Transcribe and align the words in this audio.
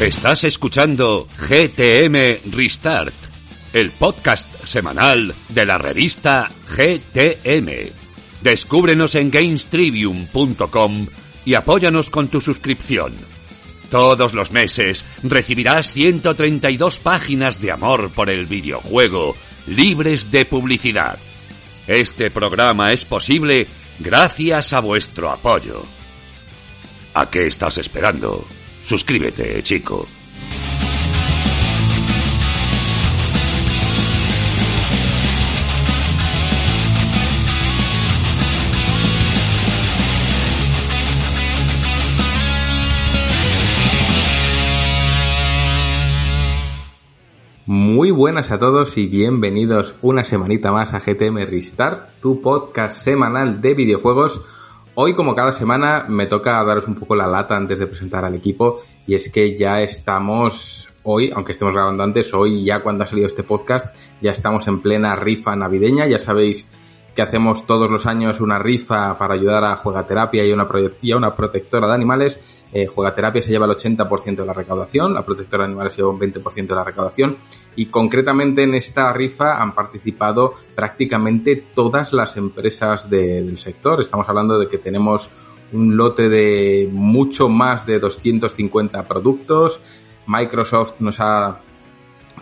Estás 0.00 0.44
escuchando 0.44 1.28
GTM 1.36 2.50
Restart, 2.50 3.14
el 3.74 3.90
podcast 3.90 4.48
semanal 4.64 5.34
de 5.50 5.66
la 5.66 5.76
revista 5.76 6.48
GTM. 6.68 7.90
Descúbrenos 8.40 9.14
en 9.14 9.30
GamesTrivium.com 9.30 11.06
y 11.44 11.52
apóyanos 11.52 12.08
con 12.08 12.28
tu 12.28 12.40
suscripción. 12.40 13.14
Todos 13.90 14.32
los 14.32 14.52
meses 14.52 15.04
recibirás 15.22 15.92
132 15.92 16.98
páginas 16.98 17.60
de 17.60 17.70
amor 17.70 18.10
por 18.10 18.30
el 18.30 18.46
videojuego, 18.46 19.36
libres 19.66 20.30
de 20.30 20.46
publicidad. 20.46 21.18
Este 21.86 22.30
programa 22.30 22.90
es 22.90 23.04
posible 23.04 23.66
gracias 23.98 24.72
a 24.72 24.80
vuestro 24.80 25.28
apoyo. 25.28 25.82
¿A 27.12 27.28
qué 27.28 27.46
estás 27.48 27.76
esperando? 27.76 28.46
Suscríbete, 28.90 29.62
chico. 29.62 30.04
Muy 47.66 48.10
buenas 48.10 48.50
a 48.50 48.58
todos 48.58 48.98
y 48.98 49.06
bienvenidos 49.06 49.94
una 50.02 50.24
semanita 50.24 50.72
más 50.72 50.92
a 50.94 50.98
GTM 50.98 51.46
Restart, 51.46 52.20
tu 52.20 52.42
podcast 52.42 53.04
semanal 53.04 53.60
de 53.60 53.74
videojuegos. 53.74 54.40
Hoy, 54.94 55.14
como 55.14 55.36
cada 55.36 55.52
semana, 55.52 56.04
me 56.08 56.26
toca 56.26 56.62
daros 56.64 56.88
un 56.88 56.96
poco 56.96 57.14
la 57.14 57.28
lata 57.28 57.56
antes 57.56 57.78
de 57.78 57.86
presentar 57.86 58.24
al 58.24 58.34
equipo 58.34 58.80
y 59.06 59.14
es 59.14 59.30
que 59.30 59.56
ya 59.56 59.80
estamos 59.82 60.88
hoy, 61.04 61.30
aunque 61.34 61.52
estemos 61.52 61.74
grabando 61.74 62.02
antes, 62.02 62.34
hoy 62.34 62.64
ya 62.64 62.82
cuando 62.82 63.04
ha 63.04 63.06
salido 63.06 63.28
este 63.28 63.44
podcast, 63.44 63.94
ya 64.20 64.32
estamos 64.32 64.66
en 64.66 64.80
plena 64.80 65.14
rifa 65.14 65.54
navideña, 65.54 66.06
ya 66.06 66.18
sabéis 66.18 66.66
que 67.14 67.22
hacemos 67.22 67.66
todos 67.66 67.90
los 67.90 68.06
años 68.06 68.40
una 68.40 68.58
rifa 68.58 69.16
para 69.16 69.34
ayudar 69.34 69.64
a 69.64 69.76
Juegaterapia 69.76 70.44
y 70.44 70.52
una, 70.52 70.68
y 71.00 71.12
a 71.12 71.16
una 71.16 71.34
protectora 71.34 71.86
de 71.86 71.94
animales 71.94 72.59
eh, 72.72 72.86
Juegaterapia 72.86 73.42
se 73.42 73.50
lleva 73.50 73.66
el 73.66 73.72
80% 73.72 74.36
de 74.36 74.46
la 74.46 74.52
recaudación, 74.52 75.12
la 75.12 75.24
protectora 75.24 75.64
de 75.64 75.70
animales 75.70 75.96
lleva 75.96 76.10
un 76.10 76.20
20% 76.20 76.66
de 76.66 76.74
la 76.74 76.84
recaudación 76.84 77.36
y 77.74 77.86
concretamente 77.86 78.62
en 78.62 78.74
esta 78.74 79.12
rifa 79.12 79.60
han 79.60 79.74
participado 79.74 80.54
prácticamente 80.74 81.56
todas 81.74 82.12
las 82.12 82.36
empresas 82.36 83.10
del 83.10 83.58
sector. 83.58 84.00
Estamos 84.00 84.28
hablando 84.28 84.58
de 84.58 84.68
que 84.68 84.78
tenemos 84.78 85.30
un 85.72 85.96
lote 85.96 86.28
de 86.28 86.88
mucho 86.92 87.48
más 87.48 87.86
de 87.86 87.98
250 87.98 89.06
productos. 89.06 89.80
Microsoft 90.26 91.00
nos 91.00 91.20
ha 91.20 91.60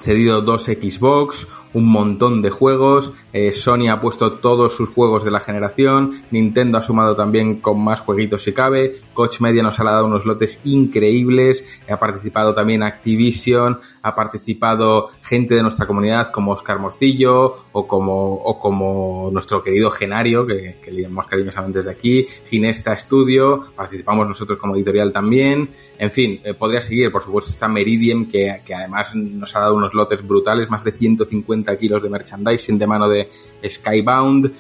cedido 0.01 0.41
dos 0.43 0.65
Xbox, 0.65 1.47
un 1.75 1.87
montón 1.87 2.43
de 2.43 2.51
juegos, 2.51 3.13
eh, 3.33 3.53
Sony 3.53 3.89
ha 3.91 4.01
puesto 4.01 4.35
todos 4.35 4.73
sus 4.73 4.89
juegos 4.89 5.25
de 5.25 5.31
la 5.31 5.41
generación, 5.41 6.13
Nintendo 6.31 6.79
ha 6.79 6.83
sumado 6.83 7.15
también 7.15 7.61
con 7.61 7.83
más 7.83 8.01
jueguitos 8.01 8.43
si 8.43 8.53
cabe, 8.53 8.95
Coach 9.13 9.41
Media 9.41 9.63
nos 9.63 9.79
ha 9.81 9.85
dado 9.85 10.07
unos 10.07 10.25
lotes 10.25 10.59
increíbles, 10.65 11.65
ha 11.89 11.99
participado 11.99 12.55
también 12.55 12.83
Activision, 12.83 13.79
ha 14.03 14.15
participado 14.15 15.09
gente 15.23 15.55
de 15.55 15.63
nuestra 15.63 15.87
comunidad 15.87 16.29
como 16.29 16.53
Oscar 16.53 16.79
Morcillo 16.79 17.55
o 17.73 17.87
como, 17.87 18.35
o 18.35 18.59
como 18.59 19.31
nuestro 19.33 19.63
querido 19.63 19.91
Genario, 19.91 20.47
que, 20.47 20.77
que 20.83 20.91
le 20.91 21.03
llamamos 21.03 21.27
cariñosamente 21.27 21.81
desde 21.81 21.91
aquí, 21.91 22.27
Ginesta 22.47 22.97
Studio, 22.97 23.73
participamos 23.75 24.27
nosotros 24.27 24.59
como 24.59 24.77
editorial 24.77 25.13
también, 25.13 25.69
en 25.99 26.11
fin, 26.11 26.41
eh, 26.45 26.55
podría 26.55 26.81
seguir, 26.81 27.11
por 27.11 27.23
supuesto 27.23 27.51
está 27.51 27.69
Meridian, 27.69 28.27
que, 28.27 28.63
que 28.65 28.75
además 28.75 29.15
nos 29.15 29.55
ha 29.55 29.61
dado 29.61 29.75
unos 29.75 29.95
lotes 29.95 30.27
brutales, 30.27 30.71
más 30.71 30.85
de 30.85 30.93
150 30.93 31.58
kilos 31.65 32.03
de 32.03 32.11
merchandising 32.11 32.79
de 32.79 32.87
mano 32.87 33.09
de 33.09 33.29
Skybound. 33.67 34.53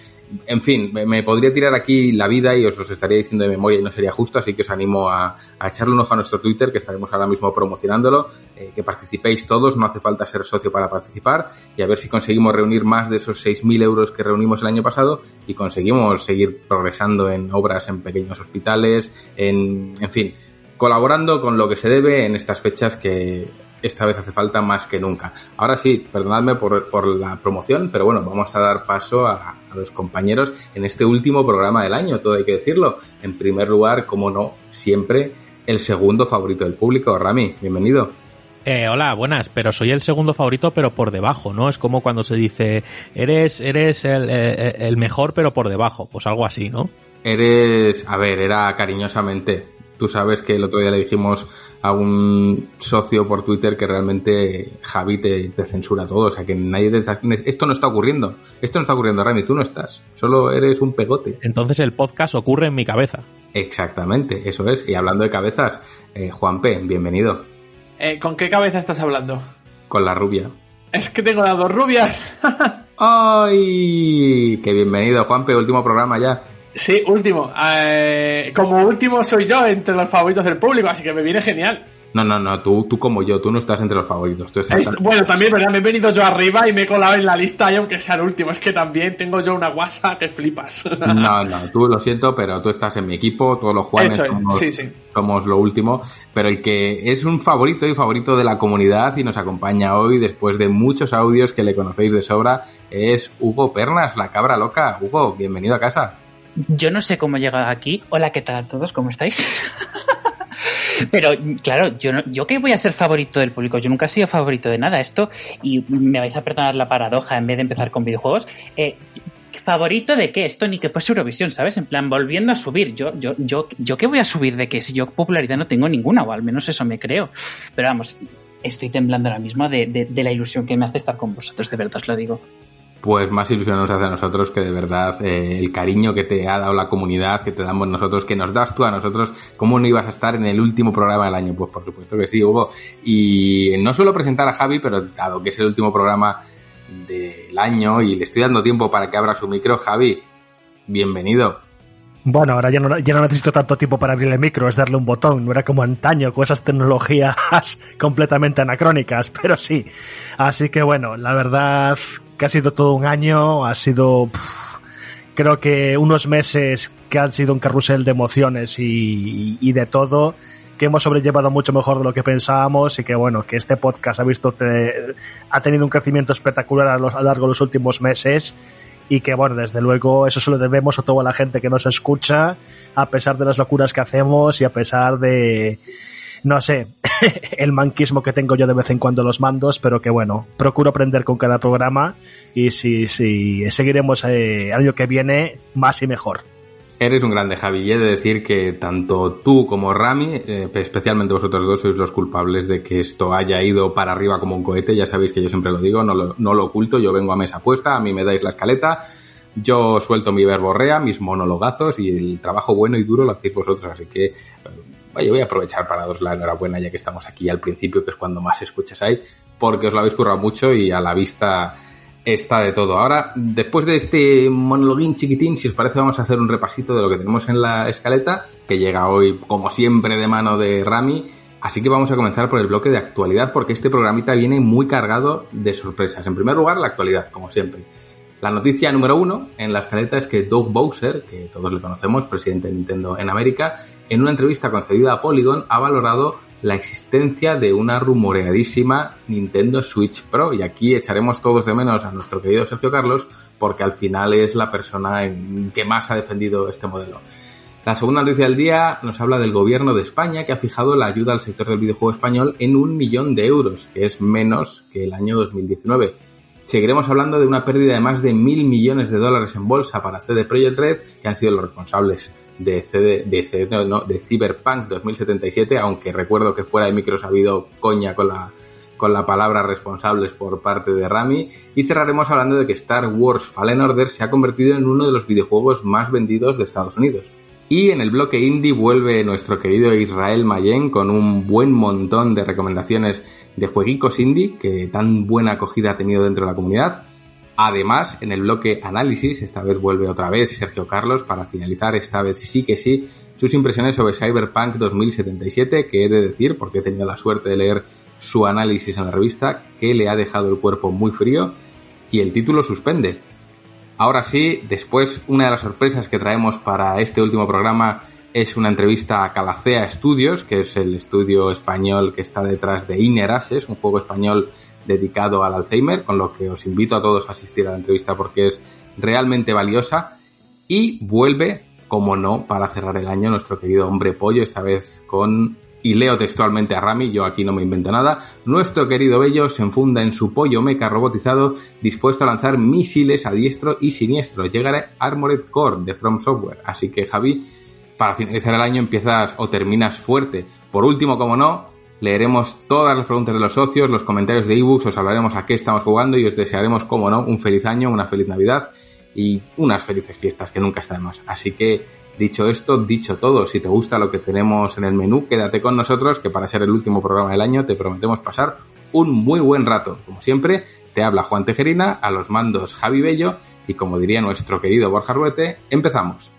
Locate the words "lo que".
21.56-21.76, 172.04-172.22, 227.02-227.18, 326.18-326.50, 363.98-364.18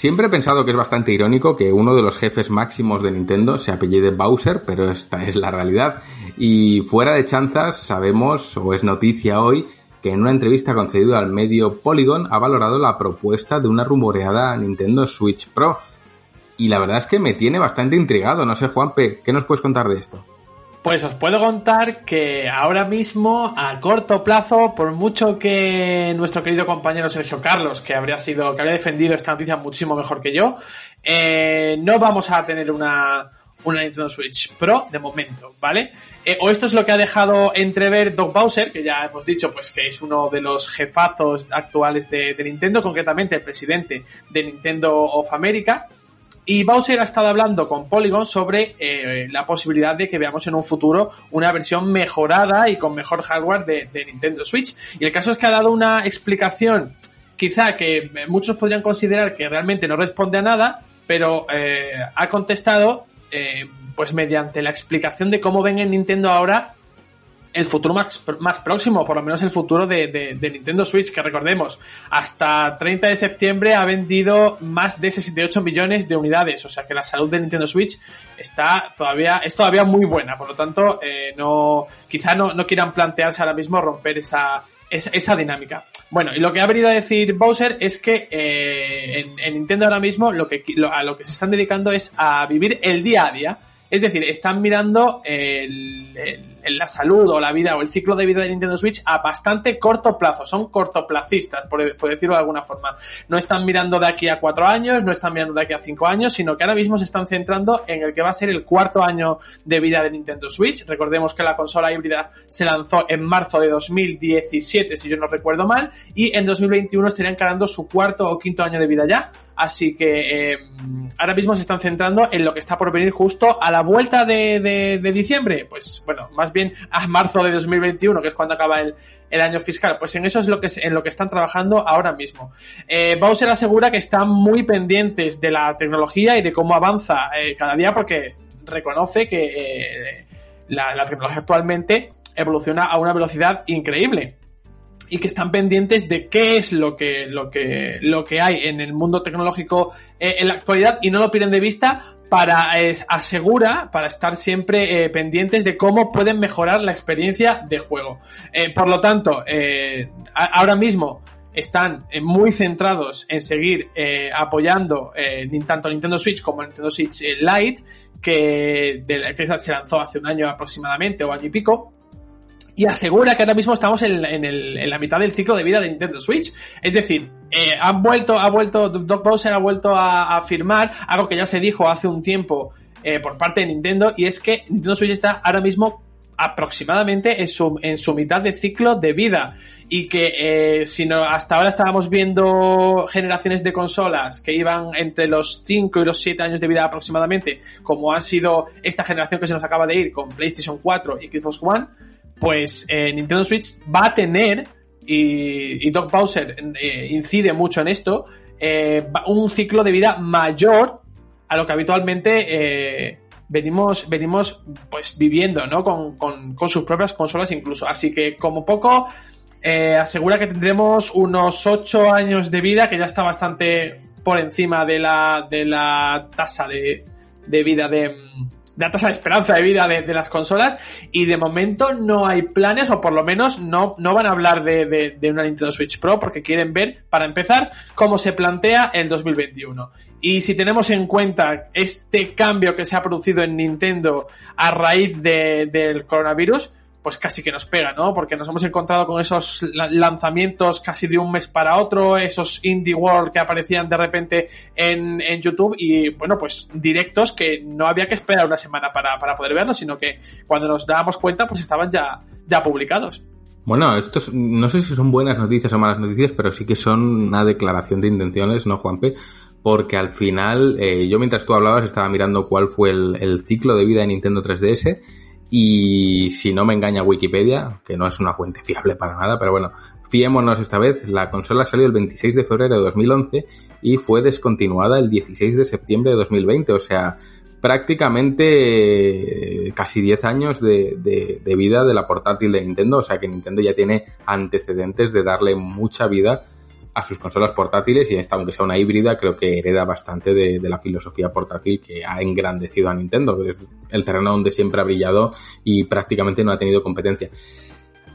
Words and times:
Siempre 0.00 0.28
he 0.28 0.30
pensado 0.30 0.64
que 0.64 0.70
es 0.70 0.76
bastante 0.78 1.12
irónico 1.12 1.54
que 1.54 1.74
uno 1.74 1.94
de 1.94 2.00
los 2.00 2.16
jefes 2.16 2.48
máximos 2.48 3.02
de 3.02 3.10
Nintendo 3.10 3.58
se 3.58 3.70
apellide 3.70 4.12
Bowser, 4.12 4.62
pero 4.64 4.90
esta 4.90 5.22
es 5.26 5.36
la 5.36 5.50
realidad. 5.50 6.02
Y 6.38 6.80
fuera 6.80 7.12
de 7.12 7.26
chanzas, 7.26 7.76
sabemos, 7.82 8.56
o 8.56 8.72
es 8.72 8.82
noticia 8.82 9.42
hoy, 9.42 9.66
que 10.02 10.10
en 10.10 10.22
una 10.22 10.30
entrevista 10.30 10.74
concedida 10.74 11.18
al 11.18 11.30
medio 11.30 11.82
Polygon 11.82 12.28
ha 12.30 12.38
valorado 12.38 12.78
la 12.78 12.96
propuesta 12.96 13.60
de 13.60 13.68
una 13.68 13.84
rumoreada 13.84 14.56
Nintendo 14.56 15.06
Switch 15.06 15.50
Pro. 15.50 15.78
Y 16.56 16.68
la 16.68 16.78
verdad 16.78 16.96
es 16.96 17.04
que 17.04 17.18
me 17.18 17.34
tiene 17.34 17.58
bastante 17.58 17.94
intrigado. 17.94 18.46
No 18.46 18.54
sé, 18.54 18.68
Juanpe, 18.68 19.20
¿qué 19.22 19.34
nos 19.34 19.44
puedes 19.44 19.60
contar 19.60 19.86
de 19.86 19.98
esto? 19.98 20.24
Pues 20.82 21.02
os 21.04 21.12
puedo 21.12 21.38
contar 21.38 22.06
que 22.06 22.48
ahora 22.48 22.86
mismo, 22.86 23.52
a 23.54 23.78
corto 23.80 24.24
plazo, 24.24 24.74
por 24.74 24.92
mucho 24.92 25.38
que 25.38 26.14
nuestro 26.16 26.42
querido 26.42 26.64
compañero 26.64 27.06
Sergio 27.10 27.38
Carlos, 27.38 27.82
que 27.82 27.94
habría 27.94 28.18
sido, 28.18 28.54
que 28.54 28.62
habría 28.62 28.78
defendido 28.78 29.14
esta 29.14 29.32
noticia 29.32 29.56
muchísimo 29.56 29.94
mejor 29.94 30.22
que 30.22 30.32
yo, 30.32 30.56
eh, 31.02 31.76
no 31.80 31.98
vamos 31.98 32.30
a 32.30 32.46
tener 32.46 32.70
una, 32.70 33.30
una 33.64 33.82
Nintendo 33.82 34.08
Switch 34.08 34.54
Pro 34.54 34.88
de 34.90 34.98
momento, 34.98 35.54
¿vale? 35.60 35.92
Eh, 36.24 36.38
o 36.40 36.48
esto 36.48 36.64
es 36.64 36.72
lo 36.72 36.82
que 36.82 36.92
ha 36.92 36.96
dejado 36.96 37.52
entrever 37.54 38.14
Doc 38.14 38.32
Bowser, 38.32 38.72
que 38.72 38.82
ya 38.82 39.04
hemos 39.04 39.26
dicho 39.26 39.52
pues 39.52 39.72
que 39.72 39.86
es 39.86 40.00
uno 40.00 40.30
de 40.30 40.40
los 40.40 40.66
jefazos 40.66 41.46
actuales 41.50 42.08
de, 42.08 42.32
de 42.32 42.44
Nintendo, 42.44 42.82
concretamente 42.82 43.34
el 43.34 43.42
presidente 43.42 44.04
de 44.30 44.44
Nintendo 44.44 44.96
of 44.96 45.30
America. 45.34 45.88
Y 46.52 46.64
Bowser 46.64 46.98
ha 46.98 47.04
estado 47.04 47.28
hablando 47.28 47.64
con 47.68 47.88
Polygon 47.88 48.26
sobre 48.26 48.74
eh, 48.76 49.28
la 49.30 49.46
posibilidad 49.46 49.94
de 49.94 50.08
que 50.08 50.18
veamos 50.18 50.48
en 50.48 50.56
un 50.56 50.64
futuro 50.64 51.12
una 51.30 51.52
versión 51.52 51.92
mejorada 51.92 52.68
y 52.68 52.76
con 52.76 52.92
mejor 52.92 53.22
hardware 53.22 53.64
de, 53.64 54.04
Nintendo 54.04 54.44
Switch. 54.44 54.74
Y 54.98 55.04
el 55.04 55.12
caso 55.12 55.30
es 55.30 55.38
que 55.38 55.46
ha 55.46 55.52
dado 55.52 55.70
una 55.70 56.04
explicación, 56.04 56.96
quizá 57.36 57.76
que 57.76 58.10
muchos 58.26 58.56
podrían 58.56 58.82
considerar 58.82 59.36
que 59.36 59.48
realmente 59.48 59.86
no 59.86 59.94
responde 59.94 60.38
a 60.38 60.42
nada, 60.42 60.82
pero 61.06 61.46
eh, 61.54 61.92
ha 62.16 62.28
contestado 62.28 63.06
eh, 63.30 63.70
pues 63.94 64.12
mediante 64.12 64.60
la 64.60 64.70
explicación 64.70 65.30
de 65.30 65.38
cómo 65.38 65.62
ven 65.62 65.78
en 65.78 65.92
Nintendo 65.92 66.30
ahora 66.30 66.74
el 67.52 67.66
futuro 67.66 67.94
más, 67.94 68.60
próximo, 68.60 69.04
por 69.04 69.16
lo 69.16 69.22
menos 69.22 69.42
el 69.42 69.50
futuro 69.50 69.86
de, 69.86 70.38
Nintendo 70.40 70.84
Switch, 70.84 71.12
que 71.12 71.22
recordemos, 71.22 71.78
hasta 72.10 72.76
30 72.78 73.08
de 73.08 73.16
septiembre 73.16 73.74
ha 73.74 73.84
vendido 73.84 74.58
más 74.60 75.00
de 75.00 75.10
68 75.10 75.60
millones 75.60 76.08
de 76.08 76.16
unidades, 76.16 76.64
o 76.64 76.68
sea 76.68 76.86
que 76.86 76.94
la 76.94 77.02
salud 77.02 77.28
de 77.28 77.40
Nintendo 77.40 77.66
Switch 77.66 77.98
está 78.36 78.94
todavía, 78.96 79.38
es 79.38 79.54
todavía 79.56 79.84
muy 79.84 80.06
buena, 80.06 80.36
por 80.36 80.48
lo 80.48 80.54
tanto, 80.54 81.00
eh, 81.02 81.34
no, 81.36 81.86
quizá 82.08 82.34
no, 82.34 82.54
no 82.54 82.66
quieran 82.66 82.92
plantearse 82.92 83.42
ahora 83.42 83.54
mismo 83.54 83.80
romper 83.80 84.18
esa, 84.18 84.62
esa, 84.88 85.10
esa, 85.10 85.36
dinámica. 85.36 85.84
Bueno, 86.10 86.32
y 86.34 86.40
lo 86.40 86.52
que 86.52 86.60
ha 86.60 86.66
venido 86.66 86.88
a 86.88 86.92
decir 86.92 87.34
Bowser 87.34 87.76
es 87.80 87.98
que 87.98 88.28
eh, 88.30 89.20
en, 89.20 89.38
en, 89.38 89.54
Nintendo 89.54 89.84
ahora 89.86 90.00
mismo 90.00 90.32
lo 90.32 90.48
que, 90.48 90.64
a 90.92 91.02
lo 91.02 91.16
que 91.16 91.24
se 91.24 91.32
están 91.32 91.50
dedicando 91.50 91.90
es 91.92 92.12
a 92.16 92.46
vivir 92.46 92.78
el 92.82 93.02
día 93.02 93.26
a 93.26 93.30
día, 93.30 93.58
es 93.90 94.00
decir, 94.00 94.22
están 94.22 94.62
mirando 94.62 95.20
el, 95.24 96.14
la 96.68 96.86
salud 96.86 97.28
o 97.28 97.40
la 97.40 97.52
vida 97.52 97.76
o 97.76 97.82
el 97.82 97.88
ciclo 97.88 98.14
de 98.14 98.24
vida 98.24 98.42
de 98.42 98.48
Nintendo 98.48 98.76
Switch 98.76 99.02
a 99.04 99.18
bastante 99.18 99.78
corto 99.80 100.16
plazo. 100.16 100.46
Son 100.46 100.68
cortoplacistas, 100.70 101.66
por, 101.66 101.96
por, 101.96 102.10
decirlo 102.10 102.36
de 102.36 102.40
alguna 102.40 102.62
forma. 102.62 102.94
No 103.28 103.36
están 103.36 103.64
mirando 103.64 103.98
de 103.98 104.06
aquí 104.06 104.28
a 104.28 104.38
cuatro 104.38 104.64
años, 104.64 105.02
no 105.02 105.10
están 105.10 105.32
mirando 105.32 105.54
de 105.54 105.62
aquí 105.62 105.72
a 105.72 105.78
cinco 105.78 106.06
años, 106.06 106.32
sino 106.32 106.56
que 106.56 106.62
ahora 106.62 106.76
mismo 106.76 106.96
se 106.98 107.04
están 107.04 107.26
centrando 107.26 107.82
en 107.86 108.02
el 108.02 108.14
que 108.14 108.22
va 108.22 108.30
a 108.30 108.32
ser 108.32 108.48
el 108.48 108.64
cuarto 108.64 109.02
año 109.02 109.38
de 109.64 109.80
vida 109.80 110.00
de 110.02 110.10
Nintendo 110.10 110.48
Switch. 110.48 110.86
Recordemos 110.86 111.34
que 111.34 111.42
la 111.42 111.56
consola 111.56 111.92
híbrida 111.92 112.30
se 112.48 112.64
lanzó 112.64 113.06
en 113.08 113.22
marzo 113.22 113.58
de 113.58 113.68
2017, 113.68 114.96
si 114.96 115.08
yo 115.08 115.16
no 115.16 115.26
recuerdo 115.26 115.66
mal, 115.66 115.90
y 116.14 116.36
en 116.36 116.44
2021 116.44 117.08
estaría 117.08 117.32
encarando 117.32 117.66
su 117.66 117.88
cuarto 117.88 118.26
o 118.28 118.38
quinto 118.38 118.62
año 118.62 118.78
de 118.78 118.86
vida 118.86 119.04
ya. 119.08 119.32
Así 119.60 119.94
que 119.94 120.52
eh, 120.52 120.58
ahora 121.18 121.34
mismo 121.34 121.54
se 121.54 121.60
están 121.60 121.80
centrando 121.80 122.28
en 122.32 122.46
lo 122.46 122.54
que 122.54 122.60
está 122.60 122.78
por 122.78 122.90
venir 122.90 123.10
justo 123.10 123.62
a 123.62 123.70
la 123.70 123.82
vuelta 123.82 124.24
de, 124.24 124.98
diciembre. 125.12 125.66
Pues 125.68 126.02
bueno, 126.06 126.30
más 126.32 126.50
bien 126.50 126.72
a 126.90 127.06
marzo 127.06 127.42
de 127.42 127.52
2021, 127.52 128.22
que 128.22 128.28
es 128.28 128.34
cuando 128.34 128.54
acaba 128.54 128.80
el, 128.80 128.94
año 129.38 129.60
fiscal. 129.60 129.98
Pues 129.98 130.16
en 130.16 130.24
eso 130.24 130.40
es 130.40 130.78
en 130.78 130.94
lo 130.94 131.02
que 131.02 131.10
están 131.10 131.28
trabajando 131.28 131.86
ahora 131.86 132.14
mismo. 132.14 132.52
Eh, 132.88 133.18
Bowser 133.20 133.50
asegura 133.50 133.90
que 133.90 133.98
están 133.98 134.30
muy 134.30 134.62
pendientes 134.62 135.38
de 135.38 135.50
la 135.50 135.76
tecnología 135.76 136.38
y 136.38 136.42
de 136.42 136.52
cómo 136.52 136.74
avanza 136.74 137.16
eh, 137.38 137.54
cada 137.54 137.76
día 137.76 137.92
porque 137.92 138.36
reconoce 138.64 139.28
que 139.28 139.44
eh, 139.44 140.26
la 140.68 141.04
tecnología 141.04 141.40
actualmente 141.40 142.14
evoluciona 142.34 142.84
a 142.84 142.98
una 142.98 143.12
velocidad 143.12 143.62
increíble 143.66 144.39
y 145.10 145.18
que 145.18 145.26
están 145.26 145.50
pendientes 145.50 146.08
de 146.08 146.28
qué 146.28 146.56
es 146.56 146.72
lo 146.72 146.96
que, 146.96 147.26
lo 147.26 147.50
que, 147.50 147.98
lo 148.00 148.24
que 148.24 148.40
hay 148.40 148.68
en 148.68 148.80
el 148.80 148.94
mundo 148.94 149.22
tecnológico 149.22 149.92
eh, 150.18 150.36
en 150.38 150.48
la 150.48 150.54
actualidad 150.54 150.98
y 151.02 151.10
no 151.10 151.18
lo 151.18 151.30
pierden 151.30 151.50
de 151.50 151.60
vista 151.60 152.16
para 152.30 152.80
eh, 152.80 152.94
asegura, 153.08 153.90
para 153.92 154.06
estar 154.06 154.36
siempre 154.36 155.04
eh, 155.04 155.10
pendientes 155.10 155.64
de 155.64 155.76
cómo 155.76 156.12
pueden 156.12 156.38
mejorar 156.38 156.80
la 156.80 156.92
experiencia 156.92 157.66
de 157.68 157.80
juego. 157.80 158.20
Eh, 158.52 158.72
por 158.72 158.88
lo 158.88 159.00
tanto, 159.00 159.42
ahora 160.34 160.76
mismo 160.76 161.22
están 161.52 162.06
muy 162.22 162.52
centrados 162.52 163.26
en 163.28 163.40
seguir 163.40 163.90
apoyando 164.32 165.12
tanto 165.66 165.90
Nintendo 165.90 166.16
Switch 166.16 166.40
como 166.40 166.62
Nintendo 166.62 166.90
Switch 166.90 167.20
Lite, 167.40 167.82
que, 168.22 169.02
de, 169.04 169.34
que 169.34 169.58
se 169.58 169.72
lanzó 169.72 170.00
hace 170.00 170.20
un 170.20 170.28
año 170.28 170.48
aproximadamente 170.48 171.24
o 171.24 171.32
año 171.32 171.46
y 171.46 171.50
pico 171.50 171.92
y 172.80 172.86
asegura 172.86 173.34
que 173.34 173.42
ahora 173.42 173.52
mismo 173.52 173.74
estamos 173.74 174.00
en, 174.00 174.24
en, 174.24 174.88
la 174.88 174.98
mitad 174.98 175.18
del 175.18 175.32
ciclo 175.32 175.54
de 175.54 175.62
vida 175.62 175.80
de 175.80 175.88
Nintendo 175.90 176.18
Switch. 176.18 176.50
Es 176.80 176.94
decir, 176.94 177.30
eh, 177.50 177.72
han 177.78 178.02
vuelto, 178.02 178.38
ha 178.38 178.48
vuelto, 178.48 178.88
Doc 178.88 179.22
Bowser 179.22 179.52
ha 179.52 179.58
vuelto 179.58 179.90
a, 179.94 180.22
a, 180.22 180.38
afirmar 180.38 180.90
algo 181.06 181.28
que 181.28 181.36
ya 181.36 181.44
se 181.44 181.60
dijo 181.60 181.90
hace 181.90 182.08
un 182.08 182.22
tiempo 182.22 182.72
eh, 183.04 183.20
por 183.20 183.36
parte 183.36 183.60
de 183.60 183.66
Nintendo 183.66 184.14
y 184.16 184.24
es 184.24 184.40
que 184.40 184.62
Nintendo 184.70 184.94
Switch 184.94 185.10
está 185.10 185.42
ahora 185.44 185.60
mismo 185.60 186.00
aproximadamente 186.38 187.42
en 187.42 187.48
su, 187.48 187.78
en 187.82 187.98
su 187.98 188.14
mitad 188.14 188.40
de 188.40 188.54
ciclo 188.54 188.94
de 188.94 189.12
vida 189.12 189.56
y 189.90 190.08
que 190.08 190.80
eh, 190.80 190.86
si 190.86 191.04
no, 191.04 191.22
hasta 191.22 191.56
ahora 191.56 191.68
estábamos 191.68 192.08
viendo 192.08 193.06
generaciones 193.10 193.62
de 193.62 193.74
consolas 193.74 194.40
que 194.40 194.54
iban 194.54 194.92
entre 194.96 195.26
los 195.26 195.62
5 195.66 196.00
y 196.00 196.04
los 196.06 196.18
7 196.22 196.42
años 196.42 196.60
de 196.60 196.66
vida 196.66 196.84
aproximadamente, 196.84 197.60
como 197.82 198.14
ha 198.14 198.22
sido 198.22 198.68
esta 198.82 199.04
generación 199.04 199.38
que 199.38 199.48
se 199.48 199.52
nos 199.52 199.64
acaba 199.64 199.86
de 199.86 199.96
ir 199.96 200.12
con 200.12 200.30
PlayStation 200.30 200.78
4 200.78 201.18
y 201.20 201.28
Xbox 201.28 201.58
One, 201.62 201.86
pues 202.40 202.86
eh, 202.88 203.12
Nintendo 203.12 203.44
Switch 203.44 203.78
va 203.94 204.06
a 204.06 204.14
tener, 204.14 204.66
y, 205.06 205.86
y 205.86 205.90
Doc 205.90 206.10
Bowser 206.10 206.56
eh, 206.80 207.06
incide 207.10 207.52
mucho 207.52 207.82
en 207.82 207.88
esto, 207.88 208.26
eh, 208.58 209.06
un 209.26 209.48
ciclo 209.48 209.84
de 209.84 209.92
vida 209.92 210.16
mayor 210.18 211.00
a 211.48 211.56
lo 211.56 211.66
que 211.66 211.72
habitualmente 211.72 212.46
eh, 212.48 213.18
venimos, 213.48 214.08
venimos 214.08 214.62
pues 214.90 215.16
viviendo, 215.16 215.66
¿no? 215.66 215.82
Con, 215.82 216.16
con, 216.16 216.54
con, 216.54 216.68
sus 216.68 216.84
propias 216.84 217.12
consolas 217.12 217.50
incluso. 217.52 217.88
Así 217.88 218.14
que 218.14 218.36
como 218.36 218.64
poco 218.64 219.08
eh, 219.62 219.96
asegura 219.96 220.38
que 220.38 220.46
tendremos 220.46 221.10
unos 221.12 221.66
8 221.66 222.12
años 222.12 222.50
de 222.50 222.60
vida, 222.60 222.88
que 222.88 222.98
ya 222.98 223.06
está 223.06 223.22
bastante 223.22 224.00
por 224.22 224.38
encima 224.38 224.84
de 224.84 224.98
la, 224.98 225.46
de 225.50 225.64
la 225.64 226.28
tasa 226.36 226.68
de, 226.68 227.04
de 227.46 227.64
vida 227.64 227.88
de 227.88 228.14
de 228.59 228.59
la 228.80 228.90
tasa 228.90 229.06
de 229.08 229.12
esperanza 229.12 229.54
de 229.54 229.62
vida 229.62 229.86
de, 229.86 230.02
de, 230.02 230.14
las 230.14 230.28
consolas 230.28 230.78
y 231.12 231.26
de 231.26 231.36
momento 231.36 231.92
no 231.92 232.26
hay 232.26 232.42
planes 232.42 232.90
o 232.90 233.00
por 233.00 233.12
lo 233.12 233.22
menos 233.22 233.60
no, 233.60 233.94
no 233.98 234.14
van 234.14 234.26
a 234.26 234.30
hablar 234.30 234.64
de, 234.64 234.86
de, 234.86 235.16
de, 235.20 235.30
una 235.30 235.44
Nintendo 235.44 235.70
Switch 235.70 236.00
Pro 236.00 236.18
porque 236.18 236.42
quieren 236.42 236.72
ver, 236.72 237.04
para 237.08 237.26
empezar, 237.26 237.70
cómo 237.94 238.18
se 238.18 238.32
plantea 238.32 238.90
el 238.94 239.08
2021. 239.08 239.90
Y 240.22 240.40
si 240.40 240.54
tenemos 240.54 240.90
en 240.90 241.06
cuenta 241.06 241.68
este 241.72 242.34
cambio 242.34 242.74
que 242.74 242.84
se 242.84 242.96
ha 242.96 243.02
producido 243.02 243.42
en 243.42 243.56
Nintendo 243.56 244.26
a 244.56 244.70
raíz 244.70 245.22
del 245.22 246.04
coronavirus, 246.06 246.72
pues 247.02 247.16
casi 247.16 247.42
que 247.42 247.50
nos 247.50 247.64
pega, 247.64 247.92
¿no? 247.92 248.12
Porque 248.12 248.36
nos 248.36 248.48
hemos 248.48 248.62
encontrado 248.62 249.06
con 249.06 249.20
esos 249.20 249.62
lanzamientos 249.72 250.80
casi 250.80 251.06
de 251.06 251.18
un 251.18 251.32
mes 251.32 251.48
para 251.48 251.78
otro, 251.78 252.16
esos 252.18 252.62
indie 252.64 252.94
world 252.94 253.32
que 253.32 253.38
aparecían 253.38 253.88
de 253.88 253.96
repente 253.96 254.46
en, 254.74 255.20
YouTube 255.40 255.74
y, 255.78 256.10
bueno, 256.10 256.36
pues 256.36 256.68
directos 256.74 257.32
que 257.32 257.62
no 257.64 257.86
había 257.86 258.06
que 258.06 258.14
esperar 258.14 258.46
una 258.46 258.56
semana 258.56 258.90
para, 258.92 259.18
para 259.18 259.34
poder 259.34 259.54
verlos, 259.54 259.78
sino 259.78 259.96
que 259.96 260.20
cuando 260.46 260.68
nos 260.68 260.86
dábamos 260.86 261.16
cuenta, 261.16 261.46
pues 261.46 261.60
estaban 261.60 261.90
ya, 261.90 262.20
ya 262.46 262.62
publicados. 262.62 263.22
Bueno, 263.64 263.96
estos 263.96 264.32
no 264.34 264.68
sé 264.68 264.82
si 264.82 264.94
son 264.94 265.10
buenas 265.10 265.38
noticias 265.38 265.72
o 265.72 265.78
malas 265.78 265.98
noticias, 265.98 266.32
pero 266.32 266.52
sí 266.52 266.66
que 266.66 266.76
son 266.76 267.28
una 267.28 267.44
declaración 267.44 268.00
de 268.00 268.08
intenciones, 268.08 268.66
¿no, 268.66 268.78
Juanpe? 268.78 269.14
Porque 269.62 269.96
al 269.96 270.12
final, 270.12 270.76
eh, 270.78 271.08
yo 271.08 271.18
mientras 271.18 271.46
tú 271.46 271.54
hablabas 271.54 271.84
estaba 271.84 272.08
mirando 272.08 272.48
cuál 272.48 272.68
fue 272.68 272.90
el, 272.90 273.16
el 273.20 273.42
ciclo 273.42 273.76
de 273.76 273.84
vida 273.84 274.00
de 274.00 274.08
Nintendo 274.08 274.42
3DS 274.42 275.00
y 275.50 276.30
si 276.30 276.54
no 276.54 276.64
me 276.64 276.74
engaña 276.74 277.02
Wikipedia, 277.02 277.80
que 277.84 277.96
no 277.96 278.06
es 278.06 278.20
una 278.20 278.32
fuente 278.32 278.60
fiable 278.64 278.94
para 278.94 279.16
nada, 279.16 279.36
pero 279.38 279.50
bueno, 279.50 279.72
fiémonos 280.08 280.60
esta 280.60 280.78
vez, 280.78 281.08
la 281.08 281.28
consola 281.30 281.64
salió 281.64 281.86
el 281.86 281.92
26 281.92 282.36
de 282.36 282.44
febrero 282.44 282.76
de 282.76 282.82
2011 282.82 283.46
y 283.82 283.96
fue 283.96 284.22
descontinuada 284.22 285.00
el 285.00 285.10
16 285.10 285.56
de 285.56 285.64
septiembre 285.64 286.12
de 286.12 286.18
2020, 286.18 286.72
o 286.72 286.78
sea, 286.78 287.16
prácticamente 287.60 289.72
casi 289.74 290.00
10 290.00 290.24
años 290.24 290.60
de, 290.60 290.94
de, 290.96 291.42
de 291.44 291.56
vida 291.56 291.84
de 291.84 291.94
la 291.94 292.06
portátil 292.06 292.52
de 292.52 292.60
Nintendo, 292.60 292.98
o 292.98 293.02
sea 293.02 293.18
que 293.18 293.26
Nintendo 293.26 293.60
ya 293.60 293.74
tiene 293.74 294.04
antecedentes 294.26 295.12
de 295.12 295.24
darle 295.24 295.56
mucha 295.56 296.06
vida 296.06 296.44
a 296.94 297.04
sus 297.04 297.18
consolas 297.18 297.52
portátiles 297.52 298.10
y 298.10 298.16
esta, 298.16 298.36
aunque 298.36 298.52
sea 298.52 298.64
una 298.64 298.76
híbrida, 298.76 299.16
creo 299.16 299.36
que 299.36 299.58
hereda 299.58 299.84
bastante 299.84 300.34
de, 300.34 300.60
la 300.60 300.78
filosofía 300.78 301.32
portátil 301.32 301.80
que 301.80 302.04
ha 302.04 302.20
engrandecido 302.20 302.88
a 302.88 302.94
Nintendo, 302.94 303.42
es 303.44 303.64
el 303.90 304.04
terreno 304.04 304.30
donde 304.30 304.50
siempre 304.50 304.80
ha 304.80 304.84
brillado 304.84 305.32
y 305.64 305.84
prácticamente 305.84 306.44
no 306.44 306.52
ha 306.52 306.58
tenido 306.58 306.82
competencia. 306.82 307.28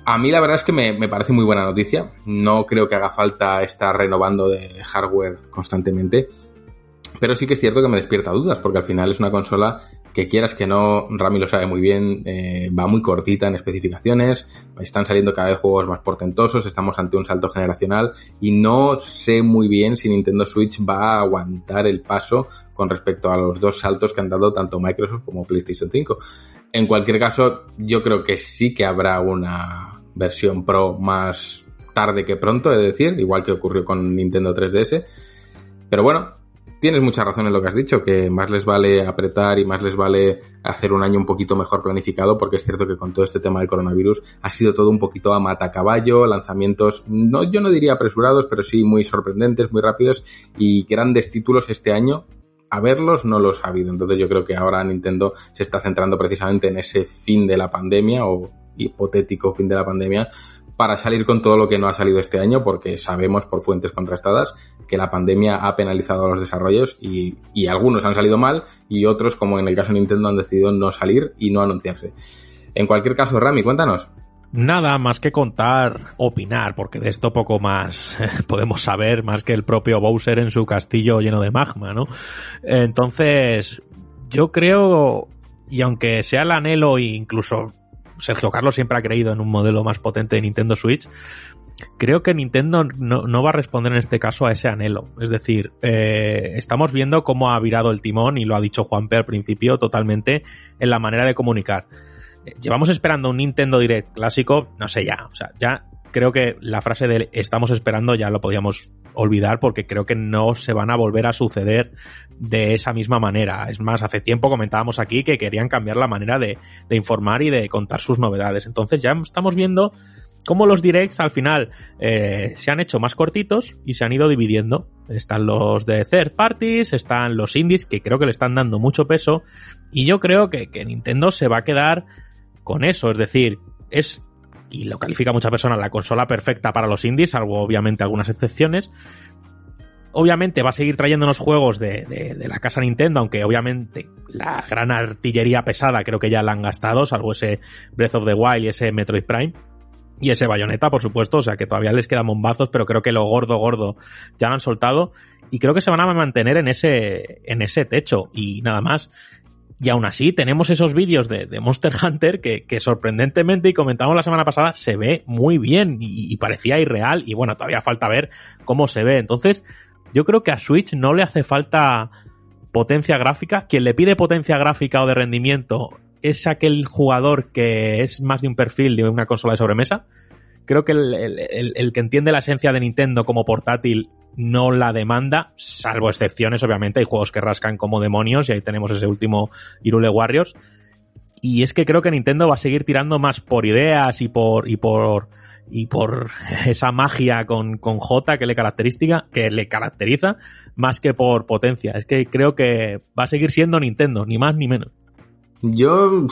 A 0.05 0.17
mí 0.17 0.29
la 0.29 0.39
verdad 0.39 0.57
es 0.57 0.63
que 0.63 0.71
me, 0.71 0.93
me 0.93 1.07
parece 1.07 1.33
muy 1.33 1.45
buena 1.45 1.63
noticia. 1.63 2.11
No 2.25 2.65
creo 2.67 2.87
que 2.87 2.93
haga 2.93 3.09
falta 3.09 3.63
estar 3.63 3.97
renovando 3.97 4.47
de 4.47 4.83
hardware 4.83 5.49
constantemente. 5.49 6.29
Pero 7.19 7.33
sí 7.33 7.47
que 7.47 7.55
es 7.55 7.59
cierto 7.59 7.81
que 7.81 7.87
me 7.87 7.97
despierta 7.97 8.29
dudas, 8.29 8.59
porque 8.59 8.77
al 8.77 8.83
final 8.83 9.09
es 9.09 9.19
una 9.19 9.31
consola 9.31 9.81
que 10.15 10.29
quieras 10.29 10.53
que 10.53 10.65
no, 10.65 11.07
Rami 11.09 11.39
lo 11.39 11.47
sabe 11.49 11.67
muy 11.67 11.81
bien, 11.81 12.23
eh, 12.23 12.69
va 12.71 12.87
muy 12.87 13.01
cortita 13.01 13.47
en 13.47 13.55
especificaciones, 13.55 14.47
están 14.79 15.05
saliendo 15.05 15.33
cada 15.33 15.49
vez 15.49 15.59
juegos 15.59 15.87
más 15.87 15.99
portentosos, 15.99 16.65
estamos 16.65 16.97
ante 16.97 17.17
un 17.17 17.25
salto 17.25 17.49
generacional 17.49 18.13
y 18.39 18.51
no 18.53 18.95
sé 18.95 19.43
muy 19.43 19.67
bien 19.67 19.97
si 19.97 20.07
Nintendo 20.07 20.45
Switch 20.45 20.79
va 20.79 21.15
a 21.15 21.21
aguantar 21.23 21.85
el 21.85 21.99
paso 21.99 22.47
con 22.73 22.89
respecto 22.89 23.29
a 23.29 23.35
los 23.35 23.59
dos 23.59 23.77
saltos 23.77 24.13
que 24.13 24.21
han 24.21 24.29
dado 24.29 24.53
tanto 24.53 24.79
Microsoft 24.79 25.25
como 25.25 25.43
PlayStation 25.43 25.91
5. 25.91 26.17
En 26.71 26.87
cualquier 26.87 27.19
caso, 27.19 27.65
yo 27.77 28.01
creo 28.01 28.23
que 28.23 28.37
sí 28.37 28.73
que 28.73 28.85
habrá 28.85 29.19
una 29.19 30.01
versión 30.15 30.63
Pro 30.63 30.97
más 30.97 31.65
tarde 31.93 32.23
que 32.23 32.37
pronto, 32.37 32.71
es 32.71 32.81
decir, 32.81 33.19
igual 33.19 33.43
que 33.43 33.51
ocurrió 33.51 33.83
con 33.83 34.15
Nintendo 34.15 34.53
3DS. 34.53 35.03
Pero 35.89 36.03
bueno, 36.03 36.44
tienes 36.79 37.01
mucha 37.01 37.23
razón 37.23 37.47
en 37.47 37.53
lo 37.53 37.61
que 37.61 37.67
has 37.67 37.75
dicho, 37.75 38.01
que 38.01 38.29
más 38.29 38.49
les 38.49 38.65
vale 38.65 39.05
apretar 39.05 39.59
y 39.59 39.65
más 39.65 39.81
les 39.81 39.95
vale 39.95 40.39
hacer 40.63 40.93
un 40.93 41.03
año 41.03 41.19
un 41.19 41.25
poquito 41.25 41.55
mejor 41.55 41.81
planificado, 41.81 42.37
porque 42.37 42.57
es 42.57 42.63
cierto 42.63 42.87
que 42.87 42.97
con 42.97 43.13
todo 43.13 43.25
este 43.25 43.39
tema 43.39 43.59
del 43.59 43.67
coronavirus 43.67 44.21
ha 44.41 44.49
sido 44.49 44.73
todo 44.73 44.89
un 44.89 44.99
poquito 44.99 45.33
a 45.33 45.39
matacaballo, 45.39 46.25
lanzamientos, 46.25 47.05
no, 47.07 47.43
yo 47.43 47.61
no 47.61 47.69
diría 47.69 47.93
apresurados, 47.93 48.45
pero 48.47 48.63
sí 48.63 48.83
muy 48.83 49.03
sorprendentes, 49.03 49.71
muy 49.71 49.81
rápidos 49.81 50.23
y 50.57 50.85
grandes 50.85 51.31
títulos 51.31 51.69
este 51.69 51.91
año 51.91 52.25
a 52.69 52.79
verlos 52.81 53.25
no 53.25 53.39
los 53.39 53.63
ha 53.63 53.69
habido. 53.69 53.91
Entonces 53.91 54.17
yo 54.17 54.27
creo 54.27 54.43
que 54.43 54.55
ahora 54.55 54.83
Nintendo 54.83 55.33
se 55.53 55.63
está 55.63 55.79
centrando 55.79 56.17
precisamente 56.17 56.67
en 56.67 56.77
ese 56.77 57.05
fin 57.05 57.47
de 57.47 57.57
la 57.57 57.69
pandemia 57.69 58.25
o 58.25 58.51
hipotético 58.77 59.53
fin 59.53 59.67
de 59.67 59.75
la 59.75 59.85
pandemia 59.85 60.27
para 60.77 60.97
salir 60.97 61.25
con 61.25 61.41
todo 61.41 61.57
lo 61.57 61.67
que 61.67 61.77
no 61.77 61.87
ha 61.87 61.93
salido 61.93 62.19
este 62.19 62.39
año 62.39 62.63
porque 62.63 62.97
sabemos 62.97 63.45
por 63.45 63.63
fuentes 63.63 63.91
contrastadas 63.91 64.53
que 64.87 64.97
la 64.97 65.09
pandemia 65.09 65.55
ha 65.57 65.75
penalizado 65.75 66.25
a 66.25 66.29
los 66.29 66.39
desarrollos 66.39 66.97
y, 66.99 67.37
y 67.53 67.67
algunos 67.67 68.05
han 68.05 68.15
salido 68.15 68.37
mal 68.37 68.63
y 68.89 69.05
otros 69.05 69.35
como 69.35 69.59
en 69.59 69.67
el 69.67 69.75
caso 69.75 69.93
de 69.93 69.99
Nintendo 69.99 70.29
han 70.29 70.37
decidido 70.37 70.71
no 70.71 70.91
salir 70.91 71.33
y 71.37 71.51
no 71.51 71.61
anunciarse. 71.61 72.13
En 72.73 72.87
cualquier 72.87 73.15
caso, 73.15 73.39
Rami, 73.39 73.63
cuéntanos. 73.63 74.09
Nada 74.51 74.97
más 74.99 75.19
que 75.19 75.33
contar, 75.33 76.13
opinar, 76.17 76.75
porque 76.75 76.99
de 76.99 77.09
esto 77.09 77.33
poco 77.33 77.59
más 77.59 78.17
podemos 78.47 78.81
saber, 78.81 79.23
más 79.23 79.43
que 79.43 79.53
el 79.53 79.63
propio 79.63 79.99
Bowser 79.99 80.39
en 80.39 80.51
su 80.51 80.65
castillo 80.65 81.19
lleno 81.19 81.41
de 81.41 81.51
magma, 81.51 81.93
¿no? 81.93 82.05
Entonces, 82.63 83.81
yo 84.29 84.51
creo, 84.51 85.27
y 85.69 85.81
aunque 85.81 86.23
sea 86.23 86.43
el 86.43 86.51
anhelo, 86.51 86.97
e 86.97 87.03
incluso 87.03 87.73
Sergio 88.19 88.51
Carlos 88.51 88.75
siempre 88.75 88.97
ha 88.97 89.01
creído 89.01 89.31
en 89.31 89.41
un 89.41 89.49
modelo 89.49 89.83
más 89.83 89.99
potente 89.99 90.35
de 90.35 90.41
Nintendo 90.41 90.75
Switch, 90.75 91.09
creo 91.97 92.23
que 92.23 92.33
Nintendo 92.33 92.83
no, 92.83 93.43
va 93.43 93.49
a 93.49 93.53
responder 93.53 93.93
en 93.93 93.99
este 93.99 94.19
caso 94.19 94.45
a 94.45 94.51
ese 94.51 94.67
anhelo. 94.67 95.09
Es 95.19 95.29
decir, 95.29 95.73
eh, 95.81 96.53
estamos 96.55 96.91
viendo 96.91 97.23
cómo 97.23 97.51
ha 97.51 97.59
virado 97.59 97.91
el 97.91 98.01
timón, 98.01 98.37
y 98.37 98.45
lo 98.45 98.55
ha 98.55 98.61
dicho 98.61 98.83
Juanpe 98.83 99.17
al 99.17 99.25
principio, 99.25 99.77
totalmente 99.77 100.43
en 100.79 100.89
la 100.89 100.99
manera 100.99 101.25
de 101.25 101.35
comunicar 101.35 101.87
llevamos 102.59 102.89
esperando 102.89 103.29
un 103.29 103.37
Nintendo 103.37 103.79
Direct 103.79 104.13
clásico, 104.13 104.69
no 104.77 104.87
sé 104.87 105.05
ya, 105.05 105.27
o 105.31 105.35
sea, 105.35 105.51
ya 105.59 105.85
creo 106.11 106.31
que 106.31 106.57
la 106.61 106.81
frase 106.81 107.07
de 107.07 107.29
estamos 107.33 107.71
esperando 107.71 108.15
ya 108.15 108.29
lo 108.29 108.41
podíamos 108.41 108.91
olvidar 109.15 109.59
porque 109.59 109.85
creo 109.85 110.05
que 110.05 110.15
no 110.15 110.55
se 110.55 110.73
van 110.73 110.91
a 110.91 110.95
volver 110.95 111.25
a 111.25 111.33
suceder 111.33 111.91
de 112.37 112.73
esa 112.73 112.93
misma 112.93 113.19
manera. 113.19 113.69
Es 113.69 113.79
más, 113.79 114.03
hace 114.03 114.21
tiempo 114.21 114.49
comentábamos 114.49 114.99
aquí 114.99 115.23
que 115.23 115.37
querían 115.37 115.69
cambiar 115.69 115.97
la 115.97 116.07
manera 116.07 116.39
de, 116.39 116.57
de 116.89 116.95
informar 116.95 117.41
y 117.41 117.49
de 117.49 117.67
contar 117.69 118.01
sus 118.01 118.19
novedades. 118.19 118.65
Entonces 118.65 119.01
ya 119.01 119.11
estamos 119.21 119.55
viendo 119.55 119.93
cómo 120.45 120.65
los 120.65 120.81
directs 120.81 121.19
al 121.19 121.31
final 121.31 121.71
eh, 121.99 122.53
se 122.55 122.71
han 122.71 122.79
hecho 122.79 122.99
más 122.99 123.15
cortitos 123.15 123.75
y 123.85 123.95
se 123.95 124.05
han 124.05 124.13
ido 124.13 124.29
dividiendo. 124.29 124.87
Están 125.09 125.45
los 125.45 125.85
de 125.85 126.05
third 126.05 126.35
parties, 126.35 126.93
están 126.93 127.35
los 127.35 127.55
indies 127.55 127.85
que 127.85 128.01
creo 128.01 128.19
que 128.19 128.25
le 128.25 128.31
están 128.31 128.55
dando 128.55 128.79
mucho 128.79 129.07
peso 129.07 129.43
y 129.91 130.05
yo 130.05 130.19
creo 130.19 130.49
que, 130.49 130.67
que 130.67 130.85
Nintendo 130.85 131.31
se 131.31 131.47
va 131.47 131.59
a 131.59 131.63
quedar 131.63 132.05
con 132.63 132.83
eso. 132.83 133.11
Es 133.11 133.17
decir, 133.17 133.59
es, 133.89 134.23
y 134.69 134.85
lo 134.85 134.97
califica 134.97 135.31
mucha 135.31 135.49
persona, 135.49 135.77
la 135.77 135.89
consola 135.89 136.27
perfecta 136.27 136.73
para 136.73 136.87
los 136.87 137.05
indies, 137.05 137.31
salvo 137.31 137.61
obviamente 137.61 138.03
algunas 138.03 138.29
excepciones. 138.29 138.91
Obviamente 140.11 140.63
va 140.63 140.69
a 140.69 140.73
seguir 140.73 140.95
trayéndonos 140.95 141.39
juegos 141.39 141.77
de, 141.77 142.05
de, 142.05 142.47
la 142.47 142.59
casa 142.59 142.79
Nintendo, 142.79 143.19
aunque 143.19 143.43
obviamente 143.43 144.07
la 144.29 144.63
gran 144.69 144.91
artillería 144.91 145.63
pesada 145.63 146.03
creo 146.03 146.19
que 146.19 146.29
ya 146.29 146.41
la 146.41 146.53
han 146.53 146.61
gastado, 146.61 147.05
salvo 147.05 147.33
ese 147.33 147.59
Breath 147.91 148.15
of 148.15 148.25
the 148.25 148.33
Wild 148.33 148.63
y 148.63 148.67
ese 148.69 148.91
Metroid 148.93 149.25
Prime. 149.25 149.53
Y 150.21 150.31
ese 150.31 150.47
Bayonetta, 150.47 150.89
por 150.89 151.01
supuesto, 151.01 151.37
o 151.37 151.41
sea 151.41 151.57
que 151.57 151.67
todavía 151.67 151.91
les 151.91 152.07
quedan 152.07 152.27
bombazos, 152.27 152.69
pero 152.71 152.85
creo 152.85 153.01
que 153.01 153.11
lo 153.11 153.25
gordo, 153.25 153.57
gordo 153.57 153.97
ya 154.37 154.47
lo 154.47 154.53
han 154.53 154.61
soltado. 154.61 155.11
Y 155.51 155.59
creo 155.59 155.73
que 155.73 155.81
se 155.81 155.91
van 155.91 155.99
a 155.99 156.13
mantener 156.13 156.57
en 156.57 156.69
ese, 156.69 157.41
en 157.43 157.61
ese 157.61 157.85
techo. 157.85 158.29
Y 158.33 158.61
nada 158.61 158.81
más. 158.81 159.09
Y 159.79 159.89
aún 159.89 160.05
así 160.05 160.31
tenemos 160.31 160.69
esos 160.69 160.93
vídeos 160.93 161.27
de, 161.27 161.47
Monster 161.59 161.93
Hunter 162.03 162.41
que, 162.41 162.79
sorprendentemente, 162.79 163.69
y 163.69 163.73
comentamos 163.73 164.15
la 164.15 164.23
semana 164.23 164.45
pasada, 164.45 164.73
se 164.73 164.95
ve 164.95 165.23
muy 165.25 165.57
bien 165.57 165.97
y, 165.99 166.31
y, 166.31 166.37
parecía 166.37 166.79
irreal 166.79 167.23
y 167.25 167.33
bueno, 167.33 167.57
todavía 167.57 167.81
falta 167.81 168.07
ver 168.07 168.29
cómo 168.63 168.87
se 168.87 169.03
ve. 169.03 169.17
Entonces, 169.19 169.63
yo 170.13 170.23
creo 170.23 170.43
que 170.43 170.51
a 170.51 170.57
Switch 170.57 170.93
no 170.93 171.13
le 171.13 171.23
hace 171.23 171.43
falta 171.43 172.09
potencia 172.71 173.17
gráfica. 173.17 173.67
Quien 173.67 173.83
le 173.83 173.93
pide 173.93 174.15
potencia 174.15 174.57
gráfica 174.57 175.03
o 175.03 175.07
de 175.07 175.13
rendimiento 175.13 175.89
es 176.21 176.47
aquel 176.47 176.85
jugador 176.85 177.51
que 177.51 178.01
es 178.01 178.21
más 178.21 178.41
de 178.41 178.47
un 178.47 178.55
perfil 178.55 178.95
de 178.95 179.07
una 179.07 179.25
consola 179.25 179.53
de 179.53 179.57
sobremesa. 179.57 180.05
Creo 180.65 180.83
que 180.83 180.93
el, 180.93 181.13
el, 181.13 181.73
el 181.75 181.93
que 181.93 181.99
entiende 181.99 182.31
la 182.31 182.39
esencia 182.39 182.73
de 182.73 182.79
Nintendo 182.79 183.23
como 183.23 183.45
portátil 183.45 184.09
no 184.37 184.71
la 184.71 184.93
demanda, 184.93 185.53
salvo 185.55 186.09
excepciones, 186.09 186.63
obviamente. 186.63 186.99
Hay 186.99 187.05
juegos 187.05 187.31
que 187.31 187.41
rascan 187.41 187.77
como 187.77 187.99
demonios 187.99 188.49
y 188.49 188.53
ahí 188.53 188.61
tenemos 188.61 188.91
ese 188.91 189.07
último 189.07 189.49
Irule 189.81 190.09
Warriors. 190.09 190.53
Y 191.41 191.63
es 191.63 191.73
que 191.73 191.85
creo 191.85 192.01
que 192.01 192.11
Nintendo 192.11 192.47
va 192.47 192.55
a 192.55 192.57
seguir 192.57 192.83
tirando 192.83 193.19
más 193.19 193.39
por 193.39 193.65
ideas 193.65 194.21
y 194.21 194.27
por, 194.27 194.69
y 194.69 194.77
por, 194.77 195.29
y 195.69 195.87
por 195.87 196.31
esa 196.65 196.91
magia 196.91 197.45
con, 197.45 197.77
con 197.77 197.99
J 197.99 198.37
que 198.37 198.45
le 198.45 198.55
caracteriza, 198.55 199.25
que 199.31 199.51
le 199.51 199.67
caracteriza, 199.67 200.37
más 200.75 200.99
que 200.99 201.13
por 201.13 201.45
potencia. 201.45 201.91
Es 201.91 202.05
que 202.05 202.25
creo 202.25 202.55
que 202.55 203.01
va 203.17 203.25
a 203.25 203.27
seguir 203.27 203.51
siendo 203.51 203.79
Nintendo, 203.79 204.25
ni 204.25 204.37
más 204.37 204.55
ni 204.55 204.67
menos. 204.67 204.91
Yo 205.61 206.27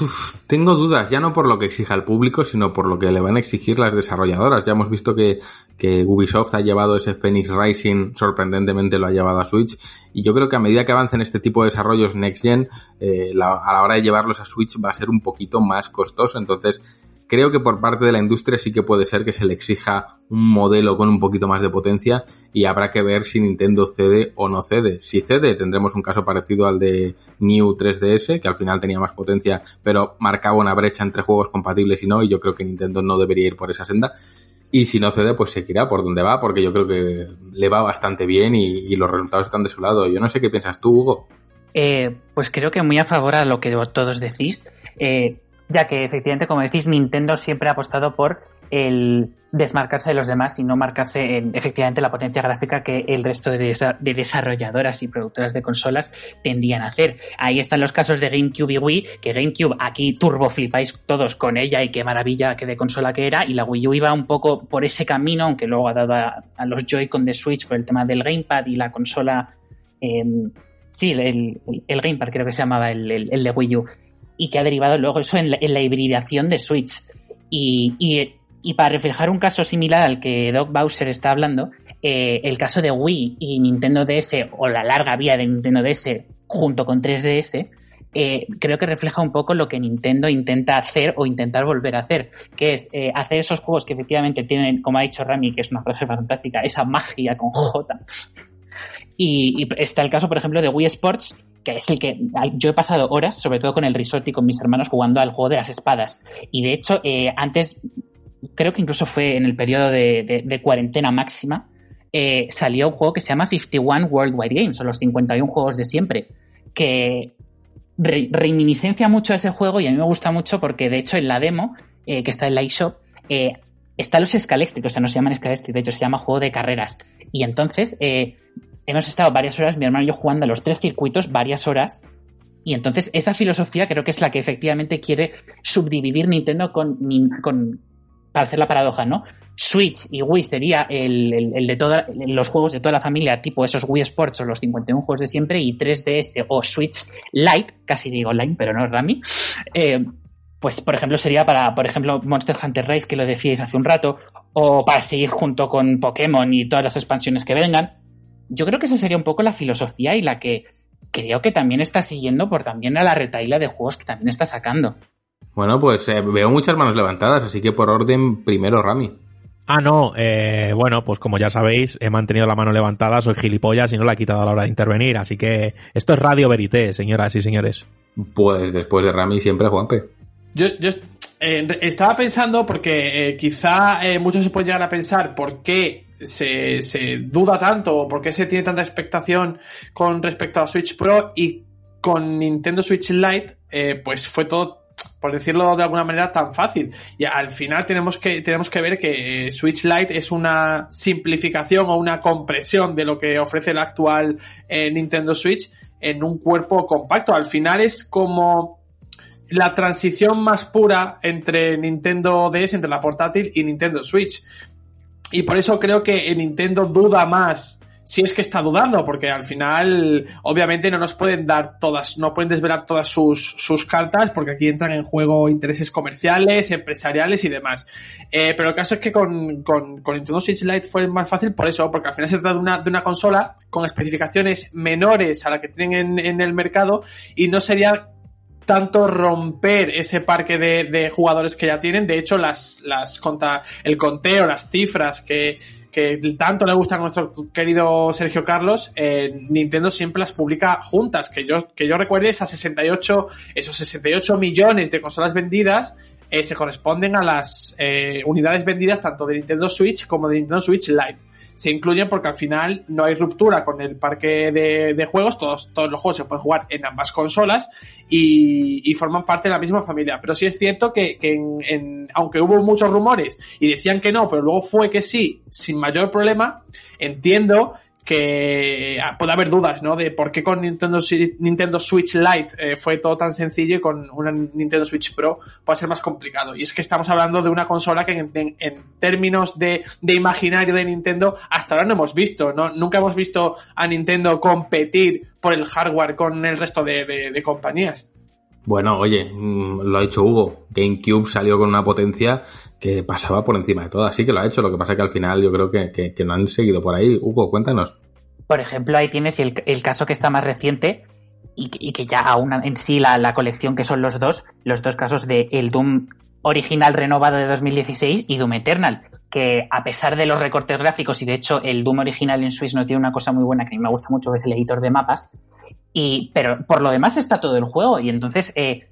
tengo 0.47 0.75
dudas, 0.75 1.09
ya 1.09 1.19
no 1.19 1.33
por 1.33 1.47
lo 1.47 1.57
que 1.57 1.65
exija 1.65 1.95
el 1.95 2.03
público, 2.03 2.43
sino 2.43 2.73
por 2.73 2.87
lo 2.87 2.99
que 2.99 3.11
le 3.11 3.21
van 3.21 3.35
a 3.35 3.39
exigir 3.39 3.79
las 3.79 3.93
desarrolladoras. 3.93 4.65
Ya 4.65 4.73
hemos 4.73 4.89
visto 4.89 5.15
que, 5.15 5.39
que 5.77 6.03
Ubisoft 6.05 6.53
ha 6.55 6.61
llevado 6.61 6.95
ese 6.95 7.15
Phoenix 7.15 7.49
Rising, 7.49 8.13
sorprendentemente 8.15 8.99
lo 8.99 9.07
ha 9.07 9.11
llevado 9.11 9.39
a 9.39 9.45
Switch, 9.45 9.77
y 10.13 10.23
yo 10.23 10.33
creo 10.33 10.49
que 10.49 10.55
a 10.55 10.59
medida 10.59 10.85
que 10.85 10.91
avancen 10.91 11.21
este 11.21 11.39
tipo 11.39 11.63
de 11.63 11.69
desarrollos 11.69 12.15
Next 12.15 12.41
Gen, 12.43 12.69
eh, 12.99 13.31
a 13.33 13.73
la 13.73 13.81
hora 13.81 13.95
de 13.95 14.01
llevarlos 14.01 14.39
a 14.39 14.45
Switch 14.45 14.77
va 14.83 14.89
a 14.89 14.93
ser 14.93 15.09
un 15.09 15.21
poquito 15.21 15.61
más 15.61 15.89
costoso, 15.89 16.37
entonces 16.37 16.81
creo 17.27 17.51
que 17.51 17.59
por 17.59 17.79
parte 17.81 18.05
de 18.05 18.11
la 18.11 18.19
industria 18.19 18.57
sí 18.57 18.71
que 18.71 18.83
puede 18.83 19.05
ser 19.05 19.25
que 19.25 19.33
se 19.33 19.45
le 19.45 19.53
exija 19.53 20.19
un 20.29 20.49
modelo 20.49 20.97
con 20.97 21.09
un 21.09 21.19
poquito 21.19 21.47
más 21.47 21.61
de 21.61 21.69
potencia 21.71 22.25
y 22.51 22.65
habrá 22.65 22.91
que 22.91 23.01
ver 23.01 23.23
si 23.23 23.39
Nintendo 23.39 23.87
cede 23.87 24.33
o 24.35 24.49
no 24.49 24.61
cede. 24.61 25.01
Si 25.01 25.21
cede, 25.21 25.55
tendremos 25.55 25.95
un 25.95 26.01
caso 26.01 26.23
parecido 26.23 26.67
al 26.67 26.77
de 26.79 27.15
New 27.39 27.75
3DS, 27.75 28.39
que 28.39 28.47
al 28.47 28.55
final 28.55 28.79
tenía 28.79 28.99
más 28.99 29.13
potencia, 29.13 29.61
pero 29.81 30.15
marcaba 30.19 30.57
una 30.57 30.75
brecha 30.75 31.03
entre 31.03 31.23
juegos 31.23 31.49
compatibles 31.49 32.03
y 32.03 32.07
no, 32.07 32.21
y 32.21 32.29
yo 32.29 32.39
creo 32.39 32.53
que 32.53 32.65
Nintendo 32.65 33.01
no 33.01 33.17
debería 33.17 33.47
ir 33.47 33.55
por 33.55 33.71
esa 33.71 33.83
senda. 33.83 34.13
Y 34.75 34.85
si 34.85 34.99
no 34.99 35.11
cede, 35.11 35.35
pues 35.35 35.51
seguirá 35.51 35.87
por 35.87 36.03
donde 36.03 36.23
va, 36.23 36.39
porque 36.39 36.63
yo 36.63 36.73
creo 36.73 36.87
que 36.87 37.27
le 37.51 37.69
va 37.69 37.83
bastante 37.83 38.25
bien 38.25 38.55
y, 38.55 38.95
los 38.95 39.11
resultados 39.11 39.45
están 39.45 39.61
de 39.61 39.69
su 39.69 39.79
lado. 39.81 40.07
Yo 40.07 40.19
no 40.19 40.27
sé 40.27 40.41
qué 40.41 40.49
piensas 40.49 40.81
tú, 40.81 40.99
Hugo. 40.99 41.27
Eh, 41.75 42.15
pues 42.33 42.49
creo 42.49 42.71
que 42.71 42.81
muy 42.81 42.97
a 42.97 43.05
favor 43.05 43.35
a 43.35 43.45
lo 43.45 43.59
que 43.59 43.71
todos 43.93 44.19
decís. 44.19 44.67
Eh, 44.97 45.37
ya 45.69 45.85
que 45.85 46.03
efectivamente, 46.03 46.47
como 46.47 46.61
decís, 46.61 46.87
Nintendo 46.87 47.37
siempre 47.37 47.69
ha 47.69 47.73
apostado 47.73 48.15
por 48.15 48.41
el 48.73 49.29
desmarcarse 49.51 50.09
de 50.09 50.15
los 50.15 50.25
demás 50.25 50.57
y 50.57 50.63
no 50.63 50.75
marcarse 50.75 51.37
en 51.37 51.55
efectivamente 51.55 52.01
la 52.01 52.09
potencia 52.09 52.41
gráfica 52.41 52.81
que 52.81 53.05
el 53.07 53.23
resto 53.23 53.51
de, 53.51 53.59
desa 53.59 53.95
de, 53.99 54.15
desarrolladoras 54.15 55.03
y 55.03 55.09
productoras 55.09 55.53
de 55.53 55.61
consolas 55.61 56.11
tendían 56.43 56.81
a 56.81 56.87
hacer. 56.87 57.17
Ahí 57.37 57.59
están 57.59 57.79
los 57.79 57.93
casos 57.93 58.19
de 58.19 58.29
GameCube 58.29 58.73
y 58.73 58.77
Wii, 58.79 59.05
que 59.21 59.31
GameCube 59.31 59.75
aquí 59.79 60.13
turbo 60.13 60.49
flipáis 60.49 60.99
todos 61.05 61.35
con 61.35 61.57
ella 61.57 61.83
y 61.83 61.91
qué 61.91 62.03
maravilla 62.03 62.55
que 62.55 62.65
de 62.65 62.75
consola 62.75 63.13
que 63.13 63.27
era, 63.27 63.45
y 63.47 63.53
la 63.53 63.63
Wii 63.63 63.87
U 63.87 63.93
iba 63.93 64.11
un 64.11 64.25
poco 64.25 64.65
por 64.65 64.85
ese 64.85 65.05
camino, 65.05 65.43
aunque 65.43 65.67
luego 65.67 65.87
ha 65.87 65.93
dado 65.93 66.13
a, 66.13 66.65
los 66.65 66.83
Joy-Con 66.87 67.23
de 67.23 67.35
Switch 67.35 67.67
por 67.67 67.77
el 67.77 67.85
tema 67.85 68.05
del 68.05 68.23
Gamepad 68.23 68.65
y 68.65 68.75
la 68.75 68.91
consola... 68.91 69.53
Eh, 70.01 70.23
sí, 70.89 71.11
el, 71.11 71.61
Gamepad 71.87 72.29
creo 72.29 72.45
que 72.45 72.53
se 72.53 72.63
llamaba 72.63 72.89
el, 72.89 73.29
de 73.29 73.51
Wii 73.51 73.75
U 73.75 73.85
y 74.35 74.49
que 74.49 74.57
ha 74.57 74.63
derivado 74.63 74.97
luego 74.97 75.19
eso 75.19 75.37
en 75.37 75.51
la, 75.51 75.81
hibridación 75.81 76.49
de 76.49 76.57
Switch. 76.57 77.03
Y, 77.51 78.33
y, 78.63 78.73
para 78.75 78.89
reflejar 78.89 79.29
un 79.29 79.39
caso 79.39 79.63
similar 79.63 80.09
al 80.09 80.19
que 80.19 80.51
Doc 80.51 80.71
Bowser 80.71 81.09
está 81.09 81.31
hablando, 81.31 81.69
eh, 82.01 82.41
el 82.43 82.57
caso 82.57 82.81
de 82.81 82.91
Wii 82.91 83.37
y 83.39 83.59
Nintendo 83.61 84.05
DS, 84.05 84.49
o 84.57 84.67
la 84.67 84.83
larga 84.83 85.15
vía 85.15 85.37
de 85.37 85.47
Nintendo 85.47 85.81
DS 85.81 86.25
junto 86.47 86.85
con 86.85 87.01
3DS, 87.01 87.69
eh, 88.13 88.45
creo 88.59 88.77
que 88.77 88.85
refleja 88.85 89.21
un 89.21 89.31
poco 89.31 89.53
lo 89.53 89.69
que 89.69 89.79
Nintendo 89.79 90.27
intenta 90.27 90.77
hacer 90.77 91.13
o 91.15 91.25
intentar 91.25 91.63
volver 91.63 91.95
a 91.95 91.99
hacer, 91.99 92.31
que 92.57 92.73
es 92.73 92.89
eh, 92.91 93.11
hacer 93.15 93.39
esos 93.39 93.61
juegos 93.61 93.85
que 93.85 93.93
efectivamente 93.93 94.43
tienen, 94.43 94.81
como 94.81 94.97
ha 94.97 95.01
dicho 95.01 95.23
Rami, 95.23 95.55
que 95.55 95.61
es 95.61 95.71
una 95.71 95.81
frase 95.81 96.05
fantástica, 96.05 96.59
esa 96.59 96.83
magia 96.83 97.35
con 97.35 97.51
J. 97.51 97.99
Y, 99.15 99.67
está 99.77 100.01
el 100.01 100.09
caso, 100.09 100.27
por 100.27 100.37
ejemplo, 100.37 100.61
de 100.61 100.67
Wii 100.67 100.87
Sports, 100.87 101.37
que 101.63 101.75
es 101.77 101.89
el 101.89 101.99
que 101.99 102.19
yo 102.55 102.71
he 102.71 102.73
pasado 102.73 103.07
horas, 103.09 103.41
sobre 103.41 103.59
todo 103.59 103.73
con 103.73 103.85
el 103.85 103.93
resort 103.93 104.27
y 104.27 104.33
con 104.33 104.45
mis 104.45 104.59
hermanos, 104.59 104.89
jugando 104.89 105.21
al 105.21 105.31
juego 105.31 105.49
de 105.49 105.55
las 105.55 105.69
espadas. 105.69 106.21
Y 106.51 106.63
de 106.63 106.73
hecho, 106.73 107.01
antes, 107.37 107.79
creo 108.55 108.73
que 108.73 108.81
incluso 108.81 109.05
fue 109.05 109.37
en 109.37 109.45
el 109.45 109.55
periodo 109.55 109.89
de, 109.91 110.59
cuarentena 110.63 111.11
máxima, 111.11 111.67
eh, 112.11 112.47
salió 112.49 112.87
un 112.87 112.93
juego 112.93 113.13
que 113.13 113.21
se 113.21 113.29
llama 113.29 113.47
51 113.47 114.07
Worldwide 114.07 114.55
Games, 114.55 114.79
o 114.79 114.83
los 114.83 114.97
51 114.97 115.51
juegos 115.51 115.77
de 115.77 115.85
siempre, 115.85 116.27
que 116.73 117.33
reminiscencia 117.97 119.07
mucho 119.07 119.33
ese 119.33 119.51
juego 119.51 119.79
y 119.79 119.87
a 119.87 119.91
mí 119.91 119.97
me 119.97 120.03
gusta 120.03 120.31
mucho 120.31 120.59
porque 120.59 120.89
de 120.89 120.97
hecho 120.97 121.17
en 121.17 121.27
la 121.27 121.39
demo, 121.39 121.75
que 122.05 122.23
está 122.25 122.47
en 122.47 122.55
la 122.55 122.61
eShop, 122.61 122.95
están 123.97 124.21
los 124.21 124.33
escaléctricos, 124.35 124.91
o 124.91 124.93
sea, 124.93 125.01
no 125.01 125.07
se 125.07 125.15
llaman 125.15 125.33
escaléctricos, 125.33 125.73
de 125.73 125.79
hecho 125.79 125.91
se 125.91 125.99
llama 125.99 126.17
juego 126.17 126.39
de 126.39 126.51
carreras. 126.51 126.97
Y 127.31 127.43
entonces 127.43 127.97
eh, 127.99 128.37
hemos 128.85 129.07
estado 129.07 129.31
varias 129.31 129.59
horas, 129.59 129.77
mi 129.77 129.85
hermano 129.85 130.03
y 130.03 130.07
yo 130.07 130.13
jugando 130.13 130.45
a 130.45 130.47
los 130.47 130.63
tres 130.63 130.79
circuitos 130.79 131.31
varias 131.31 131.67
horas. 131.67 132.01
Y 132.63 132.73
entonces 132.73 133.09
esa 133.13 133.33
filosofía 133.33 133.87
creo 133.87 134.03
que 134.03 134.11
es 134.11 134.21
la 134.21 134.31
que 134.31 134.39
efectivamente 134.39 134.99
quiere 134.99 135.33
subdividir 135.63 136.27
Nintendo 136.27 136.71
con, 136.71 136.97
con 137.41 137.81
para 138.33 138.45
hacer 138.45 138.59
la 138.59 138.67
paradoja, 138.67 139.05
¿no? 139.05 139.23
Switch 139.55 140.07
y 140.11 140.21
Wii 140.21 140.43
sería 140.43 140.87
el, 140.89 141.65
de 141.67 141.75
todos 141.75 141.97
los 142.27 142.49
juegos 142.49 142.71
de 142.71 142.79
toda 142.79 142.93
la 142.93 142.99
familia, 142.99 143.41
tipo 143.41 143.63
esos 143.63 143.85
Wii 143.87 144.01
Sports 144.01 144.41
o 144.41 144.45
los 144.45 144.59
51 144.59 145.05
juegos 145.05 145.21
de 145.21 145.27
siempre, 145.27 145.61
y 145.61 145.77
3DS 145.77 146.45
o 146.47 146.63
Switch 146.63 147.05
Lite, 147.31 147.75
casi 147.85 148.09
digo 148.09 148.31
online, 148.31 148.55
pero 148.57 148.73
no 148.73 148.87
Rami, 148.87 149.21
eh, 149.73 150.03
pues 150.59 150.81
por 150.81 150.95
ejemplo 150.95 151.17
sería 151.17 151.45
para, 151.45 151.75
por 151.75 151.85
ejemplo, 151.85 152.19
Monster 152.23 152.55
Hunter 152.61 152.87
Rise, 152.87 153.07
que 153.07 153.15
lo 153.15 153.25
decíais 153.25 153.61
hace 153.61 153.77
un 153.77 153.85
rato, 153.85 154.17
o 154.53 154.83
para 154.83 155.01
seguir 155.01 155.29
junto 155.29 155.69
con 155.69 155.99
Pokémon 155.99 156.51
y 156.53 156.67
todas 156.67 156.83
las 156.83 156.95
expansiones 156.95 157.45
que 157.45 157.53
vengan. 157.53 157.99
Yo 158.49 158.65
creo 158.65 158.79
que 158.79 158.87
esa 158.87 158.97
sería 158.97 159.17
un 159.17 159.23
poco 159.23 159.43
la 159.43 159.53
filosofía 159.53 160.15
y 160.15 160.21
la 160.21 160.39
que 160.39 160.65
creo 161.11 161.41
que 161.41 161.51
también 161.51 161.81
está 161.81 162.01
siguiendo 162.01 162.49
por 162.49 162.63
también 162.63 162.97
a 162.97 163.03
la 163.03 163.13
retaila 163.13 163.59
de 163.59 163.67
juegos 163.67 163.97
que 163.97 164.05
también 164.05 164.29
está 164.29 164.45
sacando. 164.45 164.95
Bueno, 165.55 165.79
pues 165.79 166.07
eh, 166.09 166.21
veo 166.21 166.49
muchas 166.49 166.75
manos 166.75 166.95
levantadas, 166.95 167.43
así 167.43 167.61
que 167.61 167.71
por 167.71 167.89
orden 167.89 168.43
primero 168.43 168.81
Rami. 168.81 169.11
Ah, 169.65 169.79
no, 169.79 170.11
eh, 170.17 170.73
bueno, 170.75 171.05
pues 171.05 171.19
como 171.19 171.37
ya 171.37 171.49
sabéis, 171.49 171.97
he 172.01 172.09
mantenido 172.09 172.45
la 172.45 172.55
mano 172.55 172.71
levantada, 172.71 173.21
soy 173.21 173.35
gilipollas 173.35 173.93
y 173.93 173.97
no 173.97 174.03
la 174.03 174.13
he 174.13 174.17
quitado 174.17 174.41
a 174.41 174.45
la 174.45 174.51
hora 174.51 174.63
de 174.63 174.69
intervenir, 174.69 175.17
así 175.17 175.37
que 175.37 175.73
esto 175.93 176.13
es 176.13 176.19
Radio 176.19 176.49
Verité, 176.49 176.93
señoras 176.93 177.35
y 177.35 177.41
señores. 177.41 177.85
Pues 178.33 178.73
después 178.73 179.05
de 179.05 179.11
Rami 179.11 179.39
siempre 179.39 179.69
Juanpe. 179.69 180.03
Yo, 180.53 180.67
yo 180.79 180.89
eh, 181.45 181.67
estaba 181.81 182.15
pensando 182.15 182.65
porque 182.65 183.29
eh, 183.29 183.37
quizá 183.37 184.01
eh, 184.01 184.17
muchos 184.17 184.43
se 184.43 184.49
pueden 184.49 184.67
llegar 184.67 184.83
a 184.83 184.87
pensar 184.89 185.35
por 185.35 185.61
qué 185.61 186.05
se, 186.21 186.81
se 186.81 187.17
duda 187.17 187.57
tanto 187.57 187.97
o 187.97 188.07
por 188.07 188.21
qué 188.21 188.31
se 188.31 188.45
tiene 188.45 188.63
tanta 188.63 188.81
expectación 188.81 189.59
con 189.91 190.23
respecto 190.23 190.61
a 190.61 190.67
Switch 190.67 190.95
Pro 190.95 191.33
y 191.35 191.63
con 191.99 192.37
Nintendo 192.37 192.81
Switch 192.81 193.09
Lite, 193.09 193.57
pues 194.03 194.27
fue 194.27 194.45
todo 194.45 194.82
por 195.23 195.31
decirlo 195.31 195.73
de 195.77 195.83
alguna 195.83 196.03
manera, 196.03 196.33
tan 196.33 196.53
fácil. 196.53 196.93
Y 197.17 197.23
al 197.23 197.49
final 197.49 197.85
tenemos 197.85 198.17
que, 198.17 198.41
tenemos 198.41 198.69
que 198.69 198.81
ver 198.81 198.97
que 198.97 199.53
Switch 199.53 199.85
Lite 199.85 200.17
es 200.17 200.33
una 200.33 200.87
simplificación 200.89 201.85
o 201.85 201.95
una 201.95 202.19
compresión 202.19 202.93
de 202.93 203.05
lo 203.05 203.17
que 203.17 203.39
ofrece 203.39 203.71
el 203.71 203.77
actual 203.77 204.37
Nintendo 204.69 205.33
Switch 205.33 205.71
en 206.01 206.21
un 206.25 206.39
cuerpo 206.39 206.85
compacto. 206.85 207.33
Al 207.33 207.45
final 207.45 207.79
es 207.79 208.03
como 208.03 208.81
la 209.47 209.73
transición 209.73 210.43
más 210.43 210.65
pura 210.65 211.19
entre 211.23 211.77
Nintendo 211.77 212.49
DS, 212.51 212.73
entre 212.73 212.89
la 212.89 212.99
portátil 212.99 213.49
y 213.55 213.63
Nintendo 213.63 214.03
Switch. 214.03 214.43
Y 215.31 215.43
por 215.43 215.55
eso 215.55 215.79
creo 215.79 216.03
que 216.03 216.35
Nintendo 216.35 216.83
duda 216.83 217.25
más 217.25 217.79
si 218.03 218.21
es 218.21 218.33
que 218.33 218.41
está 218.41 218.61
dudando, 218.61 219.03
porque 219.05 219.29
al 219.29 219.43
final, 219.43 220.25
obviamente, 220.43 220.91
no 220.91 220.97
nos 220.97 221.13
pueden 221.13 221.45
dar 221.45 221.79
todas, 221.79 222.17
no 222.17 222.33
pueden 222.33 222.49
desvelar 222.49 222.85
todas 222.85 223.07
sus, 223.07 223.55
sus 223.57 223.85
cartas, 223.85 224.31
porque 224.31 224.51
aquí 224.51 224.67
entran 224.67 224.91
en 224.91 225.03
juego 225.03 225.49
intereses 225.49 225.89
comerciales, 225.91 226.71
empresariales 226.71 227.43
y 227.45 227.49
demás. 227.49 227.87
Eh, 228.31 228.53
pero 228.55 228.69
el 228.69 228.75
caso 228.75 228.95
es 228.95 228.99
que 228.99 229.11
con, 229.11 229.63
con, 229.63 230.01
con, 230.01 230.15
Nintendo 230.15 230.41
Switch 230.41 230.63
fue 230.89 231.07
más 231.07 231.29
fácil 231.29 231.53
por 231.53 231.67
eso, 231.67 231.89
porque 231.89 232.09
al 232.09 232.13
final 232.13 232.29
se 232.29 232.39
trata 232.39 232.53
de 232.53 232.59
una, 232.59 232.79
de 232.79 232.89
una 232.89 233.03
consola 233.03 233.55
con 233.69 233.85
especificaciones 233.85 234.73
menores 234.73 235.45
a 235.45 235.49
la 235.49 235.61
que 235.61 235.69
tienen 235.69 236.19
en, 236.19 236.25
en 236.25 236.41
el 236.41 236.53
mercado 236.53 237.03
y 237.35 237.47
no 237.47 237.59
sería 237.59 238.09
tanto 238.65 239.07
romper 239.07 239.89
ese 239.89 240.21
parque 240.21 240.57
de, 240.57 241.09
jugadores 241.09 241.55
que 241.55 241.67
ya 241.67 241.79
tienen. 241.79 242.07
De 242.07 242.17
hecho, 242.17 242.37
las, 242.37 242.81
las 242.83 243.19
conta, 243.19 243.61
el 243.83 243.97
conteo, 243.97 244.45
las 244.45 244.69
cifras 244.69 245.21
que, 245.21 245.57
que 245.93 246.19
tanto 246.37 246.65
le 246.65 246.73
gustan 246.73 246.99
a 246.99 247.01
nuestro 247.03 247.33
querido 247.53 248.11
Sergio 248.11 248.43
Carlos, 248.43 248.91
eh, 248.95 249.31
Nintendo 249.49 249.91
siempre 249.91 250.19
las 250.19 250.33
publica 250.33 250.81
juntas. 250.81 251.29
Que 251.29 251.45
yo, 251.47 251.57
que 251.73 251.87
yo 251.87 251.95
recuerde 251.97 252.29
esas 252.29 252.49
68, 252.49 253.27
esos 253.53 253.75
68 253.75 254.37
millones 254.37 254.89
de 254.91 254.99
consolas 254.99 255.33
vendidas 255.33 255.95
eh, 256.31 256.43
se 256.43 256.55
corresponden 256.55 257.15
a 257.15 257.23
las 257.23 257.75
eh, 257.77 258.23
unidades 258.25 258.65
vendidas 258.65 258.99
tanto 259.01 259.25
de 259.27 259.35
Nintendo 259.35 259.69
Switch 259.69 260.07
como 260.07 260.27
de 260.27 260.37
Nintendo 260.37 260.59
Switch 260.59 260.89
Lite 260.89 261.23
se 261.55 261.71
incluyen 261.71 262.09
porque 262.09 262.27
al 262.27 262.35
final 262.35 262.83
no 262.87 263.05
hay 263.05 263.15
ruptura 263.15 263.63
con 263.63 263.81
el 263.81 263.95
parque 263.97 264.51
de, 264.51 265.05
juegos, 265.05 265.37
todos, 265.37 265.73
todos 265.73 265.89
los 265.89 266.01
juegos 266.01 266.17
se 266.17 266.25
pueden 266.25 266.41
jugar 266.41 266.65
en 266.69 266.85
ambas 266.85 267.11
consolas 267.11 267.69
y, 268.09 268.93
forman 268.93 269.25
parte 269.25 269.49
de 269.49 269.53
la 269.53 269.59
misma 269.59 269.81
familia. 269.81 270.19
Pero 270.21 270.35
sí 270.35 270.45
es 270.45 270.57
cierto 270.57 270.93
que, 270.93 271.17
en, 271.21 272.07
aunque 272.13 272.39
hubo 272.39 272.61
muchos 272.63 272.91
rumores 272.91 273.39
y 273.59 273.69
decían 273.69 273.99
que 273.99 274.11
no, 274.11 274.27
pero 274.27 274.41
luego 274.41 274.61
fue 274.61 274.89
que 274.89 275.01
sí, 275.01 275.41
sin 275.49 275.77
mayor 275.79 276.11
problema, 276.11 276.63
entiendo 276.99 277.73
que 278.03 278.99
ah, 279.01 279.17
puede 279.17 279.31
haber 279.31 279.49
dudas, 279.49 279.81
¿no? 279.81 279.95
De 279.95 280.11
por 280.11 280.31
qué 280.31 280.43
con 280.43 280.61
Nintendo, 280.61 280.99
Nintendo 281.39 281.79
Switch 281.79 282.15
Lite 282.15 282.55
eh, 282.57 282.75
fue 282.75 282.97
todo 282.97 283.15
tan 283.17 283.31
sencillo 283.31 283.77
y 283.77 283.81
con 283.81 284.09
una 284.11 284.31
Nintendo 284.31 284.85
Switch 284.85 285.15
Pro 285.15 285.39
puede 285.63 285.77
ser 285.77 285.89
más 285.89 286.01
complicado. 286.01 286.55
Y 286.55 286.63
es 286.63 286.73
que 286.73 286.81
estamos 286.81 287.09
hablando 287.09 287.41
de 287.41 287.49
una 287.49 287.65
consola 287.65 288.03
que 288.03 288.11
en, 288.17 288.53
términos 288.99 289.57
de, 289.57 289.83
de, 290.01 290.13
imaginario 290.13 290.73
de 290.73 290.85
Nintendo 290.85 291.37
hasta 291.49 291.75
ahora 291.75 291.87
no 291.87 291.93
hemos 291.93 292.13
visto, 292.13 292.51
¿no? 292.51 292.69
Nunca 292.73 292.97
hemos 292.97 293.15
visto 293.15 293.55
a 293.75 293.87
Nintendo 293.87 294.39
competir 294.39 295.27
por 295.39 295.53
el 295.53 295.65
hardware 295.65 296.15
con 296.15 296.45
el 296.45 296.57
resto 296.57 296.83
de, 296.83 297.31
de 297.33 297.43
compañías. 297.43 298.09
Bueno, 298.65 298.97
oye, 298.97 299.29
mm, 299.33 299.81
lo 299.81 299.97
ha 299.97 300.01
dicho 300.01 300.23
Hugo. 300.23 300.65
GameCube 300.69 301.25
salió 301.25 301.57
con 301.57 301.69
una 301.69 301.83
potencia 301.83 302.43
que 302.79 303.03
pasaba 303.03 303.43
por 303.43 303.55
encima 303.55 303.83
de 303.83 303.89
todo. 303.89 304.05
Así 304.05 304.25
que 304.25 304.31
lo 304.31 304.39
ha 304.39 304.45
hecho. 304.45 304.61
Lo 304.61 304.71
que 304.71 304.77
pasa 304.77 304.93
es 304.93 304.97
que 304.97 305.03
al 305.03 305.11
final 305.11 305.41
yo 305.41 305.51
creo 305.51 305.69
que, 305.69 306.13
no 306.25 306.33
han 306.33 306.47
seguido 306.47 306.81
por 306.81 306.95
ahí. 306.95 307.17
Hugo, 307.21 307.49
cuéntanos. 307.49 307.97
Por 308.47 308.59
ejemplo, 308.59 308.97
ahí 308.97 309.09
tienes 309.09 309.39
el, 309.39 309.53
caso 309.81 310.05
que 310.05 310.13
está 310.13 310.29
más 310.29 310.43
reciente 310.43 311.03
y, 311.55 311.91
que 311.91 312.05
ya 312.05 312.19
aún 312.19 312.51
en 312.53 312.75
sí 312.75 312.99
la, 312.99 313.33
colección 313.33 313.75
que 313.75 313.83
son 313.83 314.01
los 314.01 314.19
dos, 314.19 314.43
los 314.63 314.81
dos 314.81 314.95
casos 314.95 315.27
de 315.27 315.49
el 315.51 315.69
Doom 315.69 316.07
original 316.41 316.93
renovado 316.93 317.37
de 317.37 317.47
2016 317.47 318.25
y 318.27 318.37
Doom 318.37 318.53
Eternal, 318.53 319.03
que 319.29 319.67
a 319.71 319.83
pesar 319.83 320.17
de 320.17 320.25
los 320.25 320.39
recortes 320.41 320.77
gráficos 320.77 321.21
y 321.21 321.25
de 321.25 321.35
hecho 321.35 321.61
el 321.63 321.83
Doom 321.83 321.99
original 321.99 322.43
en 322.43 322.51
Swiss 322.51 322.75
no 322.75 322.85
tiene 322.85 322.99
una 322.99 323.11
cosa 323.13 323.31
muy 323.31 323.43
buena 323.43 323.63
que 323.63 323.75
a 323.75 323.79
mí 323.79 323.83
me 323.83 323.89
gusta 323.89 324.09
mucho, 324.09 324.31
que 324.31 324.37
es 324.37 324.45
el 324.45 324.53
editor 324.53 324.81
de 324.81 324.91
mapas, 324.91 325.31
y, 325.93 326.31
pero 326.33 326.65
por 326.65 326.81
lo 326.81 326.89
demás 326.89 327.17
está 327.17 327.39
todo 327.39 327.55
el 327.55 327.65
juego 327.65 327.99
y 327.99 328.09
entonces 328.09 328.51
eh, 328.55 328.87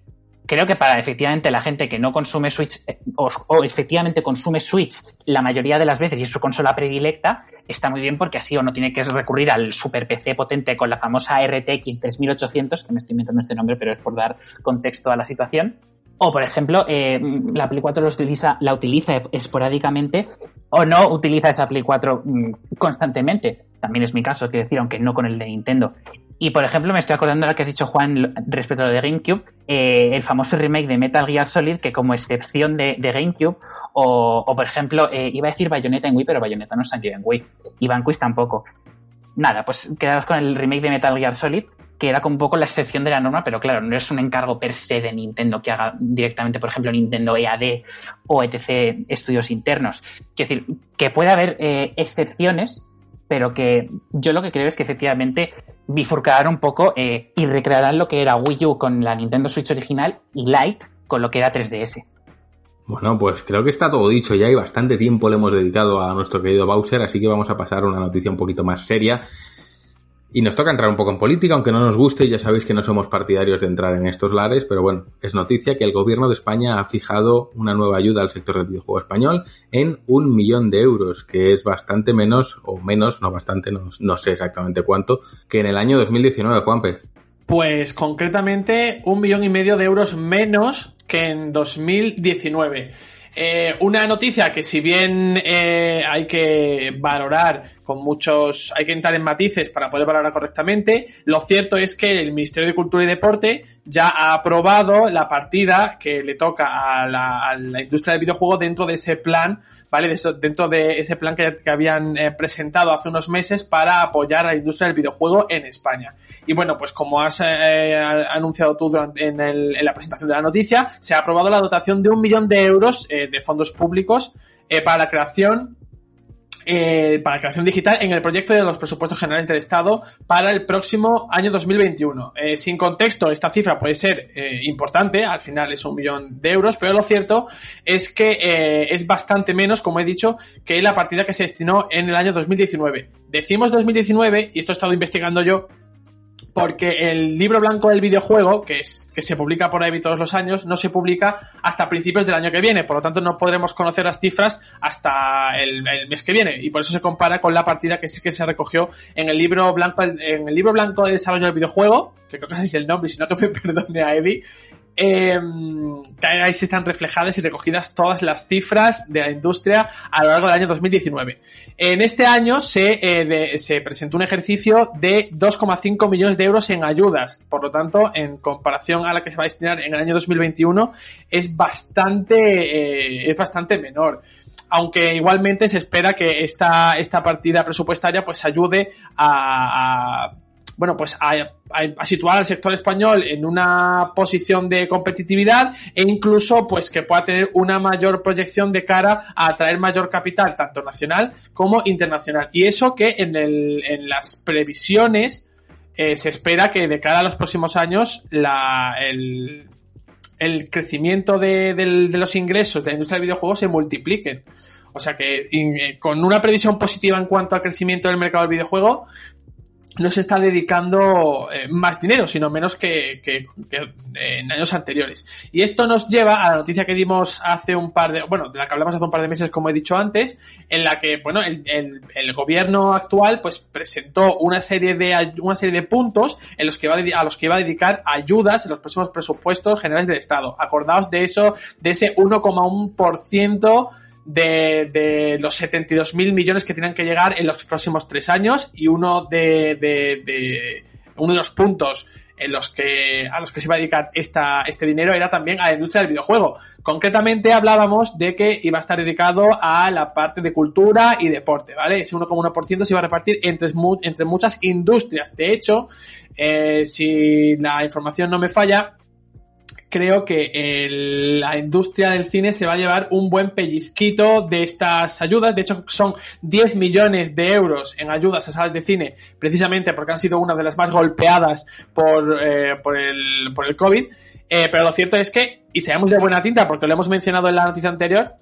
creo 0.45 0.67
que 0.67 0.75
para 0.75 0.99
efectivamente 0.99 1.49
la 1.49 1.61
gente 1.61 1.89
que 1.89 1.97
no 1.97 2.11
consume 2.11 2.49
Switch 2.49 2.81
eh, 2.85 2.99
o, 3.15 3.29
efectivamente 3.63 4.21
consume 4.21 4.59
Switch 4.59 5.01
la 5.25 5.41
mayoría 5.41 5.79
de 5.79 5.85
las 5.85 5.99
veces 5.99 6.19
y 6.19 6.23
es 6.23 6.29
su 6.29 6.39
consola 6.39 6.75
predilecta, 6.75 7.45
está 7.67 7.89
muy 7.89 8.01
bien 8.01 8.17
porque 8.17 8.37
así 8.37 8.55
o 8.57 8.63
no 8.63 8.73
tiene 8.73 8.93
que 8.93 9.03
recurrir 9.03 9.49
al 9.49 9.73
super 9.73 10.07
PC 10.07 10.35
potente 10.35 10.77
con 10.77 10.89
la 10.89 10.97
famosa 10.97 11.37
RTX 11.45 12.01
3800, 12.01 12.83
que 12.83 12.91
me 12.91 12.97
estoy 12.97 13.13
inventando 13.13 13.39
este 13.39 13.55
nombre, 13.55 13.75
pero 13.77 13.91
es 13.91 13.99
por 13.99 14.15
dar 14.15 14.37
contexto 14.61 15.09
a 15.09 15.15
la 15.15 15.23
situación. 15.23 15.77
O, 16.23 16.31
por 16.31 16.43
ejemplo, 16.43 16.85
eh, 16.87 17.19
la 17.53 17.67
Play 17.67 17.81
4 17.81 18.05
utiliza, 18.05 18.57
la 18.59 18.75
utiliza 18.75 19.23
esporádicamente 19.31 20.27
o 20.69 20.85
no 20.85 21.09
utiliza 21.11 21.49
esa 21.49 21.67
Play 21.67 21.81
4 21.81 22.21
mm, 22.23 22.51
constantemente. 22.77 23.63
También 23.79 24.03
es 24.03 24.13
mi 24.13 24.21
caso, 24.21 24.47
quiero 24.49 24.65
decir, 24.65 24.77
aunque 24.77 24.99
no 24.99 25.15
con 25.15 25.25
el 25.25 25.39
de 25.39 25.45
Nintendo. 25.45 25.93
Y 26.43 26.49
por 26.49 26.65
ejemplo, 26.65 26.91
me 26.91 26.99
estoy 26.99 27.13
acordando 27.13 27.45
de 27.45 27.51
lo 27.51 27.55
que 27.55 27.61
has 27.61 27.67
dicho, 27.67 27.85
Juan, 27.85 28.33
respecto 28.47 28.83
a 28.83 28.87
lo 28.87 28.93
de 28.93 28.99
GameCube, 28.99 29.43
eh, 29.67 30.15
el 30.15 30.23
famoso 30.23 30.57
remake 30.57 30.87
de 30.87 30.97
Metal 30.97 31.27
Gear 31.27 31.47
Solid, 31.47 31.77
que 31.77 31.93
como 31.93 32.15
excepción 32.15 32.77
de, 32.77 32.95
GameCube, 32.99 33.57
o, 33.93 34.55
por 34.57 34.65
ejemplo, 34.65 35.07
eh, 35.11 35.29
iba 35.31 35.49
a 35.49 35.51
decir 35.51 35.69
Bayonetta 35.69 36.07
en 36.07 36.15
Wii, 36.15 36.25
pero 36.25 36.39
Bayonetta 36.39 36.75
no 36.75 36.83
salió 36.83 37.13
en 37.13 37.21
Wii, 37.23 37.45
y 37.77 37.87
Vanquish 37.87 38.17
tampoco. 38.17 38.63
Nada, 39.35 39.63
pues 39.63 39.93
quedaos 39.99 40.25
con 40.25 40.39
el 40.39 40.55
remake 40.55 40.81
de 40.81 40.89
Metal 40.89 41.15
Gear 41.15 41.35
Solid, 41.35 41.65
que 41.99 42.09
era 42.09 42.21
como 42.21 42.33
un 42.33 42.39
poco 42.39 42.57
la 42.57 42.65
excepción 42.65 43.03
de 43.03 43.11
la 43.11 43.19
norma, 43.19 43.43
pero 43.43 43.59
claro, 43.59 43.79
no 43.79 43.95
es 43.95 44.09
un 44.09 44.17
encargo 44.17 44.57
per 44.57 44.73
se 44.73 44.99
de 44.99 45.13
Nintendo 45.13 45.61
que 45.61 45.69
haga 45.69 45.93
directamente, 45.99 46.59
por 46.59 46.69
ejemplo, 46.69 46.91
Nintendo 46.91 47.37
EAD 47.37 47.83
o 48.25 48.41
etc. 48.41 49.05
estudios 49.09 49.51
internos. 49.51 50.01
Quiero 50.35 50.49
decir, 50.49 50.77
que 50.97 51.11
puede 51.11 51.29
haber 51.29 51.57
eh, 51.59 51.93
excepciones, 51.97 52.83
pero 53.31 53.53
que 53.53 53.89
yo 54.11 54.33
lo 54.33 54.41
que 54.41 54.51
creo 54.51 54.67
es 54.67 54.75
que 54.75 54.83
efectivamente 54.83 55.53
bifurcarán 55.87 56.49
un 56.49 56.59
poco 56.59 56.91
eh, 56.97 57.31
y 57.33 57.45
recrearán 57.45 57.97
lo 57.97 58.09
que 58.09 58.21
era 58.21 58.35
Wii 58.35 58.65
U 58.65 58.77
con 58.77 59.01
la 59.05 59.15
Nintendo 59.15 59.47
Switch 59.47 59.71
original 59.71 60.19
y 60.33 60.47
Lite 60.47 60.85
con 61.07 61.21
lo 61.21 61.31
que 61.31 61.39
era 61.39 61.53
3DS. 61.53 62.03
Bueno, 62.87 63.17
pues 63.17 63.41
creo 63.43 63.63
que 63.63 63.69
está 63.69 63.89
todo 63.89 64.09
dicho 64.09 64.35
ya 64.35 64.49
y 64.49 64.53
bastante 64.55 64.97
tiempo 64.97 65.29
le 65.29 65.35
hemos 65.35 65.53
dedicado 65.53 66.01
a 66.01 66.13
nuestro 66.13 66.41
querido 66.41 66.65
Bowser, 66.67 67.01
así 67.03 67.21
que 67.21 67.27
vamos 67.29 67.49
a 67.49 67.55
pasar 67.55 67.83
a 67.83 67.87
una 67.87 68.01
noticia 68.01 68.29
un 68.29 68.35
poquito 68.35 68.65
más 68.65 68.85
seria. 68.85 69.21
Y 70.33 70.41
nos 70.41 70.55
toca 70.55 70.71
entrar 70.71 70.89
un 70.89 70.95
poco 70.95 71.11
en 71.11 71.19
política, 71.19 71.55
aunque 71.55 71.73
no 71.73 71.81
nos 71.81 71.97
guste, 71.97 72.29
ya 72.29 72.39
sabéis 72.39 72.63
que 72.63 72.73
no 72.73 72.81
somos 72.81 73.07
partidarios 73.07 73.59
de 73.59 73.67
entrar 73.67 73.95
en 73.95 74.07
estos 74.07 74.31
lares, 74.31 74.65
pero 74.65 74.81
bueno, 74.81 75.05
es 75.21 75.35
noticia 75.35 75.77
que 75.77 75.83
el 75.83 75.91
gobierno 75.91 76.27
de 76.27 76.33
España 76.33 76.79
ha 76.79 76.85
fijado 76.85 77.51
una 77.53 77.73
nueva 77.73 77.97
ayuda 77.97 78.21
al 78.21 78.29
sector 78.29 78.57
del 78.57 78.67
videojuego 78.67 78.99
español 78.99 79.43
en 79.71 79.99
un 80.07 80.33
millón 80.33 80.69
de 80.69 80.81
euros, 80.81 81.25
que 81.25 81.51
es 81.51 81.65
bastante 81.65 82.13
menos, 82.13 82.61
o 82.63 82.77
menos, 82.77 83.21
no 83.21 83.29
bastante, 83.29 83.71
no, 83.71 83.89
no 83.99 84.17
sé 84.17 84.31
exactamente 84.31 84.83
cuánto, 84.83 85.19
que 85.49 85.59
en 85.59 85.65
el 85.65 85.77
año 85.77 85.97
2019, 85.97 86.61
Juanpe. 86.61 86.99
Pues 87.45 87.93
concretamente 87.93 89.01
un 89.03 89.19
millón 89.19 89.43
y 89.43 89.49
medio 89.49 89.75
de 89.75 89.83
euros 89.83 90.15
menos 90.15 90.95
que 91.07 91.25
en 91.25 91.51
2019. 91.51 92.91
Eh, 93.35 93.75
una 93.79 94.07
noticia 94.07 94.51
que 94.51 94.63
si 94.63 94.81
bien 94.81 95.37
eh, 95.37 96.01
hay 96.05 96.27
que 96.27 96.91
valorar 96.99 97.63
muchos, 97.95 98.73
hay 98.77 98.85
que 98.85 98.93
entrar 98.93 99.15
en 99.15 99.23
matices 99.23 99.69
para 99.69 99.89
poder 99.89 100.05
valorar 100.05 100.31
correctamente, 100.31 101.07
lo 101.25 101.39
cierto 101.39 101.77
es 101.77 101.95
que 101.95 102.21
el 102.21 102.33
Ministerio 102.33 102.67
de 102.67 102.75
Cultura 102.75 103.03
y 103.03 103.07
Deporte 103.07 103.63
ya 103.83 104.09
ha 104.09 104.33
aprobado 104.33 105.09
la 105.09 105.27
partida 105.27 105.97
que 105.99 106.21
le 106.23 106.35
toca 106.35 106.67
a 106.67 107.07
la, 107.07 107.81
industria 107.81 108.13
del 108.13 108.21
videojuego 108.21 108.57
dentro 108.57 108.85
de 108.85 108.93
ese 108.93 109.17
plan, 109.17 109.61
¿vale? 109.89 110.13
Dentro 110.39 110.67
de 110.67 110.99
ese 110.99 111.15
plan 111.15 111.35
que, 111.35 111.55
habían 111.69 112.15
eh, 112.17 112.31
presentado 112.31 112.93
hace 112.93 113.09
unos 113.09 113.27
meses 113.29 113.63
para 113.63 114.03
apoyar 114.03 114.45
a 114.45 114.51
la 114.51 114.57
industria 114.57 114.87
del 114.87 114.95
videojuego 114.95 115.45
en 115.49 115.65
España. 115.65 116.13
Y 116.45 116.53
bueno, 116.53 116.77
pues 116.77 116.91
como 116.93 117.21
has 117.21 117.41
anunciado 117.41 118.77
tú 118.77 118.89
durante, 118.89 119.25
en, 119.25 119.37
la 119.83 119.93
presentación 119.93 120.29
de 120.29 120.35
la 120.35 120.41
noticia, 120.41 120.87
se 120.99 121.15
ha 121.15 121.19
aprobado 121.19 121.49
la 121.49 121.59
dotación 121.59 122.03
de 122.03 122.09
un 122.09 122.21
millón 122.21 122.47
de 122.47 122.63
euros 122.65 123.07
de 123.07 123.41
fondos 123.41 123.71
públicos 123.71 124.33
eh, 124.73 124.81
para 124.81 124.99
la 124.99 125.09
creación 125.09 125.75
eh, 126.65 127.19
para 127.23 127.39
creación 127.39 127.65
digital 127.65 127.97
en 128.01 128.11
el 128.11 128.21
proyecto 128.21 128.53
de 128.53 128.63
los 128.63 128.77
presupuestos 128.77 129.19
generales 129.19 129.47
del 129.47 129.57
Estado 129.57 130.01
para 130.27 130.51
el 130.51 130.65
próximo 130.65 131.27
año 131.31 131.51
2021. 131.51 132.33
Eh, 132.35 132.57
sin 132.57 132.77
contexto, 132.77 133.31
esta 133.31 133.49
cifra 133.49 133.77
puede 133.77 133.95
ser 133.95 134.29
importante, 134.63 135.23
al 135.23 135.41
final 135.41 135.71
es 135.71 135.83
un 135.85 135.95
millón 135.95 136.41
de 136.41 136.51
euros, 136.51 136.77
pero 136.77 136.93
lo 136.93 137.01
cierto 137.01 137.47
es 137.85 138.11
que 138.11 138.87
es 138.89 139.05
bastante 139.05 139.53
menos, 139.53 139.81
como 139.81 139.99
he 139.99 140.05
dicho, 140.05 140.37
que 140.65 140.81
la 140.81 140.93
partida 140.93 141.23
que 141.23 141.33
se 141.33 141.43
destinó 141.43 141.87
en 141.89 142.09
el 142.09 142.15
año 142.15 142.33
2019. 142.33 143.09
Decimos 143.29 143.71
2019, 143.71 144.51
y 144.53 144.59
esto 144.59 144.71
he 144.71 144.73
estado 144.73 144.93
investigando 144.93 145.41
yo, 145.41 145.67
porque 146.53 147.11
el 147.11 147.37
libro 147.37 147.59
blanco 147.59 147.89
del 147.89 148.01
videojuego, 148.01 148.61
que, 148.61 148.79
es, 148.79 149.07
que 149.13 149.21
se 149.21 149.35
publica 149.35 149.69
por 149.69 149.83
ahí 149.83 149.99
todos 149.99 150.19
los 150.19 150.33
años, 150.33 150.65
no 150.65 150.75
se 150.75 150.89
publica 150.89 151.37
hasta 151.61 151.87
principios 151.87 152.25
del 152.25 152.35
año 152.35 152.51
que 152.51 152.59
viene, 152.59 152.83
por 152.83 152.97
lo 152.97 153.01
tanto 153.01 153.21
no 153.21 153.37
podremos 153.37 153.73
conocer 153.73 154.05
las 154.05 154.19
cifras 154.19 154.59
hasta 154.81 155.55
el, 155.57 155.83
mes 156.09 156.23
que 156.23 156.33
viene, 156.33 156.57
y 156.61 156.69
por 156.69 156.81
eso 156.81 156.91
se 156.91 157.01
compara 157.01 157.39
con 157.39 157.53
la 157.53 157.63
partida 157.63 157.97
que 157.97 158.07
sí 158.07 158.21
que 158.21 158.31
se 158.31 158.45
recogió 158.45 158.89
en 159.15 159.29
el 159.29 159.37
libro 159.37 159.73
blanco, 159.73 160.03
en 160.03 160.47
el 160.47 160.53
libro 160.53 160.73
blanco 160.73 161.05
de 161.05 161.13
desarrollo 161.13 161.45
del 161.45 161.55
videojuego, 161.55 162.15
que 162.29 162.37
creo 162.37 162.47
que 162.47 162.53
ese 162.55 162.63
es 162.63 162.73
el 162.73 162.87
nombre, 162.87 163.09
si 163.09 163.17
no 163.17 163.27
que 163.27 163.35
me 163.35 163.47
perdone 163.61 164.03
a 164.03 164.15
Eddie, 164.15 164.43
eh, 165.03 165.39
ahí 166.21 166.53
se 166.53 166.65
están 166.65 166.85
reflejadas 166.85 167.35
y 167.35 167.41
recogidas 167.41 167.95
todas 167.95 168.21
las 168.21 168.47
cifras 168.47 169.11
de 169.11 169.21
la 169.21 169.31
industria 169.31 169.89
a 170.11 170.23
lo 170.23 170.29
largo 170.29 170.45
del 170.45 170.57
año 170.57 170.67
2019. 170.67 171.39
En 171.75 172.01
este 172.01 172.27
año 172.27 172.59
se, 172.59 172.99
eh, 173.01 173.57
se 173.57 173.81
presentó 173.81 174.17
un 174.17 174.23
ejercicio 174.23 174.91
de 174.93 175.29
2,5 175.31 176.07
millones 176.07 176.37
de 176.37 176.43
euros 176.43 176.69
en 176.69 176.83
ayudas. 176.83 177.41
Por 177.49 177.63
lo 177.63 177.71
tanto, 177.71 178.11
en 178.13 178.37
comparación 178.37 179.07
a 179.07 179.13
la 179.13 179.23
que 179.23 179.31
se 179.31 179.37
va 179.37 179.43
a 179.43 179.45
destinar 179.45 179.81
en 179.81 179.91
el 179.91 179.99
año 179.99 180.13
2021, 180.13 180.91
es 181.31 181.55
bastante, 181.55 183.25
eh, 183.25 183.31
es 183.31 183.35
bastante 183.35 183.79
menor 183.79 184.21
aunque 184.73 185.15
igualmente 185.15 185.67
se 185.67 185.79
espera 185.79 186.13
que 186.13 186.45
esta, 186.45 186.93
esta 186.93 187.21
partida 187.21 187.61
presupuestaria 187.61 188.23
pues 188.23 188.45
ayude 188.45 188.93
a 189.17 190.31
bueno, 190.81 190.97
pues 190.97 191.15
a, 191.21 191.35
situar 192.03 192.39
al 192.39 192.45
sector 192.47 192.73
español 192.73 193.21
en 193.21 193.45
una 193.45 194.13
posición 194.15 194.67
de 194.67 194.87
competitividad 194.87 195.75
e 195.93 196.01
incluso 196.01 196.65
pues 196.65 196.89
que 196.89 197.03
pueda 197.03 197.23
tener 197.23 197.51
una 197.53 197.77
mayor 197.77 198.23
proyección 198.23 198.71
de 198.71 198.83
cara 198.83 199.25
a 199.35 199.49
atraer 199.49 199.77
mayor 199.77 200.09
capital, 200.09 200.55
tanto 200.55 200.81
nacional 200.81 201.33
como 201.53 201.83
internacional. 201.85 202.49
Y 202.51 202.65
eso 202.65 202.95
que 202.95 203.13
en, 203.19 203.35
el, 203.35 203.83
en 203.87 204.09
las 204.09 204.41
previsiones 204.43 205.47
eh, 205.93 206.17
se 206.17 206.29
espera 206.29 206.71
que 206.71 206.87
de 206.87 206.99
cara 206.99 207.19
a 207.19 207.23
los 207.23 207.35
próximos 207.35 207.75
años 207.75 208.23
el, 208.31 209.69
crecimiento 210.71 211.37
de, 211.37 211.75
de, 211.75 212.17
los 212.17 212.35
ingresos 212.35 212.83
de 212.83 212.89
la 212.89 212.93
industria 212.95 213.17
del 213.19 213.27
videojuego 213.27 213.53
se 213.53 213.67
multipliquen. 213.67 214.43
O 214.93 214.99
sea 214.99 215.15
que 215.15 215.47
eh, 215.51 215.99
con 215.99 216.23
una 216.23 216.41
previsión 216.41 216.77
positiva 216.77 217.17
en 217.17 217.25
cuanto 217.25 217.55
al 217.55 217.61
crecimiento 217.61 218.07
del 218.07 218.17
mercado 218.17 218.43
del 218.43 218.51
videojuego, 218.51 219.07
no 219.97 220.09
se 220.09 220.21
está 220.21 220.39
dedicando 220.39 221.49
eh, 221.51 221.67
más 221.69 221.99
dinero, 221.99 222.25
sino 222.25 222.49
menos 222.49 222.75
que, 222.75 223.21
que, 223.21 223.47
en 224.15 224.51
años 224.51 224.73
anteriores. 224.73 225.49
Y 225.51 225.63
esto 225.63 225.85
nos 225.85 226.07
lleva 226.07 226.35
a 226.35 226.51
la 226.51 226.55
noticia 226.57 226.85
que 226.85 226.93
dimos 226.93 227.41
hace 227.43 227.75
un 227.75 227.91
par 227.91 228.13
de, 228.13 228.23
bueno, 228.23 228.49
de 228.49 228.57
la 228.57 228.67
que 228.67 228.73
hablamos 228.73 228.95
hace 228.95 229.03
un 229.03 229.11
par 229.11 229.21
de 229.21 229.27
meses, 229.27 229.49
como 229.49 229.69
he 229.69 229.73
dicho 229.73 229.97
antes, 229.97 230.37
en 230.69 230.83
la 230.83 230.97
que, 230.99 231.17
bueno, 231.21 231.41
el, 231.41 231.63
el, 231.65 232.33
gobierno 232.33 232.93
actual, 232.93 233.41
pues, 233.41 233.59
presentó 233.59 234.37
una 234.37 234.61
serie 234.61 234.95
de, 234.95 235.33
una 235.41 235.55
serie 235.55 235.81
de 235.81 235.87
puntos 235.87 236.37
en 236.57 236.65
los 236.65 236.77
que 236.77 236.87
va 236.87 236.95
a, 236.95 237.19
a 237.19 237.23
los 237.23 237.35
que 237.35 237.47
iba 237.47 237.55
a 237.55 237.59
dedicar 237.59 238.01
ayudas 238.05 238.65
en 238.65 238.69
los 238.71 238.79
próximos 238.79 239.09
presupuestos 239.09 239.81
generales 239.81 240.07
del 240.07 240.17
Estado. 240.17 240.55
Acordaos 240.57 241.09
de 241.09 241.23
eso, 241.23 241.55
de 241.81 241.89
ese 241.89 242.15
1,1% 242.15 243.89
de, 244.25 244.89
de 244.91 245.37
los 245.39 245.55
72 245.55 246.13
mil 246.15 246.33
millones 246.33 246.63
que 246.63 246.73
tienen 246.73 246.93
que 246.93 247.03
llegar 247.03 247.39
en 247.39 247.47
los 247.47 247.63
próximos 247.65 248.07
tres 248.07 248.29
años 248.29 248.69
y 248.73 248.87
uno 248.87 249.25
de, 249.29 249.75
de, 249.75 250.83
uno 251.17 251.33
de 251.33 251.37
los 251.37 251.49
puntos 251.51 252.07
en 252.37 252.51
los 252.51 252.69
que 252.69 253.27
a 253.31 253.39
los 253.39 253.51
que 253.51 253.59
se 253.59 253.67
iba 253.67 253.75
a 253.75 253.77
dedicar 253.77 254.09
esta, 254.15 254.63
este 254.65 254.87
dinero 254.87 255.13
era 255.13 255.29
también 255.29 255.59
a 255.59 255.67
la 255.67 255.73
industria 255.73 256.01
del 256.01 256.09
videojuego. 256.09 256.57
Concretamente 256.81 257.53
hablábamos 257.53 258.17
de 258.17 258.35
que 258.35 258.59
iba 258.63 258.79
a 258.79 258.81
estar 258.81 258.97
dedicado 258.97 259.43
a 259.61 259.91
la 259.91 260.11
parte 260.11 260.41
de 260.41 260.51
cultura 260.51 261.17
y 261.19 261.29
deporte, 261.29 261.75
¿vale? 261.75 261.99
Ese 261.99 262.15
1,1% 262.15 262.83
se 262.83 262.93
iba 262.93 262.99
a 262.99 263.03
repartir 263.03 263.37
entre, 263.43 263.69
entre 264.01 264.25
muchas 264.25 264.57
industrias. 264.61 265.35
De 265.35 265.53
hecho, 265.53 265.87
eh, 266.35 266.83
si 266.87 267.57
la 267.57 267.85
información 267.85 268.31
no 268.31 268.39
me 268.39 268.49
falla, 268.49 268.95
creo 269.91 270.25
que 270.25 271.37
la 271.39 271.57
industria 271.57 272.09
del 272.09 272.23
cine 272.23 272.53
se 272.53 272.65
va 272.65 272.73
a 272.73 272.77
llevar 272.77 273.09
un 273.11 273.29
buen 273.29 273.51
pellizquito 273.51 274.47
de 274.49 274.63
estas 274.63 275.21
ayudas. 275.21 275.53
De 275.53 275.61
hecho, 275.61 275.83
son 275.87 276.13
10 276.41 276.75
millones 276.75 277.35
de 277.35 277.53
euros 277.53 277.93
en 277.99 278.09
ayudas 278.09 278.47
a 278.47 278.51
salas 278.51 278.73
de 278.73 278.81
cine, 278.81 279.13
precisamente 279.37 279.93
porque 279.93 280.13
han 280.13 280.17
sido 280.17 280.39
una 280.39 280.55
de 280.55 280.63
las 280.63 280.77
más 280.77 280.89
golpeadas 280.89 281.65
por, 281.93 282.41
eh, 282.41 282.77
por, 282.81 282.97
el, 282.97 283.53
por 283.53 283.67
el 283.67 283.75
COVID. 283.75 284.05
Eh, 284.49 284.69
pero 284.71 284.85
lo 284.85 284.91
cierto 284.91 285.17
es 285.17 285.29
que, 285.29 285.65
y 285.71 285.81
seamos 285.81 286.09
de 286.09 286.17
buena 286.17 286.41
tinta, 286.41 286.67
porque 286.67 286.87
lo 286.87 286.93
hemos 286.93 287.09
mencionado 287.09 287.47
en 287.49 287.55
la 287.55 287.65
noticia 287.65 287.89
anterior, 287.89 288.35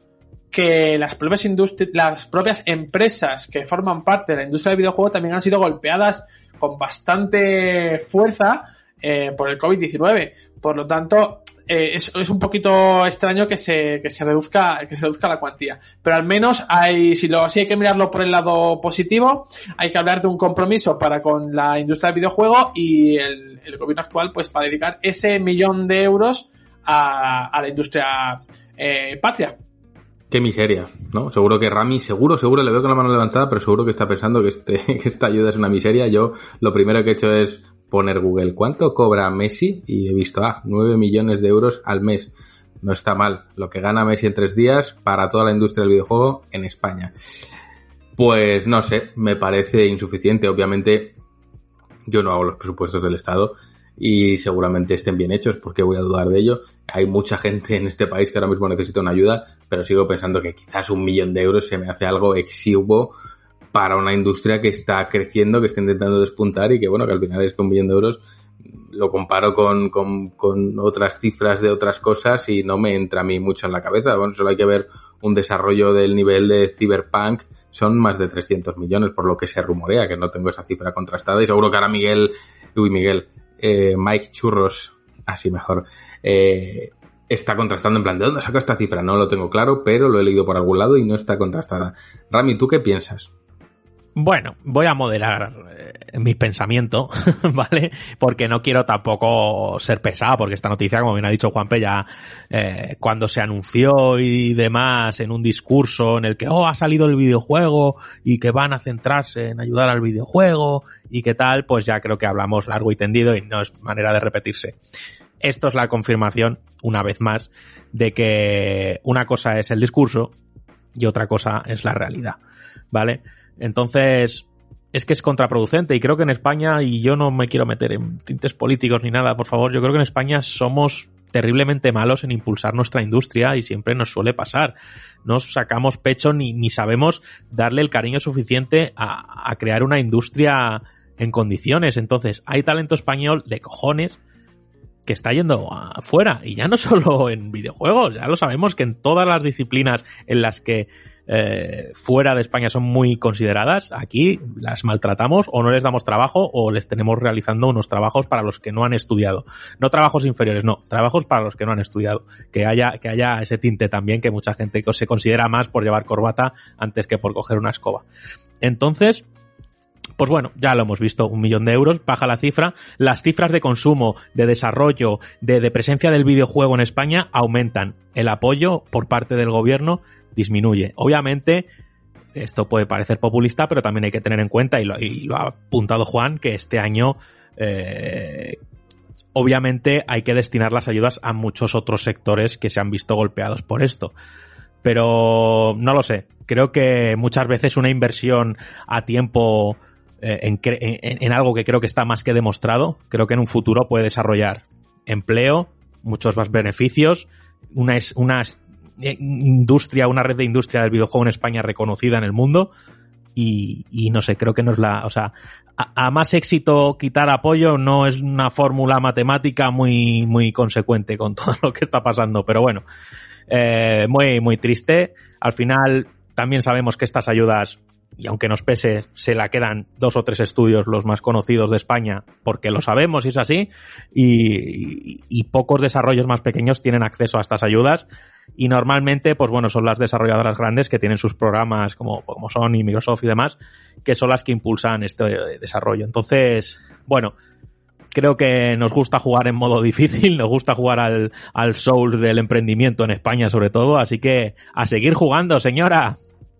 que 0.52 0.98
las 0.98 1.16
propias, 1.16 1.46
las 1.94 2.28
propias 2.28 2.64
empresas 2.66 3.48
que 3.48 3.66
forman 3.66 4.04
parte 4.04 4.34
de 4.34 4.38
la 4.38 4.44
industria 4.46 4.72
del 4.72 4.78
videojuego 4.78 5.12
también 5.12 5.36
han 5.36 5.42
sido 5.42 5.60
golpeadas 5.60 6.28
con 6.58 6.78
bastante 6.78 8.00
fuerza 8.00 8.64
eh, 9.02 9.32
por 9.32 9.50
el 9.50 9.58
COVID-19. 9.58 10.34
Por 10.62 10.76
lo 10.76 10.86
tanto, 10.86 11.44
eh, 11.68 11.94
es, 11.94 12.30
un 12.30 12.40
poquito 12.40 13.06
extraño 13.06 13.48
que 13.48 13.56
se, 13.56 14.00
que 14.02 14.10
se 14.10 14.26
reduzca, 14.26 14.80
que 14.88 14.96
se 14.96 15.04
reduzca 15.04 15.28
la 15.28 15.40
cuantía. 15.40 15.80
Pero 16.02 16.16
al 16.16 16.24
menos 16.24 16.64
hay, 16.68 17.16
si 17.16 17.28
lo, 17.28 17.48
si 17.48 17.62
hay 17.62 17.68
que 17.68 17.78
mirarlo 17.78 18.10
por 18.10 18.22
el 18.22 18.32
lado 18.32 18.82
positivo, 18.82 19.48
hay 19.78 19.92
que 19.92 19.98
hablar 19.98 20.22
de 20.22 20.28
un 20.28 20.38
compromiso 20.38 20.98
para 20.98 21.22
con 21.22 21.56
la 21.56 21.80
industria 21.80 22.10
del 22.10 22.22
videojuego 22.22 22.72
y 22.74 23.18
el, 23.18 23.78
gobierno 23.78 24.02
actual, 24.02 24.32
pues, 24.34 24.50
para 24.50 24.66
dedicar 24.66 24.98
ese 25.04 25.40
millón 25.40 25.88
de 25.88 26.02
euros 26.02 26.50
a, 26.86 27.48
a 27.48 27.62
la 27.62 27.70
industria 27.70 28.42
eh, 28.76 29.18
patria. 29.22 29.56
Qué 30.30 30.40
miseria, 30.40 30.88
¿no? 31.12 31.30
Seguro 31.32 31.60
que 31.60 31.70
Rami, 31.70 32.00
seguro, 32.00 32.38
seguro, 32.38 32.62
le 32.62 32.72
veo 32.72 32.82
con 32.82 32.90
la 32.90 32.96
mano 32.96 33.12
levantada, 33.12 33.50
pero 33.50 33.60
seguro 33.60 33.84
que 33.84 33.92
está 33.92 34.08
pensando 34.08 34.42
que, 34.42 34.50
este, 34.50 34.80
que 35.02 35.10
esta 35.10 35.28
ayuda 35.28 35.50
es 35.50 35.56
una 35.56 35.70
miseria. 35.70 36.08
Yo 36.08 36.34
lo 36.60 36.72
primero 36.72 37.04
que 37.04 37.10
he 37.12 37.14
hecho 37.14 37.32
es 37.32 37.64
poner 37.90 38.20
Google 38.20 38.56
cuánto 38.56 38.94
cobra 38.94 39.30
Messi 39.30 39.82
y 39.88 40.08
he 40.08 40.14
visto, 40.14 40.44
ah, 40.44 40.62
9 40.66 40.98
millones 40.98 41.42
de 41.42 41.48
euros 41.48 41.82
al 41.86 42.02
mes. 42.02 42.32
No 42.82 42.94
está 42.94 43.16
mal. 43.16 43.46
Lo 43.56 43.70
que 43.70 43.82
gana 43.82 44.06
Messi 44.06 44.28
en 44.28 44.34
tres 44.34 44.56
días 44.56 44.96
para 45.04 45.28
toda 45.30 45.44
la 45.44 45.52
industria 45.52 45.82
del 45.82 45.92
videojuego 45.92 46.44
en 46.52 46.64
España. 46.66 47.14
Pues 48.16 48.68
no 48.68 48.82
sé, 48.82 49.10
me 49.16 49.36
parece 49.36 49.86
insuficiente. 49.86 50.48
Obviamente, 50.48 51.16
yo 52.06 52.24
no 52.24 52.32
hago 52.32 52.44
los 52.44 52.56
presupuestos 52.56 53.02
del 53.02 53.16
Estado 53.16 53.54
y 53.98 54.38
seguramente 54.38 54.94
estén 54.94 55.18
bien 55.18 55.34
hechos, 55.34 55.58
porque 55.58 55.84
voy 55.84 55.98
a 55.98 56.02
dudar 56.02 56.30
de 56.30 56.40
ello. 56.40 56.62
Hay 56.88 57.06
mucha 57.06 57.38
gente 57.38 57.76
en 57.76 57.86
este 57.86 58.08
país 58.08 58.32
que 58.32 58.38
ahora 58.38 58.48
mismo 58.48 58.70
necesita 58.70 59.02
una 59.02 59.12
ayuda, 59.12 59.44
pero 59.68 59.84
sigo 59.84 60.08
pensando 60.08 60.42
que 60.42 60.56
quizás 60.56 60.90
un 60.90 61.04
millón 61.04 61.34
de 61.34 61.42
euros 61.42 61.68
se 61.68 61.78
me 61.78 61.90
hace 61.90 62.06
algo 62.06 62.36
exiguo 62.36 63.14
para 63.72 63.98
una 63.98 64.14
industria 64.14 64.60
que 64.62 64.70
está 64.70 65.08
creciendo, 65.08 65.62
que 65.62 65.68
está 65.68 65.82
intentando 65.82 66.20
despuntar 66.20 66.72
y 66.72 66.80
que, 66.80 66.88
bueno, 66.88 67.06
que 67.06 67.14
al 67.14 67.20
final 67.20 67.44
es 67.44 67.54
que 67.54 67.62
un 67.62 67.70
millón 67.70 67.88
de 67.88 67.94
euros 67.94 68.20
lo 68.92 69.10
comparo 69.10 69.54
con, 69.54 69.90
con, 69.90 70.80
otras 70.80 71.20
cifras 71.20 71.62
de 71.62 71.70
otras 71.70 72.00
cosas 72.00 72.50
y 72.50 72.64
no 72.64 72.78
me 72.78 72.96
entra 72.96 73.22
a 73.22 73.24
mí 73.24 73.40
mucho 73.40 73.68
en 73.68 73.74
la 73.74 73.82
cabeza. 73.82 74.16
Bueno, 74.16 74.34
solo 74.34 74.50
hay 74.50 74.58
que 74.58 74.66
ver 74.66 74.88
un 75.22 75.34
desarrollo 75.34 75.94
del 75.94 76.16
nivel 76.16 76.48
de 76.48 76.70
Cyberpunk 76.70 77.44
son 77.72 77.98
más 77.98 78.18
de 78.18 78.28
300 78.28 78.78
millones, 78.78 79.12
por 79.12 79.26
lo 79.26 79.38
que 79.38 79.48
se 79.48 79.62
rumorea, 79.62 80.08
que 80.08 80.18
no 80.18 80.30
tengo 80.30 80.50
esa 80.50 80.64
cifra 80.64 80.94
contrastada. 80.94 81.42
Y 81.42 81.46
seguro 81.46 81.70
que 81.70 81.78
ahora 81.78 81.90
Miguel, 81.90 82.32
uy, 82.76 82.90
Miguel, 82.90 83.28
eh, 83.58 83.96
Mike 83.98 84.32
Churros, 84.32 84.94
así 85.26 85.52
mejor, 85.52 85.86
eh, 86.24 86.90
está 87.28 87.56
contrastando 87.56 88.00
en 88.00 88.04
plan, 88.04 88.18
¿de 88.18 88.26
dónde 88.26 88.42
saco 88.42 88.58
esta 88.58 88.76
cifra? 88.76 89.04
No 89.04 89.16
lo 89.18 89.28
tengo 89.28 89.50
claro, 89.50 89.84
pero 89.84 90.10
lo 90.10 90.20
he 90.20 90.24
leído 90.24 90.46
por 90.46 90.58
algún 90.58 90.80
lado 90.80 90.98
y 90.98 91.06
no 91.06 91.16
está 91.16 91.38
contrastada. 91.38 91.94
Rami, 92.32 92.58
¿tú 92.58 92.68
qué 92.68 92.80
piensas? 92.80 93.32
Bueno, 94.16 94.56
voy 94.64 94.88
a 94.88 94.94
moderar 94.94 95.54
eh, 95.70 96.20
mi 96.20 96.34
pensamiento, 96.34 97.10
¿vale? 97.54 97.92
Porque 98.18 98.48
no 98.48 98.62
quiero 98.62 98.84
tampoco 98.86 99.80
ser 99.80 100.02
pesado, 100.02 100.38
porque 100.38 100.56
esta 100.56 100.70
noticia, 100.70 101.00
como 101.00 101.14
bien 101.14 101.26
ha 101.26 101.30
dicho 101.30 101.52
Juanpe, 101.52 101.80
ya 101.80 102.06
eh, 102.50 102.96
cuando 103.00 103.28
se 103.28 103.42
anunció 103.42 104.20
y 104.20 104.54
demás 104.56 105.20
en 105.20 105.32
un 105.32 105.44
discurso 105.44 106.18
en 106.18 106.26
el 106.26 106.38
que, 106.38 106.48
oh, 106.48 106.68
ha 106.68 106.76
salido 106.76 107.06
el 107.06 107.16
videojuego 107.16 107.98
y 108.24 108.40
que 108.40 108.52
van 108.52 108.74
a 108.74 108.80
centrarse 108.80 109.50
en 109.50 109.62
ayudar 109.62 109.90
al 109.90 110.02
videojuego 110.02 110.84
y 111.10 111.22
qué 111.22 111.36
tal, 111.36 111.66
pues 111.66 111.86
ya 111.86 112.00
creo 112.00 112.18
que 112.18 112.26
hablamos 112.26 112.68
largo 112.68 112.92
y 112.92 112.96
tendido 112.96 113.36
y 113.36 113.42
no 113.42 113.62
es 113.62 113.74
manera 113.80 114.12
de 114.12 114.20
repetirse. 114.20 114.76
Esto 115.40 115.68
es 115.68 115.76
la 115.76 115.88
confirmación, 115.88 116.60
una 116.84 117.04
vez 117.04 117.22
más, 117.22 117.52
de 117.94 118.12
que 118.12 119.00
una 119.04 119.26
cosa 119.26 119.60
es 119.60 119.72
el 119.72 119.80
discurso 119.80 120.32
y 120.96 121.06
otra 121.06 121.28
cosa 121.28 121.62
es 121.66 121.86
la 121.86 121.94
realidad, 121.94 122.36
¿vale? 122.92 123.22
Entonces, 123.60 124.48
es 124.92 125.06
que 125.06 125.14
es 125.14 125.22
contraproducente 125.22 125.96
y 125.96 126.00
creo 126.00 126.18
que 126.18 126.24
en 126.24 126.30
España, 126.30 126.82
y 126.82 127.02
yo 127.02 127.16
no 127.16 127.32
me 127.32 127.48
quiero 127.48 127.66
meter 127.66 127.94
en 127.94 128.20
tintes 128.20 128.54
políticos 128.54 129.04
ni 129.04 129.12
nada, 129.12 129.36
por 129.36 129.46
favor, 129.46 129.74
yo 129.74 129.82
creo 129.82 129.92
que 129.92 129.98
en 129.98 130.04
España 130.04 130.42
somos 130.42 131.10
terriblemente 131.32 131.92
malos 131.92 132.24
en 132.24 132.32
impulsar 132.32 132.74
nuestra 132.74 133.04
industria 133.04 133.56
y 133.56 133.62
siempre 133.62 133.94
nos 133.94 134.12
suele 134.12 134.34
pasar. 134.34 134.74
No 135.24 135.40
sacamos 135.40 135.98
pecho 135.98 136.34
ni, 136.34 136.54
ni 136.54 136.70
sabemos 136.72 137.22
darle 137.52 137.82
el 137.82 137.90
cariño 137.90 138.20
suficiente 138.20 138.94
a, 138.96 139.50
a 139.50 139.56
crear 139.58 139.84
una 139.84 140.00
industria 140.00 140.82
en 141.18 141.32
condiciones. 141.32 141.98
Entonces, 141.98 142.42
hay 142.46 142.64
talento 142.64 142.96
español 142.96 143.44
de 143.46 143.60
cojones 143.60 144.20
que 145.06 145.14
está 145.14 145.32
yendo 145.32 145.72
afuera 145.72 146.40
y 146.44 146.56
ya 146.56 146.68
no 146.68 146.78
solo 146.78 147.30
en 147.30 147.52
videojuegos, 147.52 148.16
ya 148.16 148.28
lo 148.28 148.36
sabemos 148.36 148.76
que 148.76 148.84
en 148.84 148.96
todas 148.96 149.28
las 149.28 149.44
disciplinas 149.44 150.06
en 150.28 150.42
las 150.42 150.62
que 150.62 150.88
eh, 151.32 151.92
fuera 151.94 152.34
de 152.34 152.42
España 152.42 152.70
son 152.70 152.84
muy 152.84 153.18
consideradas, 153.18 153.92
aquí 153.92 154.40
las 154.56 154.84
maltratamos 154.84 155.48
o 155.52 155.62
no 155.62 155.70
les 155.70 155.84
damos 155.84 156.04
trabajo 156.04 156.50
o 156.52 156.72
les 156.72 156.88
tenemos 156.88 157.20
realizando 157.20 157.68
unos 157.68 157.88
trabajos 157.88 158.26
para 158.26 158.42
los 158.42 158.60
que 158.60 158.72
no 158.72 158.84
han 158.84 158.94
estudiado. 158.94 159.46
No 159.80 159.92
trabajos 159.92 160.26
inferiores, 160.26 160.64
no, 160.64 160.84
trabajos 160.88 161.28
para 161.28 161.44
los 161.44 161.56
que 161.56 161.68
no 161.68 161.72
han 161.72 161.80
estudiado. 161.80 162.26
Que 162.52 162.66
haya, 162.66 162.98
que 163.00 163.10
haya 163.10 163.42
ese 163.42 163.60
tinte 163.60 163.90
también 163.90 164.22
que 164.22 164.32
mucha 164.32 164.56
gente 164.56 164.84
se 164.92 165.06
considera 165.06 165.48
más 165.48 165.68
por 165.68 165.84
llevar 165.84 166.06
corbata 166.06 166.54
antes 166.78 167.06
que 167.06 167.20
por 167.20 167.34
coger 167.34 167.60
una 167.60 167.70
escoba. 167.70 168.06
Entonces, 168.60 169.26
pues 170.20 170.30
bueno, 170.30 170.52
ya 170.58 170.76
lo 170.76 170.84
hemos 170.84 171.00
visto, 171.00 171.28
un 171.28 171.40
millón 171.40 171.64
de 171.64 171.72
euros, 171.72 172.02
baja 172.06 172.28
la 172.28 172.36
cifra. 172.36 172.76
Las 172.98 173.24
cifras 173.24 173.54
de 173.54 173.62
consumo, 173.62 174.18
de 174.34 174.48
desarrollo, 174.48 175.20
de, 175.40 175.72
presencia 175.72 176.12
del 176.12 176.26
videojuego 176.26 176.76
en 176.76 176.82
España 176.82 177.30
aumentan. 177.32 177.96
El 178.16 178.28
apoyo 178.28 178.84
por 178.90 179.08
parte 179.08 179.36
del 179.36 179.50
gobierno 179.50 180.02
disminuye. 180.36 180.92
Obviamente, 180.98 181.68
esto 182.34 182.68
puede 182.68 182.86
parecer 182.86 183.22
populista, 183.22 183.70
pero 183.70 183.82
también 183.82 184.04
hay 184.04 184.12
que 184.12 184.20
tener 184.20 184.42
en 184.42 184.50
cuenta, 184.50 184.82
y 184.82 184.84
lo, 184.84 185.38
ha 185.38 185.48
apuntado 185.48 186.04
Juan, 186.04 186.38
que 186.38 186.54
este 186.54 186.80
año, 186.80 187.16
eh, 187.56 188.58
obviamente 189.32 190.04
hay 190.06 190.24
que 190.24 190.34
destinar 190.34 190.74
las 190.74 190.90
ayudas 190.90 191.22
a 191.24 191.32
muchos 191.32 191.76
otros 191.76 192.04
sectores 192.04 192.58
que 192.58 192.70
se 192.70 192.82
han 192.82 192.92
visto 192.92 193.16
golpeados 193.16 193.62
por 193.62 193.84
esto. 193.84 194.12
Pero 194.82 195.76
no 195.78 195.94
lo 195.94 196.04
sé. 196.04 196.28
Creo 196.46 196.74
que 196.74 197.16
muchas 197.16 197.48
veces 197.48 197.78
una 197.78 197.90
inversión 197.90 198.58
a 198.86 199.06
tiempo 199.06 199.78
en, 200.22 200.60
en, 200.64 201.34
algo 201.34 201.54
que 201.54 201.64
creo 201.64 201.80
que 201.80 201.88
está 201.88 202.06
más 202.06 202.24
que 202.24 202.34
demostrado, 202.34 202.98
creo 203.10 203.28
que 203.28 203.34
en 203.34 203.40
un 203.40 203.48
futuro 203.48 203.88
puede 203.88 204.06
desarrollar 204.06 204.66
empleo, 205.06 205.70
muchos 206.04 206.38
más 206.38 206.52
beneficios, 206.52 207.28
una, 207.74 207.98
una 208.16 208.44
industria, 209.00 210.08
una 210.08 210.24
red 210.24 210.38
de 210.38 210.44
industria 210.44 210.82
del 210.82 210.92
videojuego 210.92 211.26
en 211.26 211.30
España 211.30 211.62
reconocida 211.62 212.18
en 212.18 212.24
el 212.24 212.34
mundo. 212.34 212.72
Y, 213.36 214.10
no 214.12 214.22
sé, 214.22 214.36
creo 214.36 214.54
que 214.54 214.64
no 214.64 214.74
es 214.74 214.80
la. 214.80 215.06
O 215.06 215.10
sea, 215.10 215.32
a, 215.78 216.08
a, 216.08 216.12
más 216.12 216.34
éxito 216.34 216.98
quitar 217.00 217.30
apoyo 217.30 217.78
no 217.78 218.06
es 218.06 218.20
una 218.20 218.50
fórmula 218.50 219.00
matemática 219.00 219.72
muy, 219.72 220.26
muy 220.28 220.52
consecuente 220.52 221.18
con 221.18 221.36
todo 221.36 221.56
lo 221.62 221.72
que 221.72 221.86
está 221.86 222.04
pasando. 222.04 222.44
Pero 222.46 222.62
bueno, 222.62 222.84
eh, 223.48 224.08
muy, 224.10 224.42
muy 224.42 224.58
triste. 224.58 225.14
Al 225.40 225.54
final, 225.54 226.08
también 226.36 226.62
sabemos 226.62 226.98
que 226.98 227.06
estas 227.06 227.30
ayudas 227.30 227.80
y 228.20 228.28
aunque 228.28 228.50
nos 228.50 228.64
pese, 228.64 229.06
se 229.14 229.34
la 229.34 229.48
quedan 229.48 229.88
dos 229.98 230.18
o 230.18 230.24
tres 230.24 230.42
estudios 230.42 230.88
los 230.88 231.06
más 231.06 231.22
conocidos 231.22 231.72
de 231.72 231.78
España, 231.78 232.26
porque 232.44 232.70
lo 232.70 232.82
sabemos 232.82 233.26
y 233.26 233.30
es 233.30 233.38
así, 233.38 233.70
y, 234.14 235.44
pocos 235.52 235.82
desarrollos 235.82 236.28
más 236.28 236.42
pequeños 236.42 236.82
tienen 236.82 237.02
acceso 237.02 237.38
a 237.38 237.42
estas 237.42 237.64
ayudas, 237.64 238.08
y 238.58 238.68
normalmente, 238.68 239.36
pues 239.36 239.50
bueno, 239.50 239.70
son 239.70 239.86
las 239.86 240.00
desarrolladoras 240.00 240.58
grandes 240.58 240.90
que 240.90 241.00
tienen 241.00 241.18
sus 241.18 241.34
programas 241.34 241.96
como, 241.96 242.22
como 242.26 242.50
Sony, 242.50 242.84
Microsoft 242.84 243.24
y 243.24 243.28
demás, 243.28 243.58
que 244.04 244.16
son 244.16 244.30
las 244.30 244.44
que 244.44 244.52
impulsan 244.52 245.04
este 245.04 245.24
desarrollo. 245.60 246.04
Entonces, 246.04 246.80
bueno, 247.06 247.36
creo 248.10 248.36
que 248.36 248.76
nos 248.76 248.92
gusta 248.92 249.20
jugar 249.20 249.48
en 249.48 249.56
modo 249.56 249.82
difícil, 249.82 250.38
nos 250.38 250.50
gusta 250.50 250.76
jugar 250.76 251.00
al, 251.00 251.32
al 251.54 251.76
Soul 251.76 252.20
del 252.20 252.38
emprendimiento 252.38 253.06
en 253.06 253.12
España 253.12 253.50
sobre 253.50 253.70
todo, 253.70 253.98
así 253.98 254.20
que 254.20 254.56
a 254.74 254.86
seguir 254.88 255.14
jugando, 255.14 255.60
señora. 255.62 256.18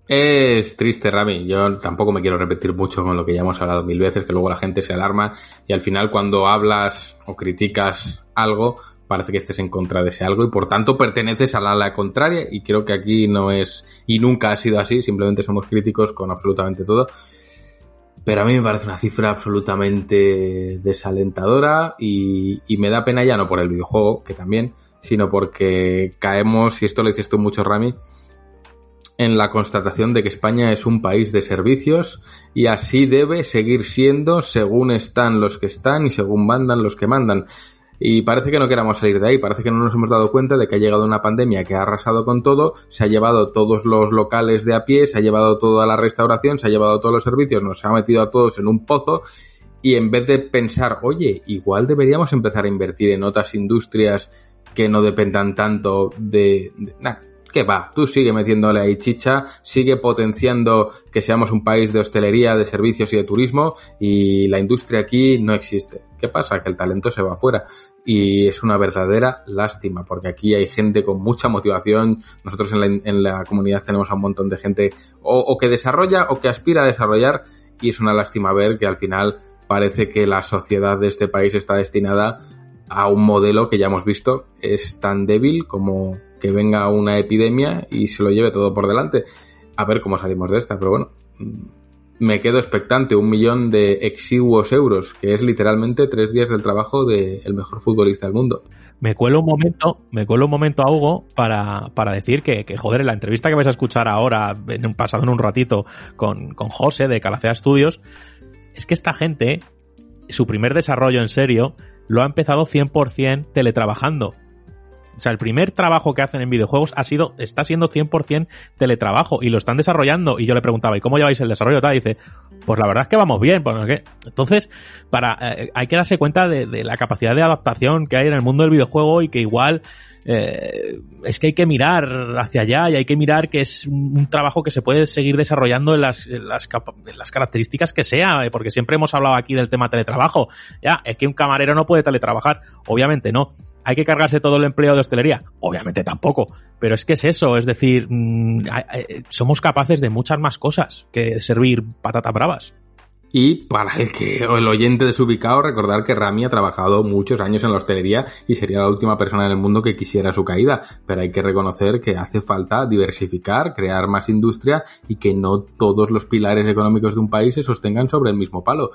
Es 0.10 0.76
triste, 0.76 1.12
Rami. 1.12 1.46
Yo 1.46 1.78
tampoco 1.78 2.12
me 2.12 2.20
quiero 2.20 2.36
repetir 2.36 2.74
mucho 2.74 3.04
con 3.04 3.16
lo 3.16 3.24
que 3.24 3.36
ya 3.36 3.42
hemos 3.42 3.62
hablado 3.62 3.84
mil 3.84 4.00
veces, 4.00 4.24
que 4.24 4.34
luego 4.34 4.50
la 4.50 4.56
gente 4.56 4.82
se 4.82 4.92
alarma 4.92 5.34
y 5.68 5.74
al 5.74 5.82
final 5.82 6.10
cuando 6.10 6.48
hablas 6.48 7.20
o 7.28 7.36
criticas 7.36 8.26
algo, 8.34 8.78
parece 9.08 9.32
que 9.32 9.38
estés 9.38 9.60
en 9.60 9.70
contra 9.70 10.02
de 10.02 10.10
ese 10.10 10.26
algo 10.26 10.44
y 10.44 10.50
por 10.50 10.66
tanto 10.66 10.98
perteneces 10.98 11.54
a 11.54 11.60
la 11.60 11.74
ala 11.74 11.94
contraria 11.94 12.48
y 12.50 12.64
creo 12.64 12.86
que 12.86 12.94
aquí 12.94 13.28
no 13.28 13.52
es 13.52 13.86
y 14.08 14.18
nunca 14.18 14.50
ha 14.50 14.58
sido 14.58 14.80
así, 14.80 15.04
simplemente 15.04 15.44
somos 15.44 15.68
críticos 15.68 16.12
con 16.12 16.32
absolutamente 16.32 16.84
todo. 16.86 17.06
Pero 18.26 18.42
a 18.42 18.46
mí 18.46 18.56
me 18.56 18.64
parece 18.64 18.88
una 18.88 18.98
cifra 18.98 19.30
absolutamente 19.30 20.80
desalentadora 20.82 21.94
y, 22.00 22.64
me 22.80 22.90
da 22.90 23.06
pena 23.06 23.24
ya 23.24 23.38
no 23.38 23.48
por 23.48 23.60
el 23.60 23.70
videojuego, 23.70 24.24
que 24.24 24.34
también, 24.34 24.74
sino 25.02 25.30
porque 25.30 26.16
caemos, 26.18 26.82
y 26.82 26.86
esto 26.86 27.04
lo 27.04 27.10
dices 27.10 27.30
tú 27.30 27.38
mucho, 27.38 27.64
Rami, 27.64 27.94
en 29.20 29.38
la 29.38 29.50
constatación 29.50 30.14
de 30.14 30.24
que 30.24 30.30
España 30.30 30.72
es 30.72 30.86
un 30.86 31.02
país 31.02 31.34
de 31.34 31.42
servicios 31.42 32.22
y 32.54 32.68
así 32.68 33.06
debe 33.06 33.44
seguir 33.44 33.84
siendo 33.84 34.42
según 34.42 34.92
están 34.92 35.42
los 35.42 35.58
que 35.58 35.66
están 35.66 36.06
y 36.06 36.10
según 36.10 36.48
mandan 36.48 36.82
los 36.82 36.96
que 36.96 37.06
mandan. 37.06 37.44
Y 38.00 38.22
parece 38.22 38.50
que 38.50 38.60
no 38.60 38.70
queramos 38.70 39.00
salir 39.00 39.20
de 39.20 39.28
ahí, 39.28 39.38
parece 39.38 39.62
que 39.62 39.72
no 39.72 39.84
nos 39.84 39.94
hemos 39.94 40.10
dado 40.10 40.32
cuenta 40.32 40.56
de 40.56 40.70
que 40.70 40.76
ha 40.76 40.80
llegado 40.80 41.04
una 41.04 41.22
pandemia 41.22 41.66
que 41.66 41.76
ha 41.76 41.82
arrasado 41.82 42.24
con 42.24 42.44
todo, 42.44 42.76
se 42.88 43.04
ha 43.04 43.08
llevado 43.08 43.52
todos 43.52 43.84
los 43.84 44.14
locales 44.14 44.64
de 44.64 44.74
a 44.74 44.86
pie, 44.86 45.06
se 45.06 45.18
ha 45.18 45.22
llevado 45.22 45.58
toda 45.60 45.86
la 45.86 45.98
restauración, 45.98 46.58
se 46.58 46.68
ha 46.68 46.70
llevado 46.70 47.02
todos 47.02 47.16
los 47.16 47.24
servicios, 47.26 47.62
nos 47.62 47.84
ha 47.84 47.92
metido 47.92 48.22
a 48.22 48.32
todos 48.32 48.58
en 48.58 48.70
un 48.70 48.86
pozo 48.86 49.24
y 49.82 49.96
en 49.96 50.12
vez 50.12 50.28
de 50.28 50.40
pensar, 50.40 51.00
oye, 51.02 51.44
igual 51.46 51.88
deberíamos 51.88 52.32
empezar 52.32 52.64
a 52.64 52.70
invertir 52.70 53.10
en 53.10 53.24
otras 53.24 53.54
industrias 53.54 54.32
que 54.74 54.88
no 54.88 55.02
dependan 55.02 55.56
tanto 55.56 56.10
de... 56.18 56.72
¿Qué 57.52 57.64
va? 57.64 57.92
Tú 57.94 58.06
sigue 58.06 58.32
metiéndole 58.32 58.80
ahí 58.80 58.98
chicha, 58.98 59.46
sigue 59.62 59.98
potenciando 59.98 60.92
que 61.12 61.22
seamos 61.22 61.52
un 61.52 61.64
país 61.64 61.92
de 61.92 62.00
hostelería, 62.00 62.56
de 62.56 62.66
servicios 62.66 63.12
y 63.14 63.18
de 63.18 63.24
turismo 63.24 63.76
y 64.00 64.48
la 64.48 64.60
industria 64.60 65.02
aquí 65.02 65.40
no 65.40 65.54
existe. 65.54 66.04
¿Qué 66.18 66.30
pasa? 66.30 66.62
Que 66.62 66.70
el 66.70 66.78
talento 66.78 67.10
se 67.10 67.22
va 67.22 67.34
afuera 67.34 67.66
y 68.06 68.48
es 68.48 68.64
una 68.64 68.78
verdadera 68.78 69.44
lástima 69.48 70.06
porque 70.06 70.30
aquí 70.30 70.54
hay 70.54 70.68
gente 70.68 71.04
con 71.04 71.22
mucha 71.22 71.48
motivación. 71.48 72.22
Nosotros 72.44 72.72
en 72.74 73.24
la, 73.24 73.44
comunidad 73.46 73.84
tenemos 73.84 74.12
a 74.12 74.16
un 74.16 74.22
montón 74.22 74.50
de 74.50 74.58
gente 74.58 74.94
o 75.22 75.58
que 75.58 75.68
desarrolla 75.68 76.28
o 76.30 76.40
que 76.40 76.50
aspira 76.50 76.84
a 76.84 76.86
desarrollar 76.88 77.44
y 77.82 77.90
es 77.90 78.00
una 78.00 78.14
lástima 78.14 78.54
ver 78.54 78.78
que 78.78 78.86
al 78.86 78.98
final 78.98 79.40
parece 79.68 80.10
que 80.10 80.28
la 80.28 80.42
sociedad 80.42 81.00
de 81.00 81.08
este 81.08 81.28
país 81.28 81.56
está 81.56 81.76
destinada 81.76 82.40
a 82.90 83.08
un 83.08 83.24
modelo 83.24 83.70
que 83.70 83.78
ya 83.78 83.86
hemos 83.86 84.04
visto 84.04 84.48
es 84.62 85.00
tan 85.00 85.26
débil 85.26 85.68
como 85.68 86.18
que 86.40 86.52
venga 86.52 86.90
una 86.90 87.18
epidemia 87.18 87.86
y 87.90 88.08
se 88.08 88.24
lo 88.24 88.30
lleve 88.32 88.52
todo 88.52 88.74
por 88.74 88.88
delante. 88.88 89.26
A 89.76 89.86
ver 89.86 90.02
cómo 90.02 90.18
salimos 90.18 90.52
de 90.52 90.58
esta, 90.58 90.78
pero 90.78 90.92
bueno, 90.92 91.10
me 92.20 92.40
quedo 92.40 92.60
expectante. 92.60 93.16
Un 93.16 93.30
millón 93.30 93.72
de 93.72 93.94
exiguos 94.02 94.72
euros, 94.72 95.14
que 95.14 95.34
es 95.34 95.42
literalmente 95.42 96.08
tres 96.08 96.32
días 96.34 96.50
del 96.50 96.62
trabajo 96.62 97.06
del 97.06 97.42
de 97.42 97.54
mejor 97.54 97.82
futbolista 97.82 98.28
del 98.28 98.34
mundo. 98.34 98.64
Me 99.00 99.16
cuelo 99.16 99.40
un 99.40 99.46
momento, 99.46 100.00
me 100.12 100.26
cuelo 100.26 100.46
un 100.46 100.52
momento 100.52 100.84
a 100.84 100.92
Hugo 100.92 101.26
para, 101.34 101.92
para 101.96 102.12
decir 102.12 102.44
que, 102.44 102.66
que, 102.66 102.76
joder, 102.76 103.06
la 103.06 103.14
entrevista 103.14 103.48
que 103.48 103.56
vais 103.56 103.68
a 103.68 103.72
escuchar 103.72 104.10
ahora, 104.10 104.58
en 104.68 104.86
un, 104.86 104.94
pasado 104.94 105.24
en 105.24 105.30
un 105.30 105.40
ratito, 105.40 105.86
con, 106.18 106.54
con 106.54 106.68
José 106.68 107.08
de 107.08 107.22
Calacea 107.22 107.56
Studios, 107.56 108.02
es 108.76 108.86
que 108.86 108.94
esta 108.94 109.14
gente, 109.14 109.62
su 110.28 110.46
primer 110.46 110.74
desarrollo 110.74 111.22
en 111.22 111.30
serio, 111.30 111.76
lo 112.10 112.24
ha 112.24 112.26
empezado 112.26 112.66
100% 112.66 113.54
teletrabajando. 113.54 114.36
O 115.20 115.22
sea, 115.22 115.34
el 115.34 115.38
primer 115.38 115.72
trabajo 115.72 116.14
que 116.14 116.22
hacen 116.22 116.40
en 116.40 116.50
videojuegos 116.50 116.94
ha 116.96 117.04
sido, 117.04 117.36
está 117.40 117.66
siendo 117.66 117.90
100% 117.90 118.48
teletrabajo 118.78 119.40
y 119.44 119.50
lo 119.50 119.58
están 119.58 119.76
desarrollando. 119.76 120.40
Y 120.40 120.46
yo 120.46 120.56
le 120.56 120.62
preguntaba, 120.62 120.96
¿y 120.96 121.02
cómo 121.02 121.18
lleváis 121.18 121.42
el 121.42 121.50
desarrollo? 121.50 121.82
Tal, 121.82 121.92
y 121.92 122.00
dice, 122.00 122.16
pues 122.66 122.80
la 122.80 122.88
verdad 122.88 123.02
es 123.04 123.08
que 123.10 123.18
vamos 123.18 123.42
bien. 123.42 123.62
Pues. 123.62 124.02
Entonces, 124.26 124.70
para, 125.10 125.38
eh, 125.42 125.72
hay 125.74 125.88
que 125.88 125.98
darse 125.98 126.18
cuenta 126.18 126.48
de, 126.48 126.86
la 126.86 126.96
capacidad 126.96 127.36
de 127.36 127.42
adaptación 127.42 128.08
que 128.08 128.16
hay 128.16 128.28
en 128.28 128.34
el 128.34 128.42
mundo 128.42 128.64
del 128.64 128.72
videojuego 128.72 129.22
y 129.22 129.28
que 129.28 129.42
igual 129.42 129.82
eh, 130.24 131.02
es 131.26 131.38
que 131.38 131.48
hay 131.48 131.54
que 131.54 131.66
mirar 131.66 132.06
hacia 132.40 132.62
allá 132.62 132.90
y 132.90 132.96
hay 132.96 133.04
que 133.04 133.18
mirar 133.18 133.50
que 133.50 133.60
es 133.60 133.86
un, 133.88 134.30
trabajo 134.30 134.64
que 134.64 134.72
se 134.72 134.82
puede 134.82 135.06
seguir 135.06 135.36
desarrollando 135.36 135.96
en 135.96 136.02
las, 136.02 136.28
las, 136.28 136.70
las, 137.18 137.32
características 137.32 137.92
que 137.92 138.06
sea, 138.06 138.46
eh, 138.46 138.52
porque 138.52 138.72
siempre 138.72 138.96
hemos 138.96 139.14
hablado 139.14 139.36
aquí 139.36 139.54
del 139.54 139.68
tema 139.68 139.90
teletrabajo. 139.90 140.48
Ya, 140.82 141.02
es 141.04 141.18
que 141.18 141.28
un 141.28 141.34
camarero 141.34 141.76
no 141.76 141.86
puede 141.86 142.04
teletrabajar, 142.04 142.62
obviamente 142.88 143.34
no. 143.34 143.52
¿Hay 143.84 143.96
que 143.96 144.06
cargarse 144.06 144.40
todo 144.40 144.58
el 144.58 144.66
empleo 144.66 144.94
de 144.94 145.02
hostelería? 145.02 145.44
Obviamente 145.60 146.04
tampoco. 146.04 146.48
Pero 146.80 146.96
es 146.96 147.06
que 147.06 147.14
es 147.14 147.24
eso, 147.24 147.58
es 147.58 147.66
decir, 147.66 148.08
mmm, 148.10 148.66
somos 149.30 149.62
capaces 149.62 150.02
de 150.02 150.10
muchas 150.10 150.40
más 150.40 150.58
cosas 150.58 151.08
que 151.12 151.42
servir 151.42 151.84
patatas 152.02 152.34
bravas. 152.34 152.74
Y 153.32 153.68
para 153.68 153.94
el 153.96 154.12
que 154.12 154.38
el 154.38 154.68
oyente 154.68 155.06
desubicado, 155.06 155.62
recordar 155.62 156.04
que 156.04 156.16
Rami 156.16 156.46
ha 156.46 156.50
trabajado 156.50 157.04
muchos 157.04 157.40
años 157.42 157.64
en 157.64 157.72
la 157.72 157.78
hostelería 157.78 158.26
y 158.48 158.56
sería 158.56 158.80
la 158.80 158.90
última 158.90 159.18
persona 159.18 159.46
en 159.46 159.52
el 159.52 159.58
mundo 159.58 159.82
que 159.82 159.96
quisiera 159.96 160.32
su 160.32 160.44
caída. 160.44 160.82
Pero 161.06 161.22
hay 161.22 161.32
que 161.32 161.44
reconocer 161.44 162.02
que 162.02 162.18
hace 162.18 162.42
falta 162.42 162.88
diversificar, 162.88 163.74
crear 163.74 164.08
más 164.08 164.30
industria 164.30 164.84
y 165.08 165.18
que 165.18 165.34
no 165.34 165.62
todos 165.62 166.10
los 166.10 166.26
pilares 166.26 166.68
económicos 166.68 167.14
de 167.14 167.22
un 167.22 167.30
país 167.30 167.54
se 167.54 167.64
sostengan 167.64 168.10
sobre 168.10 168.32
el 168.32 168.38
mismo 168.38 168.64
palo. 168.64 168.92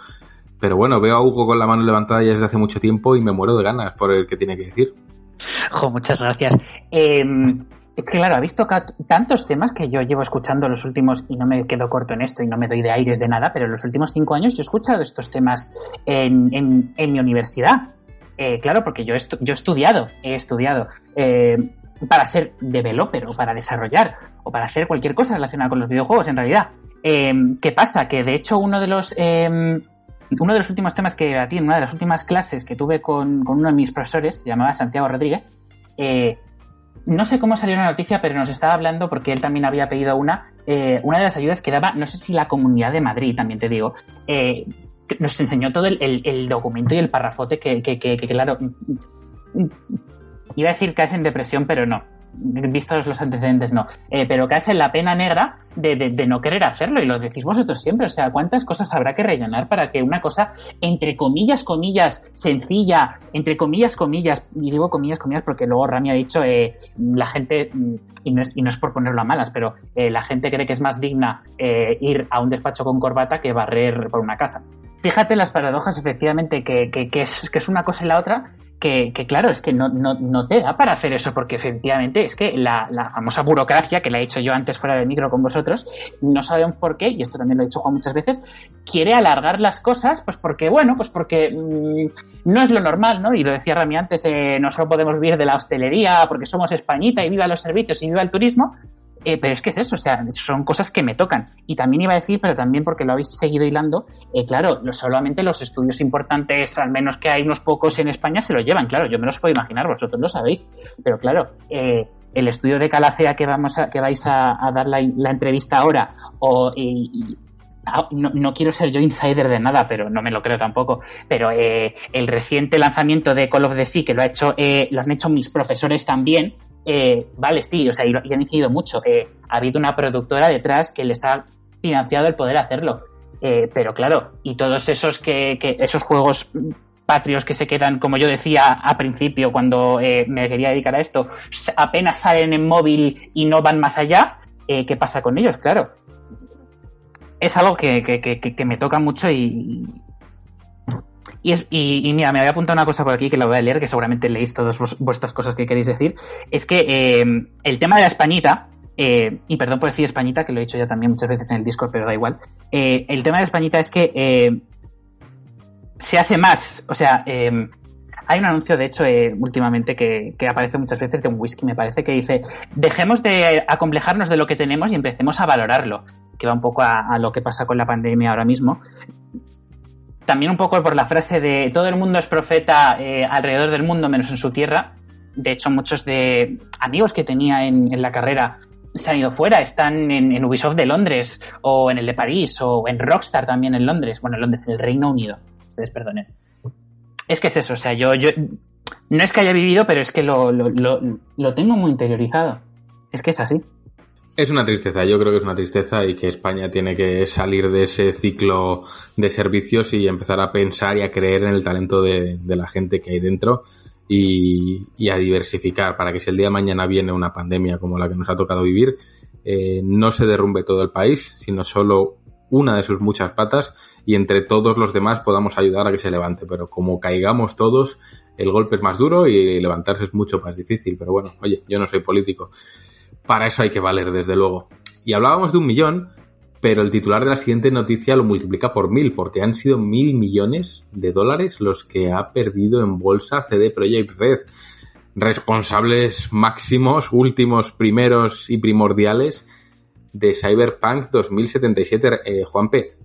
Pero 0.61 0.77
bueno, 0.77 1.01
veo 1.01 1.17
a 1.17 1.23
Hugo 1.23 1.47
con 1.47 1.59
la 1.59 1.67
mano 1.67 1.83
levantada 1.83 2.23
ya 2.23 2.31
desde 2.31 2.47
hace 2.47 2.59
mucho 2.59 2.81
tiempo 2.81 3.17
y 3.17 3.21
me 3.21 3.33
muero 3.33 3.57
de 3.57 3.65
ganas 3.65 3.93
por 3.95 4.13
el 4.13 4.27
que 4.27 4.37
tiene 4.37 4.57
que 4.57 4.67
decir. 4.67 4.95
Jo, 5.71 5.91
muchas 5.91 6.23
gracias. 6.23 6.57
Eh, 6.91 7.23
es 7.97 8.11
que 8.11 8.19
claro, 8.19 8.35
ha 8.35 8.41
visto 8.41 8.67
tantos 9.07 9.47
temas 9.47 9.73
que 9.73 9.89
yo 9.89 10.01
llevo 10.03 10.23
escuchando 10.23 10.69
los 10.69 10.85
últimos, 10.85 11.25
y 11.29 11.37
no 11.37 11.47
me 11.47 11.67
quedo 11.67 11.89
corto 11.89 12.15
en 12.15 12.23
esto 12.23 12.43
y 12.43 12.47
no 12.47 12.57
me 12.57 12.67
doy 12.67 12.83
de 12.83 12.91
aires 12.91 13.21
de 13.21 13.29
nada, 13.29 13.53
pero 13.53 13.67
en 13.67 13.71
los 13.71 13.85
últimos 13.85 14.13
cinco 14.13 14.35
años 14.35 14.55
yo 14.55 14.61
he 14.61 14.63
escuchado 14.63 15.01
estos 15.01 15.31
temas 15.31 15.73
en, 16.05 16.51
en, 16.97 17.13
mi 17.13 17.21
universidad. 17.21 17.91
Eh, 18.37 18.59
claro, 18.59 18.83
porque 18.83 19.05
yo 19.05 19.15
he, 19.15 19.19
yo 19.19 19.53
he 19.53 19.55
estudiado, 19.55 20.09
he 20.25 20.35
estudiado 20.35 20.89
eh, 21.15 21.57
para 22.09 22.27
ser 22.27 22.55
developer 22.61 23.27
o 23.29 23.37
para 23.37 23.55
desarrollar 23.55 24.17
o 24.43 24.51
para 24.51 24.65
hacer 24.65 24.89
cualquier 24.89 25.15
cosa 25.15 25.35
relacionada 25.35 25.71
con 25.71 25.79
los 25.79 25.89
videojuegos 25.89 26.27
en 26.27 26.37
realidad. 26.37 26.71
Eh, 27.01 27.33
¿Qué 27.63 27.71
pasa? 27.71 28.09
Que 28.09 28.25
de 28.25 28.35
hecho 28.35 28.59
uno 28.59 28.81
de 28.81 28.87
los... 28.89 29.15
Eh, 29.17 29.81
uno 30.41 30.53
de 30.53 30.59
los 30.59 30.71
últimos 30.71 30.95
temas 30.95 31.15
que 31.15 31.39
a 31.39 31.49
ti 31.49 31.59
en 31.59 31.65
una 31.65 31.77
de 31.77 31.83
las 31.83 31.93
últimas 31.93 32.25
clases 32.25 32.65
que 32.65 32.77
tuve 32.77 33.01
con, 33.01 33.47
uno 33.47 33.69
de 33.69 33.75
mis 33.75 33.93
profesores, 33.93 34.43
se 34.43 34.51
llamaba 34.51 34.73
Santiago 34.73 35.09
Rodríguez, 35.09 35.43
eh, 35.97 36.39
no 37.07 37.25
sé 37.25 37.39
cómo 37.39 37.57
salió 37.57 37.77
la 37.77 37.85
noticia, 37.85 38.21
pero 38.23 38.35
nos 38.35 38.49
estaba 38.49 38.75
hablando 38.75 39.09
porque 39.09 39.33
él 39.33 39.41
también 39.41 39.65
había 39.65 39.89
pedido 39.89 40.17
una, 40.17 40.53
eh, 40.67 41.01
una 41.03 41.19
de 41.19 41.25
las 41.25 41.37
ayudas 41.37 41.61
que 41.61 41.71
daba, 41.71 41.93
no 41.95 42.07
sé 42.07 42.17
si 42.17 42.33
la 42.33 42.49
Comunidad 42.49 42.93
de 42.93 43.01
Madrid, 43.01 43.37
también 43.37 43.61
te 43.61 43.69
digo, 43.69 43.95
eh, 44.27 44.67
nos 45.19 45.39
enseñó 45.39 45.71
todo 45.71 45.87
el, 45.87 46.49
documento 46.49 46.95
y 46.95 46.99
el 46.99 47.11
parrafote 47.11 47.59
que, 47.59 47.83
que, 47.83 47.99
que, 47.99 48.17
que, 48.17 48.27
claro, 48.27 48.59
iba 50.57 50.71
a 50.71 50.73
decir 50.73 50.95
caes 50.95 51.13
en 51.13 51.23
depresión, 51.23 51.67
pero 51.67 51.85
no 51.85 52.15
vistos 52.37 53.07
los 53.07 53.21
antecedentes, 53.21 53.73
no. 53.73 53.87
Eh, 54.11 54.27
pero 54.27 54.49
caes 54.49 54.69
en 54.69 54.79
la 54.79 54.93
pena 54.93 55.15
negra 55.15 55.59
de, 55.77 55.97
de, 55.97 56.27
no 56.27 56.41
querer 56.41 56.65
hacerlo, 56.65 57.03
y 57.03 57.07
lo 57.07 57.19
decís 57.19 57.45
vosotros 57.45 57.81
siempre. 57.81 58.07
O 58.07 58.11
sea, 58.11 58.31
¿cuántas 58.31 58.65
cosas 58.65 58.93
habrá 58.95 59.15
que 59.15 59.23
rellenar 59.23 59.69
para 59.69 59.91
que 59.91 60.03
una 60.03 60.21
cosa, 60.21 60.53
entre 60.81 61.17
comillas, 61.17 61.65
comillas, 61.65 62.25
sencilla, 62.35 63.19
entre 63.33 63.57
comillas, 63.57 63.97
comillas, 63.97 64.47
y 64.55 64.71
digo 64.71 64.91
comillas, 64.91 65.19
comillas 65.19 65.45
porque 65.45 65.67
luego 65.67 65.87
Rami 65.87 66.11
ha 66.11 66.15
dicho, 66.15 66.43
eh, 66.43 66.79
la 66.99 67.27
gente, 67.27 67.71
y 68.25 68.33
no, 68.33 68.43
es, 68.43 68.57
y 68.57 68.63
no 68.63 68.69
es 68.69 68.77
por 68.77 68.93
ponerlo 68.93 69.21
a 69.21 69.25
malas, 69.25 69.51
pero 69.51 69.75
eh, 69.95 70.11
la 70.11 70.25
gente 70.25 70.51
cree 70.51 70.67
que 70.67 70.73
es 70.73 70.81
más 70.81 71.01
digna 71.01 71.43
ir 71.59 72.27
a 72.31 72.41
un 72.41 72.51
despacho 72.51 72.85
con 72.85 73.01
corbata 73.01 73.41
que 73.41 73.53
barrer 73.53 74.09
por 74.11 74.21
una 74.21 74.37
casa. 74.37 74.63
Fíjate 75.05 75.37
las 75.37 75.53
paradojas, 75.53 75.99
efectivamente, 75.99 76.65
que, 76.65 76.91
que, 76.91 77.21
es, 77.21 77.51
que 77.51 77.59
es 77.59 77.69
una 77.69 77.85
cosa 77.85 78.07
y 78.07 78.09
la 78.09 78.19
otra, 78.19 78.53
que, 78.79 79.13
que, 79.15 79.27
claro, 79.27 79.51
es 79.51 79.63
que 79.63 79.73
no, 79.73 79.89
no, 79.89 80.15
no, 80.15 80.47
te 80.47 80.61
da 80.61 80.77
para 80.77 80.93
hacer 80.93 81.13
eso, 81.13 81.33
porque 81.33 81.57
efectivamente 81.57 82.25
es 82.25 82.37
que 82.37 82.53
la, 82.53 82.89
la, 82.91 83.11
famosa 83.11 83.43
burocracia, 83.43 84.01
que 84.01 84.11
la 84.11 84.19
he 84.19 84.23
dicho 84.23 84.41
yo 84.41 84.53
antes 84.53 84.79
fuera 84.79 84.97
del 84.97 85.07
micro 85.07 85.31
con 85.31 85.43
vosotros, 85.43 85.87
no 86.21 86.43
sabemos 86.43 86.77
por 86.77 86.97
qué, 86.97 87.09
y 87.09 87.23
esto 87.23 87.39
también 87.39 87.59
lo 87.59 87.65
he 87.65 87.67
dicho 87.67 87.81
Juan 87.81 87.95
muchas 87.95 88.15
veces, 88.15 88.43
quiere 88.85 89.15
alargar 89.15 89.61
las 89.61 89.81
cosas, 89.81 90.23
pues 90.23 90.37
porque, 90.37 90.69
bueno, 90.69 90.95
pues 90.97 91.09
porque 91.09 91.51
mmm, 91.51 92.51
no 92.51 92.63
es 92.63 92.71
lo 92.71 92.81
normal, 92.81 93.23
¿no? 93.23 93.35
Y 93.35 93.43
lo 93.43 93.53
decía 93.53 93.75
Rami 93.75 93.97
antes, 93.97 94.25
eh, 94.27 94.59
no 94.61 94.71
solo 94.71 94.89
podemos 94.89 95.15
vivir 95.15 95.39
de 95.39 95.47
la 95.47 95.57
hostelería, 95.57 96.13
porque 96.29 96.47
somos 96.47 96.71
españita 96.73 97.25
y 97.25 97.31
viva 97.31 97.47
los 97.47 97.61
servicios 97.61 98.03
y 98.03 98.07
viva 98.07 98.23
el 98.23 98.31
turismo, 98.31 98.75
eh, 99.25 99.39
pero 99.41 99.53
es 99.53 99.63
que 99.63 99.71
es 99.71 99.79
eso, 99.79 99.95
o 99.95 99.99
sea, 99.99 100.25
son 100.31 100.65
cosas 100.65 100.91
que 100.91 101.03
me 101.03 101.15
tocan. 101.15 101.47
Y 101.67 101.77
también 101.77 102.03
iba 102.03 102.13
a 102.13 102.17
decir, 102.17 102.41
pero 102.41 102.55
también 102.55 102.85
porque 102.85 103.05
lo 103.05 103.13
habéis 103.13 103.37
seguido 103.39 103.65
hilando, 103.65 104.07
eh, 104.33 104.45
claro, 104.47 104.81
solamente 104.93 105.43
los 105.43 105.63
estudios 105.63 106.01
importantes, 106.01 106.79
al 106.79 106.91
menos 106.91 107.17
que 107.19 107.31
hay 107.31 107.43
unos 107.43 107.61
pocos 107.61 107.99
en 107.99 108.09
España, 108.09 108.43
se 108.43 108.53
lo 108.53 108.61
llevan, 108.61 108.87
claro, 108.87 109.09
yo 109.11 109.19
me 109.19 109.27
los 109.27 109.39
puedo 109.39 109.53
imaginar, 109.53 109.87
vosotros 109.87 110.21
lo 110.21 110.29
sabéis, 110.29 110.65
pero 111.03 111.19
claro, 111.19 111.53
eh, 111.71 112.09
el 112.35 112.49
estudio 112.49 112.79
de 112.79 112.89
Calacea 112.89 113.35
que 113.35 113.47
vamos 113.47 113.79
a, 113.79 113.91
que 113.91 114.01
vais 114.01 114.27
a, 114.27 114.71
dar 114.75 114.87
la, 114.87 115.31
entrevista 115.31 115.79
ahora, 115.79 116.15
o 116.41 116.73
no, 118.11 118.31
no, 118.31 118.53
quiero 118.53 118.73
ser 118.73 118.91
yo 118.91 119.01
insider 119.01 119.49
de 119.49 119.59
nada, 119.61 119.87
pero 119.89 120.09
no 120.11 120.23
me 120.23 120.31
lo 120.31 120.43
creo 120.43 120.59
tampoco. 120.59 121.01
Pero 121.29 121.51
eh, 121.51 121.95
el 122.13 122.27
reciente 122.27 122.79
lanzamiento 122.79 123.35
de 123.35 123.49
Call 123.49 123.65
of 123.65 123.77
the 123.77 123.85
Sea, 123.85 124.05
que 124.05 124.15
lo 124.15 124.23
ha 124.23 124.27
hecho, 124.27 124.55
eh, 124.57 124.89
lo 124.91 125.01
han 125.01 125.11
hecho 125.11 125.29
mis 125.29 125.51
profesores 125.51 126.05
también, 126.05 126.55
eh, 126.85 127.27
vale, 127.37 127.65
sí, 127.65 127.89
o 127.89 127.93
sea, 127.93 128.07
y, 128.07 128.15
han 128.15 128.43
incidido 128.43 128.71
mucho. 128.71 129.01
Eh, 129.05 129.29
ha 129.49 129.57
habido 129.57 129.79
una 129.79 129.97
productora 129.97 130.49
detrás 130.49 130.93
que 130.93 131.05
les 131.05 131.25
ha 131.25 131.45
financiado 131.81 132.27
el 132.27 132.35
poder 132.35 132.57
hacerlo. 132.57 133.03
Eh, 133.41 133.71
pero 133.73 133.93
claro, 133.95 134.33
y 134.43 134.57
todos 134.57 134.89
esos 134.89 135.19
que, 135.19 135.59
que, 135.61 135.77
esos 135.79 136.03
juegos 136.03 136.51
patrios 137.05 137.45
que 137.45 137.53
se 137.53 137.67
quedan, 137.67 137.99
como 137.99 138.17
yo 138.17 138.27
decía 138.27 138.73
a 138.73 138.97
principio 138.97 139.53
cuando 139.53 140.01
eh, 140.01 140.25
me 140.27 140.49
quería 140.49 140.71
dedicar 140.71 140.95
a 140.95 141.01
esto, 141.01 141.29
apenas 141.77 142.21
salen 142.21 142.55
en 142.55 142.67
móvil 142.67 143.31
y 143.35 143.45
no 143.45 143.61
van 143.61 143.81
más 143.81 143.99
allá, 143.99 144.39
¿qué 144.67 144.97
pasa 144.97 145.21
con 145.21 145.37
ellos? 145.37 145.59
Claro. 145.59 145.91
Es 147.39 147.59
algo 147.59 147.77
que, 147.77 148.03
que 148.03 148.65
me 148.65 148.79
toca 148.79 148.99
mucho 148.99 149.31
y, 149.31 149.85
y, 151.45 151.53
es, 151.53 151.67
y, 151.69 152.11
mira, 152.15 152.33
me 152.33 152.39
había 152.39 152.53
apuntado 152.53 152.75
una 152.75 152.87
cosa 152.87 153.05
por 153.05 153.13
aquí 153.13 153.29
que 153.29 153.37
la 153.37 153.45
voy 153.45 153.59
a 153.59 153.61
leer, 153.61 153.79
que 153.79 153.87
seguramente 153.87 154.31
leéis 154.31 154.55
todas 154.55 154.79
vuestras 154.99 155.35
cosas 155.35 155.55
que 155.55 155.67
queréis 155.67 155.87
decir. 155.87 156.15
Es 156.51 156.65
que 156.65 156.87
eh, 156.89 157.25
el 157.63 157.79
tema 157.79 157.97
de 157.97 158.01
la 158.03 158.09
españita, 158.09 158.69
eh, 158.97 159.41
y 159.47 159.59
perdón 159.59 159.79
por 159.79 159.91
decir 159.91 160.07
españita, 160.07 160.47
que 160.47 160.55
lo 160.55 160.61
he 160.61 160.63
dicho 160.63 160.79
ya 160.79 160.87
también 160.87 161.11
muchas 161.11 161.29
veces 161.29 161.51
en 161.51 161.59
el 161.59 161.65
Discord, 161.65 161.91
pero 161.93 162.07
da 162.07 162.15
igual. 162.15 162.39
Eh, 162.73 163.05
el 163.11 163.23
tema 163.23 163.37
de 163.37 163.43
la 163.43 163.45
españita 163.45 163.79
es 163.79 163.91
que 163.91 164.11
eh, 164.15 164.63
se 165.99 166.19
hace 166.19 166.39
más. 166.39 166.83
O 166.89 166.95
sea, 166.95 167.23
hay 167.27 168.39
un 168.39 168.47
anuncio, 168.47 168.79
de 168.79 168.87
hecho, 168.87 169.05
últimamente 169.39 169.95
que, 169.95 170.35
que, 170.39 170.49
aparece 170.49 170.79
muchas 170.79 170.99
veces 170.99 171.23
de 171.23 171.29
un 171.29 171.39
whisky, 171.39 171.67
me 171.67 171.75
parece, 171.75 172.05
que 172.05 172.13
dice: 172.13 172.41
Dejemos 172.75 173.23
de 173.23 173.63
acomplejarnos 173.69 174.31
de 174.31 174.39
lo 174.39 174.47
que 174.47 174.57
tenemos 174.57 174.93
y 174.93 174.95
empecemos 174.95 175.39
a 175.41 175.45
valorarlo. 175.45 176.07
Que 176.39 176.47
va 176.47 176.55
un 176.55 176.63
poco 176.63 176.81
a 176.81 177.19
lo 177.19 177.33
que 177.33 177.43
pasa 177.43 177.67
con 177.67 177.77
la 177.77 177.85
pandemia 177.85 178.31
ahora 178.31 178.47
mismo 178.47 178.81
también 180.25 180.51
un 180.51 180.57
poco 180.57 180.83
por 180.83 180.95
la 180.95 181.07
frase 181.07 181.41
de 181.41 181.71
todo 181.73 181.89
el 181.89 181.97
mundo 181.97 182.19
es 182.19 182.27
profeta 182.27 182.97
eh, 182.99 183.25
alrededor 183.25 183.71
del 183.71 183.83
mundo 183.83 184.09
menos 184.09 184.31
en 184.31 184.37
su 184.37 184.51
tierra. 184.51 184.95
De 185.37 185.53
hecho, 185.53 185.71
muchos 185.71 186.05
de 186.05 186.59
amigos 186.81 187.13
que 187.13 187.25
tenía 187.25 187.67
en, 187.67 187.93
en 187.93 188.03
la 188.03 188.13
carrera 188.13 188.59
se 188.95 189.11
han 189.11 189.19
ido 189.19 189.33
fuera, 189.33 189.59
están 189.59 190.11
en, 190.11 190.45
Ubisoft 190.45 190.77
de 190.77 190.87
Londres 190.87 191.41
o 191.63 191.91
en 191.91 191.99
el 191.99 192.07
de 192.07 192.15
París 192.15 192.61
o 192.61 192.85
en 192.87 192.99
Rockstar 192.99 193.45
también 193.45 193.75
en 193.75 193.87
Londres, 193.87 194.21
bueno, 194.21 194.37
en 194.37 194.43
Londres, 194.43 194.65
en 194.67 194.73
el 194.73 194.79
Reino 194.79 195.11
Unido. 195.11 195.39
Ustedes 195.71 195.91
perdonen. 195.91 196.29
Es 197.27 197.41
que 197.41 197.49
es 197.49 197.57
eso, 197.57 197.73
o 197.73 197.77
sea, 197.77 197.93
yo, 197.95 198.15
yo 198.15 198.31
no 199.11 199.25
es 199.25 199.33
que 199.33 199.41
haya 199.41 199.53
vivido, 199.53 199.87
pero 199.87 200.01
es 200.01 200.13
que 200.13 200.23
lo, 200.23 200.53
lo, 200.53 200.69
lo 201.37 201.55
tengo 201.55 201.77
muy 201.77 201.91
interiorizado. 201.91 202.61
Es 203.11 203.23
que 203.23 203.31
es 203.31 203.41
así. 203.41 203.61
Es 204.37 204.51
una 204.51 204.65
tristeza, 204.65 205.05
yo 205.05 205.17
creo 205.21 205.31
que 205.31 205.39
es 205.39 205.45
una 205.45 205.55
tristeza 205.55 206.05
y 206.05 206.17
que 206.17 206.27
España 206.27 206.69
tiene 206.69 206.97
que 206.97 207.25
salir 207.29 207.71
de 207.71 207.85
ese 207.85 208.13
ciclo 208.13 208.83
de 209.17 209.31
servicios 209.31 209.93
y 209.93 210.09
empezar 210.09 210.41
a 210.41 210.51
pensar 210.51 210.97
y 210.99 211.03
a 211.03 211.11
creer 211.13 211.45
en 211.45 211.55
el 211.55 211.63
talento 211.63 212.03
de, 212.03 212.41
la 212.45 212.67
gente 212.67 213.01
que 213.01 213.13
hay 213.13 213.21
dentro 213.21 213.63
y, 214.09 214.89
y, 214.97 215.09
a 215.11 215.19
diversificar 215.19 215.97
para 215.97 216.13
que 216.13 216.19
si 216.19 216.31
el 216.31 216.37
día 216.37 216.47
de 216.47 216.51
mañana 216.51 216.89
viene 216.89 217.13
una 217.13 217.33
pandemia 217.33 217.79
como 217.79 217.97
la 217.97 218.09
que 218.09 218.17
nos 218.17 218.29
ha 218.29 218.35
tocado 218.35 218.65
vivir, 218.65 218.97
eh, 219.45 219.83
no 219.85 220.11
se 220.11 220.27
derrumbe 220.27 220.65
todo 220.65 220.83
el 220.83 220.91
país, 220.91 221.37
sino 221.39 221.63
solo 221.63 222.17
una 222.51 222.77
de 222.77 222.83
sus 222.83 223.01
muchas 223.01 223.33
patas 223.33 223.73
y 224.05 224.17
entre 224.17 224.41
todos 224.43 224.77
los 224.77 224.93
demás 224.93 225.21
podamos 225.21 225.59
ayudar 225.59 225.87
a 225.87 225.93
que 225.93 225.99
se 225.99 226.11
levante. 226.11 226.45
Pero 226.45 226.69
como 226.69 226.99
caigamos 226.99 227.55
todos, 227.55 228.01
el 228.37 228.51
golpe 228.51 228.75
es 228.75 228.83
más 228.83 228.99
duro 228.99 229.29
y 229.29 229.61
levantarse 229.61 230.03
es 230.03 230.13
mucho 230.13 230.41
más 230.41 230.57
difícil. 230.57 230.97
Pero 230.99 231.13
bueno, 231.13 231.35
oye, 231.41 231.63
yo 231.69 231.79
no 231.79 231.87
soy 231.87 232.01
político 232.01 232.51
para 233.27 233.47
eso 233.47 233.63
hay 233.63 233.71
que 233.71 233.81
valer, 233.81 234.13
desde 234.13 234.37
luego. 234.37 234.69
Y 235.05 235.13
hablábamos 235.13 235.53
de 235.53 235.59
un 235.59 235.67
millón, 235.67 236.11
pero 236.61 236.83
el 236.83 236.91
titular 236.91 237.23
de 237.23 237.31
la 237.31 237.37
siguiente 237.37 237.71
noticia 237.71 238.17
lo 238.17 238.25
multiplica 238.25 238.73
por 238.73 238.91
mil, 238.91 239.13
porque 239.13 239.43
han 239.43 239.55
sido 239.55 239.79
mil 239.79 240.15
millones 240.15 240.87
de 240.93 241.13
dólares 241.13 241.61
los 241.61 241.85
que 241.85 242.13
ha 242.13 242.33
perdido 242.33 242.83
en 242.83 242.99
bolsa 242.99 243.43
CD 243.43 243.71
Projekt 243.71 244.19
Red. 244.19 244.39
responsables 245.17 246.33
máximos, 246.33 247.13
últimos, 247.13 247.71
primeros 247.71 248.51
y 248.51 248.59
primordiales 248.59 249.45
de 250.13 250.35
Cyberpunk 250.35 251.11
2077. 251.11 252.09
Eh, 252.25 252.45
Juanpe, 252.45 252.97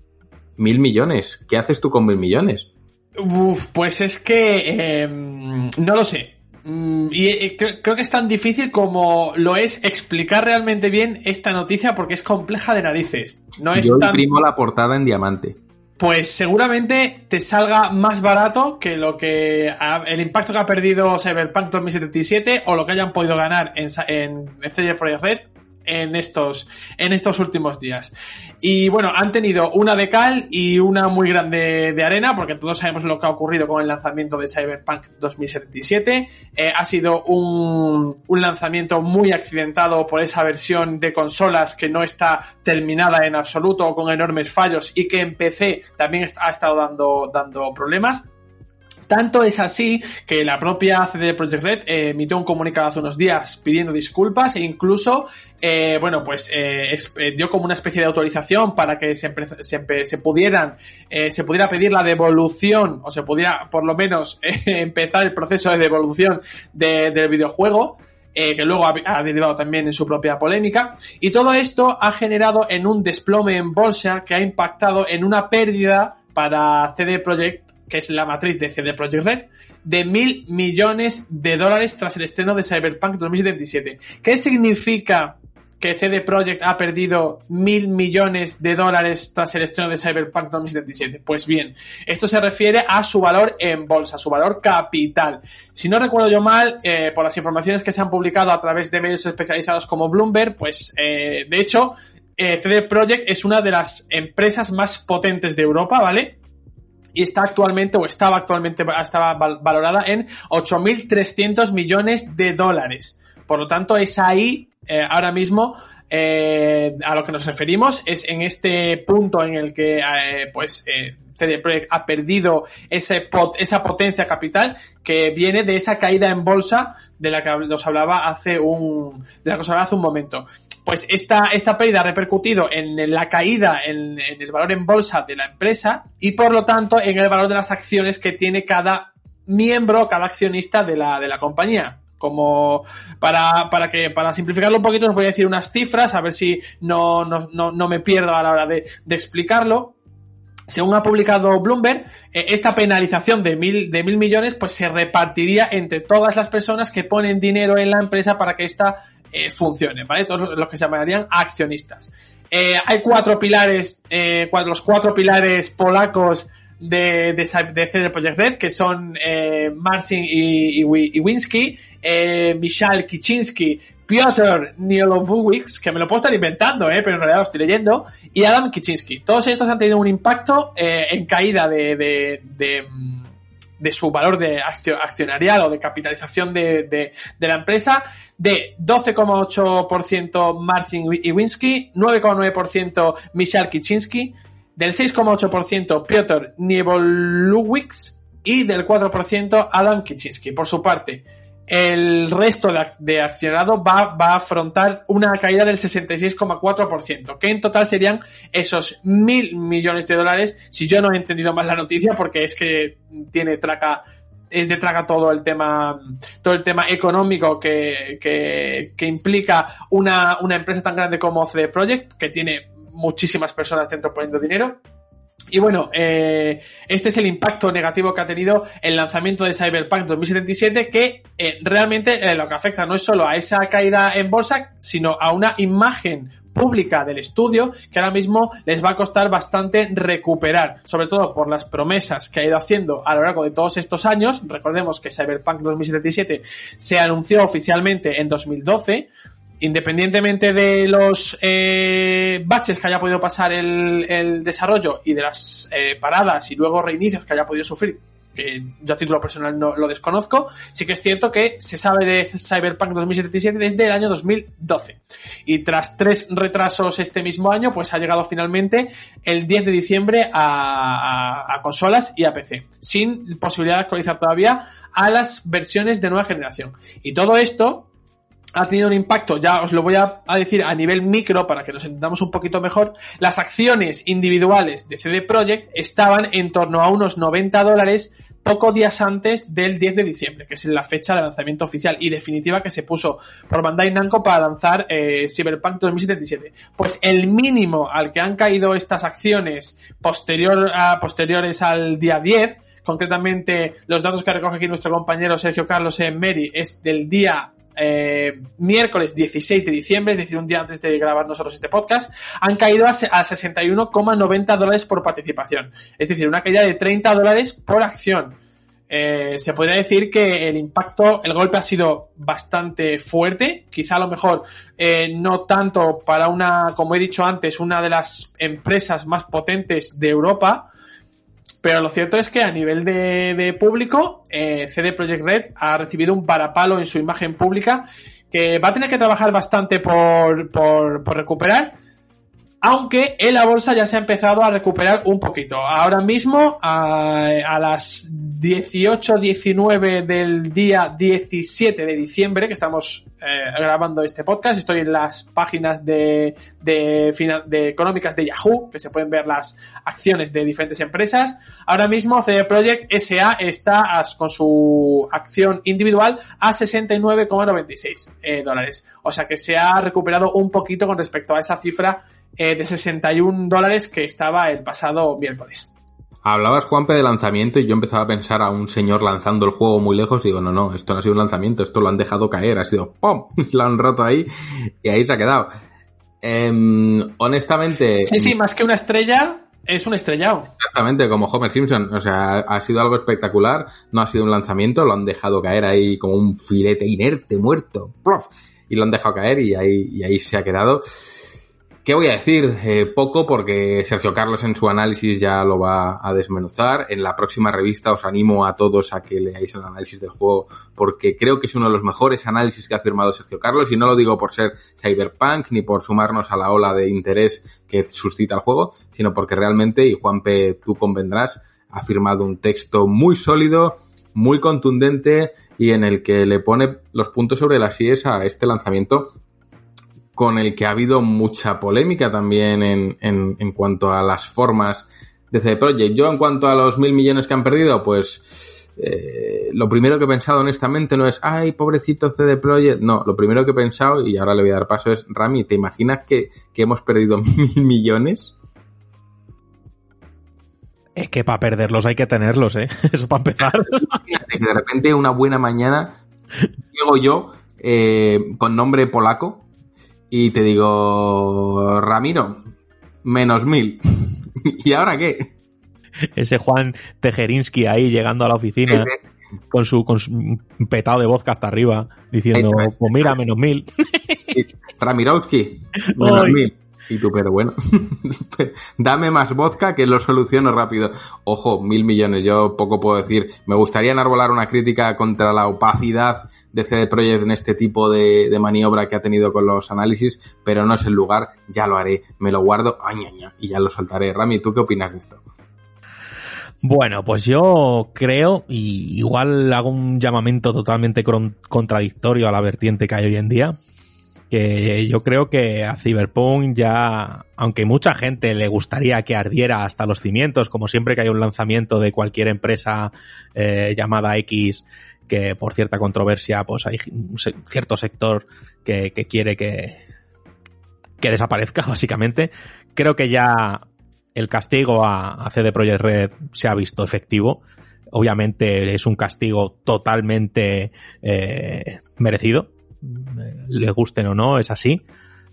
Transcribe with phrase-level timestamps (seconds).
[0.58, 1.39] mil millones.
[1.47, 2.72] ¿Qué haces tú con mil millones?
[3.18, 6.39] Uf, pues es que em, no lo sé.
[6.64, 11.51] Mm, y eh, creo, que es tan difícil como lo es explicar realmente bien esta
[11.51, 13.41] noticia porque es compleja de narices.
[13.60, 14.10] No es Yo tan...
[14.10, 15.55] imprimo la portada en diamante.
[15.97, 19.68] Pues seguramente te salga más barato que lo que
[20.07, 24.72] el impacto que ha perdido Cyberpunk 2077 o lo que hayan podido ganar en, en
[24.72, 25.39] CD Projekt Red
[25.86, 26.67] en estos,
[26.97, 28.13] en estos últimos días.
[28.61, 32.77] Y bueno, han tenido una de cal y una muy grande de arena, porque todos
[32.77, 36.27] sabemos lo que ha ocurrido con el lanzamiento de Cyberpunk 2077.
[36.55, 42.03] Eh, ha sido un, un lanzamiento muy accidentado por esa versión de consolas que no
[42.03, 47.30] está terminada en absoluto, con enormes fallos y que en PC también ha estado dando,
[47.34, 48.30] dando problemas.
[49.10, 53.18] Tanto es así que la propia CD Projekt Red eh, emitió un comunicado hace unos
[53.18, 55.26] días pidiendo disculpas e incluso,
[55.60, 56.95] eh, bueno, pues eh,
[57.36, 60.78] dio como una especie de autorización para que se, se, pudieran,
[61.32, 65.80] se pudiera pedir la devolución o se pudiera por lo menos empezar el proceso de
[65.80, 66.39] devolución
[66.72, 67.97] del videojuego.
[68.32, 70.95] que luego ha, derivado también en su propia polémica.
[71.20, 75.49] Y todo esto ha generado en un desplome en bolsa que ha impactado en una
[75.49, 79.40] pérdida para CD Projekt que es la matriz de CD Projekt Red,
[79.84, 83.98] de mil millones de dólares tras el estreno de Cyberpunk 2077.
[84.22, 85.38] ¿Qué significa
[85.80, 91.22] que CD Projekt ha perdido mil millones de dólares tras el estreno de Cyberpunk 2077?
[91.24, 91.74] Pues bien,
[92.06, 95.40] esto se refiere a su valor en bolsa, su valor capital.
[95.72, 98.92] Si no recuerdo yo mal, eh, por las informaciones que se han publicado a través
[98.92, 101.96] de medios especializados como Bloomberg, pues eh, de hecho,
[102.36, 106.39] eh, CD Projekt es una de las empresas más potentes de Europa, ¿vale?
[107.20, 113.20] Y está actualmente o estaba actualmente estaba valorada en 8.300 millones de dólares.
[113.45, 115.76] Por lo tanto, es ahí eh, ahora mismo
[116.09, 120.86] eh, a lo que nos referimos, es en este punto en el que eh, pues
[121.36, 126.95] CD Projekt ha perdido ese esa potencia capital que viene de esa caída en bolsa
[127.17, 130.45] de la que nos hablaba hace un de la que os hablaba hace un momento
[130.90, 135.36] pues esta, esta pérdida ha repercutido en la caída en, el valor en bolsa de
[135.36, 139.14] la empresa y por lo tanto en el valor de las acciones que tiene cada
[139.46, 142.00] miembro, cada accionista de la, de la compañía.
[142.18, 142.86] Como
[143.20, 146.32] para, para que, para simplificarlo un poquito, os voy a decir unas cifras, a ver
[146.32, 149.94] si no, no, me pierdo a la hora de, explicarlo.
[150.66, 155.68] Según ha publicado Bloomberg, eh, esta penalización de mil, de mil millones pues se repartiría
[155.72, 158.96] entre todas las personas que ponen dinero en la empresa para que esta
[159.32, 160.25] eh, funcionen, ¿vale?
[160.25, 162.11] Todos los que se llamarían accionistas.
[162.49, 166.47] Eh, hay cuatro pilares, eh, los cuatro pilares polacos
[166.80, 170.25] de, de, CD Projekt Red, que son eh, Marcin
[170.86, 177.19] Winsky, eh, Michal Kiczynski, Piotr Nielobowicz, que me lo puedo estar inventando, eh, pero en
[177.19, 179.19] realidad lo estoy leyendo, y Adam Kiczynski.
[179.19, 182.88] Todos estos han tenido un impacto eh, en caída de, de, de
[183.80, 188.03] de su valor de accionarial o de capitalización de, de, la empresa
[188.38, 194.34] de 12,8% Marcin Iwinski, 9,9% Michal Kiczynski,
[194.75, 200.51] del 6,8% Piotr Niewoluwicz y del 4% Adam Kiczynski.
[200.51, 201.23] Por su parte,
[201.70, 208.20] el resto de, accionado va, a afrontar una caída del 66,4%, que en total serían
[208.51, 212.55] esos mil millones de dólares, si yo no he entendido mal la noticia, porque es
[212.55, 212.97] que
[213.32, 214.03] tiene traca
[214.49, 215.99] es de traga todo el tema
[216.41, 221.67] todo el tema económico que, que, que implica una, una empresa tan grande como CD
[221.67, 224.82] Projekt que tiene muchísimas personas dentro poniendo dinero
[225.52, 230.06] y bueno, eh, este es el impacto negativo que ha tenido el lanzamiento de Cyberpunk
[230.06, 234.30] 2077, que eh, realmente eh, lo que afecta no es solo a esa caída en
[234.30, 239.30] bolsa, sino a una imagen pública del estudio que ahora mismo les va a costar
[239.30, 243.52] bastante recuperar, sobre todo por las promesas que ha ido haciendo a lo largo de
[243.52, 244.41] todos estos años.
[244.45, 249.10] Recordemos que Cyberpunk 2077 se anunció oficialmente en 2012
[249.60, 255.97] independientemente de los eh, baches que haya podido pasar el, desarrollo y de las eh,
[255.99, 257.99] paradas y luego reinicios que haya podido sufrir,
[258.34, 262.05] que yo a título personal no lo desconozco, sí que es cierto que se sabe
[262.05, 264.99] de Cyberpunk 2077 desde el año 2012.
[265.45, 268.89] Y tras tres retrasos este mismo año, pues ha llegado finalmente
[269.24, 274.62] el 10 de diciembre a, a consolas y a PC, sin posibilidad de actualizar todavía
[274.93, 276.74] a las versiones de nueva generación.
[277.03, 277.89] Y todo esto
[278.54, 281.72] ha tenido un impacto, ya os lo voy a, decir a nivel micro para que
[281.72, 286.89] nos entendamos un poquito mejor, las acciones individuales de CD Projekt estaban en torno a
[286.89, 291.22] unos 90 dólares pocos días antes del 10 de diciembre, que es la fecha de
[291.22, 296.52] lanzamiento oficial y definitiva que se puso por Bandai Namco para lanzar eh, Cyberpunk 2077.
[296.76, 302.60] Pues el mínimo al que han caído estas acciones posterior a, posteriores al día 10,
[302.84, 307.54] concretamente los datos que recoge aquí nuestro compañero Sergio Carlos en Mary, es del día
[307.80, 312.13] eh, miércoles 16 de diciembre, es decir, un día antes de grabar nosotros este podcast,
[312.41, 315.71] han caído a, a 61,90 dólares por participación.
[315.97, 318.36] Es decir, una caída de 30 dólares por acción.
[318.91, 323.99] Eh, se podría decir que el impacto, el golpe ha sido bastante fuerte, quizá a
[323.99, 324.41] lo mejor
[324.75, 329.99] eh, no tanto para una, como he dicho antes, una de las empresas más potentes
[329.99, 330.71] de Europa,
[331.54, 335.78] pero lo cierto es que a nivel de, de público, eh, CD Projekt Red ha
[335.78, 337.86] recibido un parapalo en su imagen pública
[338.32, 341.74] que va a tener que trabajar bastante por, por, recuperar
[342.62, 345.56] aunque en la bolsa ya se ha empezado a recuperar un poquito.
[345.56, 353.26] Ahora mismo, a las 18-19 del día 17 de diciembre, que estamos eh,
[353.58, 358.92] grabando este podcast, estoy en las páginas de, de, de, económicas de Yahoo, que se
[358.92, 361.38] pueden ver las acciones de diferentes empresas.
[361.66, 363.84] Ahora mismo CD Projekt SA está
[364.18, 368.88] con su acción individual a 69,96 eh, dólares.
[369.04, 372.06] O sea que se ha recuperado un poquito con respecto a esa cifra
[372.38, 375.74] eh, de 61 dólares que estaba el pasado miércoles.
[376.22, 379.80] Hablabas, Juanpe, de lanzamiento y yo empezaba a pensar a un señor lanzando el juego
[379.80, 381.97] muy lejos y digo, no, no, esto no ha sido un lanzamiento, esto lo han
[381.97, 383.26] dejado caer, ha sido ¡pum!
[383.53, 384.26] lo han roto ahí
[384.84, 385.47] y ahí se ha quedado.
[386.22, 386.51] Eh,
[387.17, 388.05] honestamente...
[388.05, 390.43] Sí, sí, más que una estrella, es un estrellado.
[390.57, 391.93] Exactamente, como Homer Simpson.
[391.93, 395.65] O sea, ha sido algo espectacular, no ha sido un lanzamiento, lo han dejado caer
[395.65, 398.28] ahí como un filete inerte, muerto, ¡prof!
[398.70, 400.82] y lo han dejado caer y ahí, y ahí se ha quedado.
[401.84, 402.57] ¿Qué voy a decir?
[402.63, 406.86] Eh, poco porque Sergio Carlos en su análisis ya lo va a desmenuzar.
[406.89, 410.47] En la próxima revista os animo a todos a que leáis el análisis del juego
[410.75, 413.77] porque creo que es uno de los mejores análisis que ha firmado Sergio Carlos y
[413.77, 417.84] no lo digo por ser cyberpunk ni por sumarnos a la ola de interés que
[417.84, 423.15] suscita el juego, sino porque realmente, y Juanpe, tú convendrás, ha firmado un texto muy
[423.15, 423.77] sólido,
[424.13, 428.45] muy contundente y en el que le pone los puntos sobre las IES a este
[428.45, 429.13] lanzamiento
[430.20, 434.86] con el que ha habido mucha polémica también en, en, en cuanto a las formas
[435.32, 435.95] de CD Projekt.
[435.95, 440.03] Yo en cuanto a los mil millones que han perdido, pues eh, lo primero que
[440.03, 442.82] he pensado honestamente no es, ay, pobrecito CD Projekt.
[442.82, 445.45] No, lo primero que he pensado, y ahora le voy a dar paso, es, Rami,
[445.45, 448.36] ¿te imaginas que, que hemos perdido mil millones?
[450.95, 452.67] Es que para perderlos hay que tenerlos, ¿eh?
[452.91, 453.53] Eso para empezar.
[453.82, 456.03] Imagínate que de repente una buena mañana
[456.74, 459.45] llego yo eh, con nombre polaco
[460.10, 462.43] y te digo, Ramiro,
[463.03, 463.80] menos mil.
[464.66, 465.34] ¿Y ahora qué?
[466.16, 469.47] Ese Juan Tejerinsky ahí llegando a la oficina Ese.
[469.49, 470.39] con su, con su
[470.70, 473.66] petado de vodka hasta arriba, diciendo, pues mira, menos mil.
[474.80, 475.60] Ramirowski,
[475.97, 476.53] menos mil.
[476.90, 477.54] Y tú, pero bueno,
[478.78, 480.90] dame más vodka que lo soluciono rápido.
[481.24, 483.30] Ojo, mil millones, yo poco puedo decir.
[483.46, 488.36] Me gustaría enarbolar una crítica contra la opacidad de CD Projekt en este tipo de,
[488.40, 492.02] maniobra que ha tenido con los análisis, pero no es el lugar, ya lo haré,
[492.18, 494.12] me lo guardo, añaña, y ya lo soltaré.
[494.14, 495.22] Rami, ¿tú qué opinas de esto?
[496.62, 501.04] Bueno, pues yo creo, y igual hago un llamamiento totalmente
[501.48, 503.58] contradictorio a la vertiente que hay hoy en día,
[504.30, 509.88] que yo creo que a Cyberpunk ya, aunque mucha gente le gustaría que ardiera hasta
[509.88, 512.91] los cimientos, como siempre que hay un lanzamiento de cualquier empresa
[513.34, 514.65] eh, llamada X,
[515.07, 517.17] que por cierta controversia, pues hay un
[517.47, 518.27] cierto sector
[518.63, 519.77] que, que quiere que,
[520.99, 522.30] que desaparezca, básicamente.
[522.75, 523.61] Creo que ya
[524.13, 527.41] el castigo a, a CD Projekt Red se ha visto efectivo.
[527.91, 530.71] Obviamente es un castigo totalmente
[531.01, 534.82] eh, merecido les gusten o no, es así.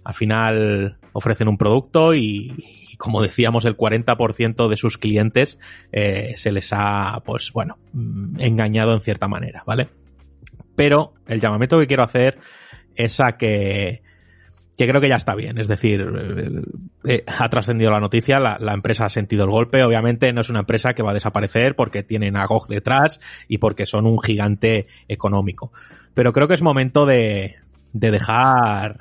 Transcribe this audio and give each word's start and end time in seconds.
Al 0.04 0.14
final 0.14 0.98
ofrecen 1.12 1.48
un 1.48 1.56
producto 1.56 2.14
y, 2.14 2.54
y 2.90 2.96
como 2.96 3.22
decíamos, 3.22 3.64
el 3.64 3.76
40% 3.76 4.68
de 4.68 4.76
sus 4.76 4.98
clientes 4.98 5.58
eh, 5.92 6.34
se 6.36 6.52
les 6.52 6.72
ha, 6.72 7.22
pues 7.24 7.52
bueno, 7.52 7.78
engañado 8.38 8.94
en 8.94 9.00
cierta 9.00 9.28
manera, 9.28 9.62
¿vale? 9.66 9.88
Pero 10.74 11.14
el 11.26 11.40
llamamiento 11.40 11.78
que 11.78 11.86
quiero 11.86 12.02
hacer 12.02 12.38
es 12.94 13.20
a 13.20 13.36
que, 13.36 14.02
que 14.76 14.86
creo 14.86 15.00
que 15.00 15.08
ya 15.08 15.16
está 15.16 15.34
bien. 15.34 15.58
Es 15.58 15.68
decir, 15.68 16.00
eh, 16.02 16.62
eh, 17.04 17.24
ha 17.26 17.48
trascendido 17.48 17.90
la 17.90 18.00
noticia, 18.00 18.38
la, 18.38 18.74
empresa 18.74 19.06
ha 19.06 19.10
sentido 19.10 19.44
el 19.44 19.50
golpe. 19.50 19.82
Obviamente 19.82 20.32
no 20.32 20.42
es 20.42 20.50
una 20.50 20.60
empresa 20.60 20.92
que 20.94 21.02
va 21.02 21.10
a 21.10 21.14
desaparecer 21.14 21.74
porque 21.74 22.02
tienen 22.02 22.36
a 22.36 22.44
GOG 22.44 22.68
detrás 22.68 23.20
y 23.48 23.58
porque 23.58 23.86
son 23.86 24.06
un 24.06 24.20
gigante 24.20 24.86
económico. 25.08 25.72
Pero 26.14 26.32
creo 26.32 26.46
que 26.46 26.54
es 26.54 26.62
momento 26.62 27.06
de, 27.06 27.56
de 27.92 28.10
dejar 28.10 29.00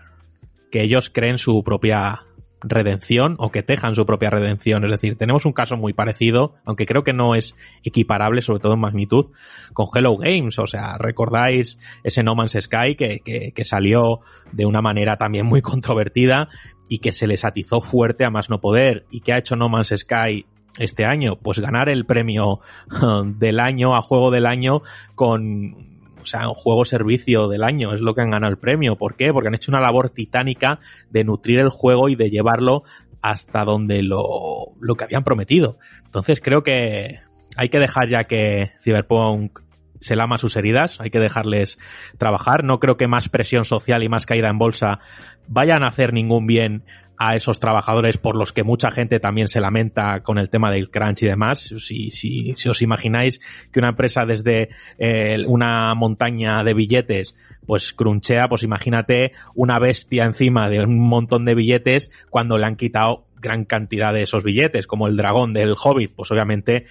que 0.71 0.81
ellos 0.81 1.09
creen 1.09 1.37
su 1.37 1.63
propia 1.63 2.25
redención 2.67 3.35
o 3.37 3.51
que 3.51 3.63
tejan 3.63 3.95
su 3.95 4.05
propia 4.05 4.29
redención. 4.29 4.83
Es 4.83 4.91
decir, 4.91 5.17
tenemos 5.17 5.45
un 5.45 5.53
caso 5.53 5.77
muy 5.77 5.93
parecido, 5.93 6.55
aunque 6.65 6.85
creo 6.85 7.03
que 7.03 7.13
no 7.13 7.35
es 7.35 7.55
equiparable, 7.83 8.41
sobre 8.41 8.59
todo 8.59 8.73
en 8.73 8.79
magnitud, 8.79 9.31
con 9.73 9.87
Hello 9.93 10.17
Games. 10.17 10.59
O 10.59 10.67
sea, 10.67 10.97
recordáis 10.97 11.77
ese 12.03 12.23
No 12.23 12.35
Man's 12.35 12.57
Sky 12.59 12.95
que, 12.95 13.21
que, 13.53 13.63
salió 13.63 14.19
de 14.51 14.65
una 14.65 14.81
manera 14.81 15.17
también 15.17 15.45
muy 15.45 15.61
controvertida 15.61 16.49
y 16.89 16.99
que 16.99 17.11
se 17.11 17.27
les 17.27 17.45
atizó 17.45 17.81
fuerte 17.81 18.25
a 18.25 18.29
más 18.29 18.49
no 18.49 18.59
poder 18.61 19.05
y 19.09 19.21
que 19.21 19.33
ha 19.33 19.37
hecho 19.37 19.55
No 19.55 19.69
Man's 19.69 19.93
Sky 19.95 20.45
este 20.77 21.05
año? 21.05 21.37
Pues 21.37 21.59
ganar 21.59 21.89
el 21.89 22.05
premio 22.05 22.59
del 23.37 23.59
año 23.59 23.95
a 23.95 24.01
juego 24.01 24.31
del 24.31 24.45
año 24.45 24.81
con 25.15 25.94
o 26.25 26.27
sea, 26.27 26.49
un 26.49 26.55
juego 26.55 26.85
servicio 26.85 27.47
del 27.47 27.63
año, 27.63 27.93
es 27.93 28.01
lo 28.01 28.15
que 28.15 28.21
han 28.21 28.31
ganado 28.31 28.51
el 28.51 28.57
premio. 28.57 28.95
¿Por 28.95 29.15
qué? 29.15 29.31
Porque 29.31 29.49
han 29.49 29.53
hecho 29.53 29.71
una 29.71 29.79
labor 29.79 30.09
titánica 30.09 30.79
de 31.11 31.23
nutrir 31.23 31.59
el 31.59 31.69
juego 31.69 32.09
y 32.09 32.15
de 32.15 32.31
llevarlo 32.31 32.83
hasta 33.21 33.63
donde 33.63 34.01
lo, 34.01 34.73
lo 34.79 34.95
que 34.95 35.03
habían 35.03 35.23
prometido. 35.23 35.77
Entonces 36.03 36.41
creo 36.41 36.63
que 36.63 37.19
hay 37.57 37.69
que 37.69 37.77
dejar 37.77 38.09
ya 38.09 38.23
que 38.23 38.71
Cyberpunk 38.83 39.59
se 39.99 40.15
lama 40.15 40.39
sus 40.39 40.55
heridas, 40.57 40.99
hay 40.99 41.11
que 41.11 41.19
dejarles 41.19 41.77
trabajar. 42.17 42.63
No 42.63 42.79
creo 42.79 42.97
que 42.97 43.07
más 43.07 43.29
presión 43.29 43.63
social 43.63 44.01
y 44.01 44.09
más 44.09 44.25
caída 44.25 44.49
en 44.49 44.57
bolsa 44.57 44.99
vayan 45.47 45.83
a 45.83 45.89
hacer 45.89 46.11
ningún 46.11 46.47
bien 46.47 46.85
a 47.17 47.35
esos 47.35 47.59
trabajadores 47.59 48.17
por 48.17 48.35
los 48.35 48.51
que 48.53 48.63
mucha 48.63 48.91
gente 48.91 49.19
también 49.19 49.47
se 49.47 49.61
lamenta 49.61 50.21
con 50.21 50.37
el 50.37 50.49
tema 50.49 50.71
del 50.71 50.89
crunch 50.89 51.23
y 51.23 51.27
demás. 51.27 51.73
Si, 51.79 52.11
si, 52.11 52.53
si 52.55 52.69
os 52.69 52.81
imagináis 52.81 53.39
que 53.71 53.79
una 53.79 53.89
empresa 53.89 54.25
desde 54.25 54.69
eh, 54.97 55.43
una 55.47 55.93
montaña 55.95 56.63
de 56.63 56.73
billetes 56.73 57.35
pues 57.65 57.93
crunchea, 57.93 58.47
pues 58.47 58.63
imagínate 58.63 59.31
una 59.55 59.79
bestia 59.79 60.25
encima 60.25 60.69
de 60.69 60.81
un 60.81 60.99
montón 60.99 61.45
de 61.45 61.55
billetes 61.55 62.11
cuando 62.29 62.57
le 62.57 62.65
han 62.65 62.75
quitado 62.75 63.25
gran 63.45 63.65
cantidad 63.65 64.13
de 64.13 64.23
esos 64.23 64.43
billetes, 64.43 64.87
como 64.87 65.07
el 65.07 65.17
dragón 65.17 65.53
del 65.53 65.75
Hobbit, 65.81 66.13
pues 66.15 66.31
obviamente 66.31 66.85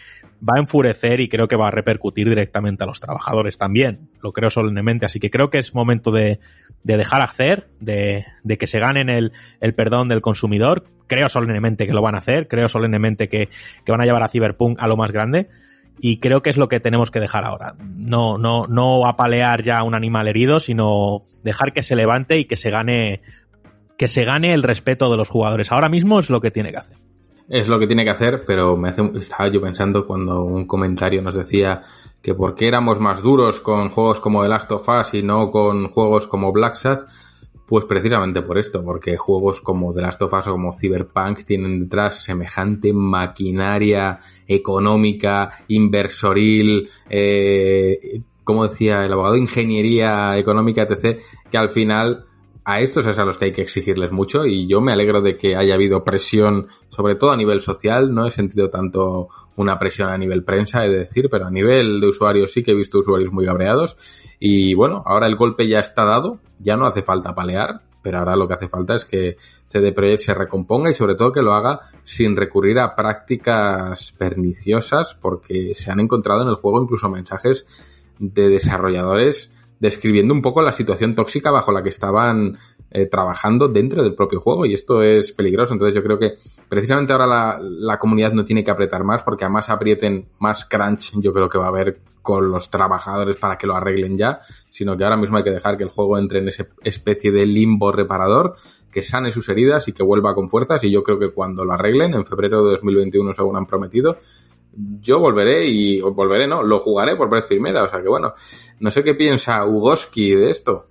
va 0.44 0.56
a 0.56 0.60
enfurecer 0.60 1.20
y 1.20 1.28
creo 1.28 1.48
que 1.48 1.56
va 1.56 1.68
a 1.68 1.70
repercutir 1.70 2.28
directamente 2.28 2.84
a 2.84 2.86
los 2.86 3.00
trabajadores 3.00 3.56
también. 3.56 4.10
Lo 4.20 4.32
creo 4.32 4.50
solemnemente. 4.50 5.06
Así 5.06 5.18
que 5.18 5.30
creo 5.30 5.48
que 5.48 5.58
es 5.58 5.74
momento 5.74 6.10
de, 6.10 6.38
de 6.82 6.96
dejar 6.96 7.22
hacer, 7.22 7.68
de, 7.80 8.24
de, 8.42 8.58
que 8.58 8.66
se 8.66 8.78
ganen 8.78 9.08
el, 9.08 9.32
el, 9.60 9.74
perdón 9.74 10.08
del 10.08 10.20
consumidor. 10.20 10.84
Creo 11.06 11.28
solemnemente 11.28 11.86
que 11.86 11.94
lo 11.94 12.02
van 12.02 12.14
a 12.14 12.18
hacer. 12.18 12.46
Creo 12.48 12.68
solemnemente 12.68 13.28
que, 13.28 13.48
que 13.84 13.92
van 13.92 14.02
a 14.02 14.04
llevar 14.04 14.22
a 14.22 14.28
Cyberpunk 14.28 14.80
a 14.80 14.86
lo 14.86 14.96
más 14.96 15.12
grande. 15.12 15.48
Y 16.00 16.18
creo 16.18 16.42
que 16.42 16.50
es 16.50 16.56
lo 16.56 16.68
que 16.68 16.80
tenemos 16.80 17.10
que 17.10 17.20
dejar 17.20 17.44
ahora. 17.44 17.74
No, 17.78 18.36
no, 18.36 18.66
no 18.66 19.06
apalear 19.06 19.62
ya 19.62 19.78
a 19.78 19.84
un 19.84 19.94
animal 19.94 20.28
herido, 20.28 20.60
sino 20.60 21.22
dejar 21.42 21.72
que 21.72 21.82
se 21.82 21.94
levante 21.94 22.36
y 22.36 22.46
que 22.46 22.56
se 22.56 22.70
gane, 22.70 23.22
que 23.96 24.08
se 24.08 24.24
gane 24.24 24.52
el 24.52 24.64
respeto 24.64 25.10
de 25.10 25.16
los 25.16 25.28
jugadores. 25.28 25.70
Ahora 25.70 25.88
mismo 25.88 26.18
es 26.18 26.30
lo 26.30 26.40
que 26.40 26.50
tiene 26.50 26.72
que 26.72 26.78
hacer 26.78 27.03
es 27.48 27.68
lo 27.68 27.78
que 27.78 27.86
tiene 27.86 28.04
que 28.04 28.10
hacer, 28.10 28.44
pero 28.46 28.76
me 28.76 28.88
hace, 28.88 29.02
estaba 29.18 29.48
yo 29.48 29.60
pensando 29.60 30.06
cuando 30.06 30.44
un 30.44 30.66
comentario 30.66 31.22
nos 31.22 31.34
decía 31.34 31.82
que 32.22 32.34
por 32.34 32.54
qué 32.54 32.68
éramos 32.68 33.00
más 33.00 33.22
duros 33.22 33.60
con 33.60 33.90
juegos 33.90 34.20
como 34.20 34.42
The 34.42 34.48
Last 34.48 34.72
of 34.72 34.88
Us 34.88 35.14
y 35.14 35.22
no 35.22 35.50
con 35.50 35.88
juegos 35.88 36.26
como 36.26 36.52
Black 36.52 36.76
Sabbath, 36.76 37.06
pues 37.66 37.84
precisamente 37.86 38.42
por 38.42 38.58
esto, 38.58 38.84
porque 38.84 39.16
juegos 39.16 39.60
como 39.60 39.92
The 39.92 40.02
Last 40.02 40.22
of 40.22 40.32
Us 40.32 40.48
o 40.48 40.52
como 40.52 40.72
Cyberpunk 40.72 41.44
tienen 41.44 41.80
detrás 41.80 42.22
semejante 42.22 42.92
maquinaria 42.92 44.18
económica, 44.46 45.50
inversoril, 45.68 46.88
eh, 47.08 48.22
como 48.42 48.66
decía 48.66 49.04
el 49.04 49.12
abogado, 49.12 49.36
ingeniería 49.36 50.36
económica, 50.38 50.82
etc., 50.82 51.20
que 51.50 51.58
al 51.58 51.70
final 51.70 52.26
a 52.64 52.80
estos 52.80 53.06
es 53.06 53.18
a 53.18 53.24
los 53.24 53.36
que 53.36 53.46
hay 53.46 53.52
que 53.52 53.62
exigirles 53.62 54.10
mucho 54.10 54.46
y 54.46 54.66
yo 54.66 54.80
me 54.80 54.92
alegro 54.92 55.20
de 55.20 55.36
que 55.36 55.54
haya 55.54 55.74
habido 55.74 56.02
presión, 56.02 56.68
sobre 56.88 57.14
todo 57.14 57.30
a 57.30 57.36
nivel 57.36 57.60
social, 57.60 58.14
no 58.14 58.26
he 58.26 58.30
sentido 58.30 58.70
tanto 58.70 59.28
una 59.56 59.78
presión 59.78 60.08
a 60.08 60.16
nivel 60.16 60.44
prensa, 60.44 60.84
he 60.84 60.88
de 60.88 61.00
decir, 61.00 61.28
pero 61.30 61.46
a 61.46 61.50
nivel 61.50 62.00
de 62.00 62.08
usuarios 62.08 62.52
sí 62.52 62.62
que 62.62 62.70
he 62.70 62.74
visto 62.74 62.98
usuarios 62.98 63.30
muy 63.32 63.44
cabreados. 63.44 63.96
Y 64.40 64.74
bueno, 64.74 65.02
ahora 65.04 65.26
el 65.26 65.36
golpe 65.36 65.68
ya 65.68 65.80
está 65.80 66.04
dado, 66.04 66.38
ya 66.58 66.76
no 66.76 66.86
hace 66.86 67.02
falta 67.02 67.34
palear, 67.34 67.82
pero 68.02 68.18
ahora 68.18 68.34
lo 68.34 68.48
que 68.48 68.54
hace 68.54 68.68
falta 68.68 68.94
es 68.94 69.04
que 69.04 69.36
CD 69.64 69.92
Projekt 69.92 70.22
se 70.22 70.34
recomponga 70.34 70.90
y 70.90 70.94
sobre 70.94 71.16
todo 71.16 71.32
que 71.32 71.42
lo 71.42 71.52
haga 71.52 71.80
sin 72.02 72.34
recurrir 72.34 72.78
a 72.78 72.96
prácticas 72.96 74.12
perniciosas 74.12 75.14
porque 75.14 75.74
se 75.74 75.90
han 75.90 76.00
encontrado 76.00 76.42
en 76.42 76.48
el 76.48 76.56
juego 76.56 76.82
incluso 76.82 77.10
mensajes 77.10 77.66
de 78.18 78.48
desarrolladores 78.48 79.50
describiendo 79.84 80.32
un 80.32 80.40
poco 80.40 80.62
la 80.62 80.72
situación 80.72 81.14
tóxica 81.14 81.50
bajo 81.50 81.70
la 81.70 81.82
que 81.82 81.90
estaban 81.90 82.56
eh, 82.90 83.04
trabajando 83.04 83.68
dentro 83.68 84.02
del 84.02 84.14
propio 84.14 84.40
juego 84.40 84.64
y 84.64 84.72
esto 84.72 85.02
es 85.02 85.30
peligroso. 85.32 85.74
Entonces 85.74 85.94
yo 85.94 86.02
creo 86.02 86.18
que 86.18 86.36
precisamente 86.70 87.12
ahora 87.12 87.58
la, 87.60 87.98
comunidad 87.98 88.32
no 88.32 88.46
tiene 88.46 88.64
que 88.64 88.70
apretar 88.70 89.04
más 89.04 89.22
porque 89.22 89.44
a 89.44 89.50
más 89.50 89.68
aprieten, 89.68 90.26
más 90.38 90.64
crunch 90.64 91.12
yo 91.20 91.34
creo 91.34 91.50
que 91.50 91.58
va 91.58 91.66
a 91.66 91.68
haber 91.68 92.00
con 92.22 92.50
los 92.50 92.70
trabajadores 92.70 93.36
para 93.36 93.58
que 93.58 93.66
lo 93.66 93.76
arreglen 93.76 94.16
ya, 94.16 94.40
sino 94.70 94.96
que 94.96 95.04
ahora 95.04 95.18
mismo 95.18 95.36
hay 95.36 95.44
que 95.44 95.50
dejar 95.50 95.76
que 95.76 95.84
el 95.84 95.90
juego 95.90 96.16
entre 96.16 96.38
en 96.38 96.48
esa 96.48 96.66
especie 96.82 97.30
de 97.30 97.44
limbo 97.44 97.92
reparador, 97.92 98.54
que 98.90 99.02
sane 99.02 99.32
sus 99.32 99.50
heridas 99.50 99.86
y 99.88 99.92
que 99.92 100.02
vuelva 100.02 100.34
con 100.34 100.48
fuerzas 100.48 100.82
y 100.84 100.90
yo 100.90 101.02
creo 101.02 101.18
que 101.18 101.30
cuando 101.30 101.62
lo 101.66 101.74
arreglen, 101.74 102.14
en 102.14 102.24
febrero 102.24 102.64
de 102.64 102.70
2021 102.70 103.34
según 103.34 103.56
han 103.58 103.66
prometido, 103.66 104.16
yo 105.00 105.18
volveré 105.18 105.66
y 105.66 106.00
volveré, 106.00 106.46
no, 106.46 106.62
lo 106.62 106.80
jugaré 106.80 107.16
por 107.16 107.30
vez 107.30 107.44
primera, 107.44 107.84
o 107.84 107.88
sea 107.88 108.02
que 108.02 108.08
bueno, 108.08 108.34
no 108.80 108.90
sé 108.90 109.02
qué 109.02 109.14
piensa 109.14 109.64
Ugoski 109.64 110.34
de 110.34 110.50
esto. 110.50 110.84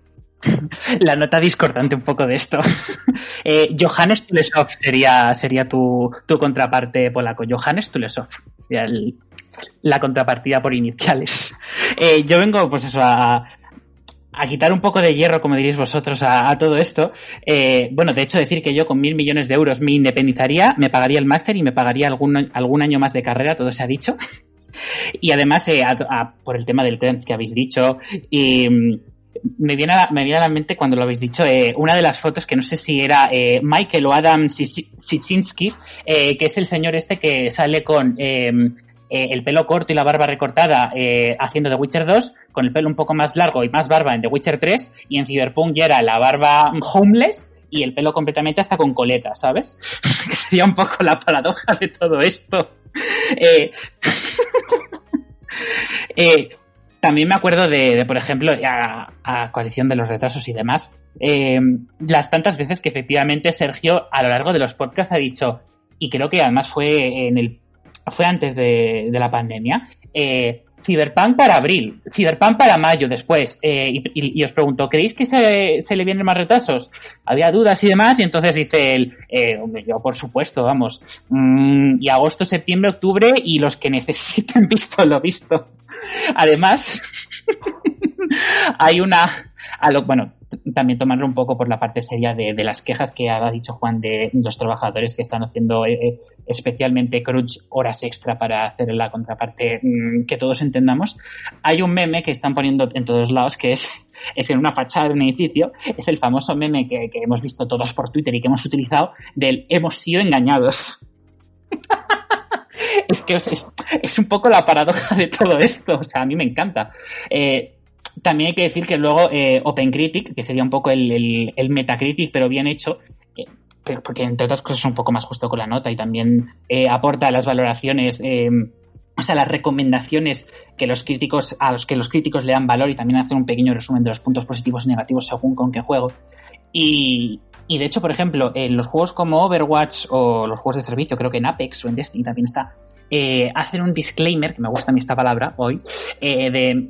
La 0.99 1.15
nota 1.15 1.39
discordante 1.39 1.95
un 1.95 2.01
poco 2.01 2.25
de 2.25 2.35
esto. 2.35 2.59
eh, 3.43 3.75
Johannes 3.79 4.27
Tulesov 4.27 4.69
sería, 4.69 5.33
sería 5.35 5.67
tu, 5.67 6.11
tu 6.25 6.37
contraparte 6.37 7.11
polaco. 7.11 7.43
Johannes 7.49 7.89
Tulesov. 7.89 8.27
La 9.81 9.99
contrapartida 9.99 10.61
por 10.61 10.73
iniciales. 10.73 11.53
Eh, 11.95 12.23
yo 12.23 12.39
vengo, 12.39 12.69
pues 12.69 12.85
eso, 12.85 12.99
a, 13.01 13.47
a 14.33 14.47
quitar 14.47 14.73
un 14.73 14.81
poco 14.81 15.01
de 15.01 15.13
hierro, 15.13 15.41
como 15.41 15.55
diréis 15.55 15.77
vosotros, 15.77 16.23
a, 16.23 16.57
todo 16.57 16.77
esto. 16.77 17.11
Eh, 17.45 17.89
bueno, 17.91 18.13
de 18.13 18.23
hecho, 18.23 18.37
decir 18.37 18.61
que 18.61 18.73
yo 18.73 18.85
con 18.85 18.99
mil 18.99 19.15
millones 19.15 19.47
de 19.47 19.55
euros 19.55 19.79
me 19.79 19.91
independizaría, 19.93 20.75
me 20.77 20.89
pagaría 20.89 21.19
el 21.19 21.25
máster 21.25 21.55
y 21.55 21.63
me 21.63 21.71
pagaría 21.71 22.07
algún, 22.07 22.49
algún 22.53 22.81
año 22.81 22.99
más 22.99 23.13
de 23.13 23.21
carrera, 23.21 23.55
todo 23.55 23.71
se 23.71 23.83
ha 23.83 23.87
dicho. 23.87 24.15
y 25.21 25.31
además, 25.31 25.67
eh, 25.67 25.83
por 26.43 26.57
el 26.57 26.65
tema 26.65 26.83
del 26.83 26.99
trends 26.99 27.25
que 27.25 27.33
habéis 27.33 27.53
dicho, 27.53 27.97
y 28.29 28.67
mm, 28.69 28.99
me 29.57 29.75
viene, 29.75 29.93
a, 29.93 30.09
me 30.11 30.23
viene 30.23 30.37
a 30.37 30.41
la 30.41 30.49
mente 30.49 30.75
cuando 30.75 30.95
lo 30.95 31.03
habéis 31.03 31.19
dicho, 31.19 31.45
eh, 31.45 31.73
una 31.77 31.95
de 31.95 32.01
las 32.01 32.19
fotos 32.19 32.45
que 32.45 32.55
no 32.55 32.61
sé 32.61 32.77
si 32.77 33.01
era 33.01 33.29
eh, 33.31 33.59
Michael 33.63 34.05
o 34.05 34.13
Adam 34.13 34.47
Sitsinski, 34.47 35.73
eh, 36.05 36.37
que 36.37 36.45
es 36.45 36.57
el 36.57 36.65
señor 36.65 36.95
este 36.95 37.17
que 37.19 37.51
sale 37.51 37.83
con 37.83 38.15
el 39.13 39.43
pelo 39.43 39.67
corto 39.67 39.93
y 39.93 39.95
la 39.95 40.03
barba 40.03 40.25
recortada 40.25 40.91
haciendo 41.39 41.69
The 41.69 41.75
Witcher 41.75 42.05
2, 42.05 42.33
con 42.51 42.65
el 42.65 42.71
pelo 42.71 42.87
un 42.87 42.95
poco 42.95 43.13
más 43.13 43.35
largo 43.35 43.63
y 43.63 43.69
más 43.69 43.87
barba 43.87 44.13
en 44.13 44.21
The 44.21 44.27
Witcher 44.27 44.59
3, 44.59 44.91
y 45.09 45.19
en 45.19 45.25
Cyberpunk 45.25 45.75
ya 45.75 45.85
era 45.85 46.01
la 46.01 46.17
barba 46.17 46.71
homeless 46.93 47.53
y 47.73 47.83
el 47.83 47.93
pelo 47.93 48.13
completamente 48.13 48.61
hasta 48.61 48.77
con 48.77 48.93
coleta, 48.93 49.35
¿sabes? 49.35 49.77
que 50.29 50.35
sería 50.35 50.65
un 50.65 50.75
poco 50.75 51.03
la 51.03 51.17
paradoja 51.17 51.75
de 51.79 51.87
todo 51.87 52.19
esto. 52.19 52.69
eh, 56.15 56.49
también 56.99 57.27
me 57.27 57.35
acuerdo 57.35 57.67
de, 57.67 58.05
por 58.05 58.17
ejemplo, 58.17 58.53
a, 58.63 59.11
a, 59.23 59.51
coalición 59.51 59.89
de 59.89 59.95
los 59.95 60.07
retrasos 60.07 60.47
y 60.47 60.53
demás, 60.53 60.95
eh, 61.19 61.59
las 61.99 62.29
tantas 62.29 62.57
veces 62.57 62.79
que 62.79 62.89
efectivamente 62.89 63.51
Sergio 63.51 64.07
a 64.11 64.23
lo 64.23 64.29
largo 64.29 64.53
de 64.53 64.59
los 64.59 64.73
podcasts 64.73 65.13
ha 65.13 65.17
dicho, 65.17 65.61
y 65.99 66.09
creo 66.09 66.29
que 66.29 66.41
además 66.41 66.69
fue 66.69 67.27
en 67.27 67.37
el 67.37 67.59
fue 68.11 68.25
antes 68.25 68.55
de, 68.55 69.09
la 69.11 69.29
pandemia, 69.29 69.89
eh, 70.13 70.63
Cyberpunk 70.83 71.37
para 71.37 71.55
abril, 71.55 72.01
Cyberpunk 72.11 72.57
para 72.57 72.77
mayo 72.77 73.07
después, 73.07 73.57
eh, 73.61 73.89
y, 74.13 74.43
os 74.43 74.51
pregunto, 74.51 74.89
¿creéis 74.89 75.13
que 75.13 75.25
se, 75.25 75.95
le 75.95 76.05
vienen 76.05 76.25
más 76.25 76.35
retrasos? 76.35 76.89
Había 77.25 77.51
dudas 77.51 77.83
y 77.83 77.87
demás, 77.87 78.19
y 78.19 78.23
entonces 78.23 78.55
dice 78.55 78.95
él, 78.95 79.17
eh, 79.29 79.57
yo 79.87 80.01
por 80.01 80.15
supuesto, 80.15 80.63
vamos, 80.63 81.01
mmm, 81.29 81.95
y 82.01 82.09
agosto, 82.09 82.43
septiembre, 82.43 82.91
octubre, 82.91 83.33
y 83.43 83.59
los 83.59 83.77
que 83.77 83.89
necesiten 83.91 84.67
visto 84.67 85.05
lo 85.05 85.21
visto. 85.21 85.67
Además, 86.35 87.01
hay 88.79 88.99
una. 88.99 89.52
Bueno, 90.05 90.33
también 90.73 90.99
tomarlo 90.99 91.25
un 91.25 91.33
poco 91.33 91.57
por 91.57 91.67
la 91.67 91.79
parte 91.79 92.01
seria 92.01 92.33
de, 92.33 92.53
las 92.63 92.81
quejas 92.81 93.13
que 93.13 93.29
ha 93.29 93.49
dicho 93.51 93.73
Juan 93.73 93.99
de 94.01 94.29
los 94.33 94.57
trabajadores 94.57 95.15
que 95.15 95.21
están 95.21 95.43
haciendo 95.43 95.85
eh, 95.85 96.19
especialmente 96.45 97.23
crunch 97.23 97.59
horas 97.69 98.03
extra 98.03 98.37
para 98.37 98.67
hacer 98.67 98.93
la 98.93 99.11
contraparte 99.11 99.79
mmm, 99.81 100.25
que 100.25 100.37
todos 100.37 100.61
entendamos. 100.61 101.17
Hay 101.63 101.81
un 101.81 101.93
meme 101.93 102.23
que 102.23 102.31
están 102.31 102.53
poniendo 102.53 102.87
en 102.93 103.05
todos 103.05 103.31
lados 103.31 103.57
que 103.57 103.71
es, 103.71 103.89
es 104.35 104.49
en 104.49 104.59
una 104.59 104.73
fachada 104.73 105.07
de 105.07 105.13
un 105.13 105.21
edificio, 105.23 105.71
es 105.97 106.07
el 106.07 106.17
famoso 106.17 106.55
meme 106.55 106.87
que, 106.87 107.09
que 107.11 107.19
hemos 107.23 107.41
visto 107.41 107.67
todos 107.67 107.93
por 107.93 108.11
Twitter 108.11 108.33
y 108.35 108.41
que 108.41 108.47
hemos 108.47 108.65
utilizado 108.65 109.11
del 109.35 109.65
hemos 109.69 109.95
sido 109.95 110.21
engañados. 110.21 110.99
es 113.07 113.21
que 113.21 113.35
es, 113.35 113.67
es, 114.01 114.19
un 114.19 114.25
poco 114.25 114.49
la 114.49 114.65
paradoja 114.65 115.15
de 115.15 115.27
todo 115.27 115.57
esto. 115.57 115.99
O 115.99 116.03
sea, 116.03 116.23
a 116.23 116.25
mí 116.25 116.35
me 116.35 116.43
encanta. 116.43 116.91
Eh, 117.29 117.72
también 118.21 118.49
hay 118.49 118.53
que 118.53 118.63
decir 118.63 118.85
que 118.85 118.97
luego 118.97 119.29
eh, 119.31 119.61
OpenCritic, 119.63 120.35
que 120.35 120.43
sería 120.43 120.63
un 120.63 120.69
poco 120.69 120.91
el, 120.91 121.53
el, 121.55 121.69
Metacritic, 121.69 122.31
pero 122.31 122.47
bien 122.47 122.67
hecho, 122.67 122.99
eh, 123.35 123.45
porque 124.03 124.23
entre 124.23 124.45
otras 124.45 124.61
cosas 124.61 124.79
es 124.79 124.85
un 124.85 124.95
poco 124.95 125.11
más 125.11 125.25
justo 125.25 125.49
con 125.49 125.59
la 125.59 125.67
nota 125.67 125.89
y 125.89 125.95
también 125.95 126.49
eh, 126.69 126.87
aporta 126.89 127.31
las 127.31 127.45
valoraciones, 127.45 128.21
o 129.15 129.21
sea, 129.21 129.35
las 129.35 129.47
recomendaciones 129.47 130.47
que 130.77 130.87
los 130.87 131.03
críticos, 131.03 131.55
a 131.59 131.71
los 131.71 131.85
que 131.85 131.95
los 131.95 132.09
críticos 132.09 132.43
le 132.43 132.53
dan 132.53 132.67
valor 132.67 132.89
y 132.89 132.95
también 132.95 133.19
hace 133.19 133.35
un 133.35 133.45
pequeño 133.45 133.73
resumen 133.73 134.03
de 134.03 134.09
los 134.09 134.19
puntos 134.19 134.45
positivos 134.45 134.85
y 134.85 134.89
negativos 134.89 135.27
según 135.27 135.55
con 135.55 135.71
qué 135.71 135.81
juego. 135.81 136.11
Y, 136.71 137.39
y 137.67 137.77
de 137.77 137.85
hecho, 137.85 138.01
por 138.01 138.11
ejemplo, 138.11 138.51
en 138.55 138.75
los 138.75 138.87
juegos 138.87 139.13
como 139.13 139.43
Overwatch 139.43 140.07
o 140.09 140.47
los 140.47 140.59
juegos 140.59 140.77
de 140.77 140.81
servicio, 140.81 141.17
creo 141.17 141.29
que 141.29 141.37
en 141.37 141.45
Apex 141.45 141.85
o 141.85 141.89
en 141.89 141.95
Destiny 141.95 142.23
también 142.23 142.45
está, 142.45 142.73
eh, 143.09 143.51
hacen 143.53 143.81
un 143.81 143.93
disclaimer, 143.93 144.55
que 144.55 144.61
me 144.61 144.69
gusta 144.69 144.91
a 144.91 144.93
mí 144.93 144.99
esta 144.99 145.15
palabra 145.15 145.53
hoy, 145.57 145.79
de 146.19 146.87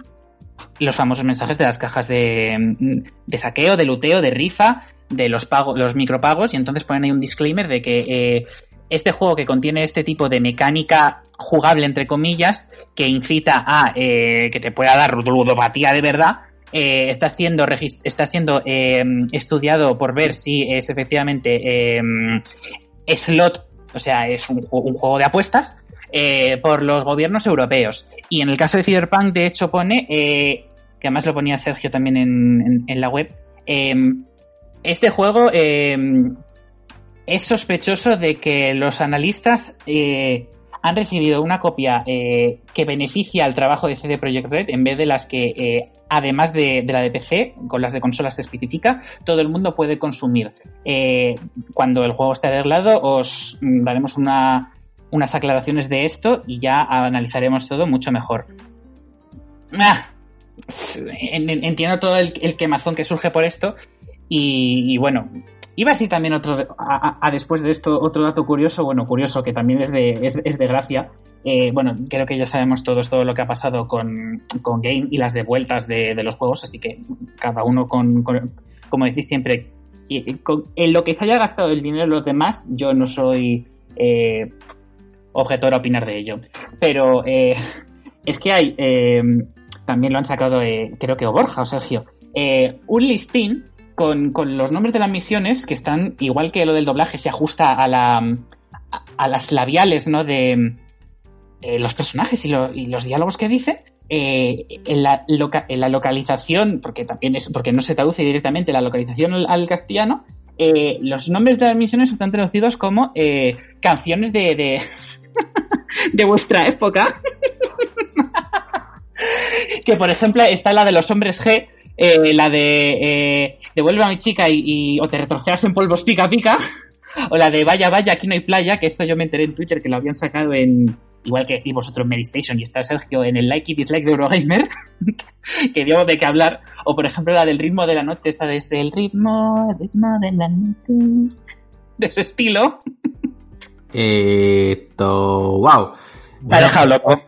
los 0.80 0.96
famosos 0.96 1.26
mensajes 1.26 1.58
de 1.58 1.66
las 1.66 1.78
cajas 1.78 2.08
de, 2.08 3.02
de, 3.26 3.38
saqueo, 3.38 3.78
de 3.78 3.86
luteo, 3.86 4.22
de 4.22 4.32
rifa, 4.32 4.88
de 5.10 5.30
los 5.30 5.46
pagos, 5.46 5.78
los 5.78 5.96
micropagos, 5.96 6.54
y 6.54 6.58
entonces 6.58 6.84
ponen 6.84 7.06
ahí 7.06 7.12
un 7.12 7.20
disclaimer 7.20 7.68
de 7.68 7.82
que 7.82 8.00
eh, 8.00 8.46
este 8.90 9.12
juego 9.12 9.36
que 9.36 9.46
contiene 9.46 9.84
este 9.84 10.04
tipo 10.04 10.30
de 10.30 10.40
mecánica 10.40 11.24
jugable, 11.38 11.86
entre 11.86 12.08
comillas, 12.08 12.72
que 12.96 13.08
incita 13.08 13.64
a 13.66 13.94
eh, 13.96 14.50
que 14.52 14.60
te 14.60 14.72
pueda 14.72 14.96
dar 14.96 15.16
ludopatía 15.16 15.94
de 15.94 16.02
verdad, 16.02 16.32
eh, 16.72 17.10
está 17.10 17.30
siendo, 17.30 17.66
está 18.04 18.26
siendo 18.26 18.62
estudiado 18.66 19.98
por 19.98 20.16
ver 20.16 20.34
si 20.34 20.64
es 20.64 20.90
efectivamente 20.90 22.02
slot, 23.08 23.68
o 23.94 24.00
sea, 24.00 24.28
es 24.28 24.50
un 24.50 24.62
juego 24.64 25.18
de 25.18 25.26
apuestas, 25.26 25.78
por 26.62 26.84
los 26.84 27.04
gobiernos 27.04 27.46
europeos. 27.46 28.08
Y 28.34 28.42
en 28.42 28.50
el 28.50 28.58
caso 28.58 28.78
de 28.78 28.84
Cyberpunk, 28.84 29.32
de 29.32 29.46
hecho, 29.46 29.70
pone, 29.70 30.08
que 30.08 30.66
además 31.04 31.28
lo 31.28 31.36
ponía 31.36 31.56
Sergio 31.60 31.92
también 31.92 32.18
en, 32.18 33.00
la 33.00 33.08
web, 33.08 33.30
este 34.84 35.12
juego 35.12 35.52
es 35.52 37.44
sospechoso 37.44 38.18
de 38.18 38.40
que 38.40 38.74
los 38.74 39.02
analistas 39.02 39.78
eh, 39.86 40.48
han 40.84 40.96
recibido 40.96 41.42
una 41.42 41.60
copia 41.60 42.04
eh, 42.06 42.60
que 42.74 42.84
beneficia 42.86 43.46
al 43.46 43.56
trabajo 43.56 43.88
de 43.88 43.96
CD 43.96 44.18
Projekt 44.18 44.50
Red 44.50 44.66
en 44.70 44.84
vez 44.84 44.98
de 44.98 45.06
las 45.06 45.26
que, 45.26 45.46
eh, 45.46 45.92
además 46.10 46.52
de, 46.52 46.84
la 46.86 47.02
de 47.02 47.10
PC, 47.10 47.56
con 47.68 47.82
las 47.82 47.94
de 47.94 48.02
consolas 48.02 48.36
se 48.36 48.42
especifica, 48.42 49.02
todo 49.24 49.40
el 49.40 49.48
mundo 49.48 49.76
puede 49.76 49.98
consumir. 49.98 50.52
Eh, 50.84 51.36
cuando 51.74 52.04
el 52.04 52.12
juego 52.12 52.34
esté 52.34 52.48
arreglado, 52.48 53.00
os 53.02 53.58
daremos 53.62 54.18
una, 54.18 54.74
unas 55.14 55.36
aclaraciones 55.36 55.90
de 55.90 56.06
esto 56.06 56.42
y 56.48 56.60
ya 56.60 56.82
analizaremos 56.82 57.68
todo 57.68 57.86
mucho 57.86 58.12
mejor. 58.12 58.48
Ah, 59.80 60.08
entiendo 60.90 62.00
todo 62.00 62.18
el, 62.18 62.58
quemazón 62.58 62.96
que 62.96 63.04
surge 63.04 63.30
por 63.30 63.46
esto 63.46 63.76
y, 64.28 64.98
bueno, 64.98 65.30
Iba 65.76 65.90
a 65.90 65.94
decir 65.94 66.08
también 66.08 66.36
otro, 66.36 66.76
a, 66.78 67.18
a, 67.20 67.32
después 67.32 67.64
de 67.64 67.72
esto, 67.72 68.00
otro 68.00 68.22
dato 68.22 68.46
curioso, 68.46 68.84
bueno, 68.84 69.08
curioso, 69.08 69.42
que 69.42 69.54
también 69.54 69.82
es 69.82 69.92
de, 69.92 70.20
es, 70.22 70.58
de 70.60 70.68
gracia. 70.68 71.10
Eh, 71.44 71.72
bueno, 71.72 71.96
creo 72.08 72.28
que 72.28 72.38
ya 72.38 72.46
sabemos 72.46 72.84
todos 72.84 73.10
todo 73.10 73.24
lo 73.24 73.34
que 73.34 73.42
ha 73.42 73.48
pasado 73.48 73.88
con, 73.88 74.44
con 74.62 74.82
Game 74.82 75.08
y 75.10 75.18
las 75.18 75.34
devueltas 75.34 75.88
de, 75.88 76.14
los 76.24 76.36
juegos, 76.36 76.64
así 76.64 76.78
que 76.78 77.00
cada 77.40 77.64
uno 77.64 77.88
con, 77.88 78.24
como 78.24 79.06
decís 79.06 79.28
siempre, 79.28 79.72
en 80.10 80.94
lo 80.94 81.04
que 81.04 81.16
se 81.16 81.24
haya 81.24 81.40
gastado 81.40 81.70
el 81.70 81.82
dinero 81.82 82.04
de 82.04 82.10
los 82.10 82.24
demás, 82.24 82.68
yo 82.70 82.94
no 82.94 83.08
soy 83.08 83.66
eh, 83.96 84.52
objetor 85.34 85.74
a 85.74 85.78
opinar 85.78 86.06
de 86.06 86.20
ello. 86.20 86.36
Pero 86.80 87.26
eh, 87.26 87.56
es 88.26 88.40
que 88.40 88.54
hay, 88.54 88.76
eh, 88.78 89.22
también 89.86 90.14
lo 90.14 90.20
han 90.20 90.26
sacado, 90.26 90.62
eh, 90.62 90.92
creo 91.00 91.18
que 91.18 91.26
o 91.26 91.32
Borja 91.32 91.62
o 91.62 91.66
Sergio, 91.66 92.06
eh, 92.34 92.80
un 92.88 93.08
listín 93.08 93.66
con, 93.96 94.32
con, 94.32 94.58
los 94.58 94.72
nombres 94.72 94.94
de 94.94 95.00
las 95.00 95.10
misiones 95.10 95.66
que 95.66 95.74
están, 95.74 96.16
igual 96.20 96.52
que 96.52 96.66
lo 96.66 96.74
del 96.74 96.86
doblaje, 96.86 97.18
se 97.18 97.30
ajusta 97.30 97.72
a, 97.72 97.88
la, 97.88 98.38
a, 99.18 99.28
las 99.28 99.52
labiales 99.52 100.08
¿no? 100.08 100.24
de 100.24 100.76
eh, 101.62 101.80
los 101.80 101.94
personajes 101.94 102.44
y, 102.46 102.50
lo, 102.50 102.74
y, 102.74 102.88
los 102.88 103.04
diálogos 103.04 103.38
que 103.38 103.48
dice. 103.48 103.84
En, 104.10 105.02
la 105.02 105.24
loca, 105.28 105.66
en, 105.68 105.80
la 105.80 105.90
localización, 105.90 106.82
porque 106.84 107.04
también 107.04 107.36
es 107.36 107.50
porque 107.50 107.72
no 107.72 107.82
se 107.82 107.96
traduce 107.96 108.24
directamente 108.24 108.72
la 108.72 108.82
localización 108.82 109.34
al, 109.34 109.68
castellano, 109.68 110.26
los 111.02 111.30
nombres 111.30 111.58
de 111.58 111.66
las 111.66 111.76
misiones 111.76 112.12
están 112.12 112.30
traducidos 112.30 112.78
como 112.78 113.12
canciones 113.82 114.32
de, 114.32 114.80
de 116.12 116.26
vuestra 116.26 116.68
época. 116.68 117.22
que 119.86 119.96
por 119.96 120.10
ejemplo 120.10 120.44
está 120.44 120.74
la 120.74 120.86
de 120.86 120.92
los 120.92 121.10
hombres 121.12 121.44
G, 121.44 121.68
eh, 121.98 122.34
la 122.34 122.50
de 122.50 122.90
eh, 122.90 123.60
devuelve 123.76 124.04
a 124.04 124.10
mi 124.10 124.18
chica 124.18 124.48
y, 124.50 125.00
o 125.00 125.08
te 125.08 125.18
retrocedas 125.18 125.64
en 125.64 125.74
polvos 125.74 126.04
pica 126.04 126.30
pica, 126.30 126.58
o 127.30 127.38
la 127.38 127.50
de 127.50 127.64
vaya 127.64 127.90
vaya 127.90 128.14
aquí 128.14 128.28
no 128.28 128.34
hay 128.34 128.42
playa, 128.42 128.78
que 128.78 128.88
esto 128.88 129.04
yo 129.04 129.16
me 129.16 129.24
enteré 129.26 129.44
en 129.44 129.56
Twitter 129.56 129.82
que 129.82 129.90
lo 129.90 129.98
habían 129.98 130.16
sacado 130.16 130.54
en 130.54 130.98
igual 131.26 131.48
que 131.48 131.56
decís 131.56 131.74
vosotros 131.74 132.04
en 132.04 132.10
Medistation 132.10 132.60
y 132.60 132.64
está 132.64 132.84
Sergio 132.84 133.24
en 133.24 133.38
el 133.38 133.48
like 133.48 133.72
y 133.72 133.76
dislike 133.76 134.04
de 134.04 134.12
Eurogamer, 134.12 134.68
que 135.74 135.86
dio 135.86 136.04
de 136.06 136.18
qué 136.18 136.26
hablar, 136.26 136.62
o 136.86 136.96
por 136.96 137.06
ejemplo 137.06 137.34
la 137.34 137.46
del 137.46 137.60
ritmo 137.60 137.86
de 137.88 137.96
la 137.96 138.04
noche, 138.04 138.30
esta 138.30 138.46
desde 138.46 138.82
el 138.82 138.92
ritmo, 138.92 139.70
el 139.72 139.80
ritmo 139.80 140.20
de 140.20 140.32
la 140.32 140.50
noche, 140.50 141.34
de 141.98 142.08
ese 142.08 142.22
estilo. 142.22 142.80
Eh, 143.94 144.90
to, 144.96 145.60
wow. 145.60 145.94
Me 146.42 146.58
ha 146.58 146.62
dejado 146.62 146.88
loco. 146.88 147.22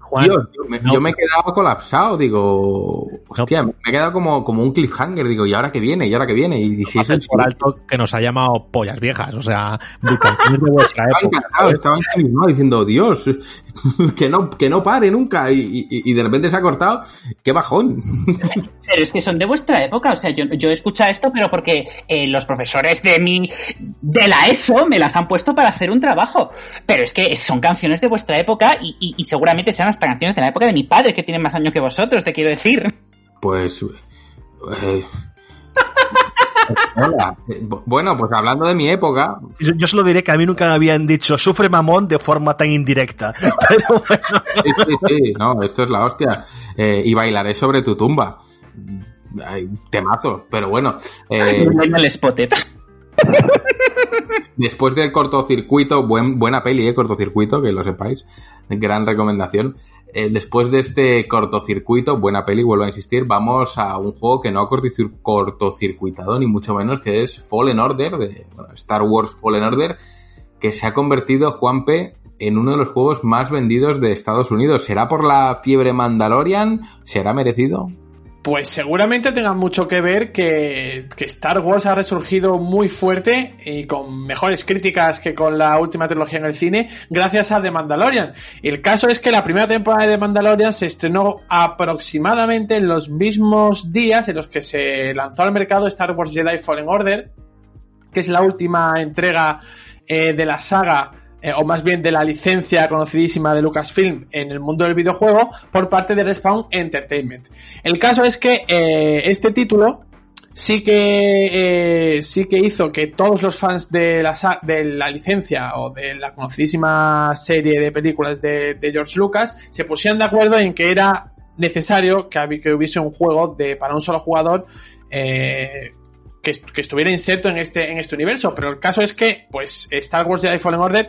Juan, 0.00 0.24
Dios, 0.24 0.48
yo 0.52 0.68
me, 0.68 0.78
no, 0.78 0.94
yo 0.94 1.00
me, 1.00 1.10
he 1.10 1.14
quedado 1.14 1.52
colapsado, 1.52 2.16
digo, 2.16 3.08
hostia, 3.26 3.62
no, 3.62 3.68
me 3.68 3.74
he 3.88 3.92
quedado 3.92 4.12
como, 4.12 4.44
como 4.44 4.62
un 4.62 4.72
cliffhanger, 4.72 5.26
digo, 5.26 5.46
¿y 5.46 5.52
ahora 5.52 5.72
qué 5.72 5.80
viene? 5.80 6.06
¿Y 6.06 6.12
ahora 6.12 6.28
qué 6.28 6.32
viene? 6.32 6.60
Y, 6.60 6.80
y 6.80 6.84
si 6.84 7.00
es 7.00 7.10
el 7.10 7.20
por 7.26 7.40
alto 7.40 7.80
que 7.88 7.98
nos 7.98 8.14
ha 8.14 8.20
llamado 8.20 8.68
pollas 8.70 9.00
viejas, 9.00 9.34
o 9.34 9.42
sea, 9.42 9.78
de 10.00 10.10
vuestra 10.10 11.04
estaba 11.04 11.18
época. 11.20 11.38
Encantado, 11.38 11.70
estaba 11.70 11.96
encantado 11.96 12.46
diciendo, 12.46 12.84
Dios, 12.84 13.28
que 14.16 14.28
no, 14.28 14.50
que 14.50 14.68
no 14.68 14.82
pare 14.82 15.10
nunca, 15.10 15.50
y, 15.50 15.86
y, 15.90 16.10
y, 16.10 16.14
de 16.14 16.22
repente 16.22 16.50
se 16.50 16.56
ha 16.56 16.60
cortado, 16.60 17.02
qué 17.42 17.52
bajón. 17.52 18.02
Pero 18.86 19.02
es 19.02 19.12
que 19.12 19.20
son 19.20 19.38
de 19.38 19.46
vuestra 19.46 19.84
época, 19.84 20.12
o 20.12 20.16
sea, 20.16 20.30
yo, 20.30 20.44
yo 20.44 20.70
he 20.70 20.72
escuchado 20.72 21.10
esto, 21.10 21.32
pero 21.32 21.50
porque 21.50 21.86
eh, 22.06 22.28
los 22.28 22.44
profesores 22.44 23.02
de 23.02 23.18
mi, 23.18 23.48
de 24.00 24.28
la 24.28 24.46
ESO 24.46 24.86
me 24.86 24.98
las 24.98 25.16
han 25.16 25.26
puesto 25.26 25.54
para 25.54 25.70
hacer 25.70 25.90
un 25.90 26.00
trabajo, 26.00 26.50
pero 26.86 27.02
es 27.02 27.12
que 27.12 27.36
son 27.36 27.58
canciones 27.58 28.00
de 28.00 28.06
vuestra 28.06 28.38
época 28.38 28.78
y, 28.80 29.14
y 29.16 29.24
seguramente 29.24 29.72
sean 29.72 29.88
hasta 29.88 30.06
canciones 30.06 30.36
de 30.36 30.42
la 30.42 30.48
época 30.48 30.66
de 30.66 30.72
mi 30.72 30.84
padre, 30.84 31.14
que 31.14 31.24
tienen 31.24 31.42
más 31.42 31.56
años 31.56 31.72
que 31.72 31.80
vosotros, 31.80 32.22
te 32.22 32.32
quiero 32.32 32.50
decir. 32.50 32.84
Pues. 33.40 33.84
Eh... 34.82 35.04
Hola. 36.96 37.36
Bueno, 37.84 38.16
pues 38.16 38.30
hablando 38.32 38.66
de 38.66 38.74
mi 38.74 38.88
época. 38.88 39.38
Yo, 39.60 39.72
yo, 39.76 39.86
solo 39.86 40.02
diré 40.02 40.22
que 40.22 40.32
a 40.32 40.36
mí 40.36 40.46
nunca 40.46 40.66
me 40.66 40.72
habían 40.72 41.06
dicho 41.06 41.38
sufre 41.38 41.68
mamón 41.68 42.08
de 42.08 42.18
forma 42.18 42.56
tan 42.56 42.70
indirecta. 42.70 43.34
Pero 43.68 44.02
bueno. 44.08 44.42
Sí, 44.62 44.70
sí, 44.86 44.96
sí, 45.06 45.32
no, 45.38 45.62
esto 45.62 45.82
es 45.82 45.90
la 45.90 46.04
hostia. 46.04 46.44
Eh, 46.76 47.02
y 47.04 47.14
bailaré 47.14 47.54
sobre 47.54 47.82
tu 47.82 47.96
tumba. 47.96 48.38
Ay, 49.44 49.68
temazo, 49.90 50.46
pero 50.50 50.68
bueno. 50.68 50.96
Eh... 51.28 51.66
el. 51.66 52.48
Después 54.56 54.94
del 54.94 55.12
cortocircuito, 55.12 56.06
buen, 56.06 56.38
buena 56.38 56.62
peli, 56.62 56.86
eh, 56.86 56.94
cortocircuito, 56.94 57.60
que 57.60 57.72
lo 57.72 57.84
sepáis. 57.84 58.24
Gran 58.68 59.06
recomendación. 59.06 59.76
Eh, 60.12 60.30
después 60.30 60.70
de 60.70 60.78
este 60.78 61.28
cortocircuito, 61.28 62.18
buena 62.18 62.44
peli, 62.44 62.62
vuelvo 62.62 62.84
a 62.84 62.88
insistir, 62.88 63.24
vamos 63.24 63.76
a 63.76 63.98
un 63.98 64.12
juego 64.12 64.40
que 64.40 64.50
no 64.50 64.60
ha 64.60 64.68
cortocircuitado, 65.22 66.38
ni 66.38 66.46
mucho 66.46 66.74
menos, 66.74 67.00
que 67.00 67.22
es 67.22 67.40
Fallen 67.40 67.78
Order, 67.78 68.16
de 68.16 68.46
bueno, 68.54 68.72
Star 68.74 69.02
Wars 69.02 69.32
Fallen 69.40 69.64
Order, 69.64 69.96
que 70.60 70.72
se 70.72 70.86
ha 70.86 70.94
convertido, 70.94 71.50
Juanpe, 71.50 72.14
en 72.38 72.58
uno 72.58 72.72
de 72.72 72.76
los 72.78 72.88
juegos 72.88 73.24
más 73.24 73.50
vendidos 73.50 74.00
de 74.00 74.12
Estados 74.12 74.50
Unidos. 74.50 74.84
¿Será 74.84 75.08
por 75.08 75.24
la 75.24 75.60
fiebre 75.62 75.92
Mandalorian? 75.92 76.82
¿Será 77.04 77.34
merecido? 77.34 77.88
Pues 78.46 78.68
seguramente 78.68 79.32
tenga 79.32 79.54
mucho 79.54 79.88
que 79.88 80.00
ver 80.00 80.30
que, 80.30 81.08
Star 81.18 81.58
Wars 81.58 81.84
ha 81.86 81.96
resurgido 81.96 82.58
muy 82.58 82.88
fuerte 82.88 83.56
y 83.64 83.88
con 83.88 84.24
mejores 84.24 84.64
críticas 84.64 85.18
que 85.18 85.34
con 85.34 85.58
la 85.58 85.76
última 85.80 86.06
trilogía 86.06 86.38
en 86.38 86.44
el 86.44 86.54
cine 86.54 86.88
gracias 87.10 87.50
a 87.50 87.60
The 87.60 87.72
Mandalorian. 87.72 88.34
El 88.62 88.80
caso 88.80 89.08
es 89.08 89.18
que 89.18 89.32
la 89.32 89.42
primera 89.42 89.66
temporada 89.66 90.06
de 90.06 90.12
The 90.12 90.18
Mandalorian 90.18 90.72
se 90.72 90.86
estrenó 90.86 91.40
aproximadamente 91.48 92.76
en 92.76 92.86
los 92.86 93.08
mismos 93.08 93.90
días 93.90 94.28
en 94.28 94.36
los 94.36 94.46
que 94.46 94.62
se 94.62 95.12
lanzó 95.12 95.42
al 95.42 95.50
mercado 95.50 95.88
Star 95.88 96.12
Wars 96.12 96.32
Jedi 96.32 96.56
Fallen 96.58 96.86
Order, 96.86 97.32
que 98.12 98.20
es 98.20 98.28
la 98.28 98.42
última 98.42 98.94
entrega 98.98 99.58
eh, 100.06 100.34
de 100.34 100.46
la 100.46 100.60
saga 100.60 101.10
eh, 101.46 101.52
o 101.56 101.64
más 101.64 101.84
bien 101.84 102.02
de 102.02 102.10
la 102.10 102.24
licencia 102.24 102.88
conocidísima 102.88 103.54
de 103.54 103.62
Lucasfilm 103.62 104.26
en 104.32 104.50
el 104.50 104.58
mundo 104.58 104.84
del 104.84 104.94
videojuego 104.94 105.48
por 105.70 105.88
parte 105.88 106.12
de 106.16 106.24
Respawn 106.24 106.66
Entertainment. 106.72 107.46
El 107.84 108.00
caso 108.00 108.24
es 108.24 108.36
que 108.36 108.64
eh, 108.66 109.22
este 109.26 109.52
título 109.52 110.00
sí 110.52 110.82
que 110.82 112.16
eh, 112.16 112.22
sí 112.24 112.46
que 112.46 112.58
hizo 112.58 112.90
que 112.90 113.06
todos 113.06 113.42
los 113.42 113.56
fans 113.56 113.92
de 113.92 114.24
la, 114.24 114.34
de 114.62 114.84
la 114.86 115.08
licencia 115.08 115.76
o 115.76 115.90
de 115.90 116.16
la 116.16 116.34
conocidísima 116.34 117.32
serie 117.36 117.80
de 117.80 117.92
películas 117.92 118.42
de, 118.42 118.76
George 118.82 119.16
Lucas 119.16 119.56
se 119.70 119.84
pusieran 119.84 120.18
de 120.18 120.24
acuerdo 120.24 120.58
en 120.58 120.74
que 120.74 120.90
era 120.90 121.32
necesario 121.58 122.28
que, 122.28 122.40
que 122.60 122.74
hubiese 122.74 122.98
un 122.98 123.12
juego 123.12 123.54
de 123.56 123.76
para 123.76 123.94
un 123.94 124.00
solo 124.00 124.18
jugador 124.18 124.66
eh, 125.12 125.92
que, 126.52 126.80
estuviera 126.80 127.10
inserto 127.10 127.48
en 127.48 127.58
este, 127.58 127.90
en 127.90 127.98
este 127.98 128.14
universo. 128.14 128.54
Pero 128.54 128.70
el 128.70 128.78
caso 128.78 129.02
es 129.02 129.12
que, 129.12 129.46
pues, 129.50 129.88
Star 129.90 130.26
Wars 130.26 130.42
Jedi 130.42 130.58
Fallen 130.58 130.80
Order 130.80 131.08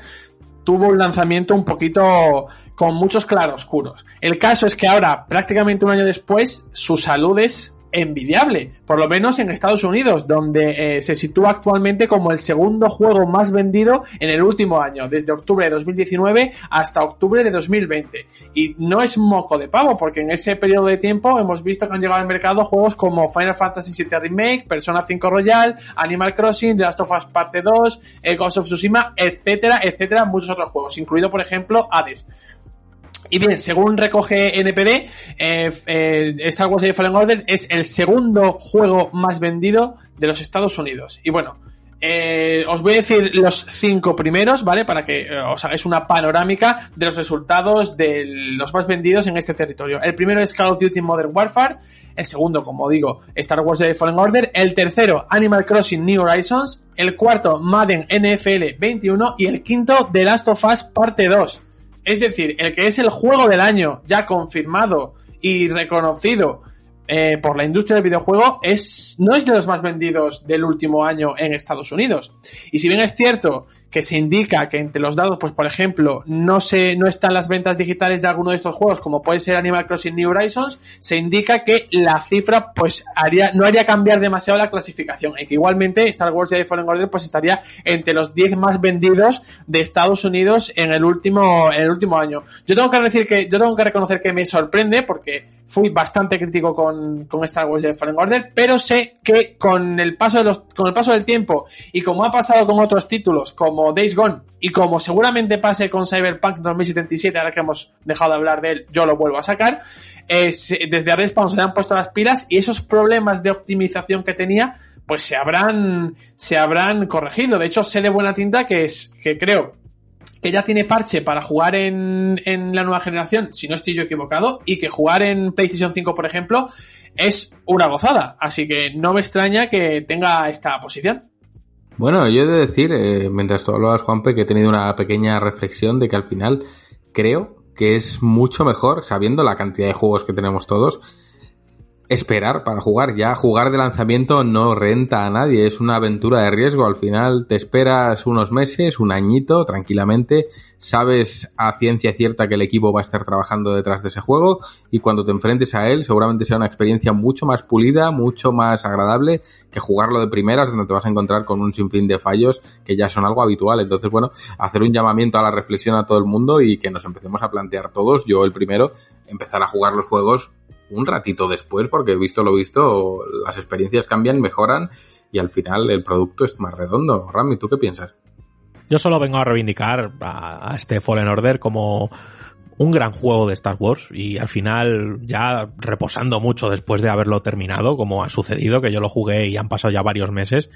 tuvo 0.63 0.87
un 0.87 0.97
lanzamiento 0.97 1.53
un 1.53 1.63
poquito 1.63 2.47
con 2.75 2.95
muchos 2.95 3.25
claroscuros. 3.25 4.05
El 4.21 4.37
caso 4.37 4.65
es 4.65 4.75
que 4.75 4.87
ahora, 4.87 5.25
prácticamente 5.27 5.85
un 5.85 5.91
año 5.91 6.05
después, 6.05 6.67
su 6.73 6.97
salud 6.97 7.39
es 7.39 7.76
envidiable, 7.97 8.71
por 8.85 8.99
lo 8.99 9.07
menos 9.07 9.39
en 9.39 9.49
Estados 9.49 9.83
Unidos, 9.83 10.27
donde 10.27 10.97
eh, 10.97 11.01
se 11.01 11.15
sitúa 11.15 11.49
actualmente 11.49 12.07
como 12.07 12.31
el 12.31 12.39
segundo 12.39 12.89
juego 12.89 13.25
más 13.25 13.51
vendido 13.51 14.03
en 14.19 14.29
el 14.29 14.41
último 14.41 14.79
año, 14.79 15.09
desde 15.09 15.33
octubre 15.33 15.65
de 15.65 15.71
2019 15.71 16.53
hasta 16.69 17.03
octubre 17.03 17.43
de 17.43 17.49
2020. 17.49 18.27
Y 18.53 18.75
no 18.77 19.01
es 19.01 19.17
moco 19.17 19.57
de 19.57 19.67
pavo, 19.67 19.97
porque 19.97 20.21
en 20.21 20.31
ese 20.31 20.55
periodo 20.55 20.85
de 20.85 20.97
tiempo 20.97 21.39
hemos 21.39 21.63
visto 21.63 21.87
que 21.87 21.95
han 21.95 22.01
llegado 22.01 22.21
al 22.21 22.27
mercado 22.27 22.63
juegos 22.65 22.95
como 22.95 23.27
Final 23.29 23.55
Fantasy 23.55 24.03
VII 24.03 24.19
Remake, 24.19 24.65
Persona 24.67 25.01
5 25.01 25.29
Royal, 25.29 25.75
Animal 25.95 26.35
Crossing, 26.35 26.77
The 26.77 26.83
Last 26.83 26.99
of 26.99 27.11
Us 27.11 27.25
Parte 27.25 27.61
2, 27.61 28.01
Ghost 28.37 28.57
of 28.57 28.65
Tsushima, 28.65 29.13
etcétera, 29.15 29.79
etcétera, 29.83 30.25
muchos 30.25 30.51
otros 30.51 30.69
juegos, 30.69 30.97
incluido 30.97 31.31
por 31.31 31.41
ejemplo 31.41 31.87
Hades. 31.91 32.27
Y 33.29 33.39
bien, 33.39 33.57
según 33.57 33.97
recoge 33.97 34.59
NPD, 34.59 35.09
eh, 35.37 35.69
eh, 35.85 36.35
Star 36.45 36.67
Wars 36.67 36.81
Jedi 36.81 36.93
Fallen 36.93 37.15
Order 37.15 37.43
es 37.47 37.67
el 37.69 37.85
segundo 37.85 38.53
juego 38.53 39.09
más 39.11 39.39
vendido 39.39 39.97
de 40.17 40.27
los 40.27 40.41
Estados 40.41 40.77
Unidos. 40.77 41.19
Y 41.23 41.29
bueno, 41.29 41.57
eh, 41.99 42.63
os 42.67 42.81
voy 42.81 42.93
a 42.93 42.95
decir 42.97 43.35
los 43.35 43.65
cinco 43.69 44.15
primeros, 44.15 44.63
¿vale? 44.63 44.85
Para 44.85 45.03
que 45.03 45.27
os 45.53 45.63
hagáis 45.65 45.85
una 45.85 46.05
panorámica 46.05 46.89
de 46.95 47.07
los 47.07 47.17
resultados 47.17 47.97
de 47.97 48.23
los 48.25 48.73
más 48.73 48.87
vendidos 48.87 49.27
en 49.27 49.37
este 49.37 49.53
territorio. 49.53 49.99
El 50.01 50.15
primero 50.15 50.41
es 50.41 50.53
Call 50.53 50.67
of 50.67 50.79
Duty 50.79 51.01
Modern 51.01 51.31
Warfare. 51.33 51.77
El 52.15 52.25
segundo, 52.25 52.63
como 52.63 52.89
digo, 52.89 53.21
Star 53.35 53.59
Wars 53.59 53.79
Jedi 53.79 53.93
Fallen 53.93 54.17
Order. 54.17 54.51
El 54.53 54.73
tercero, 54.73 55.25
Animal 55.29 55.65
Crossing 55.65 56.03
New 56.03 56.21
Horizons. 56.21 56.83
El 56.95 57.15
cuarto, 57.15 57.59
Madden 57.59 58.07
NFL 58.09 58.77
21. 58.79 59.35
Y 59.37 59.45
el 59.45 59.61
quinto, 59.61 60.09
The 60.11 60.23
Last 60.23 60.47
of 60.47 60.63
Us 60.63 60.83
Parte 60.83 61.27
2. 61.27 61.61
Es 62.07 62.21
decir, 62.21 62.55
el 62.57 62.73
que 62.73 62.87
es 62.87 62.99
el 62.99 63.09
juego 63.09 63.49
del 63.49 63.59
año 63.59 64.01
ya 64.05 64.25
confirmado 64.25 65.15
y 65.41 65.67
reconocido 65.67 66.61
eh, 67.05 67.37
por 67.37 67.57
la 67.57 67.65
industria 67.65 67.95
del 67.95 68.03
videojuego 68.05 68.59
es, 68.63 69.17
no 69.19 69.35
es 69.35 69.45
de 69.45 69.51
los 69.51 69.67
más 69.67 69.81
vendidos 69.81 70.47
del 70.47 70.63
último 70.63 71.03
año 71.03 71.33
en 71.37 71.53
Estados 71.53 71.91
Unidos. 71.91 72.31
Y 72.71 72.79
si 72.79 72.87
bien 72.87 73.01
es 73.01 73.13
cierto 73.13 73.67
que 73.89 74.01
se 74.01 74.17
indica 74.17 74.67
que 74.69 74.79
entre 74.79 75.01
los 75.01 75.15
dados, 75.15 75.37
pues 75.39 75.53
por 75.53 75.65
ejemplo, 75.65 76.23
no 76.25 76.59
se, 76.59 76.95
no 76.95 77.07
están 77.07 77.33
las 77.33 77.47
ventas 77.47 77.77
digitales 77.77 78.21
de 78.21 78.27
alguno 78.27 78.51
de 78.51 78.57
estos 78.57 78.75
juegos, 78.75 78.99
como 78.99 79.21
puede 79.21 79.39
ser 79.39 79.57
Animal 79.57 79.85
Crossing 79.85 80.15
New 80.15 80.29
Horizons, 80.29 80.79
se 80.99 81.17
indica 81.17 81.63
que 81.63 81.87
la 81.91 82.19
cifra, 82.19 82.73
pues 82.73 83.03
haría, 83.15 83.51
no 83.53 83.65
haría 83.65 83.85
cambiar 83.85 84.19
demasiado 84.19 84.59
la 84.59 84.69
clasificación, 84.69 85.33
y 85.39 85.45
que 85.45 85.55
igualmente 85.55 86.07
Star 86.09 86.31
Wars 86.31 86.49
Jedi 86.49 86.63
Fallen 86.63 86.87
Order, 86.87 87.09
pues 87.09 87.23
estaría 87.23 87.61
entre 87.83 88.13
los 88.13 88.33
10 88.33 88.57
más 88.57 88.81
vendidos 88.81 89.41
de 89.65 89.79
Estados 89.79 90.25
Unidos 90.25 90.71
en 90.75 90.91
el 90.91 91.03
último, 91.03 91.71
en 91.71 91.81
el 91.81 91.89
último 91.89 92.17
año. 92.17 92.43
Yo 92.65 92.75
tengo 92.75 92.89
que 92.89 93.01
decir 93.01 93.27
que, 93.27 93.47
yo 93.49 93.57
tengo 93.57 93.75
que 93.75 93.83
reconocer 93.83 94.21
que 94.21 94.33
me 94.33 94.45
sorprende, 94.45 95.03
porque 95.03 95.45
fui 95.67 95.89
bastante 95.89 96.39
crítico 96.39 96.73
con, 96.73 97.25
con 97.25 97.43
Star 97.43 97.67
Wars 97.67 97.83
Jedi 97.83 97.97
Fallen 97.97 98.15
Order, 98.17 98.51
pero 98.53 98.79
sé 98.79 99.15
que 99.23 99.55
con 99.57 99.99
el 99.99 100.15
paso 100.15 100.39
de 100.39 100.45
los, 100.45 100.59
con 100.75 100.87
el 100.87 100.93
paso 100.93 101.11
del 101.11 101.25
tiempo, 101.25 101.65
y 101.91 102.01
como 102.01 102.23
ha 102.23 102.31
pasado 102.31 102.65
con 102.65 102.79
otros 102.79 103.07
títulos, 103.07 103.53
como 103.53 103.93
Days 103.93 104.15
Gone 104.15 104.39
y 104.59 104.69
como 104.69 104.99
seguramente 104.99 105.57
pase 105.57 105.89
con 105.89 106.05
Cyberpunk 106.05 106.57
2077, 106.57 107.37
ahora 107.37 107.51
que 107.51 107.59
hemos 107.59 107.93
dejado 108.05 108.31
de 108.31 108.37
hablar 108.37 108.61
de 108.61 108.71
él, 108.71 108.85
yo 108.91 109.05
lo 109.05 109.15
vuelvo 109.15 109.37
a 109.37 109.43
sacar, 109.43 109.81
desde 110.27 111.15
Respawn 111.15 111.49
se 111.49 111.57
le 111.57 111.63
han 111.63 111.73
puesto 111.73 111.95
las 111.95 112.09
pilas 112.09 112.45
y 112.49 112.57
esos 112.57 112.81
problemas 112.81 113.43
de 113.43 113.51
optimización 113.51 114.23
que 114.23 114.33
tenía, 114.33 114.73
pues 115.05 115.21
se 115.21 115.35
habrán, 115.35 116.15
se 116.35 116.57
habrán 116.57 117.07
corregido. 117.07 117.57
De 117.57 117.67
hecho, 117.67 117.83
sé 117.83 118.01
de 118.01 118.09
buena 118.09 118.33
tinta 118.33 118.65
que 118.65 118.83
es, 118.83 119.13
que 119.23 119.37
creo 119.37 119.86
que 120.41 120.51
ya 120.51 120.63
tiene 120.63 120.85
parche 120.85 121.21
para 121.21 121.41
jugar 121.41 121.75
en, 121.75 122.39
en 122.45 122.75
la 122.75 122.83
nueva 122.83 122.99
generación, 122.99 123.53
si 123.53 123.67
no 123.67 123.75
estoy 123.75 123.93
yo 123.93 124.03
equivocado, 124.03 124.59
y 124.65 124.79
que 124.79 124.89
jugar 124.89 125.21
en 125.23 125.53
PlayStation 125.53 125.93
5, 125.93 126.13
por 126.13 126.25
ejemplo, 126.25 126.69
es 127.15 127.51
una 127.65 127.87
gozada. 127.87 128.35
Así 128.39 128.67
que 128.67 128.93
no 128.95 129.13
me 129.13 129.19
extraña 129.19 129.69
que 129.69 130.01
tenga 130.07 130.47
esta 130.49 130.79
posición. 130.79 131.23
Bueno, 131.97 132.29
yo 132.29 132.43
he 132.43 132.45
de 132.45 132.59
decir, 132.59 132.91
eh, 132.93 133.29
mientras 133.29 133.63
tú 133.63 133.71
hablabas, 133.71 134.03
Juanpe, 134.03 134.35
que 134.35 134.41
he 134.41 134.45
tenido 134.45 134.69
una 134.69 134.95
pequeña 134.95 135.39
reflexión 135.39 135.99
de 135.99 136.07
que 136.07 136.15
al 136.15 136.27
final 136.27 136.63
creo 137.11 137.55
que 137.75 137.95
es 137.95 138.21
mucho 138.21 138.65
mejor, 138.65 139.03
sabiendo 139.03 139.43
la 139.43 139.55
cantidad 139.55 139.87
de 139.87 139.93
juegos 139.93 140.23
que 140.23 140.33
tenemos 140.33 140.67
todos, 140.67 141.01
esperar 142.09 142.63
para 142.63 142.81
jugar. 142.81 143.15
Ya 143.15 143.35
jugar 143.35 143.71
de 143.71 143.77
lanzamiento 143.77 144.43
no 144.43 144.75
renta 144.75 145.25
a 145.25 145.29
nadie, 145.29 145.67
es 145.67 145.79
una 145.79 145.97
aventura 145.97 146.41
de 146.41 146.51
riesgo. 146.51 146.85
Al 146.85 146.95
final 146.95 147.45
te 147.47 147.55
esperas 147.55 148.25
unos 148.25 148.51
meses, 148.51 148.99
un 148.99 149.11
añito, 149.11 149.65
tranquilamente, 149.65 150.47
sabes 150.77 151.51
a 151.57 151.71
ciencia 151.73 152.13
cierta 152.13 152.47
que 152.47 152.55
el 152.55 152.61
equipo 152.61 152.93
va 152.93 153.01
a 153.01 153.03
estar 153.03 153.25
trabajando 153.25 153.73
detrás 153.73 154.03
de 154.03 154.09
ese 154.09 154.21
juego 154.21 154.59
y 154.91 154.99
cuando 154.99 155.25
te 155.25 155.31
enfrentes 155.31 155.73
a 155.75 155.89
él 155.89 156.05
seguramente 156.05 156.45
sea 156.45 156.57
una 156.57 156.67
experiencia 156.67 157.13
mucho 157.13 157.45
más 157.45 157.63
pulida, 157.63 158.11
mucho 158.11 158.51
más 158.51 158.85
agradable 158.85 159.41
que 159.71 159.79
jugarlo 159.79 160.19
de 160.19 160.27
primeras 160.27 160.69
donde 160.69 160.85
te 160.85 160.93
vas 160.93 161.05
a 161.05 161.09
encontrar 161.09 161.45
con 161.45 161.61
un 161.61 161.73
sinfín 161.73 162.07
de 162.07 162.19
fallos 162.19 162.61
que 162.85 162.95
ya 162.95 163.09
son 163.09 163.25
algo 163.25 163.41
habitual. 163.41 163.79
Entonces, 163.79 164.09
bueno, 164.09 164.31
hacer 164.57 164.81
un 164.81 164.93
llamamiento 164.93 165.37
a 165.39 165.43
la 165.43 165.51
reflexión 165.51 165.95
a 165.95 166.05
todo 166.05 166.19
el 166.19 166.25
mundo 166.25 166.61
y 166.61 166.77
que 166.77 166.91
nos 166.91 167.05
empecemos 167.05 167.41
a 167.41 167.51
plantear 167.51 167.91
todos, 167.91 168.23
yo 168.25 168.45
el 168.45 168.53
primero, 168.53 168.93
empezar 169.25 169.61
a 169.61 169.67
jugar 169.67 169.93
los 169.93 170.05
juegos 170.05 170.51
un 170.89 171.05
ratito 171.05 171.47
después, 171.47 171.87
porque 171.87 172.15
visto 172.15 172.43
lo 172.43 172.53
visto, 172.53 173.19
las 173.45 173.57
experiencias 173.57 174.07
cambian, 174.07 174.41
mejoran 174.41 174.89
y 175.31 175.39
al 175.39 175.49
final 175.49 175.89
el 175.89 176.03
producto 176.03 176.45
es 176.45 176.59
más 176.59 176.73
redondo. 176.73 177.29
Rami, 177.31 177.57
¿tú 177.57 177.67
qué 177.67 177.77
piensas? 177.77 178.15
Yo 178.89 178.99
solo 178.99 179.19
vengo 179.19 179.37
a 179.37 179.43
reivindicar 179.43 180.13
a, 180.21 180.73
este 180.75 181.01
Fallen 181.01 181.27
Order 181.27 181.59
como 181.59 182.09
un 182.77 182.91
gran 182.91 183.11
juego 183.11 183.47
de 183.47 183.55
Star 183.55 183.75
Wars 183.79 184.07
y 184.11 184.37
al 184.37 184.47
final 184.47 185.19
ya 185.23 185.69
reposando 185.77 186.39
mucho 186.39 186.69
después 186.69 187.01
de 187.01 187.09
haberlo 187.09 187.41
terminado, 187.41 187.97
como 187.97 188.23
ha 188.23 188.29
sucedido, 188.29 188.81
que 188.81 188.91
yo 188.91 189.01
lo 189.01 189.09
jugué 189.09 189.47
y 189.47 189.57
han 189.57 189.67
pasado 189.67 189.91
ya 189.91 190.03
varios 190.03 190.31
meses. 190.31 190.69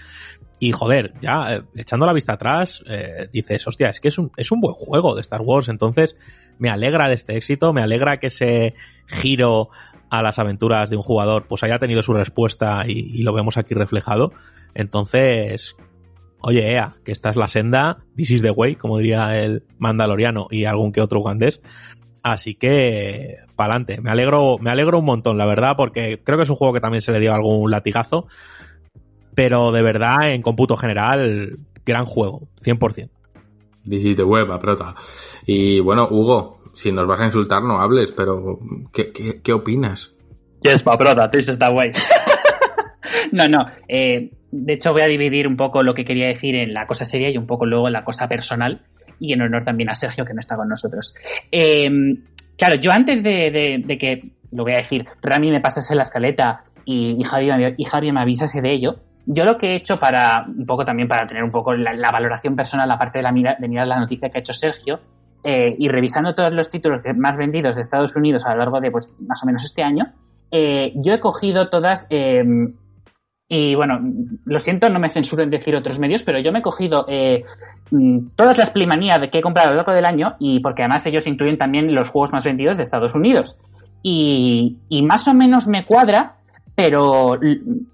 Y 0.59 0.73
joder, 0.73 1.13
ya 1.21 1.55
eh, 1.55 1.63
echando 1.75 2.05
la 2.05 2.13
vista 2.13 2.33
atrás, 2.33 2.83
eh, 2.87 3.29
dices, 3.31 3.65
hostia, 3.67 3.89
es 3.89 3.99
que 3.99 4.09
es 4.09 4.17
un, 4.17 4.31
es 4.35 4.51
un 4.51 4.61
buen 4.61 4.73
juego 4.75 5.15
de 5.15 5.21
Star 5.21 5.41
Wars, 5.41 5.69
entonces 5.69 6.17
me 6.59 6.69
alegra 6.69 7.07
de 7.07 7.15
este 7.15 7.37
éxito, 7.37 7.71
me 7.71 7.81
alegra 7.81 8.17
que 8.17 8.27
ese 8.27 8.73
giro 9.07 9.69
a 10.11 10.21
las 10.21 10.37
aventuras 10.37 10.89
de 10.89 10.97
un 10.97 11.01
jugador 11.01 11.47
pues 11.47 11.63
haya 11.63 11.79
tenido 11.79 12.03
su 12.03 12.13
respuesta 12.13 12.83
y, 12.85 13.23
lo 13.23 13.33
vemos 13.33 13.57
aquí 13.57 13.73
reflejado. 13.73 14.33
Entonces, 14.75 15.75
oye, 16.41 16.73
Ea, 16.73 16.97
que 17.05 17.13
esta 17.13 17.29
es 17.29 17.37
la 17.37 17.47
senda, 17.47 18.03
this 18.15 18.29
is 18.29 18.41
the 18.41 18.51
way, 18.51 18.75
como 18.75 18.97
diría 18.97 19.41
el 19.41 19.63
mandaloriano 19.79 20.47
y 20.51 20.65
algún 20.65 20.91
que 20.91 21.01
otro 21.01 21.21
ugandés. 21.21 21.61
Así 22.23 22.55
que, 22.55 23.37
pa'lante. 23.55 24.01
Me 24.01 24.11
alegro, 24.11 24.57
me 24.59 24.69
alegro 24.69 24.99
un 24.99 25.05
montón, 25.05 25.37
la 25.37 25.45
verdad, 25.45 25.75
porque 25.77 26.21
creo 26.21 26.37
que 26.37 26.43
es 26.43 26.49
un 26.49 26.57
juego 26.57 26.73
que 26.73 26.81
también 26.81 27.01
se 27.01 27.13
le 27.13 27.19
dio 27.19 27.33
algún 27.33 27.71
latigazo. 27.71 28.27
Pero 29.33 29.71
de 29.71 29.81
verdad, 29.81 30.29
en 30.29 30.41
cómputo 30.41 30.75
general, 30.75 31.57
gran 31.85 32.05
juego, 32.05 32.49
100%. 32.61 33.09
This 33.89 34.05
is 34.05 34.15
the 34.17 34.23
web, 34.23 34.51
aprota. 34.51 34.93
Y 35.45 35.79
bueno, 35.79 36.07
Hugo, 36.11 36.60
si 36.73 36.91
nos 36.91 37.07
vas 37.07 37.21
a 37.21 37.25
insultar, 37.25 37.63
no 37.63 37.79
hables, 37.79 38.11
pero 38.11 38.59
¿qué, 38.93 39.11
qué, 39.11 39.41
qué 39.41 39.53
opinas? 39.53 40.13
Yes, 40.61 40.83
paprota, 40.83 41.29
this 41.29 41.49
está 41.49 41.69
guay. 41.69 41.91
no, 43.31 43.47
no. 43.47 43.65
Eh, 43.87 44.31
de 44.51 44.73
hecho, 44.73 44.91
voy 44.91 45.01
a 45.01 45.07
dividir 45.07 45.47
un 45.47 45.57
poco 45.57 45.81
lo 45.81 45.93
que 45.93 46.05
quería 46.05 46.27
decir 46.27 46.55
en 46.55 46.73
la 46.73 46.85
cosa 46.85 47.05
seria 47.05 47.29
y 47.29 47.37
un 47.37 47.47
poco 47.47 47.65
luego 47.65 47.87
en 47.87 47.93
la 47.93 48.03
cosa 48.03 48.27
personal. 48.27 48.81
Y 49.19 49.33
en 49.33 49.41
honor 49.41 49.63
también 49.63 49.89
a 49.89 49.95
Sergio, 49.95 50.25
que 50.25 50.33
no 50.33 50.39
está 50.39 50.55
con 50.55 50.67
nosotros. 50.67 51.15
Eh, 51.51 51.89
claro, 52.57 52.75
yo 52.75 52.91
antes 52.91 53.21
de, 53.23 53.83
que, 53.99 54.31
lo 54.51 54.63
voy 54.63 54.73
a 54.73 54.77
decir, 54.77 55.05
Rami 55.21 55.51
me 55.51 55.61
pasase 55.61 55.95
la 55.95 56.03
escaleta 56.03 56.63
y, 56.85 57.17
y, 57.19 57.23
Javi, 57.23 57.49
y 57.77 57.85
Javi 57.85 58.11
me 58.11 58.21
avisase 58.21 58.61
de 58.61 58.73
ello, 58.73 58.95
yo 59.25 59.45
lo 59.45 59.57
que 59.57 59.67
he 59.67 59.75
hecho 59.75 59.99
para, 59.99 60.45
un 60.47 60.65
poco 60.65 60.85
también 60.85 61.07
para 61.07 61.27
tener 61.27 61.43
un 61.43 61.51
poco 61.51 61.73
la, 61.73 62.11
valoración 62.11 62.55
personal, 62.55 62.89
aparte 62.89 63.19
de, 63.19 63.23
la, 63.23 63.57
de 63.59 63.67
mirar 63.67 63.87
la 63.87 63.99
noticia 63.99 64.29
que 64.29 64.37
ha 64.37 64.39
hecho 64.39 64.53
Sergio, 64.53 64.99
eh, 65.43 65.75
y 65.77 65.87
revisando 65.87 66.35
todos 66.35 66.51
los 66.51 66.69
títulos 66.69 66.99
más 67.15 67.35
vendidos 67.35 67.75
de 67.75 67.81
Estados 67.81 68.15
Unidos 68.15 68.45
a 68.45 68.51
lo 68.51 68.59
largo 68.59 68.79
de 68.79 68.91
pues, 68.91 69.11
más 69.19 69.41
o 69.43 69.47
menos 69.47 69.63
este 69.63 69.81
año, 69.81 70.13
eh, 70.51 70.93
yo 70.95 71.13
he 71.13 71.19
cogido 71.19 71.69
todas, 71.69 72.05
eh, 72.11 72.43
y 73.47 73.75
bueno, 73.75 73.99
lo 74.45 74.59
siento, 74.59 74.89
no 74.89 74.99
me 74.99 75.09
censuro 75.09 75.41
en 75.41 75.49
decir 75.49 75.75
otros 75.75 75.97
medios, 75.97 76.21
pero 76.23 76.39
yo 76.39 76.51
me 76.51 76.59
he 76.59 76.61
cogido 76.61 77.07
mm, 77.89 78.17
todas 78.35 78.57
las 78.57 78.69
plimanías 78.69 79.19
que 79.31 79.39
he 79.39 79.41
comprado 79.41 79.69
a 79.69 79.71
lo 79.71 79.77
largo 79.77 79.93
del 79.93 80.05
año, 80.05 80.35
y 80.39 80.59
porque 80.59 80.83
además 80.83 81.05
ellos 81.07 81.25
incluyen 81.25 81.57
también 81.57 81.93
los 81.95 82.09
juegos 82.09 82.31
más 82.31 82.43
vendidos 82.43 82.77
de 82.77 82.83
Estados 82.83 83.15
Unidos. 83.15 83.59
Y, 84.03 84.77
y 84.89 85.03
más 85.03 85.27
o 85.27 85.33
menos 85.33 85.67
me 85.67 85.85
cuadra, 85.85 86.35
pero 86.75 87.39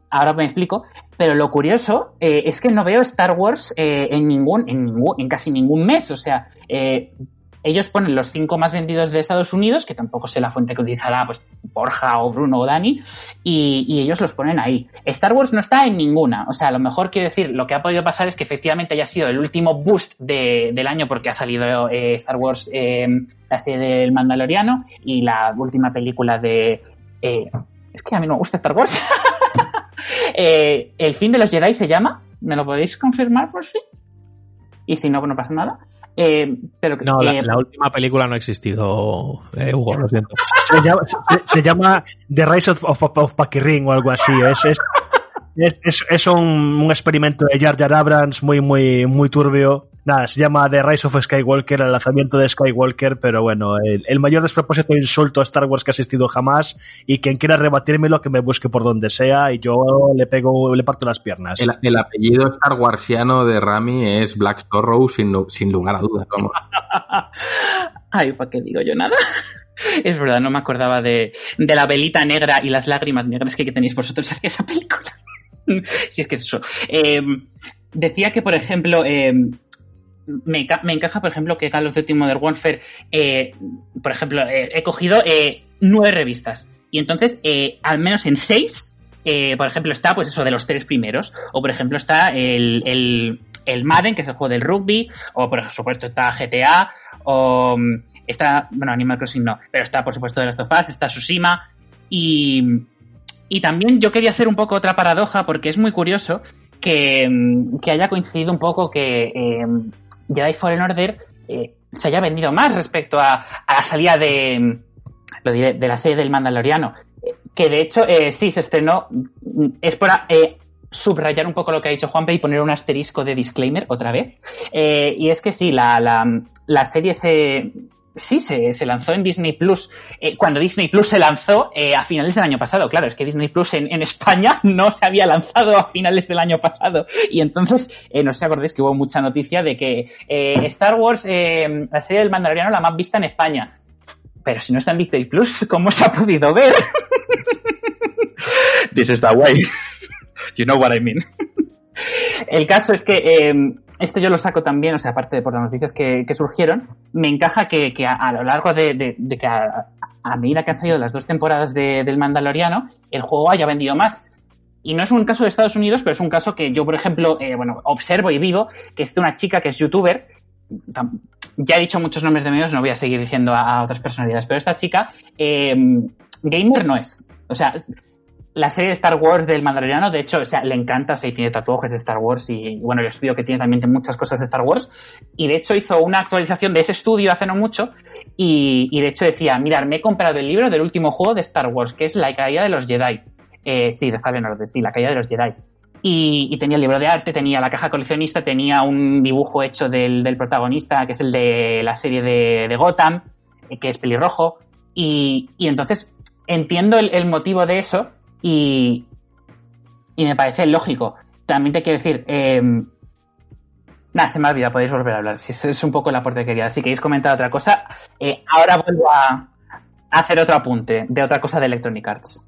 ahora 0.09 0.33
me 0.33 0.45
explico, 0.45 0.83
pero 1.17 1.33
lo 1.33 1.49
curioso 1.49 2.13
es 2.19 2.61
que 2.61 2.71
no 2.71 2.83
veo 2.83 3.01
Star 3.01 3.31
Wars 3.31 3.73
en 3.75 4.27
ningún, 4.27 4.69
en 4.69 4.83
ningún, 4.83 5.15
en 5.17 5.27
casi 5.27 5.49
ningún 5.49 5.85
mes. 5.85 6.11
O 6.11 6.15
sea, 6.15 6.49
ellos 7.67 7.89
ponen 7.89 8.15
los 8.15 8.31
cinco 8.31 8.57
más 8.57 8.71
vendidos 8.71 9.11
de 9.11 9.19
Estados 9.19 9.51
Unidos, 9.51 9.85
que 9.85 9.93
tampoco 9.93 10.27
sé 10.27 10.39
la 10.39 10.51
fuente 10.51 10.73
que 10.73 10.81
utilizará 10.81 11.25
pues, 11.25 11.41
Borja 11.73 12.19
o 12.19 12.31
Bruno 12.31 12.59
o 12.59 12.65
Dani, 12.65 13.03
y, 13.43 14.01
ellos 14.01 14.21
los 14.21 14.33
ponen 14.33 14.59
ahí. 14.59 14.87
Star 15.03 15.33
Wars 15.33 15.51
no 15.51 15.59
está 15.59 15.85
en 15.85 15.97
ninguna. 15.97 16.45
O 16.47 16.53
sea, 16.53 16.69
a 16.69 16.71
lo 16.71 16.79
mejor 16.79 17.11
quiero 17.11 17.27
decir, 17.27 17.49
lo 17.49 17.67
que 17.67 17.75
ha 17.75 17.81
podido 17.81 18.03
pasar 18.03 18.29
es 18.29 18.35
que 18.35 18.45
efectivamente 18.45 18.93
haya 18.93 19.05
sido 19.05 19.27
el 19.27 19.37
último 19.37 19.73
boost 19.73 20.13
del 20.17 20.87
año 20.87 21.07
porque 21.07 21.29
ha 21.29 21.33
salido 21.33 21.89
eh, 21.89 22.15
Star 22.15 22.37
Wars, 22.37 22.69
eh, 22.71 23.05
la 23.49 23.59
serie 23.59 23.99
del 23.99 24.11
Mandaloriano, 24.13 24.85
y 25.03 25.21
la 25.21 25.53
última 25.57 25.91
película 25.91 26.37
de... 26.37 26.81
Eh, 27.21 27.49
Es 27.93 28.01
que 28.01 28.15
a 28.15 28.19
mí 28.19 28.27
no 28.27 28.35
me 28.35 28.39
gusta 28.39 28.57
Star 28.57 28.73
Wars. 28.73 28.97
El 30.35 31.15
fin 31.15 31.31
de 31.31 31.37
los 31.37 31.51
Jedi 31.51 31.73
se 31.73 31.87
llama. 31.87 32.21
¿Me 32.39 32.55
lo 32.55 32.63
podéis 32.63 32.97
confirmar 32.97 33.51
por 33.51 33.65
fin? 33.65 33.81
Y 34.85 34.95
si 34.95 35.09
no, 35.09 35.25
no 35.25 35.35
pasa 35.35 35.53
nada. 35.53 35.79
Eh, 36.19 36.57
pero, 36.79 36.97
no, 36.97 37.21
eh, 37.21 37.43
la, 37.43 37.55
última 37.55 37.91
película 37.91 38.25
no 38.25 38.33
ha 38.33 38.37
existido, 38.37 39.43
eh, 39.55 39.71
Hugo, 39.71 39.95
lo 39.97 40.09
siento. 40.09 40.35
Se 40.67 40.81
llama, 40.81 41.01
se, 41.05 41.17
se 41.45 41.61
llama 41.61 42.03
The 42.33 42.45
Rise 42.45 42.71
of, 42.71 42.83
of, 42.83 43.03
of 43.03 43.33
o 43.37 43.91
algo 43.91 44.09
así. 44.09 44.33
Es, 44.49 44.65
es, 44.65 45.79
es, 45.83 46.05
es 46.09 46.27
un, 46.27 46.39
un, 46.39 46.89
experimento 46.89 47.45
de 47.45 47.59
Jar 47.59 47.77
Jar 47.77 47.93
Abrams 47.93 48.41
muy, 48.41 48.61
muy, 48.61 49.05
muy 49.05 49.29
turbio. 49.29 49.89
Nada, 50.07 50.25
se 50.25 50.39
llama 50.39 50.69
The 50.69 50.81
Rise 50.83 51.05
of 51.05 51.21
Skywalker, 51.21 51.81
el 51.81 51.91
lanzamiento 51.91 52.37
de 52.37 52.47
Skywalker, 52.47 53.19
pero 53.19 53.41
bueno, 53.41 53.75
el, 53.75 54.05
el 54.07 54.19
mayor 54.21 54.41
despropósito 54.41 54.93
e 54.93 54.99
insulto 54.99 55.41
a 55.41 55.43
Star 55.43 55.65
Wars 55.65 55.83
que 55.83 55.91
ha 55.91 55.91
existido 55.91 56.29
jamás 56.29 56.77
y 57.05 57.19
quien 57.19 57.35
quiera 57.35 57.57
rebatírmelo 57.57 58.21
que 58.21 58.29
me 58.29 58.39
busque 58.39 58.69
por 58.69 58.85
donde 58.85 59.09
sea 59.09 59.51
y 59.51 59.59
yo 59.59 59.75
le 60.15 60.25
pego, 60.25 60.73
le 60.73 60.85
parto 60.85 61.05
las 61.05 61.19
piernas. 61.19 61.59
El, 61.59 61.73
el 61.81 61.97
apellido 61.97 62.49
Star 62.51 62.79
Warsiano 62.79 63.43
de 63.43 63.59
Rami 63.59 64.21
es 64.21 64.37
Black 64.37 64.59
Storrow 64.59 65.09
sin, 65.09 65.35
sin 65.49 65.73
lugar 65.73 65.97
a 65.97 65.99
dudas, 65.99 66.25
vamos. 66.31 66.53
Ay, 68.09 68.31
¿para 68.31 68.49
qué 68.49 68.61
digo 68.61 68.79
yo 68.79 68.95
nada? 68.95 69.17
Es 70.05 70.17
verdad, 70.17 70.39
no 70.39 70.49
me 70.49 70.59
acordaba 70.59 71.01
de, 71.01 71.33
de, 71.57 71.75
la 71.75 71.85
velita 71.85 72.23
negra 72.23 72.61
y 72.63 72.69
las 72.69 72.87
lágrimas 72.87 73.27
negras 73.27 73.57
que, 73.57 73.65
que 73.65 73.73
tenéis 73.73 73.93
vosotros 73.93 74.31
en 74.31 74.37
esa 74.43 74.65
película. 74.65 75.17
si 76.13 76.21
es 76.21 76.27
que 76.27 76.35
es 76.35 76.41
eso. 76.43 76.61
Eh, 76.87 77.21
decía 77.93 78.31
que, 78.31 78.41
por 78.41 78.55
ejemplo, 78.55 79.03
eh, 79.03 79.33
me, 80.45 80.67
me, 80.83 80.93
encaja, 80.93 81.21
por 81.21 81.31
ejemplo, 81.31 81.57
que 81.57 81.69
Call 81.69 81.87
of 81.87 81.95
Duty 81.95 82.13
Modern 82.13 82.39
Warfare, 82.41 82.81
eh, 83.11 83.51
por 84.01 84.11
ejemplo, 84.11 84.41
eh, 84.41 84.69
he 84.73 84.83
cogido 84.83 85.21
eh, 85.25 85.63
nueve 85.79 86.11
revistas. 86.11 86.67
Y 86.91 86.99
entonces, 86.99 87.39
al 87.83 87.99
menos 87.99 88.25
en 88.25 88.37
seis, 88.37 88.93
por 89.57 89.67
ejemplo, 89.67 89.91
está 89.91 90.15
pues 90.15 90.29
eso 90.29 90.43
de 90.43 90.51
los 90.51 90.65
tres 90.65 90.85
primeros. 90.85 91.33
O 91.51 91.61
por 91.61 91.69
ejemplo, 91.69 91.97
está 91.97 92.29
el, 92.29 93.39
el, 93.65 93.83
Madden, 93.83 94.15
que 94.15 94.21
es 94.21 94.27
el 94.27 94.35
juego 94.35 94.53
del 94.53 94.61
rugby. 94.61 95.09
O 95.33 95.49
por 95.49 95.69
supuesto 95.69 96.07
está 96.07 96.31
GTA. 96.31 96.91
O 97.25 97.75
está, 98.25 98.69
bueno, 98.71 98.93
Animal 98.93 99.17
Crossing 99.17 99.43
no. 99.43 99.59
Pero 99.69 99.83
está, 99.83 100.03
por 100.05 100.13
supuesto, 100.13 100.41
Last 100.43 100.61
of 100.61 100.69
Us, 100.71 100.89
está 100.89 101.07
Tsushima. 101.07 101.69
Y, 102.09 102.63
y 103.49 103.59
también 103.59 103.99
yo 103.99 104.13
quería 104.13 104.29
hacer 104.29 104.47
un 104.47 104.55
poco 104.55 104.75
otra 104.75 104.95
paradoja, 104.95 105.45
porque 105.45 105.67
es 105.67 105.77
muy 105.77 105.91
curioso 105.91 106.41
que, 106.79 107.27
que 107.81 107.91
haya 107.91 108.07
coincidido 108.07 108.51
un 108.51 108.59
poco 108.59 108.89
que 108.89 109.31
Jedi 110.33 110.53
Fallen 110.53 110.81
Order 110.81 111.17
eh, 111.47 111.73
se 111.91 112.07
haya 112.07 112.19
vendido 112.19 112.51
más 112.51 112.75
respecto 112.75 113.19
a, 113.19 113.45
la 113.67 113.83
salida 113.83 114.17
de, 114.17 114.79
lo 115.43 115.51
diré, 115.51 115.73
de 115.73 115.87
la 115.87 115.97
serie 115.97 116.17
del 116.17 116.29
Mandaloriano. 116.29 116.93
Que 117.53 117.69
de 117.69 117.81
hecho, 117.81 118.07
eh, 118.07 118.31
sí, 118.31 118.51
se 118.51 118.59
estrenó. 118.59 119.07
Es 119.81 119.97
eh, 120.29 120.57
subrayar 120.91 121.47
un 121.47 121.53
poco 121.53 121.71
lo 121.71 121.81
que 121.81 121.89
ha 121.89 121.91
dicho 121.91 122.07
Juanpe 122.07 122.33
y 122.33 122.39
poner 122.39 122.61
un 122.61 122.69
asterisco 122.69 123.23
de 123.23 123.35
disclaimer 123.35 123.85
otra 123.87 124.11
vez. 124.11 124.35
Eh, 124.71 125.13
y 125.17 125.29
es 125.29 125.41
que 125.41 125.51
sí, 125.51 125.71
la, 125.71 125.99
la, 125.99 126.25
la 126.67 126.85
serie 126.85 127.13
se, 127.13 127.71
sí, 128.17 128.39
se, 128.39 128.73
se, 128.73 128.85
lanzó 128.85 129.13
en 129.13 129.23
Disney 129.23 129.53
Plus. 129.53 129.89
Eh, 130.19 130.35
cuando 130.35 130.59
Disney 130.59 130.89
Plus 130.89 131.07
se 131.07 131.19
lanzó 131.19 131.71
eh, 131.73 131.95
a 131.95 132.03
finales 132.03 132.35
del 132.35 132.43
año 132.43 132.57
pasado, 132.57 132.89
claro, 132.89 133.07
es 133.07 133.15
que 133.15 133.25
Disney 133.25 133.47
Plus 133.47 133.73
en, 133.73 133.91
en, 133.91 134.01
España 134.01 134.59
no 134.63 134.91
se 134.91 135.05
había 135.05 135.25
lanzado 135.25 135.77
a 135.77 135.89
finales 135.91 136.27
del 136.27 136.39
año 136.39 136.59
pasado. 136.59 137.05
Y 137.31 137.41
entonces, 137.41 138.05
eh, 138.09 138.23
no 138.23 138.31
sé 138.31 138.39
si 138.39 138.45
acordáis 138.45 138.73
que 138.73 138.81
hubo 138.81 138.93
mucha 138.93 139.21
noticia 139.21 139.63
de 139.63 139.77
que 139.77 140.11
Star 140.27 140.95
Wars, 140.95 141.25
la 141.25 142.01
serie 142.01 142.19
del 142.19 142.29
Mandaloriano, 142.29 142.69
la 142.69 142.81
más 142.81 142.95
vista 142.95 143.17
en 143.17 143.25
España. 143.25 143.79
Pero 144.43 144.59
si 144.59 144.71
no 144.71 144.79
está 144.79 144.91
en 144.91 144.97
Disney 144.97 145.25
Plus, 145.25 145.65
¿cómo 145.69 145.91
se 145.91 146.05
ha 146.05 146.11
podido 146.11 146.53
ver? 146.53 146.73
This 148.93 149.09
is 149.09 149.21
the 149.21 149.35
way. 149.35 149.63
You 150.55 150.65
know 150.65 150.77
what 150.77 150.91
I 150.91 150.99
mean. 150.99 151.19
El 152.47 152.65
caso 152.65 152.93
es 152.93 153.03
que 153.03 153.17
eh, 153.17 153.53
esto 153.99 154.19
yo 154.19 154.29
lo 154.29 154.37
saco 154.37 154.63
también, 154.63 154.95
o 154.95 154.97
sea, 154.97 155.11
aparte 155.11 155.37
de 155.37 155.41
por 155.41 155.53
las 155.53 155.63
noticias 155.63 155.91
que, 155.91 156.25
surgieron, 156.33 156.89
me 157.13 157.27
encaja 157.27 157.67
que, 157.67 157.93
a, 158.07 158.31
lo 158.31 158.43
largo 158.43 158.73
de, 158.73 159.15
que 159.39 159.47
a, 159.47 160.35
medida 160.37 160.63
que 160.63 160.71
han 160.71 160.75
salido 160.75 160.99
las 160.99 161.13
dos 161.13 161.25
temporadas 161.25 161.73
de, 161.73 162.03
del 162.03 162.17
Mandaloriano, 162.17 162.89
el 163.09 163.21
juego 163.21 163.49
haya 163.49 163.65
vendido 163.65 163.95
más. 163.95 164.25
Y 164.83 164.93
no 164.93 165.03
es 165.03 165.11
un 165.11 165.25
caso 165.25 165.43
de 165.43 165.49
Estados 165.49 165.75
Unidos, 165.75 166.03
pero 166.03 166.11
es 166.11 166.19
un 166.19 166.29
caso 166.29 166.55
que 166.55 166.71
yo, 166.71 166.85
por 166.85 166.95
ejemplo, 166.95 167.37
eh, 167.39 167.55
bueno, 167.55 167.81
observo 167.83 168.29
y 168.29 168.37
vivo, 168.37 168.67
que 168.95 169.03
es 169.03 169.13
de 169.13 169.19
una 169.19 169.33
chica 169.33 169.61
que 169.61 169.69
es 169.69 169.77
youtuber, 169.77 170.27
ya 171.57 171.77
he 171.77 171.79
dicho 171.79 171.99
muchos 171.99 172.23
nombres 172.23 172.43
de 172.43 172.51
medios, 172.51 172.71
no 172.71 172.81
voy 172.81 172.91
a 172.91 172.95
seguir 172.95 173.19
diciendo 173.19 173.53
a, 173.53 173.83
otras 173.83 173.99
personalidades, 173.99 174.45
pero 174.45 174.57
esta 174.57 174.75
chica, 174.75 175.11
eh, 175.37 175.75
gamer 176.43 176.85
no 176.85 176.95
es. 176.95 177.25
O 177.47 177.55
sea, 177.55 177.73
la 178.57 178.71
serie 178.71 178.89
de 178.89 178.93
Star 178.93 179.15
Wars 179.21 179.45
del 179.45 179.61
Mandaloriano, 179.61 180.09
de 180.09 180.19
hecho, 180.19 180.39
o 180.39 180.45
sea, 180.45 180.63
le 180.63 180.73
encanta, 180.73 181.13
o 181.13 181.17
tiene 181.17 181.51
tatuajes 181.51 181.91
de 181.91 181.97
Star 181.97 182.17
Wars 182.17 182.49
y, 182.49 182.79
bueno, 182.79 183.01
el 183.01 183.07
estudio 183.07 183.35
que 183.35 183.43
tiene 183.43 183.59
también 183.59 183.79
muchas 183.91 184.17
cosas 184.17 184.39
de 184.39 184.45
Star 184.45 184.61
Wars. 184.61 184.89
Y 185.35 185.47
de 185.47 185.57
hecho 185.57 185.75
hizo 185.75 186.01
una 186.01 186.19
actualización 186.19 186.73
de 186.73 186.79
ese 186.79 186.93
estudio 186.93 187.31
hace 187.31 187.45
no 187.45 187.55
mucho 187.55 187.91
y, 188.35 188.89
de 188.99 189.09
hecho 189.09 189.25
decía, 189.25 189.59
mirad, 189.59 189.85
me 189.85 189.97
he 189.97 190.01
comprado 190.01 190.39
el 190.39 190.47
libro 190.47 190.71
del 190.71 190.81
último 190.81 191.11
juego 191.11 191.35
de 191.35 191.41
Star 191.41 191.67
Wars, 191.67 191.93
que 191.93 192.05
es 192.05 192.15
La 192.15 192.35
caída 192.35 192.63
de 192.63 192.69
los 192.69 192.87
Jedi. 192.87 193.21
Eh, 193.63 193.93
sí, 193.93 194.09
de 194.09 194.19
Fallen 194.19 194.45
Order, 194.45 194.67
sí, 194.67 194.81
La 194.81 194.91
caída 194.91 195.09
de 195.09 195.15
los 195.15 195.27
Jedi. 195.27 195.53
Y, 196.01 196.57
tenía 196.57 196.77
el 196.77 196.81
libro 196.81 196.97
de 196.97 197.05
arte, 197.05 197.33
tenía 197.33 197.59
la 197.59 197.69
caja 197.69 197.91
coleccionista, 197.91 198.43
tenía 198.43 198.81
un 198.81 199.21
dibujo 199.21 199.61
hecho 199.61 199.87
del, 199.87 200.35
protagonista, 200.35 201.05
que 201.05 201.11
es 201.11 201.21
el 201.21 201.31
de 201.31 201.81
la 201.83 201.93
serie 201.93 202.23
de, 202.23 202.67
de 202.67 202.75
Gotham, 202.75 203.21
que 203.79 203.89
es 203.89 203.99
pelirrojo. 203.99 204.57
Y, 204.95 205.49
entonces 205.59 206.11
entiendo 206.47 206.97
el 206.97 207.25
motivo 207.27 207.67
de 207.67 207.77
eso, 207.77 208.11
y, 208.41 209.05
me 210.17 210.35
parece 210.35 210.65
lógico. 210.65 211.15
También 211.45 211.73
te 211.73 211.81
quiero 211.81 211.99
decir, 211.99 212.23
eh, 212.27 212.61
nada, 214.13 214.29
se 214.29 214.39
me 214.39 214.47
ha 214.47 214.51
olvidado, 214.51 214.73
podéis 214.73 214.91
volver 214.91 215.13
a 215.13 215.17
hablar. 215.17 215.39
Si 215.39 215.53
es, 215.67 215.83
un 215.83 215.91
poco 215.91 216.11
que 216.11 216.45
quería. 216.45 216.69
Si 216.69 216.81
queréis 216.81 216.99
comentar 216.99 217.33
otra 217.33 217.49
cosa, 217.49 217.85
eh, 218.19 218.43
ahora 218.47 218.77
vuelvo 218.77 219.09
a, 219.11 219.47
hacer 220.11 220.39
otro 220.39 220.55
apunte 220.55 221.05
de 221.07 221.23
otra 221.23 221.39
cosa 221.39 221.59
de 221.59 221.67
Electronic 221.67 222.07
Arts. 222.07 222.43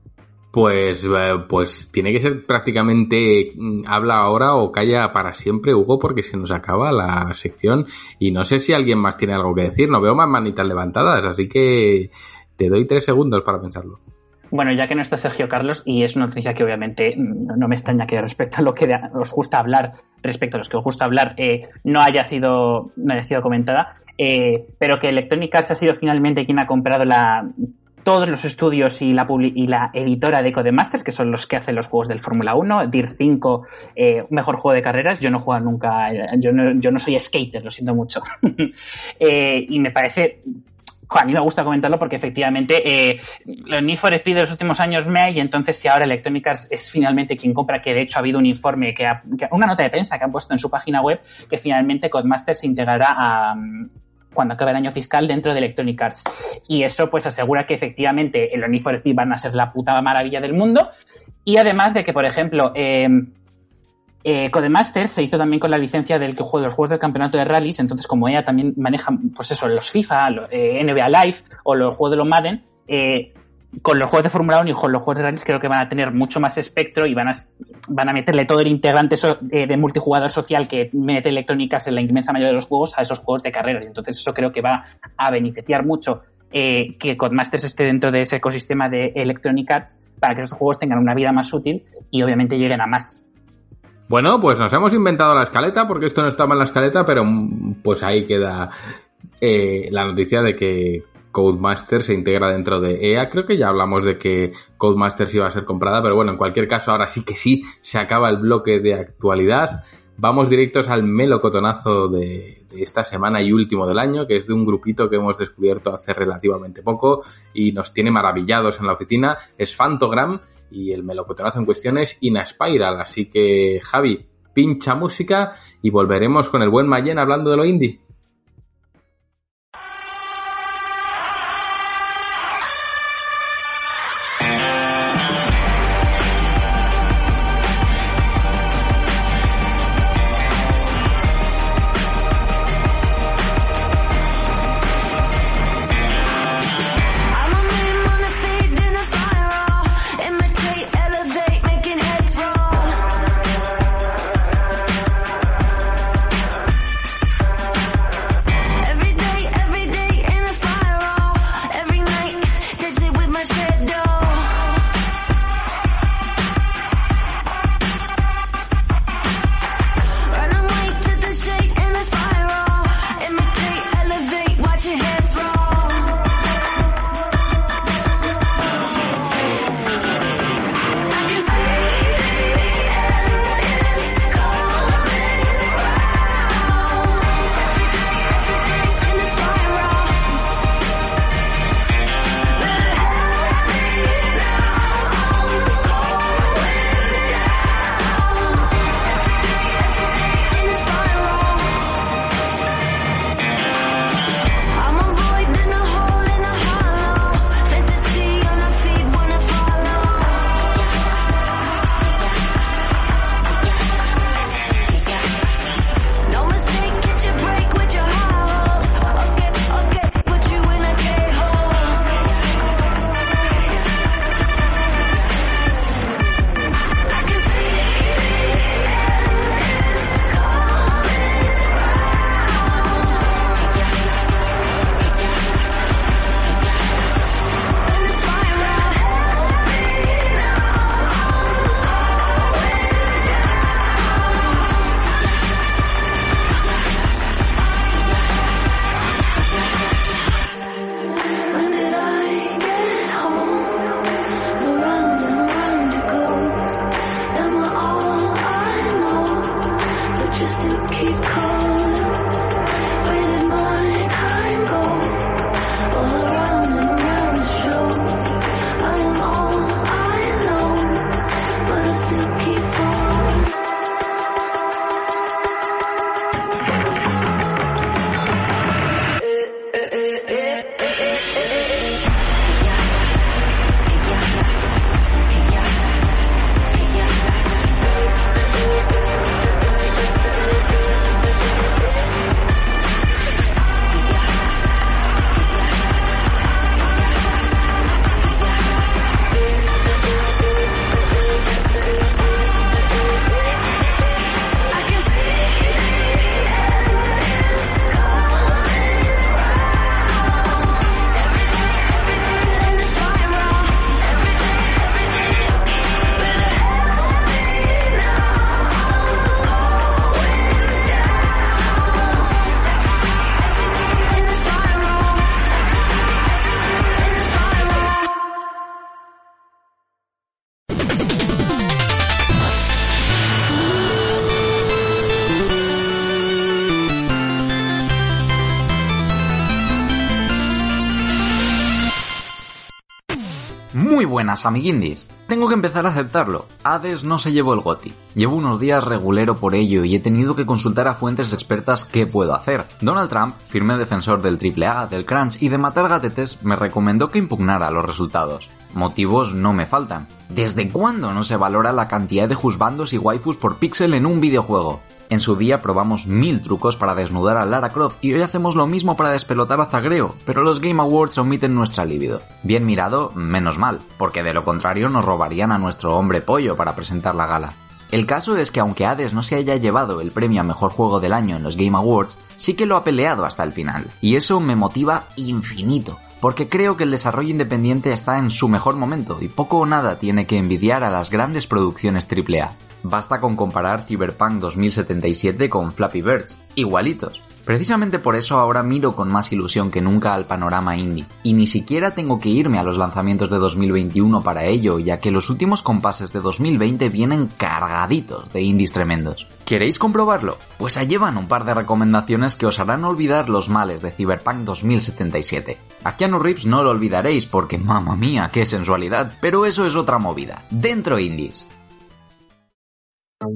Pues, 0.52 1.08
pues 1.48 1.92
tiene 1.92 2.12
que 2.12 2.20
ser 2.20 2.44
prácticamente 2.44 3.54
habla 3.86 4.16
ahora 4.16 4.56
o 4.56 4.72
calla 4.72 5.12
para 5.12 5.36
siempre, 5.36 5.76
Hugo, 5.76 6.00
porque 6.00 6.24
se 6.24 6.38
nos 6.38 6.52
acaba 6.52 6.92
la 6.92 7.32
sección 7.34 7.86
y 8.18 8.32
no 8.32 8.44
sé 8.44 8.58
si 8.58 8.74
alguien 8.74 8.98
más 8.98 9.16
tiene 9.16 9.36
algo 9.36 9.54
que 9.54 9.66
decir. 9.66 9.90
No 9.90 10.02
veo 10.02 10.16
más 10.16 10.28
manitas 10.28 10.66
levantadas, 10.66 11.24
así 11.24 11.48
que 11.48 12.10
te 12.56 12.68
doy 12.68 12.86
tres 12.86 13.06
segundos 13.06 13.44
para 13.44 13.62
pensarlo. 13.62 14.00
Bueno, 14.52 14.72
ya 14.74 14.88
que 14.88 14.96
no 14.96 15.02
está 15.02 15.18
Sergio 15.18 15.48
Carlos, 15.48 15.84
y 15.86 16.04
es 16.04 16.16
una 16.16 16.28
noticia 16.28 16.54
que 16.54 16.64
obviamente 16.64 17.16
no 17.18 17.68
me 17.68 17.76
extraña 17.76 18.08
que 18.08 18.20
respecto 18.22 18.58
a 18.60 18.62
lo 18.62 18.74
que 18.74 18.90
os 19.14 19.32
gusta 19.32 19.60
hablar, 19.60 19.94
respecto 20.24 20.58
a 20.58 20.60
los 20.60 20.70
que 20.70 20.78
os 20.78 20.84
gusta 20.84 21.06
hablar, 21.06 21.34
eh, 21.38 21.70
no 21.84 22.02
haya 22.02 22.28
sido, 22.28 22.92
no 22.96 23.14
haya 23.14 23.24
sido 23.24 23.42
comentada, 23.42 23.98
eh, 24.18 24.66
pero 24.80 25.00
que 25.00 25.10
Electronic 25.10 25.54
Arts 25.54 25.72
ha 25.72 25.76
sido 25.76 25.96
finalmente 25.96 26.46
quien 26.46 26.60
ha 26.60 26.68
comprado 26.68 27.06
la, 27.06 27.48
todos 28.04 28.28
los 28.28 28.44
estudios 28.46 29.02
y 29.02 29.14
la, 29.14 29.28
y 29.30 29.68
la 29.68 29.92
editora 29.94 30.42
de 30.42 30.52
Codemasters, 30.52 31.04
que 31.04 31.12
son 31.12 31.32
los 31.32 31.46
que 31.48 31.58
hacen 31.58 31.76
los 31.76 31.88
juegos 31.88 32.08
del 32.08 32.22
Fórmula 32.22 32.56
1, 32.56 32.88
DIR 32.88 33.10
5, 33.10 33.68
eh, 33.96 34.24
mejor 34.30 34.58
juego 34.58 34.76
de 34.76 34.82
carreras. 34.82 35.20
Yo 35.20 35.30
no 35.30 35.40
juego 35.40 35.64
nunca, 35.64 36.10
no, 36.12 36.80
yo 36.80 36.92
no 36.92 37.00
soy 37.00 37.20
skater, 37.20 37.64
lo 37.64 37.72
siento 37.72 37.94
mucho. 37.94 38.22
eh, 39.20 39.66
y 39.70 39.80
me 39.80 39.92
parece 39.92 40.42
a 41.18 41.26
mí 41.26 41.34
me 41.34 41.40
gusta 41.40 41.64
comentarlo 41.64 41.98
porque 41.98 42.18
efectivamente 42.18 43.10
eh, 43.10 43.22
los 43.46 43.82
Need 43.82 43.98
for 43.98 44.14
Speed 44.14 44.36
de 44.36 44.42
los 44.42 44.52
últimos 44.52 44.80
años 44.80 45.08
me 45.08 45.32
y 45.32 45.40
entonces 45.40 45.78
si 45.78 45.88
ahora 45.88 46.06
Electronic 46.06 46.48
Arts 46.48 46.68
es 46.70 46.92
finalmente 46.92 47.36
quien 47.36 47.54
compra, 47.54 47.82
que 47.82 47.94
de 47.94 48.02
hecho 48.02 48.18
ha 48.18 48.20
habido 48.20 48.38
un 48.38 48.46
informe, 48.46 48.94
que, 48.94 49.06
ha, 49.06 49.24
una 49.52 49.66
nota 49.66 49.84
de 49.84 49.90
prensa 49.90 50.18
que 50.18 50.26
han 50.26 50.32
puesto 50.32 50.54
en 50.54 50.60
su 50.60 50.70
página 50.70 51.02
web, 51.02 51.22
que 51.50 51.58
finalmente 51.58 52.10
Codemasters 52.10 52.60
se 52.60 52.68
integrará 52.68 53.16
a, 53.18 53.56
cuando 54.34 54.54
acabe 54.54 54.72
el 54.72 54.78
año 54.78 54.92
fiscal 54.92 55.28
dentro 55.28 55.54
de 55.54 55.60
Electronic 55.60 56.02
Arts. 56.02 56.24
Y 56.68 56.84
eso 56.84 57.10
pues 57.10 57.26
asegura 57.26 57.66
que 57.66 57.74
efectivamente 57.74 58.48
los 58.56 58.70
Need 58.70 58.82
for 58.82 58.96
Speed 58.96 59.16
van 59.16 59.34
a 59.34 59.38
ser 59.38 59.56
la 59.56 59.72
puta 59.72 60.00
maravilla 60.02 60.40
del 60.40 60.54
mundo 60.54 60.92
y 61.44 61.58
además 61.58 61.94
de 61.94 62.04
que, 62.04 62.14
por 62.14 62.26
ejemplo, 62.26 62.72
eh, 62.76 63.08
eh, 64.24 64.52
Codemasters 64.52 65.12
se 65.12 65.24
hizo 65.24 65.38
también 65.38 65.60
con 65.60 65.72
la 65.72 65.78
licencia 65.78 66.20
del 66.20 66.36
que 66.36 66.44
juega 66.44 66.66
los 66.66 66.74
juegos 66.74 66.90
del 66.90 67.00
campeonato 67.00 67.38
de 67.38 67.46
rallies, 67.46 67.80
entonces 67.80 68.06
como 68.06 68.28
ella 68.28 68.44
también 68.44 68.74
maneja, 68.76 69.14
pues 69.36 69.52
eso, 69.52 69.68
los 69.68 69.90
FIFA, 69.90 70.48
eh, 70.52 70.84
NBA 70.84 71.10
Live 71.10 71.38
o 71.64 71.76
los 71.76 71.96
juegos 71.96 72.12
de 72.12 72.18
los 72.18 72.28
Madden, 72.28 72.64
eh, 72.88 73.34
con 73.82 73.98
los 73.98 74.10
juegos 74.10 74.24
de 74.24 74.30
Fórmula 74.30 74.60
1 74.60 74.72
y 74.72 74.74
con 74.74 74.92
los 74.92 75.02
juegos 75.02 75.20
de 75.20 75.24
rallies 75.24 75.46
creo 75.46 75.60
que 75.60 75.68
van 75.68 75.86
a 75.86 75.88
tener 75.88 76.12
mucho 76.12 76.40
más 76.40 76.58
espectro 76.58 77.06
y 77.06 77.14
van 77.14 77.30
a, 77.30 77.34
van 77.88 78.10
a 78.10 78.14
meterle 78.14 78.46
todo 78.46 78.60
el 78.60 78.68
integrante 78.68 79.16
eh, 79.52 79.68
de 79.68 79.78
multijugador 79.78 80.32
social 80.32 80.68
que 80.68 80.90
mete 80.92 81.30
electrónicas 81.30 81.88
en 81.88 81.96
la 81.96 82.02
inmensa 82.02 82.34
mayoría 82.34 82.50
de 82.50 82.56
los 82.56 82.66
juegos 82.66 82.98
a 82.98 83.04
esos 83.04 83.20
juegos 83.20 83.44
de 83.44 83.52
carreras. 83.52 83.86
Entonces 83.86 84.18
eso 84.18 84.34
creo 84.34 84.52
que 84.52 84.62
va 84.62 84.86
a 85.16 85.32
beneficiar 85.32 85.86
mucho 85.86 86.24
que 86.52 87.16
Codemasters 87.16 87.64
esté 87.64 87.84
dentro 87.84 88.10
de 88.10 88.24
ese 88.24 88.38
ecosistema 88.38 88.90
de 88.90 89.14
Electronic 89.16 89.70
Arts 89.70 90.00
para 90.20 90.34
que 90.34 90.42
esos 90.42 90.58
juegos 90.58 90.80
tengan 90.80 90.98
una 90.98 91.14
vida 91.14 91.32
más 91.32 91.54
útil 91.54 91.86
y 92.10 92.24
obviamente 92.24 92.58
lleguen 92.58 92.82
a 92.82 92.88
más. 92.88 93.24
Bueno, 94.10 94.40
pues 94.42 94.58
nos 94.58 94.74
hemos 94.74 94.92
inventado 94.96 95.36
la 95.36 95.44
escaleta, 95.44 95.88
porque 95.88 96.08
esto 96.08 96.24
no 96.24 96.30
estaba 96.30 96.54
en 96.54 96.58
la 96.58 96.66
escaleta, 96.66 97.06
pero 97.06 97.24
pues 97.84 98.02
ahí 98.02 98.26
queda 98.26 98.72
eh, 99.40 99.88
la 99.92 100.04
noticia 100.04 100.42
de 100.42 100.56
que 100.56 101.04
Codemasters 101.32 102.08
se 102.08 102.16
integra 102.16 102.50
dentro 102.50 102.82
de 102.82 103.12
EA. 103.12 103.30
Creo 103.30 103.46
que 103.46 103.56
ya 103.56 103.68
hablamos 103.68 104.04
de 104.04 104.18
que 104.18 104.52
Codemasters 104.78 105.36
iba 105.36 105.46
a 105.46 105.52
ser 105.52 105.64
comprada, 105.64 106.02
pero 106.02 106.16
bueno, 106.16 106.32
en 106.32 106.40
cualquier 106.40 106.68
caso, 106.68 106.90
ahora 106.90 107.06
sí 107.06 107.24
que 107.24 107.36
sí, 107.36 107.62
se 107.82 108.00
acaba 108.00 108.32
el 108.32 108.38
bloque 108.38 108.80
de 108.80 108.96
actualidad. 108.96 109.84
Vamos 110.18 110.50
directos 110.50 110.90
al 110.90 111.04
melocotonazo 111.04 112.08
de, 112.08 112.66
de 112.72 112.82
esta 112.82 113.04
semana 113.04 113.44
y 113.44 113.54
último 113.54 113.86
del 113.86 114.00
año, 114.00 114.26
que 114.26 114.38
es 114.38 114.48
de 114.48 114.54
un 114.54 114.66
grupito 114.66 115.08
que 115.08 115.18
hemos 115.18 115.38
descubierto 115.38 115.94
hace 115.94 116.16
relativamente 116.16 116.82
poco 116.82 117.24
y 117.54 117.74
nos 117.74 117.94
tiene 117.94 118.10
maravillados 118.10 118.80
en 118.80 118.88
la 118.88 118.94
oficina. 118.94 119.38
Es 119.56 119.76
Fantogram 119.76 120.42
y 120.72 120.92
el 120.92 121.04
melocotonazo 121.04 121.60
en 121.60 121.66
cuestión 121.66 121.98
es 121.98 122.18
Inaspiral. 122.22 123.00
Así 123.00 123.26
que, 123.26 123.80
Javi, 123.84 124.26
pincha 124.54 124.96
música 124.96 125.52
y 125.82 125.90
volveremos 125.90 126.50
con 126.50 126.62
el 126.62 126.70
buen 126.70 126.88
Mayen 126.88 127.20
hablando 127.20 127.50
de 127.50 127.58
lo 127.58 127.66
indie. 127.66 128.00
Buenas, 344.20 344.46
amiguindis. 344.46 345.08
Tengo 345.30 345.48
que 345.48 345.54
empezar 345.54 345.86
a 345.86 345.92
aceptarlo. 345.92 346.46
Hades 346.66 347.06
no 347.06 347.20
se 347.20 347.32
llevó 347.32 347.54
el 347.54 347.62
GOTI. 347.62 347.94
Llevo 348.16 348.36
unos 348.36 348.60
días 348.60 348.84
regulero 348.84 349.38
por 349.38 349.56
ello 349.56 349.86
y 349.86 349.96
he 349.96 350.02
tenido 350.02 350.36
que 350.36 350.46
consultar 350.46 350.90
a 350.90 350.96
fuentes 350.96 351.32
expertas 351.32 351.86
qué 351.86 352.06
puedo 352.06 352.34
hacer. 352.34 352.66
Donald 352.82 353.10
Trump, 353.10 353.34
firme 353.48 353.78
defensor 353.78 354.22
del 354.22 354.38
AAA, 354.38 354.88
del 354.88 355.06
crunch 355.06 355.42
y 355.42 355.48
de 355.48 355.58
matar 355.58 355.88
gatetes, 355.88 356.44
me 356.44 356.58
recomendó 356.58 357.08
que 357.08 357.20
impugnara 357.20 357.72
los 357.72 357.86
resultados. 357.86 358.50
Motivos 358.74 359.34
no 359.34 359.54
me 359.54 359.66
faltan. 359.66 360.10
¿Desde 360.28 360.68
cuándo 360.68 361.14
no 361.14 361.24
se 361.24 361.38
valora 361.38 361.72
la 361.72 361.88
cantidad 361.88 362.28
de 362.28 362.36
juzbandos 362.36 362.92
y 362.92 362.98
waifus 362.98 363.38
por 363.38 363.56
píxel 363.56 363.94
en 363.94 364.06
un 364.06 364.20
videojuego? 364.20 364.82
En 365.20 365.24
su 365.24 365.36
día 365.36 365.60
probamos 365.60 366.08
mil 366.08 366.42
trucos 366.42 366.78
para 366.78 366.96
desnudar 366.96 367.36
a 367.36 367.46
Lara 367.46 367.72
Croft 367.72 367.98
y 368.00 368.14
hoy 368.14 368.22
hacemos 368.22 368.56
lo 368.56 368.68
mismo 368.68 368.96
para 368.96 369.12
despelotar 369.12 369.60
a 369.60 369.66
Zagreo, 369.66 370.16
pero 370.26 370.44
los 370.44 370.62
Game 370.62 370.82
Awards 370.82 371.18
omiten 371.18 371.54
nuestra 371.54 371.84
libido. 371.84 372.22
Bien 372.42 372.66
mirado, 372.66 373.12
menos 373.16 373.58
mal, 373.58 373.82
porque 373.98 374.24
de 374.24 374.34
lo 374.34 374.46
contrario 374.46 374.88
nos 374.88 375.04
robarían 375.04 375.52
a 375.52 375.58
nuestro 375.58 375.98
hombre 375.98 376.22
pollo 376.22 376.56
para 376.56 376.74
presentar 376.74 377.16
la 377.16 377.28
gala. 377.28 377.54
El 377.92 378.06
caso 378.06 378.38
es 378.38 378.50
que 378.50 378.62
aunque 378.62 378.86
Hades 378.86 379.14
no 379.14 379.22
se 379.22 379.36
haya 379.36 379.58
llevado 379.58 380.00
el 380.00 380.12
premio 380.12 380.40
a 380.40 380.46
mejor 380.46 380.72
juego 380.72 381.02
del 381.02 381.12
año 381.12 381.36
en 381.36 381.44
los 381.44 381.58
Game 381.58 381.76
Awards, 381.76 382.18
sí 382.38 382.54
que 382.54 382.66
lo 382.66 382.78
ha 382.78 382.86
peleado 382.86 383.26
hasta 383.26 383.44
el 383.44 383.52
final. 383.52 383.92
Y 384.00 384.16
eso 384.16 384.40
me 384.40 384.56
motiva 384.56 385.10
infinito, 385.18 386.00
porque 386.22 386.48
creo 386.48 386.78
que 386.78 386.86
el 386.86 386.92
desarrollo 386.92 387.32
independiente 387.32 387.92
está 387.92 388.20
en 388.20 388.32
su 388.32 388.48
mejor 388.48 388.78
momento 388.78 389.18
y 389.20 389.28
poco 389.28 389.58
o 389.58 389.66
nada 389.66 390.00
tiene 390.00 390.26
que 390.26 390.38
envidiar 390.38 390.86
a 390.86 390.90
las 390.90 391.10
grandes 391.10 391.46
producciones 391.46 392.08
AAA. 392.10 392.69
Basta 392.84 393.20
con 393.20 393.36
comparar 393.36 393.86
Cyberpunk 393.86 394.40
2077 394.40 395.50
con 395.50 395.72
Flappy 395.72 396.02
Birds, 396.02 396.38
igualitos. 396.56 397.22
Precisamente 397.50 397.98
por 397.98 398.16
eso 398.16 398.38
ahora 398.38 398.62
miro 398.62 398.96
con 398.96 399.12
más 399.12 399.32
ilusión 399.32 399.72
que 399.72 399.82
nunca 399.82 400.14
al 400.14 400.26
panorama 400.26 400.78
indie, 400.78 401.08
y 401.24 401.34
ni 401.34 401.48
siquiera 401.48 401.96
tengo 401.96 402.20
que 402.20 402.30
irme 402.30 402.60
a 402.60 402.64
los 402.64 402.78
lanzamientos 402.78 403.32
de 403.32 403.38
2021 403.40 404.22
para 404.22 404.46
ello, 404.46 404.78
ya 404.78 405.00
que 405.00 405.10
los 405.10 405.32
últimos 405.32 405.64
compases 405.64 406.14
de 406.14 406.20
2020 406.20 406.90
vienen 406.90 407.28
cargaditos 407.38 408.32
de 408.34 408.44
indies 408.44 408.72
tremendos. 408.72 409.28
¿Queréis 409.46 409.80
comprobarlo? 409.80 410.38
Pues 410.60 410.78
allí 410.78 410.98
van 410.98 411.18
un 411.18 411.28
par 411.28 411.44
de 411.44 411.56
recomendaciones 411.56 412.36
que 412.36 412.46
os 412.46 412.60
harán 412.60 412.84
olvidar 412.84 413.30
los 413.30 413.50
males 413.50 413.82
de 413.82 413.90
Cyberpunk 413.90 414.42
2077. 414.42 415.58
A 415.86 415.98
Keanu 415.98 416.20
Reeves 416.20 416.46
no 416.46 416.62
lo 416.62 416.70
olvidaréis 416.70 417.26
porque, 417.26 417.58
mamma 417.58 417.96
mía, 417.96 418.30
qué 418.32 418.46
sensualidad, 418.46 419.14
pero 419.22 419.48
eso 419.48 419.66
es 419.66 419.76
otra 419.76 419.98
movida. 419.98 420.44
Dentro 420.52 421.00
indies. 421.00 421.48
Ahora 423.22 423.32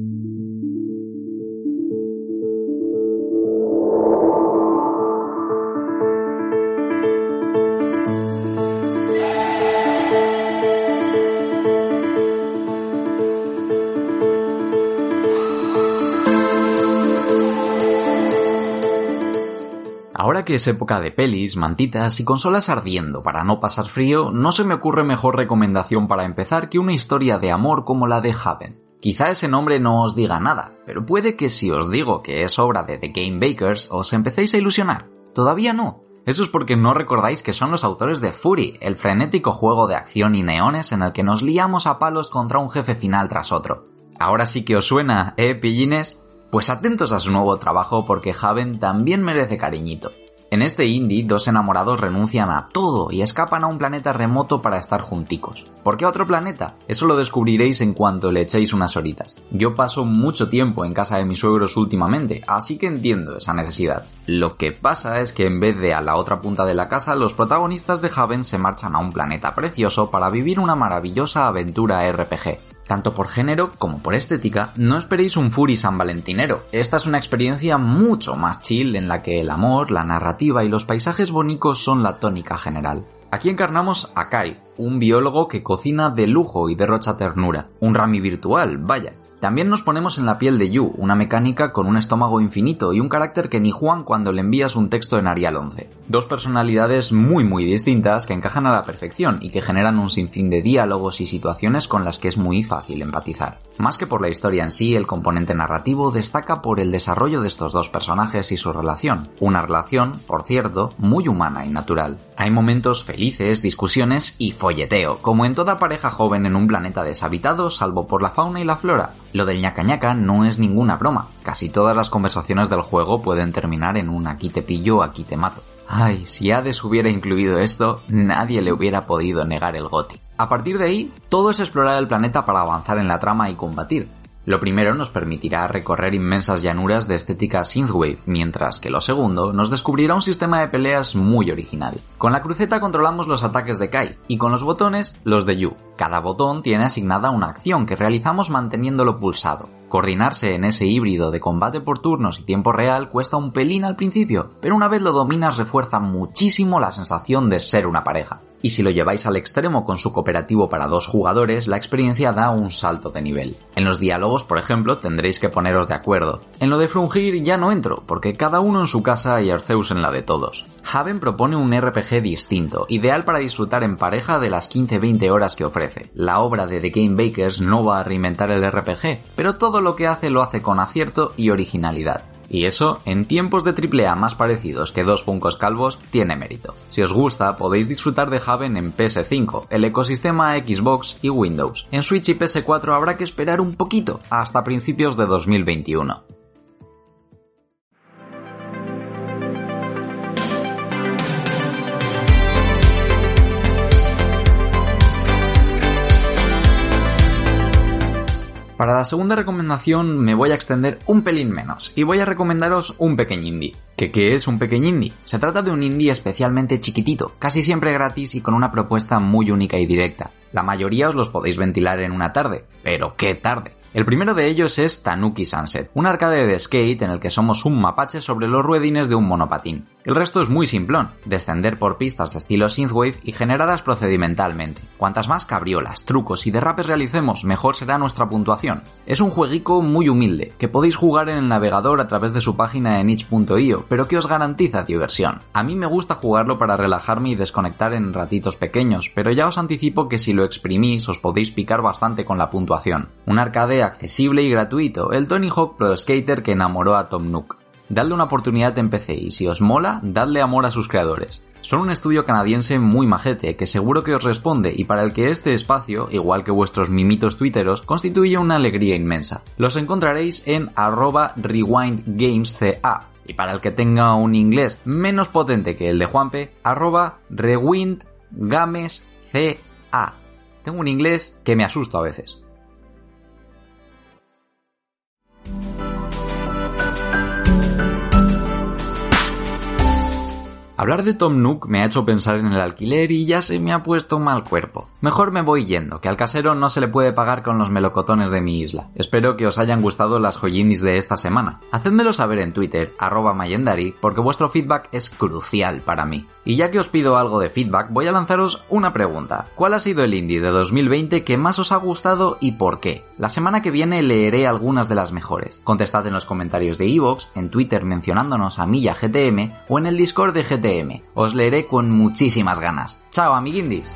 que 20.45 20.55
es 20.55 20.65
época 20.68 21.01
de 21.01 21.11
pelis, 21.11 21.57
mantitas 21.57 22.22
y 22.22 22.23
consolas 22.23 22.69
ardiendo 22.69 23.22
para 23.22 23.43
no 23.43 23.60
pasar 23.60 23.88
frío, 23.88 24.31
no 24.31 24.53
se 24.53 24.64
me 24.64 24.76
ocurre 24.76 25.03
mejor 25.03 25.35
recomendación 25.35 26.07
para 26.07 26.23
empezar 26.23 26.69
que 26.69 26.80
una 26.80 26.93
historia 26.93 27.38
de 27.38 27.51
amor 27.51 27.84
como 27.84 28.07
la 28.07 28.22
de 28.22 28.34
Haven. 28.34 28.82
Quizá 29.03 29.30
ese 29.31 29.49
nombre 29.49 29.81
no 29.81 30.01
os 30.01 30.15
diga 30.15 30.39
nada, 30.39 30.77
pero 30.85 31.05
puede 31.05 31.35
que 31.35 31.49
si 31.49 31.69
os 31.69 31.91
digo 31.91 32.23
que 32.23 32.43
es 32.43 32.57
obra 32.57 32.84
de 32.84 32.97
The 32.97 33.09
Game 33.09 33.38
Bakers 33.38 33.89
os 33.91 34.13
empecéis 34.13 34.53
a 34.53 34.57
ilusionar. 34.57 35.09
Todavía 35.34 35.73
no. 35.73 36.05
Eso 36.25 36.41
es 36.41 36.47
porque 36.47 36.77
no 36.77 36.93
recordáis 36.93 37.43
que 37.43 37.51
son 37.51 37.69
los 37.69 37.84
autores 37.84 38.21
de 38.21 38.31
Fury, 38.31 38.77
el 38.80 38.95
frenético 38.95 39.51
juego 39.51 39.88
de 39.88 39.95
acción 39.95 40.35
y 40.35 40.43
neones 40.43 40.93
en 40.93 41.01
el 41.01 41.11
que 41.11 41.21
nos 41.21 41.41
liamos 41.41 41.85
a 41.85 41.99
palos 41.99 42.30
contra 42.30 42.59
un 42.59 42.71
jefe 42.71 42.95
final 42.95 43.27
tras 43.27 43.51
otro. 43.51 43.89
Ahora 44.17 44.45
sí 44.45 44.63
que 44.63 44.77
os 44.77 44.88
suena, 44.88 45.34
¿eh, 45.35 45.53
pillines? 45.53 46.23
Pues 46.49 46.69
atentos 46.69 47.11
a 47.11 47.19
su 47.19 47.30
nuevo 47.30 47.57
trabajo 47.57 48.05
porque 48.05 48.34
Haven 48.41 48.80
también 48.80 49.21
merece 49.21 49.57
cariñito. 49.57 50.13
En 50.49 50.61
este 50.61 50.85
indie, 50.85 51.25
dos 51.25 51.49
enamorados 51.49 51.99
renuncian 51.99 52.49
a 52.51 52.69
todo 52.71 53.11
y 53.11 53.21
escapan 53.21 53.65
a 53.65 53.67
un 53.67 53.80
planeta 53.80 54.13
remoto 54.13 54.61
para 54.61 54.77
estar 54.77 55.01
junticos. 55.01 55.65
¿Por 55.84 55.97
qué 55.97 56.05
a 56.05 56.10
otro 56.10 56.26
planeta? 56.26 56.76
Eso 56.88 57.05
lo 57.05 57.18
descubriréis 57.18 57.81
en 57.81 57.93
cuanto 57.93 58.31
le 58.31 58.41
echéis 58.41 58.73
unas 58.73 58.95
horitas. 58.95 59.35
Yo 59.51 59.76
paso 59.76 60.05
mucho 60.05 60.47
tiempo 60.47 60.85
en 60.85 60.93
casa 60.93 61.18
de 61.18 61.26
mis 61.26 61.39
suegros 61.39 61.76
últimamente, 61.76 62.41
así 62.47 62.77
que 62.77 62.88
entiendo 62.88 63.38
esa 63.38 63.53
necesidad. 63.53 64.05
Lo 64.26 64.55
que 64.55 64.72
pasa 64.72 65.19
es 65.19 65.34
que 65.34 65.45
en 65.45 65.60
vez 65.60 65.77
de 65.77 65.93
a 65.93 65.99
la 65.99 66.15
otra 66.15 66.39
punta 66.39 66.65
de 66.65 66.73
la 66.73 66.88
casa, 66.88 67.15
los 67.15 67.34
protagonistas 67.34 68.01
de 68.01 68.11
Haven 68.15 68.45
se 68.45 68.57
marchan 68.57 68.95
a 68.95 68.99
un 68.99 69.11
planeta 69.11 69.53
precioso 69.55 70.10
para 70.10 70.30
vivir 70.30 70.60
una 70.60 70.76
maravillosa 70.76 71.47
aventura 71.47 72.10
RPG. 72.10 72.60
Tanto 72.88 73.14
por 73.14 73.27
género 73.27 73.72
como 73.77 73.99
por 73.99 74.14
estética, 74.14 74.72
no 74.76 74.97
esperéis 74.97 75.38
un 75.38 75.51
Fury 75.51 75.76
San 75.76 75.97
Valentinero. 75.97 76.64
Esta 76.72 76.97
es 76.97 77.05
una 77.05 77.18
experiencia 77.18 77.77
mucho 77.77 78.35
más 78.35 78.61
chill 78.61 78.95
en 78.95 79.07
la 79.07 79.22
que 79.22 79.41
el 79.41 79.49
amor, 79.49 79.91
la 79.91 80.03
narrativa 80.03 80.64
y 80.64 80.69
los 80.69 80.85
paisajes 80.85 81.31
bonitos 81.31 81.84
son 81.84 82.03
la 82.03 82.18
tónica 82.18 82.57
general. 82.57 83.05
Aquí 83.34 83.49
encarnamos 83.49 84.11
a 84.14 84.30
Kai, 84.30 84.61
un 84.77 84.99
biólogo 84.99 85.47
que 85.47 85.64
cocina 85.64 86.11
de 86.11 86.27
lujo 86.27 86.69
y 86.69 86.76
derrocha 86.76 87.18
ternura. 87.18 87.65
Un 87.80 87.95
Rami 87.95 88.19
virtual, 88.19 88.77
vaya. 88.77 89.14
También 89.39 89.72
nos 89.72 89.81
ponemos 89.81 90.19
en 90.19 90.27
la 90.27 90.38
piel 90.38 90.60
de 90.60 90.69
Yu, 90.69 90.93
una 90.99 91.15
mecánica 91.15 91.73
con 91.73 91.88
un 91.88 91.97
estómago 91.97 92.41
infinito 92.41 92.93
y 92.93 92.99
un 92.99 93.10
carácter 93.10 93.49
que 93.49 93.60
ni 93.60 93.72
Juan 93.72 94.03
cuando 94.03 94.31
le 94.31 94.41
envías 94.41 94.76
un 94.76 94.91
texto 94.91 95.18
en 95.18 95.26
Arial 95.26 95.57
11. 95.57 95.89
Dos 96.05 96.25
personalidades 96.25 97.13
muy 97.13 97.45
muy 97.45 97.63
distintas 97.63 98.25
que 98.25 98.34
encajan 98.34 98.67
a 98.67 98.73
la 98.73 98.84
perfección 98.84 99.38
y 99.41 99.51
que 99.51 99.61
generan 99.61 99.99
un 99.99 100.09
sinfín 100.09 100.49
de 100.49 100.61
diálogos 100.61 101.21
y 101.21 101.25
situaciones 101.25 101.88
con 101.88 102.03
las 102.03 102.19
que 102.19 102.27
es 102.27 102.38
muy 102.38 102.61
fácil 102.61 103.01
empatizar. 103.01 103.61
Más 103.77 103.97
que 103.97 104.05
por 104.05 104.21
la 104.21 104.27
historia 104.27 104.63
en 104.63 104.71
sí, 104.71 104.95
el 104.95 105.07
componente 105.07 105.55
narrativo 105.55 106.11
destaca 106.11 106.61
por 106.61 106.81
el 106.81 106.91
desarrollo 106.91 107.39
de 107.41 107.47
estos 107.47 107.71
dos 107.71 107.88
personajes 107.88 108.51
y 108.51 108.57
su 108.57 108.73
relación. 108.73 109.30
Una 109.39 109.61
relación, 109.61 110.19
por 110.27 110.43
cierto, 110.43 110.93
muy 110.97 111.30
humana 111.30 111.65
y 111.65 111.69
natural. 111.69 112.19
Hay 112.35 112.51
momentos 112.51 113.05
felices, 113.05 113.61
discusiones 113.61 114.35
y 114.38 114.51
folleteo, 114.51 115.19
como 115.21 115.45
en 115.45 115.55
toda 115.55 115.77
pareja 115.77 116.09
joven 116.09 116.45
en 116.45 116.57
un 116.57 116.67
planeta 116.67 117.03
deshabitado 117.03 117.71
salvo 117.71 118.07
por 118.07 118.21
la 118.21 118.31
fauna 118.31 118.59
y 118.59 118.65
la 118.65 118.75
flora. 118.75 119.13
Lo 119.31 119.45
del 119.45 119.61
ñaca 119.61 119.84
ñaca 119.84 120.13
no 120.13 120.43
es 120.43 120.59
ninguna 120.59 120.97
broma. 120.97 121.30
Casi 121.43 121.69
todas 121.69 121.95
las 121.95 122.09
conversaciones 122.09 122.69
del 122.69 122.81
juego 122.81 123.21
pueden 123.21 123.53
terminar 123.53 123.97
en 123.97 124.09
un 124.09 124.27
aquí 124.27 124.49
te 124.49 124.61
pillo, 124.61 125.01
aquí 125.01 125.23
te 125.23 125.38
mato. 125.38 125.63
Ay, 125.95 126.26
si 126.26 126.52
Hades 126.52 126.84
hubiera 126.84 127.07
incluido 127.07 127.60
esto, 127.60 128.02
nadie 128.07 128.64
le 128.64 128.74
hubiera 128.74 129.06
podido 129.06 129.45
negar 129.45 129.76
el 129.76 129.88
goti. 129.88 130.20
A 130.38 130.49
partir 130.49 130.80
de 130.80 130.86
ahí, 130.86 131.11
todo 131.30 131.52
es 131.52 131.60
explorar 131.60 131.99
el 131.99 132.07
planeta 132.07 132.48
para 132.48 132.61
avanzar 132.61 132.98
en 132.98 133.07
la 133.07 133.20
trama 133.20 133.52
y 133.52 133.56
combatir. 133.56 134.10
Lo 134.45 134.60
primero 134.60 134.94
nos 134.94 135.10
permitirá 135.10 135.68
recorrer 135.68 136.14
inmensas 136.14 136.61
llanuras 136.61 137.07
de 137.07 137.15
estética 137.15 137.64
synthwave, 137.64 138.20
mientras 138.26 138.82
que 138.82 138.90
lo 138.90 138.99
segundo 138.99 139.53
nos 139.53 139.70
descubrirá 139.70 140.15
un 140.15 140.22
sistema 140.22 140.60
de 140.60 140.68
peleas 140.68 141.15
muy 141.15 141.49
original. 141.49 141.99
Con 142.18 142.34
la 142.34 142.41
cruceta 142.41 142.82
controlamos 142.82 143.28
los 143.28 143.44
ataques 143.44 143.80
de 143.80 143.90
Kai 143.90 144.18
y 144.28 144.38
con 144.38 144.52
los 144.52 144.64
botones 144.64 145.18
los 145.24 145.45
de 145.45 145.57
Yu. 145.57 145.76
Cada 145.95 146.20
botón 146.20 146.61
tiene 146.61 146.84
asignada 146.84 147.30
una 147.30 147.48
acción 147.48 147.86
que 147.86 147.95
realizamos 147.95 148.49
manteniéndolo 148.49 149.18
pulsado. 149.18 149.70
Coordinarse 149.88 150.56
en 150.56 150.65
ese 150.65 150.88
híbrido 150.88 151.32
de 151.32 151.40
combate 151.40 151.80
por 151.80 151.99
turnos 151.99 152.40
y 152.40 152.44
tiempo 152.44 152.74
real 152.74 153.10
cuesta 153.10 153.38
un 153.38 153.53
pelín 153.53 153.86
al 153.86 153.95
principio, 153.95 154.52
pero 154.60 154.76
una 154.76 154.90
vez 154.90 155.02
lo 155.02 155.14
dominas 155.14 155.56
refuerza 155.56 155.99
muchísimo 155.99 156.82
la 156.82 156.91
sensación 156.91 157.49
de 157.49 157.61
ser 157.61 157.88
una 157.88 158.03
pareja. 158.03 158.41
Y 158.64 158.69
si 158.69 158.81
lo 158.81 158.90
lleváis 158.90 159.26
al 159.26 159.35
extremo 159.35 159.84
con 159.84 159.98
su 159.98 160.14
cooperativo 160.14 160.69
para 160.69 160.88
dos 160.88 161.06
jugadores, 161.06 161.68
la 161.68 161.76
experiencia 161.76 162.31
da 162.31 162.49
un 162.49 162.69
salto 162.69 163.10
de 163.10 163.22
nivel. 163.22 163.57
En 163.76 163.84
los 163.84 163.99
diálogos, 163.99 164.45
por 164.45 164.57
ejemplo, 164.57 164.99
tendréis 164.99 165.38
que 165.40 165.49
poneros 165.49 165.90
de 165.90 165.95
acuerdo. 165.95 166.40
En 166.61 166.69
lo 166.69 166.77
de 166.77 166.88
frungir 166.88 167.44
ya 167.44 167.57
no 167.57 167.73
entro, 167.73 168.03
porque 168.07 168.38
cada 168.38 168.61
uno 168.61 168.80
en 168.80 168.88
su 168.88 169.03
casa 169.03 169.41
y 169.41 169.49
Arceus 169.49 169.91
en 169.91 170.02
la 170.02 170.11
de 170.11 170.23
todos. 170.23 170.65
Haven 170.90 171.19
propone 171.19 171.57
un 171.57 171.73
RPG 171.77 172.22
distinto, 172.22 172.85
ideal 172.88 173.26
para 173.26 173.40
disfrutar 173.40 173.84
en 173.84 173.98
pareja 173.98 174.40
de 174.40 174.49
las 174.49 174.73
15-20 174.73 175.30
horas 175.30 175.57
que 175.57 175.65
ofrece. 175.65 176.10
La 176.14 176.40
obra 176.40 176.65
de 176.65 176.80
The 176.80 176.90
Game 176.90 177.22
Bakers 177.22 177.60
no 177.60 177.84
va 177.84 177.99
a 177.99 178.03
reinventar 178.03 178.49
el 178.49 178.65
RPG, 178.65 179.19
pero 179.35 179.57
todo 179.57 179.81
lo 179.81 179.98
que 179.98 180.07
hace 180.07 180.30
lo 180.30 180.41
hace 180.41 180.61
con 180.61 180.80
acierto 180.80 181.34
y 181.35 181.49
originalidad. 181.49 182.32
Y 182.53 182.65
eso, 182.65 182.99
en 183.05 183.25
tiempos 183.25 183.63
de 183.63 183.71
AAA 183.71 184.15
más 184.15 184.35
parecidos 184.35 184.91
que 184.91 185.03
dos 185.03 185.23
funcos 185.23 185.57
calvos, 185.57 185.97
tiene 186.11 186.35
mérito. 186.35 186.75
Si 186.91 187.01
os 187.01 187.11
gusta, 187.11 187.57
podéis 187.57 187.89
disfrutar 187.89 188.30
de 188.30 188.39
Haven 188.45 188.77
en 188.77 188.95
PS5, 188.95 189.65
el 189.71 189.84
ecosistema 189.85 190.55
Xbox 190.59 191.17
y 191.23 191.30
Windows. 191.30 191.88
En 191.89 192.03
Switch 192.03 192.30
y 192.30 192.35
PS4 192.35 192.95
habrá 192.95 193.17
que 193.17 193.23
esperar 193.23 193.59
un 193.59 193.73
poquito, 193.73 194.19
hasta 194.30 194.63
principios 194.63 195.17
de 195.17 195.25
2021. 195.25 196.32
Para 208.84 208.97
la 208.97 209.05
segunda 209.05 209.38
recomendación 209.38 210.19
me 210.19 210.34
voy 210.34 210.51
a 210.51 210.55
extender 210.55 210.99
un 211.05 211.23
pelín 211.23 211.51
menos 211.51 211.93
y 211.95 212.03
voy 212.03 212.19
a 212.19 212.26
recomendaros 212.26 212.95
un 212.97 213.15
pequeño 213.15 213.47
indie. 213.47 213.73
¿Que 213.95 214.11
qué 214.11 214.35
es 214.35 214.45
un 214.45 214.60
pequeño 214.60 214.89
indie? 214.89 215.14
Se 215.23 215.39
trata 215.39 215.61
de 215.61 215.72
un 215.72 215.84
indie 215.84 216.11
especialmente 216.11 216.81
chiquitito, 216.81 217.31
casi 217.39 217.64
siempre 217.64 217.93
gratis 217.93 218.35
y 218.35 218.41
con 218.41 218.53
una 218.53 218.73
propuesta 218.73 219.19
muy 219.19 219.51
única 219.51 219.77
y 219.77 219.85
directa. 219.85 220.31
La 220.51 220.64
mayoría 220.64 221.07
os 221.07 221.15
los 221.15 221.30
podéis 221.30 221.55
ventilar 221.55 222.01
en 222.01 222.11
una 222.11 222.34
tarde, 222.34 222.65
pero 222.84 223.15
¿qué 223.15 223.35
tarde? 223.35 223.72
El 223.93 224.03
primero 224.03 224.34
de 224.34 224.47
ellos 224.47 224.77
es 224.77 225.01
Tanuki 225.01 225.45
Sunset, 225.45 225.89
un 225.93 226.05
arcade 226.05 226.45
de 226.45 226.60
skate 226.60 227.03
en 227.03 227.11
el 227.11 227.22
que 227.22 227.30
somos 227.30 227.64
un 227.64 227.80
mapache 227.80 228.19
sobre 228.19 228.49
los 228.49 228.65
ruedines 228.65 229.07
de 229.07 229.15
un 229.15 229.26
monopatín. 229.26 229.88
El 230.05 230.15
resto 230.15 230.41
es 230.41 230.49
muy 230.49 230.65
simplón, 230.65 231.11
descender 231.23 231.80
por 231.80 231.97
pistas 231.97 232.34
de 232.34 232.39
estilo 232.39 232.67
synthwave 232.67 233.15
y 233.23 233.31
generadas 233.31 233.84
procedimentalmente. 233.84 234.81
Cuantas 234.97 235.30
más 235.30 235.45
cabriolas, 235.45 236.03
trucos 236.03 236.45
y 236.45 236.51
derrapes 236.51 236.88
realicemos, 236.88 237.45
mejor 237.45 237.77
será 237.77 237.97
nuestra 237.97 238.27
puntuación. 238.27 238.84
Es 239.05 239.21
un 239.21 239.30
jueguico 239.30 239.81
muy 239.81 240.09
humilde, 240.09 240.51
que 240.57 240.67
podéis 240.67 240.97
jugar 240.97 241.30
en 241.30 241.38
el 241.38 241.47
navegador 241.47 242.01
a 242.01 242.07
través 242.09 242.34
de 242.34 242.41
su 242.41 242.57
página 242.57 242.99
en 242.99 243.09
itch.io, 243.11 243.85
pero 243.88 244.07
que 244.09 244.17
os 244.17 244.27
garantiza 244.27 244.84
diversión. 244.84 245.39
A 245.53 245.63
mí 245.63 245.77
me 245.77 245.88
gusta 245.88 246.15
jugarlo 246.15 246.57
para 246.57 246.75
relajarme 246.75 247.30
y 247.30 247.35
desconectar 247.35 247.93
en 247.93 248.13
ratitos 248.13 248.57
pequeños, 248.57 249.09
pero 249.15 249.31
ya 249.31 249.47
os 249.47 249.57
anticipo 249.57 250.09
que 250.09 250.19
si 250.19 250.34
lo 250.34 250.43
exprimís 250.43 251.07
os 251.07 251.19
podéis 251.19 251.51
picar 251.51 251.81
bastante 251.81 252.25
con 252.25 252.38
la 252.38 252.49
puntuación. 252.49 253.07
Un 253.25 253.39
arcade 253.39 253.84
accesible 253.84 254.43
y 254.43 254.49
gratuito, 254.49 255.13
el 255.13 255.30
Tony 255.30 255.49
Hawk 255.49 255.77
Pro 255.77 255.95
Skater 255.95 256.43
que 256.43 256.51
enamoró 256.51 256.97
a 256.97 257.07
Tom 257.07 257.31
Nook. 257.31 257.62
Dadle 257.94 258.15
una 258.15 258.24
oportunidad 258.24 258.76
en 258.80 258.90
PC 258.90 259.14
y 259.14 259.30
si 259.30 259.45
os 259.48 259.61
mola, 259.61 259.99
dadle 260.02 260.41
amor 260.41 260.65
a 260.65 260.72
sus 260.72 260.88
creadores. 260.88 261.44
Son 261.61 261.80
un 261.80 261.91
estudio 261.91 262.26
canadiense 262.26 262.80
muy 262.80 263.06
majete 263.06 263.56
que 263.56 263.68
seguro 263.68 264.02
que 264.02 264.15
os 264.15 264.24
responde 264.24 264.74
y 264.76 264.86
para 264.86 265.03
el 265.03 265.14
que 265.14 265.30
este 265.30 265.53
espacio, 265.53 266.07
igual 266.10 266.44
que 266.44 266.49
vuestros 266.49 266.90
mimitos 266.90 267.38
twitteros, 267.38 267.84
constituye 267.84 268.40
una 268.40 268.56
alegría 268.56 268.95
inmensa. 268.95 269.44
Los 269.57 269.76
encontraréis 269.76 270.41
en 270.48 270.72
arroba 270.76 271.34
rewindgamesca 271.36 273.06
Y 273.28 273.34
para 273.34 273.52
el 273.53 273.61
que 273.61 273.70
tenga 273.70 274.15
un 274.15 274.34
inglés 274.34 274.80
menos 274.86 275.28
potente 275.28 275.78
que 275.78 275.90
el 275.90 275.99
de 275.99 276.07
Juanpe, 276.07 276.52
arroba 276.64 277.20
rewindgamesca. 277.30 279.03
Tengo 280.64 280.80
un 280.80 280.88
inglés 280.88 281.38
que 281.44 281.56
me 281.56 281.64
asusta 281.64 281.99
a 281.99 282.02
veces. 282.02 282.43
Hablar 290.76 291.04
de 291.04 291.14
Tom 291.14 291.44
Nook 291.44 291.68
me 291.68 291.82
ha 291.82 291.86
hecho 291.86 292.04
pensar 292.04 292.38
en 292.38 292.48
el 292.48 292.60
alquiler 292.60 293.12
y 293.12 293.28
ya 293.28 293.44
se 293.44 293.60
me 293.60 293.72
ha 293.72 293.84
puesto 293.84 294.18
mal 294.18 294.44
cuerpo. 294.44 294.90
Mejor 295.02 295.32
me 295.32 295.44
voy 295.44 295.66
yendo, 295.66 296.02
que 296.02 296.10
al 296.10 296.18
casero 296.18 296.56
no 296.56 296.68
se 296.70 296.82
le 296.82 296.88
puede 296.88 297.14
pagar 297.14 297.44
con 297.44 297.60
los 297.60 297.70
melocotones 297.70 298.32
de 298.32 298.41
mi 298.41 298.60
isla. 298.60 298.90
Espero 298.95 299.38
que 299.38 299.45
os 299.45 299.60
hayan 299.60 299.84
gustado 299.84 300.18
las 300.18 300.38
joyindis 300.38 300.82
de 300.82 300.98
esta 300.98 301.16
semana. 301.16 301.60
Hacedmelo 301.72 302.12
saber 302.12 302.40
en 302.40 302.54
Twitter, 302.54 302.91
arroba 302.98 303.36
mayendari, 303.36 303.94
porque 304.02 304.22
vuestro 304.22 304.50
feedback 304.50 304.90
es 304.91 305.12
crucial 305.12 305.82
para 305.82 306.06
mí. 306.06 306.26
Y 306.44 306.56
ya 306.56 306.72
que 306.72 306.80
os 306.80 306.90
pido 306.90 307.18
algo 307.18 307.40
de 307.40 307.50
feedback, 307.50 307.90
voy 307.91 308.08
a 308.08 308.12
lanzaros 308.12 308.64
una 308.70 308.94
pregunta. 308.94 309.45
¿Cuál 309.56 309.76
ha 309.76 309.80
sido 309.80 310.04
el 310.04 310.16
indie 310.16 310.41
de 310.41 310.50
2020 310.50 311.24
que 311.24 311.38
más 311.38 311.60
os 311.60 311.72
ha 311.72 311.78
gustado 311.78 312.38
y 312.41 312.54
por 312.54 312.80
qué? 312.80 313.06
La 313.24 313.30
semana 313.30 313.62
que 313.62 313.72
viene 313.72 314.04
leeré 314.04 314.48
algunas 314.48 314.90
de 314.90 314.95
las 314.95 315.14
mejores. 315.14 315.62
Contestad 315.64 316.06
en 316.06 316.12
los 316.12 316.26
comentarios 316.26 316.78
de 316.78 316.88
iVoox, 316.88 317.28
en 317.36 317.50
Twitter 317.50 317.86
mencionándonos 317.86 318.60
a 318.60 318.68
Milla 318.68 318.95
GTM 318.95 319.50
o 319.70 319.80
en 319.80 319.86
el 319.86 319.95
Discord 319.95 320.34
de 320.34 320.44
GTM. 320.44 321.04
Os 321.14 321.34
leeré 321.34 321.66
con 321.66 321.90
muchísimas 321.90 322.60
ganas. 322.60 323.02
¡Chao, 323.12 323.34
amiguindis! 323.34 323.94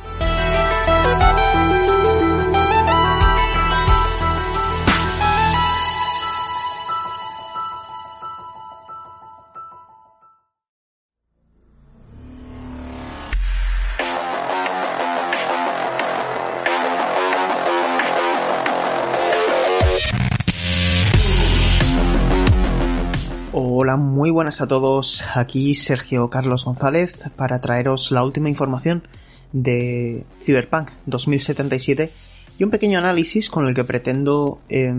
Muy 23.98 24.30
buenas 24.32 24.62
a 24.62 24.68
todos. 24.68 25.24
Aquí 25.36 25.74
Sergio 25.74 26.30
Carlos 26.30 26.66
González 26.66 27.16
para 27.36 27.60
traeros 27.60 28.12
la 28.12 28.24
última 28.24 28.50
información 28.50 29.08
de 29.52 30.24
Cyberpunk 30.44 30.92
2077 31.06 32.12
y 32.58 32.64
un 32.64 32.70
pequeño 32.70 33.00
análisis 33.00 33.50
con 33.50 33.68
el 33.68 33.74
que 33.74 33.84
pretendo 33.84 34.62
eh, 34.70 34.94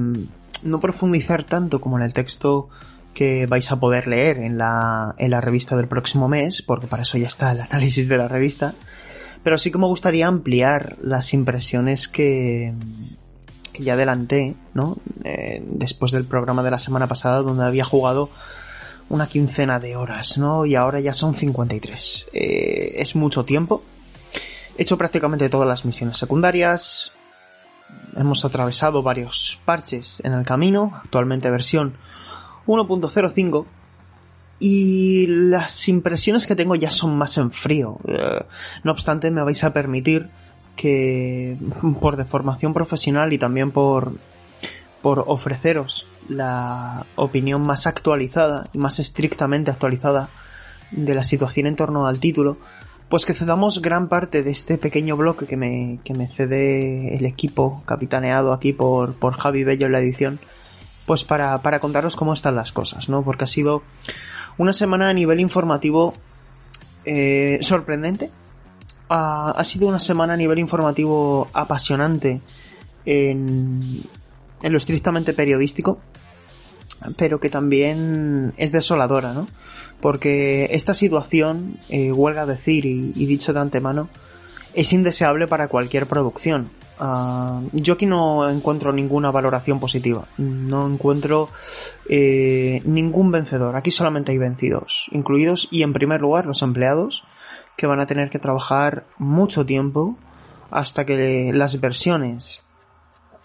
no 0.63 0.81
profundizar 0.81 1.45
tanto 1.45 1.81
como 1.81 1.97
en 1.97 2.05
el 2.05 2.13
texto 2.13 2.69
que 3.15 3.47
vais 3.47 3.71
a 3.71 3.81
poder 3.81 4.07
leer 4.07 4.39
en 4.39 4.59
la, 4.59 5.15
en 5.19 5.31
la 5.31 5.41
revista 5.41 5.77
del 5.77 5.89
próximo 5.89 6.29
mes, 6.29 6.63
porque 6.63 6.87
para 6.87 7.03
eso 7.03 7.19
ya 7.19 7.29
está 7.29 7.53
el 7.53 7.61
análisis 7.63 8.09
de 8.09 8.19
la 8.19 8.29
revista, 8.29 8.75
pero 9.43 9.59
sí 9.59 9.71
que 9.71 9.79
me 9.79 9.87
gustaría 9.87 10.27
ampliar 10.27 10.97
las 11.03 11.35
impresiones 11.35 12.07
que, 12.07 12.75
que 13.73 13.83
ya 13.83 13.95
adelanté, 13.95 14.55
¿no? 14.75 14.97
Eh, 15.25 15.65
después 15.67 16.13
del 16.13 16.25
programa 16.25 16.63
de 16.63 16.71
la 16.71 16.79
semana 16.79 17.09
pasada 17.09 17.43
donde 17.43 17.65
había 17.65 17.85
jugado 17.85 18.31
una 19.09 19.27
quincena 19.27 19.79
de 19.79 19.97
horas, 19.97 20.39
¿no? 20.39 20.67
Y 20.67 20.75
ahora 20.75 21.01
ya 21.01 21.13
son 21.13 21.35
53. 21.35 22.27
Eh, 22.33 22.95
es 22.97 23.17
mucho 23.17 23.45
tiempo. 23.45 23.83
He 24.77 24.83
hecho 24.83 24.99
prácticamente 24.99 25.49
todas 25.49 25.69
las 25.69 25.85
misiones 25.85 26.19
secundarias. 26.19 27.13
Hemos 28.17 28.45
atravesado 28.45 29.03
varios 29.03 29.59
parches 29.65 30.21
en 30.25 30.33
el 30.33 30.45
camino, 30.45 30.93
actualmente 31.03 31.51
versión 31.51 31.97
1.05. 32.67 33.67
Y 34.61 35.27
las 35.29 35.89
impresiones 35.89 36.47
que 36.47 36.57
tengo 36.57 36.75
ya 36.75 36.91
son 36.91 37.17
más 37.17 37.39
en 37.39 37.53
frío. 37.53 37.99
Eh, 38.07 38.43
no 38.83 38.93
obstante, 38.93 39.31
me 39.31 39.43
vais 39.43 39.63
a 39.65 39.73
permitir 39.73 40.29
que 40.77 41.57
por 42.01 42.17
deformación 42.17 42.75
profesional 42.75 43.33
y 43.33 43.39
también 43.39 43.71
por, 43.71 44.13
por 45.01 45.25
ofreceros 45.27 46.07
la 46.29 47.07
opinión 47.17 47.63
más 47.63 47.87
actualizada 47.87 48.69
y 48.73 48.79
más 48.79 48.99
estrictamente 48.99 49.71
actualizada 49.71 50.29
de 50.91 51.15
la 51.15 51.25
situación 51.25 51.67
en 51.67 51.77
torno 51.77 52.07
al 52.07 52.19
título, 52.19 52.59
pues 53.09 53.25
que 53.25 53.35
cedamos 53.35 53.81
gran 53.81 54.09
parte 54.09 54.43
de 54.43 54.51
este 54.51 54.79
pequeño 54.79 55.17
bloque 55.17 55.47
que 55.47 55.57
me, 55.57 55.99
que 56.05 56.15
me 56.15 56.29
cede 56.29 57.17
el 57.17 57.25
equipo 57.25 57.83
capitaneado 57.87 58.53
aquí 58.53 58.73
por, 58.73 59.15
por 59.15 59.35
Javi 59.35 59.65
Bello 59.65 59.87
en 59.87 59.93
la 59.93 60.01
edición, 60.01 60.39
pues 61.07 61.25
para, 61.25 61.63
para 61.63 61.81
contaros 61.81 62.17
cómo 62.17 62.35
están 62.35 62.55
las 62.55 62.73
cosas, 62.73 63.09
¿no? 63.09 63.23
Porque 63.23 63.45
ha 63.45 63.49
sido 63.49 63.83
una 64.59 64.75
semana 64.75 65.09
a 65.09 65.15
nivel 65.15 65.41
informativo 65.41 66.15
eh, 67.07 67.59
sorprendente. 67.63 68.31
Ha, 69.09 69.53
ha 69.53 69.65
sido 69.65 69.89
una 69.89 70.01
semana 70.01 70.35
a 70.35 70.37
nivel 70.37 70.59
informativo 70.59 71.49
apasionante 71.55 72.43
en, 73.07 74.03
en 74.63 74.73
lo 74.73 74.77
estrictamente 74.77 75.33
periodístico, 75.33 75.99
pero 77.17 77.41
que 77.41 77.51
también 77.51 78.53
es 78.57 78.73
desoladora, 78.73 79.33
¿no? 79.33 79.47
Porque 80.01 80.69
esta 80.71 80.95
situación, 80.95 81.79
eh, 81.89 82.13
huelga 82.13 82.47
decir 82.47 82.85
y, 82.85 83.13
y, 83.17 83.27
dicho 83.27 83.53
de 83.53 83.61
antemano, 83.61 84.09
es 84.75 84.93
indeseable 84.93 85.47
para 85.47 85.69
cualquier 85.69 86.07
producción. 86.07 86.71
Uh, 87.01 87.69
yo 87.73 87.95
aquí 87.95 88.07
no 88.07 88.51
encuentro 88.51 88.93
ninguna 88.93 89.31
valoración 89.31 89.79
positiva, 89.79 90.25
no 90.37 90.89
encuentro 90.89 91.49
eh, 92.09 92.83
ningún 92.85 93.31
vencedor, 93.31 93.77
aquí 93.77 93.93
solamente 93.93 94.33
hay 94.33 94.39
vencidos, 94.39 95.07
incluidos 95.13 95.69
y 95.71 95.85
en 95.85 95.93
primer 95.93 96.21
lugar 96.21 96.47
los 96.47 96.61
empleados 96.63 97.23
que 97.77 97.87
van 97.87 98.01
a 98.01 98.07
tener 98.07 98.31
que 98.31 98.41
trabajar 98.41 99.07
mucho 99.17 99.65
tiempo 99.65 100.19
hasta 100.73 101.07
que 101.07 101.53
las 101.55 101.81
versiones 101.81 102.63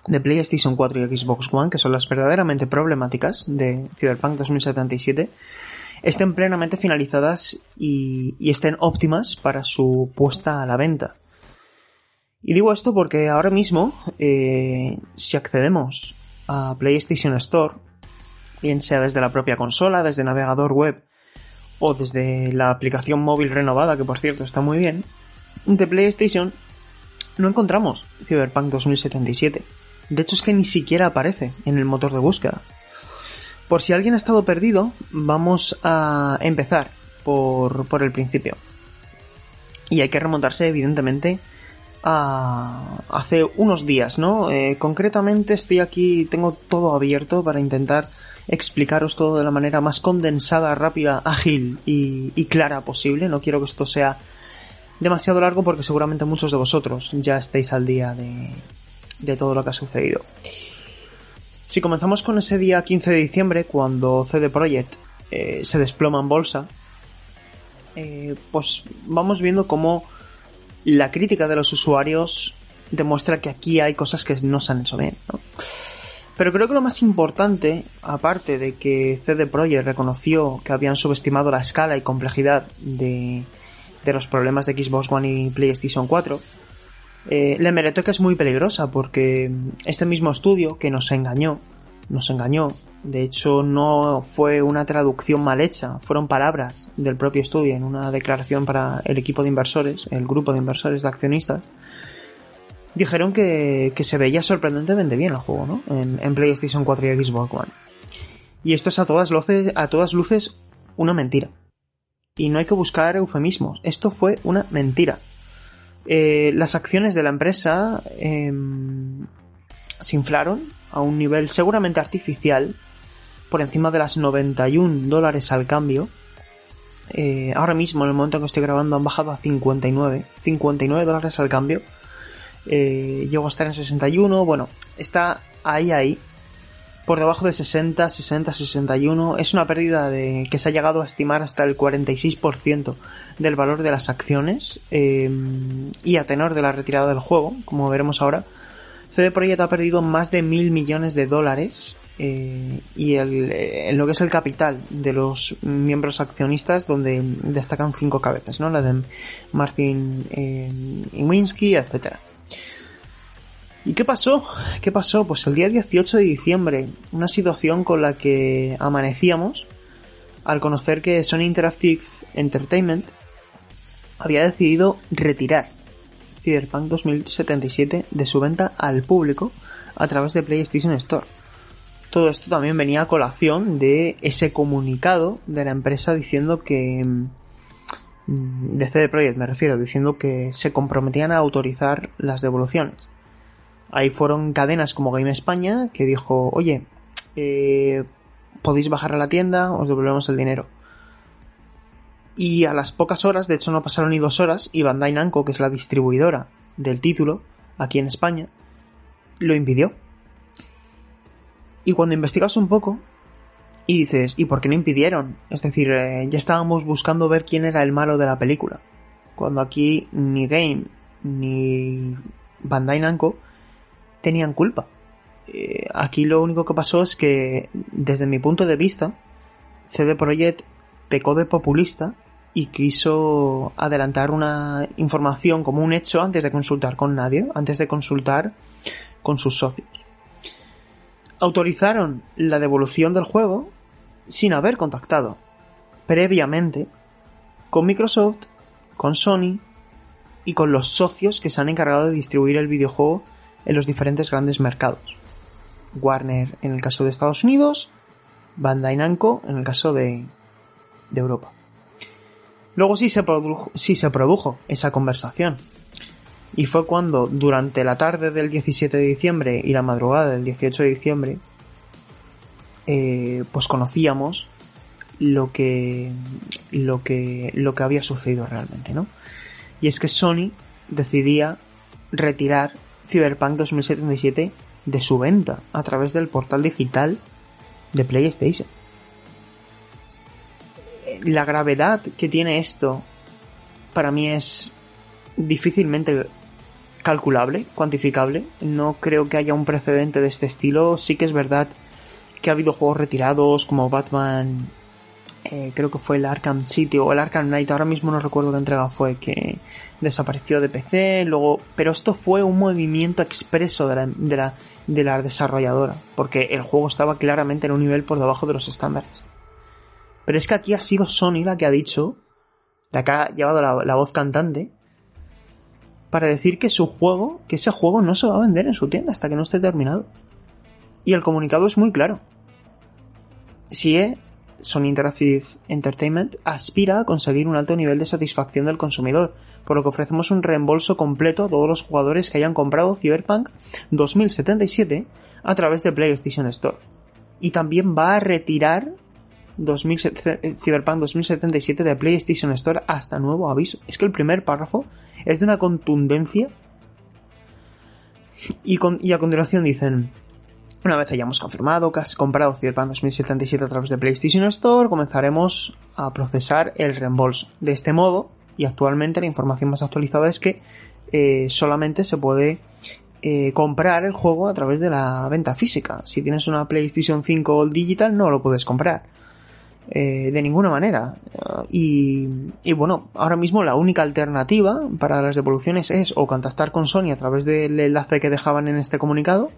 de 0.07 0.19
PlayStation 0.19 0.75
4 0.75 1.05
y 1.05 1.17
Xbox 1.17 1.49
One, 1.51 1.69
que 1.69 1.77
son 1.77 1.91
las 1.91 2.07
verdaderamente 2.07 2.67
problemáticas 2.67 3.45
de 3.47 3.89
Cyberpunk 3.97 4.37
2077, 4.37 5.29
estén 6.01 6.35
plenamente 6.35 6.77
finalizadas 6.77 7.59
y, 7.77 8.35
estén 8.39 8.75
óptimas 8.79 9.35
para 9.35 9.63
su 9.63 10.11
puesta 10.15 10.61
a 10.61 10.65
la 10.65 10.77
venta. 10.77 11.15
Y 12.41 12.53
digo 12.53 12.73
esto 12.73 12.93
porque 12.93 13.29
ahora 13.29 13.49
mismo, 13.49 13.93
eh, 14.19 14.97
si 15.15 15.37
accedemos 15.37 16.13
a 16.47 16.75
PlayStation 16.77 17.35
Store, 17.37 17.75
bien 18.61 18.81
sea 18.81 18.99
desde 18.99 19.21
la 19.21 19.31
propia 19.31 19.55
consola, 19.55 20.03
desde 20.03 20.25
navegador 20.25 20.73
web 20.73 21.05
o 21.79 21.93
desde 21.93 22.51
la 22.51 22.69
aplicación 22.69 23.21
móvil 23.21 23.49
renovada, 23.49 23.95
que 23.95 24.03
por 24.03 24.19
cierto 24.19 24.43
está 24.43 24.59
muy 24.59 24.77
bien, 24.77 25.05
de 25.65 25.87
PlayStation 25.87 26.53
no 27.37 27.47
encontramos 27.47 28.05
Cyberpunk 28.25 28.69
2077. 28.71 29.63
De 30.09 30.21
hecho 30.21 30.35
es 30.35 30.41
que 30.41 30.53
ni 30.53 30.65
siquiera 30.65 31.07
aparece 31.07 31.53
en 31.65 31.77
el 31.77 31.85
motor 31.85 32.11
de 32.11 32.19
búsqueda. 32.19 32.61
Por 33.67 33.81
si 33.81 33.93
alguien 33.93 34.13
ha 34.13 34.17
estado 34.17 34.43
perdido, 34.45 34.91
vamos 35.11 35.79
a 35.83 36.37
empezar 36.41 36.91
por, 37.23 37.87
por 37.87 38.03
el 38.03 38.11
principio. 38.11 38.57
Y 39.89 40.01
hay 40.01 40.09
que 40.09 40.19
remontarse 40.19 40.67
evidentemente 40.67 41.39
a 42.03 42.99
hace 43.09 43.45
unos 43.55 43.85
días, 43.85 44.19
¿no? 44.19 44.51
Eh, 44.51 44.77
concretamente 44.77 45.53
estoy 45.53 45.79
aquí, 45.79 46.25
tengo 46.25 46.57
todo 46.67 46.93
abierto 46.93 47.43
para 47.43 47.59
intentar 47.59 48.09
explicaros 48.47 49.15
todo 49.15 49.37
de 49.37 49.45
la 49.45 49.51
manera 49.51 49.79
más 49.79 50.01
condensada, 50.01 50.75
rápida, 50.75 51.21
ágil 51.23 51.79
y, 51.85 52.33
y 52.35 52.45
clara 52.45 52.81
posible. 52.81 53.29
No 53.29 53.39
quiero 53.39 53.59
que 53.59 53.65
esto 53.65 53.85
sea 53.85 54.17
demasiado 54.99 55.39
largo 55.39 55.63
porque 55.63 55.83
seguramente 55.83 56.25
muchos 56.25 56.51
de 56.51 56.57
vosotros 56.57 57.11
ya 57.13 57.37
estéis 57.37 57.71
al 57.71 57.85
día 57.85 58.13
de, 58.13 58.51
de 59.23 59.37
todo 59.37 59.53
lo 59.53 59.63
que 59.63 59.69
ha 59.69 59.73
sucedido. 59.73 60.21
Si 61.65 61.81
comenzamos 61.81 62.21
con 62.21 62.37
ese 62.37 62.57
día 62.57 62.83
15 62.83 63.11
de 63.11 63.17
diciembre, 63.17 63.65
cuando 63.65 64.23
CD 64.29 64.49
Projekt 64.49 64.95
eh, 65.31 65.61
se 65.63 65.79
desploma 65.79 66.19
en 66.19 66.29
bolsa, 66.29 66.67
eh, 67.95 68.35
pues 68.51 68.83
vamos 69.05 69.41
viendo 69.41 69.67
cómo 69.67 70.03
la 70.85 71.09
crítica 71.09 71.47
de 71.47 71.55
los 71.55 71.73
usuarios 71.73 72.53
demuestra 72.91 73.39
que 73.39 73.49
aquí 73.49 73.79
hay 73.79 73.95
cosas 73.95 74.23
que 74.23 74.39
no 74.41 74.61
se 74.61 74.71
han 74.71 74.81
hecho 74.81 74.97
bien. 74.97 75.17
Pero 76.37 76.51
creo 76.51 76.67
que 76.67 76.73
lo 76.73 76.81
más 76.81 77.01
importante, 77.01 77.85
aparte 78.01 78.57
de 78.57 78.75
que 78.75 79.19
CD 79.23 79.47
Projekt 79.47 79.85
reconoció 79.85 80.61
que 80.63 80.73
habían 80.73 80.95
subestimado 80.95 81.49
la 81.49 81.61
escala 81.61 81.95
y 81.95 82.01
complejidad 82.01 82.67
de, 82.79 83.43
de 84.05 84.13
los 84.13 84.27
problemas 84.27 84.65
de 84.65 84.73
Xbox 84.73 85.11
One 85.11 85.31
y 85.31 85.49
PlayStation 85.49 86.07
4, 86.07 86.39
eh, 87.29 87.57
la 87.59 87.69
hemeroteca 87.69 88.11
es 88.11 88.19
muy 88.19 88.35
peligrosa 88.35 88.91
porque 88.91 89.51
este 89.85 90.05
mismo 90.05 90.31
estudio 90.31 90.77
que 90.77 90.91
nos 90.91 91.11
engañó, 91.11 91.59
nos 92.09 92.29
engañó, 92.29 92.69
de 93.03 93.21
hecho 93.23 93.63
no 93.63 94.21
fue 94.21 94.61
una 94.61 94.85
traducción 94.85 95.43
mal 95.43 95.61
hecha, 95.61 95.99
fueron 95.99 96.27
palabras 96.27 96.89
del 96.97 97.15
propio 97.15 97.41
estudio 97.41 97.75
en 97.75 97.83
una 97.83 98.11
declaración 98.11 98.65
para 98.65 99.01
el 99.05 99.17
equipo 99.17 99.41
de 99.43 99.49
inversores, 99.49 100.05
el 100.11 100.27
grupo 100.27 100.51
de 100.51 100.59
inversores 100.59 101.03
de 101.03 101.07
accionistas, 101.07 101.69
dijeron 102.95 103.33
que, 103.33 103.93
que 103.95 104.03
se 104.03 104.17
veía 104.17 104.43
sorprendentemente 104.43 105.15
bien 105.15 105.31
el 105.31 105.37
juego, 105.37 105.65
¿no? 105.65 105.81
En, 105.87 106.19
en, 106.21 106.35
PlayStation 106.35 106.83
4 106.83 107.13
y 107.13 107.25
Xbox 107.25 107.53
One. 107.53 107.71
Y 108.63 108.73
esto 108.73 108.89
es 108.89 108.99
a 108.99 109.05
todas 109.05 109.31
luces, 109.31 109.71
a 109.75 109.87
todas 109.87 110.13
luces 110.13 110.57
una 110.95 111.13
mentira. 111.13 111.49
Y 112.35 112.49
no 112.49 112.59
hay 112.59 112.65
que 112.65 112.73
buscar 112.73 113.15
eufemismos. 113.15 113.79
Esto 113.83 114.09
fue 114.09 114.39
una 114.43 114.65
mentira. 114.71 115.19
Eh, 116.05 116.51
las 116.55 116.75
acciones 116.75 117.15
de 117.15 117.23
la 117.23 117.29
empresa 117.29 118.03
em, 118.17 119.25
se 119.99 120.15
inflaron 120.15 120.63
a 120.91 121.01
un 121.01 121.17
nivel 121.17 121.49
seguramente 121.49 121.99
artificial, 121.99 122.75
por 123.49 123.61
encima 123.61 123.91
de 123.91 123.99
las 123.99 124.17
91 124.17 125.07
dólares 125.07 125.51
al 125.51 125.65
cambio. 125.65 126.09
Eh, 127.09 127.53
ahora 127.55 127.73
mismo, 127.73 128.03
en 128.03 128.09
el 128.09 128.15
momento 128.15 128.37
en 128.37 128.43
que 128.43 128.47
estoy 128.47 128.63
grabando, 128.63 128.95
han 128.95 129.03
bajado 129.03 129.31
a 129.31 129.37
59. 129.37 130.25
59 130.37 131.05
dólares 131.05 131.39
al 131.39 131.49
cambio. 131.49 131.81
Eh, 132.65 133.27
llegó 133.29 133.45
a 133.45 133.49
estar 133.49 133.67
en 133.67 133.73
61. 133.73 134.45
Bueno, 134.45 134.69
está 134.97 135.41
ahí, 135.63 135.91
ahí. 135.91 136.17
Por 137.05 137.19
debajo 137.19 137.45
de 137.45 137.53
60, 137.53 138.09
60, 138.09 138.53
61. 138.53 139.37
Es 139.37 139.53
una 139.53 139.67
pérdida 139.67 140.09
de 140.09 140.47
que 140.49 140.57
se 140.57 140.69
ha 140.69 140.71
llegado 140.71 141.01
a 141.01 141.05
estimar 141.05 141.43
hasta 141.43 141.63
el 141.63 141.75
46% 141.77 142.95
del 143.39 143.55
valor 143.55 143.83
de 143.83 143.91
las 143.91 144.09
acciones. 144.09 144.79
eh, 144.91 145.29
y 146.03 146.15
a 146.15 146.25
tenor 146.25 146.53
de 146.53 146.61
la 146.61 146.71
retirada 146.71 147.07
del 147.07 147.19
juego, 147.19 147.53
como 147.65 147.89
veremos 147.89 148.21
ahora. 148.21 148.45
CD 149.13 149.31
Projekt 149.31 149.59
ha 149.59 149.69
perdido 149.69 150.01
más 150.01 150.31
de 150.31 150.41
mil 150.41 150.71
millones 150.71 151.13
de 151.13 151.27
dólares 151.27 151.95
eh, 152.19 152.79
y 152.95 153.15
el, 153.15 153.51
eh, 153.51 153.89
en 153.89 153.97
lo 153.97 154.05
que 154.05 154.11
es 154.11 154.21
el 154.21 154.29
capital 154.29 154.79
de 154.89 155.13
los 155.13 155.55
miembros 155.61 156.19
accionistas 156.19 156.85
donde 156.85 157.21
destacan 157.41 157.93
cinco 157.93 158.19
cabezas, 158.19 158.59
¿no? 158.59 158.69
La 158.69 158.81
de 158.81 159.01
Martin 159.51 160.25
eh, 160.31 160.71
Iwinski, 161.13 161.75
etcétera. 161.75 162.19
¿Y 163.85 163.93
qué 163.93 164.05
pasó? 164.05 164.45
¿Qué 164.81 164.91
pasó? 164.91 165.25
Pues 165.25 165.45
el 165.45 165.55
día 165.55 165.67
18 165.67 166.17
de 166.17 166.23
diciembre, 166.23 166.87
una 167.11 167.27
situación 167.27 167.83
con 167.83 168.01
la 168.01 168.13
que 168.13 168.77
amanecíamos 168.79 169.67
al 170.45 170.61
conocer 170.61 171.01
que 171.01 171.23
Sony 171.23 171.41
Interactive 171.41 172.01
Entertainment 172.33 173.09
había 174.19 174.43
decidido 174.43 174.97
retirar 175.11 175.69
Cyberpunk 176.43 176.87
2077 176.87 178.05
de 178.09 178.25
su 178.25 178.39
venta 178.39 178.71
al 178.77 179.03
público 179.03 179.51
a 179.95 180.07
través 180.07 180.33
de 180.33 180.43
PlayStation 180.43 180.93
Store. 180.93 181.25
Todo 182.09 182.29
esto 182.29 182.49
también 182.49 182.77
venía 182.77 183.01
a 183.01 183.07
colación 183.07 183.79
de 183.79 184.17
ese 184.21 184.53
comunicado 184.53 185.39
de 185.47 185.65
la 185.65 185.71
empresa 185.71 186.13
diciendo 186.13 186.61
que 186.63 187.03
mm, 187.03 188.77
de 188.77 188.89
CD 188.89 189.09
Projekt 189.09 189.37
me 189.37 189.47
refiero, 189.47 189.77
diciendo 189.77 190.17
que 190.17 190.53
se 190.53 190.71
comprometían 190.71 191.33
a 191.33 191.37
autorizar 191.37 192.11
las 192.17 192.41
devoluciones. 192.41 192.95
Ahí 193.95 194.09
fueron 194.09 194.53
cadenas 194.53 194.95
como 194.95 195.11
Game 195.11 195.29
España 195.29 195.89
que 195.93 196.05
dijo, 196.05 196.49
oye, 196.51 196.81
eh, 197.35 198.03
podéis 198.63 198.89
bajar 198.89 199.13
a 199.13 199.17
la 199.17 199.29
tienda, 199.29 199.71
os 199.71 199.87
devolvemos 199.87 200.27
el 200.29 200.37
dinero. 200.37 200.65
Y 202.35 202.65
a 202.65 202.73
las 202.73 202.91
pocas 202.91 203.23
horas, 203.23 203.47
de 203.47 203.53
hecho 203.53 203.71
no 203.71 203.83
pasaron 203.83 204.09
ni 204.09 204.17
dos 204.17 204.39
horas, 204.39 204.71
y 204.73 204.81
Bandai 204.81 205.13
Namco, 205.13 205.45
que 205.45 205.51
es 205.51 205.59
la 205.59 205.69
distribuidora 205.69 206.47
del 206.75 207.01
título 207.01 207.43
aquí 207.77 207.99
en 207.99 208.07
España, 208.07 208.47
lo 209.37 209.53
impidió. 209.53 209.93
Y 211.85 211.91
cuando 211.91 212.15
investigas 212.15 212.57
un 212.57 212.67
poco 212.67 212.97
y 213.85 214.05
dices, 214.05 214.33
¿y 214.37 214.45
por 214.45 214.59
qué 214.59 214.69
no 214.69 214.73
impidieron? 214.73 215.35
Es 215.51 215.61
decir, 215.61 215.91
eh, 215.91 216.25
ya 216.29 216.39
estábamos 216.39 216.83
buscando 216.83 217.29
ver 217.29 217.45
quién 217.45 217.63
era 217.63 217.83
el 217.83 217.91
malo 217.91 218.17
de 218.17 218.25
la 218.25 218.39
película. 218.39 218.79
Cuando 219.35 219.61
aquí 219.61 220.07
ni 220.11 220.47
Game 220.47 220.85
ni 221.21 222.17
Bandai 222.63 222.99
Namco 222.99 223.37
tenían 224.23 224.53
culpa. 224.53 224.87
Eh, 225.47 225.85
aquí 225.93 226.23
lo 226.23 226.41
único 226.41 226.63
que 226.65 226.73
pasó 226.73 227.03
es 227.03 227.15
que, 227.15 227.69
desde 227.91 228.25
mi 228.25 228.39
punto 228.39 228.65
de 228.65 228.77
vista, 228.77 229.13
CD 229.87 230.15
Projekt 230.15 230.61
pecó 231.09 231.35
de 231.35 231.45
populista 231.45 232.15
y 232.53 232.67
quiso 232.67 233.73
adelantar 233.75 234.31
una 234.31 234.87
información 234.97 235.63
como 235.63 235.83
un 235.83 235.91
hecho 235.91 236.21
antes 236.21 236.41
de 236.41 236.51
consultar 236.51 236.95
con 236.95 237.15
nadie, 237.15 237.47
antes 237.53 237.77
de 237.77 237.87
consultar 237.87 238.53
con 239.21 239.37
sus 239.37 239.57
socios. 239.57 239.87
Autorizaron 241.39 242.23
la 242.37 242.59
devolución 242.59 243.13
del 243.13 243.23
juego 243.23 243.69
sin 244.27 244.53
haber 244.53 244.77
contactado 244.77 245.37
previamente 246.07 246.87
con 247.69 247.85
Microsoft, 247.85 248.45
con 248.95 249.15
Sony 249.15 249.59
y 250.45 250.53
con 250.53 250.71
los 250.71 250.87
socios 250.87 251.41
que 251.41 251.49
se 251.49 251.59
han 251.59 251.69
encargado 251.69 252.05
de 252.05 252.15
distribuir 252.15 252.57
el 252.57 252.67
videojuego 252.67 253.23
en 253.65 253.75
los 253.75 253.85
diferentes 253.85 254.31
grandes 254.31 254.59
mercados. 254.59 255.17
Warner 255.95 256.57
en 256.61 256.73
el 256.73 256.81
caso 256.81 257.03
de 257.03 257.09
Estados 257.09 257.43
Unidos, 257.43 257.89
Bandai 258.55 258.95
Namco 258.95 259.41
en 259.47 259.57
el 259.57 259.63
caso 259.63 259.93
de, 259.93 260.25
de 261.11 261.21
Europa. 261.21 261.51
Luego 262.75 262.97
sí 262.97 263.09
se, 263.09 263.23
produjo, 263.23 263.71
sí 263.75 263.95
se 263.95 264.09
produjo 264.09 264.57
esa 264.67 264.91
conversación. 264.91 265.57
Y 266.55 266.65
fue 266.65 266.85
cuando, 266.85 267.27
durante 267.27 267.83
la 267.83 267.97
tarde 267.97 268.31
del 268.31 268.49
17 268.49 268.97
de 268.97 269.03
diciembre 269.03 269.61
y 269.63 269.73
la 269.73 269.81
madrugada 269.81 270.29
del 270.29 270.43
18 270.43 270.83
de 270.83 270.89
diciembre, 270.89 271.37
eh, 272.85 273.43
pues 273.51 273.67
conocíamos 273.67 274.47
lo 275.19 275.51
que, 275.51 276.11
lo 276.71 277.03
que, 277.03 277.51
lo 277.55 277.73
que 277.75 277.83
había 277.83 278.03
sucedido 278.03 278.45
realmente, 278.45 278.93
¿no? 278.93 279.07
Y 279.81 279.87
es 279.87 279.99
que 279.99 280.07
Sony 280.07 280.51
decidía 280.89 281.57
retirar 282.11 282.73
Cyberpunk 283.07 283.57
2077 283.57 284.51
de 284.85 285.01
su 285.01 285.17
venta 285.17 285.59
a 285.71 285.83
través 285.83 286.13
del 286.13 286.27
portal 286.27 286.63
digital 286.63 287.17
de 287.93 288.05
PlayStation. 288.05 288.67
La 291.21 291.45
gravedad 291.45 292.01
que 292.01 292.27
tiene 292.27 292.57
esto 292.57 293.01
para 293.93 294.11
mí 294.11 294.29
es 294.29 294.71
difícilmente 295.37 296.27
calculable, 297.03 297.65
cuantificable. 297.75 298.45
No 298.61 298.97
creo 298.99 299.29
que 299.29 299.37
haya 299.37 299.53
un 299.53 299.65
precedente 299.65 300.21
de 300.21 300.27
este 300.27 300.45
estilo. 300.45 300.97
Sí 300.97 301.15
que 301.15 301.25
es 301.25 301.33
verdad 301.33 301.67
que 302.41 302.49
ha 302.49 302.53
habido 302.53 302.73
juegos 302.73 302.97
retirados 302.97 303.65
como 303.65 303.89
Batman, 303.89 304.67
eh, 305.45 305.73
creo 305.75 305.91
que 305.91 305.99
fue 305.99 306.17
el 306.17 306.25
Arkham 306.25 306.65
City 306.65 306.97
o 306.99 307.11
el 307.11 307.19
Arkham 307.19 307.47
Knight, 307.47 307.69
ahora 307.71 307.85
mismo 307.85 308.11
no 308.11 308.19
recuerdo 308.19 308.51
qué 308.51 308.57
entrega 308.57 308.87
fue, 308.89 309.15
que 309.15 309.59
desapareció 309.99 310.61
de 310.61 310.69
PC, 310.69 311.25
luego, 311.25 311.59
pero 311.75 311.91
esto 311.91 312.13
fue 312.13 312.43
un 312.43 312.57
movimiento 312.57 313.21
expreso 313.21 313.87
de 313.87 313.95
la, 313.95 314.07
de 314.07 314.37
la, 314.37 314.53
de 314.87 315.03
la 315.03 315.21
desarrolladora, 315.21 315.95
porque 316.15 316.49
el 316.51 316.61
juego 316.61 316.87
estaba 316.87 317.17
claramente 317.17 317.67
en 317.67 317.73
un 317.73 317.81
nivel 317.81 318.03
por 318.03 318.19
debajo 318.19 318.47
de 318.47 318.53
los 318.53 318.67
estándares. 318.69 319.23
Pero 320.25 320.37
es 320.37 320.47
que 320.47 320.53
aquí 320.53 320.73
ha 320.73 320.79
sido 320.79 321.07
Sony 321.07 321.43
la 321.43 321.57
que 321.57 321.65
ha 321.65 321.71
dicho, 321.71 322.15
la 322.91 323.03
que 323.03 323.11
ha 323.11 323.29
llevado 323.29 323.61
la, 323.61 323.83
la 323.83 323.95
voz 323.95 324.13
cantante, 324.13 324.71
para 326.09 326.27
decir 326.27 326.57
que 326.57 326.69
su 326.69 326.85
juego, 326.85 327.41
que 327.47 327.57
ese 327.57 327.71
juego 327.71 328.01
no 328.01 328.15
se 328.15 328.27
va 328.27 328.35
a 328.35 328.41
vender 328.41 328.67
en 328.67 328.75
su 328.75 328.87
tienda 328.87 329.11
hasta 329.11 329.27
que 329.27 329.35
no 329.35 329.43
esté 329.43 329.59
terminado. 329.59 330.05
Y 331.03 331.13
el 331.13 331.23
comunicado 331.23 331.65
es 331.65 331.77
muy 331.77 331.91
claro. 331.91 332.21
SIE, 333.71 334.17
Sony 334.63 334.85
Interactive 334.85 335.45
Entertainment, 335.67 336.35
aspira 336.43 336.99
a 336.99 337.05
conseguir 337.05 337.47
un 337.47 337.55
alto 337.55 337.75
nivel 337.75 337.99
de 337.99 338.05
satisfacción 338.05 338.65
del 338.65 338.77
consumidor, 338.77 339.33
por 339.65 339.77
lo 339.77 339.83
que 339.83 339.89
ofrecemos 339.89 340.31
un 340.31 340.43
reembolso 340.43 340.97
completo 340.97 341.45
a 341.45 341.49
todos 341.49 341.67
los 341.67 341.83
jugadores 341.83 342.29
que 342.29 342.37
hayan 342.37 342.53
comprado 342.53 342.95
Cyberpunk 342.95 343.49
2077 343.91 345.05
a 345.43 345.55
través 345.55 345.83
de 345.83 345.91
PlayStation 345.91 346.47
Store. 346.47 346.77
Y 347.39 347.51
también 347.51 347.95
va 347.95 348.15
a 348.15 348.19
retirar 348.19 348.93
2007 349.57 350.55
Cyberpunk 350.63 350.99
2077 350.99 351.83
de 351.83 351.95
PlayStation 351.95 352.51
Store 352.53 352.81
hasta 352.87 353.19
nuevo 353.19 353.49
aviso. 353.49 353.79
Es 353.87 353.97
que 353.97 354.05
el 354.05 354.11
primer 354.11 354.43
párrafo 354.43 354.85
es 355.25 355.39
de 355.39 355.45
una 355.45 355.57
contundencia. 355.57 356.49
Y, 358.63 358.77
con, 358.77 358.99
y 359.01 359.13
a 359.13 359.19
continuación 359.19 359.63
dicen, 359.63 360.11
una 360.85 360.97
vez 360.97 361.11
hayamos 361.11 361.39
confirmado 361.39 361.91
que 361.91 362.01
has 362.01 362.15
comprado 362.15 362.55
Cyberpunk 362.55 362.89
2077 362.89 363.63
a 363.63 363.67
través 363.67 363.89
de 363.89 363.97
PlayStation 363.97 364.43
Store, 364.45 364.89
comenzaremos 364.89 365.77
a 365.95 366.13
procesar 366.13 366.73
el 366.75 366.95
reembolso. 366.95 367.47
De 367.61 367.71
este 367.71 367.93
modo, 367.93 368.29
y 368.57 368.65
actualmente 368.65 369.19
la 369.19 369.25
información 369.25 369.69
más 369.69 369.81
actualizada 369.81 370.27
es 370.27 370.39
que 370.39 370.61
eh, 371.11 371.45
solamente 371.49 372.03
se 372.03 372.17
puede 372.17 372.59
eh, 373.21 373.53
comprar 373.53 374.03
el 374.03 374.11
juego 374.11 374.49
a 374.49 374.53
través 374.53 374.79
de 374.79 374.89
la 374.89 375.27
venta 375.29 375.55
física. 375.55 376.01
Si 376.05 376.21
tienes 376.21 376.47
una 376.47 376.67
PlayStation 376.67 377.23
5 377.23 377.67
Digital 377.67 378.17
no 378.17 378.29
lo 378.29 378.41
puedes 378.41 378.65
comprar. 378.65 379.03
Eh, 379.89 380.31
de 380.31 380.41
ninguna 380.41 380.69
manera. 380.69 381.15
Y, 381.69 382.29
y, 382.63 382.71
bueno, 382.71 383.09
ahora 383.13 383.35
mismo 383.35 383.63
la 383.63 383.75
única 383.75 384.01
alternativa 384.01 384.87
para 384.97 385.21
las 385.21 385.35
devoluciones 385.35 385.91
es 385.91 386.13
o 386.15 386.25
contactar 386.25 386.71
con 386.71 386.87
Sony 386.87 387.11
a 387.11 387.17
través 387.17 387.43
del 387.43 387.77
enlace 387.79 388.21
que 388.21 388.29
dejaban 388.29 388.69
en 388.69 388.77
este 388.77 388.97
comunicado, 388.97 389.51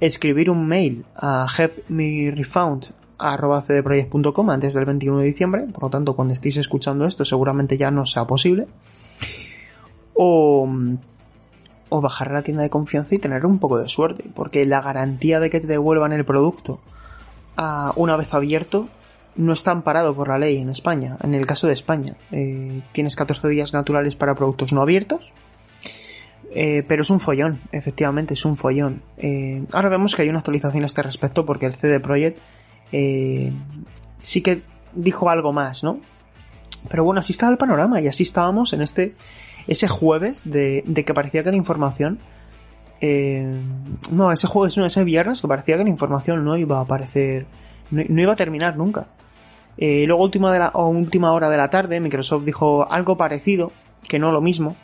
escribir 0.00 0.50
un 0.50 0.66
mail 0.66 1.04
a 1.16 1.46
helpmerefund.cdproject.com 1.56 4.50
antes 4.50 4.74
del 4.74 4.84
21 4.84 5.18
de 5.18 5.24
diciembre, 5.24 5.66
por 5.72 5.84
lo 5.84 5.90
tanto 5.90 6.16
cuando 6.16 6.34
estéis 6.34 6.56
escuchando 6.56 7.04
esto 7.04 7.24
seguramente 7.24 7.76
ya 7.76 7.90
no 7.90 8.06
sea 8.06 8.26
posible, 8.26 8.66
o, 10.14 10.68
o 11.88 12.00
bajar 12.00 12.32
la 12.32 12.42
tienda 12.42 12.62
de 12.62 12.70
confianza 12.70 13.14
y 13.14 13.18
tener 13.18 13.44
un 13.46 13.58
poco 13.58 13.78
de 13.78 13.88
suerte, 13.88 14.24
porque 14.34 14.64
la 14.64 14.80
garantía 14.80 15.40
de 15.40 15.50
que 15.50 15.60
te 15.60 15.66
devuelvan 15.66 16.12
el 16.12 16.24
producto 16.24 16.80
a 17.56 17.92
una 17.96 18.16
vez 18.16 18.32
abierto 18.34 18.88
no 19.36 19.52
está 19.52 19.72
amparado 19.72 20.14
por 20.14 20.28
la 20.28 20.38
ley 20.38 20.58
en 20.58 20.68
España. 20.68 21.16
En 21.22 21.34
el 21.34 21.46
caso 21.46 21.66
de 21.66 21.72
España, 21.72 22.16
eh, 22.30 22.82
tienes 22.92 23.16
14 23.16 23.48
días 23.48 23.72
naturales 23.72 24.16
para 24.16 24.34
productos 24.34 24.72
no 24.72 24.82
abiertos. 24.82 25.32
Eh, 26.56 26.84
pero 26.86 27.02
es 27.02 27.10
un 27.10 27.18
follón, 27.18 27.60
efectivamente, 27.72 28.34
es 28.34 28.44
un 28.44 28.56
follón. 28.56 29.02
Eh, 29.18 29.64
ahora 29.72 29.88
vemos 29.88 30.14
que 30.14 30.22
hay 30.22 30.28
una 30.28 30.38
actualización 30.38 30.84
a 30.84 30.86
este 30.86 31.02
respecto 31.02 31.44
porque 31.44 31.66
el 31.66 31.74
CD 31.74 31.98
Projekt 31.98 32.38
eh, 32.92 33.52
sí 34.20 34.40
que 34.40 34.62
dijo 34.94 35.28
algo 35.28 35.52
más, 35.52 35.82
¿no? 35.82 35.98
Pero 36.88 37.02
bueno, 37.02 37.20
así 37.20 37.32
estaba 37.32 37.50
el 37.50 37.58
panorama 37.58 38.00
y 38.00 38.06
así 38.06 38.22
estábamos 38.22 38.72
en 38.72 38.82
este 38.82 39.16
ese 39.66 39.88
jueves 39.88 40.48
de, 40.48 40.84
que 41.04 41.14
parecía 41.14 41.42
que 41.42 41.50
la 41.50 41.56
información 41.56 42.20
eh, 43.00 43.60
no, 44.10 44.30
ese 44.30 44.46
jueves 44.46 44.76
no, 44.76 44.86
ese 44.86 45.02
viernes 45.02 45.40
que 45.40 45.48
parecía 45.48 45.76
que 45.76 45.82
la 45.82 45.90
información 45.90 46.44
no 46.44 46.56
iba 46.56 46.78
a 46.78 46.82
aparecer, 46.82 47.46
no, 47.90 48.02
no 48.08 48.22
iba 48.22 48.32
a 48.32 48.36
terminar 48.36 48.76
nunca. 48.76 49.08
Luego 49.76 50.22
última, 50.22 50.52
de 50.52 50.60
la, 50.60 50.68
o 50.68 50.86
última 50.86 51.32
hora 51.32 51.50
de 51.50 51.56
la 51.56 51.68
tarde 51.68 51.98
Microsoft 51.98 52.44
dijo 52.44 52.88
algo 52.88 53.16
parecido, 53.16 53.72
que 54.08 54.20
no 54.20 54.30
lo 54.30 54.40
mismo, 54.40 54.76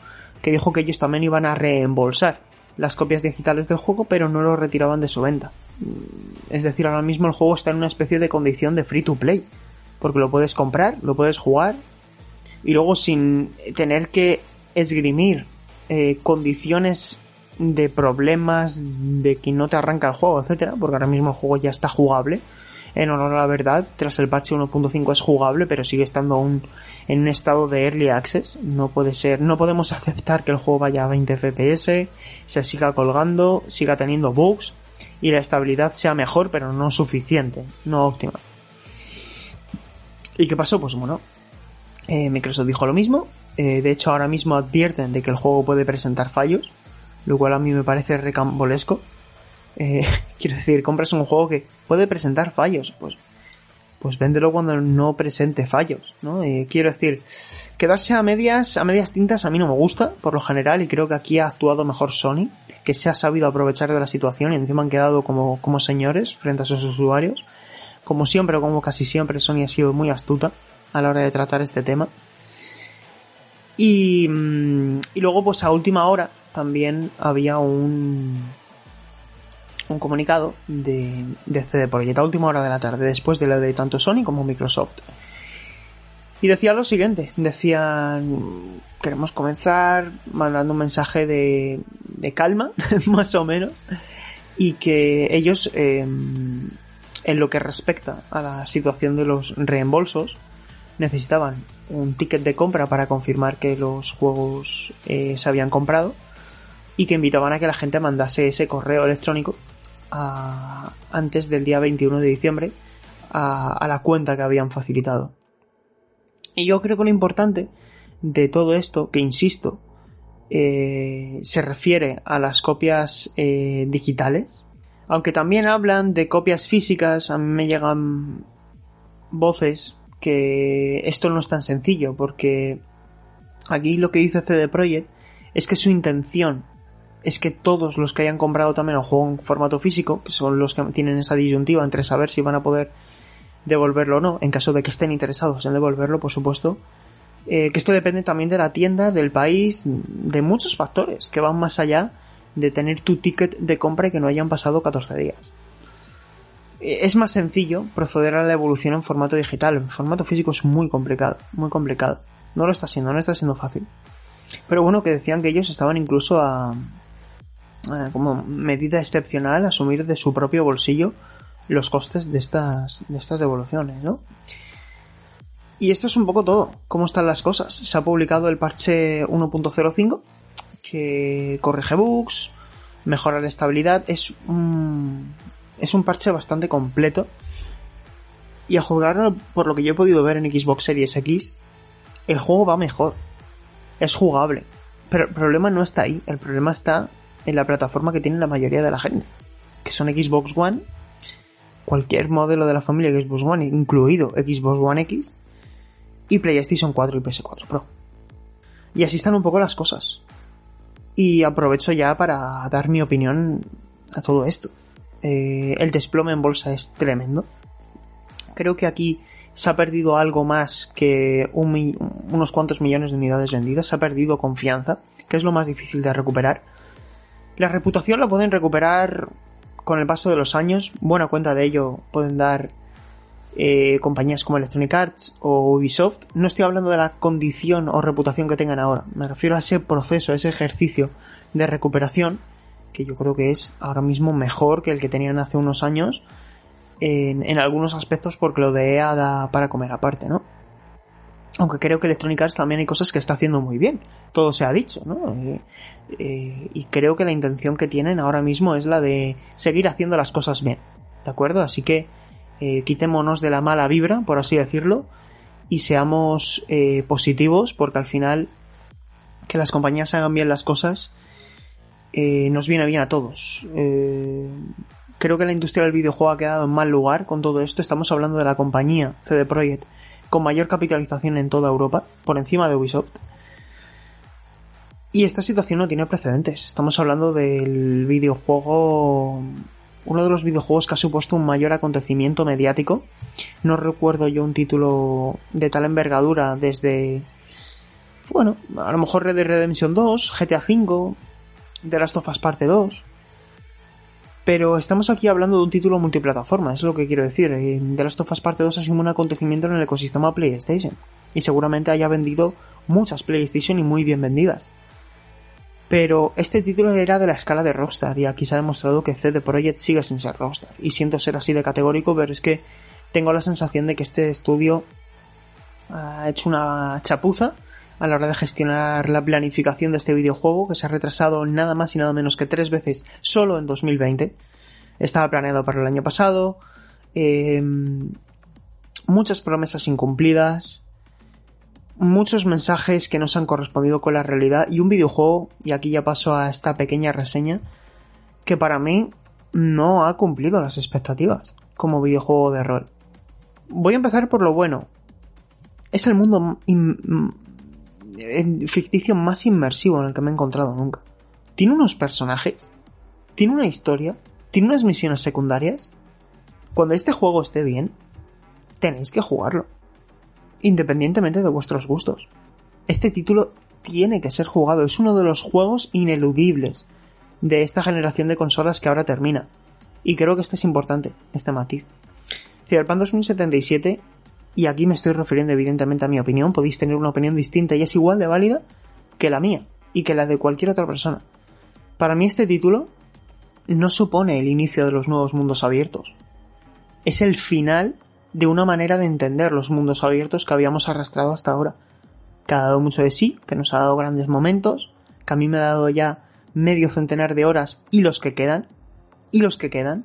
que 0.43 0.51
dijo 0.51 0.73
que 0.73 0.81
ellos 0.81 0.99
también 0.99 1.25
iban 1.25 1.47
a 1.47 1.55
reembolsar 1.55 2.41
las 2.77 2.97
copias 2.97 3.23
digitales 3.23 3.69
del 3.69 3.77
juego, 3.79 4.05
pero 4.05 4.29
no 4.29 4.41
lo 4.43 4.57
retiraban 4.57 5.01
de 5.01 5.09
su 5.09 5.21
venta. 5.21 5.53
Mm, 5.81 6.55
Es 6.55 6.63
decir, 6.63 6.87
ahora 6.87 7.03
mismo 7.03 7.27
el 7.27 7.33
juego 7.33 7.55
está 7.55 7.71
en 7.71 7.77
una 7.77 7.87
especie 7.87 8.19
de 8.19 8.29
condición 8.29 8.75
de 8.75 8.85
free 8.85 9.03
to 9.03 9.15
play, 9.15 9.45
porque 9.99 10.19
lo 10.19 10.31
puedes 10.31 10.55
comprar, 10.55 10.97
lo 11.03 11.15
puedes 11.15 11.39
jugar, 11.39 11.77
y 12.65 12.73
luego 12.73 12.97
sin 12.97 13.51
tener 13.75 14.09
que 14.09 14.41
esgrimir 14.75 15.47
eh, 15.89 16.19
condiciones 16.23 17.19
de 17.59 17.89
problemas 17.91 18.83
de 19.23 19.37
que 19.37 19.53
no 19.53 19.69
te 19.69 19.77
arranca 19.77 20.09
el 20.09 20.15
juego, 20.15 20.41
etcétera, 20.41 20.75
porque 20.79 20.97
ahora 20.97 21.07
mismo 21.07 21.29
el 21.29 21.35
juego 21.35 21.57
ya 21.59 21.71
está 21.71 21.89
jugable. 21.89 22.41
En 22.95 23.11
honor 23.11 23.35
a 23.35 23.39
la 23.39 23.47
verdad, 23.47 23.87
tras 23.97 24.19
el 24.19 24.29
parche 24.29 24.55
1.5 24.55 25.13
es 25.13 25.21
jugable, 25.21 25.67
pero 25.67 25.85
sigue 25.85 26.03
estando 26.03 26.35
aún 26.35 26.63
en 27.09 27.21
un 27.21 27.29
estado 27.29 27.69
de 27.69 27.85
early 27.85 28.09
access. 28.09 28.59
No 28.63 28.89
puede 28.89 29.15
ser, 29.15 29.41
no 29.41 29.57
podemos 29.57 29.93
aceptar 29.93 30.45
que 30.45 30.53
el 30.53 30.59
juego 30.59 30.81
vaya 30.81 31.05
a 31.05 31.09
20 31.09 31.37
FPS, 31.37 32.09
se 32.47 32.65
siga 32.65 32.93
colgando, 32.93 33.63
siga 33.67 33.97
teniendo 33.97 34.33
bugs 34.33 34.75
y 35.21 35.31
la 35.31 35.39
estabilidad 35.39 35.93
sea 35.93 36.15
mejor, 36.15 36.51
pero 36.51 36.73
no 36.73 36.91
suficiente, 36.91 37.65
no 37.85 38.07
óptima. 38.07 38.35
¿Y 40.37 40.49
qué 40.49 40.57
pasó? 40.57 40.81
Pues 40.81 40.95
bueno, 40.95 41.21
eh, 42.09 42.31
Microsoft 42.31 42.67
dijo 42.67 42.87
lo 42.87 42.93
mismo. 42.93 43.29
Eh, 43.57 43.83
de 43.83 43.91
hecho, 43.91 44.11
ahora 44.11 44.27
mismo 44.27 44.57
advierten 44.57 45.13
de 45.13 45.23
que 45.23 45.31
el 45.31 45.37
juego 45.37 45.65
puede 45.65 45.85
presentar 45.85 46.31
fallos, 46.31 46.73
lo 47.27 47.37
cual 47.37 47.53
a 47.53 47.59
mí 47.59 47.73
me 47.73 47.85
parece 47.85 48.17
recambolesco. 48.17 49.01
Eh, 49.77 50.07
quiero 50.39 50.57
decir, 50.57 50.83
compras 50.83 51.13
un 51.13 51.25
juego 51.25 51.49
que 51.49 51.67
puede 51.87 52.07
presentar 52.07 52.53
fallos, 52.53 52.93
pues, 52.99 53.17
pues 53.99 54.19
véndelo 54.19 54.51
cuando 54.51 54.81
no 54.81 55.15
presente 55.15 55.67
fallos, 55.67 56.15
¿no? 56.23 56.43
Eh, 56.43 56.67
quiero 56.69 56.91
decir, 56.91 57.23
quedarse 57.77 58.15
a 58.15 58.23
medias, 58.23 58.77
a 58.77 58.85
medias 58.85 59.13
tintas 59.13 59.45
a 59.45 59.51
mí 59.51 59.59
no 59.59 59.69
me 59.69 59.75
gusta, 59.75 60.13
por 60.21 60.35
lo 60.35 60.41
general, 60.41 60.83
y 60.83 60.89
creo 60.89 61.07
que 61.07 61.15
aquí 61.15 61.39
ha 61.39 61.47
actuado 61.47 61.85
mejor 61.85 62.13
Sony, 62.13 62.49
que 62.85 62.95
se 62.95 63.09
ha 63.09 63.15
sabido 63.15 63.47
aprovechar 63.47 63.93
de 63.93 64.01
la 64.01 64.07
situación 64.07 64.53
y 64.53 64.57
encima 64.57 64.83
han 64.83 64.91
quedado 64.91 65.23
como, 65.23 65.61
como 65.61 65.81
señores 65.81 66.35
frente 66.35 66.63
a 66.63 66.65
sus 66.65 66.83
usuarios. 66.85 67.45
Como 68.05 68.27
siempre, 68.27 68.57
o 68.57 68.61
como 68.61 68.81
casi 68.81 69.05
siempre, 69.05 69.39
Sony 69.39 69.65
ha 69.65 69.69
sido 69.69 69.93
muy 69.93 70.11
astuta 70.11 70.53
a 70.93 71.03
la 71.03 71.11
hora 71.11 71.21
de 71.21 71.31
tratar 71.31 71.63
este 71.63 71.83
tema. 71.83 72.09
Y, 73.77 74.27
mm, 74.29 75.01
y 75.15 75.21
luego, 75.21 75.45
pues 75.45 75.63
a 75.63 75.71
última 75.71 76.07
hora, 76.07 76.31
también 76.53 77.11
había 77.19 77.59
un, 77.59 78.43
un 79.91 79.99
comunicado 79.99 80.55
de, 80.69 81.27
de 81.47 81.65
CD 81.65 81.89
Projekt 81.89 82.19
a 82.19 82.23
última 82.23 82.47
hora 82.47 82.63
de 82.63 82.69
la 82.69 82.79
tarde, 82.79 83.07
después 83.07 83.39
de 83.39 83.49
lo 83.49 83.61
de 83.61 83.75
tanto 83.75 83.99
Sony 83.99 84.23
como 84.25 84.45
Microsoft. 84.45 85.01
Y 86.41 86.49
decía 86.49 86.73
lo 86.73 86.85
siguiente, 86.85 87.33
decían, 87.37 88.81
queremos 89.03 89.33
comenzar 89.33 90.13
mandando 90.33 90.73
un 90.73 90.79
mensaje 90.79 91.27
de, 91.27 91.81
de 92.05 92.33
calma, 92.33 92.71
más 93.07 93.35
o 93.35 93.45
menos, 93.45 93.73
y 94.57 94.75
que 94.75 95.37
ellos, 95.37 95.71
eh, 95.75 96.01
en 96.01 96.71
lo 97.25 97.51
que 97.51 97.59
respecta 97.59 98.23
a 98.31 98.41
la 98.41 98.67
situación 98.67 99.17
de 99.17 99.25
los 99.25 99.55
reembolsos, 99.57 100.39
necesitaban 100.99 101.57
un 101.89 102.15
ticket 102.15 102.43
de 102.43 102.55
compra 102.55 102.87
para 102.87 103.09
confirmar 103.09 103.57
que 103.57 103.77
los 103.77 104.13
juegos 104.13 104.93
eh, 105.07 105.37
se 105.37 105.49
habían 105.49 105.69
comprado 105.69 106.15
y 106.97 107.07
que 107.07 107.15
invitaban 107.15 107.53
a 107.53 107.59
que 107.59 107.67
la 107.67 107.73
gente 107.73 107.99
mandase 107.99 108.49
ese 108.49 108.69
correo 108.69 109.05
electrónico 109.05 109.57
a- 110.11 110.93
antes 111.13 111.49
del 111.49 111.65
día 111.65 111.79
21 111.81 112.19
de 112.21 112.27
diciembre 112.29 112.73
a, 113.31 113.73
a 113.73 113.89
la 113.89 114.03
cuenta 114.03 114.37
que 114.37 114.43
habían 114.43 114.71
facilitado. 114.71 115.35
Y 116.55 116.67
yo 116.67 116.81
creo 116.83 116.97
que 116.97 117.05
lo 117.05 117.11
importante 117.11 117.69
de 118.23 118.49
todo 118.49 118.75
esto, 118.75 119.11
que 119.11 119.21
insisto, 119.21 119.81
eh, 120.51 121.39
se 121.43 121.63
refiere 121.63 122.21
a 122.25 122.39
las 122.39 122.61
copias 122.61 123.33
eh, 123.37 123.87
digitales, 123.89 124.65
aunque 125.07 125.33
también 125.33 125.67
hablan 125.67 126.13
de 126.13 126.29
copias 126.29 126.67
físicas, 126.67 127.31
a 127.31 127.39
mí 127.39 127.47
me 127.47 127.67
llegan 127.67 128.45
voces 129.31 129.97
que 130.21 131.01
esto 131.09 131.31
no 131.31 131.41
es 131.41 131.49
tan 131.49 131.63
sencillo, 131.63 132.15
porque 132.17 132.81
aquí 133.69 133.97
lo 133.97 134.11
que 134.11 134.19
dice 134.19 134.43
CD 134.43 134.69
Projekt 134.69 135.09
es 135.55 135.67
que 135.67 135.77
su 135.77 135.89
intención 135.91 136.65
es 137.23 137.39
que 137.39 137.51
todos 137.51 137.99
los 137.99 138.13
que 138.13 138.23
hayan 138.23 138.39
comprado 138.39 138.75
también 138.75 138.97
el 138.99 139.05
juego 139.05 139.29
en 139.29 139.39
formato 139.39 139.79
físico, 139.79 140.23
que 140.23 140.33
son 140.33 140.59
los 140.59 140.75
que 140.75 140.83
tienen 140.85 141.19
esa 141.19 141.35
disyuntiva 141.35 141.85
entre 141.85 142.05
saber 142.05 142.31
si 142.31 142.41
van 142.41 142.55
a 142.55 142.63
poder 142.63 142.91
devolverlo 143.65 144.19
o 144.19 144.21
no, 144.21 144.39
en 144.41 144.51
caso 144.51 144.73
de 144.73 144.83
que 144.83 144.91
estén 144.91 145.13
interesados 145.13 145.67
en 145.67 145.73
devolverlo, 145.75 146.19
por 146.19 146.31
supuesto, 146.31 146.79
eh, 147.47 147.71
que 147.73 147.79
esto 147.79 147.93
depende 147.93 148.23
también 148.23 148.49
de 148.49 148.59
la 148.59 148.73
tienda, 148.73 149.11
del 149.11 149.31
país, 149.31 149.83
de 149.85 150.43
muchos 150.43 150.77
factores 150.77 151.29
que 151.29 151.41
van 151.41 151.59
más 151.59 151.79
allá 151.79 152.13
de 152.55 152.71
tener 152.71 153.01
tu 153.01 153.17
ticket 153.17 153.57
de 153.59 153.79
compra 153.79 154.09
y 154.09 154.11
que 154.11 154.21
no 154.21 154.29
hayan 154.29 154.49
pasado 154.49 154.83
14 154.83 155.17
días. 155.17 155.37
Eh, 156.81 157.01
Es 157.03 157.17
más 157.17 157.31
sencillo 157.33 157.85
proceder 157.95 158.35
a 158.35 158.45
la 158.45 158.53
evolución 158.53 158.95
en 158.95 159.03
formato 159.03 159.37
digital, 159.37 159.77
en 159.77 159.89
formato 159.89 160.25
físico 160.25 160.51
es 160.51 160.65
muy 160.65 160.89
complicado, 160.89 161.37
muy 161.53 161.71
complicado. 161.71 162.21
No 162.55 162.67
lo 162.67 162.73
está 162.73 162.87
siendo, 162.87 163.13
no 163.13 163.19
está 163.19 163.35
siendo 163.35 163.55
fácil. 163.55 163.87
Pero 164.69 164.83
bueno, 164.83 165.03
que 165.03 165.11
decían 165.11 165.43
que 165.43 165.49
ellos 165.49 165.71
estaban 165.71 165.97
incluso 165.97 166.41
a, 166.41 166.71
a, 166.71 166.75
como 168.13 168.43
medida 168.45 169.01
excepcional 169.01 169.65
asumir 169.65 170.07
de 170.07 170.17
su 170.17 170.35
propio 170.35 170.65
bolsillo 170.65 171.15
los 171.69 171.89
costes 171.89 172.33
de 172.33 172.39
estas, 172.39 173.05
de 173.09 173.19
estas 173.19 173.41
devoluciones, 173.41 174.03
¿no? 174.03 174.21
Y 175.79 175.93
esto 175.93 176.09
es 176.09 176.17
un 176.17 176.27
poco 176.27 176.45
todo, 176.45 176.73
cómo 176.89 177.07
están 177.07 177.27
las 177.27 177.43
cosas. 177.43 177.73
Se 177.73 177.97
ha 177.97 178.05
publicado 178.05 178.49
el 178.49 178.59
parche 178.59 179.25
1.05 179.27 180.21
que 180.83 181.59
corrige 181.63 181.95
bugs, 181.95 182.51
mejora 183.05 183.41
la 183.41 183.49
estabilidad, 183.49 184.05
es 184.09 184.35
un, 184.47 185.35
es 185.79 185.95
un 185.95 186.05
parche 186.05 186.31
bastante 186.33 186.69
completo. 186.69 187.27
Y 188.69 188.77
a 188.77 188.83
juzgar 188.83 189.33
por 189.55 189.67
lo 189.67 189.75
que 189.75 189.83
yo 189.83 189.93
he 189.93 189.97
podido 189.97 190.23
ver 190.23 190.37
en 190.37 190.51
Xbox 190.51 190.85
Series 190.85 191.17
X, 191.17 191.55
el 192.27 192.39
juego 192.39 192.67
va 192.67 192.77
mejor. 192.77 193.15
Es 194.01 194.15
jugable. 194.15 194.65
Pero 195.09 195.25
el 195.25 195.35
problema 195.35 195.71
no 195.71 195.83
está 195.83 196.03
ahí, 196.03 196.21
el 196.27 196.39
problema 196.39 196.73
está 196.73 197.09
en 197.47 197.55
la 197.55 197.65
plataforma 197.65 198.13
que 198.13 198.21
tiene 198.21 198.39
la 198.39 198.47
mayoría 198.47 198.83
de 198.83 198.91
la 198.91 198.99
gente, 198.99 199.27
que 199.85 199.93
son 199.93 200.09
Xbox 200.09 200.53
One, 200.57 200.81
cualquier 201.85 202.29
modelo 202.29 202.67
de 202.67 202.75
la 202.75 202.81
familia 202.81 203.13
Xbox 203.13 203.43
One, 203.43 203.67
incluido 203.67 204.31
Xbox 204.31 204.79
One 204.81 205.01
X, 205.03 205.35
y 206.29 206.39
PlayStation 206.39 206.93
4 206.93 207.19
y 207.19 207.21
PS4 207.21 207.67
Pro. 207.67 207.85
Y 208.95 209.05
así 209.05 209.17
están 209.17 209.35
un 209.35 209.43
poco 209.43 209.61
las 209.61 209.75
cosas. 209.75 210.23
Y 211.17 211.43
aprovecho 211.43 211.93
ya 211.93 212.17
para 212.17 212.69
dar 212.71 212.89
mi 212.89 213.03
opinión 213.03 213.63
a 214.15 214.23
todo 214.23 214.45
esto. 214.45 214.71
Eh, 215.23 215.75
el 215.79 215.91
desplome 215.91 216.33
en 216.33 216.43
bolsa 216.43 216.73
es 216.73 216.95
tremendo. 216.95 217.45
Creo 218.55 218.77
que 218.77 218.87
aquí 218.87 219.21
se 219.55 219.69
ha 219.69 219.77
perdido 219.77 220.17
algo 220.17 220.45
más 220.45 220.91
que 220.95 221.51
unos 221.53 222.53
cuantos 222.53 222.81
millones 222.81 223.11
de 223.11 223.17
unidades 223.17 223.53
vendidas. 223.53 223.87
Se 223.87 223.97
ha 223.97 223.99
perdido 223.99 224.39
confianza, 224.39 225.01
que 225.29 225.37
es 225.37 225.45
lo 225.45 225.53
más 225.53 225.67
difícil 225.67 226.03
de 226.03 226.13
recuperar. 226.13 226.63
La 227.61 227.69
reputación 227.69 228.21
la 228.21 228.27
pueden 228.27 228.51
recuperar 228.51 229.29
con 229.85 229.99
el 229.99 230.07
paso 230.07 230.31
de 230.31 230.37
los 230.37 230.55
años. 230.55 230.93
Buena 231.03 231.27
cuenta 231.27 231.55
de 231.55 231.65
ello 231.65 232.01
pueden 232.11 232.39
dar 232.39 232.71
eh, 233.55 233.99
compañías 234.01 234.45
como 234.45 234.57
Electronic 234.57 234.95
Arts 234.95 235.37
o 235.41 235.75
Ubisoft. 235.75 236.21
No 236.33 236.47
estoy 236.47 236.65
hablando 236.65 236.89
de 236.89 236.97
la 236.97 237.13
condición 237.19 237.91
o 237.91 238.01
reputación 238.01 238.49
que 238.49 238.57
tengan 238.57 238.79
ahora. 238.79 239.05
Me 239.15 239.29
refiero 239.29 239.57
a 239.57 239.59
ese 239.59 239.79
proceso, 239.79 240.33
a 240.33 240.37
ese 240.37 240.49
ejercicio 240.49 241.11
de 241.53 241.67
recuperación 241.67 242.39
que 242.95 243.05
yo 243.05 243.15
creo 243.15 243.35
que 243.35 243.51
es 243.51 243.75
ahora 243.79 244.01
mismo 244.01 244.33
mejor 244.33 244.83
que 244.83 244.93
el 244.93 244.99
que 244.99 245.11
tenían 245.11 245.39
hace 245.39 245.59
unos 245.59 245.83
años 245.83 246.23
en, 247.03 247.47
en 247.47 247.59
algunos 247.59 247.93
aspectos 247.93 248.39
porque 248.39 248.63
lo 248.63 248.73
de 248.73 248.95
EA 248.95 249.15
da 249.15 249.51
para 249.51 249.69
comer 249.69 249.93
aparte, 249.93 250.31
¿no? 250.31 250.41
Aunque 251.59 251.79
creo 251.79 252.01
que 252.01 252.07
Electronic 252.07 252.41
Arts 252.41 252.55
también 252.55 252.79
hay 252.81 252.87
cosas 252.87 253.13
que 253.13 253.19
está 253.19 253.35
haciendo 253.35 253.61
muy 253.61 253.79
bien. 253.79 254.01
Todo 254.33 254.53
se 254.53 254.65
ha 254.65 254.73
dicho, 254.73 255.03
¿no? 255.05 255.35
Eh, 255.35 255.61
eh, 256.19 256.71
y 256.73 256.85
creo 256.85 257.17
que 257.17 257.25
la 257.25 257.33
intención 257.33 257.77
que 257.77 257.89
tienen 257.89 258.21
ahora 258.21 258.43
mismo 258.43 258.77
es 258.77 258.87
la 258.87 259.01
de 259.01 259.37
seguir 259.57 259.89
haciendo 259.89 260.17
las 260.17 260.33
cosas 260.33 260.63
bien. 260.63 260.79
¿De 261.25 261.31
acuerdo? 261.31 261.63
Así 261.63 261.83
que 261.83 262.07
eh, 262.61 262.83
quitémonos 262.83 263.41
de 263.41 263.51
la 263.51 263.61
mala 263.61 263.89
vibra, 263.89 264.23
por 264.27 264.39
así 264.39 264.57
decirlo, 264.57 265.07
y 265.69 265.81
seamos 265.81 266.65
eh, 266.69 267.05
positivos, 267.07 267.75
porque 267.75 267.99
al 267.99 268.07
final 268.07 268.49
que 269.49 269.59
las 269.59 269.71
compañías 269.71 270.15
hagan 270.15 270.35
bien 270.35 270.49
las 270.49 270.65
cosas 270.65 271.13
nos 272.13 272.67
viene 272.67 272.87
bien 272.87 273.01
a 273.01 273.09
todos. 273.09 273.65
Creo 275.19 275.39
que 275.39 275.45
la 275.45 275.53
industria 275.53 275.85
del 275.85 275.93
videojuego 275.93 276.33
ha 276.33 276.39
quedado 276.39 276.65
en 276.65 276.71
mal 276.71 276.89
lugar 276.89 277.25
con 277.25 277.41
todo 277.41 277.61
esto. 277.61 277.83
Estamos 277.83 278.11
hablando 278.11 278.37
de 278.37 278.45
la 278.45 278.57
compañía 278.57 279.15
CD 279.21 279.45
Projekt 279.45 279.85
con 280.31 280.45
mayor 280.45 280.69
capitalización 280.69 281.37
en 281.37 281.51
toda 281.51 281.69
Europa, 281.69 282.05
por 282.25 282.39
encima 282.39 282.69
de 282.69 282.77
Ubisoft. 282.77 283.11
Y 285.13 285.25
esta 285.25 285.43
situación 285.43 285.81
no 285.81 285.89
tiene 285.89 286.07
precedentes. 286.07 286.65
Estamos 286.67 286.99
hablando 287.01 287.33
del 287.33 288.07
videojuego. 288.07 289.43
Uno 290.07 290.25
de 290.25 290.31
los 290.31 290.45
videojuegos 290.45 290.87
que 290.87 290.95
ha 290.95 290.97
supuesto 290.97 291.35
un 291.35 291.45
mayor 291.45 291.73
acontecimiento 291.73 292.45
mediático. 292.45 293.03
No 293.65 293.77
recuerdo 293.77 294.29
yo 294.29 294.45
un 294.45 294.55
título 294.55 295.39
de 295.53 295.69
tal 295.69 295.85
envergadura 295.85 296.55
desde. 296.55 297.23
Bueno, 298.31 298.57
a 298.77 298.93
lo 298.93 298.99
mejor 298.99 299.25
Red 299.25 299.35
Dead 299.35 299.47
Redemption 299.47 299.95
2, 299.95 300.33
GTA 300.39 300.63
V, 300.67 301.15
The 301.89 301.99
Last 301.99 302.17
of 302.17 302.29
Us 302.29 302.39
Parte 302.39 302.67
2. 302.67 303.05
Pero 304.45 304.79
estamos 304.79 305.11
aquí 305.11 305.29
hablando 305.29 305.59
de 305.59 305.65
un 305.65 305.71
título 305.71 305.99
multiplataforma, 305.99 306.73
es 306.73 306.83
lo 306.83 306.95
que 306.95 307.07
quiero 307.07 307.23
decir. 307.23 307.53
Eh, 307.53 307.81
The 307.97 308.05
Last 308.05 308.21
of 308.21 308.33
Us 308.33 308.41
Parte 308.41 308.63
2 308.63 308.79
ha 308.79 308.83
sido 308.83 308.95
un 308.95 309.09
acontecimiento 309.09 309.67
en 309.67 309.75
el 309.75 309.83
ecosistema 309.83 310.35
PlayStation. 310.35 310.97
Y 311.35 311.43
seguramente 311.43 311.91
haya 311.91 312.09
vendido 312.09 312.55
muchas 312.87 313.23
PlayStation 313.23 313.79
y 313.79 313.83
muy 313.83 314.03
bien 314.03 314.21
vendidas. 314.21 314.67
Pero 315.89 316.33
este 316.37 316.63
título 316.63 316.93
era 316.93 317.19
de 317.19 317.27
la 317.27 317.33
escala 317.33 317.63
de 317.63 317.73
Rockstar 317.73 318.19
y 318.19 318.25
aquí 318.25 318.47
se 318.47 318.55
ha 318.55 318.59
demostrado 318.59 319.03
que 319.03 319.15
CD 319.15 319.41
Projekt 319.41 319.81
sigue 319.81 320.03
sin 320.03 320.21
ser 320.21 320.37
Rockstar. 320.37 320.71
Y 320.79 320.93
siento 320.93 321.19
ser 321.19 321.37
así 321.37 321.53
de 321.53 321.63
categórico, 321.63 322.15
pero 322.15 322.33
es 322.33 322.41
que 322.41 322.63
tengo 323.13 323.33
la 323.33 323.43
sensación 323.43 323.87
de 323.87 323.97
que 323.97 324.05
este 324.05 324.31
estudio 324.31 324.85
ha 325.91 326.29
hecho 326.29 326.49
una 326.49 326.99
chapuza 327.03 327.55
a 328.01 328.07
la 328.07 328.17
hora 328.17 328.27
de 328.27 328.35
gestionar 328.35 329.09
la 329.09 329.25
planificación 329.25 329.93
de 329.93 329.99
este 329.99 330.15
videojuego 330.15 330.67
que 330.67 330.75
se 330.75 330.87
ha 330.87 330.89
retrasado 330.89 331.45
nada 331.47 331.75
más 331.75 331.95
y 331.95 331.99
nada 331.99 332.13
menos 332.13 332.37
que 332.37 332.47
tres 332.47 332.71
veces 332.71 333.05
solo 333.21 333.59
en 333.59 333.67
2020. 333.67 334.35
Estaba 334.99 335.31
planeado 335.31 335.65
para 335.65 335.81
el 335.81 335.87
año 335.87 336.03
pasado. 336.03 336.59
eh, 337.15 337.63
muchas 339.07 339.43
promesas 339.43 339.87
incumplidas. 339.87 340.83
Muchos 341.97 342.47
mensajes 342.47 343.11
que 343.11 343.19
no 343.19 343.29
se 343.29 343.39
han 343.39 343.47
correspondido 343.47 344.01
con 344.01 344.15
la 344.15 344.23
realidad. 344.23 344.67
Y 344.71 344.81
un 344.81 344.89
videojuego, 344.89 345.51
y 345.63 345.73
aquí 345.73 345.91
ya 345.91 346.03
paso 346.03 346.35
a 346.35 346.49
esta 346.49 346.77
pequeña 346.79 347.13
reseña, 347.13 347.61
que 348.45 348.57
para 348.57 348.79
mí 348.79 349.11
no 349.53 350.07
ha 350.07 350.17
cumplido 350.17 350.61
las 350.61 350.79
expectativas 350.79 351.55
como 351.77 352.01
videojuego 352.01 352.53
de 352.53 352.63
rol. 352.63 352.87
Voy 353.69 353.93
a 353.93 353.97
empezar 353.97 354.31
por 354.31 354.41
lo 354.41 354.55
bueno. 354.55 354.87
Es 355.93 356.07
el 356.07 356.15
mundo 356.15 356.59
ficticio 358.67 359.15
más 359.15 359.47
inmersivo 359.47 360.01
en 360.01 360.09
el 360.09 360.15
que 360.15 360.21
me 360.21 360.31
he 360.31 360.33
encontrado 360.33 360.75
nunca. 360.75 361.01
Tiene 361.55 361.75
unos 361.75 361.95
personajes, 361.95 362.71
tiene 363.35 363.55
una 363.55 363.67
historia, 363.67 364.17
tiene 364.51 364.69
unas 364.69 364.85
misiones 364.85 365.21
secundarias. 365.21 365.89
Cuando 366.75 366.95
este 366.95 367.13
juego 367.13 367.43
esté 367.43 367.65
bien, 367.65 367.93
tenéis 368.79 369.11
que 369.11 369.21
jugarlo. 369.21 369.67
Independientemente 370.63 371.43
de 371.43 371.49
vuestros 371.49 371.87
gustos. 371.87 372.29
Este 372.89 373.11
título 373.11 373.53
tiene 373.83 374.21
que 374.21 374.31
ser 374.31 374.47
jugado, 374.47 374.85
es 374.85 374.99
uno 374.99 375.17
de 375.17 375.25
los 375.25 375.43
juegos 375.43 375.89
ineludibles 375.93 376.87
de 377.41 377.63
esta 377.63 377.83
generación 377.83 378.29
de 378.29 378.37
consolas 378.37 378.81
que 378.81 378.89
ahora 378.89 379.05
termina. 379.05 379.49
Y 380.03 380.17
creo 380.17 380.35
que 380.37 380.43
este 380.43 380.57
es 380.57 380.65
importante, 380.65 381.13
este 381.33 381.53
matiz. 381.53 381.87
Cyberpunk 382.67 382.99
2077 383.01 384.01
y 384.55 384.67
aquí 384.67 384.87
me 384.87 384.95
estoy 384.95 385.13
refiriendo 385.13 385.53
evidentemente 385.53 386.05
a 386.05 386.09
mi 386.09 386.21
opinión, 386.21 386.53
podéis 386.53 386.79
tener 386.79 386.97
una 386.97 387.11
opinión 387.11 387.35
distinta 387.35 387.77
y 387.77 387.83
es 387.83 387.95
igual 387.95 388.19
de 388.19 388.27
válida 388.27 388.63
que 389.19 389.31
la 389.31 389.41
mía 389.41 389.67
y 389.93 390.03
que 390.03 390.15
la 390.15 390.27
de 390.27 390.39
cualquier 390.39 390.71
otra 390.71 390.87
persona. 390.87 391.23
Para 391.97 392.15
mí 392.15 392.27
este 392.27 392.47
título 392.47 392.89
no 393.67 393.91
supone 393.91 394.39
el 394.41 394.49
inicio 394.49 394.85
de 394.85 394.93
los 394.93 395.09
nuevos 395.09 395.35
mundos 395.35 395.63
abiertos. 395.63 396.15
Es 397.05 397.23
el 397.23 397.37
final 397.37 397.97
de 398.33 398.47
una 398.47 398.65
manera 398.65 398.99
de 398.99 399.07
entender 399.07 399.53
los 399.53 399.71
mundos 399.71 400.05
abiertos 400.05 400.45
que 400.45 400.55
habíamos 400.55 400.89
arrastrado 400.89 401.33
hasta 401.33 401.53
ahora. 401.53 401.77
Que 402.47 402.55
ha 402.55 402.63
dado 402.63 402.81
mucho 402.81 403.03
de 403.03 403.11
sí, 403.11 403.39
que 403.47 403.57
nos 403.57 403.73
ha 403.75 403.79
dado 403.79 403.97
grandes 403.97 404.29
momentos, 404.29 404.93
que 405.25 405.35
a 405.35 405.37
mí 405.37 405.49
me 405.49 405.59
ha 405.59 405.61
dado 405.61 405.89
ya 405.89 406.25
medio 406.55 406.91
centenar 406.91 407.35
de 407.35 407.45
horas 407.45 407.83
y 407.91 408.01
los 408.01 408.19
que 408.19 408.35
quedan, 408.35 408.67
y 409.31 409.41
los 409.41 409.57
que 409.57 409.71
quedan, 409.71 410.05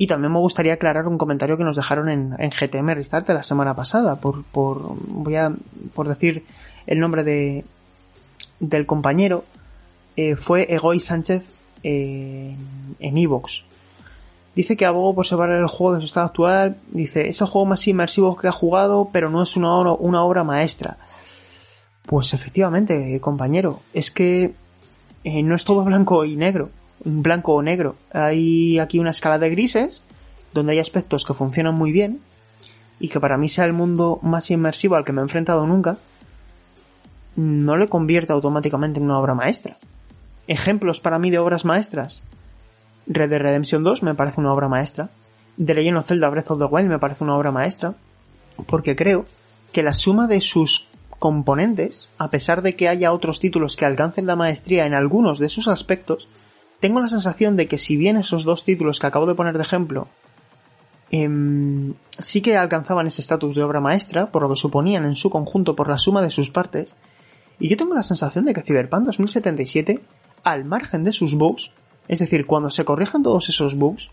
y 0.00 0.06
también 0.06 0.32
me 0.32 0.38
gustaría 0.38 0.72
aclarar 0.72 1.06
un 1.06 1.18
comentario 1.18 1.58
que 1.58 1.62
nos 1.62 1.76
dejaron 1.76 2.08
en, 2.08 2.30
GTM 2.30 2.94
Restart 2.94 3.28
la 3.28 3.42
semana 3.42 3.76
pasada, 3.76 4.16
por, 4.16 4.44
por, 4.44 4.96
voy 4.96 5.36
a, 5.36 5.54
por 5.94 6.08
decir 6.08 6.46
el 6.86 7.00
nombre 7.00 7.22
de, 7.22 7.66
del 8.60 8.86
compañero, 8.86 9.44
eh, 10.16 10.36
fue 10.36 10.66
Egoy 10.70 11.00
Sánchez 11.00 11.44
eh, 11.82 12.56
en 12.98 13.18
Evox. 13.18 13.64
Dice 14.56 14.74
que 14.74 14.86
abogó 14.86 15.14
por 15.14 15.26
separar 15.26 15.60
el 15.60 15.66
juego 15.66 15.96
de 15.96 16.00
su 16.00 16.06
estado 16.06 16.28
actual. 16.28 16.78
Dice, 16.92 17.28
es 17.28 17.38
el 17.42 17.48
juego 17.48 17.66
más 17.66 17.86
inmersivo 17.86 18.38
que 18.38 18.48
ha 18.48 18.52
jugado, 18.52 19.10
pero 19.12 19.28
no 19.28 19.42
es 19.42 19.54
una 19.54 19.74
obra, 19.74 19.92
una 19.92 20.24
obra 20.24 20.44
maestra. 20.44 20.96
Pues 22.06 22.32
efectivamente, 22.32 23.20
compañero, 23.20 23.80
es 23.92 24.10
que 24.10 24.54
eh, 25.24 25.42
no 25.42 25.54
es 25.54 25.66
todo 25.66 25.84
blanco 25.84 26.24
y 26.24 26.36
negro 26.36 26.70
blanco 27.04 27.54
o 27.54 27.62
negro. 27.62 27.96
Hay 28.12 28.78
aquí 28.78 28.98
una 28.98 29.10
escala 29.10 29.38
de 29.38 29.50
grises 29.50 30.04
donde 30.52 30.72
hay 30.72 30.78
aspectos 30.78 31.24
que 31.24 31.34
funcionan 31.34 31.74
muy 31.74 31.92
bien 31.92 32.20
y 32.98 33.08
que 33.08 33.20
para 33.20 33.38
mí 33.38 33.48
sea 33.48 33.64
el 33.64 33.72
mundo 33.72 34.18
más 34.22 34.50
inmersivo 34.50 34.96
al 34.96 35.04
que 35.04 35.12
me 35.12 35.20
he 35.20 35.22
enfrentado 35.22 35.66
nunca, 35.66 35.98
no 37.36 37.76
le 37.76 37.88
convierte 37.88 38.32
automáticamente 38.32 38.98
en 38.98 39.06
una 39.06 39.18
obra 39.18 39.34
maestra. 39.34 39.78
Ejemplos 40.46 41.00
para 41.00 41.18
mí 41.18 41.30
de 41.30 41.38
obras 41.38 41.64
maestras. 41.64 42.22
Red 43.06 43.30
Dead 43.30 43.40
Redemption 43.40 43.82
2 43.82 44.02
me 44.02 44.14
parece 44.14 44.40
una 44.40 44.52
obra 44.52 44.68
maestra. 44.68 45.10
The 45.64 45.74
Legend 45.74 45.98
of 45.98 46.06
Zelda 46.06 46.28
Breath 46.28 46.50
of 46.50 46.58
the 46.58 46.64
Wild 46.64 46.88
me 46.88 46.98
parece 46.98 47.24
una 47.24 47.36
obra 47.36 47.50
maestra. 47.50 47.94
Porque 48.66 48.96
creo 48.96 49.24
que 49.72 49.82
la 49.82 49.94
suma 49.94 50.26
de 50.26 50.40
sus 50.40 50.88
componentes, 51.18 52.08
a 52.18 52.30
pesar 52.30 52.62
de 52.62 52.76
que 52.76 52.88
haya 52.88 53.12
otros 53.12 53.40
títulos 53.40 53.76
que 53.76 53.84
alcancen 53.84 54.26
la 54.26 54.36
maestría 54.36 54.86
en 54.86 54.94
algunos 54.94 55.38
de 55.38 55.48
sus 55.48 55.68
aspectos, 55.68 56.28
tengo 56.80 57.00
la 57.00 57.08
sensación 57.08 57.56
de 57.56 57.68
que 57.68 57.78
si 57.78 57.96
bien 57.96 58.16
esos 58.16 58.44
dos 58.44 58.64
títulos 58.64 58.98
que 58.98 59.06
acabo 59.06 59.26
de 59.26 59.34
poner 59.34 59.56
de 59.56 59.62
ejemplo 59.62 60.08
em, 61.10 61.94
sí 62.18 62.40
que 62.40 62.56
alcanzaban 62.56 63.06
ese 63.06 63.20
estatus 63.20 63.54
de 63.54 63.62
obra 63.62 63.80
maestra, 63.80 64.30
por 64.30 64.42
lo 64.42 64.48
que 64.48 64.56
suponían 64.56 65.04
en 65.04 65.14
su 65.14 65.30
conjunto 65.30 65.76
por 65.76 65.88
la 65.88 65.98
suma 65.98 66.22
de 66.22 66.30
sus 66.30 66.50
partes, 66.50 66.94
y 67.58 67.68
yo 67.68 67.76
tengo 67.76 67.94
la 67.94 68.02
sensación 68.02 68.46
de 68.46 68.54
que 68.54 68.62
Cyberpunk 68.62 69.04
2077, 69.04 70.00
al 70.44 70.64
margen 70.64 71.04
de 71.04 71.12
sus 71.12 71.34
bugs, 71.34 71.70
es 72.08 72.20
decir, 72.20 72.46
cuando 72.46 72.70
se 72.70 72.84
corrijan 72.84 73.22
todos 73.22 73.48
esos 73.48 73.76
bugs, 73.76 74.10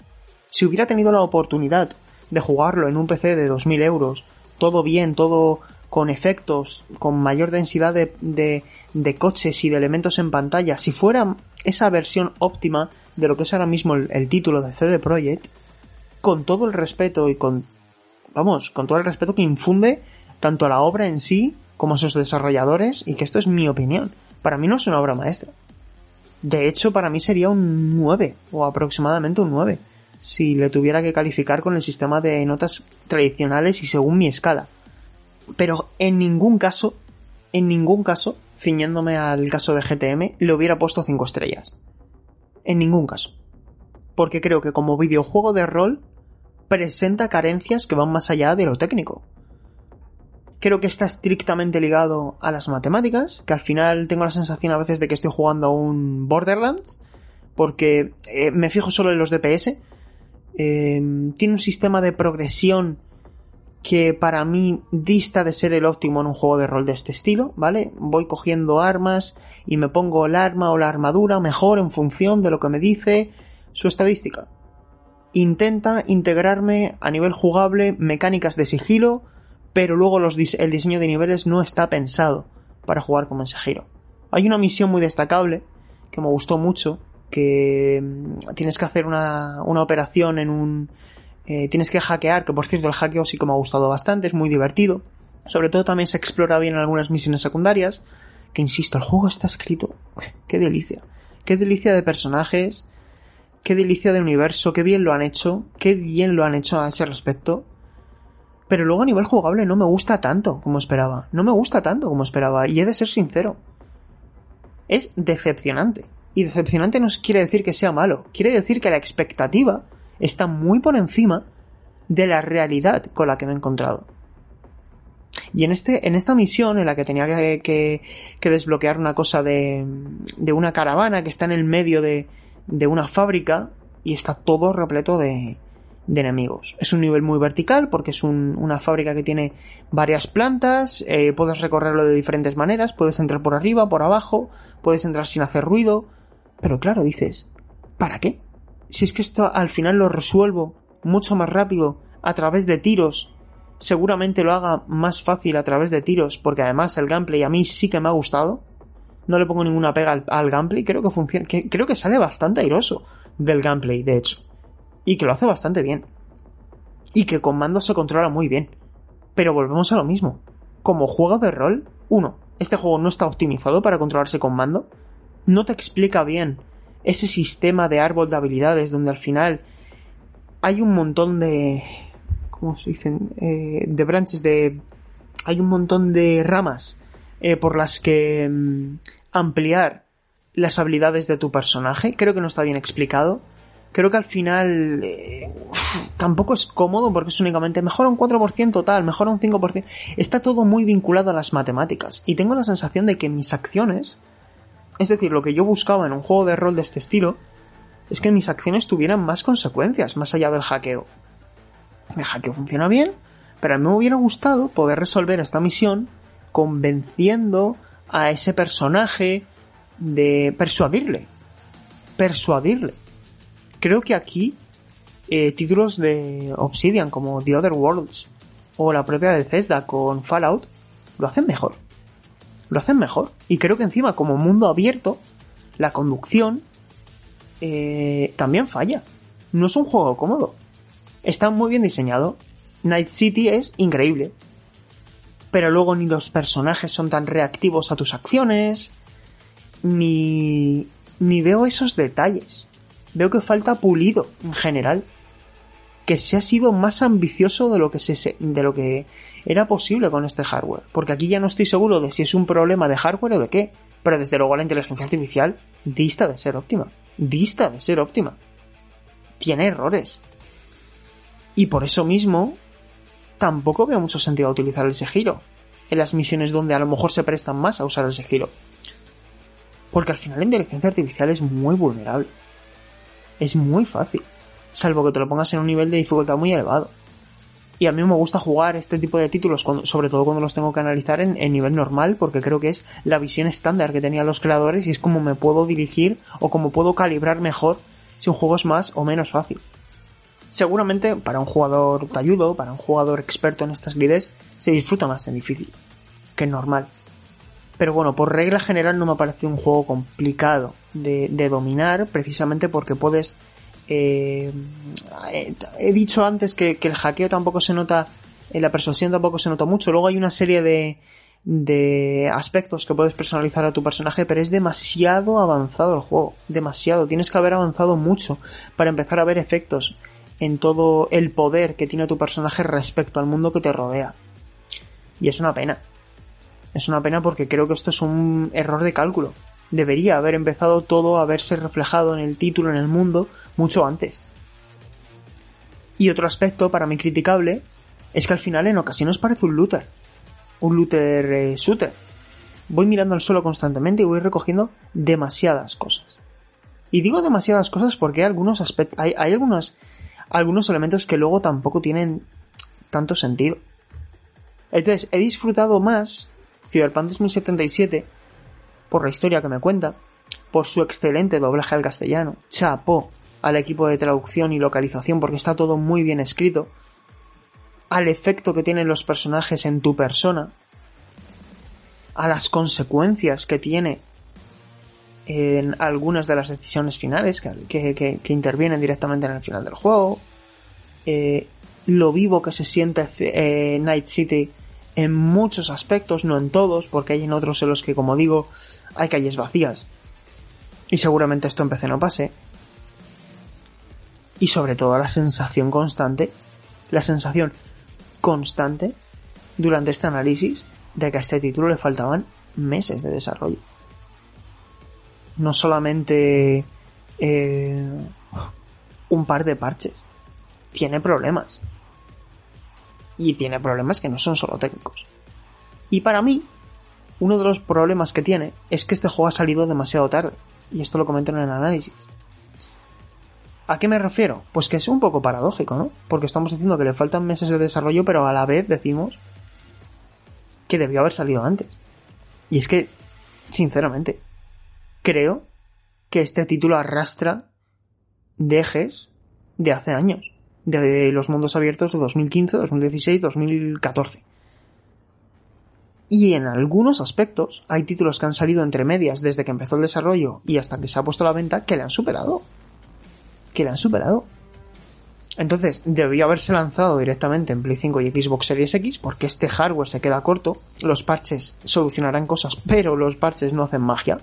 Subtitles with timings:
[0.48, 1.89] si hubiera tenido la oportunidad
[2.30, 4.23] de jugarlo en un PC de 2.000 euros,
[4.57, 8.64] todo bien, todo con efectos, con mayor densidad de, de,
[8.94, 13.43] de, coches y de elementos en pantalla, si fuera esa versión óptima de lo que
[13.43, 15.47] es ahora mismo el, título de CD Projekt,
[16.21, 17.65] con todo el respeto y con,
[18.34, 20.01] vamos, con todo el respeto que infunde
[20.39, 23.67] tanto a la obra en sí como a sus desarrolladores, y que esto es mi
[23.67, 24.11] opinión.
[24.41, 25.51] Para mí no es una obra maestra.
[26.41, 29.77] De hecho, para mí sería un 9, o aproximadamente un 9,
[30.17, 34.67] si le tuviera que calificar con el sistema de notas tradicionales y según mi escala
[35.55, 36.95] pero en ningún caso,
[37.53, 41.76] en ningún caso, ciñéndome al caso de GTM, le hubiera puesto 5 estrellas.
[42.64, 43.36] En ningún caso.
[44.15, 46.02] Porque creo que como videojuego de rol
[46.68, 49.24] presenta carencias que van más allá de lo técnico.
[50.60, 54.78] Creo que está estrictamente ligado a las matemáticas, que al final tengo la sensación a
[54.78, 56.99] veces de que estoy jugando a un Borderlands,
[57.56, 59.78] porque eh, me fijo solo en los DPS.
[60.57, 62.98] Eh, tiene un sistema de progresión
[63.83, 67.11] que para mí dista de ser el óptimo en un juego de rol de este
[67.11, 67.93] estilo, ¿vale?
[67.97, 72.51] Voy cogiendo armas y me pongo el arma o la armadura mejor en función de
[72.51, 73.31] lo que me dice
[73.71, 74.47] su estadística.
[75.33, 79.23] intenta integrarme a nivel jugable mecánicas de sigilo,
[79.73, 82.47] pero luego el diseño de niveles no está pensado
[82.87, 83.85] para jugar como en Sekiro.
[84.31, 85.61] Hay una misión muy destacable
[86.09, 86.99] que me gustó mucho,
[87.29, 90.89] que mm, tienes que hacer una, una operación en un...
[91.48, 94.28] eh, tienes que hackear, que por cierto el hackeo sí que me ha gustado bastante,
[94.28, 95.02] es muy divertido.
[95.45, 98.03] Sobre todo también se explora bien en algunas misiones secundarias,
[98.53, 99.95] que insisto, el juego está escrito.
[100.48, 101.02] Qué delicia.
[101.45, 102.86] Qué delicia de personajes,
[103.64, 106.90] qué delicia de universo, qué bien lo han hecho, qué bien lo han hecho a
[106.90, 107.64] ese respecto.
[108.68, 111.30] Pero luego a nivel jugable no me gusta tanto como esperaba.
[111.32, 112.68] No me gusta tanto como esperaba.
[112.68, 113.56] Y he de ser sincero.
[114.90, 116.03] Es decepcionante.
[116.34, 118.26] Y decepcionante no quiere decir que sea malo.
[118.34, 119.86] Quiere decir que la expectativa
[120.19, 121.45] está muy por encima
[122.07, 124.06] de la realidad con la que me he encontrado.
[125.53, 128.02] Y en, este, en esta misión en la que tenía que, que-
[128.39, 129.85] que desbloquear una cosa de,
[130.38, 132.27] de una caravana que está en el medio de,
[132.68, 133.69] de una fábrica
[134.03, 135.57] y está todo repleto de,
[136.07, 136.76] de enemigos.
[136.80, 139.53] Es un nivel muy vertical porque es un- una fábrica que tiene
[139.91, 144.49] varias plantas, eh, puedes recorrerlo de diferentes maneras, puedes entrar por arriba, por abajo,
[144.81, 146.06] puedes entrar sin hacer ruido,
[146.60, 147.45] pero claro, dices,
[147.98, 148.39] ¿para qué?
[148.89, 153.34] Si es que esto al final lo resuelvo mucho más rápido a través de tiros,
[153.80, 157.65] seguramente lo haga más fácil a través de tiros, porque además el gameplay a mí
[157.65, 158.64] sí que me ha gustado.
[159.27, 163.03] No le pongo ninguna pega al, gameplay, creo que funciona, creo que sale bastante airoso
[163.38, 164.38] del gameplay, de hecho.
[165.03, 166.05] Y que lo hace bastante bien.
[167.14, 168.69] Y que con mando se controla muy bien.
[169.35, 170.39] Pero volvemos a lo mismo.
[170.81, 174.89] Como juego de rol, uno, este juego no está optimizado para controlarse con mando.
[175.45, 176.59] No te explica bien
[177.07, 179.61] ese sistema de árbol de habilidades donde al final
[180.61, 181.81] hay un montón de...
[182.49, 183.29] ¿Cómo se dicen?
[183.38, 184.81] Eh, de branches, de...
[185.45, 186.97] Hay un montón de ramas
[187.39, 188.95] eh, por las que mm,
[189.31, 190.03] ampliar
[190.53, 192.13] las habilidades de tu personaje.
[192.17, 193.39] Creo que no está bien explicado.
[193.93, 195.55] Creo que al final eh,
[196.17, 199.85] tampoco es cómodo porque es únicamente mejora un 4% tal, mejora un 5%.
[200.17, 202.21] Está todo muy vinculado a las matemáticas.
[202.25, 204.17] Y tengo la sensación de que mis acciones,
[204.99, 207.38] es decir, lo que yo buscaba en un juego de rol de este estilo,
[208.10, 211.06] es que mis acciones tuvieran más consecuencias, más allá del hackeo.
[212.15, 213.14] El hackeo funciona bien,
[213.60, 216.07] pero a mí me hubiera gustado poder resolver esta misión
[216.52, 217.76] convenciendo
[218.10, 219.45] a ese personaje
[219.98, 221.28] de persuadirle.
[222.15, 222.94] Persuadirle.
[223.80, 224.56] Creo que aquí
[225.28, 228.28] eh, títulos de Obsidian como The Other Worlds
[228.78, 230.68] o la propia Bethesda con Fallout
[231.19, 231.76] lo hacen mejor.
[232.69, 233.31] Lo hacen mejor.
[233.48, 235.19] Y creo que encima como mundo abierto,
[235.77, 236.61] la conducción
[237.61, 239.03] eh, también falla.
[239.52, 240.56] No es un juego cómodo.
[241.23, 242.38] Está muy bien diseñado.
[242.84, 244.31] Night City es increíble.
[245.52, 248.91] Pero luego ni los personajes son tan reactivos a tus acciones.
[249.84, 250.88] Ni.
[251.19, 252.68] ni veo esos detalles.
[253.14, 255.03] Veo que falta pulido en general.
[256.07, 259.05] Que se ha sido más ambicioso de lo que se de lo que
[259.45, 260.84] era posible con este hardware.
[260.91, 263.49] Porque aquí ya no estoy seguro de si es un problema de hardware o de
[263.49, 263.73] qué.
[264.01, 266.88] Pero desde luego la inteligencia artificial dista de ser óptima.
[267.17, 268.35] Dista de ser óptima.
[269.38, 270.21] Tiene errores.
[271.55, 272.57] Y por eso mismo,
[273.38, 275.41] tampoco veo mucho sentido utilizar el Segiro.
[275.89, 278.49] En las misiones donde a lo mejor se prestan más a usar el Segiro.
[279.91, 282.27] Porque al final la inteligencia artificial es muy vulnerable.
[283.39, 284.21] Es muy fácil.
[284.77, 286.91] Salvo que te lo pongas en un nivel de dificultad muy elevado.
[287.79, 290.71] Y a mí me gusta jugar este tipo de títulos, sobre todo cuando los tengo
[290.71, 294.27] que analizar en, en nivel normal, porque creo que es la visión estándar que tenían
[294.27, 297.79] los creadores y es como me puedo dirigir o como puedo calibrar mejor
[298.19, 299.59] si un juego es más o menos fácil.
[300.51, 304.29] Seguramente para un jugador talludo, para un jugador experto en estas grides,
[304.59, 305.73] se disfruta más en difícil
[306.35, 306.87] que en normal.
[307.79, 312.93] Pero bueno, por regla general no me parece un juego complicado de dominar, precisamente porque
[312.93, 313.35] puedes...
[313.88, 314.51] eh,
[315.31, 318.07] he, he dicho antes que, el hackeo tampoco se nota,
[318.51, 319.91] en la persuasión tampoco se nota mucho.
[319.91, 320.99] Luego hay una serie de,
[321.43, 326.34] de aspectos que puedes personalizar a tu personaje, pero es demasiado avanzado el juego.
[326.47, 327.07] Demasiado.
[327.07, 328.38] Tienes que haber avanzado mucho
[328.76, 329.97] para empezar a ver efectos
[330.39, 334.14] en todo el poder que tiene tu personaje respecto al mundo que te rodea.
[335.19, 335.80] Y es una pena.
[336.73, 339.34] Es una pena porque creo que esto es un error de cálculo.
[339.72, 343.27] Debería haber empezado todo a verse reflejado en el título, en el mundo,
[343.57, 344.21] mucho antes.
[345.97, 347.63] Y otro aspecto para mí criticable
[348.13, 349.88] es que al final en ocasiones parece un looter.
[350.59, 351.93] Un looter eh, shooter.
[352.69, 356.05] Voy mirando al suelo constantemente y voy recogiendo demasiadas cosas.
[356.91, 359.75] Y digo demasiadas cosas porque hay algunos aspectos, hay, hay algunos,
[360.29, 362.23] algunos elementos que luego tampoco tienen
[362.89, 363.57] tanto sentido.
[364.71, 366.29] Entonces, he disfrutado más
[366.65, 368.05] Cyberpunk 2077
[368.89, 369.95] por la historia que me cuenta,
[370.51, 372.35] por su excelente doblaje al castellano.
[372.49, 373.11] Chapo,
[373.41, 376.68] al equipo de traducción y localización porque está todo muy bien escrito,
[377.89, 380.51] al efecto que tienen los personajes en tu persona,
[382.15, 383.99] a las consecuencias que tiene
[385.27, 390.19] en algunas de las decisiones finales que, que- intervienen directamente en el final del juego,
[391.05, 391.47] eh,
[391.85, 394.51] lo vivo que se siente eh, Night City
[394.95, 398.47] en muchos aspectos, no en todos, porque hay en otros en los que, como digo,
[398.95, 399.85] hay calles vacías.
[400.89, 402.31] Y seguramente esto en PC no pase.
[404.39, 406.31] Y sobre todo la sensación constante,
[406.91, 407.53] la sensación
[408.22, 408.93] constante
[409.57, 410.64] durante este análisis
[410.95, 413.57] de que a este título le faltaban meses de desarrollo.
[415.38, 416.65] No solamente
[417.19, 418.07] eh,
[419.09, 419.93] un par de parches.
[420.72, 421.61] Tiene problemas.
[423.18, 425.05] Y tiene problemas que no son solo técnicos.
[425.89, 426.43] Y para mí,
[427.19, 430.34] uno de los problemas que tiene es que este juego ha salido demasiado tarde.
[430.72, 431.95] Y esto lo comento en el análisis.
[433.68, 434.44] ¿A qué me refiero?
[434.53, 435.91] Pues que es un poco paradójico, ¿no?
[436.07, 439.19] Porque estamos diciendo que le faltan meses de desarrollo, pero a la vez decimos
[440.69, 441.77] que debió haber salido antes.
[442.49, 442.88] Y es que,
[443.49, 444.22] sinceramente,
[445.02, 445.44] creo
[446.10, 447.49] que este título arrastra
[448.38, 449.11] dejes
[449.57, 450.31] de hace años,
[450.64, 454.23] de los mundos abiertos de 2015, 2016, 2014.
[456.10, 459.81] Y en algunos aspectos hay títulos que han salido entre medias desde que empezó el
[459.81, 462.44] desarrollo y hasta que se ha puesto a la venta que le han superado.
[463.57, 464.23] Que le han superado.
[465.35, 469.88] Entonces, debió haberse lanzado directamente en Play 5 y Xbox Series X porque este hardware
[469.88, 474.19] se queda corto, los parches solucionarán cosas, pero los parches no hacen magia.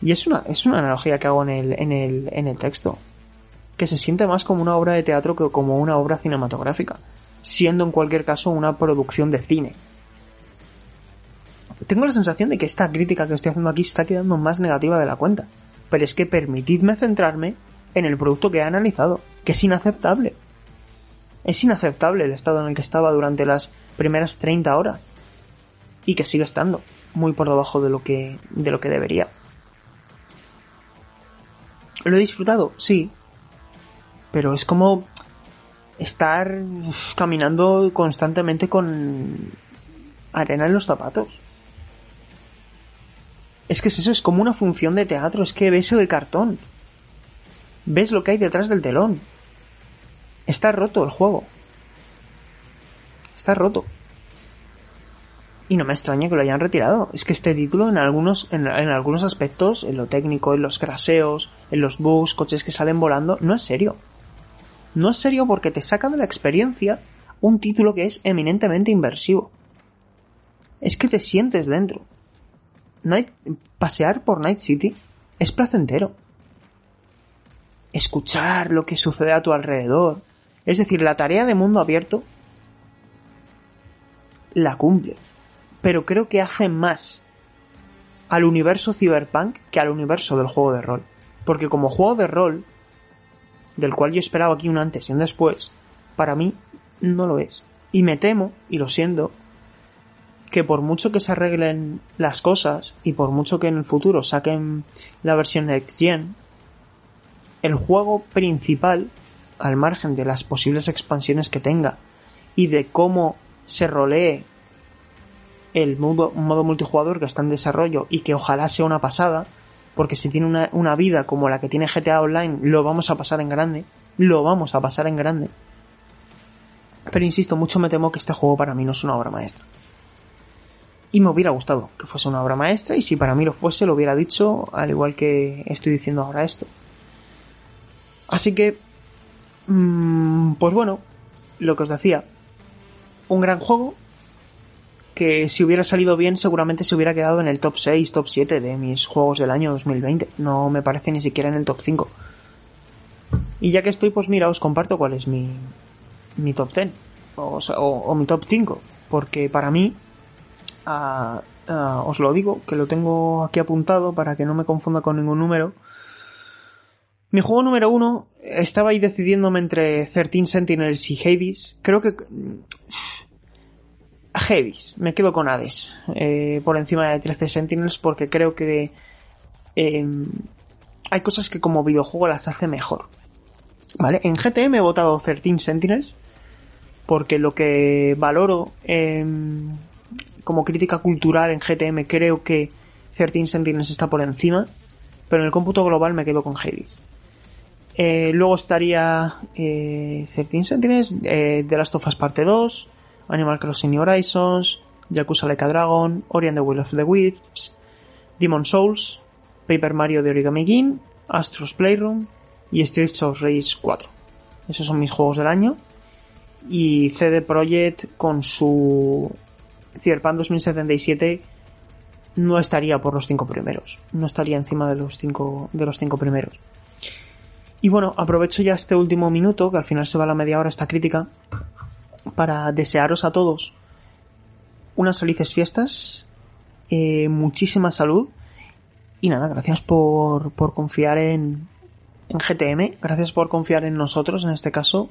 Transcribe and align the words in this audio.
Y 0.00 0.12
es 0.12 0.28
una, 0.28 0.44
es 0.46 0.64
una 0.64 0.78
analogía 0.78 1.18
que 1.18 1.26
hago 1.26 1.42
en 1.42 1.48
el, 1.48 1.72
en, 1.72 1.90
el, 1.90 2.28
en 2.30 2.46
el 2.46 2.56
texto. 2.56 2.98
Que 3.76 3.88
se 3.88 3.98
siente 3.98 4.28
más 4.28 4.44
como 4.44 4.62
una 4.62 4.76
obra 4.76 4.92
de 4.92 5.02
teatro 5.02 5.34
que 5.34 5.50
como 5.50 5.78
una 5.78 5.96
obra 5.96 6.18
cinematográfica. 6.18 7.00
Siendo 7.42 7.82
en 7.82 7.90
cualquier 7.90 8.24
caso 8.24 8.50
una 8.50 8.76
producción 8.76 9.32
de 9.32 9.42
cine. 9.42 9.72
Tengo 11.88 12.06
la 12.06 12.12
sensación 12.12 12.48
de 12.50 12.58
que 12.58 12.66
esta 12.66 12.92
crítica 12.92 13.26
que 13.26 13.34
estoy 13.34 13.50
haciendo 13.50 13.70
aquí 13.70 13.82
está 13.82 14.04
quedando 14.04 14.36
más 14.36 14.60
negativa 14.60 15.00
de 15.00 15.06
la 15.06 15.16
cuenta. 15.16 15.48
Pero 15.90 16.04
es 16.04 16.14
que 16.14 16.26
permitidme 16.26 16.94
centrarme 16.94 17.56
en 17.94 18.04
el 18.04 18.16
producto 18.16 18.50
que 18.50 18.58
he 18.58 18.62
analizado, 18.62 19.20
que 19.44 19.52
es 19.52 19.64
inaceptable. 19.64 20.34
Es 21.44 21.62
inaceptable 21.64 22.24
el 22.24 22.32
estado 22.32 22.60
en 22.60 22.68
el 22.68 22.74
que 22.74 22.82
estaba 22.82 23.12
durante 23.12 23.46
las 23.46 23.70
primeras 23.96 24.38
30 24.38 24.76
horas. 24.76 25.02
Y 26.04 26.14
que 26.14 26.26
sigue 26.26 26.44
estando 26.44 26.82
muy 27.14 27.32
por 27.32 27.48
debajo 27.48 27.80
de 27.80 27.90
lo 27.90 28.02
que, 28.02 28.38
de 28.50 28.70
lo 28.70 28.80
que 28.80 28.88
debería. 28.88 29.28
¿Lo 32.04 32.16
he 32.16 32.20
disfrutado? 32.20 32.72
Sí. 32.76 33.10
Pero 34.30 34.54
es 34.54 34.64
como 34.64 35.06
estar 35.98 36.62
caminando 37.16 37.90
constantemente 37.92 38.68
con 38.68 39.50
arena 40.32 40.66
en 40.66 40.74
los 40.74 40.86
zapatos. 40.86 41.28
Es 43.68 43.82
que 43.82 43.88
es 43.88 43.98
eso, 43.98 44.10
es 44.10 44.22
como 44.22 44.40
una 44.40 44.54
función 44.54 44.94
de 44.94 45.06
teatro, 45.06 45.42
es 45.42 45.52
que 45.52 45.70
ves 45.70 45.92
el 45.92 46.08
cartón. 46.08 46.58
Ves 47.90 48.12
lo 48.12 48.22
que 48.22 48.32
hay 48.32 48.36
detrás 48.36 48.68
del 48.68 48.82
telón. 48.82 49.18
Está 50.46 50.72
roto 50.72 51.04
el 51.04 51.10
juego. 51.10 51.44
Está 53.34 53.54
roto. 53.54 53.86
Y 55.70 55.76
no 55.78 55.86
me 55.86 55.94
extraña 55.94 56.28
que 56.28 56.34
lo 56.34 56.42
hayan 56.42 56.60
retirado. 56.60 57.08
Es 57.14 57.24
que 57.24 57.32
este 57.32 57.54
título 57.54 57.88
en 57.88 57.96
algunos, 57.96 58.46
en, 58.50 58.66
en 58.66 58.88
algunos 58.90 59.22
aspectos, 59.22 59.84
en 59.84 59.96
lo 59.96 60.04
técnico, 60.06 60.52
en 60.52 60.60
los 60.60 60.78
craseos, 60.78 61.50
en 61.70 61.80
los 61.80 61.96
bugs, 61.98 62.34
coches 62.34 62.62
que 62.62 62.72
salen 62.72 63.00
volando, 63.00 63.38
no 63.40 63.54
es 63.54 63.62
serio. 63.62 63.96
No 64.94 65.10
es 65.10 65.16
serio 65.16 65.46
porque 65.46 65.70
te 65.70 65.80
saca 65.80 66.10
de 66.10 66.18
la 66.18 66.24
experiencia 66.24 67.00
un 67.40 67.58
título 67.58 67.94
que 67.94 68.04
es 68.04 68.20
eminentemente 68.24 68.90
inversivo. 68.90 69.50
Es 70.82 70.98
que 70.98 71.08
te 71.08 71.20
sientes 71.20 71.66
dentro. 71.66 72.02
Night- 73.02 73.30
pasear 73.78 74.24
por 74.24 74.40
Night 74.40 74.58
City 74.58 74.94
es 75.38 75.52
placentero. 75.52 76.12
Escuchar 77.92 78.70
lo 78.70 78.86
que 78.86 78.96
sucede 78.96 79.32
a 79.32 79.42
tu 79.42 79.52
alrededor. 79.52 80.20
Es 80.66 80.78
decir, 80.78 81.02
la 81.02 81.16
tarea 81.16 81.46
de 81.46 81.54
mundo 81.54 81.80
abierto 81.80 82.22
la 84.54 84.76
cumple. 84.76 85.16
Pero 85.80 86.04
creo 86.04 86.28
que 86.28 86.42
hace 86.42 86.68
más 86.68 87.22
al 88.28 88.44
universo 88.44 88.92
cyberpunk 88.92 89.58
que 89.70 89.80
al 89.80 89.90
universo 89.90 90.36
del 90.36 90.46
juego 90.46 90.72
de 90.72 90.82
rol. 90.82 91.02
Porque 91.44 91.68
como 91.68 91.88
juego 91.88 92.14
de 92.14 92.26
rol, 92.26 92.64
del 93.76 93.94
cual 93.94 94.12
yo 94.12 94.20
esperaba 94.20 94.54
aquí 94.54 94.68
un 94.68 94.78
antes 94.78 95.08
y 95.08 95.12
un 95.12 95.20
después, 95.20 95.70
para 96.16 96.34
mí 96.34 96.54
no 97.00 97.26
lo 97.26 97.38
es. 97.38 97.64
Y 97.92 98.02
me 98.02 98.16
temo, 98.16 98.52
y 98.68 98.78
lo 98.78 98.88
siento, 98.88 99.30
que 100.50 100.64
por 100.64 100.80
mucho 100.80 101.12
que 101.12 101.20
se 101.20 101.32
arreglen 101.32 102.00
las 102.16 102.40
cosas 102.40 102.94
y 103.02 103.12
por 103.12 103.30
mucho 103.30 103.58
que 103.58 103.68
en 103.68 103.78
el 103.78 103.84
futuro 103.84 104.22
saquen 104.22 104.84
la 105.22 105.36
versión 105.36 105.66
Next 105.66 105.98
Gen, 105.98 106.34
el 107.62 107.74
juego 107.74 108.20
principal, 108.32 109.10
al 109.58 109.76
margen 109.76 110.16
de 110.16 110.24
las 110.24 110.44
posibles 110.44 110.88
expansiones 110.88 111.48
que 111.48 111.60
tenga 111.60 111.98
y 112.54 112.68
de 112.68 112.86
cómo 112.86 113.36
se 113.66 113.86
rolee 113.86 114.44
el 115.74 115.98
modo, 115.98 116.30
multijugador 116.32 117.18
que 117.18 117.26
está 117.26 117.42
en 117.42 117.50
desarrollo 117.50 118.06
y 118.08 118.20
que 118.20 118.34
ojalá 118.34 118.68
sea 118.68 118.84
una 118.84 119.00
pasada, 119.00 119.46
porque 119.94 120.16
si 120.16 120.28
tiene 120.28 120.46
una, 120.46 120.68
una 120.72 120.96
vida 120.96 121.24
como 121.24 121.48
la 121.48 121.60
que 121.60 121.68
tiene 121.68 121.86
GTA 121.86 122.20
Online, 122.20 122.58
lo 122.62 122.82
vamos 122.82 123.10
a 123.10 123.16
pasar 123.16 123.40
en 123.40 123.48
grande, 123.48 123.84
lo 124.16 124.42
vamos 124.42 124.74
a 124.74 124.80
pasar 124.80 125.06
en 125.06 125.16
grande. 125.16 125.48
Pero 127.10 127.24
insisto, 127.24 127.56
mucho 127.56 127.78
me 127.78 127.88
temo 127.88 128.12
que 128.12 128.18
este 128.18 128.32
juego 128.32 128.56
para 128.56 128.74
mí 128.74 128.84
no 128.84 128.92
es 128.92 129.04
una 129.04 129.16
obra 129.16 129.30
maestra. 129.30 129.64
Y 131.10 131.20
me 131.20 131.30
hubiera 131.30 131.50
gustado 131.50 131.90
que 131.98 132.06
fuese 132.06 132.28
una 132.28 132.42
obra 132.42 132.54
maestra 132.54 132.96
y 132.96 133.02
si 133.02 133.16
para 133.16 133.34
mí 133.34 133.44
lo 133.44 133.52
fuese 133.52 133.86
lo 133.86 133.94
hubiera 133.94 134.14
dicho 134.14 134.68
al 134.72 134.90
igual 134.90 135.14
que 135.14 135.62
estoy 135.66 135.92
diciendo 135.92 136.22
ahora 136.22 136.44
esto. 136.44 136.66
Así 138.28 138.54
que, 138.54 138.78
mm, 139.66 140.54
pues 140.54 140.74
bueno, 140.74 141.00
lo 141.58 141.76
que 141.76 141.82
os 141.82 141.88
decía, 141.88 142.24
un 143.28 143.40
gran 143.40 143.58
juego 143.58 143.94
que 145.14 145.48
si 145.48 145.64
hubiera 145.64 145.82
salido 145.82 146.16
bien 146.16 146.36
seguramente 146.36 146.84
se 146.84 146.94
hubiera 146.94 147.12
quedado 147.12 147.40
en 147.40 147.48
el 147.48 147.58
top 147.58 147.76
6, 147.76 148.12
top 148.12 148.28
7 148.28 148.60
de 148.60 148.76
mis 148.76 149.06
juegos 149.06 149.40
del 149.40 149.50
año 149.50 149.72
2020. 149.72 150.28
No 150.38 150.70
me 150.70 150.80
parece 150.80 151.10
ni 151.10 151.20
siquiera 151.20 151.48
en 151.48 151.56
el 151.56 151.64
top 151.64 151.80
5. 151.82 152.08
Y 153.60 153.72
ya 153.72 153.82
que 153.82 153.88
estoy, 153.88 154.10
pues 154.10 154.28
mira, 154.28 154.48
os 154.48 154.60
comparto 154.60 154.96
cuál 154.96 155.14
es 155.14 155.26
mi, 155.26 155.50
mi 156.36 156.52
top 156.52 156.72
10 156.72 156.90
o, 157.34 157.58
o 157.76 158.14
mi 158.14 158.26
top 158.26 158.44
5. 158.46 158.80
Porque 159.08 159.50
para 159.50 159.70
mí, 159.70 159.94
ah, 160.86 161.42
ah, 161.66 162.02
os 162.06 162.20
lo 162.20 162.32
digo, 162.32 162.60
que 162.66 162.76
lo 162.76 162.86
tengo 162.86 163.42
aquí 163.44 163.58
apuntado 163.58 164.12
para 164.12 164.36
que 164.36 164.44
no 164.44 164.54
me 164.54 164.64
confunda 164.64 165.00
con 165.00 165.16
ningún 165.16 165.40
número. 165.40 165.72
Mi 167.30 167.42
juego 167.42 167.62
número 167.62 167.90
uno 167.90 168.28
estaba 168.40 168.90
ahí 168.90 168.98
decidiéndome 168.98 169.58
entre 169.58 170.06
13 170.06 170.46
Sentinels 170.46 171.10
y 171.10 171.18
Hades. 171.18 171.76
Creo 171.82 172.00
que 172.00 172.14
Hades, 174.32 174.94
me 174.96 175.12
quedo 175.12 175.32
con 175.32 175.48
Hades 175.48 175.90
eh, 176.14 176.62
por 176.64 176.78
encima 176.78 177.08
de 177.10 177.20
13 177.20 177.48
Sentinels 177.50 177.98
porque 177.98 178.30
creo 178.30 178.54
que 178.54 178.92
eh, 179.76 180.06
hay 181.10 181.20
cosas 181.20 181.50
que 181.50 181.60
como 181.60 181.84
videojuego 181.84 182.28
las 182.28 182.48
hace 182.48 182.66
mejor. 182.66 183.08
¿Vale? 183.98 184.20
En 184.22 184.34
GTM 184.34 184.76
he 184.76 184.80
votado 184.80 185.20
13 185.20 185.58
Sentinels 185.58 186.14
porque 187.04 187.38
lo 187.38 187.54
que 187.54 188.14
valoro 188.18 188.72
eh, 188.84 189.24
como 190.44 190.64
crítica 190.64 190.98
cultural 190.98 191.50
en 191.50 191.60
GTM 191.60 192.04
creo 192.06 192.42
que 192.42 192.70
13 193.16 193.46
Sentinels 193.46 193.90
está 193.90 194.08
por 194.08 194.22
encima, 194.22 194.66
pero 195.28 195.42
en 195.42 195.46
el 195.46 195.52
cómputo 195.52 195.84
global 195.84 196.14
me 196.14 196.24
quedo 196.24 196.42
con 196.42 196.56
Hades. 196.56 196.98
Eh, 198.00 198.30
luego 198.32 198.54
estaría 198.54 199.38
eh, 199.56 200.24
13 200.32 200.62
Sentinels, 200.62 201.16
eh, 201.24 201.64
The 201.68 201.76
Last 201.76 201.96
of 201.96 202.06
Us 202.06 202.14
Parte 202.14 202.44
2, 202.44 202.88
Animal 203.26 203.58
Crossing 203.58 203.90
New 203.90 204.00
Horizons, 204.00 204.80
Yakuza 205.10 205.48
Like 205.48 205.66
Dragon, 205.66 206.22
Ori 206.28 206.46
and 206.46 206.58
the 206.58 206.60
Will 206.60 206.78
of 206.78 206.92
the 206.92 207.02
Wisps, 207.02 207.74
Demon 208.38 208.64
Souls, 208.64 209.20
Paper 209.66 209.94
Mario 209.94 210.22
de 210.22 210.30
Origami 210.30 210.64
King, 210.64 210.98
Astro's 211.26 211.74
Playroom 211.74 212.28
y 212.70 212.82
Streets 212.82 213.20
of 213.24 213.40
Rage 213.40 213.76
4. 213.80 214.08
Esos 214.68 214.86
son 214.86 215.00
mis 215.00 215.10
juegos 215.10 215.38
del 215.38 215.48
año. 215.48 215.76
Y 216.68 217.10
CD 217.10 217.42
Projekt 217.42 218.16
con 218.16 218.44
su 218.44 219.28
Cyberpunk 220.00 220.36
2077 220.36 221.42
no 222.36 222.60
estaría 222.60 223.00
por 223.00 223.14
los 223.14 223.26
cinco 223.26 223.44
primeros. 223.46 223.98
No 224.12 224.26
estaría 224.26 224.56
encima 224.56 224.88
de 224.88 224.94
los 224.94 225.18
cinco, 225.18 225.68
de 225.72 225.84
los 225.84 225.98
cinco 225.98 226.16
primeros. 226.16 226.54
Y 227.80 227.88
bueno, 227.90 228.12
aprovecho 228.16 228.62
ya 228.62 228.74
este 228.74 228.94
último 228.94 229.30
minuto, 229.30 229.70
que 229.70 229.78
al 229.78 229.84
final 229.84 230.06
se 230.06 230.18
va 230.18 230.24
a 230.24 230.26
la 230.26 230.34
media 230.34 230.58
hora 230.58 230.68
esta 230.68 230.88
crítica, 230.88 231.28
para 232.34 232.72
desearos 232.72 233.24
a 233.24 233.30
todos 233.30 233.74
unas 234.96 235.20
felices 235.20 235.54
fiestas, 235.54 236.26
eh, 236.90 237.28
muchísima 237.28 237.92
salud 237.92 238.28
y 239.20 239.28
nada, 239.28 239.46
gracias 239.46 239.80
por, 239.80 240.50
por 240.50 240.74
confiar 240.74 241.18
en, 241.18 241.68
en 242.28 242.38
GTM, 242.38 242.98
gracias 243.00 243.30
por 243.30 243.48
confiar 243.48 243.84
en 243.84 243.94
nosotros 243.94 244.42
en 244.42 244.50
este 244.50 244.72
caso 244.72 245.08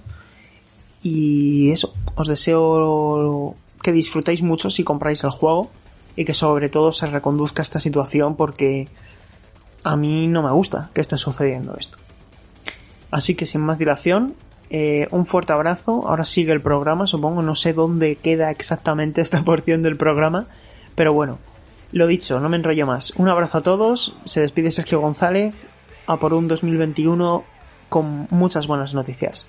y 1.02 1.72
eso, 1.72 1.94
os 2.16 2.28
deseo 2.28 3.56
que 3.82 3.94
disfrutéis 3.94 4.42
mucho 4.42 4.70
si 4.70 4.84
compráis 4.84 5.24
el 5.24 5.30
juego 5.30 5.70
y 6.18 6.26
que 6.26 6.34
sobre 6.34 6.68
todo 6.68 6.92
se 6.92 7.06
reconduzca 7.06 7.62
esta 7.62 7.80
situación 7.80 8.36
porque 8.36 8.90
a 9.84 9.96
mí 9.96 10.28
no 10.28 10.44
me 10.44 10.52
gusta 10.52 10.90
que 10.94 11.00
esté 11.00 11.18
sucediendo 11.18 11.76
esto. 11.80 11.98
Así 13.12 13.36
que 13.36 13.46
sin 13.46 13.62
más 13.62 13.78
dilación, 13.78 14.36
eh, 14.70 15.08
un 15.12 15.26
fuerte 15.26 15.54
abrazo. 15.54 16.08
Ahora 16.08 16.26
sigue 16.26 16.52
el 16.52 16.62
programa, 16.62 17.08
supongo. 17.08 17.42
No 17.42 17.56
sé 17.56 17.74
dónde 17.74 18.16
queda 18.16 18.52
exactamente 18.52 19.22
esta 19.22 19.44
porción 19.46 19.84
del 19.84 19.98
programa. 19.98 20.48
Pero 20.96 21.14
bueno, 21.14 21.40
lo 21.92 22.08
dicho, 22.08 22.40
no 22.40 22.50
me 22.50 22.58
enrollo 22.58 22.86
más. 22.86 23.14
Un 23.16 23.30
abrazo 23.30 23.60
a 23.60 23.62
todos. 23.62 24.16
Se 24.26 24.42
despide 24.42 24.72
Sergio 24.72 25.00
González. 25.00 25.66
A 26.06 26.18
por 26.18 26.34
un 26.34 26.48
2021 26.48 27.44
con 27.90 28.28
muchas 28.30 28.66
buenas 28.68 28.94
noticias. 28.94 29.46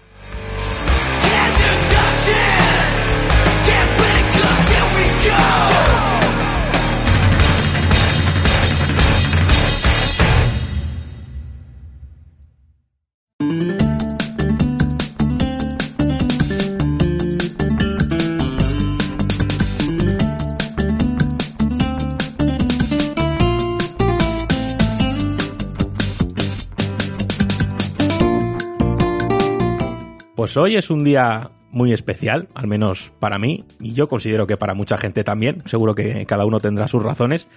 Pues 30.49 30.57
hoy 30.57 30.77
es 30.77 30.89
un 30.89 31.05
día 31.05 31.51
muy 31.73 31.93
especial, 31.93 32.49
al 32.55 32.69
menos 32.69 33.13
para 33.19 33.39
mí, 33.39 33.67
y 33.83 33.93
yo 33.93 34.09
considero 34.09 34.47
que 34.47 34.57
para 34.57 34.73
mucha 34.73 34.97
gente 34.97 35.23
también, 35.23 35.63
seguro 35.67 35.95
que 35.95 36.25
cada 36.25 36.47
uno 36.47 36.59
tendrá 36.59 36.89
sus 36.89 37.03
razones. 37.03 37.49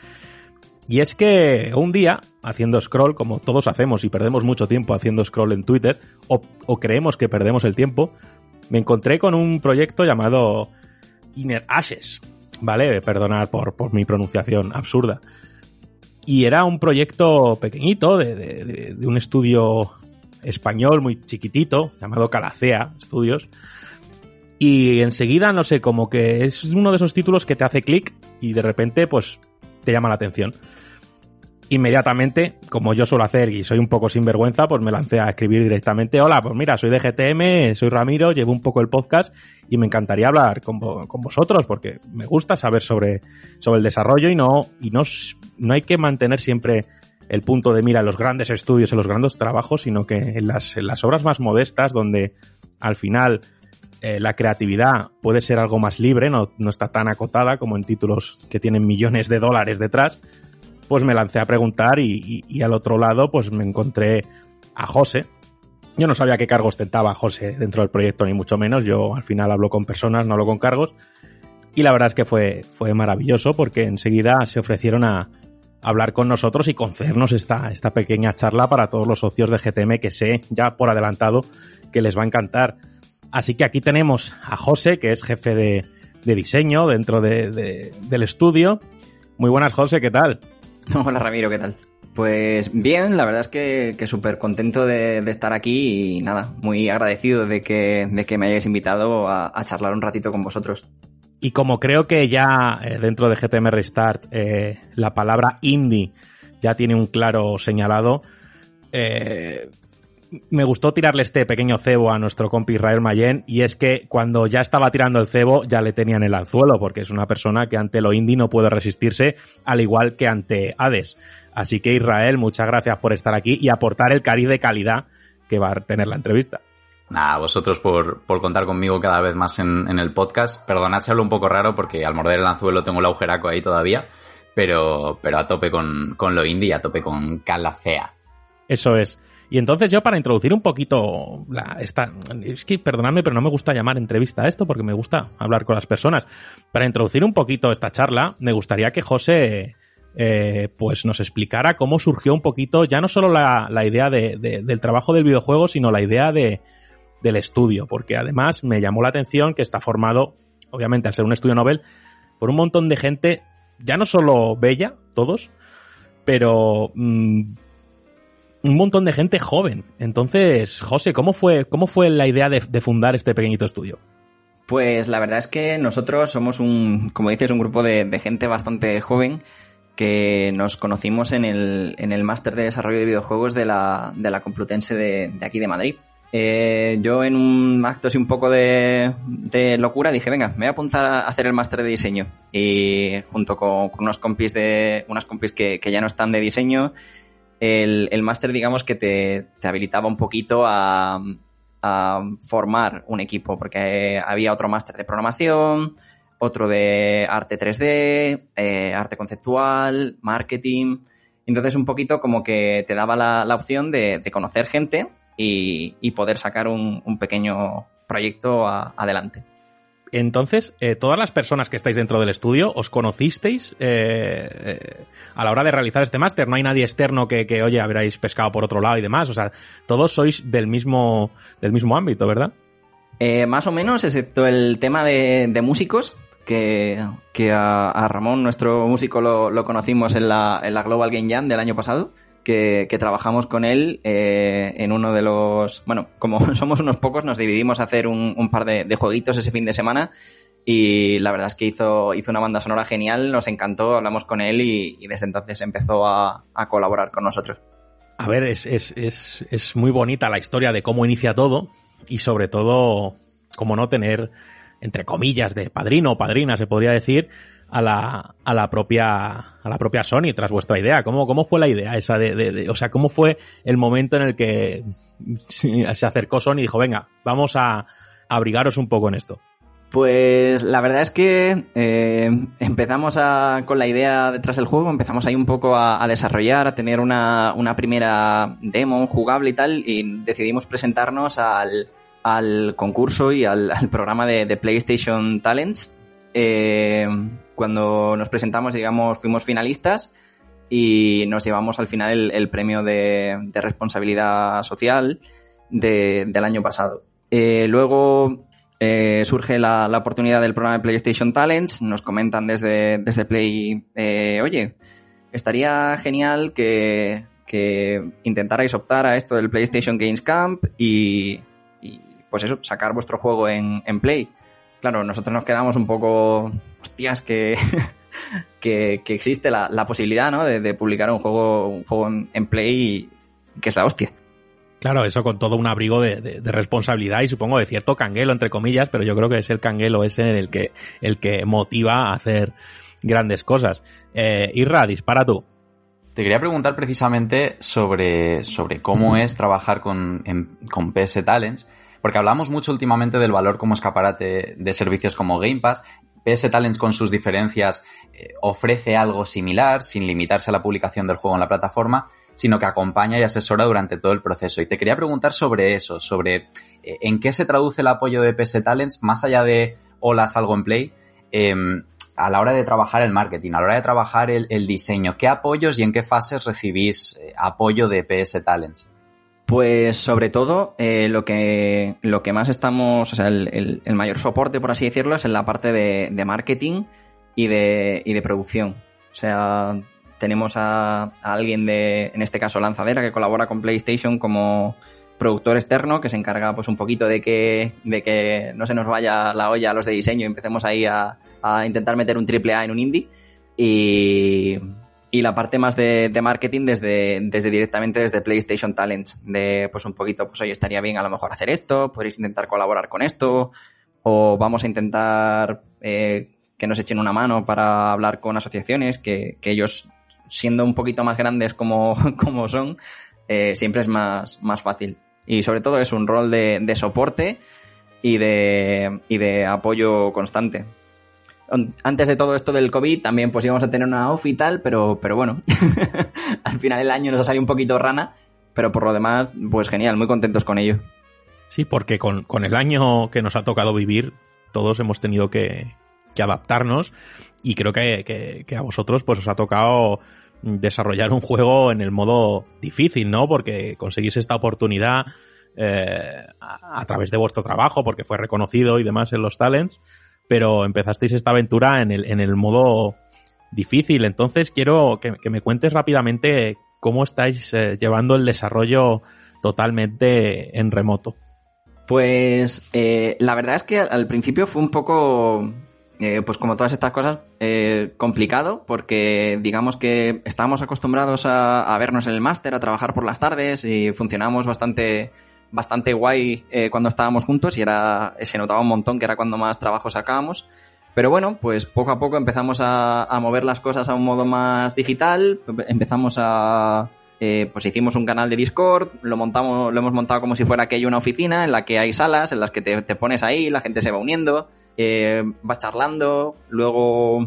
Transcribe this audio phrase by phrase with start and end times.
[0.89, 5.23] Y es que un día, haciendo scroll, como todos hacemos y perdemos mucho tiempo haciendo
[5.23, 6.41] scroll en Twitter, o,
[6.81, 8.11] creemos que perdemos el tiempo,
[8.69, 10.67] me encontré con un proyecto llamado
[11.35, 12.19] Inner Ashes,
[12.59, 12.99] ¿vale?
[12.99, 15.21] Perdonad por, por mi pronunciación absurda.
[16.25, 19.91] Y era un proyecto pequeñito de- de un estudio
[20.43, 23.49] español muy chiquitito, llamado Calacea Studios.
[24.59, 28.13] Y enseguida, no sé, como que es uno de esos títulos que te hace clic
[28.41, 29.39] y de repente, pues,
[29.83, 30.53] te llama la atención.
[31.69, 35.63] Inmediatamente, como yo suelo hacer y soy un poco sinvergüenza, pues me lancé a escribir
[35.63, 39.33] directamente, hola, pues mira, soy de GTM, soy Ramiro, llevo un poco el podcast
[39.69, 43.21] y me encantaría hablar con, con vosotros porque me gusta saber sobre,
[43.59, 45.03] sobre el desarrollo y no, y no,
[45.59, 46.87] no hay que mantener siempre
[47.31, 50.47] el punto de mira en los grandes estudios, en los grandes trabajos, sino que en
[50.47, 50.75] las,
[51.05, 52.35] obras más modestas donde
[52.81, 53.39] al final
[54.01, 57.85] eh, la creatividad puede ser algo más libre, no, no está tan acotada como en
[57.85, 60.19] títulos que tienen millones de dólares detrás,
[60.89, 64.25] pues me lancé a preguntar y, y- y al otro lado pues me encontré
[64.75, 65.25] a José.
[65.95, 68.83] Yo no sabía qué cargo ostentaba José dentro del proyecto, ni mucho menos.
[68.83, 70.93] Yo al final hablo con personas, no hablo con cargos.
[71.75, 75.29] Y la verdad es que fue, fue maravilloso porque enseguida se ofrecieron a
[75.81, 79.99] hablar con nosotros y concedernos esta, esta pequeña charla para todos los socios de GTM
[79.99, 81.45] que sé ya por adelantado
[81.91, 82.77] que les va a encantar.
[83.31, 85.85] Así que aquí tenemos a José, que es jefe de,
[86.23, 88.79] de diseño dentro de- de- del estudio.
[89.37, 90.39] Muy buenas, José, ¿qué tal?
[91.05, 91.75] Hola Ramiro, ¿qué tal?
[92.13, 96.53] Pues bien, la verdad es que, que súper contento de, de estar aquí y nada,
[96.61, 100.43] muy agradecido de que, de que me hayáis invitado a, a charlar un ratito con
[100.43, 100.83] vosotros.
[101.41, 106.11] Y como creo que ya eh, dentro de GTM Restart eh, la palabra indie
[106.61, 108.21] ya tiene un claro señalado,
[108.91, 109.67] eh,
[110.51, 114.45] me gustó tirarle este pequeño cebo a nuestro compi Israel Mayen y es que cuando
[114.45, 117.75] ya estaba tirando el cebo ya le tenían el anzuelo porque es una persona que
[117.75, 119.35] ante lo indie no puede resistirse
[119.65, 121.17] al igual que ante Hades.
[121.53, 125.05] Así que Israel, muchas gracias por estar aquí y aportar el cariz de calidad
[125.49, 126.61] que va a tener la entrevista.
[127.11, 130.65] Nada, vosotros por, por contar conmigo cada vez más en, en el podcast.
[130.65, 133.61] Perdonad si hablo un poco raro porque al morder el anzuelo tengo el agujeraco ahí
[133.61, 134.07] todavía,
[134.55, 138.13] pero, pero a tope con, con lo indie a tope con Calacea.
[138.67, 139.19] Eso es.
[139.49, 141.45] Y entonces yo para introducir un poquito
[141.79, 145.31] esta, es que perdonadme, pero no me gusta llamar entrevista a esto porque me gusta
[145.37, 146.25] hablar con las personas.
[146.71, 149.75] Para introducir un poquito esta charla, me gustaría que José
[150.15, 154.37] eh, pues nos explicara cómo surgió un poquito ya no solo la, la idea de-
[154.37, 156.61] de- del trabajo del videojuego, sino la idea de,
[157.21, 160.35] del estudio, porque además me llamó la atención que está formado,
[160.71, 161.81] obviamente al ser un estudio Nobel,
[162.39, 163.43] por un montón de gente,
[163.79, 165.51] ya no solo bella, todos,
[166.25, 167.53] pero mm,
[168.63, 169.85] un montón de gente joven.
[169.99, 173.99] Entonces, José, ¿cómo fue, cómo fue la idea de, fundar este pequeñito estudio?
[174.67, 178.99] Pues la verdad es que nosotros somos un, como dices, un grupo de, gente bastante
[179.01, 179.43] joven
[179.95, 184.31] que nos conocimos en el, en el máster de desarrollo de videojuegos de la, de
[184.31, 185.95] la Complutense de aquí de Madrid.
[186.33, 190.67] Eh, yo en un acto así un poco de, de locura dije, venga, me voy
[190.67, 192.27] a apuntar a hacer el máster de diseño.
[192.51, 196.93] Y junto con, unos compis de, unas compis que, que ya no están de diseño,
[197.59, 201.21] el, el máster digamos que te, te habilitaba un poquito a,
[201.81, 205.93] a formar un equipo, porque había otro máster de programación,
[206.39, 210.99] otro de arte 3D, eh, arte conceptual, marketing.
[211.45, 216.37] Entonces un poquito como que te daba la, opción de conocer gente y, y poder
[216.37, 219.43] sacar un, un pequeño proyecto a- adelante.
[220.13, 225.05] Entonces, eh, todas las personas que estáis dentro del estudio, ¿os conocisteis eh, eh,
[225.35, 226.49] a la hora de realizar este máster?
[226.49, 229.29] No hay nadie externo que, que, oye, habréis pescado por otro lado y demás.
[229.29, 229.53] O sea,
[229.85, 231.31] todos sois del mismo,
[231.61, 232.51] del mismo ámbito, ¿verdad?
[233.19, 237.01] Eh, más o menos, excepto el tema de, de músicos, que,
[237.31, 241.33] que a, a Ramón, nuestro músico, lo, lo conocimos en la, en la Global Game
[241.33, 242.11] Jam del año pasado,
[242.43, 245.83] que, trabajamos con él eh, en uno de los...
[245.85, 249.65] Bueno, como somos unos pocos, nos dividimos a hacer un, par de, jueguitos ese fin
[249.65, 250.11] de semana
[250.65, 254.41] y la verdad es que hizo, hizo una banda sonora genial, nos encantó, hablamos con
[254.41, 257.59] él y, y desde entonces empezó a, a colaborar con nosotros.
[258.17, 261.69] A ver, es, es, es, es muy bonita la historia de cómo inicia todo
[262.07, 263.15] y sobre todo,
[263.55, 264.29] cómo no tener,
[264.79, 267.29] entre comillas, de padrino o padrina, se podría decir,
[267.71, 271.03] a la, a la propia a la propia Sony tras vuestra idea.
[271.03, 274.35] ¿Cómo, cómo fue la idea esa de, o sea, cómo fue el momento en el
[274.35, 274.83] que
[275.47, 277.85] se acercó Sony y dijo, venga, vamos a,
[278.29, 279.39] abrigaros un poco en esto?
[279.91, 285.25] Pues la verdad es que eh, empezamos a, con la idea detrás del juego, empezamos
[285.25, 289.83] ahí un poco a, a desarrollar, a tener una, una primera demo jugable y tal,
[289.85, 291.89] y decidimos presentarnos al,
[292.23, 295.93] al concurso y al, al programa de, de PlayStation Talents.
[296.33, 297.05] Eh,
[297.55, 300.13] cuando nos presentamos, digamos, fuimos finalistas
[300.69, 305.19] y nos llevamos al final el, premio de, responsabilidad social
[305.69, 307.03] de- del año pasado.
[307.29, 308.45] Eh, luego
[308.79, 314.39] eh, surge la, oportunidad del programa de PlayStation Talents, nos comentan desde, desde Play, eh,
[314.41, 314.75] oye,
[315.31, 317.25] estaría genial que,
[318.23, 321.41] intentarais optar a esto del PlayStation Games Camp y,
[321.81, 321.99] y,
[322.29, 324.29] pues eso, sacar vuestro juego en Play.
[324.81, 326.51] Claro, nosotros nos quedamos un poco,
[326.81, 327.55] hostias, que,
[328.59, 330.43] que, que existe la, la posibilidad ¿no?
[330.43, 333.09] de, de publicar un juego, un juego en, en Play
[333.55, 334.11] y que es la hostia.
[334.79, 338.31] Claro, eso con todo un abrigo de, de- de responsabilidad y supongo de cierto canguelo,
[338.31, 340.71] entre comillas, pero yo creo que es el canguelo ese el que,
[341.01, 342.53] el que motiva a hacer
[343.03, 343.83] grandes cosas.
[344.15, 345.43] Eh, Irra, dispara tú.
[346.15, 351.69] Te quería preguntar precisamente sobre, sobre cómo es trabajar con, en- con PS Talents,
[352.01, 355.83] porque hablamos mucho últimamente del valor como escaparate de servicios como Game Pass.
[356.23, 357.83] PS Talents con sus diferencias
[358.13, 362.59] eh, ofrece algo similar, sin limitarse a la publicación del juego en la plataforma, sino
[362.59, 364.61] que acompaña y asesora durante todo el proceso.
[364.61, 366.47] Y te quería preguntar sobre eso, sobre
[366.83, 370.53] eh, en qué se traduce el apoyo de PS Talents, más allá de hola, salgo
[370.53, 370.93] en play,
[371.31, 371.83] em,
[372.15, 375.17] a la hora de trabajar el marketing, a la hora de trabajar el, el diseño,
[375.17, 378.90] ¿qué apoyos y en qué fases recibís eh, apoyo de PS Talents?
[379.51, 384.17] Pues sobre todo eh, lo que lo que más estamos, o sea, el, el- mayor
[384.17, 386.85] soporte, por así decirlo, es en la parte de, de marketing
[387.35, 388.77] y de, y de producción.
[389.11, 389.77] O sea,
[390.19, 394.77] tenemos a, a alguien de, en este caso, Lanzadera, que colabora con PlayStation como
[395.17, 398.87] productor externo, que se encarga pues un poquito de que, de que no se nos
[398.87, 402.25] vaya la olla a los de diseño y empecemos ahí a, a intentar meter un
[402.25, 403.09] triple A en un indie.
[403.57, 404.59] Y,
[405.11, 409.85] y la parte más de, de marketing desde, desde directamente desde PlayStation Talents, de pues
[409.85, 413.01] un poquito, pues oye, estaría bien a lo mejor hacer esto, podréis intentar colaborar con
[413.01, 413.51] esto,
[414.03, 419.37] o vamos a intentar eh, que nos echen una mano para hablar con asociaciones, que,
[419.41, 419.89] que ellos,
[420.29, 422.77] siendo un poquito más grandes como, como son,
[423.27, 424.97] eh, siempre es más, más fácil.
[425.25, 427.37] Y sobre todo es un rol de, de soporte
[428.01, 430.65] y de, y de apoyo constante.
[431.83, 434.61] Antes de todo esto del COVID también pues íbamos a tener una off y tal,
[434.61, 435.41] pero, pero bueno,
[436.43, 438.13] al final el año nos ha salido un poquito rana,
[438.53, 440.79] pero por lo demás, pues genial, muy contentos con ello.
[441.49, 444.13] Sí, porque con, con el año que nos ha tocado vivir,
[444.53, 445.75] todos hemos tenido que,
[446.15, 446.93] que adaptarnos
[447.43, 448.03] y creo que,
[448.47, 449.99] que- a vosotros pues os ha tocado
[450.43, 453.27] desarrollar un juego en el modo difícil, ¿no?
[453.27, 455.05] Porque conseguís esta oportunidad
[455.57, 459.81] eh, a través de vuestro trabajo, porque fue reconocido y demás en los talents,
[460.31, 462.95] pero empezasteis esta aventura en el, en el modo
[463.51, 464.05] difícil.
[464.05, 469.01] Entonces quiero que, me cuentes rápidamente cómo estáis eh, llevando el desarrollo
[469.41, 471.17] totalmente en remoto.
[471.85, 475.53] Pues eh, la verdad es que al, al principio fue un poco
[475.99, 481.77] eh, pues como todas estas cosas, eh, complicado porque digamos que estábamos acostumbrados a, a
[481.77, 485.11] vernos en el máster, a trabajar por las tardes y funcionamos bastante,
[485.51, 489.37] bastante guay eh, cuando estábamos juntos y era, se notaba un montón que era cuando
[489.37, 490.47] más trabajo sacábamos.
[490.93, 494.75] Pero bueno, pues poco a poco empezamos a, mover las cosas a un modo más
[494.75, 496.89] digital, empezamos a...
[497.21, 500.63] eh, pues hicimos un canal de Discord, lo montamos, lo hemos montado como si fuera
[500.63, 503.49] aquello una oficina en la que hay salas, en las que te, te pones ahí,
[503.49, 507.25] la gente se va uniendo, eh, vas charlando, luego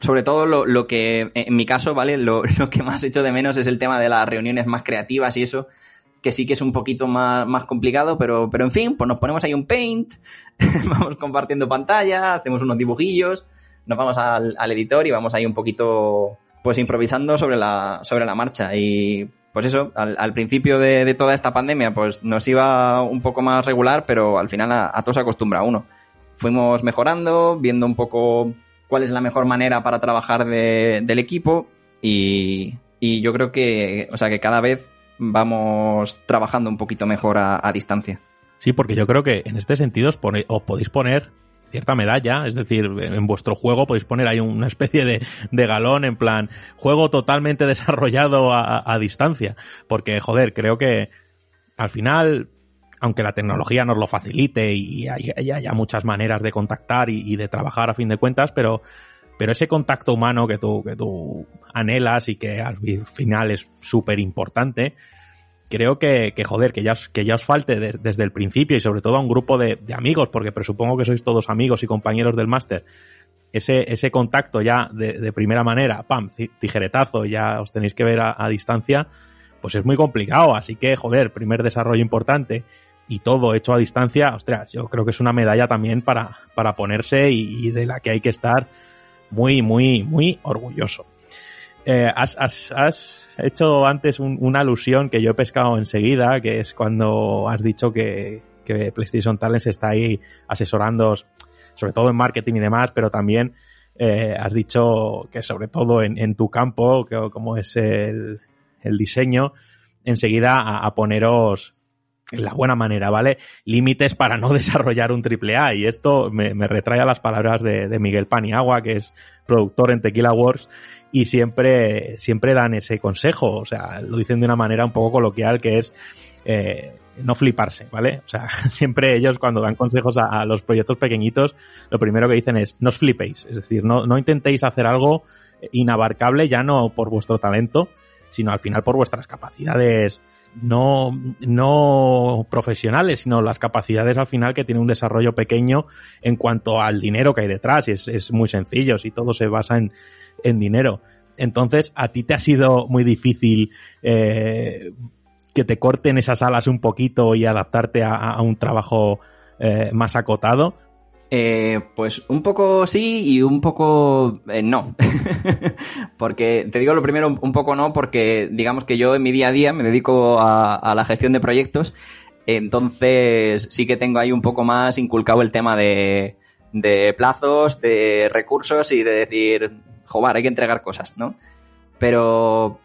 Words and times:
sobre 0.00 0.22
todo 0.22 0.46
lo, 0.46 0.64
lo 0.66 0.86
que 0.86 1.30
en 1.34 1.54
mi 1.54 1.66
caso, 1.66 1.94
¿vale? 1.94 2.18
Lo, 2.18 2.42
lo 2.58 2.68
que 2.68 2.82
más 2.82 3.02
echo 3.04 3.22
de 3.22 3.32
menos 3.32 3.56
es 3.56 3.66
el 3.66 3.78
tema 3.78 4.00
de 4.00 4.08
las 4.08 4.28
reuniones 4.28 4.66
más 4.66 4.82
creativas 4.82 5.36
y 5.36 5.42
eso, 5.42 5.68
que 6.22 6.32
sí 6.32 6.46
que 6.46 6.52
es 6.54 6.60
un 6.60 6.72
poquito 6.72 7.06
más, 7.06 7.46
más 7.46 7.64
complicado, 7.64 8.18
pero, 8.18 8.48
pero 8.50 8.64
en 8.64 8.70
fin, 8.70 8.96
pues 8.96 9.06
nos 9.08 9.18
ponemos 9.18 9.44
ahí 9.44 9.54
un 9.54 9.66
paint, 9.66 10.14
vamos 10.88 11.16
compartiendo 11.16 11.68
pantalla, 11.68 12.34
hacemos 12.34 12.62
unos 12.62 12.78
dibujillos, 12.78 13.44
nos 13.86 13.98
vamos 13.98 14.18
al, 14.18 14.54
al 14.58 14.72
editor 14.72 15.06
y 15.06 15.10
vamos 15.10 15.34
ahí 15.34 15.46
un 15.46 15.54
poquito 15.54 16.38
pues 16.62 16.78
improvisando 16.78 17.38
sobre 17.38 17.56
la, 17.56 18.00
sobre 18.02 18.26
la 18.26 18.34
marcha. 18.34 18.74
Y 18.74 19.30
pues 19.52 19.66
eso, 19.66 19.92
al, 19.94 20.32
principio 20.34 20.78
de, 20.78 21.14
toda 21.14 21.34
esta 21.34 21.52
pandemia, 21.52 21.94
pues 21.94 22.22
nos 22.22 22.46
iba 22.48 23.00
un 23.02 23.22
poco 23.22 23.40
más 23.42 23.64
regular, 23.64 24.04
pero 24.06 24.38
al 24.38 24.48
final 24.48 24.70
a, 24.72 24.90
a 24.92 25.02
todo 25.02 25.14
se 25.14 25.20
acostumbra 25.20 25.62
uno. 25.62 25.86
Fuimos 26.36 26.82
mejorando, 26.82 27.58
viendo 27.58 27.86
un 27.86 27.94
poco 27.94 28.52
cuál 28.88 29.02
es 29.02 29.10
la 29.10 29.20
mejor 29.20 29.46
manera 29.46 29.82
para 29.82 30.00
trabajar 30.00 30.44
de- 30.44 31.00
del 31.02 31.18
equipo 31.18 31.66
y, 32.02 32.74
y 33.00 33.20
yo 33.20 33.32
creo 33.32 33.50
que, 33.50 34.08
o 34.12 34.16
sea, 34.16 34.28
que 34.28 34.40
cada 34.40 34.60
vez 34.60 34.88
vamos 35.18 36.20
trabajando 36.26 36.70
un 36.70 36.76
poquito 36.76 37.06
mejor 37.06 37.38
a, 37.38 37.70
distancia. 37.72 38.20
Sí, 38.58 38.72
porque 38.72 38.94
yo 38.94 39.06
creo 39.06 39.22
que 39.22 39.42
en 39.44 39.56
este 39.56 39.76
sentido 39.76 40.08
os, 40.08 40.16
pone- 40.16 40.44
os 40.48 40.62
podéis 40.62 40.90
poner 40.90 41.30
cierta 41.70 41.94
medalla, 41.94 42.46
es 42.46 42.54
decir, 42.54 42.86
en 42.86 43.26
vuestro 43.26 43.54
juego 43.54 43.86
podéis 43.86 44.04
poner 44.06 44.26
ahí 44.26 44.40
una 44.40 44.66
especie 44.66 45.04
de, 45.04 45.24
de 45.52 45.66
galón 45.66 46.04
en 46.06 46.16
plan 46.16 46.48
juego 46.76 47.10
totalmente 47.10 47.66
desarrollado 47.66 48.52
a, 48.54 48.98
distancia, 48.98 49.54
porque 49.86 50.18
joder, 50.20 50.54
creo 50.54 50.78
que 50.78 51.10
al 51.76 51.90
final, 51.90 52.48
aunque 53.00 53.22
la 53.22 53.32
tecnología 53.32 53.84
nos 53.84 53.98
lo 53.98 54.06
facilite 54.06 54.72
y 54.74 55.08
hay, 55.08 55.30
hay- 55.36 55.50
haya 55.50 55.72
muchas 55.74 56.04
maneras 56.04 56.42
de 56.42 56.50
contactar 56.52 57.10
y 57.10 57.36
de 57.36 57.48
trabajar 57.48 57.90
a 57.90 57.94
fin 57.94 58.08
de 58.08 58.16
cuentas, 58.16 58.50
pero, 58.50 58.82
pero 59.38 59.52
ese 59.52 59.68
contacto 59.68 60.12
humano 60.12 60.46
que 60.46 60.58
tú, 60.58 60.82
que 60.84 60.96
tú 60.96 61.46
anhelas 61.72 62.28
y 62.28 62.36
que 62.36 62.60
al 62.60 62.76
fi- 62.76 62.98
final 63.14 63.50
es 63.50 63.70
súper 63.80 64.18
importante, 64.18 64.94
creo 65.70 65.98
que, 65.98 66.32
que, 66.34 66.44
joder, 66.44 66.72
que 66.72 66.82
ya 66.82 66.92
os, 66.92 67.08
que 67.08 67.24
ya 67.24 67.34
os 67.36 67.44
falte 67.44 67.78
de- 67.78 67.98
desde 68.00 68.24
el 68.24 68.32
principio 68.32 68.76
y 68.76 68.80
sobre 68.80 69.00
todo 69.00 69.16
a 69.16 69.20
un 69.20 69.28
grupo 69.28 69.58
de, 69.58 69.76
de 69.76 69.94
amigos, 69.94 70.28
porque 70.30 70.52
presupongo 70.52 70.96
que 70.96 71.04
sois 71.04 71.22
todos 71.22 71.48
amigos 71.50 71.82
y 71.82 71.86
compañeros 71.86 72.36
del 72.36 72.46
máster, 72.48 72.84
ese, 73.52 73.90
ese 73.92 74.10
contacto 74.10 74.60
ya 74.60 74.90
de, 74.92 75.14
primera 75.32 75.64
manera, 75.64 76.02
pam, 76.02 76.28
tijeretazo, 76.58 77.24
ya 77.24 77.60
os 77.60 77.72
tenéis 77.72 77.94
que 77.94 78.04
ver 78.04 78.20
a, 78.20 78.48
distancia, 78.48 79.08
pues 79.62 79.74
es 79.74 79.84
muy 79.84 79.96
complicado. 79.96 80.54
Así 80.54 80.76
que, 80.76 80.96
joder, 80.96 81.32
primer 81.32 81.62
desarrollo 81.62 82.02
importante 82.02 82.64
y 83.08 83.20
todo 83.20 83.54
hecho 83.54 83.72
a 83.72 83.78
distancia, 83.78 84.34
ostras, 84.34 84.72
yo 84.72 84.84
creo 84.88 85.04
que 85.06 85.12
es 85.12 85.20
una 85.20 85.32
medalla 85.32 85.66
también 85.66 86.02
para, 86.02 86.36
para 86.54 86.76
ponerse 86.76 87.30
y 87.30 87.70
de 87.70 87.86
la 87.86 88.00
que 88.00 88.10
hay 88.10 88.20
que 88.20 88.28
estar 88.28 88.68
muy, 89.30 89.62
muy, 89.62 90.02
muy 90.04 90.38
orgulloso. 90.42 91.06
Eh, 91.84 92.10
has, 92.14 92.36
has- 92.38 92.72
has 92.76 93.28
hecho 93.38 93.86
antes 93.86 94.20
un- 94.20 94.36
una 94.40 94.60
alusión 94.60 95.08
que 95.08 95.22
yo 95.22 95.30
he 95.30 95.34
pescado 95.34 95.78
enseguida, 95.78 96.40
que 96.40 96.60
es 96.60 96.74
cuando 96.74 97.48
has 97.48 97.62
dicho 97.62 97.92
que, 97.92 98.42
que 98.64 98.92
PlayStation 98.92 99.38
Talents 99.38 99.66
está 99.68 99.88
ahí 99.90 100.20
asesorando, 100.48 101.14
sobre 101.74 101.92
todo 101.92 102.10
en 102.10 102.16
marketing 102.16 102.54
y 102.56 102.60
demás, 102.60 102.92
pero 102.92 103.10
también 103.10 103.54
eh, 104.00 104.36
has 104.38 104.52
dicho 104.52 105.28
que 105.32 105.40
sobre 105.42 105.68
todo 105.68 106.02
en, 106.02 106.18
en 106.18 106.34
tu 106.34 106.50
campo, 106.50 107.04
que, 107.06 107.16
como 107.32 107.56
es 107.56 107.74
el, 107.76 108.40
el 108.82 108.96
diseño, 108.98 109.54
enseguida 110.04 110.56
a, 110.56 110.86
a 110.86 110.94
poneros 110.94 111.74
en 112.30 112.44
la 112.44 112.52
buena 112.52 112.74
manera, 112.74 113.10
¿vale? 113.10 113.38
Límites 113.64 114.14
para 114.14 114.36
no 114.36 114.48
desarrollar 114.52 115.12
un 115.12 115.22
triple 115.22 115.56
A. 115.56 115.74
Y 115.74 115.86
esto 115.86 116.30
me, 116.30 116.54
me 116.54 116.68
retrae 116.68 117.00
a 117.00 117.04
las 117.04 117.20
palabras 117.20 117.62
de, 117.62 117.88
de 117.88 117.98
Miguel 117.98 118.26
Paniagua, 118.26 118.82
que 118.82 118.92
es 118.92 119.14
productor 119.46 119.90
en 119.92 120.02
Tequila 120.02 120.32
Wars, 120.32 120.68
y 121.10 121.24
siempre, 121.24 122.16
siempre 122.18 122.54
dan 122.54 122.74
ese 122.74 122.98
consejo. 122.98 123.58
O 123.58 123.64
sea, 123.64 124.00
lo 124.02 124.16
dicen 124.16 124.40
de 124.40 124.46
una 124.46 124.56
manera 124.56 124.84
un 124.84 124.92
poco 124.92 125.12
coloquial, 125.12 125.60
que 125.60 125.78
es 125.78 125.92
eh, 126.44 126.96
no 127.22 127.34
fliparse, 127.34 127.88
¿vale? 127.90 128.22
O 128.24 128.28
sea, 128.28 128.48
siempre 128.68 129.16
ellos 129.16 129.38
cuando 129.38 129.60
dan 129.60 129.74
consejos 129.74 130.18
a, 130.18 130.40
a 130.40 130.44
los 130.44 130.62
proyectos 130.62 130.98
pequeñitos, 130.98 131.54
lo 131.90 131.98
primero 131.98 132.28
que 132.28 132.34
dicen 132.34 132.56
es 132.56 132.76
no 132.80 132.90
os 132.90 132.98
flipéis. 132.98 133.46
Es 133.48 133.54
decir, 133.54 133.84
no, 133.84 134.06
no 134.06 134.18
intentéis 134.18 134.64
hacer 134.64 134.86
algo 134.86 135.24
inabarcable 135.72 136.48
ya 136.48 136.62
no 136.62 136.90
por 136.94 137.10
vuestro 137.10 137.38
talento, 137.38 137.88
sino 138.30 138.52
al 138.52 138.60
final 138.60 138.82
por 138.82 138.96
vuestras 138.96 139.26
capacidades 139.26 140.20
no, 140.62 141.10
no 141.40 142.46
profesionales, 142.50 143.20
sino 143.20 143.42
las 143.42 143.58
capacidades 143.58 144.18
al 144.18 144.26
final 144.26 144.54
que 144.54 144.64
tiene 144.64 144.80
un 144.80 144.86
desarrollo 144.86 145.34
pequeño 145.34 145.86
en 146.22 146.36
cuanto 146.36 146.80
al 146.80 147.00
dinero 147.00 147.34
que 147.34 147.42
hay 147.42 147.48
detrás. 147.48 147.88
Y 147.88 147.92
es, 147.92 148.08
es 148.08 148.32
muy 148.32 148.48
sencillo, 148.48 148.98
si 148.98 149.10
todo 149.10 149.34
se 149.34 149.48
basa 149.48 149.78
en, 149.78 149.92
en 150.44 150.58
dinero. 150.58 151.00
Entonces, 151.36 151.92
¿a 151.94 152.08
ti 152.08 152.24
te 152.24 152.34
ha 152.34 152.38
sido 152.38 152.88
muy 152.88 153.04
difícil 153.04 153.70
eh, 154.02 154.92
que 155.54 155.64
te 155.64 155.78
corten 155.78 156.18
esas 156.18 156.42
alas 156.42 156.66
un 156.66 156.80
poquito 156.80 157.34
y 157.34 157.46
adaptarte 157.46 158.02
a, 158.02 158.14
a 158.14 158.42
un 158.42 158.56
trabajo 158.56 159.20
eh, 159.60 159.90
más 159.92 160.16
acotado? 160.16 160.74
Eh, 161.30 161.80
pues 161.94 162.22
un 162.28 162.42
poco 162.42 162.86
sí 162.86 163.22
y 163.26 163.42
un 163.42 163.60
poco 163.60 164.40
eh, 164.48 164.62
no. 164.62 164.94
porque 166.16 166.66
te 166.70 166.78
digo 166.78 166.94
lo 166.94 167.02
primero, 167.02 167.28
un 167.28 167.52
poco 167.52 167.76
no, 167.76 167.92
porque 167.92 168.48
digamos 168.50 168.84
que 168.84 168.96
yo 168.96 169.14
en 169.14 169.22
mi 169.22 169.30
día 169.30 169.48
a 169.48 169.52
día 169.52 169.72
me 169.74 169.82
dedico 169.82 170.38
a, 170.40 170.94
la 170.94 171.04
gestión 171.04 171.32
de 171.32 171.40
proyectos. 171.40 171.94
Entonces 172.46 173.68
sí 173.70 173.86
que 173.86 173.98
tengo 173.98 174.20
ahí 174.20 174.32
un 174.32 174.40
poco 174.40 174.64
más 174.64 174.96
inculcado 174.96 175.42
el 175.42 175.52
tema 175.52 175.76
de, 175.76 176.36
de 176.72 177.14
plazos, 177.14 177.80
de 177.82 178.30
recursos 178.32 178.90
y 178.90 179.02
de 179.02 179.10
decir, 179.10 179.76
joder, 180.06 180.36
hay 180.36 180.42
que 180.42 180.48
entregar 180.48 180.82
cosas, 180.82 181.18
¿no? 181.18 181.34
Pero 181.98 182.78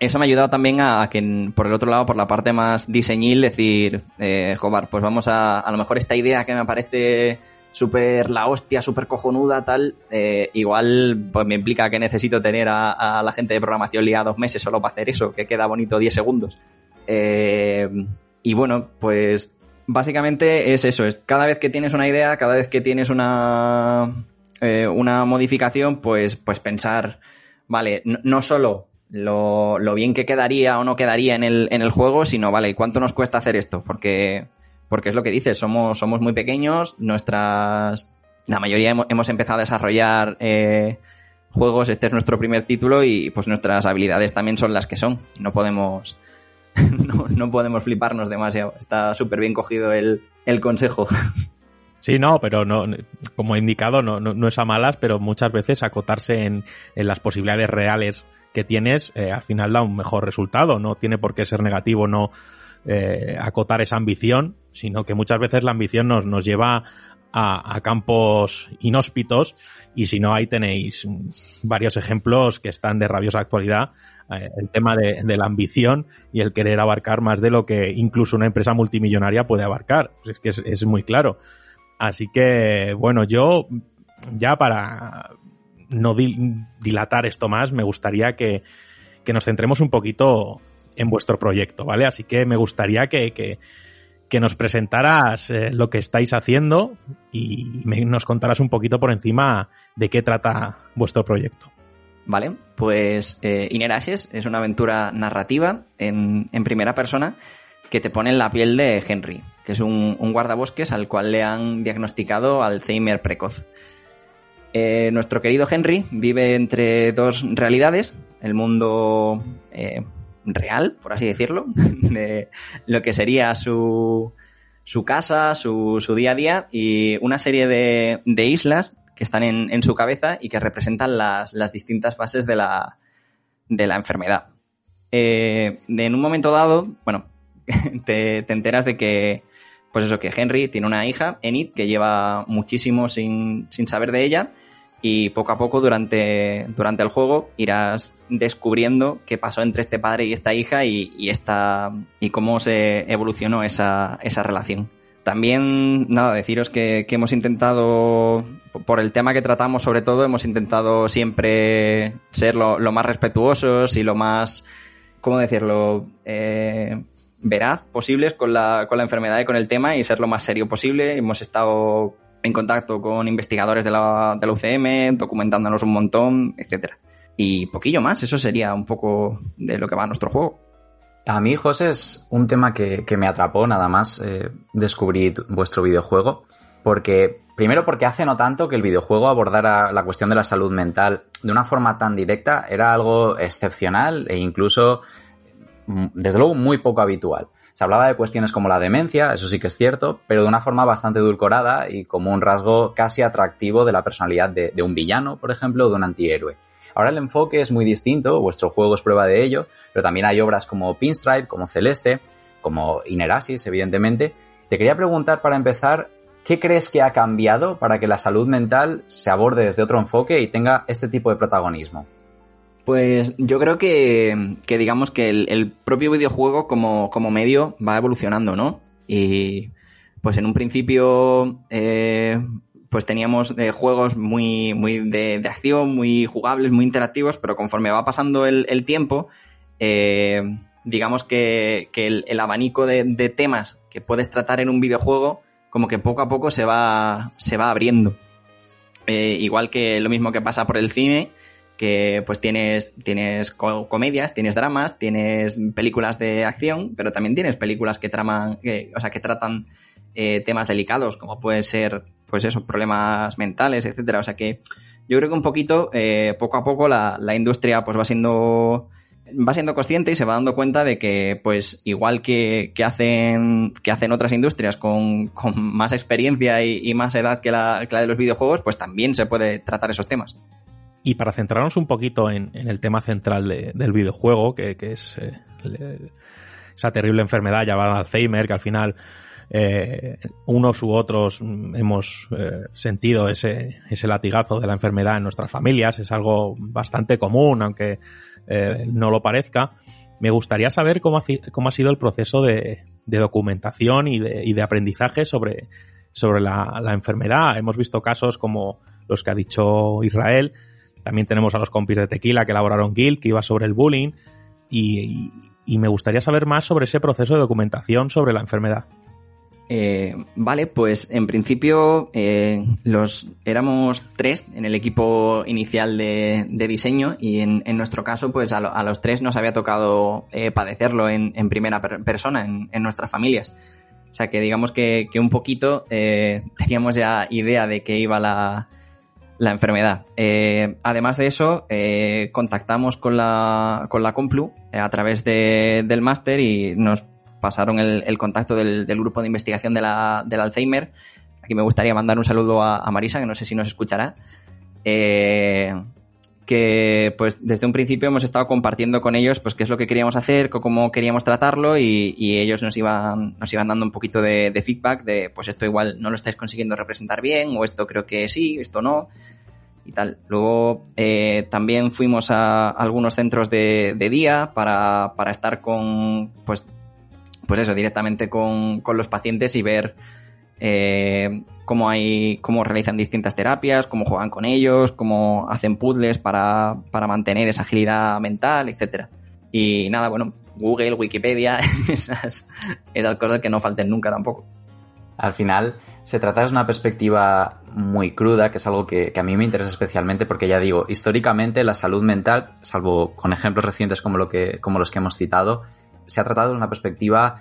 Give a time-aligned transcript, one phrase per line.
[0.00, 2.52] eso me ha ayudado también a, a que, por el otro lado, por la parte
[2.52, 6.64] más diseñil, decir, eh, joder, pues vamos a, a lo mejor esta idea que me
[6.64, 7.38] parece
[7.72, 13.22] súper la hostia, súper cojonuda, tal, eh, igual pues me implica que necesito tener a,
[13.24, 16.14] la gente de programación liada dos meses solo para hacer eso, que queda bonito 10
[16.14, 16.58] segundos.
[17.06, 17.88] Eh,
[18.42, 19.54] y bueno, pues
[19.86, 24.24] básicamente es eso, es cada vez que tienes una idea, cada vez que tienes una,
[24.60, 27.20] eh, una modificación, pues, pues pensar,
[27.66, 31.82] vale, no, no solo lo, lo, bien que quedaría o no quedaría en el, en
[31.82, 33.84] el juego, sino, vale, ¿cuánto nos cuesta hacer esto?
[33.84, 34.46] Porque,
[34.92, 38.12] porque es lo que dices, somos, somos muy pequeños, nuestras...
[38.46, 40.98] La mayoría hemos, empezado a desarrollar eh,
[41.48, 45.20] juegos, este es nuestro primer título y pues nuestras habilidades también son las que son.
[45.40, 46.18] No podemos...
[47.06, 48.74] no, no podemos fliparnos demasiado.
[48.78, 51.08] Está súper bien cogido el, el consejo.
[52.00, 52.84] Sí, no, pero no,
[53.36, 56.64] como he indicado, no, no, no, es a malas, pero muchas veces acotarse en,
[56.96, 60.80] en las posibilidades reales que tienes, eh, al final da un mejor resultado.
[60.80, 62.32] No tiene por qué ser negativo no
[62.86, 66.84] eh, acotar esa ambición, sino que muchas veces la ambición nos, nos lleva
[67.32, 69.54] a, campos inhóspitos
[69.94, 71.06] y si no, ahí tenéis
[71.62, 73.92] varios ejemplos que están de rabiosa actualidad.
[74.30, 78.36] Eh, el tema de, la ambición y el querer abarcar más de lo que incluso
[78.36, 80.12] una empresa multimillonaria puede abarcar.
[80.22, 81.38] Pues es que es, muy claro.
[81.98, 83.66] Así que, bueno, yo
[84.32, 85.30] ya para
[85.88, 88.62] no dil- dilatar esto más, me gustaría que,
[89.24, 90.60] que nos centremos un poquito
[90.96, 92.06] en vuestro proyecto, ¿vale?
[92.06, 93.58] Así que me gustaría que, que,
[94.28, 96.96] que nos presentaras eh, lo que estáis haciendo
[97.30, 101.70] y me- nos contaras un poquito por encima de qué trata vuestro proyecto.
[102.24, 103.68] Vale, pues eh,
[104.32, 107.34] es una aventura narrativa en, en primera persona
[107.90, 111.32] que te pone en la piel de Henry, que es un, un guardabosques al cual
[111.32, 113.66] le han diagnosticado Alzheimer precoz.
[114.72, 120.02] Eh, nuestro querido Henry vive entre dos realidades, el mundo eh,
[120.44, 122.48] real, por así decirlo, de
[122.86, 124.32] lo que sería su,
[124.84, 129.42] su casa, su, su día a día y una serie de, de islas que están
[129.42, 132.98] en, en su cabeza y que representan las, las distintas fases de la,
[133.68, 134.46] de la enfermedad.
[135.10, 137.26] Eh, en un momento dado, bueno,
[138.04, 139.42] te, te enteras de que,
[139.92, 144.24] pues eso, que Henry tiene una hija, Enid, que lleva muchísimo sin, sin saber de
[144.24, 144.52] ella
[145.02, 150.26] y poco a poco durante, durante el juego irás descubriendo qué pasó entre este padre
[150.26, 154.88] y esta hija y, y, esta, y cómo se evolucionó esa, esa relación.
[155.24, 158.44] También, nada, deciros que, que hemos intentado,
[158.86, 163.96] por el tema que tratamos sobre todo, hemos intentado siempre ser lo, lo más respetuosos
[163.96, 164.64] y lo más,
[165.20, 167.02] ¿cómo decirlo?, eh,
[167.42, 170.44] veraz posibles con la, con la enfermedad y con el tema y ser lo más
[170.44, 171.16] serio posible.
[171.16, 176.98] Hemos estado en contacto con investigadores de la, de la UCM, documentándonos un montón, etcétera.
[177.36, 180.60] Y poquillo más, eso sería un poco de lo que va nuestro juego.
[181.26, 185.82] A mí, José, es un tema que, que me atrapó nada más eh, descubrir vuestro
[185.82, 186.44] videojuego.
[186.82, 190.72] Porque, primero porque hace no tanto que el videojuego abordara la cuestión de la salud
[190.72, 195.02] mental de una forma tan directa, era algo excepcional e incluso,
[195.86, 197.48] mm, desde luego, muy poco habitual.
[197.74, 200.60] Se hablaba de cuestiones como la demencia, eso sí que es cierto, pero de una
[200.60, 204.94] forma bastante edulcorada y como un rasgo casi atractivo de la personalidad de, de un
[204.94, 206.56] villano, por ejemplo, o de un antihéroe.
[206.94, 210.40] Ahora el enfoque es muy distinto, vuestro juego es prueba de ello, pero también hay
[210.40, 212.20] obras como Pinstripe, como Celeste,
[212.60, 214.34] como Inerasis, evidentemente.
[214.68, 216.10] Te quería preguntar para empezar,
[216.44, 220.40] ¿qué crees que ha cambiado para que la salud mental se aborde desde otro enfoque
[220.40, 222.06] y tenga este tipo de protagonismo?
[222.84, 228.56] Pues yo creo que, que digamos que el, propio videojuego como, como, medio va evolucionando,
[228.56, 228.80] ¿no?
[229.06, 229.70] Y
[230.20, 232.40] pues en un principio eh,
[232.88, 237.90] pues teníamos eh, juegos muy, muy de, de, acción, muy jugables, muy interactivos, pero conforme
[237.90, 239.28] va pasando el, tiempo,
[239.78, 240.42] eh,
[240.84, 246.00] digamos que, que el, abanico de, temas que puedes tratar en un videojuego como que
[246.00, 248.16] poco a poco se va, se va abriendo.
[249.06, 251.32] Igual que lo mismo que pasa por el cine,
[251.82, 257.56] que pues tienes, tienes co comedias, tienes dramas, tienes películas de acción, pero también tienes
[257.56, 258.60] películas que traman,
[258.94, 259.66] o sea, que tratan
[260.14, 264.20] eh, temas delicados, como pueden ser, pues eso, problemas mentales, etcétera.
[264.20, 264.60] O sea que
[265.08, 268.88] yo creo que un poquito, eh, poco a poco, la, la, industria pues va siendo
[269.36, 273.74] va siendo consciente y se va dando cuenta de que, pues, igual que, que hacen,
[273.82, 277.96] que hacen otras industrias con, con más experiencia y, y más edad que la, que
[277.96, 280.36] la, de los videojuegos, pues también se puede tratar esos temas.
[281.02, 286.10] Y para centrarnos un poquito en, el tema central de, del videojuego, que, es eh,
[286.76, 288.94] esa terrible enfermedad llamada Alzheimer, que al final
[289.50, 290.16] eh,
[290.46, 295.98] unos u otros hemos eh, sentido ese, ese latigazo de la enfermedad en nuestras familias,
[295.98, 297.98] es algo bastante común, aunque
[298.88, 299.76] no lo parezca.
[300.20, 304.52] Me gustaría saber cómo ha, cómo ha sido el proceso de, documentación y de, y
[304.52, 305.68] de, aprendizaje sobre,
[306.12, 307.56] sobre la, enfermedad.
[307.56, 310.52] Hemos visto casos como los que ha dicho Israel.
[311.02, 314.12] También tenemos a los compis de Tequila que elaboraron Guild, que iba sobre el bullying.
[314.70, 315.30] Y,
[315.66, 318.86] y, me gustaría saber más sobre ese proceso de documentación sobre la enfermedad.
[319.68, 326.68] Eh, vale, pues en principio eh, los éramos tres en el equipo inicial de, de
[326.68, 330.26] diseño y en, en, nuestro caso pues a, lo, a, los tres nos había tocado
[330.32, 333.56] eh, padecerlo en, en, primera per persona en, en, nuestras familias.
[334.10, 338.20] O sea que digamos que, que un poquito eh, teníamos ya idea de que iba
[338.20, 338.68] la,
[339.42, 340.06] la enfermedad.
[340.16, 346.00] Eh, además de eso, eh, contactamos con la, con la Complu a través de, del
[346.00, 347.02] máster y nos
[347.40, 350.92] pasaron el, el contacto del, del, grupo de investigación de la, del Alzheimer.
[351.42, 354.14] Aquí me gustaría mandar un saludo a, a Marisa, que no sé si nos escuchará.
[354.84, 355.74] Eh,
[356.46, 359.86] que pues desde un principio hemos estado compartiendo con ellos pues qué es lo que
[359.86, 364.50] queríamos hacer, cómo queríamos tratarlo y, ellos nos iban, nos iban dando un poquito de,
[364.50, 368.06] de, feedback de pues esto igual no lo estáis consiguiendo representar bien o esto creo
[368.06, 369.08] que sí, esto no
[369.84, 370.18] y tal.
[370.28, 376.64] Luego eh, también fuimos a algunos centros de, de día para, para estar con pues
[377.46, 379.94] pues eso, directamente con, con los pacientes y ver
[380.64, 386.76] eh, cómo, hay, cómo realizan distintas terapias, cómo juegan con ellos, cómo hacen puzzles para,
[386.92, 389.10] para mantener esa agilidad mental, etcétera.
[389.50, 391.58] Y nada, bueno, Google, Wikipedia,
[391.88, 392.46] esas,
[392.94, 394.44] esas cosas que no falten nunca tampoco.
[395.16, 395.74] Al final,
[396.04, 399.44] se trata de una perspectiva muy cruda, que es algo que, que, a mí me
[399.44, 404.28] interesa especialmente porque ya digo, históricamente la salud mental, salvo con ejemplos recientes como, lo
[404.28, 405.62] que, como los que hemos citado,
[406.06, 407.40] se ha tratado de una perspectiva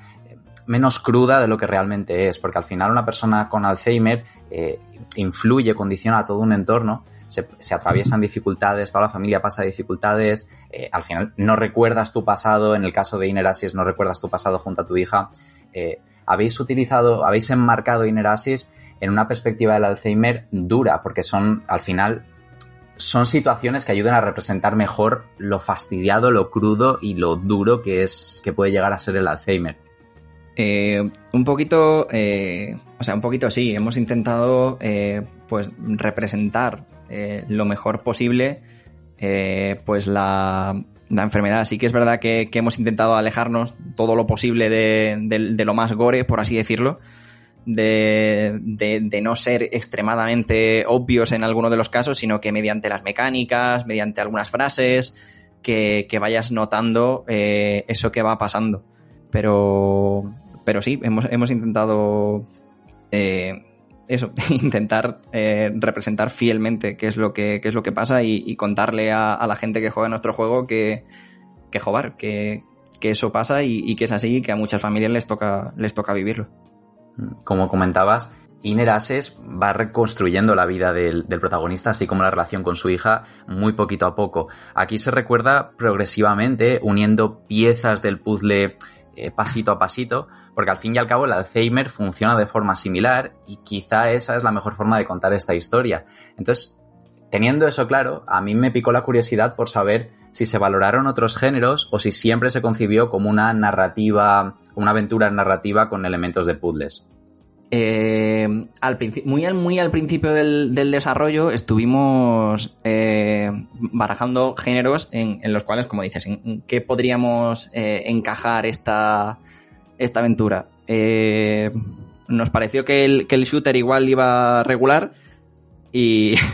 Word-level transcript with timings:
menos 0.71 0.99
cruda 0.99 1.41
de 1.41 1.47
lo 1.47 1.57
que 1.57 1.67
realmente 1.67 2.29
es, 2.29 2.39
porque 2.39 2.57
al 2.57 2.63
final 2.63 2.91
una 2.91 3.03
persona 3.03 3.49
con 3.49 3.65
Alzheimer 3.65 4.23
eh, 4.49 4.79
influye, 5.17 5.75
condiciona 5.75 6.23
todo 6.23 6.39
un 6.39 6.53
entorno, 6.53 7.03
se, 7.27 7.47
se, 7.59 7.75
atraviesan 7.75 8.21
dificultades, 8.21 8.89
toda 8.89 9.03
la 9.03 9.09
familia 9.09 9.41
pasa 9.41 9.63
dificultades, 9.63 10.49
eh, 10.71 10.89
al 10.93 11.03
final 11.03 11.33
no 11.35 11.57
recuerdas 11.57 12.13
tu 12.13 12.23
pasado, 12.23 12.73
en 12.73 12.85
el 12.85 12.93
caso 12.93 13.17
de 13.19 13.27
Inerasis 13.27 13.75
no 13.75 13.83
recuerdas 13.83 14.21
tu 14.21 14.29
pasado 14.29 14.59
junto 14.59 14.81
a 14.81 14.85
tu 14.85 14.95
hija, 14.95 15.31
eh, 15.73 15.99
habéis 16.25 16.57
utilizado, 16.61 17.25
habéis 17.25 17.49
enmarcado 17.49 18.05
Inerasis 18.05 18.71
en 19.01 19.09
una 19.09 19.27
perspectiva 19.27 19.73
del 19.73 19.83
Alzheimer 19.83 20.47
dura, 20.51 21.03
porque 21.03 21.23
son 21.23 21.63
al 21.67 21.81
final 21.81 22.25
son 22.95 23.25
situaciones 23.25 23.83
que 23.83 23.91
ayudan 23.91 24.13
a 24.13 24.21
representar 24.21 24.75
mejor 24.77 25.25
lo 25.37 25.59
fastidiado, 25.59 26.31
lo 26.31 26.49
crudo 26.49 26.97
y 27.01 27.15
lo 27.15 27.35
duro 27.35 27.81
que 27.81 28.03
es 28.03 28.41
que 28.43 28.53
puede 28.53 28.71
llegar 28.71 28.93
a 28.93 28.97
ser 28.97 29.17
el 29.17 29.27
Alzheimer. 29.27 29.90
Eh, 30.55 31.09
un 31.31 31.45
poquito, 31.45 32.07
eh, 32.11 32.77
o 32.99 33.03
sea, 33.03 33.15
un 33.15 33.21
poquito 33.21 33.49
sí, 33.49 33.73
hemos 33.73 33.97
intentado 33.97 34.77
eh, 34.81 35.21
pues 35.47 35.71
representar 35.77 36.85
eh, 37.09 37.45
lo 37.47 37.65
mejor 37.65 38.03
posible 38.03 38.61
pues 39.85 40.07
la, 40.07 40.83
la, 41.09 41.23
enfermedad. 41.23 41.65
Sí 41.65 41.77
que 41.77 41.85
es 41.85 41.91
verdad 41.91 42.19
que, 42.19 42.49
hemos 42.51 42.79
intentado 42.79 43.15
alejarnos 43.15 43.75
todo 43.95 44.15
lo 44.15 44.25
posible 44.25 44.67
de, 44.67 45.63
lo 45.63 45.73
más 45.75 45.93
gore, 45.93 46.25
por 46.25 46.39
así 46.39 46.55
decirlo. 46.55 46.99
De, 47.63 48.57
de, 48.59 49.21
no 49.21 49.35
ser 49.35 49.69
extremadamente 49.71 50.85
obvios 50.87 51.31
en 51.33 51.43
algunos 51.43 51.69
de 51.69 51.77
los 51.77 51.89
casos, 51.89 52.17
sino 52.17 52.41
que 52.41 52.51
mediante 52.51 52.89
las 52.89 53.03
mecánicas, 53.03 53.85
mediante 53.85 54.21
algunas 54.21 54.49
frases, 54.49 55.15
que, 55.61 56.07
que 56.09 56.19
vayas 56.19 56.51
notando 56.51 57.23
eh, 57.27 57.85
eso 57.87 58.11
que 58.11 58.21
va 58.21 58.37
pasando. 58.37 58.83
Pero, 59.31 60.33
pero 60.65 60.81
sí, 60.81 60.99
hemos, 61.03 61.25
hemos 61.31 61.51
intentado 61.51 62.45
eh, 63.11 63.65
eso, 64.07 64.31
intentar 64.49 65.21
eh, 65.31 65.71
representar 65.73 66.29
fielmente 66.29 66.97
qué 66.97 67.07
es 67.07 67.17
lo 67.17 67.33
que, 67.33 67.59
qué 67.61 67.69
es 67.69 67.73
lo 67.73 67.83
que 67.83 67.91
pasa 67.91 68.23
y, 68.23 68.55
contarle 68.57 69.11
a, 69.11 69.43
la 69.47 69.55
gente 69.55 69.81
que 69.81 69.89
juega 69.89 70.09
nuestro 70.09 70.33
juego 70.33 70.67
que, 70.67 71.05
que 71.71 71.79
joder, 71.79 72.13
que, 72.17 72.63
que 72.99 73.11
eso 73.11 73.31
pasa 73.31 73.63
y, 73.63 73.95
que 73.95 74.05
es 74.05 74.11
así 74.11 74.37
y 74.37 74.41
que 74.41 74.51
a 74.51 74.55
muchas 74.57 74.81
familias 74.81 75.11
les 75.11 75.27
toca, 75.27 75.73
les 75.77 75.93
toca 75.93 76.13
vivirlo. 76.13 76.47
Como 77.43 77.69
comentabas, 77.69 78.33
Inner 78.63 78.89
Ashes 78.89 79.39
va 79.41 79.73
reconstruyendo 79.73 80.55
la 80.55 80.65
vida 80.65 80.93
del, 80.93 81.25
del, 81.27 81.39
protagonista, 81.39 81.91
así 81.91 82.05
como 82.05 82.23
la 82.23 82.31
relación 82.31 82.63
con 82.63 82.75
su 82.75 82.89
hija, 82.89 83.23
muy 83.47 83.73
poquito 83.73 84.05
a 84.05 84.15
poco. 84.15 84.49
Aquí 84.75 84.97
se 84.97 85.11
recuerda 85.11 85.71
progresivamente, 85.77 86.79
uniendo 86.83 87.45
piezas 87.47 88.01
del 88.01 88.19
puzzle 88.19 88.77
eh, 89.15 89.31
pasito 89.31 89.71
a 89.71 89.79
pasito, 89.79 90.27
porque 90.55 90.71
al 90.71 90.77
fin 90.77 90.95
y 90.95 90.99
al 90.99 91.07
cabo 91.07 91.25
el 91.25 91.33
Alzheimer 91.33 91.89
funciona 91.89 92.37
de 92.37 92.45
forma 92.45 92.75
similar 92.75 93.33
y 93.45 93.57
quizá 93.57 94.11
esa 94.11 94.35
es 94.35 94.43
la 94.43 94.51
mejor 94.51 94.73
forma 94.73 94.97
de 94.97 95.05
contar 95.05 95.33
esta 95.33 95.55
historia. 95.55 96.05
Entonces, 96.37 96.81
teniendo 97.29 97.67
eso 97.67 97.87
claro, 97.87 98.23
a 98.27 98.41
mí 98.41 98.55
me 98.55 98.71
picó 98.71 98.91
la 98.91 99.03
curiosidad 99.03 99.55
por 99.55 99.69
saber 99.69 100.11
si 100.31 100.45
se 100.45 100.57
valoraron 100.57 101.07
otros 101.07 101.37
géneros 101.37 101.89
o 101.91 101.99
si 101.99 102.11
siempre 102.11 102.49
se 102.49 102.61
concibió 102.61 103.09
como 103.09 103.29
una 103.29 103.53
narrativa, 103.53 104.55
una 104.75 104.91
aventura 104.91 105.29
narrativa 105.29 105.89
con 105.89 106.05
elementos 106.05 106.47
de 106.47 106.55
puzzles. 106.55 107.05
Eh, 107.73 108.49
muy, 109.23 109.45
al, 109.45 109.53
muy 109.53 109.79
al 109.79 109.91
principio 109.91 110.33
del, 110.33 110.75
del 110.75 110.91
desarrollo 110.91 111.51
estuvimos 111.51 112.75
eh, 112.83 113.49
barajando 113.79 114.55
géneros 114.57 115.07
en, 115.13 115.39
en, 115.41 115.53
los 115.53 115.63
cuales, 115.63 115.87
como 115.87 116.01
dices, 116.01 116.25
en, 116.25 116.63
qué 116.67 116.81
podríamos 116.81 117.69
eh, 117.73 118.03
encajar 118.07 118.65
esta, 118.65 119.39
esta 119.97 120.19
aventura. 120.19 120.67
Nos 122.27 122.49
pareció 122.49 122.83
que 122.83 123.05
el, 123.05 123.27
que 123.27 123.35
el 123.35 123.45
shooter 123.45 123.75
igual 123.75 124.09
iba 124.09 124.63
regular 124.63 125.13
Y... 125.93 126.35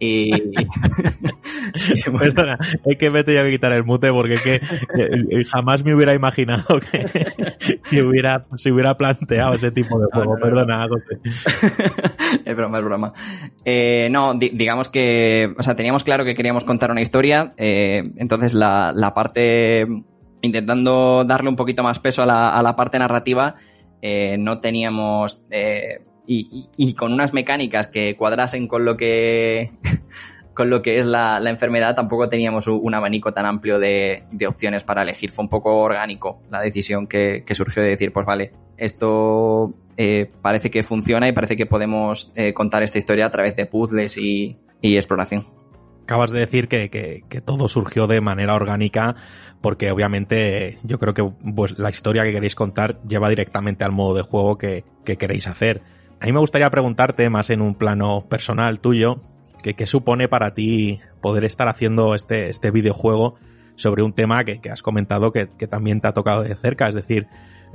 Perdona, 2.18 2.58
es 2.84 2.96
que 2.96 3.10
me 3.10 3.24
tenía 3.24 3.44
que 3.44 3.50
quitar 3.50 3.72
el 3.72 3.84
mute 3.84 4.10
porque 4.12 4.34
es 4.34 4.42
que 4.42 4.54
eh, 4.54 5.44
jamás 5.44 5.84
me 5.84 5.94
hubiera 5.94 6.14
imaginado 6.14 6.80
que, 6.90 7.26
que 7.90 8.02
hubiera, 8.02 8.46
se 8.56 8.72
hubiera 8.72 8.96
planteado 8.96 9.54
ese 9.54 9.70
tipo 9.70 9.98
de 9.98 10.06
juego. 10.12 10.34
No, 10.34 10.38
no, 10.38 10.44
Perdona, 10.44 10.86
no. 10.86 10.96
es 12.44 12.56
broma, 12.56 12.78
es 12.78 12.84
broma. 12.84 13.12
Eh, 13.64 14.08
no, 14.10 14.34
di 14.34 14.50
digamos 14.50 14.88
que, 14.88 15.54
o 15.58 15.62
sea, 15.62 15.76
teníamos 15.76 16.04
claro 16.04 16.24
que 16.24 16.34
queríamos 16.34 16.64
contar 16.64 16.90
una 16.90 17.02
historia, 17.02 17.54
eh, 17.56 18.02
entonces 18.16 18.54
la, 18.54 18.92
la, 18.94 19.14
parte, 19.14 19.86
intentando 20.42 21.24
darle 21.24 21.48
un 21.48 21.56
poquito 21.56 21.82
más 21.82 21.98
peso 21.98 22.22
a 22.22 22.26
la, 22.26 22.50
a 22.50 22.62
la 22.62 22.76
parte 22.76 22.98
narrativa, 22.98 23.56
eh, 24.02 24.36
no 24.38 24.60
teníamos 24.60 25.44
y, 26.28 26.36
y, 26.36 26.68
y, 26.76 26.94
con 26.94 27.12
unas 27.12 27.32
mecánicas 27.32 27.86
que 27.86 28.16
cuadrasen 28.16 28.66
con 28.66 28.84
lo 28.84 28.96
que 28.96 29.70
con 30.56 30.70
lo 30.70 30.82
que 30.82 30.98
es 30.98 31.04
la, 31.04 31.38
la 31.38 31.50
enfermedad 31.50 31.94
tampoco 31.94 32.28
teníamos 32.28 32.66
un, 32.66 32.94
abanico 32.94 33.32
tan 33.32 33.44
amplio 33.44 33.78
de, 33.78 34.24
de, 34.32 34.46
opciones 34.46 34.82
para 34.82 35.02
elegir. 35.02 35.30
Fue 35.30 35.44
un 35.44 35.50
poco 35.50 35.76
orgánico 35.76 36.40
la 36.50 36.60
decisión 36.62 37.06
que, 37.06 37.44
que 37.46 37.54
surgió 37.54 37.82
de 37.82 37.90
decir, 37.90 38.10
pues 38.10 38.24
vale, 38.24 38.52
esto 38.78 39.74
eh, 39.98 40.30
parece 40.40 40.70
que 40.70 40.82
funciona 40.82 41.28
y 41.28 41.32
parece 41.32 41.56
que 41.56 41.66
podemos 41.66 42.32
eh, 42.36 42.54
contar 42.54 42.82
esta 42.82 42.98
historia 42.98 43.26
a 43.26 43.30
través 43.30 43.54
de 43.54 43.66
puzzles 43.66 44.16
y, 44.16 44.56
y 44.80 44.96
exploración. 44.96 45.46
Acabas 46.04 46.30
de 46.30 46.40
decir 46.40 46.68
que, 46.68 46.88
que, 46.88 47.22
que, 47.28 47.40
todo 47.42 47.68
surgió 47.68 48.06
de 48.06 48.20
manera 48.22 48.54
orgánica 48.54 49.16
porque 49.60 49.90
obviamente 49.90 50.78
yo 50.84 50.98
creo 50.98 51.12
que 51.12 51.30
pues, 51.54 51.78
la 51.78 51.90
historia 51.90 52.24
que 52.24 52.32
queréis 52.32 52.54
contar 52.54 53.02
lleva 53.06 53.28
directamente 53.28 53.84
al 53.84 53.92
modo 53.92 54.14
de 54.14 54.22
juego 54.22 54.56
que, 54.56 54.84
que 55.04 55.16
queréis 55.18 55.48
hacer. 55.48 55.82
A 56.18 56.24
mí 56.24 56.32
me 56.32 56.40
gustaría 56.40 56.70
preguntarte, 56.70 57.28
más 57.28 57.50
en 57.50 57.60
un 57.60 57.74
plano 57.74 58.24
personal 58.26 58.80
tuyo, 58.80 59.20
qué 59.74 59.86
supone 59.86 60.28
para 60.28 60.54
ti 60.54 61.00
poder 61.20 61.44
estar 61.44 61.68
haciendo 61.68 62.14
este, 62.14 62.50
este 62.50 62.70
videojuego 62.70 63.36
sobre 63.76 64.02
un 64.02 64.12
tema 64.12 64.44
que, 64.44 64.70
has 64.70 64.82
comentado 64.82 65.32
que, 65.32 65.46
también 65.46 66.00
te 66.00 66.08
ha 66.08 66.12
tocado 66.12 66.42
de 66.42 66.54
cerca, 66.54 66.88
es 66.88 66.94
decir, 66.94 67.26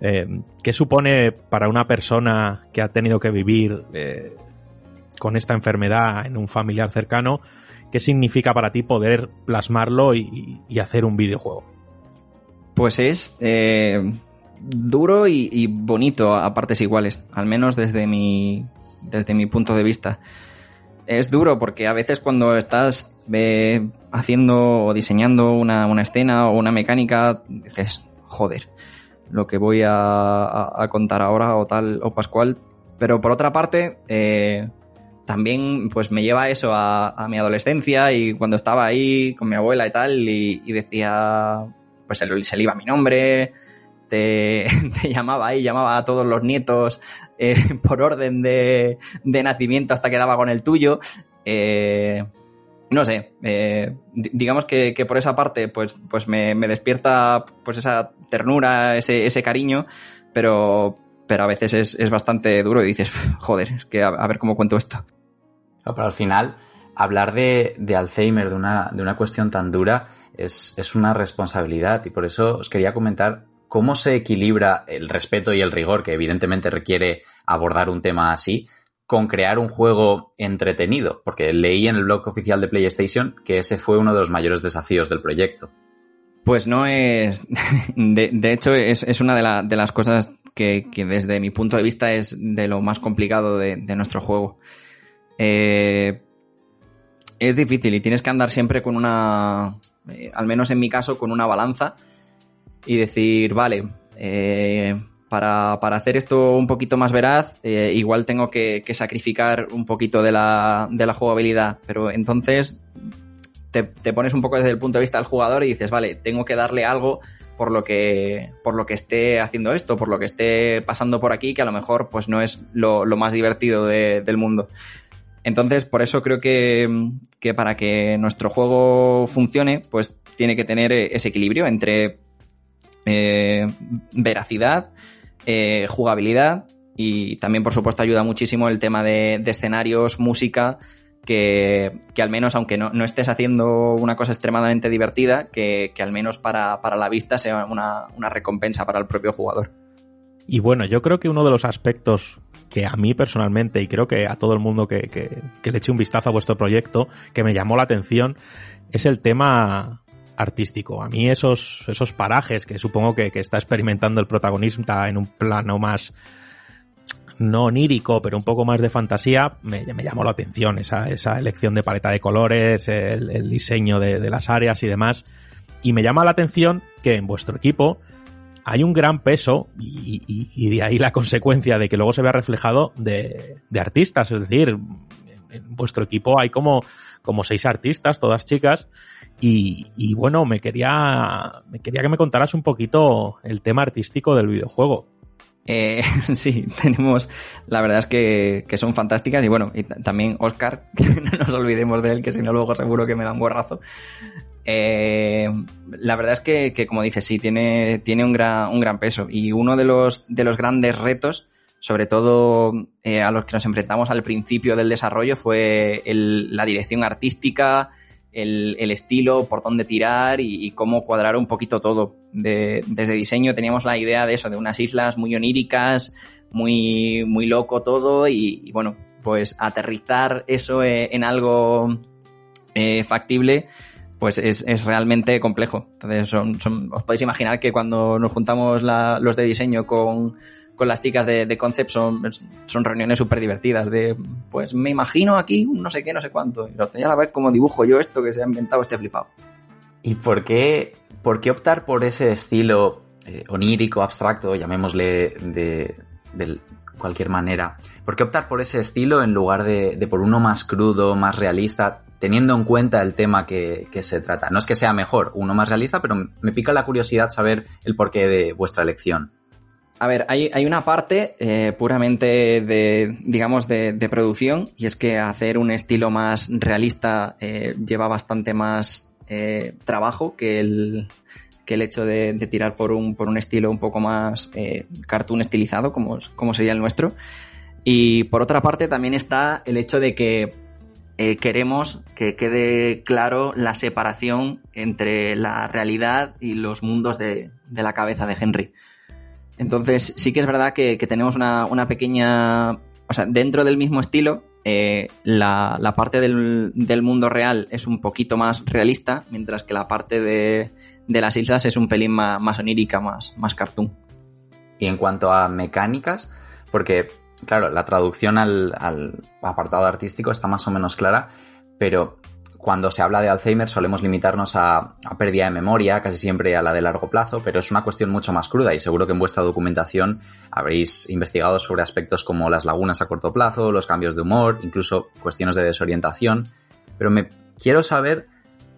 eh, 0.02 0.42
¿qué 0.64 0.74
supone 0.74 1.32
para 1.32 1.70
una 1.70 1.88
persona 1.88 2.68
que 2.74 2.82
ha 2.82 2.90
tenido 2.90 3.20
que 3.20 3.30
vivir 3.30 3.84
eh, 3.94 4.34
con 5.20 5.38
esta 5.38 5.54
enfermedad 5.54 6.26
en 6.26 6.38
un 6.38 6.48
familiar 6.48 6.92
cercano? 6.92 7.42
¿Qué 7.92 8.00
significa 8.00 8.54
para 8.54 8.72
ti 8.72 8.84
poder 8.84 9.30
plasmarlo 9.46 10.16
y, 10.16 10.62
y 10.68 10.80
hacer 10.80 11.06
un 11.06 11.18
videojuego? 11.18 11.64
Pues 12.74 13.00
es 13.00 13.36
eh, 13.42 14.14
duro 14.60 15.28
y, 15.28 15.50
y, 15.52 15.68
bonito 15.68 16.34
a 16.34 16.54
partes 16.54 16.82
iguales, 16.82 17.24
al 17.32 17.46
menos 17.46 17.76
desde 17.76 18.08
mi, 18.08 18.66
desde 19.02 19.34
mi 19.34 19.46
punto 19.46 19.76
de 19.76 19.84
vista. 19.84 20.20
Es 21.08 21.30
duro 21.30 21.60
porque 21.60 21.88
a 21.88 21.94
veces 21.94 22.20
cuando 22.20 22.56
estás 22.56 23.16
eh, 23.32 23.88
haciendo 24.12 24.86
o 24.86 24.94
diseñando 24.94 25.52
una, 25.54 25.88
una, 25.88 26.02
escena 26.02 26.50
o 26.50 26.58
una 26.58 26.72
mecánica, 26.72 27.44
dices, 27.48 28.04
joder, 28.26 28.70
lo 29.30 29.48
que 29.48 29.58
voy 29.58 29.82
a, 29.84 30.72
a, 30.76 30.88
contar 30.90 31.22
ahora 31.22 31.56
o 31.58 31.66
tal 31.66 32.00
o 32.04 32.14
pascual. 32.14 32.58
Pero 32.98 33.20
por 33.20 33.32
otra 33.32 33.52
parte, 33.52 33.98
eh, 34.08 34.70
también 35.26 35.90
pues 35.90 36.12
me 36.12 36.24
lleva 36.24 36.50
eso 36.50 36.74
a, 36.74 37.10
a, 37.10 37.28
mi 37.28 37.38
adolescencia 37.38 38.12
y 38.12 38.34
cuando 38.34 38.56
estaba 38.56 38.86
ahí 38.86 39.34
con 39.36 39.50
mi 39.50 39.56
abuela 39.56 39.88
y 39.88 39.92
tal 39.92 40.28
y, 40.28 40.72
decía, 40.72 41.66
pues 42.06 42.20
se, 42.20 42.44
se 42.44 42.58
le 42.58 42.64
iba 42.64 42.76
mi 42.76 42.86
nombre, 42.86 43.54
te, 44.08 44.66
te, 45.02 45.10
llamaba 45.14 45.56
y 45.56 45.64
llamaba 45.64 45.98
a 45.98 46.06
todos 46.06 46.26
los 46.26 46.44
nietos 46.44 47.00
eh, 47.42 47.56
por 47.84 48.02
orden 48.04 48.44
de, 48.44 49.00
de, 49.24 49.44
nacimiento 49.44 49.96
hasta 49.96 50.10
que 50.10 50.18
daba 50.18 50.38
con 50.38 50.48
el 50.48 50.62
tuyo. 50.62 51.00
Eh, 51.44 52.24
no 52.92 53.04
sé, 53.04 53.34
eh, 53.42 53.96
digamos 54.14 54.66
que, 54.66 54.94
que, 54.94 55.06
por 55.06 55.18
esa 55.18 55.34
parte 55.34 55.68
pues, 55.70 55.96
pues 56.10 56.28
me, 56.28 56.54
me, 56.56 56.68
despierta 56.68 57.46
pues 57.64 57.78
esa 57.78 58.12
ternura, 58.30 58.98
ese, 58.98 59.26
ese 59.26 59.42
cariño, 59.42 59.88
pero, 60.34 60.96
pero 61.26 61.44
a 61.44 61.48
veces 61.48 61.74
es, 61.74 61.96
es, 61.96 62.10
bastante 62.10 62.62
duro 62.64 62.84
y 62.84 62.88
dices, 62.88 63.12
joder, 63.40 63.72
es 63.72 63.86
que 63.86 64.04
a, 64.04 64.10
a 64.10 64.28
ver 64.28 64.38
cómo 64.38 64.56
cuento 64.56 64.78
esto. 64.78 65.04
Pero 65.84 66.04
al 66.04 66.12
final, 66.12 66.58
hablar 66.96 67.34
de, 67.34 67.76
de 67.78 67.96
Alzheimer, 67.96 68.50
de 68.50 68.56
una, 68.56 68.92
de 68.94 69.02
una 69.02 69.16
cuestión 69.16 69.50
tan 69.50 69.72
dura, 69.72 70.10
es, 70.38 70.74
es 70.78 70.94
una 70.94 71.14
responsabilidad 71.14 72.06
y 72.06 72.10
por 72.12 72.26
eso 72.26 72.58
os 72.58 72.70
quería 72.70 72.94
comentar 72.94 73.46
¿cómo 73.72 73.96
se 73.96 74.16
equilibra 74.16 74.84
el 74.90 75.08
respeto 75.08 75.54
y 75.54 75.62
el 75.62 75.72
rigor 75.72 76.04
que 76.04 76.12
evidentemente 76.12 76.70
requiere 76.70 77.22
abordar 77.46 77.90
un 77.90 78.02
tema 78.02 78.34
así 78.34 78.68
con 79.08 79.28
crear 79.30 79.58
un 79.60 79.70
juego 79.70 80.34
entretenido? 80.38 81.22
Porque 81.24 81.54
leí 81.54 81.88
en 81.88 81.96
el 81.96 82.04
blog 82.04 82.28
oficial 82.28 82.60
de 82.60 82.68
PlayStation 82.68 83.34
que 83.46 83.60
ese 83.60 83.78
fue 83.78 83.98
uno 83.98 84.14
de 84.14 84.20
los 84.20 84.30
mayores 84.30 84.62
desafíos 84.62 85.08
del 85.08 85.22
proyecto. 85.22 85.72
Pues 86.44 86.68
no 86.68 86.86
es. 86.86 87.48
De, 87.96 88.52
hecho, 88.52 88.76
es, 88.76 89.04
es 89.04 89.22
una 89.22 89.38
de, 89.38 89.42
la- 89.42 89.64
de 89.64 89.78
las 89.78 89.94
cosas 89.94 90.34
que, 90.54 90.86
desde 91.08 91.40
mi 91.40 91.50
punto 91.50 91.78
de 91.78 91.84
vista 91.84 92.12
es 92.12 92.36
de 92.38 92.68
lo 92.68 92.82
más 92.82 93.00
complicado 93.00 93.58
de, 93.58 93.78
de 93.78 93.96
nuestro 93.96 94.20
juego. 94.20 94.60
Eh, 95.38 96.22
es 97.40 97.56
difícil 97.56 97.96
y 97.96 98.02
tienes 98.02 98.22
que 98.22 98.30
andar 98.32 98.52
siempre 98.52 98.82
con 98.82 98.98
una. 98.98 99.78
eh, 100.10 100.30
al 100.34 100.46
menos 100.46 100.72
en 100.72 100.80
mi 100.80 100.90
caso, 100.90 101.18
con 101.18 101.32
una 101.32 101.46
balanza 101.46 101.96
y 102.86 102.98
decir, 102.98 103.54
vale, 103.54 103.88
eh, 104.18 104.96
para, 105.30 105.80
para 105.80 105.96
hacer 105.96 106.18
esto 106.18 106.58
un 106.58 106.68
poquito 106.68 106.98
más 106.98 107.12
veraz, 107.12 107.56
eh, 107.64 107.94
igual 107.96 108.26
tengo 108.26 108.50
que, 108.50 108.84
sacrificar 108.94 109.70
un 109.72 109.86
poquito 109.86 110.22
de 110.22 110.32
la, 110.34 110.90
de 110.92 111.06
la 111.06 111.14
jugabilidad, 111.14 111.80
pero 111.88 112.12
entonces 112.12 112.82
te, 113.72 113.84
pones 114.14 114.34
un 114.34 114.42
poco 114.42 114.58
desde 114.58 114.72
el 114.72 114.78
punto 114.78 114.98
de 114.98 115.04
vista 115.04 115.18
del 115.18 115.26
jugador 115.26 115.64
y 115.64 115.68
dices, 115.68 115.90
vale, 115.90 116.16
tengo 116.16 116.44
que 116.44 116.56
darle 116.56 116.84
algo 116.84 117.22
por 117.58 117.72
lo 117.72 117.84
que 117.84 118.52
por 118.64 118.76
lo 118.76 118.86
que 118.86 118.94
esté 118.94 119.40
haciendo 119.40 119.72
esto, 119.72 119.96
por 119.96 120.10
lo 120.10 120.20
que 120.20 120.26
esté 120.26 120.82
pasando 120.82 121.20
por 121.22 121.32
aquí, 121.32 121.54
que 121.54 121.62
a 121.62 121.66
lo 121.66 121.72
mejor 121.72 122.10
pues 122.10 122.28
no 122.28 122.42
es 122.42 122.62
lo, 122.74 123.06
más 123.16 123.32
divertido 123.32 123.86
de- 123.86 124.22
del 124.22 124.36
mundo. 124.36 124.68
Entonces, 125.44 125.86
por 125.86 126.02
eso 126.02 126.22
creo 126.22 126.40
que, 126.40 126.90
que 127.40 127.54
para 127.54 127.76
que 127.76 128.18
nuestro 128.18 128.50
juego 128.50 129.28
funcione, 129.28 129.82
pues 129.90 130.16
tiene 130.36 130.56
que 130.56 130.66
tener 130.66 130.92
eh, 130.92 131.10
ese 131.14 131.30
equilibrio 131.30 131.66
entre 131.68 132.20
eh, 133.06 133.68
veracidad, 134.14 134.92
eh, 135.46 135.88
jugabilidad 135.90 136.66
y 136.96 137.38
también, 137.38 137.64
por 137.64 137.74
supuesto, 137.74 138.04
ayuda 138.04 138.24
muchísimo 138.24 138.70
el 138.70 138.80
tema 138.80 139.04
de, 139.04 139.40
de 139.42 139.52
escenarios, 139.52 140.20
música, 140.20 140.78
que, 141.26 142.00
que 142.14 142.22
al 142.22 142.30
menos, 142.30 142.56
aunque 142.56 142.78
no, 142.78 142.90
no 142.92 143.06
estés 143.06 143.30
haciendo 143.30 143.94
una 143.94 144.16
cosa 144.16 144.32
extremadamente 144.32 144.90
divertida, 144.90 145.50
que, 145.50 145.92
que 145.96 146.04
al 146.04 146.12
menos 146.12 146.38
para, 146.38 146.82
para 146.82 146.98
la 146.98 147.10
vista 147.10 147.38
sea 147.38 147.66
una, 147.66 148.08
una 148.16 148.30
recompensa 148.30 148.86
para 148.86 149.00
el 149.00 149.08
propio 149.08 149.32
jugador. 149.34 149.72
Y 150.48 150.60
bueno, 150.60 150.86
yo 150.86 151.02
creo 151.02 151.20
que 151.20 151.30
uno 151.30 151.44
de 151.44 151.52
los 151.52 151.64
aspectos 151.66 152.40
que 152.70 152.86
a 152.86 152.96
mí 152.96 153.14
personalmente, 153.14 153.82
y 153.82 153.88
creo 153.88 154.08
que 154.08 154.28
a 154.28 154.36
todo 154.38 154.54
el 154.54 154.60
mundo 154.60 154.88
que, 154.88 155.10
que- 155.10 155.42
que 155.62 155.72
le 155.72 155.78
eche 155.78 155.92
un 155.92 155.98
vistazo 155.98 156.30
a 156.30 156.32
vuestro 156.32 156.58
proyecto, 156.58 157.08
que 157.34 157.44
me 157.44 157.54
llamó 157.54 157.76
la 157.78 157.84
atención, 157.84 158.38
es 158.92 159.06
el 159.06 159.20
tema 159.20 160.01
artístico. 160.42 161.02
A 161.02 161.10
mí 161.10 161.30
esos, 161.30 161.86
esos 161.88 162.14
parajes 162.14 162.66
que 162.66 162.78
supongo 162.78 163.16
que, 163.16 163.32
está 163.34 163.58
experimentando 163.58 164.20
el 164.22 164.28
protagonista 164.28 165.08
en 165.08 165.18
un 165.18 165.28
plano 165.28 165.80
más 165.80 166.14
no 167.40 167.66
onírico, 167.66 168.22
pero 168.22 168.38
un 168.38 168.44
poco 168.44 168.66
más 168.66 168.80
de 168.82 168.90
fantasía, 168.90 169.58
me, 169.64 169.84
llamó 169.86 170.24
la 170.24 170.32
atención 170.32 170.78
esa, 170.78 171.10
esa 171.10 171.40
elección 171.40 171.74
de 171.74 171.82
paleta 171.82 172.12
de 172.12 172.20
colores, 172.20 172.88
el, 172.88 173.50
diseño 173.50 174.00
de, 174.00 174.30
las 174.30 174.50
áreas 174.50 174.84
y 174.84 174.88
demás. 174.88 175.26
Y 175.82 175.94
me 175.94 176.04
llama 176.04 176.24
la 176.24 176.32
atención 176.32 176.84
que 177.02 177.16
en 177.16 177.26
vuestro 177.26 177.58
equipo 177.58 178.00
hay 178.64 178.84
un 178.84 178.94
gran 178.94 179.24
peso 179.24 179.70
y, 179.80 180.70
de 180.70 180.84
ahí 180.84 181.00
la 181.00 181.12
consecuencia 181.12 181.80
de 181.80 181.90
que 181.90 181.98
luego 181.98 182.14
se 182.14 182.22
vea 182.22 182.32
reflejado 182.32 182.94
de, 182.96 183.56
de 183.70 183.80
artistas. 183.80 184.32
Es 184.32 184.42
decir, 184.42 184.70
en, 184.70 185.00
en 185.52 185.76
vuestro 185.76 186.04
equipo 186.04 186.40
hay 186.40 186.50
como, 186.50 186.84
como 187.22 187.44
seis 187.44 187.66
artistas, 187.66 188.20
todas 188.20 188.46
chicas. 188.46 188.88
Y, 189.42 189.88
y 189.98 190.14
bueno, 190.14 190.46
me 190.46 190.60
quería, 190.60 191.64
me 191.70 191.80
quería 191.80 192.02
que 192.02 192.10
me 192.10 192.18
contaras 192.18 192.54
un 192.54 192.64
poquito 192.64 193.38
el 193.44 193.62
tema 193.62 193.82
artístico 193.82 194.36
del 194.36 194.48
videojuego. 194.48 195.08
Eh, 195.66 196.02
sí, 196.22 196.66
tenemos, 196.82 197.28
la 197.68 197.82
verdad 197.82 198.00
es 198.00 198.06
que, 198.06 198.66
que 198.68 198.78
son 198.78 198.94
fantásticas 198.94 199.44
y 199.44 199.48
bueno, 199.48 199.72
y 199.74 199.84
ta- 199.84 199.96
también 199.96 200.38
Oscar, 200.40 200.86
que 200.96 201.04
no 201.22 201.32
nos 201.40 201.54
olvidemos 201.54 202.02
de 202.02 202.12
él, 202.14 202.22
que 202.22 202.32
si 202.32 202.42
no 202.42 202.54
luego 202.54 202.74
seguro 202.76 203.06
que 203.06 203.16
me 203.16 203.24
da 203.24 203.34
un 203.34 203.40
borrazo. 203.40 203.80
Eh, 204.64 205.48
la 205.90 206.16
verdad 206.16 206.34
es 206.34 206.40
que, 206.40 206.74
que, 206.74 206.86
como 206.86 207.02
dices, 207.02 207.26
sí, 207.26 207.40
tiene, 207.40 208.00
tiene 208.00 208.24
un, 208.24 208.34
gran, 208.34 208.70
un 208.72 208.80
gran 208.80 209.00
peso 209.00 209.28
y 209.30 209.52
uno 209.52 209.76
de 209.76 209.86
los, 209.86 210.24
de 210.28 210.44
los 210.44 210.58
grandes 210.58 210.98
retos, 211.00 211.48
sobre 211.80 212.06
todo 212.06 212.74
eh, 213.04 213.22
a 213.24 213.32
los 213.32 213.46
que 213.46 213.54
nos 213.54 213.66
enfrentamos 213.66 214.12
al 214.12 214.22
principio 214.22 214.76
del 214.76 214.90
desarrollo, 214.90 215.36
fue 215.36 216.04
la 216.06 216.66
dirección 216.66 217.04
artística, 217.04 217.90
el, 218.34 218.76
el 218.80 218.92
estilo, 218.92 219.46
por 219.50 219.62
dónde 219.62 219.86
tirar 219.86 220.40
y, 220.40 220.72
cómo 220.72 221.06
cuadrar 221.06 221.36
un 221.36 221.48
poquito 221.48 221.82
todo. 221.82 222.16
De- 222.32 222.84
desde 222.88 223.14
diseño 223.14 223.54
teníamos 223.54 223.84
la 223.86 223.98
idea 223.98 224.26
de 224.26 224.34
eso, 224.36 224.50
de 224.50 224.58
unas 224.58 224.80
islas 224.80 225.18
muy 225.18 225.36
oníricas, 225.36 226.14
muy, 226.52 227.24
muy 227.26 227.46
loco 227.46 227.82
todo 227.82 228.28
y, 228.28 228.62
y 228.66 228.72
bueno, 228.72 228.96
pues 229.24 229.56
aterrizar 229.60 230.44
eso 230.48 230.82
eh, 230.84 231.10
en 231.14 231.24
algo 231.24 231.98
eh, 232.74 233.04
factible 233.04 233.68
pues 234.20 234.38
es, 234.38 234.64
es 234.68 234.86
realmente 234.86 235.40
complejo. 235.40 235.88
Entonces, 235.94 236.28
son, 236.30 236.60
son- 236.60 236.90
os 236.94 237.02
podéis 237.02 237.24
imaginar 237.24 237.60
que 237.60 237.72
cuando 237.72 238.20
nos 238.20 238.32
juntamos 238.32 238.84
la- 238.84 239.20
los 239.20 239.36
de 239.36 239.44
diseño 239.46 239.88
con, 239.88 240.36
con 240.82 240.88
las 240.88 241.00
chicas 241.00 241.28
de, 241.28 241.58
Concept 241.60 241.92
son, 241.92 242.24
reuniones 242.84 243.16
súper 243.16 243.40
divertidas 243.40 243.92
de, 243.92 244.18
pues 244.50 244.74
me 244.74 244.90
imagino 244.90 245.38
aquí 245.38 245.64
un 245.64 245.84
no 245.84 245.92
sé 245.92 246.04
qué, 246.04 246.12
no 246.12 246.20
sé 246.20 246.32
cuánto. 246.32 246.68
Y 246.68 246.74
lo 246.74 246.88
tenía 246.88 247.12
a 247.12 247.16
ver 247.16 247.32
cómo 247.32 247.52
dibujo 247.52 247.86
yo 247.86 248.00
esto 248.00 248.24
que 248.24 248.34
se 248.34 248.42
ha 248.42 248.48
inventado 248.48 248.82
este 248.82 248.98
flipado. 248.98 249.28
¿Y 250.02 250.16
por 250.16 250.44
qué, 250.44 250.96
por 251.22 251.40
qué 251.40 251.52
optar 251.52 251.86
por 251.86 252.04
ese 252.04 252.32
estilo 252.32 253.04
eh, 253.28 253.44
onírico, 253.50 254.02
abstracto, 254.02 254.56
llamémosle 254.56 255.36
de, 256.34 256.60
cualquier 256.98 257.30
manera? 257.30 257.78
¿Por 258.04 258.16
qué 258.16 258.24
optar 258.24 258.48
por 258.48 258.60
ese 258.60 258.80
estilo 258.80 259.22
en 259.22 259.36
lugar 259.36 259.64
de, 259.64 259.98
de 259.98 260.08
por 260.08 260.22
uno 260.22 260.40
más 260.40 260.64
crudo, 260.66 261.16
más 261.16 261.38
realista, 261.38 262.06
teniendo 262.18 262.56
en 262.56 262.64
cuenta 262.64 263.04
el 263.04 263.14
tema 263.14 263.46
que, 263.46 263.86
que 263.92 264.02
se 264.02 264.20
trata? 264.20 264.50
No 264.50 264.58
es 264.58 264.66
que 264.66 264.76
sea 264.76 264.94
mejor 264.94 265.32
uno 265.36 265.54
más 265.54 265.70
realista, 265.70 266.02
pero 266.02 266.16
me 266.16 266.52
pica 266.54 266.74
la 266.74 266.86
curiosidad 266.86 267.30
saber 267.30 267.68
el 267.86 267.96
porqué 267.96 268.28
de 268.28 268.54
vuestra 268.54 268.82
elección. 268.82 269.32
A 270.02 270.08
ver, 270.08 270.26
hay, 270.30 270.50
hay 270.52 270.66
una 270.66 270.84
parte 270.84 271.36
eh, 271.38 271.74
puramente 271.74 272.26
de, 272.26 273.20
digamos, 273.24 273.68
de, 273.68 273.94
de 273.94 274.10
producción, 274.10 274.68
y 274.76 274.88
es 274.88 274.96
que 274.96 275.20
hacer 275.20 275.60
un 275.60 275.70
estilo 275.70 276.10
más 276.10 276.50
realista 276.52 277.36
eh, 277.40 277.76
lleva 277.86 278.08
bastante 278.08 278.56
más 278.56 279.14
eh, 279.28 279.76
trabajo 279.86 280.36
que 280.36 280.60
el, 280.60 281.08
que 281.68 281.76
el 281.76 281.84
hecho 281.84 282.04
de, 282.04 282.34
tirar 282.50 282.76
por 282.76 282.92
un, 282.94 283.14
por 283.14 283.28
un 283.28 283.38
estilo 283.38 283.70
un 283.70 283.78
poco 283.78 284.00
más 284.00 284.50
cartoon 285.06 285.40
estilizado, 285.40 285.94
como, 285.94 286.18
como 286.36 286.56
sería 286.56 286.72
el 286.72 286.80
nuestro. 286.80 287.14
Y 287.84 288.24
por 288.24 288.42
otra 288.42 288.64
parte 288.64 288.88
también 288.88 289.14
está 289.14 289.62
el 289.68 289.78
hecho 289.78 290.00
de 290.00 290.16
que 290.16 290.56
queremos 291.40 292.02
que 292.16 292.36
quede 292.36 293.04
claro 293.04 293.54
la 293.56 293.76
separación 293.76 294.62
entre 294.74 295.36
la 295.36 295.68
realidad 295.68 296.38
y 296.40 296.56
los 296.56 296.82
mundos 296.82 297.20
de, 297.20 297.52
de 297.70 297.84
la 297.84 297.94
cabeza 297.94 298.26
de 298.26 298.36
Henry. 298.40 298.74
Entonces, 299.62 300.16
sí 300.18 300.34
que 300.34 300.40
es 300.40 300.48
verdad 300.48 300.74
que, 300.74 300.98
tenemos 301.08 301.36
una, 301.36 301.86
pequeña. 301.88 302.72
O 302.72 303.14
sea, 303.14 303.28
dentro 303.28 303.64
del 303.64 303.78
mismo 303.78 304.00
estilo, 304.00 304.42
eh, 304.64 305.10
la, 305.24 305.94
parte 305.96 306.20
del, 306.20 306.74
mundo 307.04 307.30
real 307.30 307.68
es 307.70 307.86
un 307.86 308.02
poquito 308.02 308.38
más 308.38 308.66
realista, 308.66 309.24
mientras 309.30 309.62
que 309.62 309.76
la 309.76 309.88
parte 309.88 310.20
de, 310.20 310.72
las 311.08 311.38
islas 311.38 311.66
es 311.66 311.78
un 311.78 311.88
pelín 311.88 312.10
más, 312.10 312.58
onírica, 312.58 313.02
más, 313.02 313.38
más 313.38 313.54
cartoon. 313.54 313.96
Y 314.80 314.88
en 314.88 314.98
cuanto 314.98 315.32
a 315.32 315.48
mecánicas, 315.48 316.32
porque, 316.72 317.12
claro, 317.46 317.70
la 317.70 317.86
traducción 317.86 318.40
al 318.40 318.74
apartado 319.44 319.86
artístico 319.86 320.32
está 320.32 320.48
más 320.48 320.68
o 320.68 320.72
menos 320.72 320.96
clara, 320.96 321.30
pero 321.78 322.18
cuando 322.62 322.92
se 322.92 323.02
habla 323.02 323.22
de 323.22 323.30
Alzheimer 323.30 323.68
solemos 323.68 324.04
limitarnos 324.04 324.56
a, 324.56 324.96
pérdida 325.18 325.46
de 325.46 325.52
memoria, 325.52 326.02
casi 326.02 326.18
siempre 326.18 326.56
a 326.56 326.62
la 326.62 326.74
de 326.74 326.82
largo 326.82 327.10
plazo, 327.10 327.42
pero 327.44 327.60
es 327.60 327.72
una 327.72 327.84
cuestión 327.84 328.12
mucho 328.12 328.32
más 328.34 328.50
cruda 328.50 328.74
y 328.74 328.80
seguro 328.80 329.08
que 329.08 329.14
en 329.14 329.20
vuestra 329.20 329.44
documentación 329.44 330.20
habréis 330.52 331.10
investigado 331.10 331.58
sobre 331.60 331.82
aspectos 331.82 332.24
como 332.24 332.50
las 332.50 332.66
lagunas 332.66 333.02
a 333.02 333.08
corto 333.08 333.34
plazo, 333.34 333.72
los 333.72 333.88
cambios 333.88 334.16
de 334.16 334.22
humor, 334.22 334.60
incluso 334.62 335.08
cuestiones 335.22 335.56
de 335.56 335.64
desorientación. 335.64 336.46
Pero 336.98 337.10
me 337.10 337.30
quiero 337.60 337.82
saber 337.82 338.28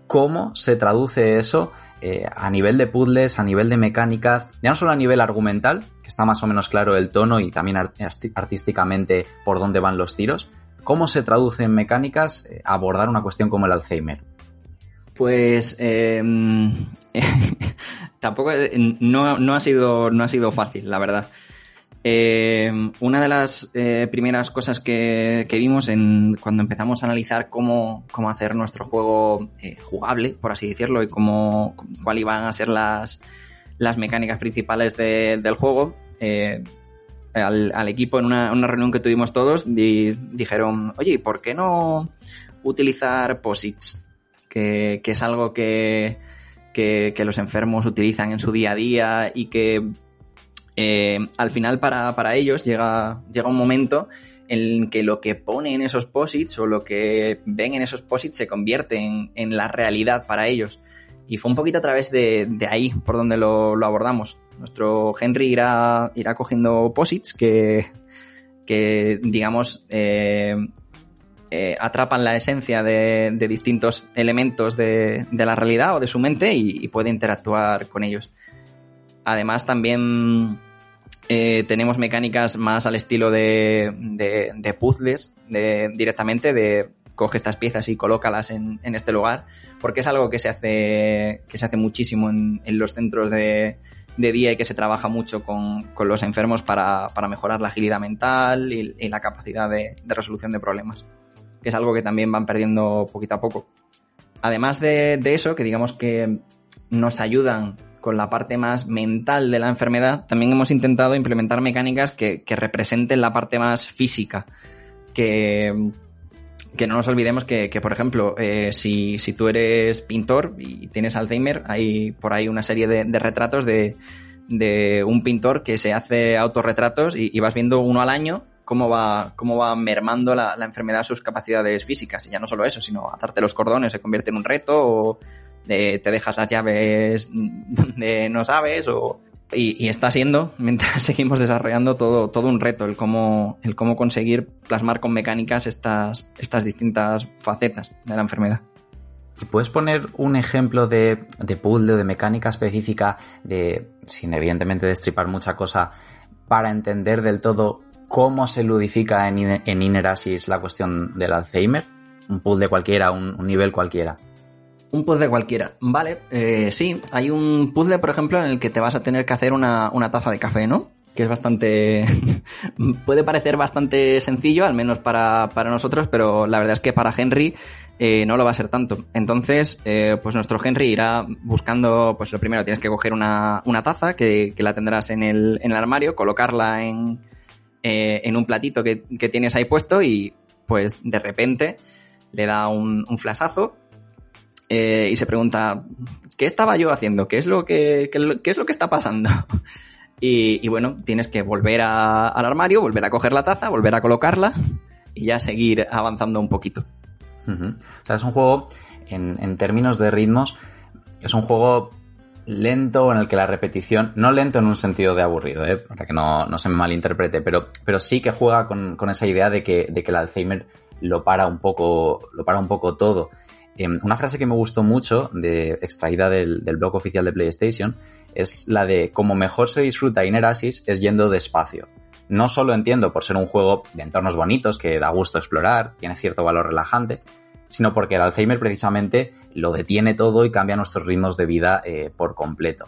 cómo 0.07 0.55
se 0.55 0.75
traduce 0.75 1.37
eso 1.37 1.73
eh, 2.01 2.25
a 2.33 2.49
nivel 2.49 2.77
de 2.77 2.87
puzzles, 2.87 3.37
a 3.39 3.43
nivel 3.43 3.69
de 3.69 3.77
mecánicas, 3.77 4.49
ya 4.61 4.69
no 4.69 4.75
solo 4.75 4.91
a 4.91 4.95
nivel 4.95 5.19
argumental, 5.19 5.85
que 6.01 6.09
está 6.09 6.23
más 6.23 6.41
o 6.43 6.47
menos 6.47 6.69
claro 6.69 6.95
el 6.95 7.09
tono 7.09 7.39
y 7.39 7.51
también 7.51 7.77
art 7.77 7.95
artísticamente 8.35 9.25
por 9.43 9.59
dónde 9.59 9.79
van 9.79 9.97
los 9.97 10.15
tiros, 10.15 10.49
¿Cómo 10.83 11.07
se 11.07 11.23
traduce 11.23 11.63
en 11.63 11.73
mecánicas 11.73 12.45
eh, 12.45 12.61
abordar 12.65 13.09
una 13.09 13.21
cuestión 13.21 13.49
como 13.49 13.65
el 13.65 13.71
Alzheimer? 13.71 14.21
Pues 15.15 15.75
eh, 15.79 16.21
tampoco 18.19 18.51
no, 18.99 19.37
no, 19.39 19.55
ha 19.55 19.59
sido, 19.59 20.09
no 20.11 20.23
ha 20.23 20.27
sido 20.27 20.51
fácil, 20.51 20.89
la 20.89 20.99
verdad. 20.99 21.27
Eh, 22.05 22.69
una 22.99 23.21
de 23.21 23.29
las 23.29 23.71
eh, 23.73 24.09
primeras 24.11 24.51
cosas 24.51 24.81
que, 24.81 25.45
que 25.47 25.57
vimos 25.57 25.87
en, 25.87 26.35
cuando 26.41 26.61
empezamos 26.61 27.01
a 27.01 27.05
analizar 27.05 27.49
cómo, 27.49 28.03
cómo 28.11 28.29
hacer 28.29 28.55
nuestro 28.55 28.83
juego 28.85 29.47
eh, 29.61 29.77
jugable, 29.81 30.31
por 30.39 30.51
así 30.51 30.67
decirlo, 30.67 31.01
y 31.01 31.07
cómo, 31.07 31.75
cuál 32.03 32.17
iban 32.19 32.43
a 32.43 32.51
ser 32.51 32.67
las, 32.67 33.21
las 33.77 33.97
mecánicas 33.97 34.37
principales 34.37 34.97
de- 34.97 35.39
del 35.41 35.55
juego, 35.55 35.95
eh, 36.19 36.63
al, 37.33 37.71
al 37.73 37.87
equipo 37.87 38.19
en 38.19 38.25
una, 38.25 38.51
una 38.51 38.67
reunión 38.67 38.91
que 38.91 38.99
tuvimos 38.99 39.33
todos 39.33 39.73
di- 39.73 40.17
dijeron, 40.31 40.93
oye, 40.97 41.13
¿y 41.13 41.17
¿por 41.17 41.41
qué 41.41 41.53
no 41.53 42.09
utilizar 42.63 43.41
posits? 43.41 44.03
Que, 44.49 45.01
que 45.03 45.11
es 45.13 45.21
algo 45.23 45.51
que, 45.51 46.19
que, 46.73 47.13
los 47.25 47.39
enfermos 47.39 47.87
utilizan 47.87 48.31
en 48.31 48.39
su 48.39 48.51
día 48.51 48.71
a 48.71 48.75
día 48.75 49.31
y 49.33 49.45
que 49.45 49.81
eh, 50.75 51.19
al 51.37 51.49
final 51.49 51.79
para, 51.79 52.15
para 52.15 52.35
ellos 52.35 52.63
llega, 52.63 53.21
llega 53.31 53.49
un 53.49 53.55
momento 53.55 54.09
en 54.47 54.91
que 54.91 55.01
lo 55.01 55.21
que 55.21 55.33
pone 55.33 55.73
en 55.73 55.81
esos 55.81 56.05
posits 56.05 56.59
o 56.59 56.67
lo 56.67 56.83
que 56.83 57.41
ven 57.45 57.73
en 57.73 57.81
esos 57.81 58.03
posits 58.03 58.37
se 58.37 58.45
convierte 58.45 58.97
en, 58.97 59.31
en 59.33 59.57
la 59.57 59.67
realidad 59.67 60.27
para 60.27 60.47
ellos. 60.47 60.79
Y 61.27 61.37
fue 61.37 61.49
un 61.49 61.55
poquito 61.55 61.79
a 61.79 61.81
través 61.81 62.11
de, 62.11 62.45
de 62.47 62.67
ahí 62.67 62.93
por 63.05 63.15
donde 63.15 63.37
lo, 63.37 63.75
lo 63.75 63.85
abordamos. 63.87 64.37
Nuestro 64.59 65.13
Henry 65.19 65.47
irá, 65.47 66.11
irá 66.15 66.35
cogiendo 66.35 66.93
posits 66.93 67.33
que, 67.33 67.85
que 68.65 69.19
digamos, 69.21 69.85
eh, 69.89 70.55
eh, 71.51 71.75
atrapan 71.79 72.23
la 72.23 72.35
esencia 72.35 72.81
de, 72.81 73.31
de 73.33 73.47
distintos 73.47 74.07
elementos 74.15 74.75
de, 74.75 75.27
de 75.31 75.45
la 75.45 75.55
realidad 75.55 75.95
o 75.95 75.99
de 75.99 76.07
su 76.07 76.19
mente 76.19 76.53
y, 76.53 76.87
puede 76.87 77.09
interactuar 77.09 77.87
con 77.87 78.03
ellos. 78.03 78.31
Además, 79.25 79.65
también 79.65 80.59
eh, 81.29 81.63
tenemos 81.67 81.97
mecánicas 81.97 82.57
más 82.57 82.85
al 82.85 82.95
estilo 82.95 83.31
de, 83.31 83.93
de, 83.95 84.73
puzzles, 84.73 85.35
directamente 85.47 86.53
de 86.53 86.89
coge 87.15 87.37
estas 87.37 87.57
piezas 87.57 87.87
y 87.87 87.95
colócalas 87.95 88.49
en, 88.49 88.79
en 88.81 88.95
este 88.95 89.11
lugar, 89.11 89.45
porque 89.79 89.99
es 89.99 90.07
algo 90.07 90.31
que 90.31 90.39
se 90.39 90.49
hace, 90.49 91.43
que 91.47 91.57
se 91.59 91.65
hace 91.65 91.77
muchísimo 91.77 92.31
en, 92.31 92.61
en 92.65 92.79
los 92.79 92.95
centros 92.95 93.29
de, 93.29 93.77
de 94.17 94.31
día 94.31 94.51
y 94.51 94.57
que 94.57 94.65
se 94.65 94.73
trabaja 94.73 95.07
mucho 95.07 95.43
con, 95.43 95.83
con 95.93 96.07
los 96.07 96.23
enfermos 96.23 96.61
para, 96.61 97.07
para 97.13 97.27
mejorar 97.27 97.61
la 97.61 97.69
agilidad 97.69 97.99
mental 97.99 98.71
y, 98.71 99.09
la 99.09 99.19
capacidad 99.19 99.69
de, 99.69 99.95
de 100.03 100.15
resolución 100.15 100.51
de 100.51 100.59
problemas, 100.59 101.05
que 101.61 101.69
es 101.69 101.75
algo 101.75 101.93
que 101.93 102.01
también 102.01 102.31
van 102.31 102.45
perdiendo 102.45 103.07
poquito 103.11 103.35
a 103.35 103.41
poco. 103.41 103.67
Además 104.41 104.79
de, 104.79 105.17
de 105.17 105.33
eso, 105.33 105.55
que 105.55 105.63
digamos 105.63 105.93
que 105.93 106.39
nos 106.89 107.19
ayudan 107.19 107.77
con 108.01 108.17
la 108.17 108.29
parte 108.29 108.57
más 108.57 108.87
mental 108.87 109.49
de 109.49 109.59
la 109.59 109.69
enfermedad, 109.69 110.25
también 110.27 110.51
hemos 110.51 110.71
intentado 110.71 111.15
implementar 111.15 111.61
mecánicas 111.61 112.11
que, 112.11 112.43
que 112.43 112.55
representen 112.55 113.21
la 113.21 113.31
parte 113.31 113.57
más 113.59 113.87
física. 113.87 114.45
Que, 115.13 115.91
que 116.77 116.87
no 116.87 116.95
nos 116.95 117.07
olvidemos 117.07 117.45
que, 117.45 117.69
que 117.69 117.81
por 117.81 117.93
ejemplo, 117.93 118.35
eh, 118.37 118.71
si, 118.71 119.17
si, 119.17 119.33
tú 119.33 119.47
eres 119.47 120.01
pintor 120.01 120.55
y 120.57 120.87
tienes 120.87 121.15
Alzheimer, 121.15 121.63
hay 121.67 122.11
por 122.11 122.33
ahí 122.33 122.47
una 122.47 122.63
serie 122.63 122.87
de, 122.87 123.03
de 123.05 123.19
retratos 123.19 123.65
de, 123.65 123.95
de, 124.47 125.03
un 125.03 125.23
pintor 125.23 125.63
que 125.63 125.77
se 125.77 125.93
hace 125.93 126.37
autorretratos 126.37 127.15
y, 127.15 127.29
y, 127.31 127.39
vas 127.39 127.53
viendo 127.53 127.79
uno 127.79 128.01
al 128.01 128.09
año 128.09 128.43
cómo 128.65 128.89
va, 128.89 129.33
cómo 129.35 129.57
va 129.57 129.75
mermando 129.75 130.35
la, 130.35 130.55
la, 130.57 130.65
enfermedad 130.65 131.03
sus 131.03 131.21
capacidades 131.21 131.85
físicas. 131.85 132.25
Y 132.27 132.31
ya 132.31 132.39
no 132.39 132.47
solo 132.47 132.65
eso, 132.65 132.81
sino 132.81 133.13
atarte 133.13 133.41
los 133.41 133.53
cordones 133.53 133.91
se 133.91 133.99
convierte 133.99 134.31
en 134.31 134.37
un 134.37 134.43
reto 134.43 134.75
o 134.75 135.19
te 135.65 135.99
dejas 135.99 136.37
las 136.37 136.49
llaves 136.49 137.29
donde 137.33 138.29
no 138.29 138.43
sabes 138.43 138.87
o 138.87 139.19
y, 139.55 139.75
y, 139.77 139.89
está 139.89 140.11
siendo 140.11 140.53
mientras 140.57 141.03
seguimos 141.03 141.39
desarrollando 141.39 141.95
todo, 141.95 142.29
todo 142.29 142.47
un 142.47 142.59
reto 142.59 142.85
el 142.85 142.95
cómo, 142.95 143.59
el 143.63 143.75
cómo 143.75 143.95
conseguir 143.95 144.47
plasmar 144.67 144.99
con 144.99 145.13
mecánicas 145.13 145.67
estas, 145.67 146.31
estas 146.37 146.63
distintas 146.63 147.27
facetas 147.39 147.95
de 148.05 148.15
la 148.15 148.21
enfermedad. 148.21 148.61
¿Puedes 149.49 149.69
poner 149.69 150.07
un 150.17 150.35
ejemplo 150.35 150.87
de, 150.87 151.25
de 151.39 151.57
puzzle 151.57 151.93
o 151.93 151.97
de 151.97 152.03
mecánica 152.03 152.49
específica 152.49 153.17
de, 153.43 153.89
sin 154.05 154.33
evidentemente 154.33 154.85
destripar 154.85 155.27
mucha 155.27 155.55
cosa, 155.55 155.91
para 156.47 156.69
entender 156.69 157.21
del 157.21 157.41
todo 157.41 157.81
cómo 158.07 158.47
se 158.47 158.63
ludifica 158.63 159.27
en, 159.27 159.63
en 159.65 159.81
Inerasis 159.81 160.47
la 160.47 160.59
cuestión 160.59 161.17
del 161.17 161.33
Alzheimer? 161.33 161.85
Un 162.29 162.39
puzzle 162.41 162.69
cualquiera, 162.69 163.11
un 163.11 163.45
nivel 163.45 163.71
cualquiera. 163.71 164.17
Un 164.93 165.05
puzzle 165.05 165.27
cualquiera. 165.27 165.71
Vale, 165.81 166.19
eh, 166.29 166.71
sí, 166.71 167.01
hay 167.11 167.31
un 167.31 167.73
puzzle, 167.73 167.97
por 167.97 168.11
ejemplo, 168.11 168.37
en 168.37 168.45
el 168.45 168.59
que 168.59 168.69
te 168.69 168.79
vas 168.79 168.93
a 168.93 169.01
tener 169.01 169.25
que 169.25 169.33
hacer 169.33 169.51
una, 169.51 169.89
una 169.91 170.11
taza 170.11 170.29
de 170.29 170.37
café, 170.37 170.67
¿no? 170.67 170.91
Que 171.15 171.23
es 171.23 171.29
bastante... 171.29 172.05
puede 173.07 173.23
parecer 173.23 173.57
bastante 173.57 174.21
sencillo, 174.21 174.67
al 174.67 174.75
menos 174.75 174.99
para, 174.99 175.49
para, 175.49 175.71
nosotros, 175.71 176.07
pero 176.09 176.45
la 176.45 176.59
verdad 176.59 176.73
es 176.73 176.79
que 176.79 176.93
para 176.93 177.11
Henry 177.17 177.55
eh, 177.97 178.27
no 178.27 178.37
lo 178.37 178.45
va 178.45 178.51
a 178.51 178.53
ser 178.53 178.67
tanto. 178.67 179.03
Entonces, 179.15 179.79
eh, 179.83 180.17
pues 180.21 180.35
nuestro 180.35 180.63
Henry 180.63 180.89
irá 180.89 181.25
buscando, 181.41 182.13
pues 182.15 182.31
lo 182.31 182.39
primero, 182.39 182.63
tienes 182.63 182.77
que 182.77 182.89
coger 182.89 183.13
una, 183.13 183.63
una 183.65 183.81
taza 183.81 184.15
que, 184.15 184.53
que, 184.55 184.61
la 184.61 184.75
tendrás 184.75 185.09
en 185.09 185.23
el, 185.23 185.59
en 185.63 185.71
el 185.71 185.77
armario, 185.77 186.15
colocarla 186.15 186.83
en, 186.83 187.17
eh, 187.81 188.21
en 188.25 188.35
un 188.35 188.45
platito 188.45 188.83
que, 188.83 189.01
que 189.17 189.29
tienes 189.29 189.55
ahí 189.55 189.65
puesto 189.65 190.03
y 190.03 190.35
pues 190.67 190.99
de 191.01 191.17
repente 191.17 191.77
le 192.31 192.45
da 192.45 192.67
un, 192.67 193.05
un 193.09 193.17
flashazo 193.17 193.75
eh, 194.73 195.09
y 195.11 195.15
se 195.15 195.27
pregunta, 195.27 195.83
¿qué 196.35 196.45
estaba 196.45 196.77
yo 196.77 196.91
haciendo? 196.91 197.27
¿Qué 197.27 197.37
es 197.37 197.45
lo 197.45 197.63
que, 197.63 198.09
qué, 198.11 198.49
es 198.49 198.57
lo 198.57 198.65
que 198.65 198.71
está 198.71 198.89
pasando? 198.89 199.29
Y, 200.25 200.65
bueno, 200.69 201.01
tienes 201.03 201.27
que 201.27 201.41
volver 201.41 201.81
a, 201.81 202.29
al 202.29 202.45
armario, 202.45 202.79
volver 202.79 203.03
a 203.03 203.09
coger 203.09 203.33
la 203.33 203.43
taza, 203.43 203.67
volver 203.67 203.93
a 203.93 203.99
colocarla 203.99 204.53
y 205.13 205.25
ya 205.25 205.37
seguir 205.37 205.85
avanzando 205.91 206.39
un 206.39 206.47
poquito. 206.47 206.85
Es 208.07 208.23
un 208.23 208.31
juego, 208.31 208.69
en, 209.09 209.35
en, 209.41 209.57
términos 209.57 209.97
de 209.97 210.11
ritmos, 210.11 210.55
es 211.21 211.33
un 211.33 211.41
juego 211.41 211.89
lento 212.45 213.11
en 213.11 213.17
el 213.17 213.27
que 213.27 213.35
la 213.35 213.47
repetición, 213.47 214.13
no 214.15 214.31
lento 214.31 214.59
en 214.59 214.65
un 214.67 214.77
sentido 214.77 215.13
de 215.13 215.23
aburrido, 215.23 215.65
¿eh? 215.65 215.75
para 215.75 216.05
que 216.05 216.13
no, 216.13 216.45
no 216.45 216.57
se 216.57 216.69
me 216.69 216.75
malinterprete, 216.75 217.41
pero, 217.41 217.67
pero 217.83 217.99
sí 217.99 218.21
que 218.21 218.31
juega 218.31 218.65
con, 218.65 218.95
con 218.95 219.09
esa 219.09 219.27
idea 219.27 219.49
de 219.49 219.61
que, 219.61 219.87
de 219.89 220.03
que 220.05 220.11
el 220.11 220.15
Alzheimer 220.15 220.65
lo 221.01 221.23
para 221.25 221.47
un 221.47 221.59
poco, 221.59 222.29
lo 222.33 222.45
para 222.45 222.59
un 222.59 222.67
poco 222.69 222.95
todo. 222.95 223.29
Eh, 223.77 223.87
una 223.87 224.17
frase 224.17 224.37
que 224.37 224.45
me 224.45 224.55
gustó 224.55 224.83
mucho, 224.83 225.29
de, 225.33 225.71
extraída 225.81 226.29
del, 226.29 226.61
blog 226.77 226.95
oficial 226.95 227.25
de 227.25 227.33
PlayStation, 227.33 227.95
es 228.35 228.67
la 228.67 228.85
de 228.85 229.11
como 229.11 229.35
mejor 229.35 229.69
se 229.69 229.81
disfruta 229.81 230.25
Inerasis 230.25 230.83
es 230.87 231.01
yendo 231.01 231.29
despacio. 231.29 231.87
No 232.29 232.49
solo 232.49 232.73
entiendo 232.73 233.11
por 233.11 233.23
ser 233.23 233.35
un 233.35 233.47
juego 233.47 233.83
de 233.93 234.03
entornos 234.03 234.35
bonitos, 234.35 234.77
que 234.77 234.99
da 234.99 235.09
gusto 235.09 235.37
explorar, 235.37 235.93
tiene 235.97 236.15
cierto 236.15 236.43
valor 236.43 236.67
relajante, 236.67 237.21
sino 237.67 237.93
porque 237.93 238.15
el 238.15 238.21
Alzheimer 238.21 238.59
precisamente 238.59 239.33
lo 239.53 239.71
detiene 239.71 240.13
todo 240.13 240.45
y 240.45 240.51
cambia 240.51 240.75
nuestros 240.75 241.05
ritmos 241.05 241.37
de 241.37 241.45
vida 241.45 241.81
eh, 241.83 242.11
por 242.15 242.35
completo. 242.35 242.85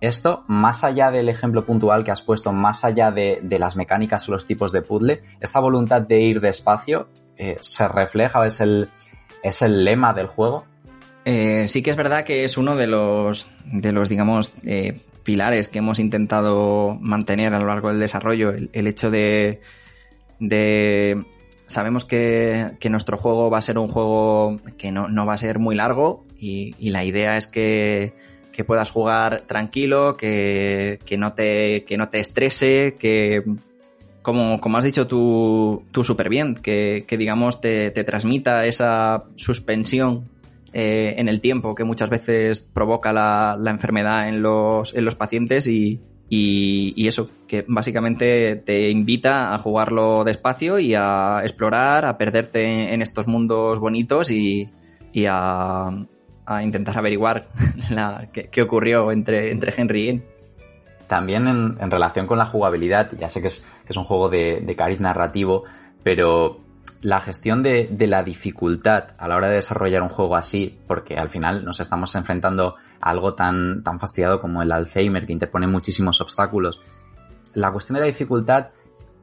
Esto, 0.00 0.44
más 0.48 0.82
allá 0.82 1.12
del 1.12 1.28
ejemplo 1.28 1.64
puntual 1.64 2.02
que 2.02 2.10
has 2.10 2.22
puesto, 2.22 2.52
más 2.52 2.84
allá 2.84 3.12
de, 3.12 3.38
de 3.40 3.58
las 3.60 3.76
mecánicas 3.76 4.28
o 4.28 4.32
los 4.32 4.46
tipos 4.46 4.72
de 4.72 4.82
puzzle, 4.82 5.22
esta 5.40 5.60
voluntad 5.60 6.02
de 6.02 6.20
ir 6.20 6.40
despacio 6.40 7.08
eh, 7.36 7.56
se 7.60 7.86
refleja, 7.86 8.44
es 8.44 8.60
el, 8.60 8.88
es 9.42 9.62
el 9.62 9.84
lema 9.84 10.12
del 10.12 10.26
juego. 10.26 10.64
Eh, 11.24 11.68
sí 11.68 11.82
que 11.82 11.90
es 11.90 11.96
verdad 11.96 12.24
que 12.24 12.44
es 12.44 12.56
uno 12.56 12.76
de 12.76 12.86
los, 12.86 13.48
de 13.64 13.92
los 13.92 14.08
digamos, 14.08 14.52
eh, 14.64 15.00
pilares 15.22 15.68
que 15.68 15.78
hemos 15.78 15.98
intentado 15.98 16.96
mantener 17.00 17.54
a 17.54 17.60
lo 17.60 17.66
largo 17.66 17.88
del 17.88 18.00
desarrollo. 18.00 18.50
El, 18.50 18.86
hecho 18.86 19.10
de, 19.10 19.60
de 20.40 21.24
sabemos 21.66 22.04
que, 22.04 22.72
que, 22.80 22.90
nuestro 22.90 23.16
juego 23.18 23.50
va 23.50 23.58
a 23.58 23.62
ser 23.62 23.78
un 23.78 23.88
juego 23.88 24.58
que 24.78 24.90
no, 24.90 25.08
no 25.08 25.26
va 25.26 25.34
a 25.34 25.38
ser 25.38 25.58
muy 25.58 25.76
largo 25.76 26.24
y, 26.36 26.74
y 26.78 26.90
la 26.90 27.04
idea 27.04 27.36
es 27.36 27.46
que, 27.46 28.14
que, 28.52 28.64
puedas 28.64 28.90
jugar 28.90 29.42
tranquilo, 29.42 30.16
que, 30.16 30.98
que, 31.04 31.16
no 31.16 31.34
te, 31.34 31.84
que 31.84 31.96
no 31.96 32.08
te 32.08 32.18
estrese, 32.18 32.96
que 32.98 33.44
como, 34.22 34.60
como 34.60 34.78
has 34.78 34.84
dicho 34.84 35.06
tú, 35.06 35.84
tú 35.92 36.04
súper 36.04 36.28
bien, 36.28 36.54
que, 36.54 37.04
que 37.06 37.16
digamos 37.16 37.60
te, 37.60 37.90
te, 37.90 38.04
transmita 38.04 38.66
esa 38.66 39.24
suspensión 39.36 40.28
eh, 40.72 41.14
en 41.18 41.28
el 41.28 41.40
tiempo 41.40 41.74
que 41.74 41.84
muchas 41.84 42.08
veces 42.08 42.62
provoca 42.62 43.12
la, 43.12 43.56
la 43.60 43.70
enfermedad 43.70 44.28
en 44.28 44.42
los, 44.42 44.94
en 44.94 45.04
los 45.04 45.14
pacientes 45.14 45.66
y, 45.66 46.00
y, 46.34 47.08
eso, 47.08 47.28
que 47.46 47.62
básicamente 47.68 48.56
te 48.56 48.88
invita 48.88 49.54
a 49.54 49.58
jugarlo 49.58 50.24
despacio 50.24 50.78
y 50.78 50.94
a 50.94 51.40
explorar, 51.42 52.06
a 52.06 52.16
perderte 52.16 52.94
en 52.94 53.02
estos 53.02 53.26
mundos 53.26 53.78
bonitos 53.78 54.30
y, 54.30 54.70
y 55.12 55.26
a, 55.28 55.88
a, 56.46 56.62
intentar 56.62 56.96
averiguar 56.96 57.48
la, 57.90 58.30
qué, 58.32 58.48
qué, 58.50 58.62
ocurrió 58.62 59.12
entre, 59.12 59.50
entre 59.52 59.74
Henry 59.76 60.04
y 60.04 60.06
Ian. 60.06 60.24
También 61.06 61.46
en, 61.46 61.90
relación 61.90 62.26
con 62.26 62.38
la 62.38 62.46
jugabilidad, 62.46 63.10
ya 63.18 63.28
sé 63.28 63.40
que 63.40 63.48
es, 63.48 63.66
un 63.96 64.04
juego 64.04 64.28
de, 64.28 64.62
de 64.64 64.76
cariz 64.76 65.00
narrativo, 65.00 65.64
pero 66.02 66.62
la 67.02 67.20
gestión 67.20 67.64
de, 67.64 67.88
la 68.06 68.22
dificultad 68.22 69.08
a 69.18 69.26
la 69.26 69.36
hora 69.36 69.48
de 69.48 69.56
desarrollar 69.56 70.02
un 70.02 70.08
juego 70.08 70.36
así, 70.36 70.78
porque 70.86 71.16
al 71.16 71.28
final 71.28 71.64
nos 71.64 71.80
estamos 71.80 72.14
enfrentando 72.14 72.76
a 73.00 73.10
algo 73.10 73.34
tan, 73.34 73.82
fastidiado 73.98 74.40
como 74.40 74.62
el 74.62 74.70
Alzheimer, 74.70 75.26
que 75.26 75.32
interpone 75.32 75.66
muchísimos 75.66 76.20
obstáculos. 76.20 76.80
La 77.54 77.72
cuestión 77.72 77.94
de 77.94 78.02
la 78.02 78.06
dificultad, 78.06 78.68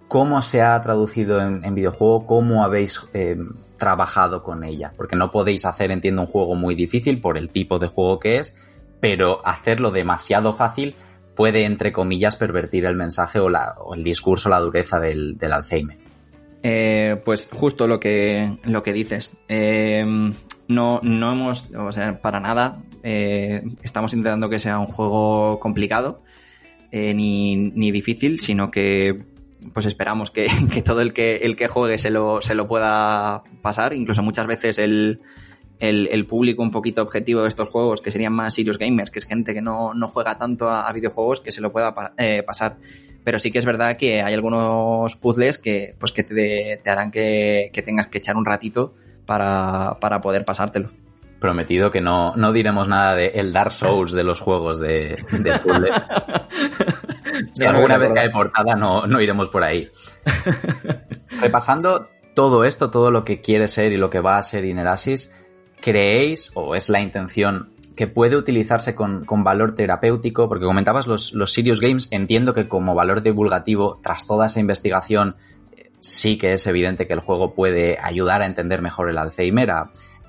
¿cómo 0.09 0.41
se 0.41 0.61
ha 0.61 0.79
traducido 0.81 1.39
en, 1.39 1.63
en 1.63 1.73
videojuego? 1.73 2.27
¿Cómo 2.27 2.65
habéis 2.65 3.01
eh, 3.13 3.37
trabajado 3.77 4.43
con 4.43 4.65
ella? 4.65 4.91
Porque 4.97 5.15
no 5.15 5.31
podéis 5.31 5.65
hacer, 5.65 5.91
entiendo, 5.91 6.23
un 6.23 6.27
juego 6.27 6.55
muy 6.55 6.75
difícil 6.75 7.21
por 7.21 7.37
el 7.37 7.49
tipo 7.49 7.79
de 7.79 7.87
juego 7.87 8.19
que 8.19 8.39
es, 8.39 8.57
pero 8.99 9.39
hacerlo 9.47 9.91
demasiado 9.91 10.53
fácil 10.53 10.95
puede, 11.39 11.63
entre 11.63 11.93
comillas, 11.93 12.35
pervertir 12.35 12.83
el 12.83 12.97
mensaje 12.97 13.39
o, 13.39 13.49
la, 13.49 13.73
el 13.95 14.03
discurso, 14.03 14.49
la 14.49 14.59
dureza 14.59 14.99
del, 14.99 15.37
del 15.37 15.53
Alzheimer. 15.53 15.97
Eh, 16.63 17.15
pues 17.23 17.47
justo 17.49 17.87
lo 17.87 17.97
que, 17.97 18.57
lo 18.65 18.83
que 18.83 18.91
dices. 18.91 19.37
Eh, 19.47 20.03
no, 20.67 20.99
no 21.01 21.31
hemos, 21.31 21.71
o 21.73 21.93
sea, 21.93 22.19
para 22.19 22.41
nada, 22.41 22.83
eh, 23.03 23.63
estamos 23.83 24.13
intentando 24.13 24.49
que 24.49 24.59
sea 24.59 24.79
un 24.79 24.87
juego 24.87 25.61
complicado 25.61 26.23
eh, 26.91 27.13
ni, 27.13 27.55
ni 27.55 27.89
difícil, 27.91 28.41
sino 28.41 28.69
que 28.69 29.23
pues 29.73 29.85
esperamos 29.85 30.31
que, 30.31 30.47
que 30.73 30.81
todo 30.81 30.99
el 30.99 31.13
que, 31.13 31.37
el 31.37 31.55
que 31.55 31.69
juegue 31.69 31.97
se 31.99 32.09
lo, 32.09 32.41
se 32.41 32.53
lo 32.53 32.67
pueda 32.67 33.43
pasar. 33.61 33.93
Incluso 33.93 34.23
muchas 34.23 34.45
veces 34.45 34.77
el, 34.77 35.21
el, 35.79 36.07
el 36.11 36.25
público 36.25 36.61
un 36.61 36.71
poquito 36.71 37.01
objetivo 37.01 37.41
de 37.41 37.47
estos 37.47 37.69
juegos, 37.69 38.01
que 38.01 38.11
serían 38.11 38.33
más 38.33 38.53
serious 38.53 38.77
gamers, 38.77 39.11
que 39.11 39.19
es 39.19 39.25
gente 39.25 39.53
que 39.53 39.61
no, 39.61 39.93
no 39.93 40.07
juega 40.09 40.37
tanto 40.37 40.69
a, 40.69 40.87
a 40.87 40.93
videojuegos, 40.93 41.39
que 41.41 41.51
se 41.51 41.61
lo 41.61 41.71
pueda 41.71 41.93
pa- 41.93 42.13
eh, 42.17 42.43
pasar. 42.43 42.77
Pero 43.23 43.37
sí 43.39 43.51
que 43.51 43.59
es 43.59 43.65
verdad 43.65 43.97
que 43.97 44.21
hay 44.21 44.33
algunos 44.33 45.15
puzzles 45.17 45.57
que, 45.57 45.95
pues 45.99 46.11
que 46.11 46.23
te, 46.23 46.79
te 46.83 46.89
harán 46.89 47.11
que, 47.11 47.69
que 47.73 47.81
tengas 47.81 48.07
que 48.07 48.17
echar 48.19 48.35
un 48.37 48.45
ratito 48.45 48.93
para, 49.25 49.97
para 49.99 50.21
poder 50.21 50.45
pasártelo. 50.45 50.89
Prometido 51.39 51.89
que 51.91 52.01
no, 52.01 52.33
no 52.35 52.51
diremos 52.51 52.87
nada 52.89 53.15
de 53.15 53.27
el 53.27 53.53
Dark 53.53 53.71
Souls 53.71 54.11
de 54.11 54.23
los 54.25 54.41
juegos 54.41 54.79
de, 54.79 55.17
de 55.31 55.59
puzzle. 55.59 55.89
si 57.53 57.63
alguna 57.65 57.97
vez 57.97 58.11
cae 58.13 58.29
portada, 58.29 58.75
no, 58.75 59.07
no 59.07 59.21
iremos 59.21 59.47
por 59.49 59.63
ahí. 59.63 59.89
Repasando 61.39 62.09
todo 62.35 62.63
esto, 62.63 62.89
todo 62.89 63.11
lo 63.11 63.23
que 63.23 63.41
quiere 63.41 63.67
ser 63.67 63.91
y 63.91 63.97
lo 63.97 64.09
que 64.09 64.19
va 64.21 64.37
a 64.37 64.43
ser 64.43 64.65
Inerasis, 64.65 65.33
¿creéis 65.81 66.51
o 66.55 66.75
es 66.75 66.89
la 66.89 67.01
intención 67.01 67.69
que 67.95 68.07
puede 68.07 68.37
utilizarse 68.37 68.95
con, 68.95 69.25
valor 69.43 69.75
terapéutico? 69.75 70.47
Porque 70.47 70.65
comentabas 70.65 71.07
los, 71.07 71.33
los 71.33 71.51
Serious 71.51 71.81
Games, 71.81 72.07
entiendo 72.11 72.53
que 72.53 72.67
como 72.67 72.95
valor 72.95 73.21
divulgativo, 73.21 73.99
tras 74.01 74.25
toda 74.25 74.47
esa 74.47 74.59
investigación, 74.59 75.35
eh, 75.75 75.91
sí 75.99 76.37
que 76.37 76.53
es 76.53 76.65
evidente 76.67 77.07
que 77.07 77.13
el 77.13 77.19
juego 77.19 77.53
puede 77.53 77.97
ayudar 78.01 78.41
a 78.41 78.45
entender 78.45 78.81
mejor 78.81 79.09
el 79.09 79.17
Alzheimer, 79.17 79.71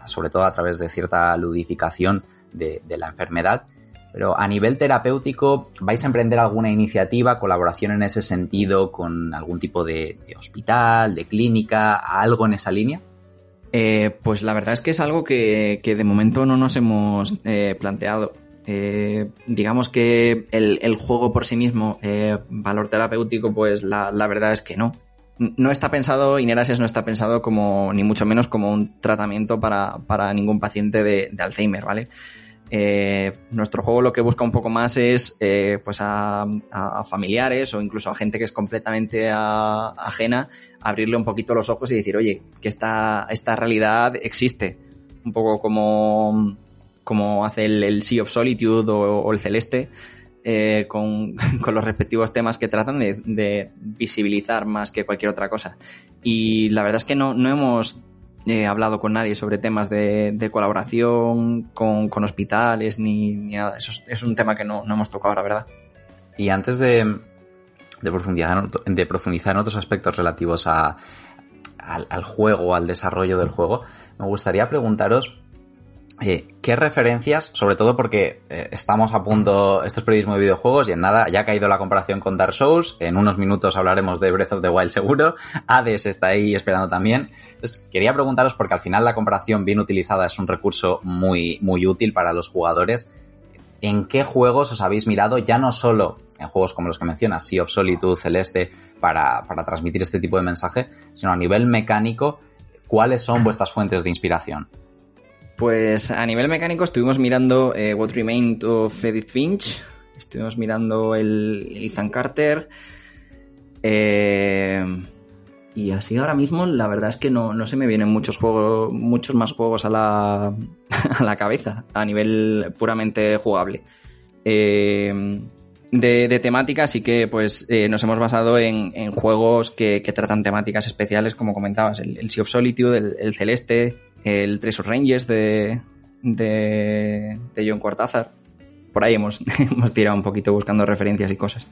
sobre 0.06 0.30
todo 0.30 0.44
a 0.44 0.52
través 0.52 0.78
de 0.78 0.88
cierta 0.88 1.36
ludificación 1.36 2.24
de, 2.52 2.82
la 2.88 3.08
enfermedad. 3.08 3.64
Pero 4.12 4.36
a 4.36 4.48
nivel 4.48 4.76
terapéutico, 4.76 5.70
¿vais 5.80 6.02
a 6.02 6.08
emprender 6.08 6.40
alguna 6.40 6.70
iniciativa, 6.72 7.38
colaboración 7.38 7.92
en 7.92 8.02
ese 8.02 8.22
sentido 8.22 8.90
con 8.90 9.32
algún 9.32 9.60
tipo 9.60 9.84
de 9.84 10.18
hospital, 10.36 11.14
de 11.14 11.26
clínica, 11.26 11.94
algo 11.94 12.46
en 12.46 12.54
esa 12.54 12.72
línea? 12.72 13.00
Eh, 13.72 14.10
pues 14.22 14.42
la 14.42 14.52
verdad 14.52 14.72
es 14.72 14.80
que 14.80 14.90
es 14.90 15.00
algo 15.00 15.24
que, 15.24 15.80
de 15.82 16.04
momento 16.04 16.46
no 16.46 16.56
nos 16.56 16.76
hemos 16.76 17.36
eh, 17.44 17.76
planteado. 17.78 18.32
Eh, 18.66 19.30
digamos 19.46 19.88
que 19.88 20.46
el, 20.50 20.96
juego 20.96 21.32
por 21.32 21.44
sí 21.44 21.56
mismo, 21.56 21.98
eh, 22.02 22.36
valor 22.48 22.88
terapéutico, 22.88 23.52
pues 23.52 23.82
la, 23.82 24.10
verdad 24.26 24.52
es 24.52 24.62
que 24.62 24.76
no. 24.76 24.92
No 25.38 25.70
está 25.70 25.90
pensado, 25.90 26.38
Inerasias 26.38 26.80
no 26.80 26.86
está 26.86 27.04
pensado 27.04 27.40
como, 27.40 27.92
ni 27.94 28.04
mucho 28.04 28.26
menos 28.26 28.46
como 28.46 28.70
un 28.72 29.00
tratamiento 29.00 29.58
para, 29.58 29.96
para 30.06 30.34
ningún 30.34 30.60
paciente 30.60 31.02
de 31.02 31.30
Alzheimer, 31.38 31.84
¿vale? 31.84 32.08
Eh, 32.72 33.32
nuestro 33.50 33.82
juego 33.82 34.00
lo 34.00 34.12
que 34.12 34.20
busca 34.20 34.44
un 34.44 34.52
poco 34.52 34.68
más 34.70 34.96
es 34.96 35.36
eh, 35.40 35.78
pues 35.84 36.00
a, 36.00 36.42
a- 36.70 37.02
familiares 37.04 37.74
o 37.74 37.80
incluso 37.80 38.10
a 38.10 38.14
gente 38.14 38.38
que 38.38 38.44
es 38.44 38.52
completamente 38.52 39.28
ajena 39.30 40.48
abrirle 40.80 41.16
un 41.16 41.24
poquito 41.24 41.52
los 41.54 41.68
ojos 41.68 41.90
y 41.90 41.96
decir, 41.96 42.16
oye, 42.16 42.42
que 42.60 42.68
esta, 42.68 43.26
esta 43.30 43.56
realidad 43.56 44.14
existe. 44.22 44.78
Un 45.24 45.32
poco 45.32 45.60
como, 45.60 46.56
como 47.04 47.44
hace 47.44 47.64
el, 47.66 48.02
Sea 48.02 48.22
of 48.22 48.30
Solitude 48.30 48.90
o, 48.90 49.20
o 49.20 49.32
el 49.32 49.38
Celeste, 49.40 49.88
eh, 50.44 50.86
con, 50.88 51.34
con 51.62 51.74
los 51.74 51.84
respectivos 51.84 52.32
temas 52.32 52.56
que 52.56 52.68
tratan 52.68 52.98
de, 53.00 53.20
de 53.24 53.72
visibilizar 53.76 54.64
más 54.64 54.90
que 54.92 55.04
cualquier 55.04 55.30
otra 55.32 55.48
cosa. 55.50 55.76
Y 56.22 56.70
la 56.70 56.82
verdad 56.82 56.96
es 56.98 57.04
que 57.04 57.16
no, 57.16 57.34
no 57.34 57.50
hemos 57.50 58.00
eh, 58.46 58.66
hablado 58.66 59.00
con 59.00 59.12
nadie 59.12 59.34
sobre 59.34 59.58
temas 59.58 59.90
de, 59.90 60.32
de 60.32 60.50
colaboración 60.50 61.64
con, 61.74 62.08
con 62.08 62.24
hospitales 62.24 62.98
ni, 62.98 63.34
nada. 63.34 63.76
Eso 63.76 63.92
es, 64.06 64.22
un 64.22 64.34
tema 64.34 64.54
que 64.54 64.64
no, 64.64 64.84
no 64.84 64.94
hemos 64.94 65.10
tocado, 65.10 65.34
la 65.34 65.42
verdad. 65.42 65.66
Y 66.38 66.48
antes 66.48 66.78
de, 66.78 67.20
profundizar, 68.00 68.70
de 68.86 69.06
profundizar 69.06 69.54
en 69.54 69.60
otros 69.60 69.76
aspectos 69.76 70.16
relativos 70.16 70.66
a, 70.66 70.96
al, 71.78 72.06
al 72.08 72.24
juego, 72.24 72.74
al 72.74 72.86
desarrollo 72.86 73.38
del 73.38 73.50
juego, 73.50 73.82
me 74.18 74.26
gustaría 74.26 74.68
preguntaros 74.68 75.40
qué 76.20 76.76
referencias, 76.76 77.50
sobre 77.54 77.76
todo 77.76 77.96
porque 77.96 78.42
eh, 78.50 78.68
estamos 78.72 79.14
a 79.14 79.24
punto, 79.24 79.82
esto 79.84 80.00
es 80.00 80.04
periodismo 80.04 80.34
de 80.34 80.40
videojuegos 80.40 80.88
y 80.88 80.92
en 80.92 81.00
nada 81.00 81.26
ya 81.30 81.40
ha 81.40 81.46
caído 81.46 81.66
la 81.66 81.78
comparación 81.78 82.20
con 82.20 82.36
Dark 82.36 82.52
Souls, 82.52 82.96
en 83.00 83.16
unos 83.16 83.38
minutos 83.38 83.76
hablaremos 83.76 84.20
de 84.20 84.30
Breath 84.30 84.52
of 84.52 84.60
the 84.60 84.68
Wild 84.68 84.90
seguro, 84.90 85.34
Hades 85.66 86.04
está 86.04 86.28
ahí 86.28 86.54
esperando 86.54 86.88
también. 86.88 87.30
Quería 87.90 88.12
preguntaros 88.12 88.54
porque 88.54 88.74
al 88.74 88.80
final 88.80 89.04
la 89.04 89.14
comparación 89.14 89.64
bien 89.64 89.80
utilizada 89.80 90.26
es 90.26 90.38
un 90.38 90.46
recurso 90.46 91.00
muy, 91.02 91.58
muy 91.62 91.86
útil 91.86 92.12
para 92.12 92.34
los 92.34 92.48
jugadores. 92.48 93.10
¿En 93.80 94.04
qué 94.04 94.22
juegos 94.22 94.72
os 94.72 94.82
habéis 94.82 95.06
mirado, 95.06 95.38
ya 95.38 95.56
no 95.56 95.72
solo 95.72 96.18
en 96.38 96.48
juegos 96.48 96.74
como 96.74 96.88
los 96.88 96.98
que 96.98 97.06
mencionas, 97.06 97.46
Sea 97.46 97.62
of 97.62 97.70
Solitude, 97.70 98.16
Celeste, 98.16 98.70
para, 99.00 99.46
para 99.46 99.64
transmitir 99.64 100.02
este 100.02 100.20
tipo 100.20 100.36
de 100.36 100.42
mensaje, 100.42 100.90
sino 101.14 101.32
a 101.32 101.36
nivel 101.36 101.66
mecánico, 101.66 102.40
cuáles 102.86 103.22
son 103.22 103.42
vuestras 103.42 103.72
fuentes 103.72 104.02
de 104.02 104.10
inspiración? 104.10 104.68
Pues 105.60 106.10
a 106.10 106.24
nivel 106.24 106.48
mecánico 106.48 106.84
estuvimos 106.84 107.18
mirando 107.18 107.74
eh, 107.74 107.92
What 107.92 108.12
Remained 108.12 108.64
of 108.64 109.04
Edith 109.04 109.28
Finch, 109.28 109.78
estuvimos 110.16 110.56
mirando 110.56 111.14
el, 111.14 111.70
Ethan 111.76 112.08
Carter. 112.08 112.70
eh, 113.82 114.82
y 115.74 115.90
así 115.90 116.16
ahora 116.16 116.34
mismo 116.34 116.64
la 116.64 116.88
verdad 116.88 117.10
es 117.10 117.18
que 117.18 117.30
no, 117.30 117.52
no 117.52 117.66
se 117.66 117.76
me 117.76 117.86
vienen 117.86 118.08
muchos 118.08 118.38
juegos, 118.38 118.90
muchos 118.90 119.36
más 119.36 119.52
juegos 119.52 119.84
a 119.84 119.90
la, 119.90 120.46
a 121.18 121.24
la 121.24 121.36
cabeza 121.36 121.84
a 121.92 122.06
nivel 122.06 122.72
puramente 122.78 123.36
jugable. 123.36 123.82
Eh, 124.46 125.42
de, 125.92 126.28
de 126.28 126.38
temática 126.38 126.86
sí 126.86 127.00
que 127.00 127.26
pues 127.26 127.66
eh, 127.68 127.88
nos 127.88 128.02
hemos 128.04 128.18
basado 128.18 128.58
en, 128.58 129.10
juegos 129.10 129.70
que, 129.70 130.00
tratan 130.00 130.42
temáticas 130.42 130.86
especiales, 130.86 131.34
como 131.34 131.52
comentabas, 131.52 131.98
el, 131.98 132.30
Sea 132.30 132.42
of 132.42 132.48
Solitude, 132.48 133.16
el 133.18 133.34
Celeste, 133.34 133.98
el 134.24 134.60
Treasure 134.60 134.88
Rangers 134.88 135.26
de, 135.26 135.80
de, 136.22 137.38
de 137.54 137.70
John 137.70 137.80
Cortázar. 137.80 138.32
Por 138.92 139.04
ahí 139.04 139.14
hemos, 139.14 139.42
hemos 139.58 139.92
tirado 139.92 140.16
un 140.16 140.22
poquito 140.22 140.52
buscando 140.52 140.84
referencias 140.86 141.30
y 141.30 141.36
cosas. 141.36 141.68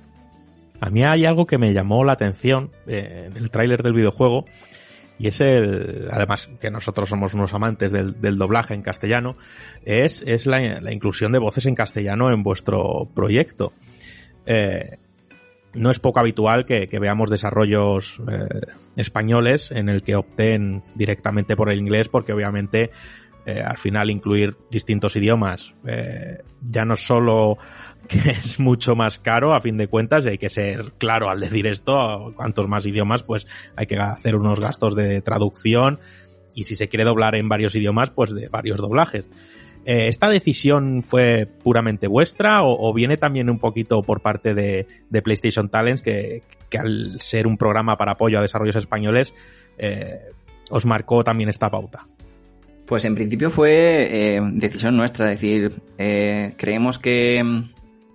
A 0.80 0.90
mí 0.90 1.02
hay 1.04 1.24
algo 1.24 1.46
que 1.46 1.58
me 1.58 1.72
llamó 1.72 2.04
la 2.04 2.12
atención 2.12 2.70
eh, 2.86 3.30
en 3.30 3.36
el 3.36 3.50
tráiler 3.50 3.82
del 3.82 3.94
videojuego 3.94 4.44
y 5.18 5.26
es 5.26 5.40
el, 5.40 6.08
además 6.12 6.48
que 6.60 6.70
nosotros 6.70 7.08
somos 7.08 7.34
unos 7.34 7.52
amantes 7.52 7.90
del, 7.90 8.20
del 8.20 8.38
doblaje 8.38 8.74
en 8.74 8.82
castellano, 8.82 9.36
es, 9.84 10.22
es 10.22 10.46
la, 10.46 10.80
la 10.80 10.92
inclusión 10.92 11.32
de 11.32 11.40
voces 11.40 11.66
en 11.66 11.74
castellano 11.74 12.30
en 12.30 12.44
vuestro 12.44 13.08
proyecto. 13.14 13.72
Eh, 14.46 14.98
no 15.78 15.90
es 15.90 15.98
poco 15.98 16.20
habitual 16.20 16.66
que, 16.66 16.86
veamos 16.98 17.30
desarrollos 17.30 18.20
eh, 18.30 18.48
españoles 18.96 19.70
en 19.70 19.88
el 19.88 20.02
que 20.02 20.16
opten 20.16 20.82
directamente 20.94 21.56
por 21.56 21.70
el 21.70 21.78
inglés 21.78 22.08
porque 22.08 22.32
obviamente 22.32 22.90
eh, 23.46 23.62
al 23.64 23.78
final 23.78 24.10
incluir 24.10 24.56
distintos 24.70 25.16
idiomas 25.16 25.74
eh, 25.86 26.42
ya 26.60 26.84
no 26.84 26.96
solo 26.96 27.56
que 28.08 28.30
es 28.30 28.58
mucho 28.58 28.96
más 28.96 29.18
caro 29.18 29.54
a 29.54 29.60
fin 29.60 29.76
de 29.76 29.88
cuentas 29.88 30.26
y 30.26 30.30
hay 30.30 30.38
que 30.38 30.50
ser 30.50 30.92
claro 30.98 31.30
al 31.30 31.40
decir 31.40 31.66
esto, 31.66 32.28
cuantos 32.34 32.68
más 32.68 32.84
idiomas 32.84 33.22
pues 33.22 33.46
hay 33.76 33.86
que 33.86 33.96
hacer 33.96 34.34
unos 34.34 34.60
gastos 34.60 34.94
de 34.94 35.22
traducción 35.22 36.00
y 36.54 36.64
si 36.64 36.74
se 36.74 36.88
quiere 36.88 37.04
doblar 37.04 37.36
en 37.36 37.48
varios 37.48 37.76
idiomas 37.76 38.10
pues 38.10 38.34
de 38.34 38.48
varios 38.48 38.80
doblajes. 38.80 39.26
Eh, 39.84 40.08
¿Esta 40.08 40.28
decisión 40.28 41.02
fue 41.02 41.46
puramente 41.46 42.08
vuestra 42.08 42.62
o, 42.62 42.92
viene 42.92 43.16
también 43.16 43.48
un 43.48 43.58
poquito 43.58 44.02
por 44.02 44.20
parte 44.20 44.54
de, 44.54 44.86
PlayStation 45.22 45.68
Talents 45.68 46.02
que, 46.02 46.42
al 46.78 47.18
ser 47.20 47.46
un 47.46 47.56
programa 47.56 47.96
para 47.96 48.12
apoyo 48.12 48.38
a 48.38 48.42
desarrollos 48.42 48.76
españoles 48.76 49.32
eh, 49.78 50.20
os 50.70 50.84
marcó 50.84 51.24
también 51.24 51.48
esta 51.48 51.70
pauta? 51.70 52.06
Pues 52.86 53.04
en 53.04 53.14
principio 53.14 53.50
fue 53.50 54.08
eh, 54.10 54.40
decisión 54.52 54.96
nuestra, 54.96 55.32
es 55.32 55.40
decir, 55.40 55.72
creemos 56.56 56.98
que, 56.98 57.42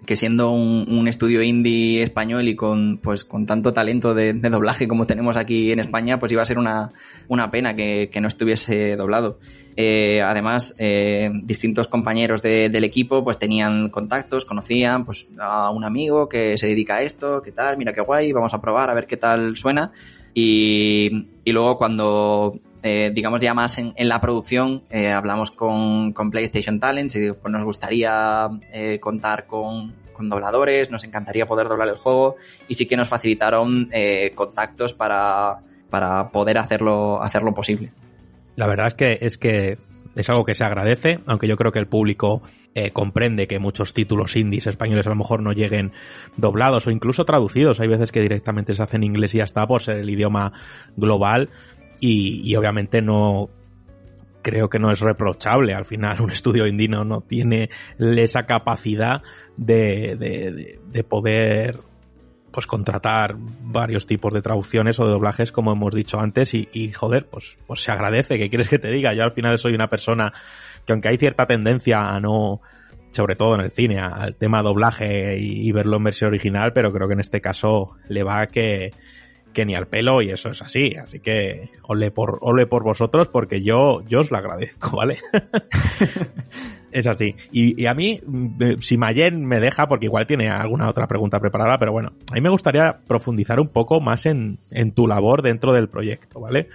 que 0.05 0.15
siendo 0.15 0.51
un, 0.51 0.85
un, 0.89 1.07
estudio 1.07 1.41
indie 1.41 2.03
español 2.03 2.47
y 2.47 2.55
con 2.55 2.97
pues 2.97 3.23
con 3.23 3.45
tanto 3.45 3.73
talento 3.73 4.13
de, 4.13 4.33
de, 4.33 4.49
doblaje 4.49 4.87
como 4.87 5.07
tenemos 5.07 5.37
aquí 5.37 5.71
en 5.71 5.79
España, 5.79 6.19
pues 6.19 6.31
iba 6.31 6.41
a 6.41 6.45
ser 6.45 6.57
una, 6.57 6.91
una 7.27 7.51
pena 7.51 7.75
que, 7.75 8.09
que 8.11 8.21
no 8.21 8.27
estuviese 8.27 8.95
doblado. 8.95 9.39
Eh, 9.75 10.21
además, 10.21 10.75
eh, 10.77 11.31
distintos 11.43 11.87
compañeros 11.87 12.41
de, 12.41 12.69
del 12.69 12.83
equipo 12.83 13.23
pues 13.23 13.39
tenían 13.39 13.89
contactos, 13.89 14.45
conocían 14.45 15.03
pues 15.03 15.27
a 15.39 15.71
un 15.71 15.83
amigo 15.83 16.29
que 16.29 16.57
se 16.57 16.67
dedica 16.67 16.97
a 16.97 17.01
esto, 17.01 17.41
qué 17.41 17.51
tal, 17.51 17.77
mira 17.77 17.93
qué 17.93 18.01
guay, 18.01 18.31
vamos 18.31 18.53
a 18.53 18.61
probar 18.61 18.89
a 18.89 18.93
ver 18.93 19.07
qué 19.07 19.17
tal 19.17 19.57
suena. 19.57 19.91
Y, 20.35 21.27
y 21.43 21.51
luego 21.51 21.77
cuando 21.77 22.59
eh, 22.83 23.11
digamos 23.13 23.41
ya 23.41 23.53
más 23.53 23.77
en, 23.77 23.93
en 23.95 24.09
la 24.09 24.19
producción, 24.19 24.83
eh, 24.89 25.11
hablamos 25.11 25.51
con, 25.51 26.11
con, 26.11 26.29
PlayStation 26.31 26.79
Talents 26.79 27.15
y 27.15 27.31
pues 27.31 27.51
nos 27.51 27.63
gustaría 27.63 28.49
eh, 28.73 28.99
contar 28.99 29.47
con, 29.47 29.93
con 30.11 30.27
dobladores, 30.27 30.91
nos 30.91 31.05
encantaría 31.05 31.45
poder 31.45 31.69
doblar 31.69 31.87
el 31.87 31.97
juego 31.97 32.35
y 32.67 32.73
sí 32.73 32.85
que 32.85 32.97
nos 32.97 33.07
facilitaron 33.07 33.89
eh, 33.93 34.33
contactos 34.35 34.93
para, 34.93 35.59
para 35.89 36.29
poder 36.29 36.57
hacerlo, 36.57 37.23
hacerlo 37.23 37.53
posible. 37.53 37.91
La 38.55 38.67
verdad 38.67 38.87
es 38.87 38.93
que 38.93 39.17
es 39.21 39.37
que 39.37 39.77
es 40.15 40.29
algo 40.29 40.45
que 40.45 40.53
se 40.53 40.63
agradece, 40.63 41.19
aunque 41.25 41.47
yo 41.47 41.55
creo 41.55 41.71
que 41.71 41.79
el 41.79 41.87
público 41.87 42.43
eh, 42.75 42.91
comprende 42.91 43.47
que 43.47 43.59
muchos 43.59 43.93
títulos 43.93 44.35
indies 44.35 44.67
españoles 44.67 45.07
a 45.07 45.09
lo 45.09 45.15
mejor 45.15 45.41
no 45.41 45.53
lleguen 45.53 45.91
doblados 46.37 46.85
o 46.87 46.91
incluso 46.91 47.25
traducidos. 47.25 47.79
Hay 47.79 47.87
veces 47.87 48.11
que 48.11 48.21
directamente 48.21 48.73
se 48.73 48.83
hacen 48.83 49.03
en 49.03 49.11
inglés 49.11 49.33
y 49.33 49.39
ya 49.39 49.43
está 49.43 49.65
por 49.65 49.81
ser 49.81 49.97
el 49.97 50.09
idioma 50.09 50.53
global 50.95 51.49
y, 51.99 52.55
obviamente 52.55 53.01
no 53.01 53.49
creo 54.41 54.69
que 54.69 54.79
no 54.79 54.91
es 54.91 54.99
reprochable. 54.99 55.73
Al 55.73 55.85
final 55.85 56.21
un 56.21 56.31
estudio 56.31 56.67
indie 56.67 56.89
no, 56.89 57.21
tiene 57.21 57.69
esa 57.97 58.45
capacidad 58.45 59.21
de, 59.55 60.15
de, 60.17 60.51
de, 60.51 60.79
de 60.85 61.03
poder 61.03 61.79
pues 62.53 62.67
contratar 62.67 63.35
varios 63.35 64.05
tipos 64.05 64.31
de 64.31 64.41
traducciones 64.41 64.99
o 64.99 65.05
de 65.05 65.11
doblajes 65.11 65.51
como 65.51 65.73
hemos 65.73 65.93
dicho 65.93 66.19
antes 66.19 66.53
y, 66.53 66.69
y, 66.71 66.91
joder, 66.91 67.25
pues, 67.25 67.57
pues 67.65 67.81
se 67.81 67.91
agradece, 67.91 68.37
¿qué 68.37 68.49
quieres 68.49 68.69
que 68.69 68.79
te 68.79 68.91
diga? 68.91 69.13
Yo 69.13 69.23
al 69.23 69.31
final 69.31 69.57
soy 69.57 69.73
una 69.73 69.89
persona 69.89 70.31
que 70.85 70.93
aunque 70.93 71.09
hay 71.09 71.17
cierta 71.17 71.47
tendencia 71.47 71.99
a 71.99 72.19
no, 72.19 72.61
sobre 73.09 73.35
todo 73.35 73.55
en 73.55 73.61
el 73.61 73.71
cine, 73.71 73.99
al 73.99 74.35
tema 74.35 74.61
doblaje 74.61 75.37
y, 75.39 75.67
y 75.67 75.71
verlo 75.71 75.97
en 75.97 76.03
versión 76.03 76.27
original, 76.29 76.73
pero 76.73 76.93
creo 76.93 77.07
que 77.07 77.15
en 77.15 77.21
este 77.21 77.41
caso 77.41 77.97
le 78.07 78.21
va 78.23 78.45
que, 78.45 78.91
que 79.53 79.65
ni 79.65 79.75
al 79.75 79.87
pelo 79.87 80.21
y 80.21 80.29
eso 80.29 80.49
es 80.49 80.61
así. 80.61 80.95
Así 80.95 81.19
que 81.19 81.69
ole 81.83 82.11
por, 82.11 82.39
ole 82.41 82.65
por 82.65 82.83
vosotros 82.83 83.27
porque 83.27 83.61
yo, 83.61 84.01
yo 84.07 84.21
os 84.21 84.31
lo 84.31 84.37
agradezco, 84.37 84.97
¿vale? 84.97 85.17
es 86.91 87.07
así. 87.07 87.35
Y, 87.51 87.81
y, 87.81 87.85
a 87.85 87.93
mí, 87.93 88.21
si 88.79 88.97
Mayen 88.97 89.45
me 89.45 89.59
deja, 89.59 89.87
porque 89.87 90.07
igual 90.07 90.27
tiene 90.27 90.49
alguna 90.49 90.89
otra 90.89 91.07
pregunta 91.07 91.39
preparada, 91.39 91.77
pero 91.77 91.91
bueno, 91.91 92.13
a 92.31 92.35
mí 92.35 92.41
me 92.41 92.49
gustaría 92.49 92.99
profundizar 93.07 93.59
un 93.59 93.69
poco 93.69 94.01
más 94.01 94.25
en, 94.25 94.59
en 94.71 94.91
tu 94.91 95.07
labor 95.07 95.41
dentro 95.41 95.73
del 95.73 95.89
proyecto, 95.89 96.39
¿vale? 96.39 96.69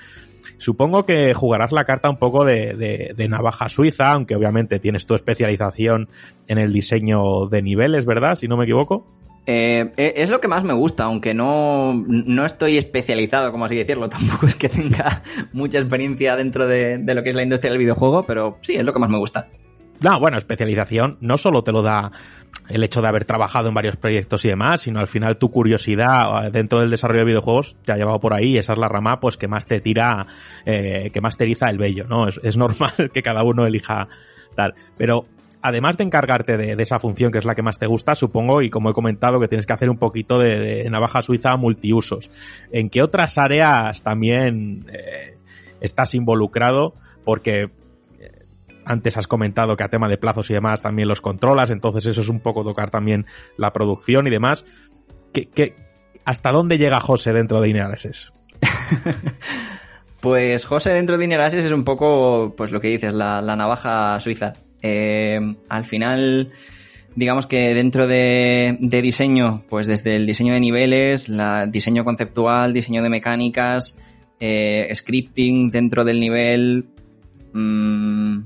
Supongo 0.58 1.06
que 1.06 1.34
jugarás 1.34 1.70
la 1.70 1.84
carta 1.84 2.10
un 2.10 2.16
poco 2.16 2.44
de, 2.44 2.74
de, 2.74 3.14
de, 3.16 3.28
navaja 3.28 3.68
suiza, 3.68 4.10
aunque 4.10 4.34
obviamente 4.34 4.80
tienes 4.80 5.06
tu 5.06 5.14
especialización 5.14 6.08
en 6.48 6.58
el 6.58 6.72
diseño 6.72 7.46
de 7.46 7.62
niveles, 7.62 8.06
¿verdad? 8.06 8.34
Si 8.34 8.48
no 8.48 8.56
me 8.56 8.64
equivoco. 8.64 9.06
Eh, 9.50 9.94
es 9.96 10.28
lo 10.28 10.42
que 10.42 10.48
más 10.48 10.62
me 10.62 10.74
gusta, 10.74 11.04
aunque 11.04 11.32
no, 11.32 11.94
no 11.94 12.44
estoy 12.44 12.76
especializado, 12.76 13.50
como 13.50 13.64
así 13.64 13.76
decirlo. 13.76 14.06
Tampoco 14.10 14.46
es 14.46 14.54
que 14.54 14.68
tenga 14.68 15.22
mucha 15.54 15.78
experiencia 15.78 16.36
dentro 16.36 16.66
de, 16.66 16.98
de, 16.98 17.14
lo 17.14 17.22
que 17.22 17.30
es 17.30 17.36
la 17.36 17.44
industria 17.44 17.70
del 17.70 17.78
videojuego, 17.78 18.26
pero 18.26 18.58
sí, 18.60 18.74
es 18.74 18.84
lo 18.84 18.92
que 18.92 18.98
más 18.98 19.08
me 19.08 19.16
gusta. 19.16 19.48
No, 20.00 20.20
bueno, 20.20 20.36
especialización 20.36 21.16
no 21.22 21.38
solo 21.38 21.62
te 21.62 21.72
lo 21.72 21.80
da 21.80 22.12
el 22.68 22.84
hecho 22.84 23.00
de 23.00 23.08
haber 23.08 23.24
trabajado 23.24 23.68
en 23.68 23.74
varios 23.74 23.96
proyectos 23.96 24.44
y 24.44 24.48
demás, 24.48 24.82
sino 24.82 25.00
al 25.00 25.08
final 25.08 25.38
tu 25.38 25.50
curiosidad 25.50 26.52
dentro 26.52 26.80
del 26.80 26.90
desarrollo 26.90 27.20
de 27.20 27.28
videojuegos 27.28 27.74
te 27.86 27.92
ha 27.92 27.96
llevado 27.96 28.20
por 28.20 28.34
ahí 28.34 28.58
esa 28.58 28.74
es 28.74 28.78
la 28.78 28.88
rama 28.88 29.18
pues 29.18 29.38
que 29.38 29.48
más 29.48 29.66
te 29.66 29.80
tira, 29.80 30.26
eh, 30.66 31.10
que 31.10 31.20
más 31.22 31.38
te 31.38 31.44
eriza 31.44 31.70
el 31.70 31.78
vello, 31.78 32.06
¿no? 32.06 32.28
Es 32.28 32.56
normal 32.58 32.92
que 33.14 33.22
cada 33.22 33.42
uno 33.42 33.66
elija 33.66 34.08
tal. 34.54 34.74
Pero 34.98 35.24
además 35.62 35.96
de 35.96 36.04
encargarte 36.04 36.56
de, 36.56 36.82
esa 36.82 36.98
función 36.98 37.30
que 37.32 37.38
es 37.38 37.44
la 37.44 37.54
que 37.54 37.62
más 37.62 37.78
te 37.78 37.86
gusta, 37.86 38.14
supongo, 38.14 38.62
y 38.62 38.70
como 38.70 38.90
he 38.90 38.92
comentado, 38.92 39.40
que 39.40 39.48
tienes 39.48 39.66
que 39.66 39.72
hacer 39.72 39.90
un 39.90 39.98
poquito 39.98 40.38
de, 40.38 40.88
navaja 40.90 41.22
suiza 41.22 41.56
multiusos. 41.56 42.30
¿En 42.72 42.90
qué 42.90 43.02
otras 43.02 43.38
áreas 43.38 44.02
también 44.02 44.86
eh, 44.92 45.36
estás 45.80 46.14
involucrado? 46.14 46.94
Porque 47.24 47.70
antes 48.88 49.16
has 49.18 49.26
comentado 49.26 49.76
que 49.76 49.84
a 49.84 49.88
tema 49.88 50.08
de 50.08 50.16
plazos 50.16 50.50
y 50.50 50.54
demás 50.54 50.80
también 50.80 51.08
los 51.08 51.20
controlas, 51.20 51.70
entonces 51.70 52.06
eso 52.06 52.22
es 52.22 52.28
un 52.28 52.40
poco 52.40 52.64
tocar 52.64 52.90
también 52.90 53.26
la 53.56 53.72
producción 53.72 54.26
y 54.26 54.30
demás. 54.30 54.64
¿Qué, 55.32 55.76
hasta 56.24 56.50
dónde 56.50 56.78
llega 56.78 56.98
José 56.98 57.32
dentro 57.32 57.60
de 57.60 57.68
Inerases? 57.68 58.32
pues 60.20 60.64
José 60.64 60.94
dentro 60.94 61.18
de 61.18 61.26
Inerases 61.26 61.66
es 61.66 61.72
un 61.72 61.84
poco, 61.84 62.54
pues 62.56 62.70
lo 62.70 62.80
que 62.80 62.88
dices, 62.88 63.12
la 63.12 63.42
navaja 63.42 64.18
suiza. 64.20 64.54
Eh, 64.82 65.38
al 65.68 65.84
final, 65.84 66.52
digamos 67.16 67.46
que 67.46 67.74
dentro 67.74 68.06
de, 68.06 68.76
de, 68.80 69.02
diseño, 69.02 69.64
pues 69.68 69.86
desde 69.86 70.16
el 70.16 70.26
diseño 70.26 70.54
de 70.54 70.60
niveles, 70.60 71.28
la, 71.28 71.66
diseño 71.66 72.04
conceptual, 72.04 72.72
diseño 72.72 73.02
de 73.02 73.08
mecánicas, 73.08 73.96
eh, 74.40 74.88
scripting 74.94 75.70
dentro 75.70 76.04
del 76.04 76.20
nivel, 76.20 76.86
mmm, 77.52 78.40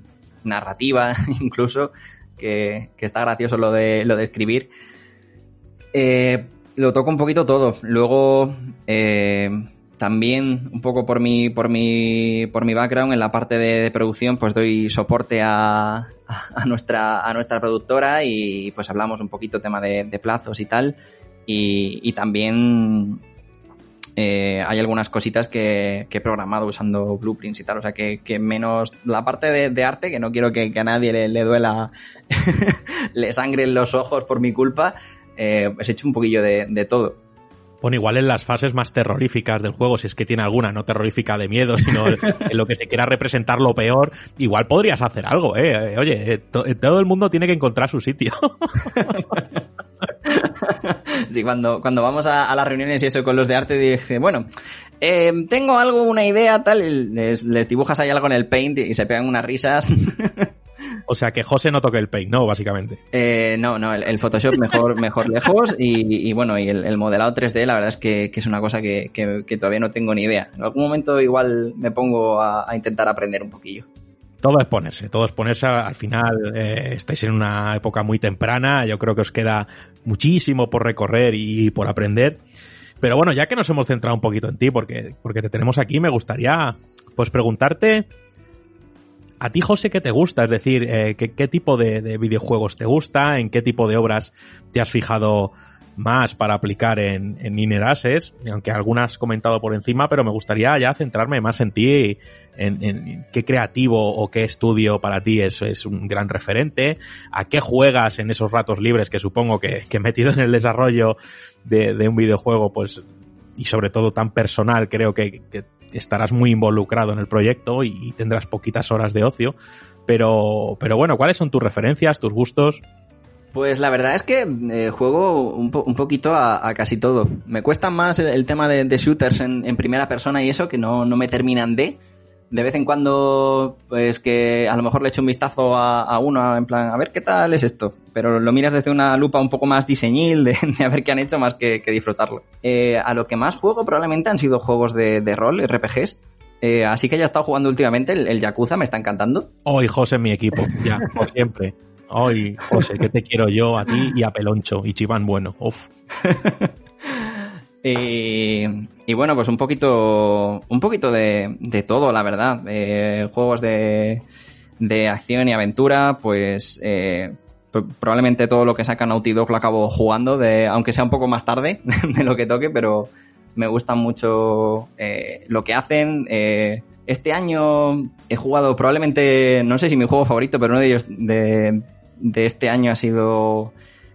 narrativa 0.44 1.14
incluso, 1.40 1.92
que, 2.38 2.90
que, 2.96 3.06
está 3.06 3.20
gracioso 3.20 3.56
lo 3.56 3.72
de, 3.72 4.04
lo 4.04 4.16
de 4.16 4.24
escribir. 4.24 4.70
Eh, 5.92 6.44
lo 6.76 6.92
toco 6.92 7.10
un 7.10 7.16
poquito 7.16 7.44
todo. 7.44 7.76
Luego, 7.82 8.56
eh, 8.86 9.50
también 10.02 10.68
un 10.72 10.80
poco 10.80 11.06
por 11.06 11.20
mi, 11.20 11.48
por 11.48 11.68
mi, 11.68 12.48
por 12.48 12.64
mi 12.64 12.74
background 12.74 13.12
en 13.12 13.20
la 13.20 13.30
parte 13.30 13.56
de, 13.56 13.88
producción, 13.92 14.36
pues 14.36 14.52
doy 14.52 14.90
soporte 14.90 15.40
a, 15.40 16.08
a, 16.26 16.64
nuestra, 16.66 17.20
a 17.20 17.32
nuestra 17.32 17.60
productora 17.60 18.24
y 18.24 18.72
pues 18.72 18.90
hablamos 18.90 19.20
un 19.20 19.28
poquito 19.28 19.60
tema 19.60 19.80
de, 19.80 20.18
plazos 20.20 20.58
y 20.58 20.66
tal. 20.66 20.96
Y, 21.46 22.12
también 22.14 23.20
eh, 24.16 24.64
hay 24.66 24.80
algunas 24.80 25.08
cositas 25.08 25.46
que, 25.46 26.08
que, 26.10 26.18
he 26.18 26.20
programado 26.20 26.66
usando 26.66 27.16
blueprints 27.16 27.60
y 27.60 27.64
tal, 27.64 27.78
o 27.78 27.82
sea 27.82 27.92
que, 27.92 28.38
menos 28.40 28.94
la 29.04 29.24
parte 29.24 29.70
de, 29.70 29.84
arte, 29.84 30.10
que 30.10 30.18
no 30.18 30.32
quiero 30.32 30.50
que, 30.50 30.72
que 30.72 30.80
a 30.80 30.84
nadie 30.84 31.12
le, 31.12 31.28
le 31.28 31.44
duela, 31.44 31.92
le 33.14 33.32
sangren 33.32 33.72
los 33.72 33.94
ojos 33.94 34.24
por 34.24 34.40
mi 34.40 34.52
culpa, 34.52 34.96
eh, 35.36 35.70
pues 35.72 35.88
he 35.88 35.92
hecho 35.92 36.08
un 36.08 36.12
poquillo 36.12 36.42
de 36.42 36.86
todo. 36.86 37.22
Bueno, 37.82 37.96
igual 37.96 38.16
en 38.16 38.28
las 38.28 38.44
fases 38.44 38.72
más 38.72 38.92
terroríficas 38.92 39.62
del 39.62 39.72
juego, 39.72 39.98
si 39.98 40.06
es 40.06 40.14
que 40.14 40.24
tiene 40.24 40.44
alguna, 40.44 40.72
no 40.72 40.84
terrorífica 40.84 41.36
de 41.36 41.48
miedo, 41.48 41.76
sino 41.78 42.06
en 42.06 42.56
lo 42.56 42.64
que 42.66 42.76
se 42.76 42.86
quiera 42.86 43.04
representar 43.04 43.60
lo 43.60 43.74
peor, 43.74 44.12
igual 44.38 44.66
podrías 44.68 45.02
hacer 45.02 45.26
algo, 45.26 45.56
¿eh? 45.56 45.98
Oye, 45.98 46.38
to 46.38 46.64
todo 46.80 47.00
el 47.00 47.06
mundo 47.06 47.28
tiene 47.28 47.46
que 47.46 47.52
encontrar 47.52 47.90
su 47.90 48.00
sitio. 48.00 48.32
sí, 51.30 51.42
cuando, 51.42 51.80
cuando 51.80 52.02
vamos 52.02 52.26
a, 52.26 52.50
a, 52.50 52.56
las 52.56 52.68
reuniones 52.68 53.02
y 53.02 53.06
eso 53.06 53.24
con 53.24 53.36
los 53.36 53.48
de 53.48 53.56
arte, 53.56 53.74
dije, 53.74 54.18
bueno, 54.18 54.46
eh, 55.00 55.32
tengo 55.48 55.78
algo, 55.78 56.04
una 56.04 56.24
idea, 56.24 56.62
tal, 56.62 57.14
les, 57.14 57.42
les, 57.42 57.68
dibujas 57.68 57.98
ahí 57.98 58.10
algo 58.10 58.26
en 58.26 58.32
el 58.32 58.46
paint 58.46 58.78
y 58.78 58.94
se 58.94 59.06
pegan 59.06 59.26
unas 59.26 59.44
risas. 59.44 59.88
O 61.06 61.14
sea 61.14 61.32
que 61.32 61.42
José 61.42 61.70
no 61.70 61.80
toque 61.80 61.98
el 61.98 62.08
paint, 62.08 62.30
¿no? 62.30 62.46
Básicamente. 62.46 62.98
Eh, 63.12 63.56
no, 63.58 63.78
no, 63.78 63.94
el, 63.94 64.02
el, 64.02 64.18
Photoshop 64.18 64.58
mejor, 64.58 64.96
mejor 65.00 65.28
lejos 65.28 65.74
y, 65.78 66.28
y 66.28 66.32
bueno, 66.32 66.58
y 66.58 66.68
el, 66.68 66.84
el, 66.84 66.96
modelado 66.96 67.34
3D 67.34 67.66
la 67.66 67.74
verdad 67.74 67.88
es 67.88 67.96
que, 67.96 68.30
que 68.30 68.40
es 68.40 68.46
una 68.46 68.60
cosa 68.60 68.80
que, 68.80 69.10
que, 69.12 69.44
que, 69.46 69.56
todavía 69.56 69.80
no 69.80 69.90
tengo 69.90 70.14
ni 70.14 70.22
idea. 70.24 70.50
En 70.56 70.62
algún 70.62 70.84
momento 70.84 71.20
igual 71.20 71.74
me 71.76 71.90
pongo 71.90 72.40
a, 72.40 72.70
a 72.70 72.76
intentar 72.76 73.08
aprender 73.08 73.42
un 73.42 73.50
poquillo. 73.50 73.84
Todo 74.40 74.58
es 74.58 74.66
ponerse, 74.66 75.08
todo 75.08 75.24
es 75.24 75.30
ponerse. 75.30 75.66
Al 75.66 75.94
final 75.94 76.52
eh, 76.56 76.94
estáis 76.94 77.22
en 77.22 77.30
una 77.30 77.76
época 77.76 78.02
muy 78.02 78.18
temprana, 78.18 78.84
yo 78.86 78.98
creo 78.98 79.14
que 79.14 79.20
os 79.20 79.30
queda 79.30 79.68
muchísimo 80.04 80.68
por 80.68 80.84
recorrer 80.84 81.34
y 81.36 81.70
por 81.70 81.86
aprender. 81.86 82.38
Pero 82.98 83.16
bueno, 83.16 83.32
ya 83.32 83.46
que 83.46 83.54
nos 83.54 83.70
hemos 83.70 83.86
centrado 83.86 84.14
un 84.14 84.20
poquito 84.20 84.48
en 84.48 84.56
ti, 84.56 84.70
porque, 84.72 85.14
porque 85.22 85.42
te 85.42 85.48
tenemos 85.48 85.78
aquí, 85.78 86.00
me 86.00 86.08
gustaría 86.08 86.74
pues 87.14 87.30
preguntarte 87.30 88.06
a 89.42 89.50
ti, 89.50 89.60
José, 89.60 89.90
¿qué 89.90 90.00
te 90.00 90.12
gusta? 90.12 90.44
Es 90.44 90.52
decir, 90.52 90.84
eh, 90.84 91.16
¿qué, 91.16 91.32
¿qué, 91.32 91.48
tipo 91.48 91.76
de, 91.76 92.00
de, 92.00 92.16
videojuegos 92.16 92.76
te 92.76 92.84
gusta? 92.84 93.40
¿En 93.40 93.50
qué 93.50 93.60
tipo 93.60 93.88
de 93.88 93.96
obras 93.96 94.32
te 94.70 94.80
has 94.80 94.88
fijado 94.88 95.50
más 95.96 96.36
para 96.36 96.54
aplicar 96.54 97.00
en, 97.00 97.38
en 97.40 97.58
Inerases? 97.58 98.36
Aunque 98.48 98.70
algunas 98.70 99.14
has 99.14 99.18
comentado 99.18 99.60
por 99.60 99.74
encima, 99.74 100.08
pero 100.08 100.22
me 100.22 100.30
gustaría 100.30 100.78
ya 100.78 100.94
centrarme 100.94 101.40
más 101.40 101.60
en 101.60 101.72
ti, 101.72 102.18
en, 102.56 102.84
en 102.84 103.26
qué 103.32 103.44
creativo 103.44 104.14
o 104.14 104.30
qué 104.30 104.44
estudio 104.44 105.00
para 105.00 105.24
ti 105.24 105.40
es, 105.40 105.60
es, 105.60 105.86
un 105.86 106.06
gran 106.06 106.28
referente, 106.28 106.98
a 107.32 107.46
qué 107.46 107.58
juegas 107.58 108.20
en 108.20 108.30
esos 108.30 108.52
ratos 108.52 108.80
libres 108.80 109.10
que 109.10 109.18
supongo 109.18 109.58
que, 109.58 109.82
que 109.90 109.98
metido 109.98 110.30
en 110.30 110.38
el 110.38 110.52
desarrollo 110.52 111.16
de, 111.64 112.08
un 112.08 112.14
videojuego, 112.14 112.72
pues 112.72 113.02
y 113.56 113.64
sobre 113.64 113.90
todo 113.90 114.12
tan 114.12 114.30
personal, 114.30 114.88
creo 114.88 115.14
que 115.14 115.42
estarás 115.92 116.32
muy 116.32 116.50
involucrado 116.50 117.12
en 117.12 117.18
el 117.18 117.26
proyecto 117.26 117.84
y, 117.84 118.12
tendrás 118.16 118.46
poquitas 118.46 118.90
horas 118.90 119.12
de 119.12 119.24
ocio. 119.24 119.54
Pero, 120.06 120.76
pero 120.80 120.96
bueno, 120.96 121.16
¿cuáles 121.16 121.36
son 121.36 121.50
tus 121.50 121.62
referencias, 121.62 122.18
tus 122.18 122.32
gustos? 122.32 122.82
Pues 123.52 123.78
la 123.78 123.90
verdad 123.90 124.14
es 124.14 124.22
que 124.22 124.46
eh, 124.70 124.90
juego 124.90 125.52
un, 125.52 125.70
po 125.70 125.84
un 125.84 125.94
poquito 125.94 126.34
a, 126.34 126.72
casi 126.74 126.96
todo. 126.96 127.28
Me 127.46 127.62
cuesta 127.62 127.90
más 127.90 128.18
el, 128.18 128.44
tema 128.44 128.66
de, 128.66 128.84
de 128.84 128.96
shooters 128.96 129.40
en, 129.40 129.64
en, 129.66 129.76
primera 129.76 130.08
persona 130.08 130.42
y 130.42 130.48
eso, 130.48 130.68
que 130.68 130.78
no, 130.78 131.04
no 131.04 131.16
me 131.16 131.28
terminan 131.28 131.76
de 131.76 131.98
de 132.52 132.62
vez 132.62 132.74
en 132.74 132.84
cuando, 132.84 133.78
pues 133.88 134.20
que 134.20 134.68
a 134.68 134.76
lo 134.76 134.82
mejor 134.82 135.00
le 135.02 135.08
echo 135.08 135.22
un 135.22 135.26
vistazo 135.26 135.74
a, 135.74 136.02
a, 136.02 136.18
uno, 136.18 136.54
en 136.54 136.66
plan, 136.66 136.90
a 136.90 136.96
ver 136.98 137.10
qué 137.10 137.22
tal 137.22 137.54
es 137.54 137.62
esto. 137.62 137.94
Pero 138.12 138.40
lo 138.40 138.52
miras 138.52 138.74
desde 138.74 138.90
una 138.90 139.16
lupa 139.16 139.40
un 139.40 139.48
poco 139.48 139.64
más 139.64 139.86
diseñil, 139.86 140.44
de, 140.44 140.56
de 140.78 140.84
a 140.84 140.88
ver 140.90 141.02
qué 141.02 141.12
han 141.12 141.18
hecho 141.18 141.38
más 141.38 141.54
que, 141.54 141.80
que 141.80 141.90
disfrutarlo. 141.90 142.44
Eh, 142.62 143.00
a 143.02 143.14
lo 143.14 143.26
que 143.26 143.36
más 143.36 143.56
juego 143.56 143.86
probablemente 143.86 144.28
han 144.28 144.38
sido 144.38 144.60
juegos 144.60 144.92
de, 144.92 145.22
de 145.22 145.34
rol, 145.34 145.66
RPGs. 145.66 146.20
Eh, 146.60 146.84
así 146.84 147.08
que 147.08 147.16
ya 147.16 147.22
he 147.22 147.24
estado 147.24 147.44
jugando 147.44 147.70
últimamente, 147.70 148.12
el, 148.12 148.28
el 148.28 148.38
Yakuza 148.38 148.76
me 148.76 148.84
está 148.84 148.98
encantando. 148.98 149.48
Hijos 149.82 150.12
en 150.12 150.22
mi 150.22 150.30
equipo, 150.30 150.62
ya, 150.84 151.00
por 151.14 151.30
siempre. 151.30 151.74
Ay, 152.10 152.56
José, 152.68 152.98
que 152.98 153.08
te 153.08 153.22
quiero 153.22 153.48
yo 153.48 153.78
a 153.78 153.86
ti 153.86 154.12
y 154.14 154.22
a 154.22 154.30
Peloncho 154.30 154.82
y 154.84 154.92
Chiván 154.92 155.24
Bueno. 155.24 155.56
Uf. 155.58 155.88
Y, 157.84 158.64
y 159.06 159.14
bueno, 159.14 159.34
pues 159.34 159.48
un 159.48 159.56
poquito, 159.56 160.60
un 160.68 160.80
poquito 160.80 161.10
de, 161.10 161.56
de 161.60 161.82
todo, 161.82 162.12
la 162.12 162.22
verdad. 162.22 162.62
Eh, 162.66 163.28
juegos 163.32 163.60
de, 163.60 164.22
de 164.78 165.08
acción 165.08 165.48
y 165.48 165.52
aventura, 165.52 166.18
pues 166.22 166.78
eh, 166.82 167.34
pr- 167.72 167.92
probablemente 167.98 168.46
todo 168.46 168.64
lo 168.64 168.74
que 168.74 168.84
saca 168.84 169.06
Naughty 169.06 169.32
Dog 169.32 169.50
lo 169.50 169.56
acabo 169.56 169.90
jugando, 169.90 170.38
de, 170.38 170.66
aunque 170.68 170.92
sea 170.92 171.04
un 171.04 171.10
poco 171.10 171.26
más 171.26 171.44
tarde 171.44 171.80
de 172.16 172.24
lo 172.24 172.36
que 172.36 172.46
toque, 172.46 172.70
pero 172.70 173.08
me 173.56 173.66
gusta 173.66 173.94
mucho 173.96 174.88
eh, 174.96 175.44
lo 175.48 175.64
que 175.64 175.74
hacen. 175.74 176.26
Eh, 176.30 176.82
este 177.08 177.32
año 177.32 178.10
he 178.28 178.36
jugado 178.36 178.76
probablemente, 178.76 179.62
no 179.64 179.76
sé 179.78 179.88
si 179.88 179.96
mi 179.96 180.06
juego 180.06 180.24
favorito, 180.24 180.60
pero 180.60 180.74
uno 180.74 180.80
de 180.80 180.86
ellos 180.86 181.06
de, 181.08 181.82
de 182.18 182.46
este 182.46 182.70
año 182.70 182.92
ha 182.92 182.96
sido 182.96 183.72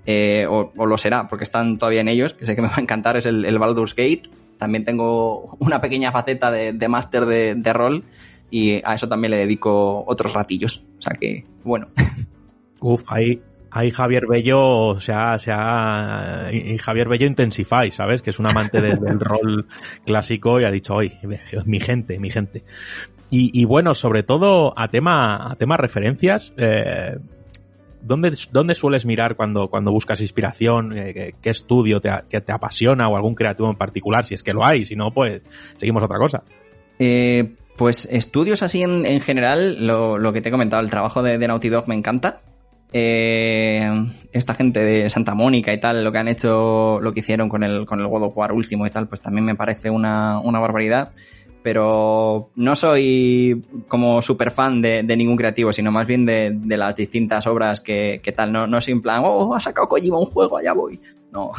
eh, 0.08 0.48
o, 0.50 0.72
o 0.76 0.86
lo 0.88 0.98
será, 0.98 1.28
porque 1.28 1.44
están 1.44 1.78
todavía 1.78 2.02
en 2.02 2.08
ellos, 2.08 2.34
que 2.34 2.46
sé 2.48 2.56
que 2.56 2.62
me 2.64 2.70
va 2.70 2.76
a 2.78 2.82
encantar, 2.82 3.16
es 3.18 3.28
el, 3.28 3.46
el 3.46 3.60
Baldur's 3.60 3.94
Gate. 3.94 4.24
También 4.58 4.84
tengo 4.86 5.56
una 5.60 5.80
pequeña 5.82 6.12
faceta 6.12 6.50
de, 6.50 6.74
de 6.74 6.88
máster 6.88 7.26
de, 7.28 7.54
de 7.54 7.74
rol 7.74 8.04
y 8.50 8.82
a 8.84 8.96
eso 8.96 9.08
también 9.08 9.30
le 9.32 9.38
dedico 9.38 10.04
otros 10.08 10.34
ratillos. 10.34 10.82
O 10.98 11.02
sea 11.04 11.14
que, 11.20 11.46
bueno. 11.64 11.90
Uf, 12.80 13.04
ahí, 13.08 13.42
ahí 13.72 13.92
Javier 13.92 14.26
Bello 14.28 15.00
se 15.00 15.12
ha, 15.14 15.38
se 15.40 15.52
ha- 15.52 16.50
y 16.52 16.78
Javier 16.78 17.08
Bello 17.10 17.28
Intensify, 17.28 17.92
¿sabes? 17.92 18.22
Que 18.22 18.30
es 18.32 18.40
un 18.40 18.48
amante 18.48 18.82
de- 18.82 18.96
del 18.96 19.20
rol 19.20 19.68
clásico 20.06 20.60
y 20.60 20.64
ha 20.64 20.72
dicho, 20.72 20.96
hoy, 20.96 21.12
mi 21.66 21.80
gente, 21.80 22.20
mi 22.20 22.30
gente. 22.30 22.64
Y, 23.30 23.52
y 23.60 23.66
bueno, 23.66 23.94
sobre 23.94 24.24
todo 24.24 24.74
a 24.80 24.88
tema, 24.88 25.52
a 25.52 25.56
tema 25.58 25.76
referencias, 25.76 26.54
eh, 26.58 27.18
¿dónde, 28.02 28.36
¿dónde 28.52 28.76
sueles 28.76 29.06
mirar 29.06 29.36
cuando, 29.36 29.70
cuando 29.70 29.92
buscas 29.92 30.22
inspiración? 30.22 30.98
Eh, 30.98 31.34
¿Qué, 31.42 31.50
estudio 31.50 32.02
te, 32.02 32.12
que 32.30 32.42
te 32.42 32.52
apasiona 32.52 33.08
o 33.08 33.16
algún 33.16 33.36
creativo 33.36 33.70
en 33.70 33.78
particular? 33.78 34.26
Si 34.26 34.34
es 34.34 34.44
que 34.44 34.54
lo 34.54 34.66
hay, 34.66 34.86
si 34.86 34.96
no, 34.96 35.12
pues 35.12 35.42
seguimos 35.76 36.04
otra 36.04 36.18
cosa. 36.18 36.44
Eh, 37.00 37.56
pues 37.76 38.08
estudios 38.12 38.64
así 38.64 38.82
en, 38.82 39.06
en 39.06 39.22
general, 39.22 39.86
lo, 39.86 40.18
lo 40.18 40.34
que 40.34 40.42
te 40.42 40.50
he 40.50 40.52
comentado, 40.52 40.82
el 40.82 40.90
trabajo 40.90 41.22
de, 41.22 41.38
de 41.38 41.48
Naughty 41.48 41.70
Dog 41.70 41.88
me 41.88 41.96
encanta. 41.96 42.42
Eh, 42.94 43.90
esta 44.32 44.54
gente 44.54 44.80
de 44.80 45.10
Santa 45.10 45.36
Mónica 45.36 45.74
y 45.74 45.80
tal, 45.80 46.04
lo 46.04 46.12
que 46.12 46.18
han 46.20 46.28
hecho, 46.28 47.00
lo 47.02 47.14
que 47.14 47.20
hicieron 47.20 47.50
con 47.50 47.64
el, 47.64 47.86
con 47.86 48.00
el 48.00 48.08
God 48.08 48.24
of 48.24 48.38
War 48.38 48.54
último 48.54 48.88
y 48.88 48.90
tal, 48.90 49.08
pues 49.08 49.22
también 49.22 49.46
me 49.46 49.56
parece 49.56 49.90
una, 49.90 50.40
una 50.40 50.60
barbaridad. 50.60 51.12
Pero 51.68 52.52
no 52.56 52.78
soy 52.78 53.62
como 53.90 54.22
super 54.22 54.52
fan 54.52 54.82
de, 54.82 55.04
ningún 55.04 55.36
creativo, 55.36 55.74
sino 55.74 55.92
más 55.92 56.08
bien 56.08 56.26
de, 56.26 56.58
las 56.78 56.96
distintas 56.96 57.46
obras 57.46 57.82
que, 57.82 58.22
que 58.24 58.32
tal. 58.32 58.54
No, 58.54 58.68
no 58.68 58.80
soy 58.80 58.94
en 58.94 59.02
plan, 59.02 59.22
oh, 59.26 59.54
ha 59.54 59.60
sacado 59.60 59.90
Kojima 59.90 60.18
un 60.18 60.28
juego, 60.28 60.56
allá 60.56 60.72
voy. 60.72 61.02
No. 61.34 61.52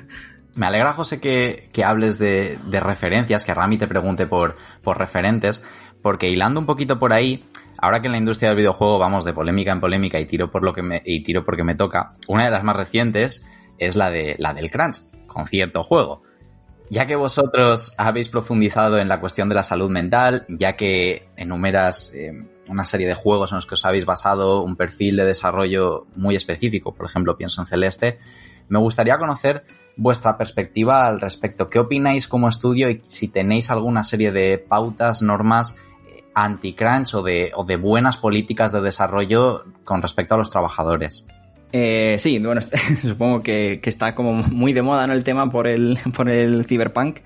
Me 0.54 0.64
alegra, 0.64 0.94
José, 0.94 1.20
que, 1.20 1.68
que 1.74 1.84
hables 1.84 2.18
de, 2.18 2.56
de 2.70 2.80
referencias, 2.80 3.44
que 3.44 3.52
Rami 3.52 3.76
te 3.76 3.86
pregunte 3.86 4.26
por, 4.26 4.56
por 4.82 4.96
referentes, 4.96 5.62
porque 6.00 6.30
hilando 6.30 6.58
un 6.58 6.64
poquito 6.64 6.98
por 6.98 7.12
ahí, 7.12 7.44
ahora 7.76 8.00
que 8.00 8.06
en 8.06 8.12
la 8.12 8.18
industria 8.18 8.48
del 8.48 8.56
videojuego 8.56 8.98
vamos 8.98 9.26
de 9.26 9.34
polémica 9.34 9.72
en 9.72 9.80
polémica 9.80 10.18
y 10.18 10.24
tiro 10.24 10.50
por 10.50 10.62
lo 10.62 10.72
que 10.72 10.80
me, 10.80 11.02
y 11.04 11.22
tiro 11.22 11.44
porque 11.44 11.64
me 11.64 11.74
toca, 11.74 12.14
una 12.28 12.46
de 12.46 12.50
las 12.50 12.64
más 12.64 12.78
recientes 12.78 13.44
es 13.76 13.94
la 13.94 14.10
de 14.10 14.36
la 14.38 14.54
del 14.54 14.70
crunch, 14.70 15.02
con 15.26 15.46
cierto 15.46 15.82
juego. 15.84 16.22
Ya 16.90 17.06
que 17.06 17.14
vosotros 17.14 17.94
habéis 17.98 18.28
profundizado 18.28 18.98
en 18.98 19.06
la 19.06 19.20
cuestión 19.20 19.48
de 19.48 19.54
la 19.54 19.62
salud 19.62 19.88
mental, 19.88 20.44
ya 20.48 20.74
que 20.74 21.28
enumeras 21.36 22.12
eh, 22.12 22.32
una 22.66 22.84
serie 22.84 23.06
de 23.06 23.14
juegos 23.14 23.52
en 23.52 23.56
los 23.56 23.66
que 23.66 23.74
os 23.74 23.84
habéis 23.84 24.04
basado 24.04 24.64
un 24.64 24.74
perfil 24.74 25.16
de 25.16 25.24
desarrollo 25.24 26.08
muy 26.16 26.34
específico, 26.34 26.92
por 26.92 27.06
ejemplo, 27.06 27.36
pienso 27.36 27.62
en 27.62 27.68
Celeste, 27.68 28.18
me 28.68 28.80
gustaría 28.80 29.18
conocer 29.18 29.64
vuestra 29.96 30.36
perspectiva 30.36 31.06
al 31.06 31.20
respecto. 31.20 31.70
¿Qué 31.70 31.78
opináis 31.78 32.26
como 32.26 32.48
estudio 32.48 32.90
y 32.90 33.00
si 33.04 33.28
tenéis 33.28 33.70
alguna 33.70 34.02
serie 34.02 34.32
de 34.32 34.58
pautas, 34.58 35.22
normas 35.22 35.76
eh, 36.08 36.24
anti-crunch 36.34 37.14
o 37.14 37.22
de, 37.22 37.52
o 37.54 37.64
de 37.64 37.76
buenas 37.76 38.16
políticas 38.16 38.72
de 38.72 38.80
desarrollo 38.80 39.64
con 39.84 40.02
respecto 40.02 40.34
a 40.34 40.38
los 40.38 40.50
trabajadores? 40.50 41.24
Eh, 41.72 42.16
sí, 42.18 42.38
bueno, 42.38 42.60
supongo 43.00 43.42
que, 43.42 43.80
que 43.82 43.90
está 43.90 44.14
como 44.14 44.32
muy 44.32 44.72
de 44.72 44.82
moda 44.82 45.06
¿no? 45.06 45.12
el 45.12 45.24
tema 45.24 45.50
por 45.50 45.66
el, 45.66 45.98
por 46.16 46.28
el 46.28 46.64
cyberpunk. 46.64 47.18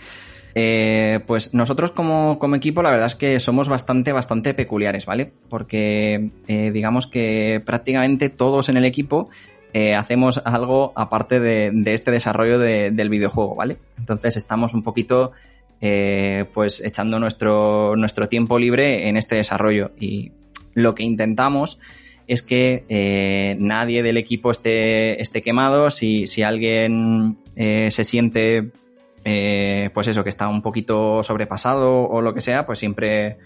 Eh, 0.56 1.18
pues 1.26 1.52
nosotros 1.52 1.90
como, 1.90 2.38
como 2.38 2.54
equipo 2.54 2.80
la 2.80 2.90
verdad 2.90 3.06
es 3.06 3.16
que 3.16 3.40
somos 3.40 3.68
bastante, 3.68 4.12
bastante 4.12 4.54
peculiares, 4.54 5.04
¿vale? 5.04 5.32
Porque 5.48 6.30
eh, 6.46 6.70
digamos 6.70 7.08
que 7.08 7.60
prácticamente 7.66 8.28
todos 8.28 8.68
en 8.68 8.76
el 8.76 8.84
equipo 8.84 9.30
eh, 9.72 9.96
hacemos 9.96 10.40
algo 10.44 10.92
aparte 10.94 11.40
de, 11.40 11.70
de 11.72 11.92
este 11.94 12.12
desarrollo 12.12 12.60
de- 12.60 12.92
del 12.92 13.08
videojuego, 13.08 13.56
¿vale? 13.56 13.78
Entonces 13.98 14.36
estamos 14.36 14.74
un 14.74 14.84
poquito 14.84 15.32
eh, 15.80 16.44
pues 16.54 16.80
echando 16.84 17.18
nuestro, 17.18 17.96
nuestro 17.96 18.28
tiempo 18.28 18.56
libre 18.56 19.08
en 19.08 19.16
este 19.16 19.34
desarrollo 19.34 19.90
y 19.98 20.30
lo 20.74 20.94
que 20.94 21.02
intentamos 21.02 21.80
es 22.26 22.42
que 22.42 22.84
eh, 22.88 23.56
nadie 23.58 24.02
del 24.02 24.16
equipo 24.16 24.50
esté, 24.50 25.20
esté 25.20 25.42
quemado. 25.42 25.90
Si, 25.90 26.26
si 26.26 26.42
alguien 26.42 27.38
eh, 27.56 27.90
se 27.90 28.04
siente, 28.04 28.70
eh, 29.24 29.90
pues 29.92 30.08
eso, 30.08 30.22
que 30.22 30.30
está 30.30 30.48
un 30.48 30.62
poquito 30.62 31.22
sobrepasado 31.22 32.08
o 32.08 32.20
lo 32.20 32.34
que 32.34 32.40
sea, 32.40 32.66
pues 32.66 32.78
siempre 32.78 33.36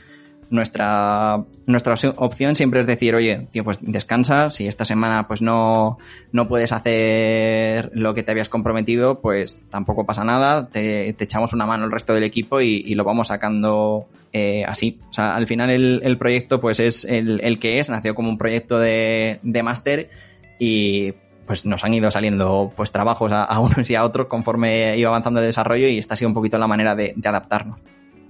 nuestra, 0.50 1.44
nuestra 1.66 1.94
opción- 2.16 2.56
siempre 2.56 2.80
es 2.80 2.86
decir, 2.86 3.14
oye, 3.14 3.46
tío, 3.50 3.64
pues 3.64 3.78
descansa, 3.82 4.50
si 4.50 4.66
esta 4.66 4.84
semana 4.84 5.28
pues 5.28 5.42
no, 5.42 5.98
no 6.32 6.48
puedes 6.48 6.72
hacer 6.72 7.90
lo 7.94 8.14
que 8.14 8.22
te 8.22 8.30
habías 8.32 8.48
comprometido, 8.48 9.20
pues 9.20 9.62
tampoco 9.70 10.06
pasa 10.06 10.24
nada, 10.24 10.68
te, 10.68 11.08
echamos 11.10 11.52
una 11.52 11.66
mano 11.66 11.84
el 11.84 11.92
resto 11.92 12.14
del 12.14 12.24
equipo 12.24 12.60
y, 12.60 12.82
y 12.86 12.94
lo 12.94 13.04
vamos 13.04 13.28
sacando 13.28 14.06
eh, 14.32 14.64
así. 14.66 14.98
O 15.10 15.12
sea, 15.12 15.34
al 15.34 15.46
final 15.46 15.70
el, 15.70 16.18
proyecto 16.18 16.60
pues 16.60 16.80
es 16.80 17.04
el, 17.04 17.40
el 17.42 17.58
que 17.58 17.78
es, 17.78 17.90
nació 17.90 18.14
como 18.14 18.28
un 18.28 18.38
proyecto 18.38 18.78
de, 18.78 19.40
de 19.42 19.62
máster 19.62 20.10
y 20.58 21.12
pues 21.46 21.64
nos 21.64 21.82
han 21.84 21.94
ido 21.94 22.10
saliendo 22.10 22.72
pues 22.76 22.92
trabajos 22.92 23.32
a, 23.32 23.42
a 23.44 23.58
unos 23.58 23.88
y 23.90 23.94
a 23.94 24.04
otros 24.04 24.26
conforme 24.26 24.96
iba 24.98 25.08
avanzando 25.08 25.40
el 25.40 25.46
desarrollo 25.46 25.88
y 25.88 25.98
esta 25.98 26.14
ha 26.14 26.16
sido 26.16 26.28
un 26.28 26.34
poquito 26.34 26.58
la 26.58 26.66
manera 26.66 26.94
de, 26.94 27.14
de 27.16 27.28
adaptarnos. 27.28 27.78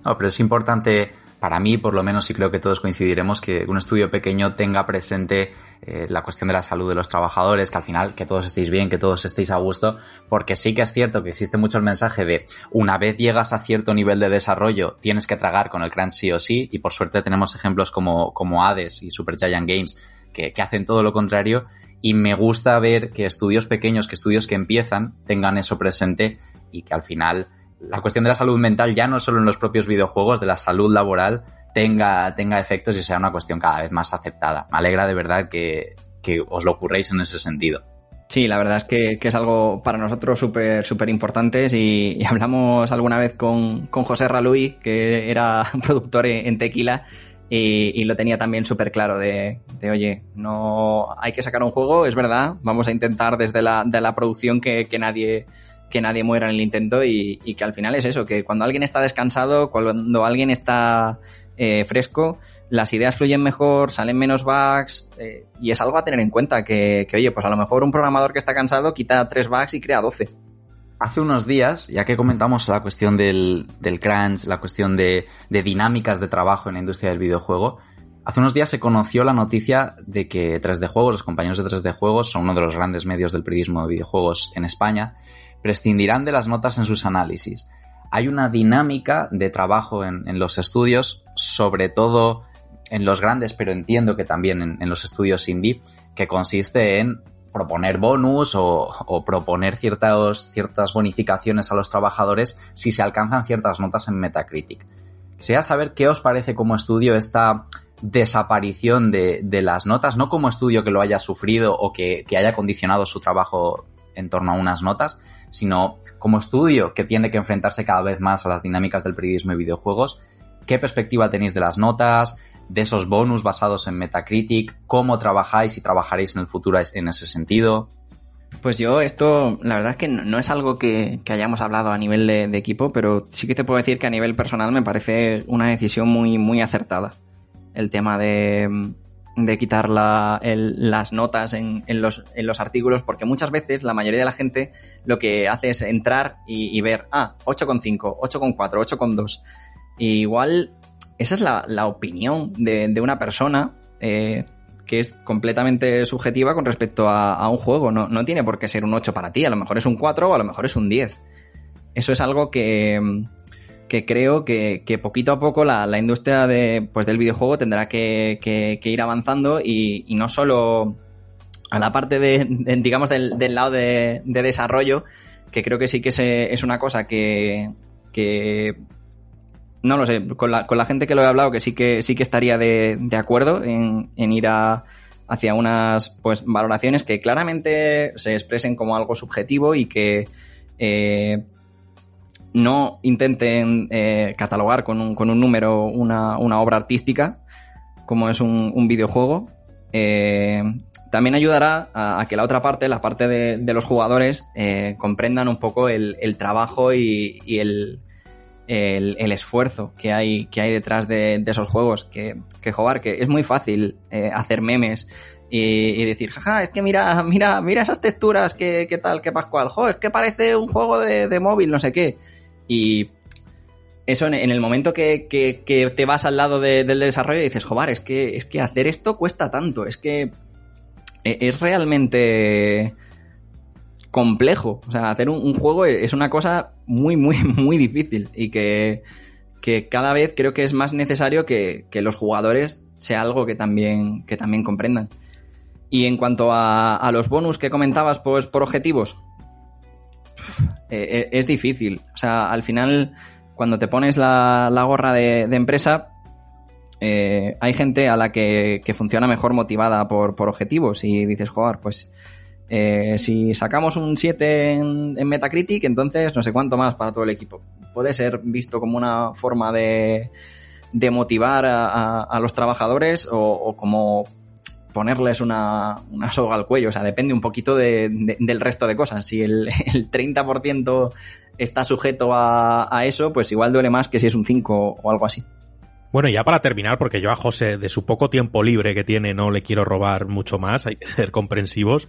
No, 0.05 0.16
pero 0.16 0.28
es 0.28 0.38
importante, 0.38 1.10
para 1.41 1.60
mí 1.60 1.78
por 1.78 1.94
lo 1.94 2.02
menos, 2.02 2.28
y 2.31 2.34
creo 2.34 2.50
que 2.50 2.58
todos 2.58 2.81
coincidiremos, 2.81 3.41
que 3.41 3.65
un 3.68 3.78
estudio 3.78 4.10
pequeño 4.10 4.55
tenga 4.55 4.86
presente 4.86 5.52
eh, 5.83 6.07
la 6.08 6.23
cuestión 6.23 6.49
de 6.49 6.55
la 6.55 6.62
salud 6.62 6.89
de 6.89 6.94
los 6.94 7.08
trabajadores, 7.08 7.70
que 7.70 7.78
al 7.78 7.84
final 7.84 8.15
que 8.15 8.26
todos 8.26 8.47
estéis 8.47 8.70
bien, 8.70 8.91
que 8.91 8.99
todos 8.99 9.25
estéis 9.25 9.50
a 9.50 9.57
gusto, 9.57 9.99
porque 10.28 10.57
sí 10.57 10.75
que 10.75 10.83
es 10.83 10.92
cierto 10.92 11.23
que 11.23 11.31
existe 11.31 11.57
mucho 11.57 11.78
el 11.78 11.84
mensaje 11.84 12.25
de 12.25 12.47
una 12.73 12.99
vez 12.99 13.17
llegas 13.17 13.52
a 13.52 13.60
cierto 13.60 13.94
nivel 13.94 14.18
de 14.18 14.28
desarrollo, 14.28 14.97
tienes 15.00 15.26
que 15.26 15.36
tragar 15.36 15.70
con 15.70 15.83
el 15.83 15.91
crunch 15.91 16.12
sí 16.12 16.33
o 16.33 16.39
sí, 16.39 16.68
y 16.73 16.81
por 16.81 16.92
suerte 16.92 17.23
tenemos 17.23 17.55
ejemplos 17.55 17.91
como, 17.91 18.33
como 18.34 18.65
Hades 18.65 19.02
y 19.02 19.10
Super 19.10 19.36
Giant 19.36 19.68
Games 19.68 19.97
que, 20.33 20.52
que 20.52 20.62
hacen 20.62 20.84
todo 20.84 21.02
lo 21.02 21.12
contrario, 21.12 21.67
y 22.00 22.15
me 22.15 22.34
gusta 22.34 22.78
ver 22.78 23.10
que 23.10 23.26
estudios 23.26 23.67
pequeños, 23.67 24.07
que 24.08 24.15
estudios 24.15 24.47
que 24.47 24.55
empiezan, 24.55 25.15
tengan 25.26 25.58
eso 25.58 25.78
presente 25.78 26.39
y 26.70 26.83
que 26.83 26.94
al 26.94 27.02
final 27.02 27.49
la 27.81 28.00
cuestión 28.00 28.24
de 28.24 28.28
la 28.28 28.34
salud 28.34 28.58
mental 28.58 28.94
ya 28.94 29.07
no 29.07 29.20
solo 29.20 29.39
en 29.39 29.44
los 29.44 29.57
propios 29.57 29.86
videojuegos, 29.86 30.40
de 30.40 30.47
la 30.47 30.57
salud 30.57 30.92
laboral, 30.92 31.44
tenga, 31.74 32.34
tenga 32.34 32.58
efectos 32.58 32.97
y 32.97 33.02
sea 33.02 33.18
una 33.18 33.32
cuestión 33.32 33.60
cada 33.60 33.82
vez 33.82 33.92
más 33.92 34.12
aceptada. 34.12 34.66
Me 34.70 34.78
alegra 34.78 35.07
de 35.07 35.15
verdad 35.15 35.48
que, 35.48 35.94
que 36.23 36.42
os 36.47 36.65
lo 36.65 36.73
ocurréis 36.73 37.10
en 37.12 37.20
ese 37.20 37.39
sentido. 37.39 37.82
Sí, 38.28 38.47
la 38.47 38.58
verdad 38.58 38.76
es 38.76 38.84
que, 38.84 39.18
que 39.18 39.28
es 39.28 39.34
algo 39.34 39.82
para 39.82 39.97
nosotros 39.97 40.39
súper 40.39 40.84
súper 40.84 41.08
importante 41.08 41.66
y, 41.73 42.23
hablamos 42.26 42.92
alguna 42.92 43.16
vez 43.16 43.32
con, 43.32 43.86
con 43.86 44.05
José 44.05 44.28
Raluy, 44.28 44.76
que 44.82 45.31
era 45.31 45.65
productor 45.82 46.26
en, 46.26 46.47
en 46.47 46.58
Tequila, 46.58 47.07
y, 47.50 47.98
y 47.98 48.05
lo 48.05 48.16
tenía 48.16 48.36
también 48.36 48.66
súper 48.66 48.92
claro 48.92 49.18
de, 49.18 49.60
de, 49.81 49.90
oye, 49.90 50.23
no 50.34 51.15
hay 51.18 51.32
que 51.32 51.42
sacar 51.42 51.62
un 51.62 51.70
juego, 51.70 52.05
es 52.05 52.15
verdad, 52.15 52.57
vamos 52.60 52.89
a 52.89 52.90
intentar 52.90 53.39
desde 53.39 53.62
la, 53.62 53.84
de 53.86 54.02
la 54.02 54.15
producción 54.15 54.60
que, 54.60 54.86
que 54.86 54.98
nadie 54.98 55.47
que 55.91 56.00
nadie 56.00 56.25
muera 56.25 56.49
en 56.49 56.55
el 56.55 56.60
intento 56.60 57.02
y, 57.05 57.39
que 57.57 57.65
al 57.65 57.75
final 57.75 57.94
es 57.94 58.05
eso, 58.05 58.25
que 58.25 58.44
cuando 58.44 58.65
alguien 58.65 58.83
está 58.83 59.00
descansado, 59.00 59.70
cuando 59.70 60.25
alguien 60.25 60.50
está 60.50 61.18
eh, 61.57 61.84
fresco, 61.84 62.39
las 62.70 62.92
ideas 62.92 63.17
fluyen 63.17 63.42
mejor, 63.42 63.91
salen 63.91 64.17
menos 64.17 64.44
bugs 64.44 65.10
eh, 65.18 65.47
y 65.60 65.70
es 65.70 65.81
algo 65.81 65.99
a 65.99 66.05
tener 66.05 66.20
en 66.20 66.31
cuenta, 66.31 66.65
que, 66.65 67.07
que, 67.08 67.17
oye, 67.17 67.31
pues 67.31 67.44
a 67.47 67.50
lo 67.50 67.57
mejor 67.57 67.83
un 67.83 67.91
programador 67.91 68.33
que 68.33 68.39
está 68.39 68.55
cansado 68.55 68.94
quita 68.94 69.28
tres 69.28 69.49
bugs 69.49 69.75
y 69.75 69.81
crea 69.81 70.00
12. 70.00 70.28
Hace 71.00 71.20
unos 71.20 71.47
días, 71.47 71.86
ya 71.89 72.05
que 72.05 72.17
comentamos 72.17 72.68
la 72.68 72.81
cuestión 72.81 73.17
del, 73.17 73.67
del 73.81 74.00
crunch, 74.00 74.47
la 74.47 74.58
cuestión 74.58 74.97
de, 74.97 75.26
de 75.49 75.62
dinámicas 75.62 76.18
de 76.18 76.28
trabajo 76.28 76.68
en 76.68 76.75
la 76.75 76.81
industria 76.81 77.10
del 77.10 77.20
videojuego, 77.20 77.78
Hace 78.28 78.41
unos 78.41 78.52
días 78.52 78.68
se 78.68 78.78
conoció 78.78 79.25
la 79.25 79.33
noticia 79.33 79.94
de 80.07 80.28
que 80.28 80.60
3D 80.60 80.86
Juegos, 80.89 81.15
los 81.15 81.23
compañeros 81.23 81.57
de 81.57 81.65
3D 81.65 81.97
Juegos, 81.97 82.31
son 82.31 82.42
uno 82.42 82.52
de 82.52 82.60
los 82.60 82.76
grandes 82.76 83.07
medios 83.07 83.33
del 83.33 83.42
periodismo 83.42 83.81
de 83.81 83.94
videojuegos 83.94 84.52
en 84.55 84.67
España, 84.67 85.17
prescindirán 85.62 86.24
de 86.24 86.32
las 86.32 86.48
notas 86.48 86.78
en 86.78 86.84
sus 86.84 87.06
análisis. 87.06 87.68
Hay 88.10 88.28
una 88.28 88.48
dinámica 88.48 89.28
de 89.30 89.50
trabajo 89.50 90.04
en, 90.04 90.38
los 90.38 90.58
estudios, 90.58 91.24
sobre 91.34 91.88
todo 91.88 92.44
en 92.90 93.04
los 93.04 93.20
grandes, 93.20 93.52
pero 93.52 93.72
entiendo 93.72 94.16
que 94.16 94.24
también 94.24 94.78
en, 94.80 94.88
los 94.88 95.04
estudios 95.04 95.48
indie, 95.48 95.80
que 96.14 96.26
consiste 96.26 97.00
en 97.00 97.20
proponer 97.52 97.98
bonus 97.98 98.54
o, 98.54 99.24
proponer 99.26 99.76
ciertas, 99.76 100.50
ciertas 100.52 100.92
bonificaciones 100.94 101.70
a 101.70 101.74
los 101.74 101.90
trabajadores 101.90 102.58
si 102.72 102.92
se 102.92 103.02
alcanzan 103.02 103.44
ciertas 103.44 103.78
notas 103.78 104.08
en 104.08 104.18
Metacritic. 104.18 104.86
Quisiera 105.36 105.62
saber 105.62 105.92
qué 105.92 106.08
os 106.08 106.20
parece 106.20 106.54
como 106.54 106.74
estudio 106.74 107.14
esta 107.14 107.66
desaparición 108.00 109.10
de, 109.10 109.60
las 109.62 109.84
notas, 109.84 110.16
no 110.16 110.28
como 110.28 110.48
estudio 110.48 110.82
que 110.82 110.90
lo 110.90 111.02
haya 111.02 111.18
sufrido 111.18 111.76
o 111.76 111.92
que 111.92 112.24
haya 112.36 112.54
condicionado 112.54 113.04
su 113.04 113.20
trabajo 113.20 113.84
en 114.14 114.30
torno 114.30 114.52
a 114.52 114.54
unas 114.56 114.82
notas, 114.82 115.18
sino 115.51 115.99
como 116.18 116.39
estudio 116.39 116.94
que 116.94 117.05
tiene 117.05 117.31
que 117.31 117.39
enfrentarse 117.39 117.85
cada 117.85 118.02
vez 118.02 118.20
más 118.20 118.44
a 118.44 118.49
las 118.49 118.62
dinámicas 118.62 119.05
del 119.05 119.15
periodismo 119.15 119.52
y 119.52 119.57
videojuegos. 119.57 120.20
¿Qué 120.67 120.78
perspectiva 120.78 121.31
tenéis 121.31 121.55
de 121.55 121.60
las 121.60 121.78
notas, 121.78 122.36
de 122.68 122.83
esos 122.83 123.09
bonus 123.09 123.43
basados 123.43 123.86
en 123.86 123.97
Metacritic? 123.99 124.77
¿Cómo 124.86 125.18
trabajáis 125.18 125.77
y 125.78 125.81
trabajaréis 125.81 126.35
en 126.36 126.43
el 126.43 126.47
futuro 126.47 126.78
en 126.78 127.09
ese 127.09 127.27
sentido? 127.27 127.89
Pues 128.62 128.78
yo 128.78 129.01
esto, 129.01 129.59
la 129.62 129.75
verdad 129.77 129.93
es 129.93 129.97
que 129.97 130.09
no, 130.09 130.39
es 130.39 130.49
algo 130.51 130.77
que, 130.77 131.20
que 131.25 131.33
hayamos 131.33 131.60
hablado 131.60 131.91
a 131.91 131.99
nivel 131.99 132.27
de, 132.27 132.49
de 132.49 132.59
equipo, 132.59 132.93
pero 132.93 133.28
sí 133.31 133.47
que 133.47 133.55
te 133.55 133.65
puedo 133.65 133.77
decir 133.77 133.99
que 133.99 134.07
a 134.07 134.10
nivel 134.10 134.35
personal 134.35 134.73
me 134.73 134.83
parece 134.83 135.44
una 135.47 135.68
decisión 135.68 136.09
muy, 136.09 136.39
muy 136.39 136.60
acertada. 136.60 137.12
El 137.75 137.91
tema 137.91 138.18
de, 138.18 138.93
de 139.47 139.58
quitar 139.58 139.89
las 139.89 141.12
notas 141.12 141.52
en, 141.52 141.84
los, 141.89 142.60
artículos, 142.60 143.02
porque 143.02 143.25
muchas 143.25 143.50
veces 143.50 143.83
la 143.83 143.94
mayoría 143.94 144.18
de 144.18 144.25
la 144.25 144.33
gente 144.33 144.70
lo 145.05 145.18
que 145.18 145.49
hace 145.49 145.70
es 145.70 145.83
entrar 145.83 146.36
y, 146.47 146.81
ver, 146.81 147.07
ah, 147.10 147.36
8,5, 147.44 148.18
8,4, 148.20 148.57
8,2. 148.57 149.42
Y 149.99 150.20
igual 150.20 150.73
esa 151.18 151.34
es 151.34 151.41
la, 151.41 151.86
opinión 151.86 152.52
de, 152.55 153.00
una 153.00 153.18
persona 153.18 153.73
eh, 154.00 154.44
que 154.86 155.00
es 155.00 155.12
completamente 155.25 156.05
subjetiva 156.05 156.55
con 156.55 156.65
respecto 156.65 157.08
a, 157.08 157.34
a 157.34 157.49
un 157.49 157.57
juego. 157.57 157.91
No, 157.91 158.08
no 158.08 158.25
tiene 158.25 158.44
por 158.44 158.58
qué 158.58 158.68
ser 158.68 158.84
un 158.84 158.94
8 158.94 159.12
para 159.12 159.33
ti, 159.33 159.44
a 159.44 159.50
lo 159.50 159.57
mejor 159.57 159.78
es 159.78 159.86
un 159.86 159.97
4 159.97 160.31
o 160.31 160.34
a 160.34 160.39
lo 160.39 160.44
mejor 160.44 160.65
es 160.65 160.76
un 160.76 160.89
10. 160.89 161.20
Eso 161.94 162.12
es 162.12 162.20
algo 162.20 162.50
que, 162.50 163.00
que 163.89 164.05
creo 164.05 164.44
que, 164.44 164.83
poquito 165.02 165.33
a 165.33 165.41
poco 165.41 165.65
la, 165.65 165.86
la 165.86 165.99
industria 165.99 166.47
de, 166.47 166.86
pues, 166.92 167.07
del 167.07 167.18
videojuego 167.18 167.58
tendrá 167.58 167.89
que, 167.89 168.39
que- 168.41 168.78
ir 168.91 169.00
avanzando 169.00 169.60
y, 169.60 170.05
no 170.15 170.28
solo 170.28 170.97
a 171.70 171.78
la 171.78 171.92
parte 171.92 172.18
de, 172.18 172.47
digamos, 172.78 173.10
del, 173.10 173.39
del 173.39 173.55
lado 173.55 173.70
de, 173.73 174.23
de 174.25 174.42
desarrollo, 174.42 175.05
que 175.50 175.62
creo 175.62 175.78
que 175.78 175.86
sí 175.89 176.00
que 176.00 176.12
se- 176.12 176.52
es 176.52 176.62
una 176.62 176.78
cosa 176.78 177.07
que, 177.07 177.70
no 179.83 179.97
lo 179.97 180.07
sé, 180.07 180.26
con 180.36 180.50
la, 180.50 180.67
con 180.67 180.78
la 180.78 180.86
gente 180.86 181.07
que 181.07 181.15
lo 181.15 181.23
he 181.23 181.26
hablado, 181.26 181.50
que 181.50 181.60
sí 181.60 181.75
que 181.75 182.02
sí 182.02 182.15
que 182.15 182.23
estaría 182.23 182.58
de, 182.58 182.97
de 183.00 183.17
acuerdo 183.17 183.62
en, 183.62 184.10
en 184.17 184.33
ir 184.33 184.47
a, 184.49 184.84
hacia 185.28 185.55
unas 185.55 186.10
pues 186.23 186.42
valoraciones 186.44 187.02
que 187.02 187.20
claramente 187.20 188.12
se 188.17 188.33
expresen 188.33 188.75
como 188.76 188.97
algo 188.97 189.15
subjetivo 189.15 189.75
y 189.75 189.86
que 189.86 190.26
eh, 190.78 191.44
no 192.52 192.99
intenten 193.02 193.89
eh, 193.91 194.35
catalogar 194.36 194.85
con 194.85 195.01
un, 195.01 195.15
con 195.15 195.31
un 195.31 195.41
número 195.41 195.85
una, 195.85 196.39
una 196.39 196.60
obra 196.60 196.77
artística, 196.77 197.39
como 198.07 198.28
es 198.28 198.41
un, 198.41 198.89
videojuego. 198.89 199.51
Eh, 199.93 200.62
también 201.10 201.35
ayudará 201.35 201.89
a, 201.94 202.25
que 202.28 202.36
la 202.36 202.44
otra 202.44 202.62
parte, 202.62 202.89
la 202.89 203.01
parte 203.01 203.28
de, 203.28 203.59
de 203.59 203.75
los 203.75 203.85
jugadores, 203.85 204.49
eh, 204.55 204.97
comprendan 204.99 205.49
un 205.49 205.59
poco 205.59 205.89
el, 205.89 206.17
el 206.20 206.36
trabajo 206.36 206.93
y, 206.93 207.41
el, 207.47 208.01
el, 208.67 209.33
esfuerzo 209.33 209.93
que 209.99 210.12
hay, 210.12 210.47
que 210.47 210.60
hay 210.60 210.73
detrás 210.73 211.09
de, 211.09 211.43
esos 211.47 211.68
juegos. 211.68 212.05
Que, 212.05 212.41
que 212.60 212.73
jugar, 212.73 213.01
que 213.01 213.23
es 213.23 213.28
muy 213.28 213.43
fácil 213.43 213.97
hacer 214.10 214.62
memes 214.62 215.09
y, 215.51 216.05
decir, 216.05 216.31
jaja, 216.31 216.62
es 216.62 216.68
que 216.70 216.83
mira, 216.83 217.23
mira, 217.23 217.60
mira 217.60 217.83
esas 217.83 218.01
texturas, 218.01 218.55
qué, 218.55 218.86
qué 218.89 218.99
tal, 218.99 219.23
qué 219.23 219.33
pascual, 219.33 219.68
jo, 219.68 219.89
es 219.89 219.97
que 219.97 220.10
parece 220.10 220.57
un 220.57 220.68
juego 220.68 220.99
de, 220.99 221.28
de 221.28 221.41
móvil, 221.41 221.70
no 221.70 221.81
sé 221.81 221.93
qué. 221.93 222.18
Y 222.68 223.10
eso 224.06 224.26
en, 224.26 224.34
el 224.34 224.60
momento 224.60 224.92
que, 224.92 225.26
que- 225.28 225.90
te 225.94 226.05
vas 226.06 226.24
al 226.24 226.36
lado 226.36 226.60
de- 226.60 226.84
del 226.84 227.00
desarrollo 227.00 227.40
y 227.40 227.44
dices, 227.44 227.64
joder, 227.64 227.90
es 227.90 228.00
que, 228.00 228.36
es 228.36 228.44
que 228.44 228.60
hacer 228.60 228.86
esto 228.86 229.16
cuesta 229.16 229.50
tanto, 229.50 229.84
es 229.86 229.97
que 229.97 230.30
e- 231.24 231.38
es 231.40 231.60
realmente 231.60 232.94
complejo. 234.10 234.80
O 234.88 234.92
sea, 234.92 235.10
hacer 235.10 235.28
un, 235.28 235.42
un 235.42 235.55
juego 235.55 235.84
es 235.84 236.12
una 236.12 236.30
cosa 236.30 236.72
muy, 236.86 237.16
muy, 237.16 237.36
muy 237.56 237.76
difícil 237.78 238.28
y 238.34 238.50
que, 238.50 239.02
que 239.60 239.88
cada 239.88 240.12
vez 240.12 240.32
creo 240.36 240.55
que 240.55 240.62
es 240.62 240.72
más 240.72 240.92
necesario 240.94 241.44
que, 241.47 241.84
que 241.90 242.02
los 242.02 242.16
jugadores 242.16 242.82
sea 242.97 243.22
algo 243.22 243.47
que 243.47 243.55
también, 243.55 244.24
que 244.24 244.36
también 244.36 244.64
comprendan. 244.64 245.08
Y 245.90 246.05
en 246.06 246.16
cuanto 246.16 246.52
a, 246.52 246.97
a 246.97 247.12
los 247.12 247.28
bonus 247.28 247.58
que 247.58 247.70
comentabas, 247.70 248.18
pues 248.18 248.47
por 248.47 248.62
objetivos, 248.62 249.16
eh, 250.91 251.09
eh, 251.10 251.28
es 251.33 251.47
difícil. 251.47 252.01
O 252.15 252.17
sea, 252.17 252.51
al 252.51 252.62
final, 252.62 253.15
cuando 253.55 253.78
te 253.78 253.89
pones 253.89 254.17
la, 254.17 254.70
la 254.73 254.85
gorra 254.85 255.12
de, 255.12 255.43
empresa, 255.43 256.09
eh, 257.01 257.57
hay 257.60 257.75
gente 257.75 258.09
a 258.09 258.17
la 258.17 258.33
que, 258.33 258.81
que 258.85 258.94
funciona 258.94 259.27
mejor 259.27 259.52
motivada 259.52 260.07
por, 260.09 260.35
por 260.35 260.49
objetivos 260.49 261.05
y 261.05 261.27
dices, 261.27 261.49
joder, 261.51 261.78
pues 261.81 262.10
si 263.17 263.55
sacamos 263.55 263.97
un 263.97 264.17
7 264.17 264.73
en, 264.73 265.15
Metacritic, 265.27 265.85
entonces 265.85 266.36
no 266.36 266.43
sé 266.43 266.52
cuánto 266.52 266.77
más 266.77 266.97
para 266.97 267.12
todo 267.12 267.25
el 267.25 267.31
equipo. 267.31 267.62
Puede 267.94 268.12
ser 268.12 268.41
visto 268.44 268.78
como 268.78 268.99
una 268.99 269.33
forma 269.33 269.73
de, 269.73 270.31
de 270.93 271.10
motivar 271.10 271.65
a, 271.67 272.39
los 272.41 272.52
trabajadores 272.52 273.27
o 273.31 273.75
como 273.75 274.27
ponerles 274.99 275.41
una, 275.41 275.97
una 276.10 276.31
soga 276.33 276.55
al 276.57 276.67
cuello. 276.67 276.89
O 276.89 276.93
sea, 276.93 277.02
depende 277.02 277.33
un 277.33 277.41
poquito 277.41 277.77
de- 277.77 278.09
de- 278.10 278.36
del 278.41 278.60
resto 278.60 278.86
de 278.86 278.97
cosas. 278.97 279.25
Si 279.27 279.43
el, 279.43 279.68
el 279.94 280.10
30% 280.10 281.12
está 281.57 281.85
sujeto 281.85 282.35
a, 282.35 282.89
a 282.97 283.07
eso, 283.07 283.33
pues 283.33 283.51
igual 283.52 283.73
duele 283.73 283.91
más 283.91 284.09
que 284.09 284.18
si 284.18 284.27
es 284.27 284.35
un 284.35 284.44
5 284.44 284.99
o 285.02 285.10
algo 285.10 285.25
así. 285.27 285.43
Bueno, 286.12 286.28
y 286.28 286.33
ya 286.33 286.43
para 286.44 286.60
terminar, 286.60 286.97
porque 286.99 287.20
yo 287.20 287.31
a 287.31 287.36
José, 287.36 287.77
de 287.78 287.89
su 287.89 288.07
poco 288.07 288.31
tiempo 288.31 288.62
libre 288.62 288.94
que 288.94 289.05
tiene, 289.05 289.35
no 289.35 289.51
le 289.51 289.62
quiero 289.62 289.85
robar 289.85 290.27
mucho 290.27 290.59
más, 290.59 290.86
hay 290.86 290.97
que 290.97 291.07
ser 291.17 291.31
comprensivos. 291.31 292.09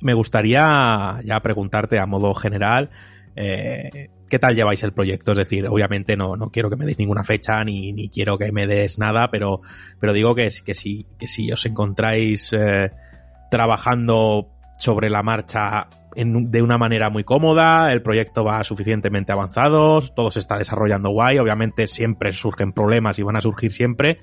Me 0.00 0.14
gustaría 0.14 1.20
ya 1.24 1.40
preguntarte 1.40 1.98
a 1.98 2.06
modo 2.06 2.34
general, 2.34 2.90
eh, 3.36 4.08
¿qué 4.28 4.38
tal 4.38 4.54
lleváis 4.56 4.82
el 4.82 4.92
proyecto? 4.92 5.32
Es 5.32 5.38
decir, 5.38 5.68
obviamente 5.68 6.16
no, 6.16 6.36
no 6.36 6.50
quiero 6.50 6.68
que 6.70 6.76
me 6.76 6.84
deis 6.86 6.98
ninguna 6.98 7.22
fecha 7.22 7.62
ni, 7.64 7.92
ni 7.92 8.08
quiero 8.08 8.38
que 8.38 8.50
me 8.52 8.66
des 8.66 8.98
nada, 8.98 9.30
pero, 9.30 9.60
pero 10.00 10.12
digo 10.12 10.34
que, 10.34 10.48
que 10.64 10.74
si, 10.74 11.06
que 11.18 11.28
si 11.28 11.52
os 11.52 11.64
encontráis 11.66 12.52
eh, 12.52 12.90
trabajando 13.50 14.48
sobre 14.78 15.08
la 15.10 15.22
marcha 15.22 15.88
en- 16.14 16.50
de 16.50 16.62
una 16.62 16.78
manera 16.78 17.08
muy 17.10 17.24
cómoda, 17.24 17.92
el 17.92 18.02
proyecto 18.02 18.44
va 18.44 18.62
suficientemente 18.64 19.32
avanzado, 19.32 20.00
todo 20.02 20.30
se 20.30 20.40
está 20.40 20.58
desarrollando 20.58 21.10
guay, 21.10 21.38
obviamente 21.38 21.86
siempre 21.88 22.32
surgen 22.32 22.72
problemas 22.72 23.18
y 23.18 23.22
van 23.22 23.36
a 23.36 23.40
surgir 23.40 23.72
siempre, 23.72 24.18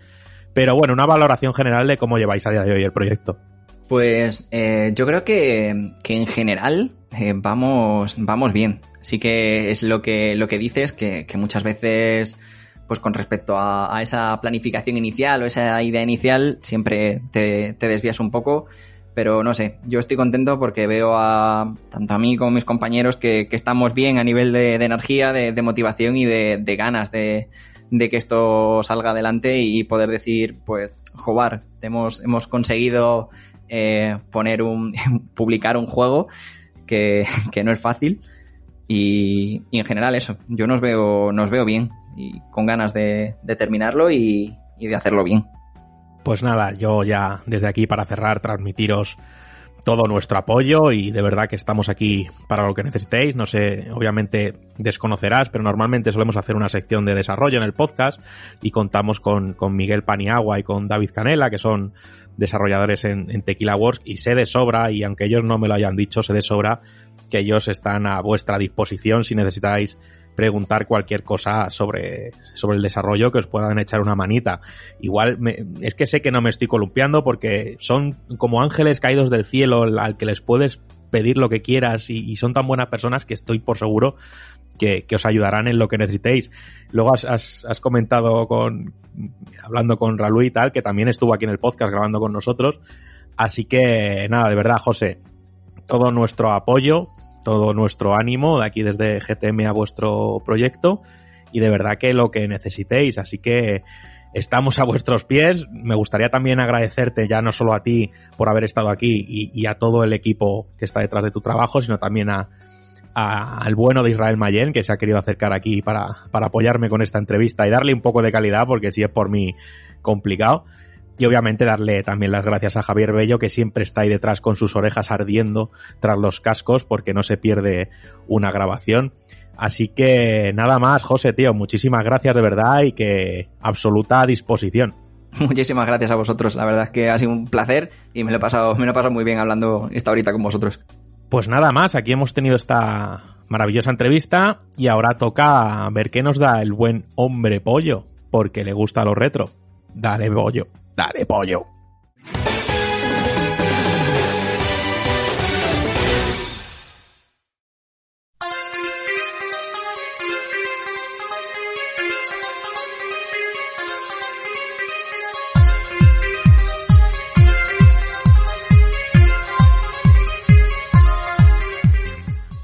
pero 0.54 0.76
bueno, 0.76 0.94
una 0.94 1.06
valoración 1.06 1.54
general 1.54 1.88
de 1.88 1.98
cómo 1.98 2.18
lleváis 2.18 2.46
a 2.46 2.52
día 2.52 2.64
de 2.64 2.74
hoy 2.74 2.84
el 2.84 2.92
proyecto. 2.94 3.40
Pues 3.88 4.48
eh, 4.52 4.92
yo 4.96 5.06
creo 5.06 5.24
que, 5.24 5.94
que 6.04 6.16
en 6.16 6.28
general 6.28 6.92
vamos, 7.36 8.16
vamos 8.18 8.54
bien. 8.54 8.82
Así 9.04 9.20
que 9.20 9.70
es 9.70 9.84
lo 9.84 10.02
que, 10.02 10.34
lo 10.38 10.48
que 10.48 10.58
dices, 10.58 10.94
que, 10.94 11.26
que 11.26 11.38
muchas 11.38 11.64
veces, 11.64 12.38
pues 12.88 13.02
con 13.02 13.14
respecto 13.14 13.56
a, 13.58 14.02
esa 14.02 14.40
planificación 14.40 14.96
inicial 14.96 15.44
o 15.44 15.46
esa 15.46 15.84
idea 15.84 16.02
inicial, 16.02 16.58
siempre 16.62 17.22
te, 17.32 17.74
te 17.74 17.90
desvías 17.90 18.22
un 18.22 18.32
poco. 18.32 18.66
Pero 19.14 19.44
no 19.44 19.54
sé, 19.54 19.78
yo 19.86 20.00
estoy 20.00 20.16
contento 20.16 20.58
porque 20.58 20.88
veo 20.88 21.18
a 21.18 21.76
tanto 21.90 22.14
a 22.14 22.18
mí 22.18 22.38
como 22.38 22.52
a 22.52 22.54
mis 22.54 22.64
compañeros 22.64 23.18
que, 23.18 23.48
que 23.50 23.58
estamos 23.58 23.94
bien 23.94 24.20
a 24.20 24.24
nivel 24.24 24.54
de, 24.54 24.78
de 24.78 24.86
energía, 24.86 25.34
de, 25.34 25.52
de 25.52 25.62
motivación 25.62 26.16
y 26.16 26.24
de, 26.24 26.58
de 26.58 26.76
ganas 26.78 27.12
de, 27.12 27.50
que 27.92 28.16
esto 28.16 28.84
salga 28.84 29.12
adelante 29.12 29.60
y 29.60 29.84
poder 29.84 30.10
decir, 30.10 30.60
pues, 30.66 30.96
jobar, 31.14 31.64
hemos, 31.82 32.24
hemos 32.24 32.48
conseguido 32.48 33.30
eh, 33.68 34.18
poner 34.32 34.62
un, 34.62 34.94
publicar 35.36 35.76
un 35.76 35.88
juego 35.88 36.30
que, 36.88 37.26
que 37.52 37.66
no 37.66 37.74
es 37.74 37.82
fácil 37.82 38.22
y, 38.96 39.64
en 39.72 39.86
general 39.86 40.14
eso, 40.14 40.38
yo 40.48 40.68
nos 40.68 40.80
veo, 40.80 41.32
nos 41.32 41.50
veo 41.50 41.66
bien 41.66 41.90
y 42.16 42.42
con 42.52 42.66
ganas 42.66 42.94
de, 42.94 43.36
terminarlo 43.58 44.12
y, 44.12 44.56
y 44.78 44.88
de 44.88 44.96
hacerlo 44.96 45.24
bien. 45.24 45.46
Pues 46.24 46.44
nada, 46.44 46.74
yo 46.74 47.04
ya 47.04 47.42
desde 47.46 47.68
aquí 47.68 47.88
para 47.88 48.06
cerrar 48.06 48.40
transmitiros 48.40 49.18
todo 49.84 50.08
nuestro 50.08 50.38
apoyo 50.38 50.92
y 50.92 51.12
de 51.12 51.22
verdad 51.22 51.48
que 51.50 51.56
estamos 51.56 51.90
aquí 51.90 52.28
para 52.48 52.66
lo 52.66 52.74
que 52.74 52.84
necesitéis. 52.84 53.36
No 53.36 53.46
sé, 53.46 53.90
obviamente 53.92 54.54
desconocerás, 54.78 55.50
pero 55.50 55.64
normalmente 55.64 56.12
solemos 56.12 56.38
hacer 56.38 56.56
una 56.56 56.70
sección 56.70 57.06
de 57.06 57.16
desarrollo 57.16 57.58
en 57.58 57.64
el 57.64 57.74
podcast 57.74 58.22
y 58.62 58.72
contamos 58.72 59.20
con, 59.20 59.54
con 59.54 59.76
Miguel 59.76 60.04
Paniagua 60.04 60.60
y 60.60 60.64
con 60.64 60.88
David 60.88 61.12
Canela, 61.14 61.50
que 61.50 61.58
son 61.58 61.94
desarrolladores 62.38 63.06
en, 63.06 63.30
en 63.30 63.42
Tequila 63.42 63.76
Works 63.76 64.02
y 64.06 64.18
sé 64.18 64.36
de 64.36 64.46
sobra, 64.46 64.92
y 64.92 65.04
aunque 65.04 65.26
ellos 65.26 65.44
no 65.44 65.58
me 65.58 65.68
lo 65.68 65.76
hayan 65.76 65.96
dicho, 65.96 66.24
sé 66.24 66.34
de 66.34 66.42
sobra 66.42 66.82
que 67.34 67.40
ellos 67.40 67.68
están 67.68 68.06
a 68.06 68.22
vuestra 68.22 68.60
disposición 68.60 69.24
si 69.24 69.34
necesitáis 69.34 69.98
preguntar 70.36 70.86
cualquier 70.86 71.24
cosa 71.24 71.72
sobre, 71.72 72.30
sobre 72.54 72.78
el 72.78 72.84
desarrollo 72.84 73.32
que 73.32 73.40
os 73.40 73.48
puedan 73.48 73.80
echar 73.80 74.02
una 74.02 74.14
manita. 74.16 74.62
Igual, 75.02 75.40
me- 75.40 75.66
es 75.82 75.96
que 75.96 76.06
sé 76.06 76.22
que 76.22 76.30
no 76.30 76.42
me 76.44 76.52
estoy 76.52 76.68
columpiando 76.68 77.24
porque 77.24 77.76
son 77.80 78.20
como 78.38 78.62
ángeles 78.62 79.00
caídos 79.00 79.32
del 79.32 79.46
cielo 79.46 79.82
al 80.00 80.16
que 80.16 80.28
les 80.28 80.42
puedes 80.42 80.80
pedir 81.10 81.38
lo 81.40 81.50
que 81.50 81.64
quieras 81.64 82.12
y, 82.12 82.36
son 82.36 82.54
tan 82.54 82.68
buenas 82.68 82.88
personas 82.90 83.26
que 83.26 83.34
estoy 83.34 83.58
por 83.60 83.80
seguro 83.80 84.16
que, 84.80 85.06
que 85.06 85.16
os 85.16 85.26
ayudarán 85.26 85.68
en 85.68 85.80
lo 85.80 85.88
que 85.88 85.98
necesitéis. 85.98 86.52
Luego 86.92 87.16
has, 87.16 87.26
has- 87.26 87.66
has 87.68 87.80
comentado 87.80 88.48
con, 88.48 88.94
hablando 89.64 89.98
con 89.98 90.20
Raúl 90.20 90.46
y 90.46 90.52
tal, 90.52 90.72
que 90.72 90.84
también 90.84 91.08
estuvo 91.10 91.34
aquí 91.34 91.46
en 91.46 91.52
el 91.52 91.60
podcast 91.60 91.92
grabando 91.92 92.20
con 92.20 92.32
nosotros. 92.32 92.80
Así 93.38 93.66
que 93.66 94.28
nada, 94.30 94.50
de 94.50 94.56
verdad, 94.56 94.78
José, 94.80 95.20
todo 95.88 96.12
nuestro 96.12 96.52
apoyo, 96.52 97.10
todo 97.44 97.74
nuestro 97.74 98.16
ánimo 98.16 98.60
de 98.60 98.66
aquí 98.66 98.84
desde 98.84 99.20
GTM 99.20 99.68
a 99.68 99.72
vuestro 99.72 100.42
proyecto 100.46 101.02
y 101.52 101.60
de 101.60 101.70
verdad 101.70 101.98
que 102.00 102.14
lo 102.14 102.32
que 102.32 102.48
necesitéis. 102.48 103.18
Así 103.18 103.38
que 103.38 103.84
estamos 104.34 104.80
a 104.80 104.84
vuestros 104.86 105.24
pies. 105.26 105.66
Me 105.72 105.96
gustaría 105.96 106.30
también 106.30 106.60
agradecerte 106.60 107.28
ya 107.28 107.42
no 107.42 107.52
solo 107.52 107.74
a 107.74 107.84
ti 107.84 108.12
por 108.38 108.50
haber 108.50 108.64
estado 108.64 108.90
aquí 108.90 109.26
y, 109.28 109.66
a 109.68 109.76
todo 109.76 110.04
el 110.04 110.14
equipo 110.14 110.68
que 110.78 110.86
está 110.86 111.02
detrás 111.02 111.24
de 111.24 111.32
tu 111.32 111.42
trabajo, 111.42 111.82
sino 111.82 112.00
también 112.00 112.30
a, 112.32 112.50
a- 113.14 113.58
al 113.60 113.76
bueno 113.76 114.02
de 114.04 114.12
Israel 114.12 114.38
Mayen, 114.38 114.74
que 114.74 114.84
se 114.84 114.92
ha 114.92 114.98
querido 114.98 115.20
acercar 115.20 115.54
aquí 115.54 115.82
para, 115.84 116.08
para 116.32 116.48
apoyarme 116.48 116.90
con 116.90 117.02
esta 117.04 117.20
entrevista 117.20 117.68
y 117.68 117.70
darle 117.70 117.94
un 117.94 118.02
poco 118.02 118.22
de 118.24 118.32
calidad, 118.32 118.66
porque 118.66 118.92
si 118.92 119.04
es 119.04 119.10
por 119.10 119.30
mí 119.30 119.56
complicado. 120.02 120.66
Y 121.18 121.26
obviamente 121.26 121.66
darle 121.66 122.02
también 122.04 122.32
las 122.32 122.44
gracias 122.44 122.76
a 122.76 122.84
Javier 122.84 123.14
Bello, 123.14 123.40
que 123.40 123.50
siempre 123.50 123.84
está 123.84 124.02
ahí 124.02 124.10
detrás 124.10 124.42
con 124.42 124.56
sus 124.56 124.76
orejas 124.76 125.12
ardiendo 125.12 125.70
tras 126.00 126.18
los 126.18 126.42
cascos, 126.42 126.86
porque 126.86 127.14
no 127.14 127.24
se 127.24 127.38
pierde 127.38 127.90
una 128.28 128.52
grabación. 128.52 129.14
Así 129.56 129.88
que 129.88 130.52
nada 130.54 130.80
más, 130.80 131.04
José, 131.04 131.34
tío, 131.34 131.54
muchísimas 131.54 132.04
gracias 132.04 132.36
de 132.36 132.42
verdad 132.42 132.82
y 132.84 132.94
que 132.94 133.50
absoluta 133.62 134.26
disposición. 134.26 134.96
Muchísimas 135.40 135.88
gracias 135.88 136.12
a 136.12 136.16
vosotros. 136.16 136.56
La 136.56 136.66
verdad 136.66 136.84
es 136.84 136.90
que 136.92 137.10
ha 137.10 137.18
sido 137.18 137.32
un 137.32 137.46
placer 137.46 137.90
y 138.14 138.24
me 138.24 138.32
lo 138.32 138.38
he 138.38 138.40
pasado, 138.40 138.76
me 138.76 138.86
lo 138.86 138.92
he 138.92 138.94
pasado 138.94 139.14
muy 139.14 139.24
bien 139.24 139.40
hablando 139.40 139.90
esta 139.92 140.12
horita 140.12 140.32
con 140.32 140.44
vosotros. 140.44 140.80
Pues 141.30 141.48
nada 141.48 141.72
más, 141.72 141.96
aquí 141.96 142.12
hemos 142.12 142.34
tenido 142.34 142.56
esta 142.56 143.38
maravillosa 143.50 143.90
entrevista 143.90 144.62
y 144.78 144.88
ahora 144.88 145.18
toca 145.18 145.90
ver 145.92 146.12
qué 146.12 146.22
nos 146.22 146.38
da 146.38 146.62
el 146.62 146.74
buen 146.74 147.08
hombre 147.16 147.62
pollo, 147.62 148.06
porque 148.30 148.64
le 148.64 148.74
gusta 148.74 149.04
lo 149.04 149.16
retro. 149.16 149.50
Dale 149.96 150.30
pollo, 150.32 150.68
dale 150.96 151.26
pollo. 151.26 151.66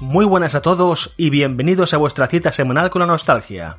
Muy 0.00 0.24
buenas 0.24 0.56
a 0.56 0.60
todos 0.60 1.14
y 1.16 1.30
bienvenidos 1.30 1.94
a 1.94 1.96
vuestra 1.96 2.26
cita 2.26 2.52
semanal 2.52 2.90
con 2.90 2.98
la 2.98 3.06
nostalgia. 3.06 3.78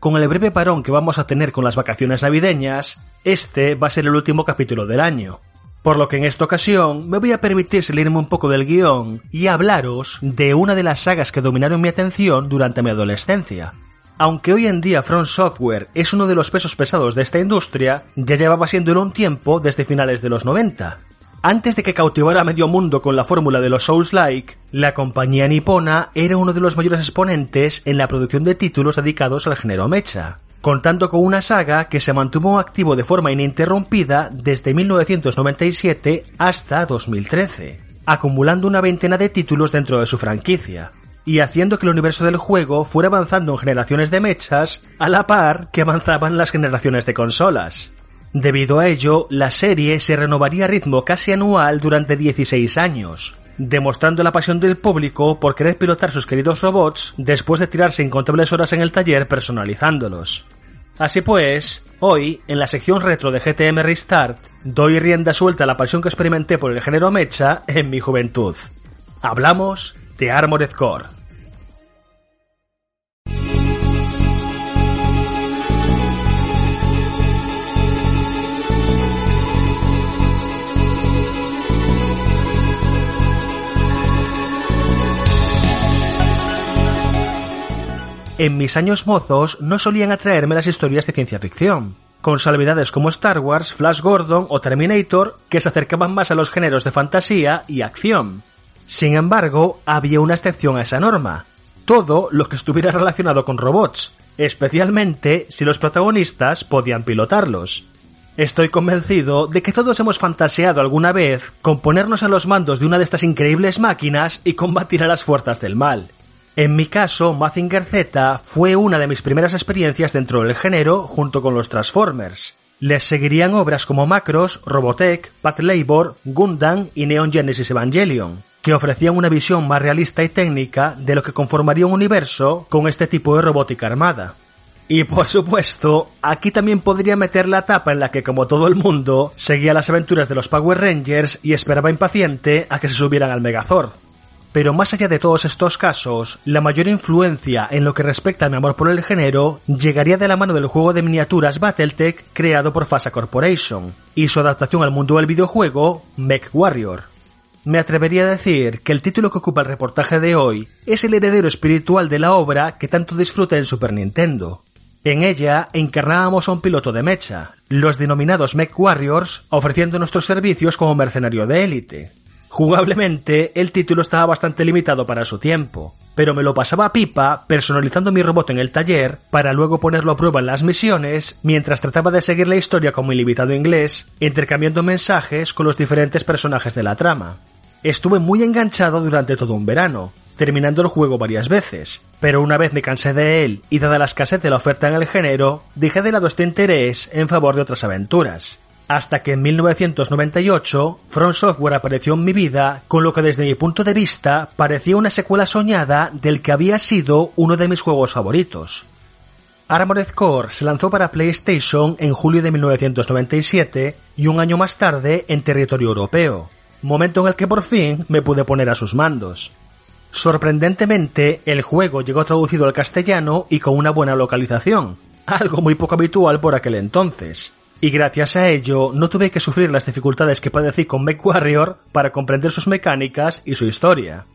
Con 0.00 0.16
el 0.16 0.26
breve 0.28 0.50
parón 0.50 0.82
que 0.82 0.90
vamos 0.90 1.18
a 1.18 1.26
tener 1.26 1.52
con 1.52 1.62
las 1.62 1.76
vacaciones 1.76 2.22
navideñas, 2.22 2.98
este 3.22 3.74
va 3.74 3.88
a 3.88 3.90
ser 3.90 4.06
el 4.06 4.14
último 4.14 4.46
capítulo 4.46 4.86
del 4.86 4.98
año. 4.98 5.40
Por 5.82 5.98
lo 5.98 6.08
que 6.08 6.16
en 6.16 6.24
esta 6.24 6.42
ocasión 6.42 7.10
me 7.10 7.18
voy 7.18 7.32
a 7.32 7.40
permitir 7.42 7.84
salirme 7.84 8.16
un 8.16 8.26
poco 8.26 8.48
del 8.48 8.64
guion 8.64 9.22
y 9.30 9.48
hablaros 9.48 10.16
de 10.22 10.54
una 10.54 10.74
de 10.74 10.84
las 10.84 11.00
sagas 11.00 11.32
que 11.32 11.42
dominaron 11.42 11.82
mi 11.82 11.88
atención 11.88 12.48
durante 12.48 12.82
mi 12.82 12.88
adolescencia. 12.88 13.74
Aunque 14.16 14.54
hoy 14.54 14.66
en 14.66 14.80
día 14.80 15.02
Front 15.02 15.26
Software 15.26 15.88
es 15.92 16.14
uno 16.14 16.26
de 16.26 16.34
los 16.34 16.50
pesos 16.50 16.76
pesados 16.76 17.14
de 17.14 17.20
esta 17.20 17.38
industria, 17.38 18.04
ya 18.16 18.36
llevaba 18.36 18.68
siéndolo 18.68 19.02
un 19.02 19.12
tiempo 19.12 19.60
desde 19.60 19.84
finales 19.84 20.22
de 20.22 20.30
los 20.30 20.46
90. 20.46 20.98
Antes 21.42 21.74
de 21.74 21.82
que 21.82 21.94
cautivara 21.94 22.42
a 22.42 22.44
medio 22.44 22.68
mundo 22.68 23.00
con 23.00 23.16
la 23.16 23.24
fórmula 23.24 23.62
de 23.62 23.70
los 23.70 23.84
Souls-like, 23.84 24.58
la 24.72 24.92
compañía 24.92 25.48
nipona 25.48 26.10
era 26.14 26.36
uno 26.36 26.52
de 26.52 26.60
los 26.60 26.76
mayores 26.76 27.00
exponentes 27.00 27.80
en 27.86 27.96
la 27.96 28.08
producción 28.08 28.44
de 28.44 28.54
títulos 28.54 28.96
dedicados 28.96 29.46
al 29.46 29.56
género 29.56 29.88
mecha, 29.88 30.40
contando 30.60 31.08
con 31.08 31.24
una 31.24 31.40
saga 31.40 31.86
que 31.86 31.98
se 31.98 32.12
mantuvo 32.12 32.58
activo 32.58 32.94
de 32.94 33.04
forma 33.04 33.32
ininterrumpida 33.32 34.28
desde 34.30 34.74
1997 34.74 36.24
hasta 36.36 36.84
2013, 36.84 37.80
acumulando 38.04 38.66
una 38.66 38.82
veintena 38.82 39.16
de 39.16 39.30
títulos 39.30 39.72
dentro 39.72 39.98
de 39.98 40.04
su 40.04 40.18
franquicia, 40.18 40.90
y 41.24 41.38
haciendo 41.38 41.78
que 41.78 41.86
el 41.86 41.92
universo 41.92 42.22
del 42.22 42.36
juego 42.36 42.84
fuera 42.84 43.06
avanzando 43.06 43.52
en 43.52 43.58
generaciones 43.58 44.10
de 44.10 44.20
mechas 44.20 44.84
a 44.98 45.08
la 45.08 45.26
par 45.26 45.70
que 45.70 45.80
avanzaban 45.80 46.36
las 46.36 46.50
generaciones 46.50 47.06
de 47.06 47.14
consolas. 47.14 47.92
Debido 48.32 48.78
a 48.78 48.86
ello, 48.86 49.26
la 49.28 49.50
serie 49.50 49.98
se 49.98 50.14
renovaría 50.14 50.66
a 50.66 50.68
ritmo 50.68 51.04
casi 51.04 51.32
anual 51.32 51.80
durante 51.80 52.16
16 52.16 52.78
años, 52.78 53.36
demostrando 53.58 54.22
la 54.22 54.30
pasión 54.30 54.60
del 54.60 54.76
público 54.76 55.40
por 55.40 55.56
querer 55.56 55.76
pilotar 55.76 56.12
sus 56.12 56.26
queridos 56.26 56.60
robots 56.60 57.14
después 57.16 57.58
de 57.58 57.66
tirarse 57.66 58.04
incontables 58.04 58.52
horas 58.52 58.72
en 58.72 58.82
el 58.82 58.92
taller 58.92 59.26
personalizándolos. 59.26 60.44
Así 60.98 61.22
pues, 61.22 61.84
hoy, 61.98 62.40
en 62.46 62.60
la 62.60 62.68
sección 62.68 63.00
retro 63.00 63.32
de 63.32 63.40
GTM 63.40 63.80
Restart, 63.80 64.38
doy 64.62 65.00
rienda 65.00 65.32
suelta 65.32 65.64
a 65.64 65.66
la 65.66 65.76
pasión 65.76 66.00
que 66.00 66.08
experimenté 66.08 66.56
por 66.56 66.72
el 66.72 66.80
género 66.80 67.10
mecha 67.10 67.62
en 67.66 67.90
mi 67.90 67.98
juventud. 67.98 68.54
Hablamos 69.22 69.96
de 70.18 70.30
Armored 70.30 70.70
Core. 70.70 71.19
En 88.40 88.56
mis 88.56 88.78
años 88.78 89.06
mozos 89.06 89.60
no 89.60 89.78
solían 89.78 90.12
atraerme 90.12 90.54
las 90.54 90.66
historias 90.66 91.06
de 91.06 91.12
ciencia 91.12 91.38
ficción, 91.38 91.94
con 92.22 92.38
salvedades 92.38 92.90
como 92.90 93.10
Star 93.10 93.38
Wars, 93.38 93.74
Flash 93.74 94.00
Gordon 94.00 94.46
o 94.48 94.62
Terminator 94.62 95.36
que 95.50 95.60
se 95.60 95.68
acercaban 95.68 96.14
más 96.14 96.30
a 96.30 96.34
los 96.34 96.48
géneros 96.48 96.82
de 96.82 96.90
fantasía 96.90 97.64
y 97.68 97.82
acción. 97.82 98.42
Sin 98.86 99.14
embargo, 99.14 99.82
había 99.84 100.20
una 100.20 100.32
excepción 100.32 100.78
a 100.78 100.80
esa 100.80 100.98
norma, 101.00 101.44
todo 101.84 102.28
lo 102.30 102.48
que 102.48 102.56
estuviera 102.56 102.90
relacionado 102.90 103.44
con 103.44 103.58
robots, 103.58 104.14
especialmente 104.38 105.46
si 105.50 105.66
los 105.66 105.76
protagonistas 105.76 106.64
podían 106.64 107.02
pilotarlos. 107.02 107.88
Estoy 108.38 108.70
convencido 108.70 109.48
de 109.48 109.60
que 109.60 109.72
todos 109.72 110.00
hemos 110.00 110.16
fantaseado 110.16 110.80
alguna 110.80 111.12
vez 111.12 111.52
con 111.60 111.80
ponernos 111.80 112.22
a 112.22 112.28
los 112.28 112.46
mandos 112.46 112.80
de 112.80 112.86
una 112.86 112.96
de 112.96 113.04
estas 113.04 113.22
increíbles 113.22 113.78
máquinas 113.80 114.40
y 114.44 114.54
combatir 114.54 115.02
a 115.02 115.08
las 115.08 115.24
fuerzas 115.24 115.60
del 115.60 115.76
mal. 115.76 116.08
En 116.56 116.74
mi 116.74 116.86
caso, 116.86 117.32
Mazinger 117.32 117.84
Z 117.84 118.40
fue 118.42 118.74
una 118.76 118.98
de 118.98 119.06
mis 119.06 119.22
primeras 119.22 119.54
experiencias 119.54 120.12
dentro 120.12 120.42
del 120.42 120.56
género 120.56 121.06
junto 121.06 121.42
con 121.42 121.54
los 121.54 121.68
Transformers. 121.68 122.58
Les 122.80 123.04
seguirían 123.04 123.54
obras 123.54 123.86
como 123.86 124.06
Macros, 124.06 124.60
Robotech, 124.64 125.30
Path 125.42 125.60
Labor, 125.60 126.16
Gundam 126.24 126.88
y 126.94 127.06
Neon 127.06 127.30
Genesis 127.30 127.70
Evangelion, 127.70 128.42
que 128.62 128.74
ofrecían 128.74 129.16
una 129.16 129.28
visión 129.28 129.68
más 129.68 129.80
realista 129.80 130.22
y 130.22 130.28
técnica 130.28 130.96
de 130.98 131.14
lo 131.14 131.22
que 131.22 131.32
conformaría 131.32 131.86
un 131.86 131.92
universo 131.92 132.66
con 132.68 132.88
este 132.88 133.06
tipo 133.06 133.36
de 133.36 133.42
robótica 133.42 133.86
armada. 133.86 134.34
Y 134.88 135.04
por 135.04 135.26
supuesto, 135.26 136.10
aquí 136.20 136.50
también 136.50 136.80
podría 136.80 137.14
meter 137.14 137.46
la 137.46 137.58
etapa 137.58 137.92
en 137.92 138.00
la 138.00 138.10
que, 138.10 138.24
como 138.24 138.48
todo 138.48 138.66
el 138.66 138.74
mundo, 138.74 139.32
seguía 139.36 139.72
las 139.72 139.88
aventuras 139.88 140.28
de 140.28 140.34
los 140.34 140.48
Power 140.48 140.80
Rangers 140.80 141.38
y 141.44 141.52
esperaba 141.52 141.90
impaciente 141.90 142.66
a 142.68 142.80
que 142.80 142.88
se 142.88 142.94
subieran 142.94 143.30
al 143.30 143.40
Megazord. 143.40 143.90
Pero 144.52 144.72
más 144.72 144.92
allá 144.92 145.06
de 145.06 145.20
todos 145.20 145.44
estos 145.44 145.78
casos, 145.78 146.40
la 146.44 146.60
mayor 146.60 146.88
influencia 146.88 147.68
en 147.70 147.84
lo 147.84 147.94
que 147.94 148.02
respecta 148.02 148.46
a 148.46 148.48
mi 148.48 148.56
amor 148.56 148.74
por 148.74 148.90
el 148.90 149.02
género 149.02 149.60
llegaría 149.66 150.16
de 150.16 150.26
la 150.26 150.36
mano 150.36 150.54
del 150.54 150.66
juego 150.66 150.92
de 150.92 151.02
miniaturas 151.02 151.60
Battletech 151.60 152.24
creado 152.32 152.72
por 152.72 152.86
Fasa 152.86 153.12
Corporation 153.12 153.94
y 154.16 154.26
su 154.26 154.40
adaptación 154.40 154.82
al 154.82 154.90
mundo 154.90 155.16
del 155.16 155.26
videojuego 155.26 156.02
Mech 156.16 156.50
Warrior. 156.52 157.04
Me 157.64 157.78
atrevería 157.78 158.24
a 158.24 158.30
decir 158.30 158.80
que 158.80 158.90
el 158.90 159.02
título 159.02 159.30
que 159.30 159.38
ocupa 159.38 159.60
el 159.60 159.68
reportaje 159.68 160.18
de 160.18 160.34
hoy 160.34 160.66
es 160.86 161.04
el 161.04 161.14
heredero 161.14 161.46
espiritual 161.46 162.08
de 162.08 162.18
la 162.18 162.32
obra 162.32 162.78
que 162.78 162.88
tanto 162.88 163.16
disfruté 163.16 163.58
en 163.58 163.66
Super 163.66 163.92
Nintendo. 163.92 164.64
En 165.04 165.22
ella 165.22 165.68
encarnábamos 165.72 166.48
a 166.48 166.52
un 166.52 166.60
piloto 166.60 166.90
de 166.90 167.02
mecha, 167.02 167.52
los 167.68 167.98
denominados 167.98 168.54
Mech 168.54 168.78
Warriors, 168.78 169.44
ofreciendo 169.48 169.98
nuestros 169.98 170.26
servicios 170.26 170.76
como 170.76 170.94
mercenario 170.94 171.46
de 171.46 171.64
élite. 171.64 172.19
Jugablemente, 172.50 173.52
el 173.54 173.70
título 173.70 174.02
estaba 174.02 174.26
bastante 174.26 174.64
limitado 174.64 175.06
para 175.06 175.24
su 175.24 175.38
tiempo, 175.38 175.94
pero 176.16 176.34
me 176.34 176.42
lo 176.42 176.52
pasaba 176.52 176.86
a 176.86 176.92
pipa 176.92 177.44
personalizando 177.46 178.10
mi 178.10 178.24
robot 178.24 178.50
en 178.50 178.58
el 178.58 178.72
taller 178.72 179.18
para 179.30 179.52
luego 179.52 179.78
ponerlo 179.78 180.10
a 180.10 180.16
prueba 180.16 180.40
en 180.40 180.46
las 180.46 180.64
misiones 180.64 181.38
mientras 181.44 181.80
trataba 181.80 182.10
de 182.10 182.20
seguir 182.20 182.48
la 182.48 182.56
historia 182.56 182.90
como 182.90 183.12
ilimitado 183.12 183.54
inglés, 183.54 184.10
intercambiando 184.18 184.82
mensajes 184.82 185.54
con 185.54 185.64
los 185.64 185.78
diferentes 185.78 186.24
personajes 186.24 186.74
de 186.74 186.82
la 186.82 186.96
trama. 186.96 187.36
Estuve 187.84 188.18
muy 188.18 188.42
enganchado 188.42 189.00
durante 189.00 189.36
todo 189.36 189.54
un 189.54 189.64
verano, 189.64 190.12
terminando 190.36 190.82
el 190.82 190.88
juego 190.88 191.18
varias 191.18 191.48
veces, 191.48 192.04
pero 192.18 192.42
una 192.42 192.58
vez 192.58 192.72
me 192.72 192.82
cansé 192.82 193.14
de 193.14 193.44
él 193.44 193.62
y 193.70 193.78
dada 193.78 194.00
la 194.00 194.06
escasez 194.06 194.42
de 194.42 194.50
la 194.50 194.56
oferta 194.56 194.88
en 194.88 194.96
el 194.96 195.06
género, 195.06 195.62
dejé 195.76 196.02
de 196.02 196.10
lado 196.10 196.26
este 196.26 196.42
interés 196.42 197.10
en 197.12 197.28
favor 197.28 197.54
de 197.54 197.62
otras 197.62 197.84
aventuras. 197.84 198.58
Hasta 198.90 199.22
que 199.22 199.34
en 199.34 199.42
1998 199.42 200.98
From 201.06 201.32
Software 201.32 201.74
apareció 201.74 202.14
en 202.14 202.24
mi 202.24 202.32
vida 202.32 202.82
con 202.88 203.04
lo 203.04 203.14
que 203.14 203.22
desde 203.22 203.44
mi 203.44 203.54
punto 203.54 203.84
de 203.84 203.94
vista 203.94 204.48
parecía 204.56 204.96
una 204.96 205.10
secuela 205.10 205.46
soñada 205.46 206.10
del 206.12 206.42
que 206.42 206.50
había 206.50 206.76
sido 206.80 207.30
uno 207.36 207.56
de 207.56 207.68
mis 207.68 207.82
juegos 207.82 208.10
favoritos. 208.10 208.86
Armored 209.68 210.08
Core 210.08 210.50
se 210.50 210.64
lanzó 210.64 210.90
para 210.90 211.12
PlayStation 211.12 211.94
en 212.00 212.12
julio 212.12 212.42
de 212.42 212.50
1997 212.50 213.96
y 214.16 214.26
un 214.26 214.40
año 214.40 214.56
más 214.56 214.76
tarde 214.76 215.24
en 215.28 215.42
territorio 215.42 215.86
europeo, 215.86 216.50
momento 216.82 217.20
en 217.20 217.28
el 217.28 217.36
que 217.36 217.46
por 217.46 217.62
fin 217.62 218.04
me 218.08 218.22
pude 218.22 218.42
poner 218.42 218.68
a 218.70 218.74
sus 218.74 218.96
mandos. 218.96 219.52
Sorprendentemente, 220.10 221.42
el 221.46 221.62
juego 221.62 222.02
llegó 222.02 222.24
traducido 222.24 222.66
al 222.66 222.72
castellano 222.72 223.46
y 223.50 223.60
con 223.60 223.76
una 223.78 223.90
buena 223.90 224.16
localización, 224.16 224.96
algo 225.26 225.62
muy 225.62 225.76
poco 225.76 225.94
habitual 225.94 226.40
por 226.40 226.56
aquel 226.56 226.74
entonces. 226.74 227.52
Y 227.80 227.90
gracias 227.90 228.36
a 228.36 228.48
ello 228.48 228.92
no 228.94 229.08
tuve 229.08 229.30
que 229.30 229.40
sufrir 229.40 229.70
las 229.70 229.86
dificultades 229.86 230.40
que 230.40 230.50
padecí 230.50 230.84
con 230.84 231.02
MechWarrior 231.04 231.78
para 231.92 232.12
comprender 232.12 232.50
sus 232.50 232.66
mecánicas 232.66 233.42
y 233.46 233.54
su 233.54 233.66
historia. 233.66 234.26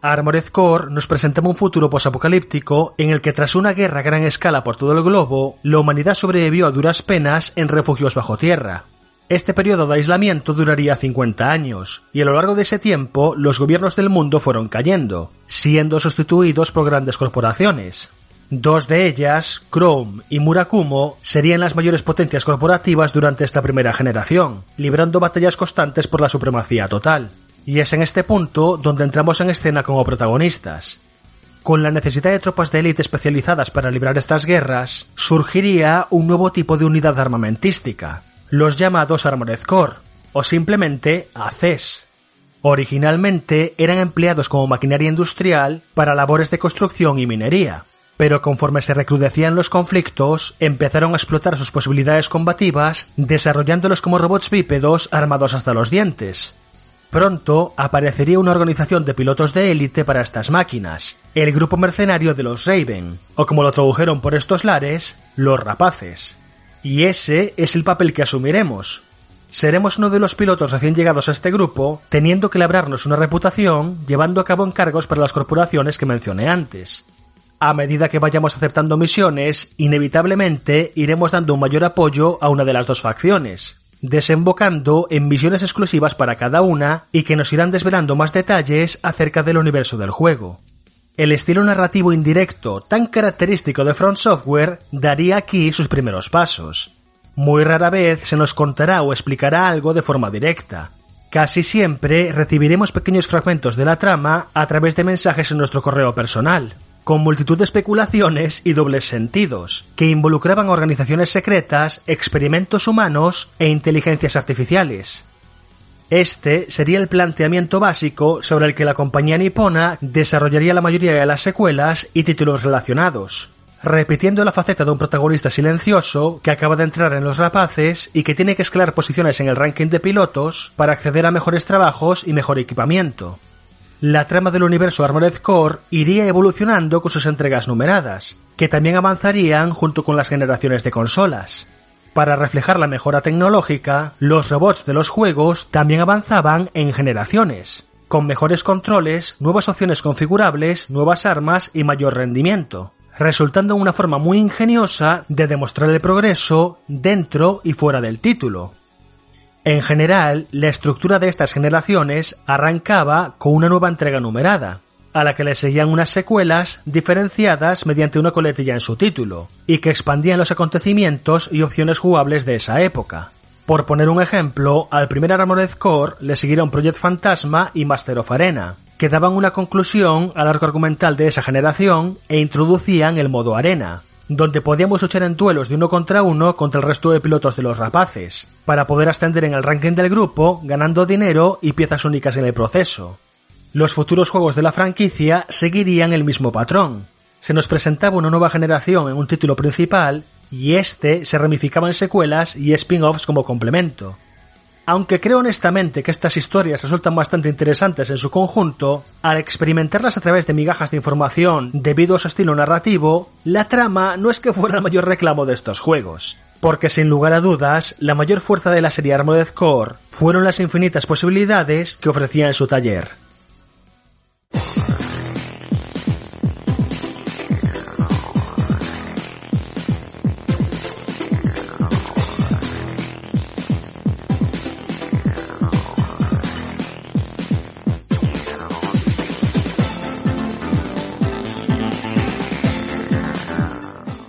Armored 0.00 0.46
Core 0.48 0.90
nos 0.90 1.06
presentaba 1.06 1.48
un 1.48 1.56
futuro 1.56 1.90
posapocalíptico 1.90 2.94
en 2.98 3.10
el 3.10 3.20
que 3.20 3.32
tras 3.32 3.54
una 3.54 3.72
guerra 3.72 4.00
a 4.00 4.02
gran 4.02 4.22
escala 4.22 4.62
por 4.62 4.76
todo 4.76 4.92
el 4.92 5.02
globo, 5.02 5.58
la 5.62 5.78
humanidad 5.78 6.14
sobrevivió 6.14 6.66
a 6.66 6.70
duras 6.70 7.02
penas 7.02 7.52
en 7.56 7.68
refugios 7.68 8.14
bajo 8.14 8.36
tierra. 8.36 8.84
Este 9.28 9.54
periodo 9.54 9.86
de 9.86 9.96
aislamiento 9.96 10.54
duraría 10.54 10.94
50 10.94 11.50
años, 11.50 12.04
y 12.12 12.20
a 12.22 12.24
lo 12.24 12.34
largo 12.34 12.54
de 12.54 12.62
ese 12.62 12.78
tiempo 12.78 13.34
los 13.36 13.58
gobiernos 13.58 13.96
del 13.96 14.08
mundo 14.08 14.40
fueron 14.40 14.68
cayendo, 14.68 15.32
siendo 15.46 16.00
sustituidos 16.00 16.70
por 16.70 16.86
grandes 16.86 17.18
corporaciones. 17.18 18.10
Dos 18.50 18.88
de 18.88 19.06
ellas, 19.06 19.62
Chrome 19.70 20.22
y 20.30 20.40
Murakumo, 20.40 21.18
serían 21.20 21.60
las 21.60 21.76
mayores 21.76 22.02
potencias 22.02 22.46
corporativas 22.46 23.12
durante 23.12 23.44
esta 23.44 23.60
primera 23.60 23.92
generación, 23.92 24.64
librando 24.78 25.20
batallas 25.20 25.56
constantes 25.56 26.06
por 26.06 26.22
la 26.22 26.30
supremacía 26.30 26.88
total. 26.88 27.28
Y 27.66 27.80
es 27.80 27.92
en 27.92 28.00
este 28.00 28.24
punto 28.24 28.78
donde 28.78 29.04
entramos 29.04 29.42
en 29.42 29.50
escena 29.50 29.82
como 29.82 30.02
protagonistas. 30.02 31.02
Con 31.62 31.82
la 31.82 31.90
necesidad 31.90 32.30
de 32.30 32.38
tropas 32.38 32.72
de 32.72 32.78
élite 32.78 33.02
especializadas 33.02 33.70
para 33.70 33.90
librar 33.90 34.16
estas 34.16 34.46
guerras, 34.46 35.08
surgiría 35.14 36.06
un 36.08 36.26
nuevo 36.26 36.50
tipo 36.50 36.78
de 36.78 36.86
unidad 36.86 37.20
armamentística, 37.20 38.22
los 38.48 38.76
llamados 38.76 39.26
Armored 39.26 39.60
Core, 39.60 39.96
o 40.32 40.42
simplemente 40.42 41.28
ACES. 41.34 42.06
Originalmente 42.62 43.74
eran 43.76 43.98
empleados 43.98 44.48
como 44.48 44.66
maquinaria 44.66 45.10
industrial 45.10 45.82
para 45.92 46.14
labores 46.14 46.50
de 46.50 46.58
construcción 46.58 47.18
y 47.18 47.26
minería, 47.26 47.84
pero 48.18 48.42
conforme 48.42 48.82
se 48.82 48.92
recrudecían 48.92 49.54
los 49.54 49.70
conflictos, 49.70 50.56
empezaron 50.58 51.12
a 51.12 51.16
explotar 51.16 51.56
sus 51.56 51.70
posibilidades 51.70 52.28
combativas, 52.28 53.06
desarrollándolos 53.16 54.02
como 54.02 54.18
robots 54.18 54.50
bípedos 54.50 55.08
armados 55.12 55.54
hasta 55.54 55.72
los 55.72 55.88
dientes. 55.88 56.56
Pronto 57.10 57.72
aparecería 57.76 58.40
una 58.40 58.50
organización 58.50 59.04
de 59.04 59.14
pilotos 59.14 59.54
de 59.54 59.70
élite 59.70 60.04
para 60.04 60.20
estas 60.20 60.50
máquinas, 60.50 61.16
el 61.34 61.52
grupo 61.52 61.76
mercenario 61.76 62.34
de 62.34 62.42
los 62.42 62.66
Raven, 62.66 63.20
o 63.36 63.46
como 63.46 63.62
lo 63.62 63.70
tradujeron 63.70 64.20
por 64.20 64.34
estos 64.34 64.64
lares, 64.64 65.16
los 65.36 65.60
rapaces. 65.60 66.36
Y 66.82 67.04
ese 67.04 67.54
es 67.56 67.76
el 67.76 67.84
papel 67.84 68.12
que 68.12 68.22
asumiremos. 68.22 69.04
Seremos 69.48 69.96
uno 69.96 70.10
de 70.10 70.18
los 70.18 70.34
pilotos 70.34 70.72
recién 70.72 70.96
llegados 70.96 71.28
a 71.28 71.32
este 71.32 71.52
grupo, 71.52 72.02
teniendo 72.08 72.50
que 72.50 72.58
labrarnos 72.58 73.06
una 73.06 73.16
reputación, 73.16 74.04
llevando 74.08 74.40
a 74.40 74.44
cabo 74.44 74.66
encargos 74.66 75.06
para 75.06 75.20
las 75.20 75.32
corporaciones 75.32 75.98
que 75.98 76.04
mencioné 76.04 76.48
antes. 76.48 77.04
A 77.60 77.74
medida 77.74 78.08
que 78.08 78.20
vayamos 78.20 78.56
aceptando 78.56 78.96
misiones, 78.96 79.74
inevitablemente 79.78 80.92
iremos 80.94 81.32
dando 81.32 81.54
un 81.54 81.60
mayor 81.60 81.84
apoyo 81.84 82.38
a 82.40 82.50
una 82.50 82.64
de 82.64 82.72
las 82.72 82.86
dos 82.86 83.00
facciones, 83.00 83.80
desembocando 84.00 85.08
en 85.10 85.26
misiones 85.26 85.62
exclusivas 85.62 86.14
para 86.14 86.36
cada 86.36 86.62
una 86.62 87.04
y 87.10 87.24
que 87.24 87.34
nos 87.34 87.52
irán 87.52 87.72
desvelando 87.72 88.14
más 88.14 88.32
detalles 88.32 89.00
acerca 89.02 89.42
del 89.42 89.56
universo 89.56 89.96
del 89.96 90.10
juego. 90.10 90.60
El 91.16 91.32
estilo 91.32 91.64
narrativo 91.64 92.12
indirecto 92.12 92.80
tan 92.80 93.08
característico 93.08 93.84
de 93.84 93.94
Front 93.94 94.18
Software 94.18 94.78
daría 94.92 95.36
aquí 95.36 95.72
sus 95.72 95.88
primeros 95.88 96.30
pasos. 96.30 96.92
Muy 97.34 97.64
rara 97.64 97.90
vez 97.90 98.20
se 98.22 98.36
nos 98.36 98.54
contará 98.54 99.02
o 99.02 99.12
explicará 99.12 99.68
algo 99.68 99.94
de 99.94 100.02
forma 100.02 100.30
directa. 100.30 100.92
Casi 101.28 101.64
siempre 101.64 102.30
recibiremos 102.30 102.92
pequeños 102.92 103.26
fragmentos 103.26 103.74
de 103.74 103.84
la 103.84 103.96
trama 103.96 104.46
a 104.54 104.66
través 104.68 104.94
de 104.94 105.02
mensajes 105.02 105.50
en 105.50 105.58
nuestro 105.58 105.82
correo 105.82 106.14
personal, 106.14 106.74
con 107.08 107.22
multitud 107.22 107.56
de 107.56 107.64
especulaciones 107.64 108.60
y 108.64 108.74
dobles 108.74 109.06
sentidos, 109.06 109.86
que 109.96 110.10
involucraban 110.10 110.68
organizaciones 110.68 111.30
secretas, 111.30 112.02
experimentos 112.06 112.86
humanos 112.86 113.48
e 113.58 113.70
inteligencias 113.70 114.36
artificiales. 114.36 115.24
Este 116.10 116.66
sería 116.68 116.98
el 116.98 117.08
planteamiento 117.08 117.80
básico 117.80 118.42
sobre 118.42 118.66
el 118.66 118.74
que 118.74 118.84
la 118.84 118.92
compañía 118.92 119.38
nipona 119.38 119.96
desarrollaría 120.02 120.74
la 120.74 120.82
mayoría 120.82 121.14
de 121.14 121.24
las 121.24 121.40
secuelas 121.40 122.10
y 122.12 122.24
títulos 122.24 122.62
relacionados, 122.62 123.52
repitiendo 123.82 124.44
la 124.44 124.52
faceta 124.52 124.84
de 124.84 124.90
un 124.90 124.98
protagonista 124.98 125.48
silencioso 125.48 126.40
que 126.42 126.50
acaba 126.50 126.76
de 126.76 126.84
entrar 126.84 127.14
en 127.14 127.24
los 127.24 127.38
rapaces 127.38 128.10
y 128.12 128.22
que 128.22 128.34
tiene 128.34 128.54
que 128.54 128.60
escalar 128.60 128.92
posiciones 128.92 129.40
en 129.40 129.48
el 129.48 129.56
ranking 129.56 129.86
de 129.86 130.00
pilotos 130.00 130.72
para 130.76 130.92
acceder 130.92 131.24
a 131.24 131.30
mejores 131.30 131.64
trabajos 131.64 132.28
y 132.28 132.34
mejor 132.34 132.58
equipamiento. 132.58 133.38
La 134.00 134.28
trama 134.28 134.52
del 134.52 134.62
universo 134.62 135.02
Armored 135.04 135.38
Core 135.38 135.78
iría 135.90 136.24
evolucionando 136.26 137.02
con 137.02 137.10
sus 137.10 137.26
entregas 137.26 137.66
numeradas, 137.66 138.38
que 138.56 138.68
también 138.68 138.94
avanzarían 138.94 139.70
junto 139.70 140.04
con 140.04 140.16
las 140.16 140.28
generaciones 140.28 140.84
de 140.84 140.92
consolas. 140.92 141.66
Para 142.14 142.36
reflejar 142.36 142.78
la 142.78 142.86
mejora 142.86 143.22
tecnológica, 143.22 144.12
los 144.20 144.50
robots 144.50 144.84
de 144.86 144.94
los 144.94 145.08
juegos 145.08 145.72
también 145.72 146.00
avanzaban 146.00 146.70
en 146.74 146.92
generaciones, 146.92 147.88
con 148.06 148.24
mejores 148.24 148.62
controles, 148.62 149.34
nuevas 149.40 149.68
opciones 149.68 150.00
configurables, 150.00 150.90
nuevas 150.90 151.26
armas 151.26 151.72
y 151.74 151.82
mayor 151.82 152.14
rendimiento, 152.14 152.92
resultando 153.18 153.74
una 153.74 153.92
forma 153.92 154.18
muy 154.18 154.38
ingeniosa 154.38 155.24
de 155.26 155.48
demostrar 155.48 155.90
el 155.90 156.00
progreso 156.00 156.78
dentro 156.86 157.62
y 157.64 157.72
fuera 157.72 158.00
del 158.00 158.20
título. 158.20 158.74
En 159.68 159.82
general, 159.82 160.46
la 160.50 160.68
estructura 160.68 161.18
de 161.18 161.28
estas 161.28 161.52
generaciones 161.52 162.40
arrancaba 162.46 163.34
con 163.36 163.52
una 163.52 163.68
nueva 163.68 163.90
entrega 163.90 164.18
numerada, 164.18 164.80
a 165.12 165.24
la 165.24 165.34
que 165.34 165.44
le 165.44 165.54
seguían 165.54 165.90
unas 165.90 166.08
secuelas 166.08 166.80
diferenciadas 166.86 167.84
mediante 167.84 168.18
una 168.18 168.30
coletilla 168.30 168.72
en 168.72 168.80
su 168.80 168.96
título, 168.96 169.48
y 169.66 169.80
que 169.80 169.90
expandían 169.90 170.38
los 170.38 170.50
acontecimientos 170.50 171.50
y 171.52 171.60
opciones 171.60 171.98
jugables 171.98 172.46
de 172.46 172.56
esa 172.56 172.80
época. 172.80 173.30
Por 173.66 173.84
poner 173.84 174.08
un 174.08 174.22
ejemplo, 174.22 174.88
al 174.90 175.06
primer 175.06 175.34
Armored 175.34 175.72
Core 175.72 176.14
le 176.20 176.36
siguieron 176.36 176.70
Project 176.70 176.96
Fantasma 176.96 177.70
y 177.74 177.84
Master 177.84 178.20
of 178.20 178.32
Arena, 178.32 178.76
que 178.96 179.10
daban 179.10 179.34
una 179.34 179.50
conclusión 179.50 180.32
al 180.34 180.48
arco 180.48 180.64
argumental 180.64 181.18
de 181.18 181.26
esa 181.26 181.42
generación 181.42 182.16
e 182.30 182.40
introducían 182.40 183.18
el 183.18 183.28
modo 183.28 183.54
arena, 183.54 184.00
donde 184.28 184.60
podíamos 184.60 185.00
luchar 185.00 185.22
en 185.22 185.36
duelos 185.36 185.68
de 185.68 185.74
uno 185.74 185.88
contra 185.88 186.22
uno 186.22 186.54
contra 186.54 186.80
el 186.80 186.86
resto 186.86 187.10
de 187.10 187.20
pilotos 187.20 187.56
de 187.56 187.62
los 187.62 187.78
rapaces, 187.78 188.48
para 188.64 188.86
poder 188.86 189.08
ascender 189.08 189.44
en 189.44 189.54
el 189.54 189.62
ranking 189.62 189.92
del 189.92 190.10
grupo, 190.10 190.60
ganando 190.64 191.06
dinero 191.06 191.58
y 191.62 191.72
piezas 191.72 192.04
únicas 192.04 192.36
en 192.36 192.44
el 192.44 192.54
proceso. 192.54 193.18
Los 193.72 193.92
futuros 193.92 194.30
juegos 194.30 194.54
de 194.54 194.62
la 194.62 194.72
franquicia 194.72 195.46
seguirían 195.48 196.12
el 196.12 196.24
mismo 196.24 196.52
patrón. 196.52 197.06
Se 197.40 197.54
nos 197.54 197.68
presentaba 197.68 198.16
una 198.16 198.30
nueva 198.30 198.50
generación 198.50 199.10
en 199.10 199.16
un 199.16 199.26
título 199.26 199.56
principal 199.56 200.24
y 200.50 200.74
este 200.74 201.24
se 201.24 201.38
ramificaba 201.38 201.88
en 201.88 201.94
secuelas 201.94 202.56
y 202.56 202.72
spin-offs 202.72 203.26
como 203.26 203.44
complemento. 203.44 204.16
Aunque 204.90 205.20
creo 205.20 205.40
honestamente 205.40 206.02
que 206.02 206.10
estas 206.10 206.38
historias 206.38 206.80
resultan 206.80 207.14
bastante 207.14 207.50
interesantes 207.50 208.08
en 208.08 208.16
su 208.16 208.30
conjunto, 208.30 209.04
al 209.20 209.36
experimentarlas 209.36 210.16
a 210.16 210.22
través 210.22 210.46
de 210.46 210.54
migajas 210.54 210.90
de 210.90 210.96
información 210.96 211.68
debido 211.74 212.16
a 212.16 212.18
su 212.18 212.26
estilo 212.26 212.54
narrativo, 212.54 213.30
la 213.44 213.68
trama 213.68 214.16
no 214.16 214.30
es 214.30 214.40
que 214.40 214.54
fuera 214.54 214.76
el 214.76 214.82
mayor 214.82 215.06
reclamo 215.06 215.44
de 215.44 215.52
estos 215.52 215.78
juegos. 215.78 216.38
Porque 216.60 216.88
sin 216.88 217.10
lugar 217.10 217.34
a 217.34 217.42
dudas, 217.42 217.96
la 217.98 218.14
mayor 218.14 218.40
fuerza 218.40 218.70
de 218.70 218.80
la 218.80 218.90
serie 218.90 219.12
Armored 219.12 219.48
Core 219.48 219.96
fueron 220.10 220.42
las 220.42 220.58
infinitas 220.58 221.04
posibilidades 221.04 221.98
que 221.98 222.08
ofrecía 222.08 222.46
en 222.46 222.54
su 222.54 222.66
taller. 222.66 223.10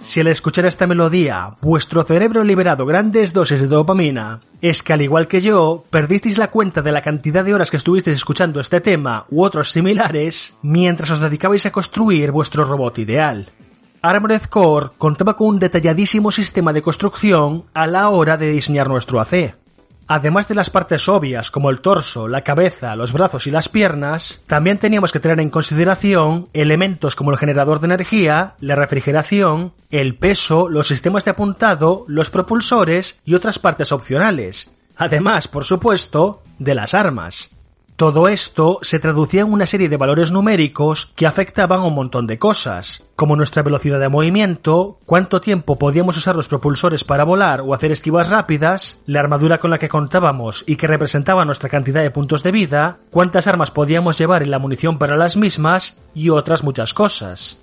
Si 0.09 0.21
al 0.21 0.27
escuchar 0.27 0.65
esta 0.65 0.88
melodía 0.88 1.51
vuestro 1.61 2.01
cerebro 2.01 2.41
ha 2.41 2.43
liberado 2.43 2.88
grandes 2.88 3.31
dosis 3.31 3.61
de 3.61 3.67
dopamina, 3.67 4.41
es 4.59 4.81
que 4.81 4.93
al 4.93 5.03
igual 5.03 5.27
que 5.27 5.39
yo, 5.39 5.85
perdisteis 5.91 6.39
la 6.39 6.49
cuenta 6.49 6.81
de 6.81 6.91
la 6.91 7.03
cantidad 7.03 7.45
de 7.45 7.53
horas 7.53 7.69
que 7.69 7.77
estuvisteis 7.77 8.17
escuchando 8.17 8.59
este 8.59 8.81
tema 8.81 9.25
u 9.29 9.43
otros 9.43 9.71
similares 9.71 10.55
mientras 10.63 11.11
os 11.11 11.19
dedicabais 11.19 11.67
a 11.67 11.71
construir 11.71 12.31
vuestro 12.31 12.65
robot 12.65 12.97
ideal. 12.97 13.51
Armored 14.01 14.41
Core 14.49 14.88
contaba 14.97 15.35
con 15.35 15.47
un 15.47 15.59
detalladísimo 15.59 16.31
sistema 16.31 16.73
de 16.73 16.81
construcción 16.81 17.65
a 17.75 17.85
la 17.85 18.09
hora 18.09 18.35
de 18.35 18.49
diseñar 18.49 18.88
nuestro 18.88 19.19
AC. 19.19 19.58
Además 20.11 20.47
de 20.47 20.55
las 20.55 20.71
partes 20.71 21.07
obvias 21.07 21.51
como 21.51 21.69
el 21.69 21.81
torso, 21.81 22.27
la 22.27 22.41
cabeza, 22.41 22.95
los 22.95 23.13
brazos 23.13 23.45
y 23.45 23.51
las 23.51 23.69
piernas, 23.69 24.41
también 24.47 24.79
teníamos 24.79 25.11
que 25.11 25.19
tener 25.19 25.39
en 25.39 25.51
consideración 25.51 26.49
elementos 26.51 27.13
como 27.15 27.29
el 27.29 27.38
generador 27.38 27.79
de 27.79 27.85
energía, 27.85 28.55
la 28.59 28.73
refrigeración, 28.73 29.71
el 29.91 30.15
peso, 30.15 30.67
los 30.67 30.88
sistemas 30.88 31.25
de 31.25 31.31
apuntado, 31.31 32.05
los 32.07 32.31
propulsores 32.31 33.19
y 33.23 33.35
otras 33.35 33.59
partes 33.59 33.91
opcionales. 33.91 34.71
Además, 34.97 35.47
por 35.47 35.63
supuesto, 35.63 36.41
de 36.57 36.73
las 36.73 36.95
armas. 36.95 37.51
Todo 37.99 38.29
esto 38.29 38.79
se 38.81 38.97
traducía 38.97 39.41
en 39.41 39.51
una 39.51 39.65
serie 39.65 39.89
de 39.89 39.97
valores 39.97 40.31
numéricos 40.31 41.11
que 41.17 41.27
afectaban 41.27 41.81
a 41.81 41.83
un 41.83 41.95
montón 41.95 42.27
de 42.27 42.39
cosas, 42.39 43.09
como 43.17 43.35
nuestra 43.35 43.61
velocidad 43.61 43.99
de 43.99 44.07
movimiento, 44.07 44.99
cuánto 45.05 45.41
tiempo 45.41 45.77
podíamos 45.77 46.15
usar 46.15 46.37
los 46.37 46.47
propulsores 46.47 47.03
para 47.03 47.25
volar 47.25 47.59
o 47.59 47.73
hacer 47.73 47.91
esquivas 47.91 48.29
rápidas, 48.29 49.01
la 49.05 49.19
armadura 49.19 49.57
con 49.57 49.69
la 49.69 49.79
que 49.79 49.89
contábamos 49.89 50.63
y 50.65 50.77
que 50.77 50.87
representaba 50.87 51.43
nuestra 51.43 51.67
cantidad 51.67 52.01
de 52.01 52.09
puntos 52.09 52.41
de 52.41 52.53
vida, 52.53 52.99
cuántas 53.11 53.47
armas 53.47 53.69
podíamos 53.69 54.17
llevar 54.17 54.43
y 54.43 54.45
la 54.45 54.59
munición 54.59 54.97
para 54.97 55.17
las 55.17 55.35
mismas 55.35 55.99
y 56.15 56.29
otras 56.29 56.63
muchas 56.63 56.93
cosas. 56.93 57.57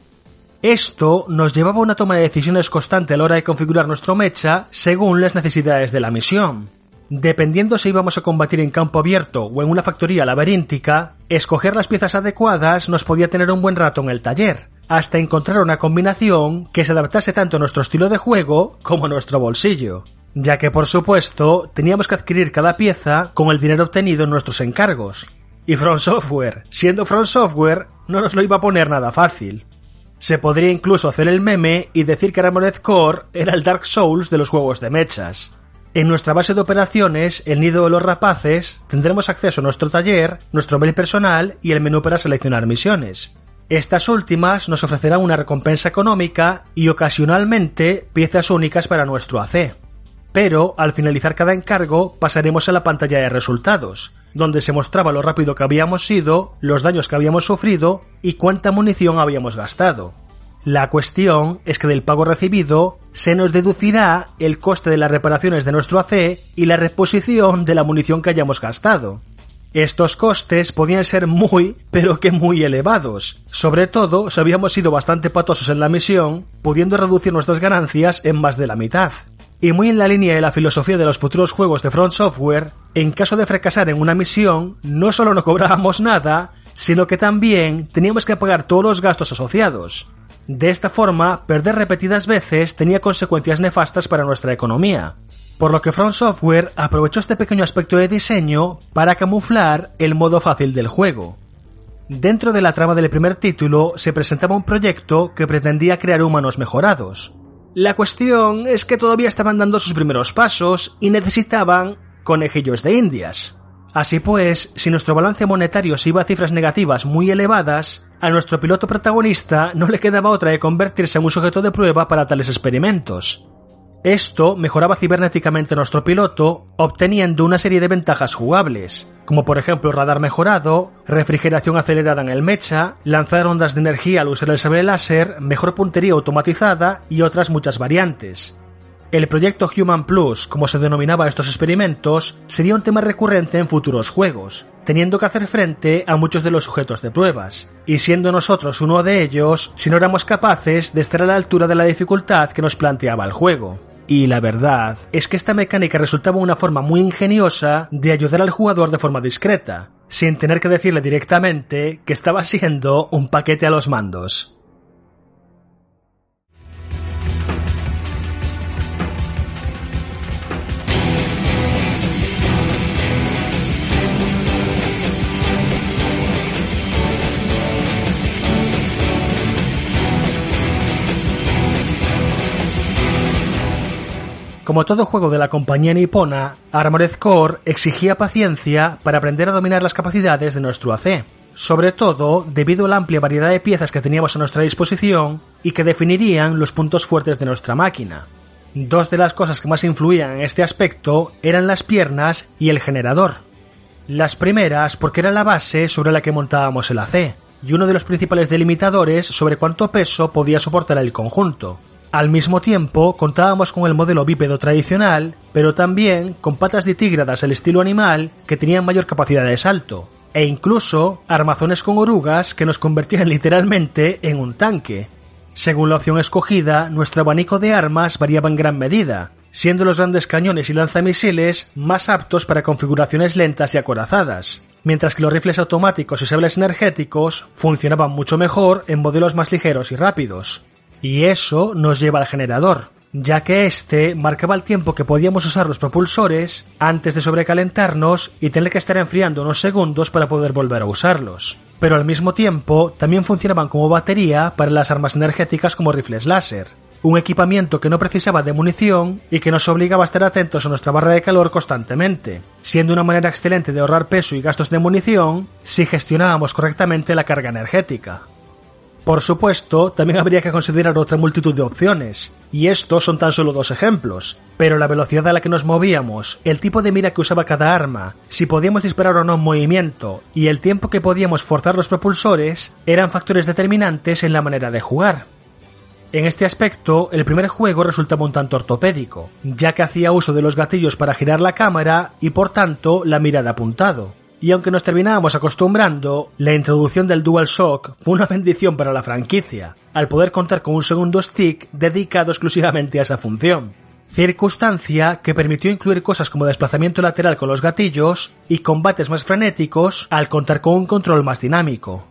Esto 0.60 1.24
nos 1.30 1.54
llevaba 1.54 1.78
a 1.78 1.82
una 1.82 1.94
toma 1.94 2.16
de 2.16 2.24
decisiones 2.24 2.68
constante 2.68 3.14
a 3.14 3.16
la 3.16 3.24
hora 3.24 3.36
de 3.36 3.42
configurar 3.42 3.88
nuestro 3.88 4.14
mecha 4.14 4.66
según 4.70 5.22
las 5.22 5.34
necesidades 5.34 5.92
de 5.92 6.00
la 6.00 6.10
misión. 6.10 6.75
Dependiendo 7.08 7.78
si 7.78 7.90
íbamos 7.90 8.18
a 8.18 8.20
combatir 8.20 8.58
en 8.58 8.70
campo 8.70 8.98
abierto 8.98 9.44
o 9.44 9.62
en 9.62 9.70
una 9.70 9.82
factoría 9.82 10.24
laberíntica, 10.24 11.14
escoger 11.28 11.76
las 11.76 11.86
piezas 11.86 12.16
adecuadas 12.16 12.88
nos 12.88 13.04
podía 13.04 13.30
tener 13.30 13.50
un 13.50 13.62
buen 13.62 13.76
rato 13.76 14.00
en 14.00 14.10
el 14.10 14.22
taller, 14.22 14.68
hasta 14.88 15.18
encontrar 15.18 15.60
una 15.60 15.78
combinación 15.78 16.66
que 16.72 16.84
se 16.84 16.92
adaptase 16.92 17.32
tanto 17.32 17.56
a 17.56 17.60
nuestro 17.60 17.82
estilo 17.82 18.08
de 18.08 18.16
juego 18.16 18.78
como 18.82 19.06
a 19.06 19.08
nuestro 19.08 19.38
bolsillo, 19.38 20.02
ya 20.34 20.58
que 20.58 20.72
por 20.72 20.86
supuesto 20.86 21.70
teníamos 21.72 22.08
que 22.08 22.16
adquirir 22.16 22.50
cada 22.50 22.76
pieza 22.76 23.30
con 23.34 23.50
el 23.50 23.60
dinero 23.60 23.84
obtenido 23.84 24.24
en 24.24 24.30
nuestros 24.30 24.60
encargos. 24.60 25.28
Y 25.64 25.76
From 25.76 26.00
Software, 26.00 26.64
siendo 26.70 27.06
From 27.06 27.24
Software, 27.24 27.86
no 28.08 28.20
nos 28.20 28.34
lo 28.34 28.42
iba 28.42 28.56
a 28.56 28.60
poner 28.60 28.90
nada 28.90 29.12
fácil. 29.12 29.64
Se 30.18 30.38
podría 30.38 30.70
incluso 30.70 31.08
hacer 31.08 31.28
el 31.28 31.40
meme 31.40 31.88
y 31.92 32.04
decir 32.04 32.32
que 32.32 32.40
Armored 32.40 32.76
Core 32.76 33.22
era 33.32 33.52
el 33.52 33.62
Dark 33.62 33.86
Souls 33.86 34.30
de 34.30 34.38
los 34.38 34.48
juegos 34.48 34.80
de 34.80 34.90
mechas. 34.90 35.52
En 35.96 36.08
nuestra 36.08 36.34
base 36.34 36.52
de 36.52 36.60
operaciones, 36.60 37.42
el 37.46 37.58
nido 37.58 37.84
de 37.84 37.88
los 37.88 38.02
rapaces, 38.02 38.84
tendremos 38.86 39.30
acceso 39.30 39.62
a 39.62 39.64
nuestro 39.64 39.88
taller, 39.88 40.40
nuestro 40.52 40.78
mail 40.78 40.92
personal 40.92 41.56
y 41.62 41.72
el 41.72 41.80
menú 41.80 42.02
para 42.02 42.18
seleccionar 42.18 42.66
misiones. 42.66 43.34
Estas 43.70 44.10
últimas 44.10 44.68
nos 44.68 44.84
ofrecerán 44.84 45.22
una 45.22 45.36
recompensa 45.36 45.88
económica 45.88 46.64
y 46.74 46.88
ocasionalmente 46.88 48.06
piezas 48.12 48.50
únicas 48.50 48.88
para 48.88 49.06
nuestro 49.06 49.40
AC. 49.40 49.74
Pero 50.32 50.74
al 50.76 50.92
finalizar 50.92 51.34
cada 51.34 51.54
encargo 51.54 52.18
pasaremos 52.20 52.68
a 52.68 52.72
la 52.72 52.84
pantalla 52.84 53.20
de 53.20 53.30
resultados, 53.30 54.12
donde 54.34 54.60
se 54.60 54.72
mostraba 54.72 55.12
lo 55.12 55.22
rápido 55.22 55.54
que 55.54 55.64
habíamos 55.64 56.04
sido, 56.04 56.56
los 56.60 56.82
daños 56.82 57.08
que 57.08 57.16
habíamos 57.16 57.46
sufrido 57.46 58.02
y 58.20 58.34
cuánta 58.34 58.70
munición 58.70 59.18
habíamos 59.18 59.56
gastado. 59.56 60.12
La 60.66 60.90
cuestión 60.90 61.60
es 61.64 61.78
que 61.78 61.86
del 61.86 62.02
pago 62.02 62.24
recibido 62.24 62.98
se 63.12 63.36
nos 63.36 63.52
deducirá 63.52 64.30
el 64.40 64.58
coste 64.58 64.90
de 64.90 64.96
las 64.96 65.12
reparaciones 65.12 65.64
de 65.64 65.70
nuestro 65.70 66.00
AC 66.00 66.40
y 66.56 66.66
la 66.66 66.76
reposición 66.76 67.64
de 67.64 67.76
la 67.76 67.84
munición 67.84 68.20
que 68.20 68.30
hayamos 68.30 68.60
gastado. 68.60 69.20
Estos 69.74 70.16
costes 70.16 70.72
podían 70.72 71.04
ser 71.04 71.28
muy, 71.28 71.76
pero 71.92 72.18
que 72.18 72.32
muy 72.32 72.64
elevados, 72.64 73.44
sobre 73.48 73.86
todo 73.86 74.28
si 74.28 74.40
habíamos 74.40 74.72
sido 74.72 74.90
bastante 74.90 75.30
patosos 75.30 75.68
en 75.68 75.78
la 75.78 75.88
misión, 75.88 76.46
pudiendo 76.62 76.96
reducir 76.96 77.32
nuestras 77.32 77.60
ganancias 77.60 78.24
en 78.24 78.34
más 78.40 78.56
de 78.56 78.66
la 78.66 78.74
mitad. 78.74 79.12
Y 79.60 79.70
muy 79.70 79.88
en 79.88 79.98
la 79.98 80.08
línea 80.08 80.34
de 80.34 80.40
la 80.40 80.50
filosofía 80.50 80.98
de 80.98 81.04
los 81.04 81.18
futuros 81.18 81.52
juegos 81.52 81.82
de 81.82 81.92
Front 81.92 82.12
Software, 82.12 82.72
en 82.96 83.12
caso 83.12 83.36
de 83.36 83.46
fracasar 83.46 83.88
en 83.88 84.00
una 84.00 84.16
misión, 84.16 84.78
no 84.82 85.12
solo 85.12 85.32
no 85.32 85.44
cobrábamos 85.44 86.00
nada, 86.00 86.50
sino 86.74 87.06
que 87.06 87.18
también 87.18 87.86
teníamos 87.86 88.24
que 88.24 88.34
pagar 88.34 88.64
todos 88.64 88.82
los 88.82 89.00
gastos 89.00 89.30
asociados. 89.30 90.08
De 90.48 90.70
esta 90.70 90.90
forma, 90.90 91.46
perder 91.46 91.74
repetidas 91.74 92.26
veces 92.26 92.76
tenía 92.76 93.00
consecuencias 93.00 93.60
nefastas 93.60 94.06
para 94.06 94.24
nuestra 94.24 94.52
economía, 94.52 95.16
por 95.58 95.72
lo 95.72 95.82
que 95.82 95.92
Front 95.92 96.12
Software 96.12 96.72
aprovechó 96.76 97.20
este 97.20 97.36
pequeño 97.36 97.64
aspecto 97.64 97.96
de 97.96 98.08
diseño 98.08 98.78
para 98.92 99.16
camuflar 99.16 99.92
el 99.98 100.14
modo 100.14 100.40
fácil 100.40 100.72
del 100.72 100.86
juego. 100.86 101.36
Dentro 102.08 102.52
de 102.52 102.62
la 102.62 102.72
trama 102.72 102.94
del 102.94 103.10
primer 103.10 103.34
título 103.34 103.94
se 103.96 104.12
presentaba 104.12 104.54
un 104.54 104.62
proyecto 104.62 105.34
que 105.34 105.46
pretendía 105.48 105.98
crear 105.98 106.22
humanos 106.22 106.58
mejorados. 106.58 107.34
La 107.74 107.94
cuestión 107.94 108.68
es 108.68 108.84
que 108.84 108.96
todavía 108.96 109.28
estaban 109.28 109.58
dando 109.58 109.80
sus 109.80 109.92
primeros 109.92 110.32
pasos 110.32 110.96
y 111.00 111.10
necesitaban 111.10 111.96
conejillos 112.22 112.82
de 112.84 112.94
indias. 112.94 113.56
Así 113.92 114.20
pues, 114.20 114.72
si 114.76 114.90
nuestro 114.90 115.14
balance 115.14 115.46
monetario 115.46 115.98
se 115.98 116.10
iba 116.10 116.20
a 116.20 116.24
cifras 116.24 116.52
negativas 116.52 117.06
muy 117.06 117.30
elevadas, 117.30 118.05
a 118.20 118.30
nuestro 118.30 118.60
piloto 118.60 118.86
protagonista 118.86 119.72
no 119.74 119.88
le 119.88 120.00
quedaba 120.00 120.30
otra 120.30 120.50
de 120.50 120.58
convertirse 120.58 121.18
en 121.18 121.24
un 121.24 121.30
sujeto 121.30 121.62
de 121.62 121.70
prueba 121.70 122.08
para 122.08 122.26
tales 122.26 122.48
experimentos. 122.48 123.48
Esto 124.04 124.54
mejoraba 124.56 124.94
cibernéticamente 124.94 125.74
a 125.74 125.76
nuestro 125.76 126.04
piloto, 126.04 126.68
obteniendo 126.76 127.44
una 127.44 127.58
serie 127.58 127.80
de 127.80 127.88
ventajas 127.88 128.34
jugables, 128.34 129.12
como 129.24 129.44
por 129.44 129.58
ejemplo 129.58 129.90
radar 129.90 130.20
mejorado, 130.20 130.92
refrigeración 131.06 131.76
acelerada 131.76 132.22
en 132.22 132.28
el 132.28 132.42
mecha, 132.42 132.96
lanzar 133.02 133.48
ondas 133.48 133.74
de 133.74 133.80
energía 133.80 134.20
al 134.20 134.28
usar 134.28 134.50
el 134.50 134.58
sable 134.58 134.84
láser, 134.84 135.40
mejor 135.40 135.74
puntería 135.74 136.12
automatizada 136.12 137.02
y 137.08 137.22
otras 137.22 137.50
muchas 137.50 137.78
variantes. 137.78 138.56
El 139.12 139.28
proyecto 139.28 139.70
Human 139.76 140.04
Plus, 140.04 140.48
como 140.48 140.66
se 140.66 140.80
denominaba 140.80 141.28
estos 141.28 141.46
experimentos, 141.46 142.40
sería 142.48 142.74
un 142.74 142.82
tema 142.82 143.00
recurrente 143.00 143.58
en 143.58 143.68
futuros 143.68 144.08
juegos, 144.08 144.66
teniendo 144.84 145.18
que 145.18 145.26
hacer 145.26 145.46
frente 145.46 146.04
a 146.08 146.16
muchos 146.16 146.42
de 146.42 146.50
los 146.50 146.64
sujetos 146.64 147.02
de 147.02 147.12
pruebas, 147.12 147.70
y 147.86 147.98
siendo 147.98 148.32
nosotros 148.32 148.80
uno 148.80 149.04
de 149.04 149.22
ellos 149.22 149.72
si 149.76 149.90
no 149.90 149.96
éramos 149.96 150.24
capaces 150.24 150.92
de 150.92 151.02
estar 151.02 151.22
a 151.22 151.26
la 151.26 151.36
altura 151.36 151.68
de 151.68 151.76
la 151.76 151.84
dificultad 151.84 152.50
que 152.50 152.62
nos 152.62 152.74
planteaba 152.74 153.24
el 153.24 153.32
juego. 153.32 153.78
Y 154.08 154.26
la 154.26 154.40
verdad 154.40 154.98
es 155.12 155.28
que 155.28 155.36
esta 155.36 155.54
mecánica 155.54 155.98
resultaba 155.98 156.38
una 156.38 156.56
forma 156.56 156.80
muy 156.80 157.00
ingeniosa 157.00 157.88
de 157.92 158.10
ayudar 158.10 158.42
al 158.42 158.50
jugador 158.50 158.90
de 158.90 158.98
forma 158.98 159.20
discreta, 159.20 159.90
sin 160.08 160.36
tener 160.36 160.60
que 160.60 160.68
decirle 160.68 161.00
directamente 161.00 162.00
que 162.04 162.12
estaba 162.12 162.44
siendo 162.44 163.08
un 163.12 163.28
paquete 163.28 163.66
a 163.66 163.70
los 163.70 163.86
mandos. 163.86 164.55
Como 184.66 184.84
todo 184.84 185.06
juego 185.06 185.30
de 185.30 185.38
la 185.38 185.48
compañía 185.48 185.94
nipona, 185.94 186.56
Armored 186.72 187.12
Core 187.20 187.58
exigía 187.64 188.18
paciencia 188.18 188.98
para 189.04 189.18
aprender 189.18 189.48
a 189.48 189.52
dominar 189.52 189.80
las 189.80 189.94
capacidades 189.94 190.54
de 190.54 190.60
nuestro 190.60 190.92
AC, 190.92 191.24
sobre 191.54 191.92
todo 191.92 192.44
debido 192.52 192.86
a 192.86 192.88
la 192.88 192.96
amplia 192.96 193.20
variedad 193.20 193.48
de 193.48 193.60
piezas 193.60 193.92
que 193.92 194.00
teníamos 194.00 194.34
a 194.34 194.40
nuestra 194.40 194.64
disposición 194.64 195.40
y 195.62 195.70
que 195.70 195.84
definirían 195.84 196.58
los 196.58 196.72
puntos 196.72 197.06
fuertes 197.06 197.38
de 197.38 197.46
nuestra 197.46 197.76
máquina. 197.76 198.26
Dos 198.74 199.08
de 199.08 199.18
las 199.18 199.34
cosas 199.34 199.60
que 199.60 199.68
más 199.68 199.84
influían 199.84 200.32
en 200.32 200.40
este 200.40 200.64
aspecto 200.64 201.30
eran 201.42 201.68
las 201.68 201.84
piernas 201.84 202.50
y 202.58 202.70
el 202.70 202.80
generador. 202.80 203.36
Las 204.08 204.34
primeras 204.34 204.96
porque 204.96 205.20
era 205.20 205.30
la 205.30 205.44
base 205.44 205.86
sobre 205.86 206.10
la 206.10 206.22
que 206.22 206.32
montábamos 206.32 206.90
el 206.90 206.98
AC, 206.98 207.36
y 207.64 207.72
uno 207.72 207.86
de 207.86 207.92
los 207.92 208.02
principales 208.02 208.48
delimitadores 208.48 209.26
sobre 209.26 209.58
cuánto 209.58 209.92
peso 209.92 210.32
podía 210.32 210.58
soportar 210.58 210.98
el 210.98 211.12
conjunto. 211.12 211.78
Al 212.16 212.30
mismo 212.30 212.62
tiempo, 212.62 213.14
contábamos 213.14 213.74
con 213.74 213.84
el 213.84 213.92
modelo 213.92 214.24
bípedo 214.24 214.56
tradicional, 214.58 215.34
pero 215.52 215.74
también 215.74 216.34
con 216.40 216.56
patas 216.56 216.86
de 216.86 216.94
tígradas 216.94 217.44
al 217.44 217.52
estilo 217.52 217.82
animal 217.82 218.30
que 218.46 218.56
tenían 218.56 218.86
mayor 218.86 219.04
capacidad 219.04 219.44
de 219.44 219.58
salto, 219.58 220.08
e 220.32 220.46
incluso 220.46 221.20
armazones 221.28 221.82
con 221.82 221.98
orugas 221.98 222.54
que 222.54 222.64
nos 222.64 222.78
convertían 222.78 223.28
literalmente 223.28 224.18
en 224.22 224.40
un 224.40 224.54
tanque. 224.54 225.08
Según 225.52 225.90
la 225.90 225.96
opción 225.96 226.18
escogida, 226.18 226.88
nuestro 226.88 227.20
abanico 227.20 227.58
de 227.58 227.74
armas 227.74 228.18
variaba 228.18 228.48
en 228.48 228.56
gran 228.56 228.78
medida, 228.78 229.32
siendo 229.50 229.84
los 229.84 229.98
grandes 229.98 230.26
cañones 230.26 230.70
y 230.70 230.72
lanzamisiles 230.72 231.70
más 231.74 232.08
aptos 232.08 232.46
para 232.46 232.62
configuraciones 232.62 233.36
lentas 233.36 233.74
y 233.74 233.76
acorazadas, 233.76 234.64
mientras 234.84 235.14
que 235.14 235.20
los 235.20 235.34
rifles 235.34 235.58
automáticos 235.58 236.22
y 236.22 236.26
sables 236.26 236.56
energéticos 236.56 237.46
funcionaban 237.54 238.12
mucho 238.12 238.38
mejor 238.38 238.86
en 238.88 239.00
modelos 239.00 239.34
más 239.34 239.52
ligeros 239.52 239.92
y 239.92 239.96
rápidos. 239.96 240.64
Y 241.06 241.26
eso 241.26 241.72
nos 241.76 242.00
lleva 242.00 242.18
al 242.18 242.26
generador, 242.26 242.90
ya 243.12 243.44
que 243.44 243.66
este 243.66 244.16
marcaba 244.16 244.56
el 244.56 244.64
tiempo 244.64 244.96
que 244.96 245.04
podíamos 245.04 245.46
usar 245.46 245.68
los 245.68 245.78
propulsores 245.78 246.66
antes 246.80 247.14
de 247.14 247.20
sobrecalentarnos 247.20 248.32
y 248.40 248.50
tener 248.50 248.72
que 248.72 248.78
estar 248.78 248.96
enfriando 248.96 249.42
unos 249.42 249.60
segundos 249.60 250.10
para 250.10 250.26
poder 250.26 250.50
volver 250.50 250.82
a 250.82 250.86
usarlos. 250.86 251.58
Pero 251.78 251.94
al 251.94 252.04
mismo 252.04 252.34
tiempo 252.34 252.92
también 252.98 253.24
funcionaban 253.24 253.68
como 253.68 253.88
batería 253.88 254.54
para 254.56 254.72
las 254.72 254.90
armas 254.90 255.14
energéticas 255.14 255.76
como 255.76 255.92
rifles 255.92 256.26
láser, 256.26 256.66
un 257.02 257.16
equipamiento 257.16 257.80
que 257.80 257.88
no 257.88 258.00
precisaba 258.00 258.42
de 258.42 258.52
munición 258.52 259.20
y 259.30 259.38
que 259.38 259.52
nos 259.52 259.68
obligaba 259.68 260.02
a 260.02 260.06
estar 260.06 260.24
atentos 260.24 260.66
a 260.66 260.70
nuestra 260.70 260.90
barra 260.90 261.12
de 261.12 261.22
calor 261.22 261.52
constantemente, 261.52 262.42
siendo 262.62 262.92
una 262.92 263.04
manera 263.04 263.28
excelente 263.28 263.72
de 263.72 263.78
ahorrar 263.78 264.08
peso 264.08 264.34
y 264.34 264.42
gastos 264.42 264.70
de 264.70 264.80
munición 264.80 265.46
si 265.62 265.86
gestionábamos 265.86 266.52
correctamente 266.52 267.14
la 267.14 267.22
carga 267.22 267.50
energética. 267.50 268.22
Por 269.06 269.22
supuesto, 269.22 269.92
también 269.92 270.18
habría 270.18 270.42
que 270.42 270.50
considerar 270.50 270.98
otra 270.98 271.16
multitud 271.16 271.54
de 271.54 271.62
opciones, 271.62 272.34
y 272.50 272.66
estos 272.66 273.04
son 273.04 273.18
tan 273.18 273.30
solo 273.30 273.52
dos 273.52 273.70
ejemplos, 273.70 274.40
pero 274.56 274.78
la 274.78 274.88
velocidad 274.88 275.28
a 275.28 275.32
la 275.32 275.40
que 275.40 275.48
nos 275.48 275.64
movíamos, 275.64 276.40
el 276.42 276.58
tipo 276.58 276.82
de 276.82 276.90
mira 276.90 277.12
que 277.12 277.20
usaba 277.20 277.44
cada 277.44 277.72
arma, 277.72 278.16
si 278.28 278.46
podíamos 278.46 278.82
disparar 278.82 279.16
o 279.18 279.22
no 279.22 279.34
en 279.34 279.40
movimiento, 279.42 280.24
y 280.34 280.48
el 280.48 280.58
tiempo 280.58 280.90
que 280.90 281.00
podíamos 281.00 281.44
forzar 281.44 281.76
los 281.76 281.86
propulsores, 281.86 282.74
eran 282.84 283.12
factores 283.12 283.46
determinantes 283.46 284.24
en 284.24 284.32
la 284.32 284.42
manera 284.42 284.72
de 284.72 284.80
jugar. 284.80 285.26
En 286.10 286.26
este 286.26 286.44
aspecto, 286.44 287.08
el 287.12 287.24
primer 287.24 287.46
juego 287.46 287.84
resultaba 287.84 288.24
un 288.24 288.32
tanto 288.32 288.56
ortopédico, 288.56 289.30
ya 289.44 289.72
que 289.72 289.84
hacía 289.84 290.10
uso 290.10 290.32
de 290.32 290.42
los 290.42 290.56
gatillos 290.56 290.96
para 290.96 291.14
girar 291.14 291.40
la 291.40 291.52
cámara 291.52 292.14
y 292.20 292.30
por 292.30 292.50
tanto 292.50 293.02
la 293.04 293.20
mirada 293.20 293.50
apuntado. 293.50 294.14
Y 294.40 294.50
aunque 294.50 294.70
nos 294.70 294.82
terminábamos 294.82 295.34
acostumbrando, 295.34 296.32
la 296.36 296.54
introducción 296.54 297.06
del 297.06 297.22
DualShock 297.22 297.94
fue 298.00 298.14
una 298.14 298.26
bendición 298.30 298.76
para 298.76 298.92
la 298.92 299.02
franquicia, 299.02 299.76
al 299.94 300.08
poder 300.08 300.30
contar 300.30 300.62
con 300.62 300.74
un 300.74 300.82
segundo 300.82 301.22
stick 301.22 301.68
dedicado 301.72 302.32
exclusivamente 302.32 302.98
a 302.98 303.02
esa 303.02 303.16
función. 303.16 303.72
Circunstancia 304.08 305.20
que 305.22 305.34
permitió 305.34 305.70
incluir 305.70 306.02
cosas 306.02 306.30
como 306.30 306.46
desplazamiento 306.46 307.02
lateral 307.02 307.36
con 307.36 307.48
los 307.48 307.60
gatillos 307.60 308.34
y 308.48 308.58
combates 308.58 309.10
más 309.10 309.24
frenéticos 309.24 310.06
al 310.10 310.28
contar 310.28 310.60
con 310.60 310.74
un 310.74 310.86
control 310.86 311.24
más 311.24 311.40
dinámico. 311.40 312.06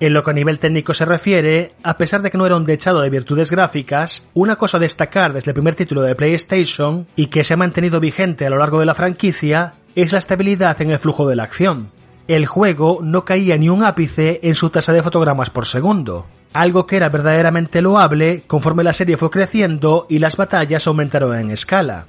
En 0.00 0.14
lo 0.14 0.22
que 0.22 0.30
a 0.30 0.34
nivel 0.34 0.60
técnico 0.60 0.94
se 0.94 1.04
refiere, 1.04 1.72
a 1.82 1.98
pesar 1.98 2.22
de 2.22 2.30
que 2.30 2.38
no 2.38 2.46
era 2.46 2.56
un 2.56 2.64
dechado 2.64 3.00
de 3.00 3.10
virtudes 3.10 3.50
gráficas, 3.50 4.28
una 4.32 4.54
cosa 4.54 4.76
a 4.76 4.80
destacar 4.80 5.32
desde 5.32 5.50
el 5.50 5.54
primer 5.54 5.74
título 5.74 6.02
de 6.02 6.14
PlayStation 6.14 7.08
y 7.16 7.26
que 7.26 7.42
se 7.42 7.54
ha 7.54 7.56
mantenido 7.56 7.98
vigente 7.98 8.46
a 8.46 8.50
lo 8.50 8.58
largo 8.58 8.78
de 8.78 8.86
la 8.86 8.94
franquicia 8.94 9.74
es 9.94 10.12
la 10.12 10.18
estabilidad 10.18 10.80
en 10.82 10.90
el 10.90 10.98
flujo 10.98 11.28
de 11.28 11.36
la 11.36 11.44
acción. 11.44 11.90
El 12.26 12.46
juego 12.46 13.00
no 13.02 13.24
caía 13.24 13.56
ni 13.56 13.68
un 13.68 13.84
ápice 13.84 14.40
en 14.42 14.54
su 14.54 14.70
tasa 14.70 14.92
de 14.92 15.02
fotogramas 15.02 15.50
por 15.50 15.66
segundo, 15.66 16.26
algo 16.52 16.86
que 16.86 16.96
era 16.96 17.08
verdaderamente 17.08 17.82
loable 17.82 18.44
conforme 18.46 18.84
la 18.84 18.92
serie 18.92 19.16
fue 19.16 19.30
creciendo 19.30 20.06
y 20.08 20.18
las 20.18 20.36
batallas 20.36 20.86
aumentaron 20.86 21.34
en 21.38 21.50
escala. 21.50 22.06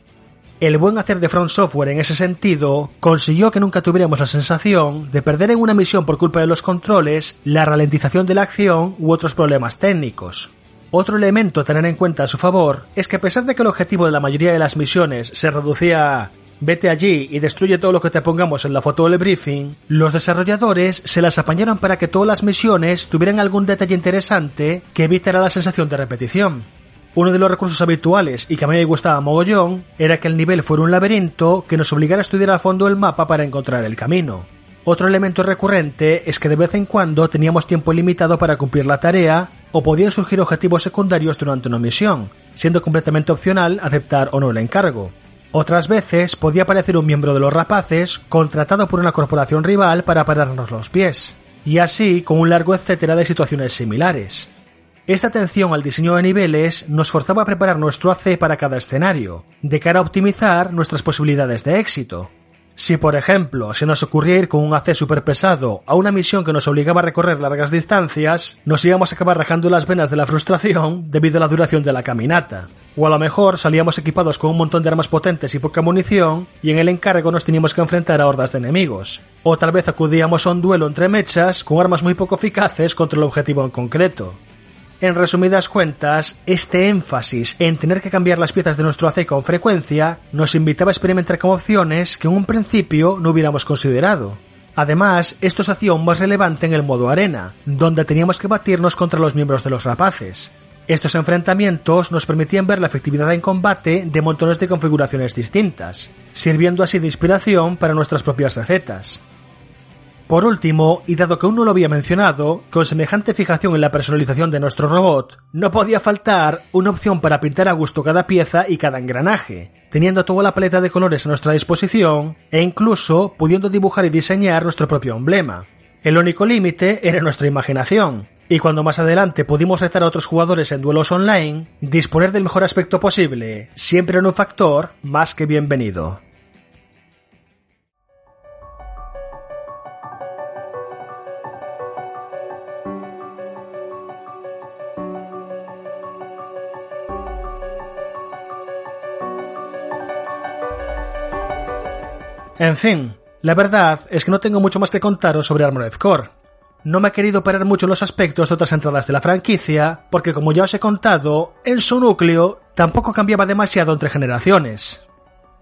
El 0.60 0.78
buen 0.78 0.98
hacer 0.98 1.22
de 1.22 1.30
Front 1.30 1.52
Software 1.52 1.90
en 1.90 2.02
ese 2.02 2.16
sentido 2.16 2.90
consiguió 3.00 3.50
que 3.50 3.62
nunca 3.62 3.82
tuviéramos 3.82 4.20
la 4.20 4.26
sensación 4.26 5.10
de 5.12 5.22
perder 5.22 5.52
en 5.52 5.60
una 5.60 5.74
misión 5.74 6.06
por 6.06 6.18
culpa 6.18 6.42
de 6.42 6.48
los 6.48 6.62
controles, 6.62 7.40
la 7.46 7.64
ralentización 7.64 8.26
de 8.26 8.34
la 8.34 8.42
acción 8.42 8.96
u 9.00 9.12
otros 9.12 9.36
problemas 9.36 9.78
técnicos. 9.78 10.52
Otro 10.92 11.16
elemento 11.16 11.62
a 11.62 11.64
tener 11.64 11.86
en 11.86 11.96
cuenta 11.96 12.24
a 12.24 12.28
su 12.28 12.38
favor 12.38 12.86
es 12.96 13.08
que 13.08 13.18
a 13.18 13.22
pesar 13.22 13.46
de 13.46 13.56
que 13.56 13.62
el 13.62 13.68
objetivo 13.68 14.06
de 14.06 14.12
la 14.12 14.20
mayoría 14.20 14.52
de 14.52 14.60
las 14.60 14.76
misiones 14.76 15.32
se 15.34 15.50
reducía 15.50 16.24
a 16.24 16.32
vete 16.60 16.90
allí 16.90 17.28
y 17.32 17.40
destruye 17.40 17.78
todo 17.78 17.92
lo 17.92 18.02
que 18.02 18.10
te 18.10 18.22
pongamos 18.22 18.66
en 18.66 18.74
la 18.74 18.82
foto 18.82 19.08
del 19.08 19.18
briefing, 19.18 19.76
los 19.88 20.14
desarrolladores 20.14 21.02
se 21.06 21.22
las 21.22 21.38
apañaron 21.38 21.78
para 21.78 21.98
que 21.98 22.08
todas 22.08 22.28
las 22.28 22.44
misiones 22.44 23.08
tuvieran 23.08 23.40
algún 23.40 23.66
detalle 23.66 23.96
interesante 23.96 24.82
que 24.94 25.06
evitara 25.06 25.42
la 25.42 25.50
sensación 25.50 25.90
de 25.90 25.98
repetición. 25.98 26.64
Uno 27.16 27.32
de 27.32 27.40
los 27.40 27.50
recursos 27.50 27.82
habituales 27.82 28.46
y 28.50 28.56
que 28.56 28.66
a 28.66 28.68
mí 28.68 28.76
me 28.76 28.86
gustaba 28.86 29.20
mogollón 29.20 29.84
era 29.98 30.20
que 30.20 30.28
el 30.28 30.38
nivel 30.38 30.64
fuera 30.64 30.84
un 30.84 30.92
laberinto 30.92 31.66
que 31.68 31.76
nos 31.76 31.92
obligara 31.92 32.20
a 32.20 32.22
estudiar 32.22 32.52
a 32.52 32.60
fondo 32.60 32.88
el 32.88 32.96
mapa 32.96 33.28
para 33.28 33.44
encontrar 33.44 33.84
el 33.84 33.96
camino. 33.96 34.46
Otro 34.86 35.08
elemento 35.08 35.44
recurrente 35.44 36.30
es 36.30 36.40
que 36.40 36.50
de 36.50 36.56
vez 36.56 36.74
en 36.76 36.86
cuando 36.86 37.30
teníamos 37.30 37.68
tiempo 37.68 37.94
limitado 37.94 38.38
para 38.38 38.58
cumplir 38.58 38.86
la 38.86 39.00
tarea 39.00 39.50
o 39.72 39.84
podían 39.84 40.12
surgir 40.12 40.40
objetivos 40.40 40.84
secundarios 40.84 41.38
durante 41.38 41.68
una 41.68 41.78
misión, 41.78 42.30
siendo 42.56 42.82
completamente 42.82 43.32
opcional 43.32 43.80
aceptar 43.84 44.30
o 44.32 44.40
no 44.40 44.52
el 44.52 44.58
encargo. 44.58 45.12
Otras 45.52 45.88
veces 45.88 46.36
podía 46.36 46.64
aparecer 46.64 46.96
un 46.96 47.08
miembro 47.08 47.34
de 47.34 47.40
los 47.40 47.52
rapaces 47.52 48.20
contratado 48.20 48.88
por 48.88 49.00
una 49.00 49.12
corporación 49.12 49.64
rival 49.64 50.04
para 50.04 50.24
pararnos 50.24 50.70
los 50.70 50.90
pies, 50.90 51.36
y 51.66 51.80
así 51.80 52.22
con 52.22 52.40
un 52.40 52.50
largo 52.50 52.76
etcétera 52.76 53.16
de 53.16 53.26
situaciones 53.26 53.74
similares. 53.74 54.50
Esta 55.08 55.30
atención 55.30 55.74
al 55.74 55.82
diseño 55.82 56.14
de 56.14 56.22
niveles 56.22 56.88
nos 56.88 57.10
forzaba 57.10 57.42
a 57.42 57.46
preparar 57.46 57.80
nuestro 57.80 58.12
AC 58.12 58.38
para 58.38 58.58
cada 58.58 58.78
escenario, 58.78 59.44
de 59.64 59.80
cara 59.80 60.00
a 60.00 60.04
optimizar 60.04 60.72
nuestras 60.72 61.02
posibilidades 61.02 61.64
de 61.64 61.80
éxito. 61.80 62.30
Si, 62.80 62.96
por 62.96 63.18
ejemplo, 63.18 63.74
se 63.74 63.86
nos 63.86 64.04
ocurría 64.04 64.38
ir 64.38 64.48
con 64.48 64.62
un 64.62 64.74
AC 64.74 64.96
super 64.96 65.26
pesado 65.26 65.84
a 65.86 65.96
una 65.96 66.14
misión 66.14 66.46
que 66.46 66.54
nos 66.54 66.66
obligaba 66.66 67.02
a 67.02 67.04
recorrer 67.04 67.42
largas 67.42 67.72
distancias, 67.72 68.58
nos 68.64 68.86
íbamos 68.86 69.12
a 69.12 69.16
acabar 69.16 69.38
rajando 69.38 69.70
las 69.70 69.86
venas 69.86 70.10
de 70.10 70.16
la 70.16 70.26
frustración 70.26 71.12
debido 71.12 71.36
a 71.36 71.40
la 71.42 71.50
duración 71.50 71.84
de 71.84 71.92
la 71.92 72.04
caminata. 72.04 72.70
O 72.96 73.06
a 73.06 73.10
lo 73.10 73.20
mejor 73.20 73.58
salíamos 73.58 73.98
equipados 73.98 74.38
con 74.38 74.52
un 74.52 74.58
montón 74.58 74.82
de 74.82 74.88
armas 74.88 75.10
potentes 75.10 75.54
y 75.54 75.60
poca 75.60 75.82
munición, 75.82 76.48
y 76.64 76.72
en 76.72 76.80
el 76.80 76.88
encargo 76.88 77.34
nos 77.34 77.44
teníamos 77.44 77.74
que 77.74 77.82
enfrentar 77.82 78.22
a 78.22 78.28
hordas 78.28 78.54
de 78.54 78.60
enemigos. 78.60 79.20
O 79.44 79.58
tal 79.58 79.74
vez 79.74 79.90
acudíamos 79.90 80.48
a 80.48 80.52
un 80.52 80.62
duelo 80.62 80.88
entre 80.88 81.10
mechas 81.10 81.66
con 81.66 81.82
armas 81.82 82.02
muy 82.02 82.14
poco 82.14 82.36
eficaces 82.36 82.96
contra 82.96 83.18
el 83.18 83.24
objetivo 83.24 83.66
en 83.66 83.72
concreto. 83.72 84.36
En 85.02 85.16
resumidas 85.16 85.70
cuentas, 85.70 86.40
este 86.46 86.90
énfasis 86.90 87.56
en 87.60 87.78
tener 87.78 88.02
que 88.02 88.10
cambiar 88.10 88.38
las 88.38 88.52
piezas 88.52 88.76
de 88.76 88.84
nuestro 88.84 89.08
AC 89.08 89.26
con 89.26 89.44
frecuencia 89.44 90.20
nos 90.34 90.56
invitaba 90.56 90.92
a 90.92 90.92
experimentar 90.92 91.40
con 91.40 91.52
opciones 91.52 92.18
que 92.18 92.28
en 92.28 92.34
un 92.34 92.44
principio 92.44 93.18
no 93.18 93.30
hubiéramos 93.30 93.64
considerado. 93.64 94.38
Además, 94.76 95.38
esto 95.40 95.64
se 95.64 95.72
hacía 95.72 95.94
más 95.96 96.20
relevante 96.20 96.66
en 96.66 96.74
el 96.74 96.84
modo 96.84 97.10
arena, 97.10 97.54
donde 97.66 98.04
teníamos 98.04 98.40
que 98.40 98.48
batirnos 98.48 98.98
contra 98.98 99.22
los 99.22 99.36
miembros 99.36 99.64
de 99.64 99.70
los 99.70 99.86
rapaces. 99.86 100.52
Estos 100.86 101.16
enfrentamientos 101.16 102.12
nos 102.12 102.26
permitían 102.26 102.68
ver 102.68 102.80
la 102.80 102.88
efectividad 102.88 103.34
en 103.34 103.40
combate 103.40 104.04
de 104.06 104.22
montones 104.22 104.60
de 104.60 104.68
configuraciones 104.68 105.34
distintas, 105.34 106.12
sirviendo 106.34 106.84
así 106.84 107.00
de 107.00 107.06
inspiración 107.06 107.78
para 107.78 107.94
nuestras 107.94 108.22
propias 108.22 108.56
recetas. 108.56 109.22
Por 110.30 110.46
último, 110.46 111.02
y 111.08 111.16
dado 111.16 111.40
que 111.40 111.48
aún 111.48 111.56
no 111.56 111.66
lo 111.66 111.72
había 111.72 111.90
mencionado, 111.90 112.62
con 112.70 112.86
semejante 112.86 113.34
fijación 113.34 113.74
en 113.74 113.82
la 113.82 113.90
personalización 113.90 114.52
de 114.52 114.60
nuestro 114.60 114.88
robot, 114.88 115.40
no 115.54 115.72
podía 115.72 116.00
faltar 116.00 116.66
una 116.72 116.92
opción 116.92 117.20
para 117.20 117.40
pintar 117.40 117.68
a 117.68 117.72
gusto 117.72 118.04
cada 118.04 118.28
pieza 118.28 118.66
y 118.70 118.78
cada 118.78 119.00
engranaje, 119.00 119.72
teniendo 119.90 120.26
toda 120.26 120.44
la 120.44 120.54
paleta 120.54 120.82
de 120.82 120.92
colores 120.92 121.26
a 121.26 121.30
nuestra 121.30 121.54
disposición 121.54 122.38
e 122.52 122.62
incluso 122.62 123.34
pudiendo 123.40 123.70
dibujar 123.70 124.06
y 124.06 124.12
diseñar 124.12 124.62
nuestro 124.62 124.88
propio 124.88 125.16
emblema. 125.16 125.66
El 126.04 126.16
único 126.16 126.46
límite 126.46 127.00
era 127.02 127.22
nuestra 127.22 127.48
imaginación, 127.48 128.28
y 128.48 128.60
cuando 128.60 128.84
más 128.84 129.00
adelante 129.00 129.46
pudimos 129.46 129.82
retar 129.82 130.04
a 130.04 130.06
otros 130.06 130.28
jugadores 130.28 130.72
en 130.72 130.82
duelos 130.82 131.12
online, 131.12 131.70
disponer 131.82 132.32
del 132.32 132.44
mejor 132.44 132.64
aspecto 132.64 133.00
posible 133.00 133.72
siempre 133.74 134.20
era 134.20 134.28
un 134.28 134.36
factor 134.36 134.92
más 135.02 135.34
que 135.34 135.48
bienvenido. 135.48 136.22
En 152.60 152.76
fin, 152.76 153.16
la 153.42 153.56
verdad 153.56 154.02
es 154.10 154.26
que 154.26 154.32
no 154.32 154.40
tengo 154.42 154.60
mucho 154.60 154.80
más 154.80 154.92
que 154.92 155.00
contaros 155.00 155.48
sobre 155.48 155.64
Armored 155.64 155.94
Core. 155.94 156.30
No 156.84 157.00
me 157.00 157.08
he 157.08 157.12
querido 157.14 157.42
parar 157.42 157.64
mucho 157.64 157.86
en 157.86 157.90
los 157.90 158.04
aspectos 158.04 158.50
de 158.50 158.56
otras 158.56 158.74
entradas 158.74 159.08
de 159.08 159.14
la 159.14 159.22
franquicia, 159.22 160.08
porque 160.12 160.34
como 160.34 160.52
ya 160.52 160.64
os 160.64 160.74
he 160.74 160.80
contado, 160.80 161.54
en 161.64 161.80
su 161.80 162.02
núcleo 162.02 162.60
tampoco 162.76 163.14
cambiaba 163.14 163.46
demasiado 163.46 163.94
entre 163.94 164.10
generaciones. 164.10 165.06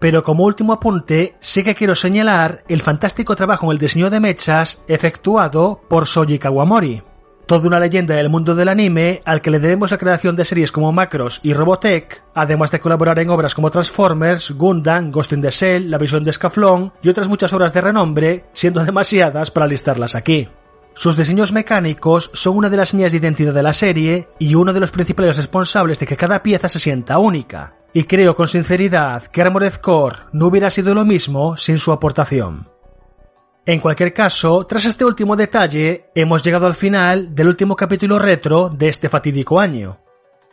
Pero 0.00 0.24
como 0.24 0.44
último 0.44 0.72
apunte, 0.72 1.36
sí 1.38 1.62
que 1.62 1.76
quiero 1.76 1.94
señalar 1.94 2.64
el 2.68 2.82
fantástico 2.82 3.36
trabajo 3.36 3.66
en 3.66 3.72
el 3.72 3.78
diseño 3.78 4.10
de 4.10 4.18
mechas 4.18 4.84
efectuado 4.88 5.80
por 5.88 6.06
Soji 6.06 6.40
Kawamori. 6.40 7.04
Toda 7.48 7.66
una 7.66 7.80
leyenda 7.80 8.14
del 8.14 8.28
mundo 8.28 8.54
del 8.54 8.68
anime 8.68 9.22
al 9.24 9.40
que 9.40 9.50
le 9.50 9.58
debemos 9.58 9.90
la 9.90 9.96
creación 9.96 10.36
de 10.36 10.44
series 10.44 10.70
como 10.70 10.92
Macros 10.92 11.40
y 11.42 11.54
Robotech, 11.54 12.22
además 12.34 12.70
de 12.70 12.78
colaborar 12.78 13.18
en 13.20 13.30
obras 13.30 13.54
como 13.54 13.70
Transformers, 13.70 14.50
Gundam, 14.50 15.10
Ghost 15.10 15.32
in 15.32 15.40
the 15.40 15.50
Shell, 15.50 15.90
La 15.90 15.96
visión 15.96 16.24
de 16.24 16.32
Scaflón 16.34 16.92
y 17.02 17.08
otras 17.08 17.26
muchas 17.26 17.50
obras 17.54 17.72
de 17.72 17.80
renombre, 17.80 18.44
siendo 18.52 18.84
demasiadas 18.84 19.50
para 19.50 19.66
listarlas 19.66 20.14
aquí. 20.14 20.46
Sus 20.92 21.16
diseños 21.16 21.54
mecánicos 21.54 22.30
son 22.34 22.58
una 22.58 22.68
de 22.68 22.76
las 22.76 22.92
líneas 22.92 23.12
de 23.12 23.18
identidad 23.18 23.54
de 23.54 23.62
la 23.62 23.72
serie 23.72 24.28
y 24.38 24.54
uno 24.54 24.74
de 24.74 24.80
los 24.80 24.90
principales 24.90 25.38
responsables 25.38 25.98
de 26.00 26.06
que 26.06 26.18
cada 26.18 26.42
pieza 26.42 26.68
se 26.68 26.78
sienta 26.78 27.16
única. 27.18 27.76
Y 27.94 28.04
creo 28.04 28.36
con 28.36 28.48
sinceridad 28.48 29.22
que 29.22 29.40
Armored 29.40 29.76
Core 29.76 30.18
no 30.34 30.48
hubiera 30.48 30.70
sido 30.70 30.94
lo 30.94 31.06
mismo 31.06 31.56
sin 31.56 31.78
su 31.78 31.92
aportación. 31.92 32.68
En 33.68 33.80
cualquier 33.80 34.14
caso, 34.14 34.64
tras 34.64 34.86
este 34.86 35.04
último 35.04 35.36
detalle, 35.36 36.06
hemos 36.14 36.42
llegado 36.42 36.66
al 36.66 36.74
final 36.74 37.34
del 37.34 37.48
último 37.48 37.76
capítulo 37.76 38.18
retro 38.18 38.70
de 38.70 38.88
este 38.88 39.10
fatídico 39.10 39.60
año. 39.60 40.00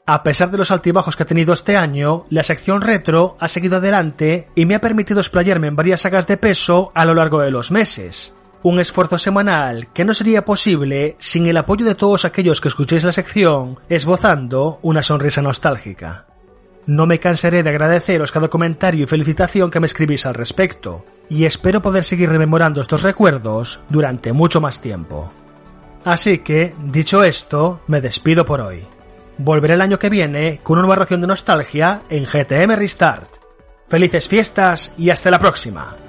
A 0.06 0.22
pesar 0.22 0.52
de 0.52 0.58
los 0.58 0.70
altibajos 0.70 1.16
que 1.16 1.24
ha 1.24 1.26
tenido 1.26 1.54
este 1.54 1.78
año, 1.78 2.26
la 2.30 2.44
sección 2.44 2.82
retro 2.82 3.38
ha 3.40 3.48
seguido 3.48 3.78
adelante 3.78 4.50
y 4.54 4.66
me 4.66 4.76
ha 4.76 4.82
permitido 4.82 5.22
explayarme 5.22 5.68
en 5.68 5.78
varias 5.78 6.02
sagas 6.02 6.28
de 6.28 6.36
peso 6.36 6.92
a 6.94 7.06
lo 7.06 7.14
largo 7.14 7.40
de 7.40 7.52
los 7.52 7.72
meses. 7.72 8.36
Un 8.64 8.82
esfuerzo 8.82 9.18
semanal 9.18 9.94
que 9.94 10.04
no 10.04 10.14
sería 10.14 10.44
posible 10.44 11.16
sin 11.18 11.46
el 11.46 11.56
apoyo 11.56 11.86
de 11.86 11.96
todos 11.96 12.26
aquellos 12.26 12.60
que 12.60 12.68
escuchéis 12.68 13.06
la 13.06 13.14
sección 13.14 13.80
esbozando 13.88 14.80
una 14.82 15.04
sonrisa 15.04 15.42
nostálgica. 15.42 16.26
No 16.88 17.08
me 17.08 17.20
cansaré 17.20 17.64
de 17.64 17.70
agradeceros 17.70 18.32
cada 18.32 18.48
comentario 18.48 19.04
y 19.04 19.08
felicitación 19.08 19.72
que 19.72 19.80
me 19.80 19.88
escribís 19.88 20.26
al 20.26 20.36
respecto, 20.36 21.06
y 21.30 21.46
espero 21.46 21.82
poder 21.82 22.04
seguir 22.04 22.30
rememorando 22.30 22.82
estos 22.82 23.02
recuerdos 23.02 23.80
durante 23.90 24.34
mucho 24.34 24.62
más 24.62 24.80
tiempo. 24.82 25.32
Así 26.04 26.40
que, 26.40 26.76
dicho 26.84 27.24
esto, 27.24 27.82
me 27.88 28.02
despido 28.02 28.46
por 28.46 28.62
hoy. 28.62 28.84
Volveré 29.40 29.74
el 29.74 29.82
año 29.82 29.98
que 29.98 30.10
viene 30.10 30.60
con 30.62 30.78
una 30.78 30.86
nueva 30.86 31.02
ración 31.02 31.22
de 31.22 31.28
nostalgia 31.28 32.04
en 32.10 32.26
GTM 32.26 32.76
Restart. 32.76 33.38
Felices 33.88 34.28
fiestas 34.28 34.94
y 34.98 35.10
hasta 35.10 35.32
la 35.32 35.40
próxima. 35.40 36.05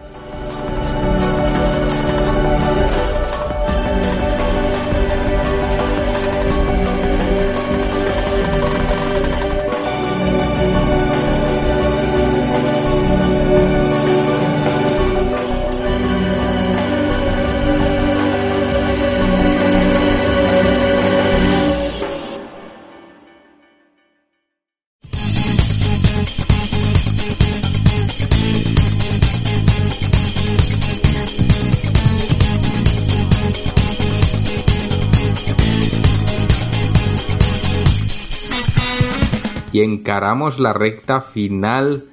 Y 39.76 39.82
encaramos 39.82 40.58
la 40.58 40.72
recta 40.72 41.20
final 41.20 42.04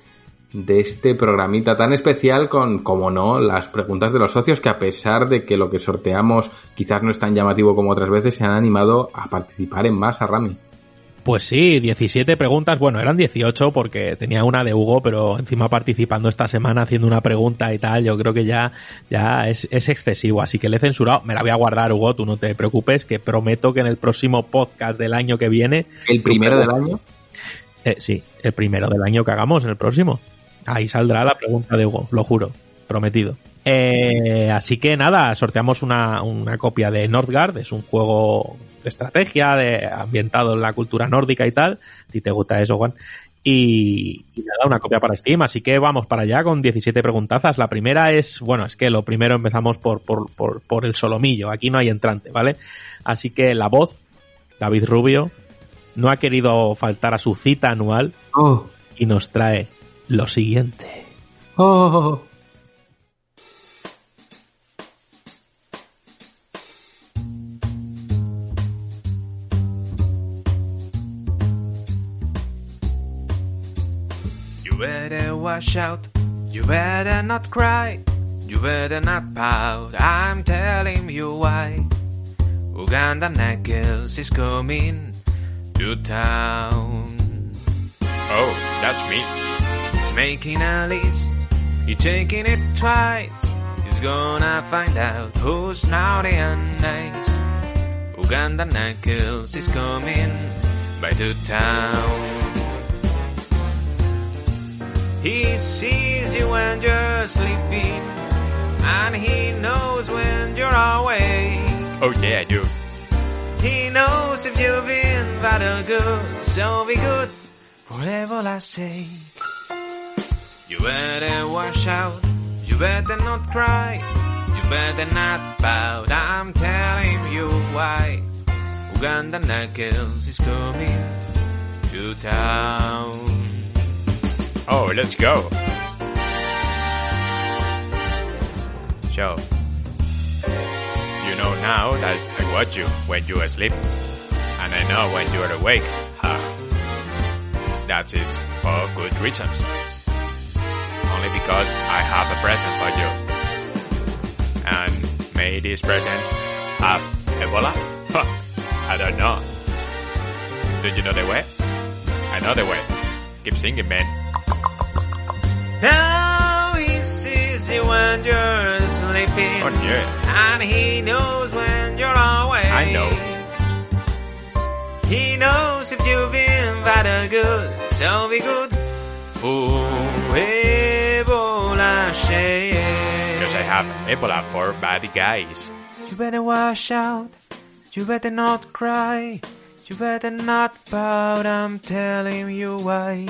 de 0.51 0.81
este 0.81 1.15
programita 1.15 1.77
tan 1.77 1.93
especial 1.93 2.49
con, 2.49 2.79
como 2.79 3.09
no, 3.09 3.39
las 3.39 3.69
preguntas 3.69 4.11
de 4.11 4.19
los 4.19 4.31
socios 4.31 4.59
que 4.59 4.67
a 4.67 4.79
pesar 4.79 5.29
de 5.29 5.45
que 5.45 5.55
lo 5.55 5.69
que 5.69 5.79
sorteamos 5.79 6.51
quizás 6.75 7.01
no 7.03 7.09
es 7.09 7.19
tan 7.19 7.33
llamativo 7.33 7.73
como 7.73 7.91
otras 7.91 8.09
veces, 8.09 8.35
se 8.35 8.43
han 8.43 8.51
animado 8.51 9.09
a 9.13 9.29
participar 9.29 9.85
en 9.85 9.97
más 9.97 10.21
a 10.21 10.27
Rami. 10.27 10.57
Pues 11.23 11.45
sí, 11.45 11.79
17 11.79 12.35
preguntas, 12.35 12.77
bueno, 12.79 12.99
eran 12.99 13.15
18 13.15 13.71
porque 13.71 14.17
tenía 14.17 14.43
una 14.43 14.65
de 14.65 14.73
Hugo, 14.73 15.01
pero 15.01 15.39
encima 15.39 15.69
participando 15.69 16.27
esta 16.27 16.49
semana 16.49 16.81
haciendo 16.81 17.07
una 17.07 17.21
pregunta 17.21 17.73
y 17.73 17.79
tal, 17.79 18.03
yo 18.03 18.17
creo 18.17 18.33
que 18.33 18.43
ya, 18.43 18.73
ya 19.09 19.47
es, 19.47 19.65
es 19.71 19.87
excesivo, 19.87 20.41
así 20.41 20.59
que 20.59 20.67
le 20.67 20.75
he 20.75 20.79
censurado, 20.79 21.21
me 21.23 21.33
la 21.33 21.39
voy 21.39 21.51
a 21.51 21.55
guardar 21.55 21.93
Hugo, 21.93 22.13
tú 22.13 22.25
no 22.25 22.35
te 22.35 22.53
preocupes, 22.55 23.05
que 23.05 23.19
prometo 23.19 23.73
que 23.73 23.79
en 23.79 23.87
el 23.87 23.95
próximo 23.95 24.47
podcast 24.47 24.99
del 24.99 25.13
año 25.13 25.37
que 25.37 25.47
viene... 25.47 25.85
¿El 26.09 26.21
primero 26.21 26.59
del 26.59 26.69
año? 26.69 26.99
Eh, 27.85 27.95
sí, 27.97 28.23
el 28.41 28.53
primero 28.53 28.87
del 28.87 29.03
año 29.03 29.23
que 29.23 29.31
hagamos, 29.31 29.63
en 29.63 29.71
el 29.71 29.77
próximo. 29.77 30.19
Ahí 30.65 30.87
saldrá 30.87 31.23
la 31.23 31.35
pregunta 31.35 31.75
de 31.75 31.85
Hugo, 31.85 32.07
lo 32.11 32.23
juro, 32.23 32.51
prometido. 32.87 33.37
Eh, 33.65 34.51
así 34.51 34.77
que 34.77 34.95
nada, 34.97 35.33
sorteamos 35.35 35.83
una, 35.83 36.21
una 36.21 36.57
copia 36.57 36.91
de 36.91 37.07
Northgard, 37.07 37.57
es 37.57 37.71
un 37.71 37.81
juego 37.81 38.57
de 38.83 38.89
estrategia, 38.89 39.55
de, 39.55 39.87
ambientado 39.87 40.53
en 40.53 40.61
la 40.61 40.73
cultura 40.73 41.07
nórdica 41.07 41.47
y 41.47 41.51
tal. 41.51 41.79
Si 42.11 42.21
te 42.21 42.31
gusta 42.31 42.61
eso, 42.61 42.77
Juan. 42.77 42.93
Y, 43.45 44.25
y 44.35 44.41
nada, 44.41 44.65
una 44.65 44.79
copia 44.79 44.99
para 44.99 45.17
Steam. 45.17 45.41
Así 45.41 45.61
que 45.61 45.79
vamos 45.79 46.05
para 46.05 46.23
allá 46.23 46.43
con 46.43 46.61
17 46.61 47.01
preguntazas. 47.01 47.57
La 47.57 47.67
primera 47.67 48.11
es, 48.11 48.39
bueno, 48.39 48.65
es 48.65 48.75
que 48.75 48.89
lo 48.89 49.03
primero 49.03 49.35
empezamos 49.35 49.77
por, 49.77 50.01
por, 50.01 50.29
por, 50.31 50.61
por 50.61 50.85
el 50.85 50.95
solomillo. 50.95 51.49
Aquí 51.49 51.69
no 51.69 51.77
hay 51.77 51.89
entrante, 51.89 52.31
¿vale? 52.31 52.55
Así 53.03 53.29
que 53.29 53.53
la 53.53 53.67
voz, 53.67 54.01
David 54.59 54.85
Rubio, 54.85 55.31
no 55.95 56.09
ha 56.09 56.17
querido 56.17 56.73
faltar 56.75 57.13
a 57.13 57.17
su 57.17 57.35
cita 57.35 57.69
anual 57.69 58.13
Oh, 58.33 58.67
y 58.97 59.05
nos 59.05 59.29
trae 59.31 59.67
lo 60.07 60.27
siguiente. 60.27 61.05
oh. 61.57 62.21
You 74.63 74.77
better 74.77 75.35
watch 75.35 75.75
out. 75.75 76.07
You 76.49 76.63
better 76.63 77.21
not 77.23 77.49
cry. 77.49 77.99
You 78.47 78.59
better 78.59 79.01
not 79.01 79.33
pout. 79.33 79.95
I'm 79.99 80.43
telling 80.43 81.09
you 81.09 81.33
why. 81.35 81.83
Uganda 82.75 83.29
Knuckles 83.29 84.17
is 84.17 84.29
coming 84.29 85.12
to 85.75 85.95
town. 85.97 87.51
Oh, 88.01 88.53
that's 88.81 89.09
me. 89.09 89.99
He's 89.99 90.13
making 90.13 90.61
a 90.61 90.87
list. 90.87 91.33
He's 91.85 91.97
taking 91.97 92.45
it 92.45 92.77
twice. 92.77 93.41
He's 93.85 93.99
gonna 93.99 94.65
find 94.69 94.97
out 94.97 95.35
who's 95.37 95.85
naughty 95.85 96.29
and 96.29 96.81
nice. 96.81 97.29
Uganda 98.17 98.65
Knuckles 98.65 99.55
is 99.55 99.67
coming 99.67 100.31
by 101.01 101.11
to 101.11 101.33
town. 101.45 102.53
He 105.21 105.57
sees 105.57 106.33
you 106.33 106.49
when 106.49 106.81
you're 106.81 107.27
sleeping, 107.27 108.01
and 108.81 109.15
he 109.15 109.51
knows 109.59 110.09
when 110.09 110.57
you're 110.57 110.67
awake. 110.67 112.01
Oh 112.01 112.13
yeah, 112.21 112.39
I 112.39 112.43
do. 112.43 112.63
He 113.63 113.89
knows 113.89 114.45
if 114.45 114.59
you've 114.59 114.85
been 114.85 115.41
bad 115.41 115.61
or 115.61 115.87
good, 115.87 116.45
so 116.45 116.85
be 116.85 116.95
good 116.95 117.29
forever 117.85 118.41
I 118.45 118.57
say. 118.59 119.07
You 120.67 120.79
better 120.79 121.47
watch 121.47 121.87
out, 121.87 122.21
you 122.65 122.75
better 122.75 123.15
not 123.15 123.49
cry, 123.53 124.03
you 124.53 124.69
better 124.69 125.07
not 125.13 125.57
pout, 125.59 126.11
I'm 126.11 126.51
telling 126.51 127.31
you 127.31 127.47
why. 127.71 128.21
Uganda 128.95 129.39
Knuckles 129.39 130.27
is 130.27 130.37
coming 130.37 131.03
to 131.91 132.15
town. 132.15 133.13
Oh, 134.67 134.91
let's 134.93 135.15
go. 135.15 135.47
So, 139.15 139.35
you 141.27 141.35
know 141.39 141.53
now 141.61 141.91
that 142.03 142.32
watch 142.53 142.77
you 142.77 142.85
when 143.09 143.25
you're 143.25 143.43
asleep, 143.43 143.71
and 143.71 144.73
I 144.73 144.87
know 144.87 145.11
when 145.11 145.25
you're 145.33 145.51
awake. 145.53 145.81
Ha. 146.21 146.33
That 147.87 148.13
is 148.13 148.29
for 148.61 148.87
good 148.95 149.11
reasons. 149.19 149.57
Only 151.13 151.29
because 151.33 151.67
I 151.97 151.99
have 152.13 152.29
a 152.29 152.37
present 152.45 152.73
for 152.77 152.91
you. 152.99 153.09
And 154.69 155.35
may 155.35 155.59
this 155.61 155.81
present 155.81 156.21
have 156.77 157.01
Ebola? 157.41 157.73
Huh. 158.13 158.23
I 158.87 158.97
don't 158.97 159.17
know. 159.17 159.41
Do 160.83 160.89
you 160.95 161.01
know 161.01 161.13
the 161.13 161.25
way? 161.25 161.43
I 162.35 162.39
know 162.41 162.53
the 162.53 162.65
way. 162.65 162.79
Keep 163.43 163.55
singing, 163.55 163.87
man. 163.87 164.05
Now 165.81 166.75
sees 167.03 167.67
you 167.67 167.83
when 167.83 168.23
you're 168.23 168.79
sleeping. 169.01 169.63
Oh 169.65 169.81
yeah. 169.83 170.22
And 170.33 170.63
he 170.63 171.01
knows 171.01 171.51
when 171.51 171.97
you're 171.97 172.09
away. 172.09 172.65
I 172.69 172.91
know. 172.91 173.09
He 175.07 175.37
knows 175.37 175.91
if 175.91 176.05
you've 176.07 176.31
been 176.31 176.83
bad 176.83 177.05
or 177.05 177.27
good. 177.29 177.91
So 177.91 178.29
be 178.29 178.39
good. 178.39 178.71
Ebola 181.23 182.13
share. 182.13 183.39
Because 183.39 183.55
I 183.55 183.61
have 183.61 183.85
Ebola 184.07 184.43
for 184.51 184.73
bad 184.81 185.07
guys. 185.13 185.69
You 186.09 186.15
better 186.15 186.41
wash 186.41 186.89
out. 186.91 187.29
You 187.93 188.05
better 188.05 188.31
not 188.31 188.73
cry. 188.73 189.39
You 189.85 189.95
better 189.95 190.31
not 190.31 190.83
pout. 190.85 191.45
I'm 191.45 191.77
telling 191.79 192.49
you 192.49 192.77
why. 192.77 193.27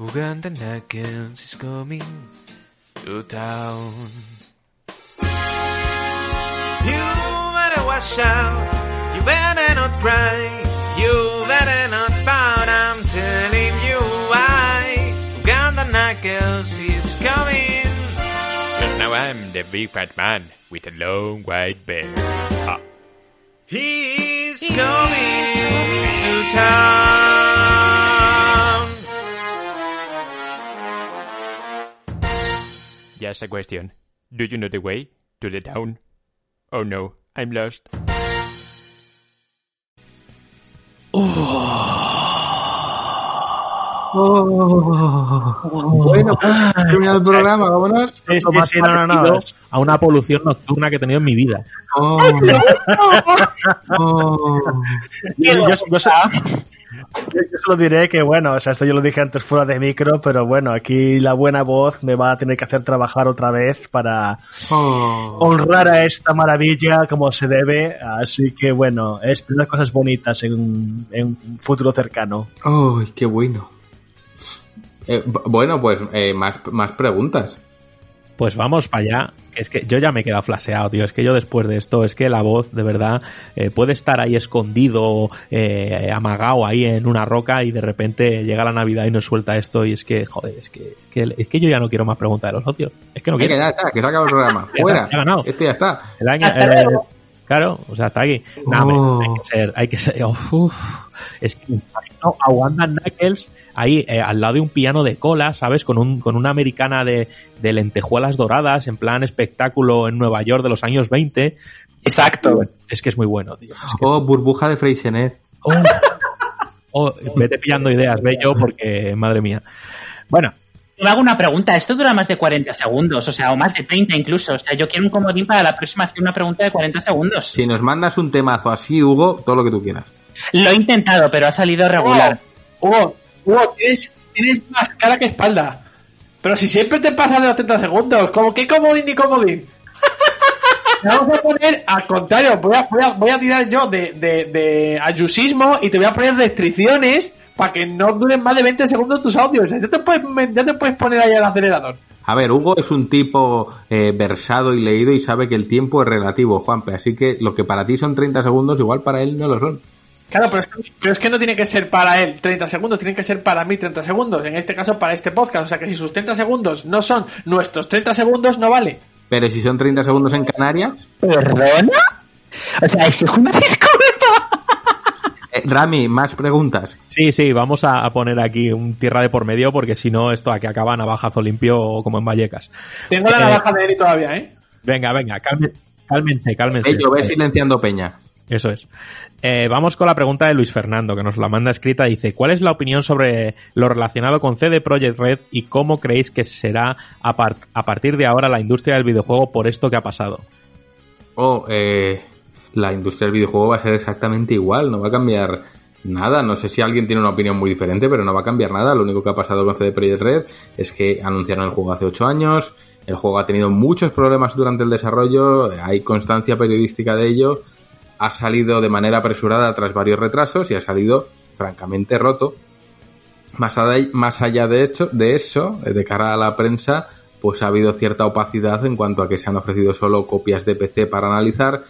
Uganda 0.00 0.50
Knuckles 0.50 1.40
is 1.40 1.54
coming 1.54 2.02
to 3.04 3.22
town. 3.24 3.92
You 6.88 7.04
better 7.58 7.82
watch 7.86 8.18
out. 8.18 9.14
You 9.14 9.22
better 9.22 9.74
not 9.74 10.00
cry. 10.00 10.38
You 10.98 11.14
better 11.46 11.82
not 11.90 12.10
pout. 12.26 12.68
I'm 12.68 13.02
telling 13.04 13.74
you 13.88 14.00
why. 14.32 15.14
Uganda 15.38 15.84
Knuckles 15.90 16.72
is 16.78 17.16
coming. 17.16 17.86
And 18.82 18.98
now 18.98 19.12
I'm 19.12 19.52
the 19.52 19.62
big 19.70 19.90
fat 19.90 20.16
man 20.16 20.44
with 20.70 20.86
a 20.86 20.90
long 20.92 21.42
white 21.42 21.84
beard. 21.86 22.14
Ah. 22.16 22.80
He 23.66 24.48
is 24.48 24.60
coming 24.60 25.44
to 26.24 26.34
town. 26.56 27.38
Just 33.18 33.42
a 33.42 33.48
question. 33.48 33.92
Do 34.34 34.44
you 34.44 34.56
know 34.58 34.68
the 34.68 34.78
way 34.78 35.10
to 35.40 35.50
the 35.50 35.60
town? 35.60 35.98
Oh 36.72 36.82
no, 36.84 37.14
I'm 37.36 37.50
lost. 37.52 37.88
Bueno, 44.92 46.34
pues, 46.40 46.54
terminado 46.88 47.18
el 47.18 47.22
programa, 47.22 47.70
vámonos. 47.70 48.10
Sí, 48.26 48.40
sí, 48.40 48.52
más 48.52 48.68
sí, 48.68 48.80
no, 48.80 48.88
no, 48.88 49.06
no. 49.06 49.14
parecido 49.14 49.38
es- 49.38 49.54
A 49.70 49.78
una 49.78 49.98
polución 50.00 50.42
nocturna 50.44 50.90
que 50.90 50.96
he 50.96 50.98
tenido 50.98 51.18
en 51.18 51.24
mi 51.24 51.34
vida. 51.34 51.64
Oh. 51.96 52.18
Oh. 53.98 54.60
Yo, 55.36 55.52
yo- 55.68 55.74
yo 55.90 55.98
se- 55.98 56.10
yo- 56.92 57.58
solo 57.60 57.76
diré 57.76 58.08
que, 58.08 58.22
bueno, 58.22 58.52
o 58.54 58.60
sea, 58.60 58.72
esto 58.72 58.84
yo 58.84 58.94
lo 58.94 59.00
dije 59.00 59.20
antes 59.20 59.42
fuera 59.42 59.64
de 59.64 59.78
micro, 59.78 60.20
pero 60.20 60.46
bueno, 60.46 60.72
aquí 60.72 61.20
la 61.20 61.32
buena 61.34 61.62
voz 61.62 62.02
me 62.04 62.14
va 62.14 62.32
a 62.32 62.36
tener 62.36 62.56
que 62.56 62.64
hacer 62.64 62.82
trabajar 62.82 63.28
otra 63.28 63.50
vez 63.50 63.88
para 63.88 64.38
Oh. 64.70 65.36
honrar 65.40 65.88
a 65.88 66.04
esta 66.04 66.32
maravilla 66.34 67.06
como 67.08 67.30
se 67.32 67.48
debe. 67.48 67.96
Así 68.00 68.52
que, 68.52 68.72
bueno, 68.72 69.20
espero 69.22 69.66
cosas 69.68 69.92
bonitas 69.92 70.42
en, 70.44 71.06
en 71.10 71.26
un 71.26 71.58
futuro 71.58 71.92
cercano. 71.92 72.48
Ay, 72.64 73.12
qué 73.14 73.26
bueno. 73.26 73.68
Eh, 75.06 75.22
bueno, 75.46 75.80
pues 75.80 76.00
eh, 76.12 76.34
más, 76.34 76.60
más 76.70 76.92
preguntas. 76.92 77.56
Pues 78.38 78.54
vamos 78.56 78.86
para 78.88 79.02
allá. 79.02 79.32
que 79.52 79.60
Es 79.62 79.68
que 79.68 79.84
yo 79.86 79.98
ya 79.98 80.12
me 80.12 80.20
he 80.20 80.24
quedado 80.24 80.42
flaseado, 80.42 80.88
tío. 80.90 81.04
Es 81.04 81.12
que 81.12 81.24
yo 81.24 81.34
después 81.34 81.66
de 81.66 81.76
esto, 81.76 82.04
es 82.04 82.14
que 82.14 82.30
la 82.30 82.40
voz, 82.40 82.72
de 82.72 82.84
verdad, 82.84 83.20
eh, 83.56 83.70
puede 83.70 83.92
estar 83.92 84.20
ahí 84.20 84.36
escondido, 84.36 85.28
eh, 85.50 86.10
amagado 86.14 86.64
ahí 86.64 86.84
en 86.84 87.06
una 87.06 87.24
roca 87.24 87.64
y 87.64 87.72
de 87.72 87.80
repente 87.80 88.44
llega 88.44 88.62
la 88.64 88.72
Navidad 88.72 89.06
y 89.06 89.10
nos 89.10 89.24
suelta 89.24 89.56
esto 89.56 89.84
y 89.84 89.92
es 89.92 90.04
que, 90.04 90.24
joder, 90.24 90.54
es 90.56 90.70
que, 90.70 90.94
que- 91.10 91.34
es 91.36 91.48
que 91.48 91.58
yo 91.60 91.68
ya 91.68 91.80
no 91.80 91.88
quiero 91.88 92.04
más 92.04 92.16
preguntas 92.16 92.50
de 92.50 92.52
los 92.52 92.62
socios. 92.64 92.92
Es 93.12 93.22
que 93.22 93.30
no 93.32 93.36
quiero. 93.38 93.56
ya 93.56 93.70
está, 93.70 93.90
que 93.92 94.00
se 94.00 94.06
ha 94.06 94.08
acabado 94.08 94.24
el 94.26 94.30
programa. 94.30 94.68
Ya 94.74 94.82
Fuera. 94.82 95.08
ya 95.10 95.16
ha 95.16 95.18
ganado. 95.18 95.42
Este 95.44 95.64
ya 95.64 95.70
está. 95.72 96.00
El 96.20 96.28
año, 96.28 96.46
Hasta 96.46 96.64
eh, 96.80 96.84
luego. 96.84 97.06
Claro, 97.48 97.80
o 97.88 97.96
sea, 97.96 98.06
hasta 98.06 98.20
aquí. 98.20 98.44
No, 98.66 98.84
Oh. 98.84 99.18
hombre, 99.18 99.26
hay 99.28 99.34
que 99.38 99.44
ser, 99.48 99.72
hay 99.74 99.88
que 99.88 99.96
ser. 99.98 100.24
uf, 100.52 100.74
es 101.40 101.56
que 101.56 101.64
me 101.72 101.80
imagino 101.90 102.36
a 102.38 102.50
Wanda 102.50 102.86
Knuckles 102.86 103.50
ahí 103.74 104.04
eh, 104.06 104.20
al 104.20 104.40
lado 104.40 104.54
de 104.54 104.60
un 104.60 104.68
piano 104.68 105.02
de 105.02 105.16
cola, 105.16 105.52
¿sabes? 105.54 105.84
Con 105.84 105.98
un, 105.98 106.20
con 106.20 106.36
una 106.36 106.50
americana 106.50 107.02
de, 107.04 107.28
de 107.60 107.72
lentejuelas 107.72 108.36
doradas, 108.36 108.86
en 108.86 108.96
plan 108.96 109.24
espectáculo 109.24 110.06
en 110.08 110.18
Nueva 110.18 110.42
York 110.42 110.62
de 110.62 110.68
los 110.68 110.84
años 110.84 111.08
20. 111.08 111.56
Exacto. 112.04 112.60
Es 112.88 113.02
que 113.02 113.08
es 113.08 113.16
muy 113.16 113.26
bueno, 113.26 113.56
tío. 113.56 113.74
Es 113.74 113.80
que- 113.92 113.98
Oh, 114.06 114.20
burbuja 114.20 114.68
de 114.68 114.76
Freixenet. 114.76 115.38
oh, 115.62 115.72
oh, 116.92 117.14
vete 117.36 117.58
pillando 117.58 117.90
ideas, 117.90 118.20
ve 118.22 118.38
yo, 118.42 118.54
porque 118.54 119.14
madre 119.16 119.40
mía. 119.40 119.62
Bueno, 120.28 120.52
Te 120.98 121.06
hago 121.06 121.20
una 121.20 121.36
pregunta. 121.36 121.76
Esto 121.76 121.94
dura 121.94 122.12
más 122.12 122.26
de 122.26 122.36
40 122.36 122.74
segundos, 122.74 123.28
o 123.28 123.32
sea, 123.32 123.52
o 123.52 123.56
más 123.56 123.72
de 123.72 123.84
30 123.84 124.16
incluso. 124.16 124.54
O 124.54 124.58
sea, 124.58 124.76
yo 124.76 124.88
quiero 124.88 125.06
un 125.06 125.10
comodín 125.10 125.46
para 125.46 125.62
la 125.62 125.76
próxima 125.76 126.04
hacer 126.04 126.20
una 126.20 126.32
pregunta 126.32 126.64
de 126.64 126.72
40 126.72 127.00
segundos. 127.00 127.46
Si 127.52 127.66
nos 127.66 127.80
mandas 127.80 128.18
un 128.18 128.30
temazo 128.30 128.70
así, 128.70 129.00
Hugo, 129.00 129.40
todo 129.44 129.56
lo 129.56 129.64
que 129.64 129.70
tú 129.70 129.82
quieras. 129.82 130.04
Lo 130.52 130.70
he 130.70 130.74
intentado, 130.74 131.30
pero 131.30 131.46
ha 131.46 131.52
salido 131.52 131.88
regular. 131.88 132.40
Hugo, 132.80 133.16
Hugo, 133.44 133.74
tienes, 133.76 134.12
tienes 134.32 134.68
más 134.70 134.88
cara 134.90 135.18
que 135.18 135.26
espalda. 135.26 135.84
Pero 136.42 136.56
si 136.56 136.68
siempre 136.68 136.98
te 136.98 137.12
pasas 137.12 137.40
de 137.40 137.46
los 137.46 137.56
30 137.56 137.78
segundos, 137.78 138.30
como 138.30 138.52
que 138.52 138.66
comodín 138.66 139.06
ni 139.06 139.14
comodín. 139.14 139.66
Te 141.02 141.08
vamos 141.08 141.38
a 141.38 141.40
poner, 141.40 141.84
al 141.86 142.06
contrario, 142.08 142.58
voy 142.58 142.74
a, 142.74 142.88
voy 142.90 143.02
a, 143.04 143.10
voy 143.10 143.30
a 143.30 143.38
tirar 143.38 143.68
yo 143.68 143.86
de, 143.86 144.14
de, 144.14 144.46
de 144.46 144.98
ayusismo 145.00 145.78
y 145.80 145.90
te 145.90 145.98
voy 145.98 146.08
a 146.08 146.12
poner 146.12 146.34
restricciones 146.34 147.36
para 147.58 147.72
que 147.72 147.84
no 147.84 148.12
duren 148.12 148.40
más 148.40 148.54
de 148.54 148.62
20 148.62 148.86
segundos 148.86 149.20
tus 149.20 149.34
audios. 149.34 149.68
Ya 149.68 149.88
te 149.88 149.98
puedes, 149.98 150.22
ya 150.52 150.64
te 150.64 150.74
puedes 150.74 150.96
poner 150.96 151.20
ahí 151.20 151.34
al 151.34 151.42
acelerador. 151.42 151.96
A 152.22 152.36
ver, 152.36 152.52
Hugo 152.52 152.76
es 152.76 152.92
un 152.92 153.08
tipo 153.08 153.74
eh, 153.90 154.14
versado 154.16 154.74
y 154.74 154.80
leído 154.80 155.10
y 155.10 155.18
sabe 155.18 155.48
que 155.48 155.56
el 155.56 155.66
tiempo 155.66 156.00
es 156.02 156.08
relativo, 156.08 156.60
Juanpe. 156.60 156.94
Así 156.94 157.16
que 157.16 157.36
lo 157.40 157.56
que 157.56 157.64
para 157.64 157.84
ti 157.84 157.96
son 157.96 158.14
30 158.14 158.44
segundos, 158.44 158.78
igual 158.78 159.02
para 159.02 159.22
él 159.22 159.36
no 159.36 159.48
lo 159.48 159.58
son. 159.58 159.80
Claro, 160.30 160.50
pero 160.50 160.62
es, 160.62 160.68
que, 160.68 160.92
pero 161.00 161.12
es 161.12 161.18
que 161.18 161.30
no 161.30 161.38
tiene 161.38 161.56
que 161.56 161.66
ser 161.66 161.90
para 161.90 162.22
él 162.22 162.38
30 162.40 162.68
segundos, 162.68 163.00
tienen 163.00 163.16
que 163.16 163.24
ser 163.24 163.42
para 163.42 163.64
mí 163.64 163.76
30 163.76 164.04
segundos. 164.04 164.44
En 164.46 164.54
este 164.54 164.76
caso, 164.76 164.96
para 164.96 165.14
este 165.14 165.32
podcast. 165.32 165.64
O 165.64 165.66
sea 165.66 165.78
que 165.80 165.88
si 165.88 165.96
sus 165.96 166.12
30 166.12 166.36
segundos 166.36 166.84
no 166.84 167.02
son 167.02 167.26
nuestros 167.44 167.88
30 167.88 168.14
segundos, 168.14 168.56
no 168.56 168.70
vale. 168.70 169.00
Pero 169.28 169.50
si 169.50 169.62
son 169.62 169.76
30 169.76 170.04
segundos 170.04 170.32
en 170.32 170.44
Canarias, 170.44 170.92
¿Perdona? 171.18 171.98
O 172.82 172.88
sea, 172.88 173.06
es 173.06 173.22
una 173.22 173.50
Rami, 175.64 176.08
más 176.08 176.34
preguntas. 176.34 176.98
sí, 177.06 177.32
sí, 177.32 177.52
vamos 177.52 177.84
a, 177.84 178.10
poner 178.12 178.38
aquí 178.40 178.72
un 178.72 178.94
tierra 178.94 179.22
de 179.22 179.30
por 179.30 179.44
medio, 179.44 179.72
porque 179.72 179.96
si 179.96 180.10
no, 180.10 180.32
esto 180.32 180.50
aquí 180.52 180.66
acaba 180.66 180.96
navajazo 180.96 181.40
limpio 181.42 181.80
o 181.80 182.02
como 182.02 182.18
en 182.18 182.24
Vallecas. 182.24 182.70
Tengo 183.08 183.30
la 183.30 183.36
Eh, 183.36 183.40
navaja 183.40 183.72
de 183.72 183.84
Eri 183.84 183.96
todavía, 183.96 184.36
¿eh? 184.36 184.52
Venga, 184.82 185.12
venga, 185.12 185.40
calme- 185.40 185.72
cálmense, 186.06 186.56
cálmense. 186.56 186.90
Ello, 186.90 187.10
ve 187.10 187.22
silenciando 187.22 187.80
Peña. 187.80 188.14
Eso 188.48 188.70
es. 188.70 188.86
Eh, 189.42 189.68
vamos 189.68 189.94
con 189.96 190.06
la 190.06 190.14
pregunta 190.14 190.46
de 190.46 190.54
Luis 190.54 190.72
Fernando, 190.72 191.14
que 191.14 191.22
nos 191.22 191.36
la 191.36 191.48
manda 191.50 191.70
escrita. 191.70 192.04
Dice, 192.04 192.32
¿cuál 192.32 192.50
es 192.50 192.62
la 192.62 192.70
opinión 192.70 193.02
sobre 193.02 193.54
lo 193.74 193.88
relacionado 193.90 194.40
con 194.40 194.56
CD 194.56 194.80
Projekt 194.80 195.18
Red 195.18 195.38
y 195.50 195.64
cómo 195.64 196.00
creéis 196.00 196.30
que 196.30 196.44
será 196.44 196.96
a, 197.20 197.34
par- 197.36 197.56
a 197.74 197.84
partir 197.84 198.16
de 198.16 198.24
ahora 198.26 198.48
la 198.48 198.58
industria 198.58 198.94
del 198.94 199.04
videojuego 199.04 199.52
por 199.52 199.68
esto 199.68 199.90
que 199.90 199.96
ha 199.96 200.02
pasado? 200.02 200.40
O 201.34 201.66
eh, 201.68 202.22
la 202.78 202.92
industria 202.92 203.26
del 203.26 203.34
videojuego 203.34 203.68
va 203.68 203.76
a 203.76 203.80
ser 203.80 203.94
exactamente 203.94 204.54
igual, 204.54 204.90
no 204.90 205.00
va 205.00 205.08
a 205.08 205.10
cambiar 205.10 205.62
nada. 206.04 206.42
No 206.42 206.56
sé 206.56 206.68
si 206.68 206.80
alguien 206.80 207.06
tiene 207.06 207.20
una 207.20 207.30
opinión 207.30 207.56
muy 207.56 207.70
diferente, 207.70 208.08
pero 208.08 208.24
no 208.24 208.32
va 208.32 208.40
a 208.40 208.44
cambiar 208.44 208.70
nada. 208.70 208.94
Lo 208.94 209.02
único 209.02 209.22
que 209.22 209.30
ha 209.30 209.34
pasado 209.34 209.64
con 209.64 209.74
CD 209.74 209.92
Projekt 209.92 210.22
Red 210.22 210.44
es 210.76 210.92
que 210.92 211.20
anunciaron 211.22 211.64
el 211.64 211.70
juego 211.70 211.92
hace 211.92 212.06
8 212.06 212.26
años. 212.26 212.74
El 213.06 213.16
juego 213.16 213.38
ha 213.38 213.46
tenido 213.46 213.70
muchos 213.70 214.12
problemas 214.12 214.54
durante 214.54 214.84
el 214.84 214.90
desarrollo, 214.90 215.70
hay 215.82 216.00
constancia 216.00 216.56
periodística 216.56 217.16
de 217.16 217.26
ello. 217.26 217.62
Ha 218.18 218.30
salido 218.30 218.80
de 218.80 218.88
manera 218.88 219.18
apresurada 219.18 219.72
tras 219.74 219.92
varios 219.92 220.18
retrasos 220.18 220.70
y 220.70 220.74
ha 220.74 220.80
salido 220.80 221.28
francamente 221.56 222.18
roto. 222.18 222.54
Más 223.56 223.78
allá, 224.42 224.68
de, 224.68 224.84
hecho, 224.84 225.08
de 225.10 225.34
eso, 225.34 225.80
de 225.82 226.04
cara 226.04 226.34
a 226.34 226.36
la 226.36 226.54
prensa, 226.54 227.08
pues 227.40 227.62
ha 227.62 227.68
habido 227.68 227.92
cierta 227.92 228.26
opacidad 228.26 228.84
en 228.84 228.94
cuanto 228.94 229.22
a 229.22 229.28
que 229.28 229.36
se 229.36 229.48
han 229.48 229.56
ofrecido 229.56 229.92
solo 229.92 230.26
copias 230.26 230.64
de 230.64 230.76
PC 230.76 231.06
para 231.06 231.28
analizar 231.28 231.82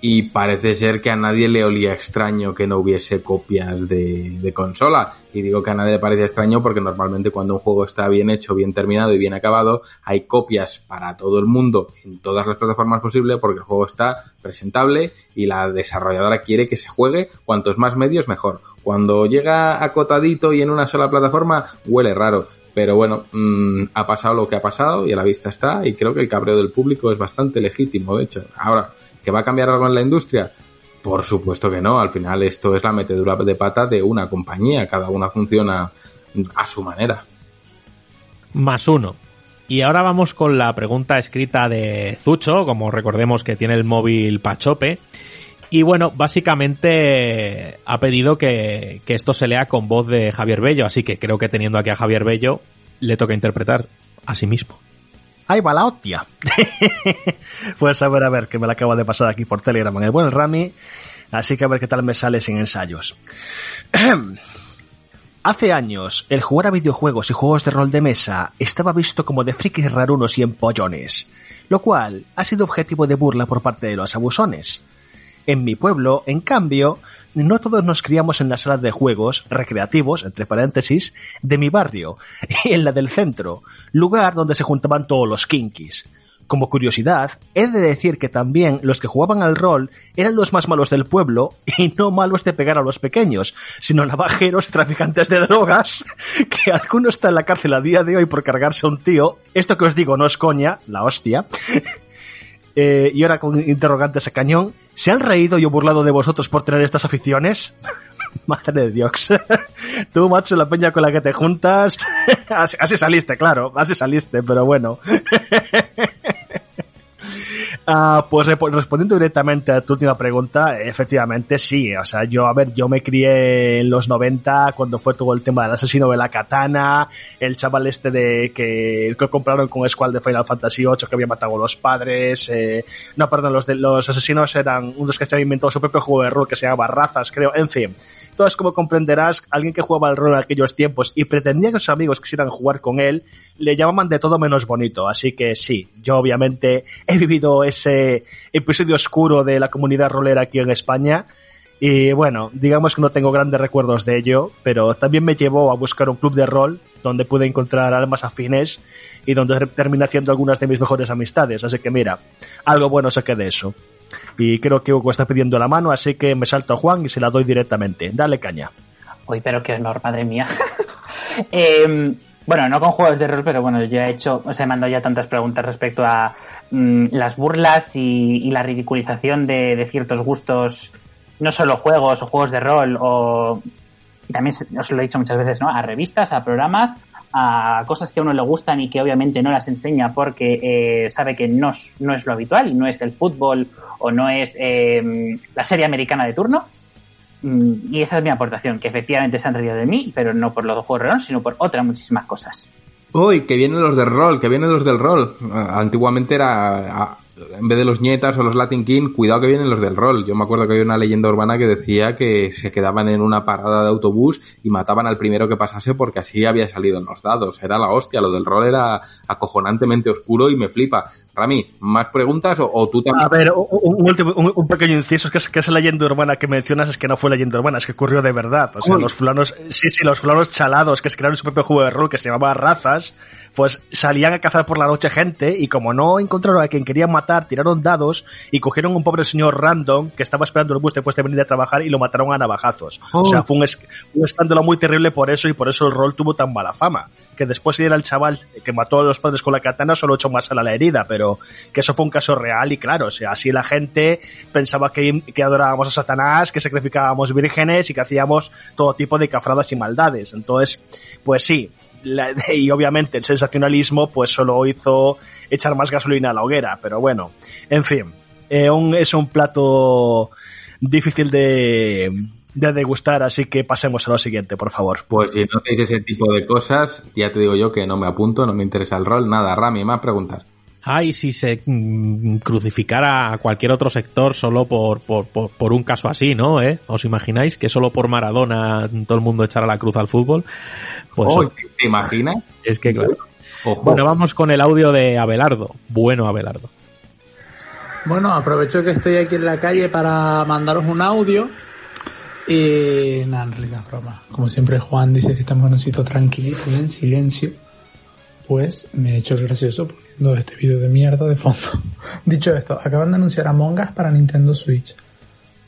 y 0.00 0.22
parece 0.22 0.74
ser 0.74 1.00
que 1.00 1.10
a 1.10 1.16
nadie 1.16 1.48
le 1.48 1.64
olía 1.64 1.92
extraño 1.92 2.54
que 2.54 2.66
no 2.66 2.78
hubiese 2.78 3.22
copias 3.22 3.88
de, 3.88 4.52
consola. 4.54 5.12
Y 5.32 5.42
digo 5.42 5.62
que 5.62 5.70
a 5.70 5.74
nadie 5.74 5.92
le 5.92 5.98
parece 5.98 6.24
extraño 6.24 6.62
porque 6.62 6.80
normalmente 6.80 7.30
cuando 7.30 7.54
un 7.54 7.60
juego 7.60 7.84
está 7.84 8.08
bien 8.08 8.30
hecho, 8.30 8.54
bien 8.54 8.72
terminado 8.72 9.12
y 9.12 9.18
bien 9.18 9.34
acabado, 9.34 9.82
hay 10.02 10.22
copias 10.22 10.78
para 10.78 11.16
todo 11.16 11.38
el 11.38 11.46
mundo 11.46 11.92
en 12.04 12.18
todas 12.20 12.46
las 12.46 12.56
plataformas 12.56 13.00
posibles 13.00 13.38
porque 13.38 13.58
el 13.58 13.64
juego 13.64 13.86
está 13.86 14.24
presentable 14.40 15.12
y 15.34 15.46
la 15.46 15.70
desarrolladora 15.70 16.42
quiere 16.42 16.66
que 16.66 16.76
se 16.76 16.88
juegue 16.88 17.28
cuantos 17.44 17.78
más 17.78 17.96
medios 17.96 18.28
mejor. 18.28 18.60
Cuando 18.82 19.26
llega 19.26 19.84
acotadito 19.84 20.52
y 20.52 20.62
en 20.62 20.70
una 20.70 20.86
sola 20.86 21.10
plataforma, 21.10 21.66
huele 21.86 22.14
raro. 22.14 22.48
Pero 22.78 22.94
bueno, 22.94 23.24
mmm, 23.32 23.86
ha 23.92 24.06
pasado 24.06 24.34
lo 24.34 24.46
que 24.46 24.54
ha 24.54 24.62
pasado 24.62 25.04
y 25.04 25.12
a 25.12 25.16
la 25.16 25.24
vista 25.24 25.48
está 25.48 25.84
y 25.84 25.94
creo 25.94 26.14
que 26.14 26.20
el 26.20 26.28
cabreo 26.28 26.56
del 26.56 26.70
público 26.70 27.10
es 27.10 27.18
bastante 27.18 27.60
legítimo, 27.60 28.16
de 28.16 28.22
hecho. 28.22 28.44
Ahora, 28.56 28.88
¿que 29.24 29.32
va 29.32 29.40
a 29.40 29.42
cambiar 29.42 29.68
algo 29.68 29.88
en 29.88 29.96
la 29.96 30.00
industria? 30.00 30.52
Por 31.02 31.24
supuesto 31.24 31.68
que 31.68 31.80
no, 31.80 31.98
al 31.98 32.10
final 32.12 32.40
esto 32.44 32.76
es 32.76 32.84
la 32.84 32.92
metedura 32.92 33.34
de 33.34 33.56
pata 33.56 33.88
de 33.88 34.00
una 34.00 34.30
compañía, 34.30 34.86
cada 34.86 35.10
una 35.10 35.28
funciona 35.28 35.90
a 36.54 36.66
su 36.66 36.84
manera. 36.84 37.24
Más 38.52 38.86
uno. 38.86 39.16
Y 39.66 39.80
ahora 39.80 40.02
vamos 40.02 40.32
con 40.32 40.56
la 40.56 40.72
pregunta 40.76 41.18
escrita 41.18 41.68
de 41.68 42.16
Zucho, 42.16 42.64
como 42.64 42.92
recordemos 42.92 43.42
que 43.42 43.56
tiene 43.56 43.74
el 43.74 43.82
móvil 43.82 44.38
Pachope. 44.38 45.00
Y 45.70 45.82
bueno, 45.82 46.12
básicamente 46.14 47.78
ha 47.84 48.00
pedido 48.00 48.38
que, 48.38 49.02
que, 49.04 49.14
esto 49.14 49.34
se 49.34 49.48
lea 49.48 49.66
con 49.66 49.86
voz 49.86 50.06
de 50.06 50.32
Javier 50.32 50.60
Bello, 50.60 50.86
así 50.86 51.02
que 51.02 51.18
creo 51.18 51.36
que 51.38 51.48
teniendo 51.48 51.78
aquí 51.78 51.90
a 51.90 51.96
Javier 51.96 52.24
Bello, 52.24 52.60
le 53.00 53.16
toca 53.16 53.34
interpretar 53.34 53.86
a 54.24 54.34
sí 54.34 54.46
mismo. 54.46 54.78
Ahí 55.46 55.60
va 55.60 55.72
la 55.72 55.86
hostia. 55.86 56.26
pues 57.78 58.02
a 58.02 58.08
ver, 58.08 58.24
a 58.24 58.28
ver, 58.28 58.48
que 58.48 58.58
me 58.58 58.66
la 58.66 58.74
acabo 58.74 58.94
de 58.94 59.04
pasar 59.04 59.28
aquí 59.28 59.46
por 59.46 59.62
Telegram 59.62 59.96
en 59.96 60.04
el 60.04 60.10
buen 60.10 60.30
Rami. 60.30 60.72
Así 61.30 61.56
que 61.56 61.64
a 61.64 61.68
ver 61.68 61.80
qué 61.80 61.88
tal 61.88 62.02
me 62.02 62.14
sale 62.14 62.40
sin 62.40 62.58
ensayos. 62.58 63.16
Hace 65.42 65.72
años, 65.72 66.26
el 66.28 66.42
jugar 66.42 66.66
a 66.66 66.70
videojuegos 66.70 67.30
y 67.30 67.32
juegos 67.32 67.64
de 67.64 67.70
rol 67.70 67.90
de 67.90 68.02
mesa 68.02 68.52
estaba 68.58 68.92
visto 68.92 69.24
como 69.24 69.44
de 69.44 69.54
frikis 69.54 69.90
rarunos 69.92 70.36
y 70.36 70.42
empollones, 70.42 71.28
lo 71.70 71.80
cual 71.80 72.26
ha 72.36 72.44
sido 72.44 72.64
objetivo 72.64 73.06
de 73.06 73.14
burla 73.14 73.46
por 73.46 73.62
parte 73.62 73.86
de 73.86 73.96
los 73.96 74.14
abusones. 74.14 74.82
En 75.48 75.64
mi 75.64 75.76
pueblo, 75.76 76.24
en 76.26 76.40
cambio, 76.40 76.98
no 77.32 77.58
todos 77.58 77.82
nos 77.82 78.02
criamos 78.02 78.42
en 78.42 78.50
las 78.50 78.60
salas 78.60 78.82
de 78.82 78.90
juegos 78.90 79.46
recreativos, 79.48 80.22
entre 80.24 80.44
paréntesis, 80.44 81.14
de 81.40 81.56
mi 81.56 81.70
barrio 81.70 82.18
y 82.66 82.74
en 82.74 82.84
la 82.84 82.92
del 82.92 83.08
centro, 83.08 83.62
lugar 83.92 84.34
donde 84.34 84.54
se 84.54 84.62
juntaban 84.62 85.06
todos 85.06 85.26
los 85.26 85.46
kinkis. 85.46 86.06
como 86.46 86.68
curiosidad, 86.68 87.32
he 87.54 87.66
de 87.66 87.80
decir 87.80 88.18
que 88.18 88.28
también 88.28 88.80
los 88.82 89.00
que 89.00 89.06
jugaban 89.06 89.42
al 89.42 89.56
rol 89.56 89.90
eran 90.16 90.36
los 90.36 90.52
más 90.52 90.68
malos 90.68 90.90
del 90.90 91.06
pueblo 91.06 91.54
y 91.78 91.94
no 91.96 92.10
malos 92.10 92.44
de 92.44 92.52
pegar 92.52 92.76
a 92.76 92.82
los 92.82 92.98
pequeños, 92.98 93.54
sino 93.80 94.04
navajeros, 94.04 94.68
traficantes 94.68 95.30
de 95.30 95.40
drogas, 95.40 96.04
que 96.50 96.72
alguno 96.72 97.08
está 97.08 97.30
en 97.30 97.36
la 97.36 97.44
cárcel 97.44 97.72
a 97.72 97.80
día 97.80 98.04
de 98.04 98.18
hoy 98.18 98.26
por 98.26 98.44
cargarse 98.44 98.84
a 98.84 98.90
un 98.90 98.98
tío. 98.98 99.38
Esto 99.54 99.78
que 99.78 99.86
os 99.86 99.94
digo 99.94 100.18
no 100.18 100.26
es 100.26 100.36
coña, 100.36 100.80
la 100.86 101.04
hostia. 101.04 101.46
Eh, 102.80 103.10
y 103.12 103.24
ahora 103.24 103.40
con 103.40 103.58
interrogantes 103.58 104.28
a 104.28 104.30
cañón, 104.30 104.72
¿se 104.94 105.10
han 105.10 105.18
reído 105.18 105.58
y 105.58 105.64
burlado 105.64 106.04
de 106.04 106.12
vosotros 106.12 106.48
por 106.48 106.62
tener 106.62 106.80
estas 106.82 107.04
aficiones? 107.04 107.76
Madre 108.46 108.72
de 108.72 108.90
Dios. 108.92 109.30
Tú, 110.12 110.28
macho, 110.28 110.54
la 110.54 110.68
peña 110.68 110.92
con 110.92 111.02
la 111.02 111.10
que 111.10 111.20
te 111.20 111.32
juntas. 111.32 111.98
así 112.48 112.96
saliste, 112.96 113.36
claro, 113.36 113.72
así 113.74 113.96
saliste, 113.96 114.44
pero 114.44 114.64
bueno. 114.64 115.00
Ah, 117.90 118.26
pues 118.28 118.46
respondiendo 118.46 119.14
directamente 119.14 119.72
a 119.72 119.80
tu 119.80 119.94
última 119.94 120.14
pregunta, 120.14 120.78
efectivamente 120.78 121.58
sí. 121.58 121.96
O 121.96 122.04
sea, 122.04 122.24
yo, 122.24 122.46
a 122.46 122.52
ver, 122.52 122.74
yo 122.74 122.86
me 122.86 123.02
crié 123.02 123.80
en 123.80 123.88
los 123.88 124.10
90 124.10 124.72
cuando 124.72 124.98
fue 124.98 125.14
todo 125.14 125.32
el 125.32 125.40
tema 125.40 125.62
del 125.62 125.72
asesino 125.72 126.10
de 126.10 126.18
la 126.18 126.28
katana, 126.28 127.08
el 127.40 127.56
chaval 127.56 127.86
este 127.86 128.10
de 128.10 128.52
que, 128.54 129.16
que 129.18 129.28
compraron 129.28 129.68
con 129.68 129.88
Squall 129.88 130.12
de 130.12 130.20
Final 130.20 130.44
Fantasy 130.44 130.82
VIII 130.82 130.96
que 131.08 131.14
había 131.14 131.26
matado 131.26 131.56
a 131.56 131.58
los 131.60 131.76
padres. 131.76 132.50
eh, 132.50 132.84
no, 133.16 133.30
perdón, 133.30 133.54
los, 133.54 133.64
de, 133.64 133.76
los 133.76 134.06
asesinos 134.06 134.54
eran 134.54 134.92
unos 134.94 135.18
que 135.18 135.24
se 135.24 135.34
habían 135.34 135.46
inventado 135.46 135.70
su 135.70 135.80
propio 135.80 136.02
juego 136.02 136.24
de 136.24 136.28
rol 136.28 136.46
que 136.46 136.56
se 136.56 136.66
llamaba 136.66 136.88
Razas, 136.88 137.32
creo. 137.32 137.52
En 137.54 137.70
fin, 137.70 137.94
entonces, 138.38 138.54
como 138.54 138.74
comprenderás, 138.74 139.42
alguien 139.50 139.72
que 139.72 139.82
jugaba 139.82 140.10
al 140.10 140.16
rol 140.16 140.34
en 140.34 140.38
aquellos 140.38 140.76
tiempos 140.76 141.12
y 141.16 141.24
pretendía 141.24 141.72
que 141.72 141.80
sus 141.80 141.88
amigos 141.88 142.20
quisieran 142.20 142.50
jugar 142.50 142.82
con 142.82 143.00
él, 143.00 143.24
le 143.56 143.74
llamaban 143.74 144.08
de 144.08 144.18
todo 144.18 144.38
menos 144.38 144.66
bonito. 144.66 145.08
Así 145.08 145.32
que 145.32 145.56
sí, 145.56 145.88
yo 146.02 146.18
obviamente 146.18 146.84
he 147.06 147.16
vivido 147.16 147.64
episodio 147.86 148.94
oscuro 148.94 149.44
de 149.44 149.60
la 149.60 149.68
comunidad 149.68 150.10
rolera 150.10 150.42
aquí 150.42 150.58
en 150.58 150.70
España. 150.70 151.26
Y 151.80 152.12
bueno, 152.12 152.50
digamos 152.52 152.94
que 152.94 153.02
no 153.02 153.10
tengo 153.10 153.30
grandes 153.30 153.60
recuerdos 153.60 154.04
de 154.04 154.16
ello, 154.16 154.50
pero 154.62 154.94
también 154.94 155.24
me 155.24 155.36
llevó 155.36 155.70
a 155.70 155.76
buscar 155.76 156.08
un 156.08 156.16
club 156.16 156.34
de 156.34 156.44
rol 156.44 156.80
donde 157.04 157.24
pude 157.24 157.46
encontrar 157.46 157.94
almas 157.94 158.24
afines 158.24 158.80
y 159.24 159.34
donde 159.34 159.66
terminé 159.68 160.04
haciendo 160.04 160.32
algunas 160.32 160.58
de 160.58 160.66
mis 160.66 160.80
mejores 160.80 161.10
amistades. 161.10 161.62
Así 161.62 161.78
que 161.78 161.90
mira, 161.90 162.18
algo 162.64 162.88
bueno 162.88 163.10
saqué 163.10 163.36
de 163.36 163.46
eso. 163.46 163.74
Y 164.36 164.58
creo 164.58 164.82
que 164.82 164.92
Hugo 164.92 165.10
está 165.10 165.26
pidiendo 165.26 165.58
la 165.58 165.68
mano, 165.68 165.92
así 165.92 166.14
que 166.14 166.34
me 166.34 166.46
salto 166.46 166.74
a 166.74 166.76
Juan 166.76 167.04
y 167.04 167.08
se 167.08 167.20
la 167.20 167.30
doy 167.30 167.44
directamente. 167.44 168.10
Dale 168.12 168.40
caña. 168.40 168.70
Uy, 169.26 169.40
pero 169.40 169.62
qué 169.62 169.74
honor, 169.74 170.00
madre 170.02 170.24
mía. 170.24 170.48
Eh, 171.52 172.16
bueno, 172.46 172.68
no 172.68 172.80
con 172.80 172.90
juegos 172.90 173.18
de 173.18 173.28
rol, 173.28 173.44
pero 173.44 173.62
bueno, 173.62 173.84
yo 173.84 174.00
he 174.00 174.10
hecho, 174.10 174.42
os 174.44 174.58
he 174.58 174.66
mandado 174.66 174.90
ya 174.90 175.00
tantas 175.00 175.26
preguntas 175.26 175.64
respecto 175.64 176.02
a 176.02 176.34
mm, 176.70 177.06
las 177.12 177.36
burlas 177.36 177.96
y, 177.96 178.50
la 178.50 178.62
ridiculización 178.62 179.46
de, 179.46 179.86
ciertos 179.86 180.22
gustos, 180.22 180.92
no 181.40 181.52
solo 181.52 181.76
juegos 181.76 182.22
o 182.22 182.26
juegos 182.26 182.50
de 182.50 182.60
rol, 182.60 182.98
o 183.00 183.62
también 184.32 184.54
os 184.78 184.90
lo 184.90 184.98
he 184.98 185.02
dicho 185.02 185.18
muchas 185.18 185.38
veces, 185.38 185.60
¿no? 185.60 185.68
A 185.68 185.82
revistas, 185.82 186.32
a 186.32 186.44
programas, 186.44 186.92
a 187.32 187.84
cosas 187.86 188.12
que 188.12 188.20
a 188.20 188.22
uno 188.22 188.32
le 188.32 188.42
gustan 188.42 188.80
y 188.80 188.88
que 188.88 189.00
obviamente 189.00 189.42
no 189.42 189.50
las 189.50 189.68
enseña 189.68 190.12
porque 190.12 190.58
eh, 191.04 191.10
sabe 191.10 191.36
que 191.36 191.48
no, 191.48 191.70
no 192.00 192.14
es 192.14 192.26
lo 192.26 192.32
habitual 192.32 192.68
y 192.68 192.74
no 192.74 192.86
es 192.86 193.00
el 193.00 193.12
fútbol 193.12 193.68
o 193.98 194.10
no 194.10 194.28
es 194.28 194.56
eh, 194.58 195.02
la 195.54 195.64
serie 195.64 195.84
americana 195.84 196.26
de 196.26 196.32
turno. 196.32 196.64
Mm, 197.42 197.94
Y 197.94 198.02
esa 198.02 198.18
es 198.18 198.24
mi 198.24 198.30
aportación, 198.30 198.78
que 198.78 198.88
efectivamente 198.88 199.38
se 199.38 199.48
han 199.48 199.54
reído 199.54 199.76
de 199.76 199.86
mí, 199.86 200.12
pero 200.14 200.34
no 200.34 200.52
por 200.52 200.64
los 200.64 200.84
juegos 200.84 201.12
de 201.12 201.20
sino 201.20 201.42
por 201.42 201.56
otras 201.58 201.84
muchísimas 201.84 202.24
cosas. 202.26 202.72
Uy, 203.12 203.42
que 203.42 203.56
vienen 203.56 203.80
los 203.80 203.96
del 203.96 204.06
rol, 204.06 204.40
que 204.40 204.48
vienen 204.48 204.70
los 204.70 204.84
del 204.84 204.98
rol. 204.98 205.34
Ah, 205.52 205.78
Antiguamente 205.80 206.34
era, 206.34 207.02
ah, 207.02 207.18
en 207.58 207.68
vez 207.68 207.78
de 207.78 207.84
los 207.84 208.00
nietas 208.00 208.36
o 208.38 208.42
los 208.42 208.54
Latin 208.54 208.84
King, 208.84 209.12
cuidado 209.14 209.40
que 209.42 209.46
vienen 209.46 209.70
los 209.70 209.80
del 209.80 209.96
rol. 209.96 210.24
Yo 210.26 210.34
me 210.34 210.44
acuerdo 210.44 210.66
que 210.66 210.72
había 210.74 210.84
una 210.84 210.98
leyenda 210.98 211.28
urbana 211.28 211.58
que 211.58 211.66
decía 211.66 212.16
que 212.16 212.52
se 212.52 212.70
quedaban 212.72 213.08
en 213.08 213.20
una 213.20 213.44
parada 213.44 213.82
de 213.82 213.88
autobús 213.88 214.40
y 214.62 214.70
mataban 214.70 215.06
al 215.06 215.16
primero 215.16 215.48
que 215.48 215.56
pasase 215.56 215.94
porque 215.94 216.18
así 216.20 216.44
había 216.44 216.68
salido 216.68 216.98
en 216.98 217.04
los 217.04 217.22
dados. 217.22 217.62
Era 217.62 217.78
la 217.78 217.90
hostia, 217.90 218.20
lo 218.20 218.30
del 218.30 218.44
rol 218.44 218.66
era 218.66 219.00
acojonantemente 219.26 220.10
oscuro 220.10 220.50
y 220.50 220.56
me 220.56 220.68
flipa. 220.68 221.04
Rami, 221.34 221.70
¿más 221.80 222.08
preguntas 222.08 222.58
o, 222.58 222.68
o 222.72 222.88
tú 222.88 223.00
también? 223.02 223.24
A 223.24 223.28
ver, 223.28 223.52
un, 223.54 224.08
último- 224.08 224.32
un- 224.36 224.52
un 224.56 224.66
pequeño 224.66 224.96
inciso, 224.96 225.28
es 225.28 225.32
que, 225.32 225.38
es 225.38 225.48
que 225.48 225.60
esa 225.60 225.70
leyenda 225.70 226.04
urbana 226.06 226.34
que 226.36 226.48
mencionas 226.48 226.88
es 226.90 226.98
que 226.98 227.06
no 227.06 227.16
fue 227.16 227.30
leyenda 227.30 227.58
urbana, 227.60 227.78
es 227.78 227.86
que 227.86 227.92
ocurrió 227.92 228.22
de 228.22 228.32
verdad. 228.32 228.72
O 228.74 228.82
sea, 228.82 228.96
Uy. 228.96 229.02
los 229.02 229.12
fulanos, 229.14 229.54
sí, 229.68 229.90
sí, 229.92 230.04
los 230.04 230.18
fulanos 230.18 230.50
chalados 230.50 231.00
que 231.00 231.10
se 231.10 231.16
crearon 231.16 231.36
su 231.36 231.44
propio 231.44 231.62
juego 231.62 231.84
de 231.84 231.90
rol 231.90 232.08
que 232.08 232.18
se 232.18 232.24
llamaba 232.24 232.54
Razas, 232.54 233.14
pues 233.54 233.80
salían 233.92 234.32
a 234.32 234.40
cazar 234.40 234.66
por 234.66 234.78
la 234.78 234.88
noche 234.88 235.10
gente 235.10 235.56
y 235.56 235.68
como 235.68 235.94
no 235.94 236.18
encontraron 236.18 236.60
a 236.60 236.66
quien 236.68 236.84
querían 236.84 237.12
matar, 237.12 237.27
tiraron 237.48 237.82
dados 237.82 238.24
y 238.50 238.60
cogieron 238.60 238.96
un 238.96 239.04
pobre 239.04 239.24
señor 239.24 239.60
random 239.60 240.10
que 240.10 240.22
estaba 240.22 240.44
esperando 240.44 240.74
el 240.74 240.80
bus 240.80 240.94
después 240.94 241.14
de 241.14 241.22
venir 241.22 241.40
a 241.40 241.44
trabajar 241.44 241.82
y 241.82 241.88
lo 241.90 241.98
mataron 241.98 242.32
a 242.32 242.38
navajazos. 242.38 243.00
Oh. 243.12 243.20
O 243.20 243.24
sea, 243.26 243.42
fue 243.42 243.56
un, 243.58 243.64
es- 243.64 243.78
un 244.14 244.24
escándalo 244.24 244.62
muy 244.62 244.76
terrible 244.78 245.10
por 245.10 245.30
eso 245.30 245.48
y 245.48 245.52
por 245.52 245.68
eso 245.68 245.86
el 245.86 245.92
rol 245.92 246.14
tuvo 246.14 246.34
tan 246.34 246.52
mala 246.52 246.72
fama. 246.72 247.10
Que 247.36 247.46
después 247.46 247.76
si 247.76 247.84
era 247.84 247.94
el 247.96 248.02
chaval 248.02 248.38
que 248.64 248.72
mató 248.72 249.00
a 249.00 249.04
los 249.04 249.18
padres 249.18 249.42
con 249.42 249.52
la 249.52 249.60
katana, 249.60 249.94
solo 249.94 250.14
echó 250.14 250.30
más 250.30 250.50
a 250.50 250.54
la 250.54 250.72
herida, 250.74 251.04
pero 251.06 251.38
que 251.72 251.80
eso 251.80 251.94
fue 251.94 252.04
un 252.04 252.10
caso 252.10 252.34
real 252.34 252.72
y 252.72 252.78
claro, 252.78 253.06
o 253.06 253.10
sea, 253.10 253.30
así 253.32 253.52
la 253.52 253.62
gente 253.62 254.20
pensaba 254.52 254.90
que, 254.92 255.22
que 255.34 255.42
adorábamos 255.42 255.88
a 255.88 255.90
Satanás, 255.90 256.50
que 256.50 256.60
sacrificábamos 256.60 257.34
vírgenes 257.34 257.90
y 257.90 257.94
que 257.94 258.00
hacíamos 258.00 258.50
todo 258.74 258.94
tipo 258.94 259.18
de 259.18 259.28
cafradas 259.28 259.70
y 259.72 259.76
maldades. 259.76 260.32
Entonces, 260.32 260.82
pues 261.22 261.44
sí. 261.44 261.70
La- 262.04 262.34
y 262.54 262.70
obviamente 262.70 263.18
el 263.18 263.24
sensacionalismo 263.24 264.08
pues 264.08 264.30
solo 264.30 264.64
hizo 264.66 265.18
echar 265.50 265.74
más 265.74 265.90
gasolina 265.90 266.30
a 266.30 266.34
la 266.34 266.42
hoguera, 266.42 266.78
pero 266.82 267.00
bueno, 267.00 267.32
en 267.70 267.84
fin, 267.84 268.04
eh, 268.50 268.70
es 268.98 269.14
un 269.14 269.26
plato 269.28 270.30
difícil 270.80 271.30
de, 271.30 272.12
de 272.54 272.72
degustar, 272.72 273.22
así 273.22 273.46
que 273.46 273.64
pasemos 273.64 274.06
a 274.08 274.12
lo 274.12 274.18
siguiente, 274.18 274.56
por 274.56 274.70
favor. 274.70 275.00
Pues 275.08 275.32
si 275.32 275.40
no 275.40 275.58
hacéis 275.60 275.80
ese 275.80 276.00
tipo 276.00 276.32
de 276.32 276.46
cosas, 276.46 277.02
ya 277.14 277.32
te 277.32 277.40
digo 277.40 277.54
yo 277.56 277.72
que 277.72 277.86
no 277.86 277.96
me 277.96 278.06
apunto, 278.06 278.46
no 278.46 278.52
me 278.54 278.62
interesa 278.62 278.96
el 278.96 279.04
rol, 279.04 279.28
nada. 279.28 279.54
Rami, 279.54 279.84
más 279.84 280.00
preguntas. 280.00 280.46
Ay, 280.82 281.12
si 281.12 281.32
se 281.32 281.60
mm, 281.64 282.36
crucificara 282.36 283.32
a 283.32 283.38
cualquier 283.38 283.72
otro 283.72 283.90
sector 283.90 284.34
solo 284.34 284.64
por, 284.66 285.00
por, 285.00 285.26
por, 285.26 285.50
por 285.50 285.72
un 285.72 285.82
caso 285.82 286.08
así, 286.08 286.34
¿no? 286.34 286.62
¿Eh? 286.62 286.78
¿Os 286.86 287.04
imagináis 287.04 287.58
que 287.58 287.68
solo 287.68 287.90
por 287.90 288.08
Maradona 288.08 288.88
todo 289.06 289.18
el 289.18 289.24
mundo 289.24 289.44
echara 289.44 289.66
la 289.66 289.78
cruz 289.78 289.96
al 289.96 290.08
fútbol? 290.08 290.44
Pues 291.14 291.28
Oh, 291.32 291.48
¿te, 291.48 291.86
imaginas? 291.86 292.36
es 292.64 292.78
que 292.78 292.92
claro. 292.94 293.16
Ojo. 293.64 293.82
Bueno, 293.82 294.04
vamos 294.04 294.34
con 294.34 294.50
el 294.50 294.60
audio 294.60 294.92
de 294.92 295.18
Abelardo. 295.18 295.74
Bueno, 295.88 296.28
Abelardo. 296.28 296.70
Bueno, 298.04 298.32
aprovecho 298.32 298.82
que 298.84 298.92
estoy 298.92 299.16
aquí 299.16 299.34
en 299.34 299.44
la 299.44 299.58
calle 299.58 299.88
para 299.88 300.44
mandaros 300.46 300.84
un 300.86 301.02
audio. 301.02 301.48
Y 302.46 303.24
nada, 303.26 303.44
en 303.44 303.52
realidad 303.52 303.80
es 303.84 303.90
broma. 303.90 304.22
Como 304.30 304.48
siempre 304.48 304.78
Juan 304.78 305.12
dice 305.12 305.34
que 305.34 305.40
estamos 305.40 305.66
en 305.66 305.74
un 305.74 305.78
sitio 305.78 306.02
tranquilito 306.04 306.62
y 306.70 306.74
en 306.76 306.88
silencio, 306.88 307.50
pues 308.48 308.88
me 308.94 309.12
he 309.12 309.16
hecho 309.18 309.34
el 309.34 309.44
gracioso 309.44 309.86
poniendo 309.86 310.34
este 310.34 310.56
vídeo 310.56 310.80
de 310.80 310.88
mierda 310.88 311.26
de 311.26 311.36
fondo. 311.36 311.58
Dicho 312.24 312.56
esto, 312.56 312.78
acaban 312.82 313.10
de 313.10 313.16
anunciar 313.16 313.46
Among 313.46 313.78
Us 313.78 313.90
para 313.90 314.10
Nintendo 314.10 314.54
Switch. 314.54 314.96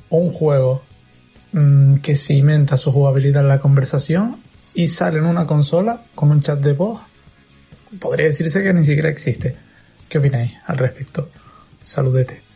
Un 0.08 0.32
juego 0.32 0.82
mm, 1.52 1.96
que 1.96 2.16
cimenta 2.16 2.78
su 2.78 2.90
jugabilidad 2.90 3.42
en 3.42 3.48
la 3.48 3.60
conversación 3.60 4.38
y 4.72 4.88
sale 4.88 5.18
en 5.18 5.26
una 5.26 5.46
consola 5.46 6.04
con 6.14 6.30
un 6.30 6.40
chat 6.40 6.58
de 6.58 6.72
voz. 6.72 7.02
Podría 8.00 8.26
decirse 8.26 8.62
que 8.62 8.72
ni 8.72 8.84
siquiera 8.84 9.10
existe. 9.10 9.54
¿Qué 10.08 10.16
opináis 10.18 10.52
al 10.66 10.78
respecto? 10.78 11.28
Saludete. 11.84 12.49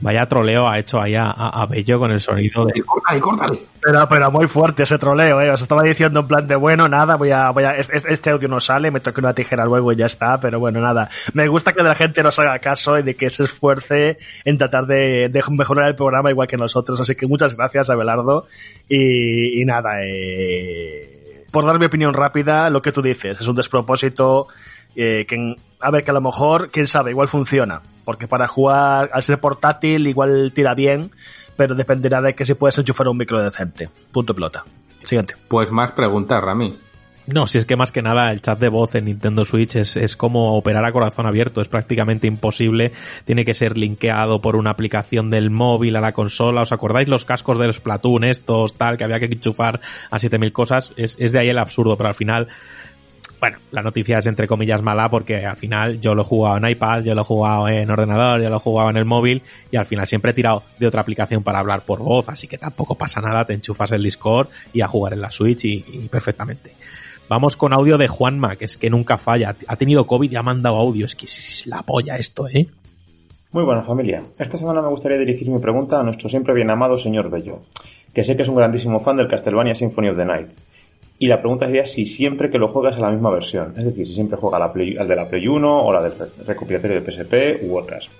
Vaya 0.00 0.26
troleo 0.26 0.66
ha 0.68 0.78
hecho 0.78 1.00
ahí 1.00 1.14
a, 1.14 1.66
Bello 1.68 1.98
con 1.98 2.10
el 2.10 2.20
sonido 2.20 2.64
de... 2.66 2.82
Córtale, 2.82 3.20
córtale. 3.20 3.58
Pero, 3.82 4.08
pero 4.08 4.30
muy 4.30 4.46
fuerte 4.48 4.82
ese 4.82 4.98
troleo, 4.98 5.40
eh. 5.42 5.50
Os 5.50 5.60
estaba 5.62 5.82
diciendo 5.82 6.20
en 6.20 6.26
plan 6.26 6.46
de 6.46 6.56
bueno, 6.56 6.88
nada, 6.88 7.16
voy 7.16 7.30
a, 7.30 7.50
voy 7.50 7.64
a, 7.64 7.76
es- 7.76 7.90
es- 7.90 8.04
este 8.06 8.30
audio 8.30 8.48
no 8.48 8.60
sale, 8.60 8.90
me 8.90 9.00
toque 9.00 9.20
una 9.20 9.34
tijera 9.34 9.64
luego 9.66 9.92
y 9.92 9.96
ya 9.96 10.06
está, 10.06 10.40
pero 10.40 10.58
bueno, 10.58 10.80
nada. 10.80 11.10
Me 11.34 11.48
gusta 11.48 11.72
que 11.72 11.82
la 11.82 11.94
gente 11.94 12.22
nos 12.22 12.38
haga 12.38 12.58
caso 12.58 12.98
y 12.98 13.02
de 13.02 13.14
que 13.14 13.28
se 13.30 13.44
esfuerce 13.44 14.16
en 14.44 14.56
tratar 14.58 14.86
de, 14.86 15.28
de 15.28 15.42
mejorar 15.50 15.88
el 15.88 15.94
programa 15.96 16.30
igual 16.30 16.48
que 16.48 16.56
nosotros. 16.56 16.98
Así 17.00 17.14
que 17.14 17.26
muchas 17.26 17.54
gracias, 17.56 17.88
Abelardo. 17.90 18.46
Y, 18.88 19.60
y 19.60 19.64
nada, 19.64 19.90
eh, 20.02 21.44
por 21.50 21.64
dar 21.66 21.78
mi 21.78 21.86
opinión 21.86 22.14
rápida, 22.14 22.68
lo 22.70 22.82
que 22.82 22.92
tú 22.92 23.00
dices, 23.02 23.38
es 23.40 23.46
un 23.46 23.56
despropósito, 23.56 24.48
eh, 24.96 25.24
que, 25.28 25.56
a 25.80 25.90
ver, 25.90 26.04
que 26.04 26.10
a 26.10 26.14
lo 26.14 26.20
mejor, 26.20 26.70
quién 26.70 26.86
sabe, 26.86 27.10
igual 27.10 27.28
funciona. 27.28 27.82
Porque 28.04 28.28
para 28.28 28.46
jugar, 28.46 29.10
al 29.12 29.22
ser 29.22 29.40
portátil, 29.40 30.06
igual 30.06 30.52
tira 30.54 30.74
bien, 30.74 31.10
pero 31.56 31.74
dependerá 31.74 32.20
de 32.20 32.34
que 32.34 32.46
si 32.46 32.54
puedes 32.54 32.78
enchufar 32.78 33.08
un 33.08 33.16
micro 33.16 33.42
decente. 33.42 33.88
Punto 34.12 34.34
pelota. 34.34 34.64
Siguiente. 35.02 35.34
Pues 35.48 35.70
más 35.70 35.92
preguntas, 35.92 36.42
Rami. 36.42 36.78
No, 37.26 37.46
si 37.46 37.56
es 37.56 37.64
que 37.64 37.76
más 37.76 37.90
que 37.90 38.02
nada 38.02 38.30
el 38.30 38.42
chat 38.42 38.58
de 38.58 38.68
voz 38.68 38.94
en 38.94 39.06
Nintendo 39.06 39.46
Switch 39.46 39.76
es, 39.76 39.96
es 39.96 40.14
como 40.14 40.58
operar 40.58 40.84
a 40.84 40.92
corazón 40.92 41.26
abierto, 41.26 41.62
es 41.62 41.68
prácticamente 41.68 42.26
imposible, 42.26 42.92
tiene 43.24 43.46
que 43.46 43.54
ser 43.54 43.78
linkeado 43.78 44.42
por 44.42 44.56
una 44.56 44.70
aplicación 44.70 45.30
del 45.30 45.50
móvil 45.50 45.96
a 45.96 46.02
la 46.02 46.12
consola, 46.12 46.60
¿os 46.60 46.72
acordáis 46.72 47.08
los 47.08 47.24
cascos 47.24 47.58
del 47.58 47.72
Splatoon 47.72 48.24
estos, 48.24 48.74
tal, 48.74 48.98
que 48.98 49.04
había 49.04 49.20
que 49.20 49.26
enchufar 49.26 49.80
a 50.10 50.18
7000 50.18 50.52
cosas? 50.52 50.92
Es, 50.96 51.16
es 51.18 51.32
de 51.32 51.38
ahí 51.38 51.48
el 51.48 51.58
absurdo, 51.58 51.96
pero 51.96 52.08
al 52.08 52.14
final 52.14 52.48
bueno, 53.44 53.58
la 53.72 53.82
noticia 53.82 54.20
es 54.20 54.26
entre 54.26 54.48
comillas 54.48 54.80
mala 54.80 55.10
porque 55.10 55.44
al 55.44 55.58
final 55.58 56.00
yo 56.00 56.14
lo 56.14 56.22
he 56.22 56.24
jugado 56.24 56.56
en 56.56 56.66
iPad, 56.66 57.02
yo 57.02 57.14
lo 57.14 57.20
he 57.20 57.24
jugado 57.24 57.68
en 57.68 57.90
ordenador, 57.90 58.40
yo 58.40 58.48
lo 58.48 58.56
he 58.56 58.58
jugado 58.58 58.88
en 58.88 58.96
el 58.96 59.04
móvil 59.04 59.42
y 59.70 59.76
al 59.76 59.84
final 59.84 60.08
siempre 60.08 60.30
he 60.30 60.34
tirado 60.34 60.62
de 60.78 60.86
otra 60.86 61.02
aplicación 61.02 61.42
para 61.42 61.58
hablar 61.58 61.82
por 61.82 61.98
voz, 61.98 62.26
así 62.30 62.48
que 62.48 62.56
tampoco 62.56 62.94
pasa 62.94 63.20
nada, 63.20 63.44
te 63.44 63.52
enchufas 63.52 63.92
el 63.92 64.02
Discord 64.02 64.48
y 64.72 64.80
a 64.80 64.88
jugar 64.88 65.12
en 65.12 65.20
la 65.20 65.30
Switch 65.30 65.62
y, 65.66 66.08
perfectamente. 66.10 66.72
Vamos 67.28 67.54
con 67.58 67.74
audio 67.74 67.98
de 67.98 68.08
Juanma, 68.08 68.56
que 68.56 68.64
es 68.64 68.78
que 68.78 68.88
nunca 68.88 69.18
falla. 69.18 69.54
Ha 69.66 69.76
tenido 69.76 70.06
COVID 70.06 70.32
y 70.32 70.36
ha 70.36 70.42
mandado 70.42 70.76
audio. 70.76 71.04
Es 71.04 71.14
que 71.14 71.26
es 71.26 71.66
la 71.66 71.82
polla 71.82 72.16
esto, 72.16 72.48
¿eh? 72.48 72.66
Muy 73.52 73.64
buena 73.64 73.82
familia. 73.82 74.24
Esta 74.38 74.56
semana 74.56 74.80
me 74.80 74.88
gustaría 74.88 75.18
dirigir 75.18 75.50
mi 75.50 75.58
pregunta 75.58 76.00
a 76.00 76.02
nuestro 76.02 76.30
siempre 76.30 76.54
bien 76.54 76.70
amado 76.70 76.96
señor 76.96 77.28
Bello, 77.28 77.60
que 78.14 78.24
sé 78.24 78.36
que 78.36 78.42
es 78.42 78.48
un 78.48 78.56
grandísimo 78.56 79.00
fan 79.00 79.18
del 79.18 79.28
Castlevania 79.28 79.74
Symphony 79.74 80.08
of 80.08 80.16
the 80.16 80.24
Night. 80.24 80.48
Y 81.18 81.28
la 81.28 81.40
pregunta 81.40 81.66
sería 81.66 81.86
si 81.86 82.06
siempre 82.06 82.50
que 82.50 82.58
lo 82.58 82.68
juegas 82.68 82.96
a 82.96 83.00
la 83.00 83.10
misma 83.10 83.30
versión, 83.30 83.72
es 83.76 83.84
decir, 83.84 84.06
si 84.06 84.14
siempre 84.14 84.36
juega 84.36 84.58
la 84.58 84.66
al 84.66 85.08
de 85.08 85.16
la 85.16 85.28
Play 85.28 85.46
1 85.46 85.84
o 85.84 85.92
la 85.92 86.02
del 86.02 86.12
recopilatorio 86.46 87.00
de 87.00 87.10
PSP 87.10 87.64
u 87.64 87.76
otras. 87.76 88.10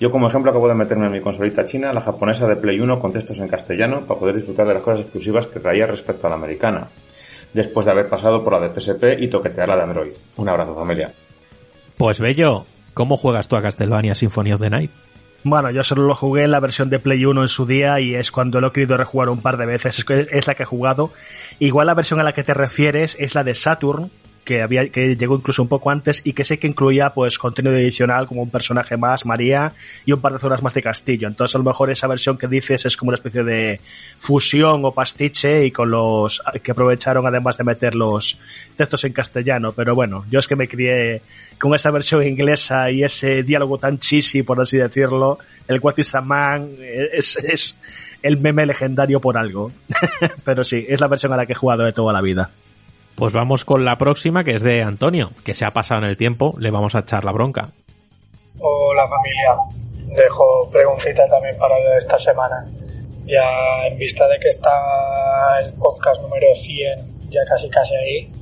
Yo 0.00 0.10
como 0.10 0.28
ejemplo 0.28 0.50
acabo 0.50 0.68
de 0.68 0.74
meterme 0.74 1.06
en 1.06 1.12
mi 1.12 1.20
consolita 1.20 1.64
china, 1.64 1.92
la 1.92 2.00
japonesa 2.00 2.48
de 2.48 2.56
Play 2.56 2.80
1 2.80 2.98
con 2.98 3.12
textos 3.12 3.38
en 3.40 3.48
castellano, 3.48 4.02
para 4.06 4.20
poder 4.20 4.36
disfrutar 4.36 4.66
de 4.66 4.74
las 4.74 4.82
cosas 4.82 5.00
exclusivas 5.00 5.46
que 5.46 5.60
traía 5.60 5.86
respecto 5.86 6.26
a 6.26 6.30
la 6.30 6.36
americana, 6.36 6.88
después 7.52 7.86
de 7.86 7.92
haber 7.92 8.08
pasado 8.08 8.42
por 8.42 8.52
la 8.52 8.68
de 8.68 8.80
PSP 8.80 9.20
y 9.20 9.28
toquetear 9.28 9.68
la 9.68 9.76
de 9.76 9.82
Android. 9.82 10.12
Un 10.36 10.48
abrazo 10.48 10.74
familia. 10.74 11.12
Pues 11.96 12.18
Bello, 12.18 12.66
¿cómo 12.92 13.16
juegas 13.16 13.48
tú 13.48 13.56
a 13.56 13.62
Castlevania 13.62 14.14
Symphony 14.14 14.52
of 14.52 14.60
the 14.60 14.70
Night? 14.70 14.90
Bueno, 15.44 15.70
yo 15.70 15.84
solo 15.84 16.06
lo 16.06 16.14
jugué 16.14 16.44
en 16.44 16.50
la 16.50 16.58
versión 16.58 16.88
de 16.88 16.98
Play 16.98 17.26
1 17.26 17.42
en 17.42 17.48
su 17.48 17.66
día 17.66 18.00
y 18.00 18.14
es 18.14 18.32
cuando 18.32 18.62
lo 18.62 18.68
he 18.68 18.72
querido 18.72 18.96
rejugar 18.96 19.28
un 19.28 19.42
par 19.42 19.58
de 19.58 19.66
veces. 19.66 19.98
Es, 19.98 20.06
es 20.08 20.46
la 20.46 20.54
que 20.54 20.62
he 20.62 20.66
jugado. 20.66 21.12
Igual 21.58 21.86
la 21.86 21.94
versión 21.94 22.18
a 22.18 22.22
la 22.22 22.32
que 22.32 22.42
te 22.42 22.54
refieres 22.54 23.14
es 23.20 23.34
la 23.34 23.44
de 23.44 23.54
Saturn, 23.54 24.10
que 24.44 24.62
había 24.62 24.88
que 24.90 25.16
llegó 25.16 25.34
incluso 25.34 25.62
un 25.62 25.68
poco 25.68 25.90
antes 25.90 26.20
y 26.24 26.32
que 26.32 26.44
sé 26.44 26.58
que 26.58 26.66
incluía 26.66 27.10
pues 27.10 27.38
contenido 27.38 27.74
adicional 27.74 28.26
como 28.26 28.42
un 28.42 28.50
personaje 28.50 28.96
más, 28.96 29.26
María 29.26 29.72
y 30.04 30.12
un 30.12 30.20
par 30.20 30.32
de 30.32 30.38
zonas 30.38 30.62
más 30.62 30.74
de 30.74 30.82
castillo. 30.82 31.26
Entonces 31.26 31.54
a 31.54 31.58
lo 31.58 31.64
mejor 31.64 31.90
esa 31.90 32.06
versión 32.06 32.36
que 32.36 32.46
dices 32.46 32.84
es 32.86 32.96
como 32.96 33.08
una 33.08 33.16
especie 33.16 33.42
de 33.42 33.80
fusión 34.18 34.84
o 34.84 34.92
pastiche 34.92 35.66
y 35.66 35.70
con 35.70 35.90
los 35.90 36.42
que 36.62 36.72
aprovecharon 36.72 37.26
además 37.26 37.56
de 37.56 37.64
meter 37.64 37.94
los 37.94 38.38
textos 38.76 39.04
en 39.04 39.12
castellano. 39.12 39.72
Pero 39.72 39.94
bueno, 39.94 40.24
yo 40.30 40.38
es 40.38 40.46
que 40.46 40.56
me 40.56 40.68
crié 40.68 41.22
con 41.58 41.74
esa 41.74 41.90
versión 41.90 42.22
inglesa 42.22 42.90
y 42.90 43.02
ese 43.02 43.42
diálogo 43.42 43.78
tan 43.78 43.98
cheesy, 43.98 44.42
por 44.42 44.60
así 44.60 44.76
decirlo. 44.76 45.38
El 45.66 45.80
What 45.80 45.98
es, 45.98 47.36
es 47.36 47.78
el 48.22 48.38
meme 48.38 48.66
legendario 48.66 49.20
por 49.20 49.38
algo. 49.38 49.72
Pero 50.44 50.64
sí, 50.64 50.84
es 50.88 51.00
la 51.00 51.08
versión 51.08 51.32
a 51.32 51.36
la 51.36 51.46
que 51.46 51.52
he 51.52 51.56
jugado 51.56 51.84
de 51.84 51.92
toda 51.92 52.12
la 52.12 52.20
vida. 52.20 52.50
Pues 53.16 53.32
vamos 53.32 53.64
con 53.64 53.84
la 53.84 53.96
próxima, 53.96 54.42
que 54.42 54.56
es 54.56 54.62
de 54.64 54.82
Antonio, 54.82 55.30
que 55.44 55.54
se 55.54 55.64
ha 55.64 55.70
pasado 55.70 56.02
en 56.02 56.08
el 56.08 56.16
tiempo, 56.16 56.54
le 56.58 56.72
vamos 56.72 56.96
a 56.96 57.00
echar 57.00 57.24
la 57.24 57.30
bronca. 57.30 57.70
Hola 58.58 59.06
familia, 59.08 59.56
dejo 60.16 60.68
preguntita 60.68 61.28
también 61.28 61.56
para 61.56 61.76
esta 61.96 62.18
semana. 62.18 62.66
Ya 63.24 63.86
en 63.86 63.96
vista 63.98 64.26
de 64.26 64.38
que 64.40 64.48
está 64.48 65.60
el 65.60 65.74
podcast 65.74 66.22
número 66.22 66.52
100 66.54 67.30
ya 67.30 67.44
casi 67.48 67.70
casi 67.70 67.94
ahí, 67.94 68.32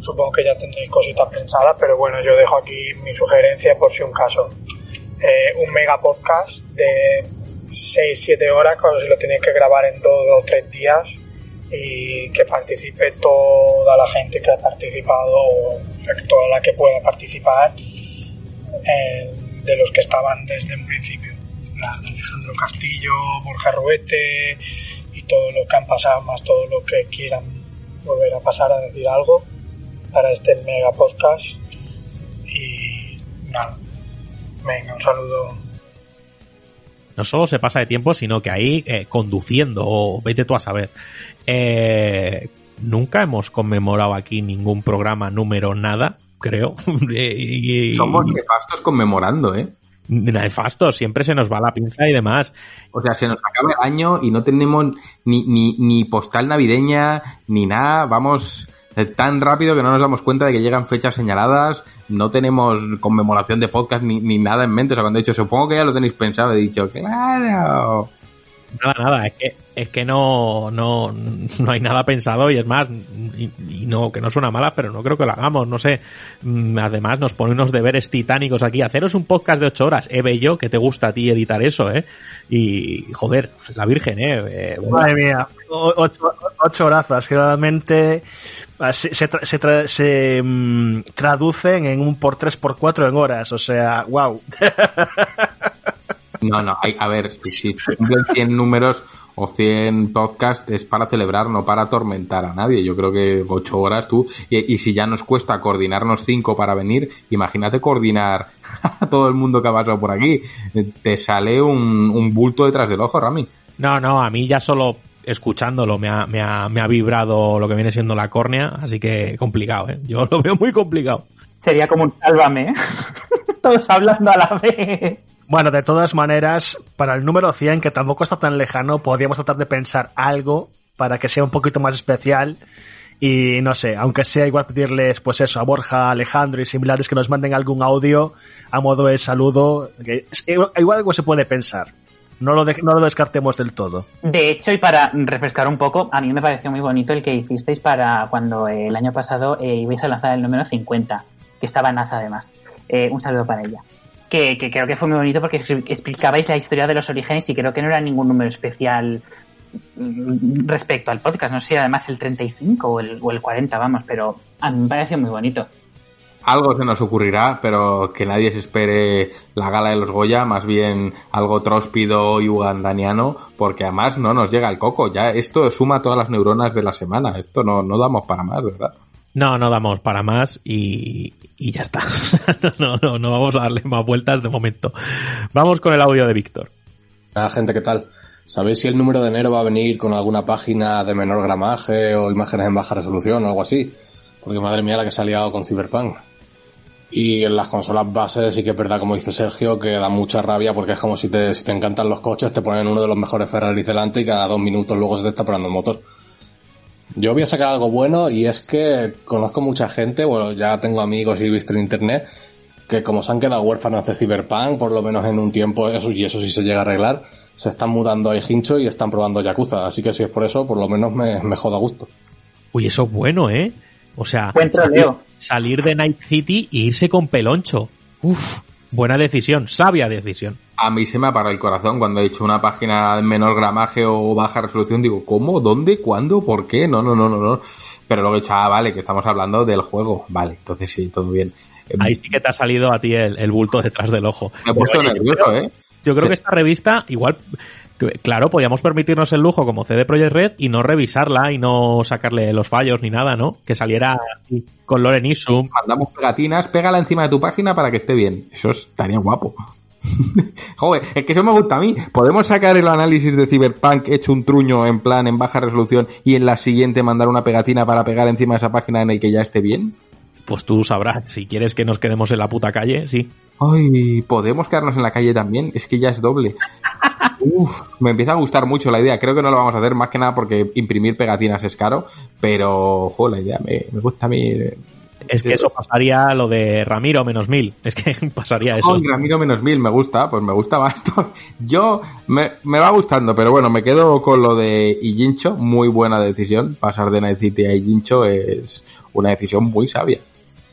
supongo 0.00 0.32
que 0.32 0.44
ya 0.44 0.56
tendréis 0.56 0.90
cositas 0.90 1.28
pensadas, 1.28 1.76
pero 1.78 1.98
bueno, 1.98 2.22
yo 2.22 2.34
dejo 2.34 2.56
aquí 2.56 2.88
mi 3.04 3.12
sugerencia 3.12 3.76
por 3.76 3.92
si 3.92 4.02
un 4.02 4.12
caso. 4.12 4.48
Eh, 5.20 5.54
un 5.58 5.72
mega 5.72 6.00
podcast 6.00 6.58
de 6.72 7.22
6-7 7.68 8.50
horas, 8.50 8.76
como 8.76 8.98
si 8.98 9.06
lo 9.06 9.18
tenéis 9.18 9.42
que 9.42 9.52
grabar 9.52 9.84
en 9.84 10.00
dos 10.00 10.26
o 10.32 10.42
tres 10.44 10.70
días 10.70 11.21
y 11.72 12.30
que 12.30 12.44
participe 12.44 13.12
toda 13.12 13.96
la 13.96 14.06
gente 14.06 14.42
que 14.42 14.50
ha 14.50 14.58
participado 14.58 15.34
o 15.34 15.80
toda 16.28 16.48
la 16.48 16.60
que 16.60 16.74
pueda 16.74 17.02
participar 17.02 17.74
de 17.74 19.76
los 19.76 19.90
que 19.90 20.02
estaban 20.02 20.44
desde 20.44 20.74
un 20.74 20.86
principio. 20.86 21.32
Alejandro 21.82 22.52
Castillo, 22.54 23.12
Borja 23.44 23.72
Ruete 23.72 24.58
y 25.14 25.22
todo 25.22 25.50
lo 25.52 25.66
que 25.66 25.76
han 25.76 25.86
pasado, 25.86 26.20
más 26.22 26.44
todo 26.44 26.66
lo 26.66 26.84
que 26.84 27.06
quieran 27.06 27.42
volver 28.04 28.34
a 28.34 28.40
pasar 28.40 28.70
a 28.70 28.80
decir 28.80 29.08
algo 29.08 29.42
para 30.12 30.30
este 30.30 30.56
mega 30.56 30.92
podcast. 30.92 31.56
Y 32.46 33.16
nada, 33.50 33.78
venga, 34.64 34.94
un 34.94 35.00
saludo 35.00 35.56
no 37.16 37.24
solo 37.24 37.46
se 37.46 37.58
pasa 37.58 37.80
de 37.80 37.86
tiempo, 37.86 38.14
sino 38.14 38.40
que 38.42 38.50
ahí 38.50 38.84
eh, 38.86 39.06
conduciendo, 39.08 39.82
o 39.86 40.20
vete 40.22 40.44
tú 40.44 40.54
a 40.54 40.60
saber. 40.60 40.90
Eh, 41.46 42.48
nunca 42.80 43.22
hemos 43.22 43.50
conmemorado 43.50 44.14
aquí 44.14 44.42
ningún 44.42 44.82
programa 44.82 45.30
número 45.30 45.74
nada, 45.74 46.18
creo. 46.38 46.74
y, 47.10 47.94
Somos 47.94 48.26
nefastos 48.26 48.80
conmemorando, 48.80 49.54
¿eh? 49.54 49.72
Nefastos, 50.08 50.96
siempre 50.96 51.24
se 51.24 51.34
nos 51.34 51.50
va 51.50 51.60
la 51.60 51.72
pinza 51.72 52.08
y 52.08 52.12
demás. 52.12 52.52
O 52.90 53.00
sea, 53.00 53.14
se 53.14 53.28
nos 53.28 53.38
acaba 53.38 53.72
el 53.72 53.92
año 53.92 54.18
y 54.20 54.30
no 54.30 54.42
tenemos 54.42 54.86
ni, 55.24 55.44
ni, 55.44 55.76
ni 55.78 56.04
postal 56.04 56.48
navideña, 56.48 57.22
ni 57.46 57.66
nada. 57.66 58.06
Vamos 58.06 58.68
tan 59.16 59.40
rápido 59.40 59.74
que 59.74 59.82
no 59.82 59.90
nos 59.90 60.00
damos 60.00 60.22
cuenta 60.22 60.46
de 60.46 60.52
que 60.52 60.62
llegan 60.62 60.86
fechas 60.86 61.14
señaladas, 61.14 61.84
no 62.08 62.30
tenemos 62.30 62.80
conmemoración 63.00 63.60
de 63.60 63.68
podcast 63.68 64.04
ni, 64.04 64.20
ni 64.20 64.38
nada 64.38 64.64
en 64.64 64.70
mente. 64.70 64.94
O 64.94 64.96
sea, 64.96 65.02
cuando 65.02 65.18
he 65.18 65.22
dicho, 65.22 65.34
supongo 65.34 65.68
que 65.68 65.76
ya 65.76 65.84
lo 65.84 65.92
tenéis 65.92 66.12
pensado, 66.12 66.52
he 66.52 66.56
dicho, 66.56 66.88
claro. 66.90 68.08
Nada, 68.80 68.94
nada, 68.98 69.26
es 69.26 69.32
que, 69.34 69.56
es 69.74 69.88
que 69.88 70.04
no, 70.04 70.70
no, 70.70 71.12
no 71.12 71.70
hay 71.70 71.80
nada 71.80 72.04
pensado 72.04 72.50
y 72.50 72.56
es 72.58 72.66
más, 72.66 72.88
y, 73.36 73.50
y 73.68 73.86
no, 73.86 74.10
que 74.12 74.20
no 74.20 74.30
suena 74.30 74.50
mala, 74.50 74.74
pero 74.74 74.92
no 74.92 75.02
creo 75.02 75.16
que 75.16 75.26
lo 75.26 75.32
hagamos, 75.32 75.66
no 75.68 75.78
sé. 75.78 76.00
Mm, 76.42 76.78
Además, 76.78 77.18
nos 77.18 77.34
pone 77.34 77.52
unos 77.52 77.72
deberes 77.72 78.08
titánicos 78.10 78.62
aquí. 78.62 78.82
Haceros 78.82 79.14
un 79.14 79.24
podcast 79.24 79.60
de 79.60 79.66
ocho 79.66 79.86
horas, 79.86 80.08
eh, 80.10 80.38
yo, 80.38 80.56
que 80.56 80.68
te 80.68 80.78
gusta 80.78 81.08
a 81.08 81.12
ti 81.12 81.28
editar 81.30 81.62
eso, 81.62 81.90
eh. 81.90 82.04
Y, 82.48 83.06
joder, 83.12 83.50
la 83.74 83.86
Virgen, 83.86 84.18
eh. 84.18 84.44
eh 84.48 84.78
Madre 84.90 85.14
mía, 85.14 85.48
ocho, 85.68 86.34
ocho 86.64 86.86
horazas, 86.86 87.26
que 87.28 87.34
realmente 87.34 88.22
se, 88.92 89.14
se, 89.14 89.30
tra- 89.30 89.44
se, 89.44 89.60
tra- 89.60 89.86
se, 89.86 90.40
mm, 90.42 91.02
traducen 91.14 91.86
en 91.86 92.00
un 92.00 92.16
por 92.18 92.36
tres 92.36 92.56
por 92.56 92.76
cuatro 92.76 93.08
en 93.08 93.16
horas, 93.16 93.52
o 93.52 93.58
sea, 93.58 94.04
wow. 94.08 94.40
No, 96.42 96.62
no, 96.62 96.76
hay, 96.82 96.96
a 96.98 97.08
ver, 97.08 97.30
si, 97.30 97.50
si 97.50 97.72
se 97.72 97.96
cumplen 97.96 98.24
100 98.32 98.56
números 98.56 99.04
o 99.34 99.48
100 99.48 100.12
podcasts 100.12 100.70
es 100.70 100.84
para 100.84 101.06
celebrar, 101.06 101.48
no 101.48 101.64
para 101.64 101.82
atormentar 101.82 102.44
a 102.44 102.54
nadie. 102.54 102.84
Yo 102.84 102.94
creo 102.94 103.12
que 103.12 103.44
8 103.46 103.78
horas 103.78 104.08
tú, 104.08 104.26
y, 104.50 104.74
y 104.74 104.78
si 104.78 104.92
ya 104.92 105.06
nos 105.06 105.22
cuesta 105.22 105.60
coordinarnos 105.60 106.24
5 106.24 106.56
para 106.56 106.74
venir, 106.74 107.08
imagínate 107.30 107.80
coordinar 107.80 108.48
a 109.00 109.06
todo 109.08 109.28
el 109.28 109.34
mundo 109.34 109.62
que 109.62 109.68
ha 109.68 109.72
pasado 109.72 109.98
por 109.98 110.10
aquí. 110.10 110.40
Te 111.02 111.16
sale 111.16 111.60
un, 111.60 112.10
un 112.10 112.34
bulto 112.34 112.66
detrás 112.66 112.88
del 112.88 113.00
ojo, 113.00 113.20
Rami. 113.20 113.46
No, 113.78 114.00
no, 114.00 114.22
a 114.22 114.30
mí 114.30 114.46
ya 114.46 114.60
solo 114.60 114.96
escuchándolo 115.24 115.98
me 115.98 116.08
ha, 116.08 116.26
me 116.26 116.40
ha, 116.40 116.68
me 116.68 116.80
ha 116.80 116.86
vibrado 116.86 117.58
lo 117.58 117.68
que 117.68 117.74
viene 117.74 117.92
siendo 117.92 118.14
la 118.14 118.28
córnea, 118.28 118.78
así 118.82 118.98
que 118.98 119.36
complicado, 119.38 119.88
¿eh? 119.88 120.00
Yo 120.04 120.26
lo 120.30 120.42
veo 120.42 120.56
muy 120.56 120.72
complicado. 120.72 121.26
Sería 121.58 121.86
como 121.86 122.04
un 122.04 122.12
sálvame, 122.18 122.68
¿eh? 122.68 122.72
Todos 123.62 123.88
hablando 123.88 124.30
a 124.30 124.36
la 124.36 124.60
vez. 124.60 125.20
Bueno, 125.52 125.70
de 125.70 125.82
todas 125.82 126.14
maneras, 126.14 126.78
para 126.96 127.14
el 127.14 127.26
número 127.26 127.52
100, 127.52 127.82
que 127.82 127.90
tampoco 127.90 128.24
está 128.24 128.36
tan 128.38 128.56
lejano, 128.56 129.00
podríamos 129.00 129.36
tratar 129.36 129.58
de 129.58 129.66
pensar 129.66 130.08
algo 130.14 130.70
para 130.96 131.18
que 131.18 131.28
sea 131.28 131.44
un 131.44 131.50
poquito 131.50 131.78
más 131.78 131.94
especial. 131.94 132.56
Y 133.20 133.60
no 133.60 133.74
sé, 133.74 133.94
aunque 133.98 134.24
sea 134.24 134.46
igual 134.46 134.64
pedirles, 134.64 135.20
pues 135.20 135.42
eso, 135.42 135.60
a 135.60 135.62
Borja, 135.64 136.10
Alejandro 136.10 136.62
y 136.62 136.64
similares 136.64 137.06
que 137.06 137.14
nos 137.16 137.28
manden 137.28 137.52
algún 137.52 137.82
audio 137.82 138.32
a 138.70 138.80
modo 138.80 139.04
de 139.04 139.18
saludo. 139.18 139.90
que 140.02 140.24
es- 140.32 140.42
igual 140.48 140.96
algo 140.96 141.12
se 141.12 141.22
puede 141.22 141.44
pensar. 141.44 141.88
No 142.40 142.54
lo, 142.54 142.64
de- 142.64 142.80
no 142.82 142.92
lo 142.94 143.02
descartemos 143.02 143.58
del 143.58 143.74
todo. 143.74 144.06
De 144.22 144.48
hecho, 144.48 144.72
y 144.72 144.78
para 144.78 145.10
refrescar 145.12 145.68
un 145.68 145.76
poco, 145.76 146.08
a 146.12 146.22
mí 146.22 146.32
me 146.32 146.40
pareció 146.40 146.70
muy 146.70 146.80
bonito 146.80 147.12
el 147.12 147.22
que 147.22 147.34
hicisteis 147.34 147.78
para 147.78 148.26
cuando 148.30 148.68
eh, 148.68 148.86
el 148.86 148.96
año 148.96 149.12
pasado 149.12 149.58
eh, 149.60 149.74
ibais 149.82 150.02
a 150.02 150.08
lanzar 150.08 150.34
el 150.34 150.40
número 150.40 150.64
50, 150.64 151.24
que 151.60 151.66
estaba 151.66 151.90
en 151.90 151.96
Naza 151.96 152.16
además. 152.20 152.54
Eh, 152.88 153.10
un 153.12 153.20
saludo 153.20 153.44
para 153.44 153.60
ella. 153.60 153.80
Que, 154.32 154.56
que 154.56 154.70
creo 154.70 154.86
que 154.86 154.96
fue 154.96 155.08
muy 155.08 155.18
bonito 155.18 155.42
porque 155.42 155.60
expli- 155.60 155.84
explicabais 155.86 156.48
la 156.48 156.56
historia 156.56 156.86
de 156.86 156.94
los 156.94 157.10
orígenes 157.10 157.50
y 157.50 157.54
creo 157.54 157.70
que 157.74 157.82
no 157.82 157.88
era 157.88 158.00
ningún 158.00 158.28
número 158.28 158.48
especial 158.48 159.20
mm, 159.96 160.66
respecto 160.66 161.10
al 161.10 161.20
podcast. 161.20 161.52
No 161.52 161.60
sé 161.60 161.66
si 161.66 161.76
además 161.76 162.08
el 162.08 162.18
35 162.18 162.88
o 162.88 163.00
el, 163.00 163.18
o 163.20 163.30
el 163.30 163.42
40, 163.42 163.76
vamos, 163.78 164.02
pero 164.04 164.36
a 164.58 164.70
mí 164.70 164.80
me 164.80 164.88
pareció 164.88 165.18
muy 165.18 165.28
bonito. 165.28 165.66
Algo 166.44 166.74
se 166.74 166.82
nos 166.82 167.00
ocurrirá, 167.02 167.58
pero 167.60 168.10
que 168.10 168.24
nadie 168.24 168.50
se 168.50 168.60
espere 168.60 169.32
la 169.54 169.68
gala 169.68 169.90
de 169.90 169.96
los 169.96 170.10
Goya, 170.10 170.46
más 170.46 170.64
bien 170.64 171.12
algo 171.30 171.60
tróspido 171.62 172.40
y 172.40 172.48
ugandaniano, 172.48 173.36
porque 173.58 173.84
además 173.84 174.16
no 174.16 174.32
nos 174.32 174.50
llega 174.50 174.70
el 174.70 174.78
coco. 174.78 175.12
Ya 175.12 175.28
esto 175.30 175.70
suma 175.70 176.00
todas 176.00 176.16
las 176.18 176.30
neuronas 176.30 176.72
de 176.72 176.82
la 176.82 176.92
semana. 176.92 177.38
Esto 177.38 177.62
no, 177.62 177.82
no 177.82 177.98
damos 177.98 178.26
para 178.26 178.42
más, 178.44 178.64
¿verdad? 178.64 178.94
No, 179.34 179.58
no 179.58 179.68
damos 179.68 180.00
para 180.00 180.22
más 180.22 180.58
y, 180.64 181.32
y 181.62 181.70
ya 181.70 181.82
está. 181.82 182.00
no, 182.78 182.96
no, 183.00 183.18
no 183.18 183.30
vamos 183.30 183.54
a 183.54 183.60
darle 183.60 183.82
más 183.84 184.04
vueltas 184.04 184.42
de 184.42 184.48
momento. 184.48 184.92
Vamos 185.52 185.80
con 185.80 185.94
el 185.94 186.00
audio 186.00 186.26
de 186.26 186.32
Víctor. 186.32 186.70
Ah, 187.34 187.48
gente, 187.48 187.72
¿qué 187.72 187.80
tal? 187.80 188.06
¿Sabéis 188.44 188.80
si 188.80 188.88
el 188.88 188.98
número 188.98 189.22
de 189.22 189.28
enero 189.28 189.52
va 189.52 189.60
a 189.60 189.64
venir 189.64 189.96
con 189.96 190.12
alguna 190.12 190.44
página 190.44 191.04
de 191.04 191.14
menor 191.14 191.40
gramaje 191.42 192.16
o 192.16 192.32
imágenes 192.32 192.66
en 192.66 192.74
baja 192.74 192.96
resolución 192.96 193.44
o 193.44 193.46
algo 193.46 193.62
así? 193.62 193.94
Porque 194.42 194.58
madre 194.58 194.82
mía 194.82 194.96
la 194.96 195.04
que 195.04 195.12
se 195.12 195.22
ha 195.22 195.24
liado 195.24 195.52
con 195.52 195.64
Cyberpunk. 195.64 196.16
Y 197.12 197.44
en 197.44 197.54
las 197.54 197.68
consolas 197.68 198.12
bases 198.12 198.54
sí 198.54 198.64
que 198.64 198.70
es 198.70 198.76
verdad, 198.76 198.98
como 198.98 199.14
dice 199.14 199.30
Sergio, 199.30 199.78
que 199.78 199.90
da 199.90 200.08
mucha 200.08 200.42
rabia 200.42 200.74
porque 200.74 200.92
es 200.92 200.98
como 200.98 201.16
si 201.16 201.28
te, 201.28 201.54
te 201.54 201.70
encantan 201.70 202.08
los 202.08 202.18
coches, 202.18 202.52
te 202.52 202.62
ponen 202.62 202.88
uno 202.88 203.02
de 203.02 203.06
los 203.06 203.16
mejores 203.16 203.48
Ferraris 203.48 203.86
delante 203.86 204.22
y 204.22 204.26
cada 204.26 204.48
dos 204.48 204.58
minutos 204.58 204.96
luego 204.96 205.16
se 205.16 205.22
te 205.22 205.28
está 205.28 205.44
parando 205.44 205.68
el 205.68 205.74
motor. 205.74 206.00
Yo 207.14 207.32
voy 207.32 207.42
a 207.42 207.46
sacar 207.46 207.68
algo 207.68 207.90
bueno 207.90 208.30
y 208.30 208.46
es 208.46 208.62
que 208.62 209.12
conozco 209.24 209.60
mucha 209.60 209.88
gente, 209.88 210.24
bueno, 210.24 210.52
ya 210.52 210.80
tengo 210.80 211.00
amigos 211.00 211.40
y 211.40 211.44
he 211.44 211.50
visto 211.50 211.72
en 211.72 211.80
internet, 211.80 212.26
que 212.88 213.02
como 213.02 213.22
se 213.22 213.32
han 213.32 213.40
quedado 213.40 213.62
huérfanos 213.62 214.06
de 214.06 214.14
Cyberpunk, 214.14 214.78
por 214.78 214.92
lo 214.92 215.02
menos 215.02 215.24
en 215.26 215.38
un 215.38 215.52
tiempo, 215.52 215.88
eso, 215.88 216.10
y 216.10 216.24
eso 216.24 216.40
sí 216.40 216.50
se 216.50 216.62
llega 216.62 216.78
a 216.78 216.82
arreglar, 216.82 217.22
se 217.54 217.68
están 217.68 217.90
mudando 217.90 218.30
a 218.30 218.36
Hincho 218.36 218.78
y 218.78 218.86
están 218.86 219.10
probando 219.10 219.42
Yakuza. 219.42 219.86
Así 219.86 220.02
que 220.02 220.12
si 220.12 220.22
es 220.22 220.30
por 220.30 220.44
eso, 220.44 220.66
por 220.66 220.78
lo 220.78 220.88
menos 220.88 221.12
me, 221.12 221.40
me 221.42 221.56
joda 221.56 221.76
a 221.76 221.80
gusto. 221.80 222.08
Uy, 222.72 222.86
eso 222.86 223.04
es 223.04 223.12
bueno, 223.12 223.50
¿eh? 223.50 223.72
O 224.16 224.24
sea, 224.24 224.52
troleo. 224.52 225.20
salir 225.38 225.82
de 225.82 225.94
Night 225.94 226.20
City 226.20 226.68
e 226.72 226.78
irse 226.78 227.08
con 227.08 227.28
Peloncho. 227.28 227.88
Uf, 228.22 228.60
buena 228.92 229.18
decisión, 229.18 229.66
sabia 229.66 230.08
decisión. 230.08 230.56
A 230.76 230.90
mí 230.90 231.04
se 231.06 231.18
me 231.18 231.26
ha 231.26 231.32
parado 231.32 231.50
el 231.52 231.58
corazón 231.58 231.98
cuando 231.98 232.20
he 232.20 232.24
dicho 232.24 232.44
una 232.44 232.60
página 232.60 233.16
de 233.16 233.22
menor 233.22 233.56
gramaje 233.56 234.04
o 234.06 234.34
baja 234.34 234.60
resolución. 234.60 235.02
Digo, 235.02 235.24
¿cómo? 235.24 235.58
¿Dónde? 235.60 236.00
¿Cuándo? 236.00 236.40
¿Por 236.40 236.66
qué? 236.66 236.86
No, 236.86 237.02
no, 237.02 237.14
no, 237.16 237.28
no, 237.28 237.38
no. 237.38 237.60
Pero 238.06 238.22
luego 238.22 238.36
he 238.36 238.40
dicho, 238.40 238.52
ah, 238.54 238.68
vale, 238.68 238.92
que 238.92 239.00
estamos 239.00 239.24
hablando 239.26 239.64
del 239.64 239.80
juego. 239.82 240.24
Vale, 240.28 240.54
entonces 240.54 240.90
sí, 240.92 241.08
todo 241.08 241.30
bien. 241.30 241.52
Ahí 241.98 242.14
sí 242.14 242.28
que 242.30 242.40
te 242.40 242.48
ha 242.48 242.52
salido 242.52 242.92
a 242.92 242.98
ti 242.98 243.12
el, 243.14 243.38
el 243.38 243.50
bulto 243.50 243.82
detrás 243.82 244.10
del 244.10 244.24
ojo. 244.26 244.52
Me 244.64 244.70
he 244.70 244.74
puesto 244.74 244.98
Pero, 244.98 245.10
oye, 245.10 245.18
yo 245.18 245.24
nervioso, 245.24 245.44
creo- 245.50 245.62
¿eh? 245.64 245.70
Yo 246.04 246.14
creo 246.14 246.22
Sí. 246.24 246.28
que 246.28 246.34
esta 246.34 246.50
revista, 246.50 247.04
igual, 247.08 247.36
claro, 248.22 248.50
podíamos 248.50 248.80
permitirnos 248.82 249.32
el 249.32 249.40
lujo 249.40 249.64
como 249.64 249.84
CD 249.84 250.04
Projekt 250.04 250.32
Red 250.32 250.52
y 250.58 250.68
no 250.68 250.82
revisarla 250.82 251.52
y 251.52 251.58
no 251.58 252.02
sacarle 252.04 252.52
los 252.52 252.68
fallos 252.68 253.02
ni 253.02 253.10
nada, 253.10 253.36
¿no? 253.36 253.58
Que 253.64 253.74
saliera 253.74 254.18
con 254.86 255.02
Loren 255.02 255.26
Isum. 255.26 255.68
Mandamos 255.72 256.10
pegatinas, 256.10 256.68
pégala 256.68 256.98
encima 256.98 257.24
de 257.24 257.28
tu 257.28 257.40
página 257.40 257.74
para 257.74 257.90
que 257.90 257.96
esté 257.98 258.14
bien. 258.14 258.48
Eso 258.52 258.70
estaría 258.70 259.18
guapo. 259.18 259.54
Joder, 260.76 261.02
es 261.14 261.24
que 261.24 261.32
eso 261.32 261.44
me 261.44 261.52
gusta 261.52 261.76
a 261.76 261.80
mí. 261.80 261.94
¿Podemos 262.12 262.46
sacar 262.46 262.76
el 262.76 262.88
análisis 262.88 263.36
de 263.36 263.46
Cyberpunk 263.46 264.08
hecho 264.08 264.32
un 264.32 264.44
truño 264.44 264.86
en 264.86 265.00
plan 265.00 265.26
en 265.26 265.38
baja 265.38 265.60
resolución 265.60 266.08
y 266.24 266.34
en 266.34 266.46
la 266.46 266.56
siguiente 266.56 267.02
mandar 267.02 267.28
una 267.28 267.44
pegatina 267.44 267.86
para 267.86 268.04
pegar 268.04 268.28
encima 268.28 268.54
de 268.54 268.58
esa 268.58 268.72
página 268.72 269.02
en 269.02 269.10
el 269.10 269.20
que 269.20 269.30
ya 269.30 269.42
esté 269.42 269.60
bien? 269.60 269.94
Pues 270.44 270.64
tú 270.64 270.82
sabrás, 270.82 271.30
si 271.30 271.46
quieres 271.46 271.74
que 271.74 271.84
nos 271.84 271.98
quedemos 271.98 272.30
en 272.32 272.38
la 272.38 272.48
puta 272.48 272.72
calle, 272.72 273.06
sí. 273.06 273.30
Ay, 273.70 274.22
¿podemos 274.22 274.68
quedarnos 274.68 274.96
en 274.96 275.02
la 275.02 275.10
calle 275.10 275.34
también? 275.34 275.70
Es 275.74 275.86
que 275.86 275.98
ya 275.98 276.10
es 276.10 276.20
doble. 276.20 276.56
Uf, 277.40 277.82
me 278.00 278.10
empieza 278.10 278.32
a 278.32 278.36
gustar 278.36 278.66
mucho 278.66 278.90
la 278.90 279.00
idea. 279.00 279.18
Creo 279.18 279.34
que 279.34 279.42
no 279.42 279.50
lo 279.50 279.56
vamos 279.56 279.74
a 279.74 279.78
hacer 279.78 279.94
más 279.94 280.08
que 280.08 280.18
nada 280.18 280.34
porque 280.34 280.70
imprimir 280.74 281.16
pegatinas 281.16 281.62
es 281.64 281.76
caro, 281.76 282.06
pero 282.40 283.10
jo, 283.10 283.28
la 283.28 283.40
idea 283.40 283.58
me, 283.64 283.86
me 283.92 284.00
gusta 284.00 284.26
a 284.26 284.28
mí. 284.28 284.54
Es 285.28 285.42
que 285.42 285.52
eso 285.52 285.70
pasaría 285.70 286.34
lo 286.34 286.48
de 286.48 286.84
Ramiro 286.84 287.24
menos 287.24 287.48
mil. 287.48 287.74
Es 287.84 287.94
que 287.94 288.14
pasaría 288.34 288.76
eso. 288.76 288.94
Ay, 288.94 289.02
Ramiro 289.06 289.38
menos 289.38 289.62
mil, 289.62 289.78
me 289.78 289.90
gusta, 289.90 290.30
pues 290.30 290.42
me 290.42 290.52
gusta 290.52 290.78
más. 290.78 290.96
Yo 291.58 292.00
me, 292.26 292.52
me 292.64 292.78
va 292.78 292.90
gustando, 292.90 293.34
pero 293.34 293.50
bueno, 293.50 293.70
me 293.70 293.82
quedo 293.82 294.20
con 294.22 294.42
lo 294.42 294.56
de 294.56 294.96
Ijincho, 295.02 295.56
muy 295.56 295.88
buena 295.88 296.20
decisión. 296.20 296.76
Pasar 296.78 297.10
de 297.10 297.20
Night 297.20 297.38
City 297.38 297.64
a 297.64 297.74
Ijincho 297.74 298.24
es 298.24 298.84
una 299.12 299.30
decisión 299.30 299.64
muy 299.64 299.86
sabia. 299.86 300.18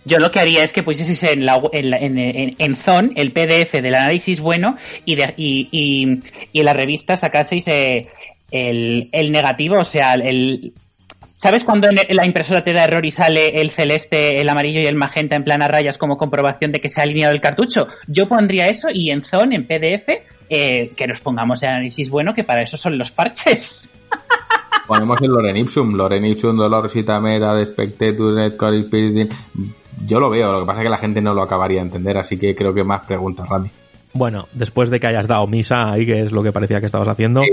Yo 0.10 0.18
lo 0.18 0.32
que 0.32 0.40
haría 0.40 0.64
es 0.64 0.74
que 0.74 0.82
pusieseis 0.82 1.22
en, 1.22 1.46
la, 1.46 1.62
en, 1.72 1.94
en, 1.94 2.18
en, 2.18 2.56
en 2.58 2.76
Zone 2.76 3.12
el 3.16 3.32
PDF 3.32 3.74
del 3.74 3.94
análisis 3.94 4.40
bueno 4.40 4.76
y, 5.06 5.14
de, 5.14 5.36
y, 5.38 5.70
y, 5.72 6.24
y 6.52 6.60
en 6.60 6.66
la 6.66 6.74
revista 6.74 7.16
sacaseis 7.16 7.68
el, 7.68 8.08
el 9.12 9.32
negativo, 9.32 9.78
o 9.78 9.86
sea, 9.86 10.16
el... 10.16 10.74
¿Sabes 11.38 11.64
cuando 11.64 11.88
la 11.92 12.26
impresora 12.26 12.64
te 12.64 12.74
da 12.74 12.86
error 12.86 13.06
y 13.06 13.12
sale 13.12 13.62
el 13.62 13.70
celeste, 13.70 14.42
el 14.42 14.50
amarillo 14.50 14.82
y 14.82 14.88
el 14.88 14.96
magenta 14.96 15.36
en 15.36 15.44
plan 15.44 15.62
a 15.62 15.68
rayas 15.68 16.00
como 16.00 16.18
comprobación 16.18 16.72
de 16.72 16.80
que 16.80 16.90
se 16.90 17.00
ha 17.00 17.04
alineado 17.04 17.34
el 17.34 17.40
cartucho? 17.40 17.88
Yo 18.08 18.28
pondría 18.28 18.68
eso 18.68 18.88
y 18.92 19.12
en 19.12 19.24
Zone, 19.24 19.56
en 19.56 19.66
PDF, 19.66 20.10
eh, 20.50 20.92
que 20.98 21.08
nos 21.08 21.22
pongamos 21.22 21.62
el 21.62 21.70
análisis 21.70 22.10
bueno, 22.10 22.34
que 22.34 22.44
para 22.44 22.64
eso 22.64 22.78
son 22.78 22.98
los 22.98 23.12
parches. 23.12 23.90
Ponemos 24.88 25.22
el 25.22 25.30
Loren 25.30 25.56
Ipsum, 25.56 25.94
Loren 25.96 26.26
Ipsum, 26.26 26.58
Dolor, 26.58 26.90
Citamera, 26.90 27.54
Despectetur, 27.54 28.34
Netcore. 28.34 28.88
Yo 30.06 30.20
lo 30.20 30.30
veo, 30.30 30.52
lo 30.52 30.62
que 30.62 30.66
pasa 30.66 30.82
es 30.82 30.86
que 30.86 30.90
la 30.90 30.98
gente 30.98 31.22
no 31.22 31.34
lo 31.34 31.42
acabaría 31.42 31.78
de 31.78 31.88
entender, 31.88 32.18
así 32.18 32.38
que 32.38 32.56
creo 32.56 32.74
que 32.74 32.84
más 32.84 33.06
preguntas, 33.06 33.48
Randy. 33.48 33.70
Bueno, 34.12 34.48
después 34.54 34.90
de 34.90 35.00
que 35.00 35.06
hayas 35.06 35.28
dado 35.28 35.46
misa 35.46 35.92
ahí, 35.92 36.06
que 36.06 36.24
es 36.24 36.32
lo 36.32 36.42
que 36.42 36.52
parecía 36.52 36.80
que 36.80 36.88
estabas 36.88 37.08
haciendo. 37.08 37.42
Sí, 37.42 37.52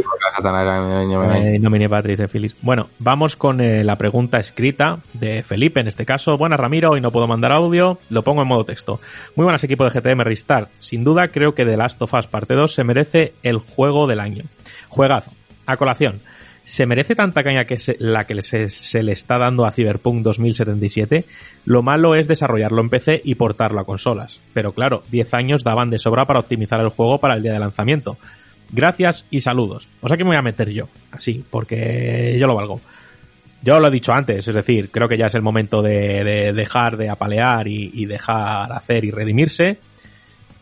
Eh, 1.54 1.58
nomine 1.58 1.88
Patris 1.88 2.18
de 2.18 2.28
Filis. 2.28 2.56
Bueno, 2.62 2.88
vamos 2.98 3.36
con 3.36 3.60
eh, 3.60 3.84
la 3.84 3.96
pregunta 3.98 4.38
escrita 4.40 5.00
de 5.12 5.42
Felipe 5.42 5.80
en 5.80 5.88
este 5.88 6.06
caso. 6.06 6.38
Buenas 6.38 6.58
Ramiro, 6.58 6.92
hoy 6.92 7.02
no 7.02 7.12
puedo 7.12 7.26
mandar 7.26 7.52
audio, 7.52 7.98
lo 8.08 8.22
pongo 8.22 8.40
en 8.40 8.48
modo 8.48 8.64
texto. 8.64 9.00
Muy 9.34 9.44
buenas 9.44 9.64
equipo 9.64 9.84
de 9.84 9.90
GTM 9.90 10.22
Restart. 10.22 10.70
Sin 10.80 11.04
duda 11.04 11.28
creo 11.28 11.54
que 11.54 11.66
The 11.66 11.76
Last 11.76 12.00
of 12.00 12.14
Us 12.14 12.26
Parte 12.26 12.54
2 12.54 12.72
se 12.72 12.84
merece 12.84 13.34
el 13.42 13.58
juego 13.58 14.06
del 14.06 14.20
año. 14.20 14.44
Juegazo. 14.88 15.32
A 15.66 15.76
colación. 15.76 16.20
¿Se 16.66 16.84
merece 16.84 17.14
tanta 17.14 17.44
caña 17.44 17.64
que 17.64 17.78
se- 17.78 17.96
la 18.00 18.26
que 18.26 18.42
se, 18.42 19.02
le 19.04 19.12
está 19.12 19.38
dando 19.38 19.64
a 19.66 19.70
Cyberpunk 19.70 20.22
2077? 20.24 21.24
Lo 21.64 21.82
malo 21.84 22.16
es 22.16 22.26
desarrollarlo 22.26 22.80
en 22.82 22.90
PC 22.90 23.20
y 23.24 23.36
portarlo 23.36 23.78
a 23.80 23.86
consolas. 23.86 24.40
Pero 24.52 24.72
claro, 24.72 25.04
10 25.10 25.32
años 25.34 25.62
daban 25.62 25.90
de 25.90 26.00
sobra 26.00 26.26
para 26.26 26.40
optimizar 26.40 26.80
el 26.80 26.88
juego 26.88 27.18
para 27.18 27.34
el 27.36 27.42
día 27.44 27.52
de 27.52 27.60
lanzamiento. 27.60 28.16
Gracias 28.72 29.26
y 29.30 29.42
saludos. 29.42 29.86
O 30.00 30.08
sea 30.08 30.16
que 30.16 30.24
me 30.24 30.30
voy 30.30 30.38
a 30.38 30.42
meter 30.42 30.70
yo, 30.70 30.88
así, 31.12 31.44
porque 31.48 32.36
yo 32.38 32.48
lo 32.48 32.56
valgo. 32.56 32.80
Yo 33.62 33.78
lo 33.78 33.86
he 33.86 33.90
dicho 33.92 34.12
antes, 34.12 34.46
es 34.48 34.54
decir, 34.54 34.90
creo 34.90 35.08
que 35.08 35.16
ya 35.16 35.26
es 35.26 35.34
el 35.36 35.42
momento 35.42 35.82
de, 35.82 36.24
de 36.24 36.52
dejar 36.52 36.96
de 36.96 37.08
apalear 37.08 37.68
y 37.68 38.06
dejar 38.06 38.72
hacer 38.72 39.04
y 39.04 39.12
redimirse. 39.12 39.78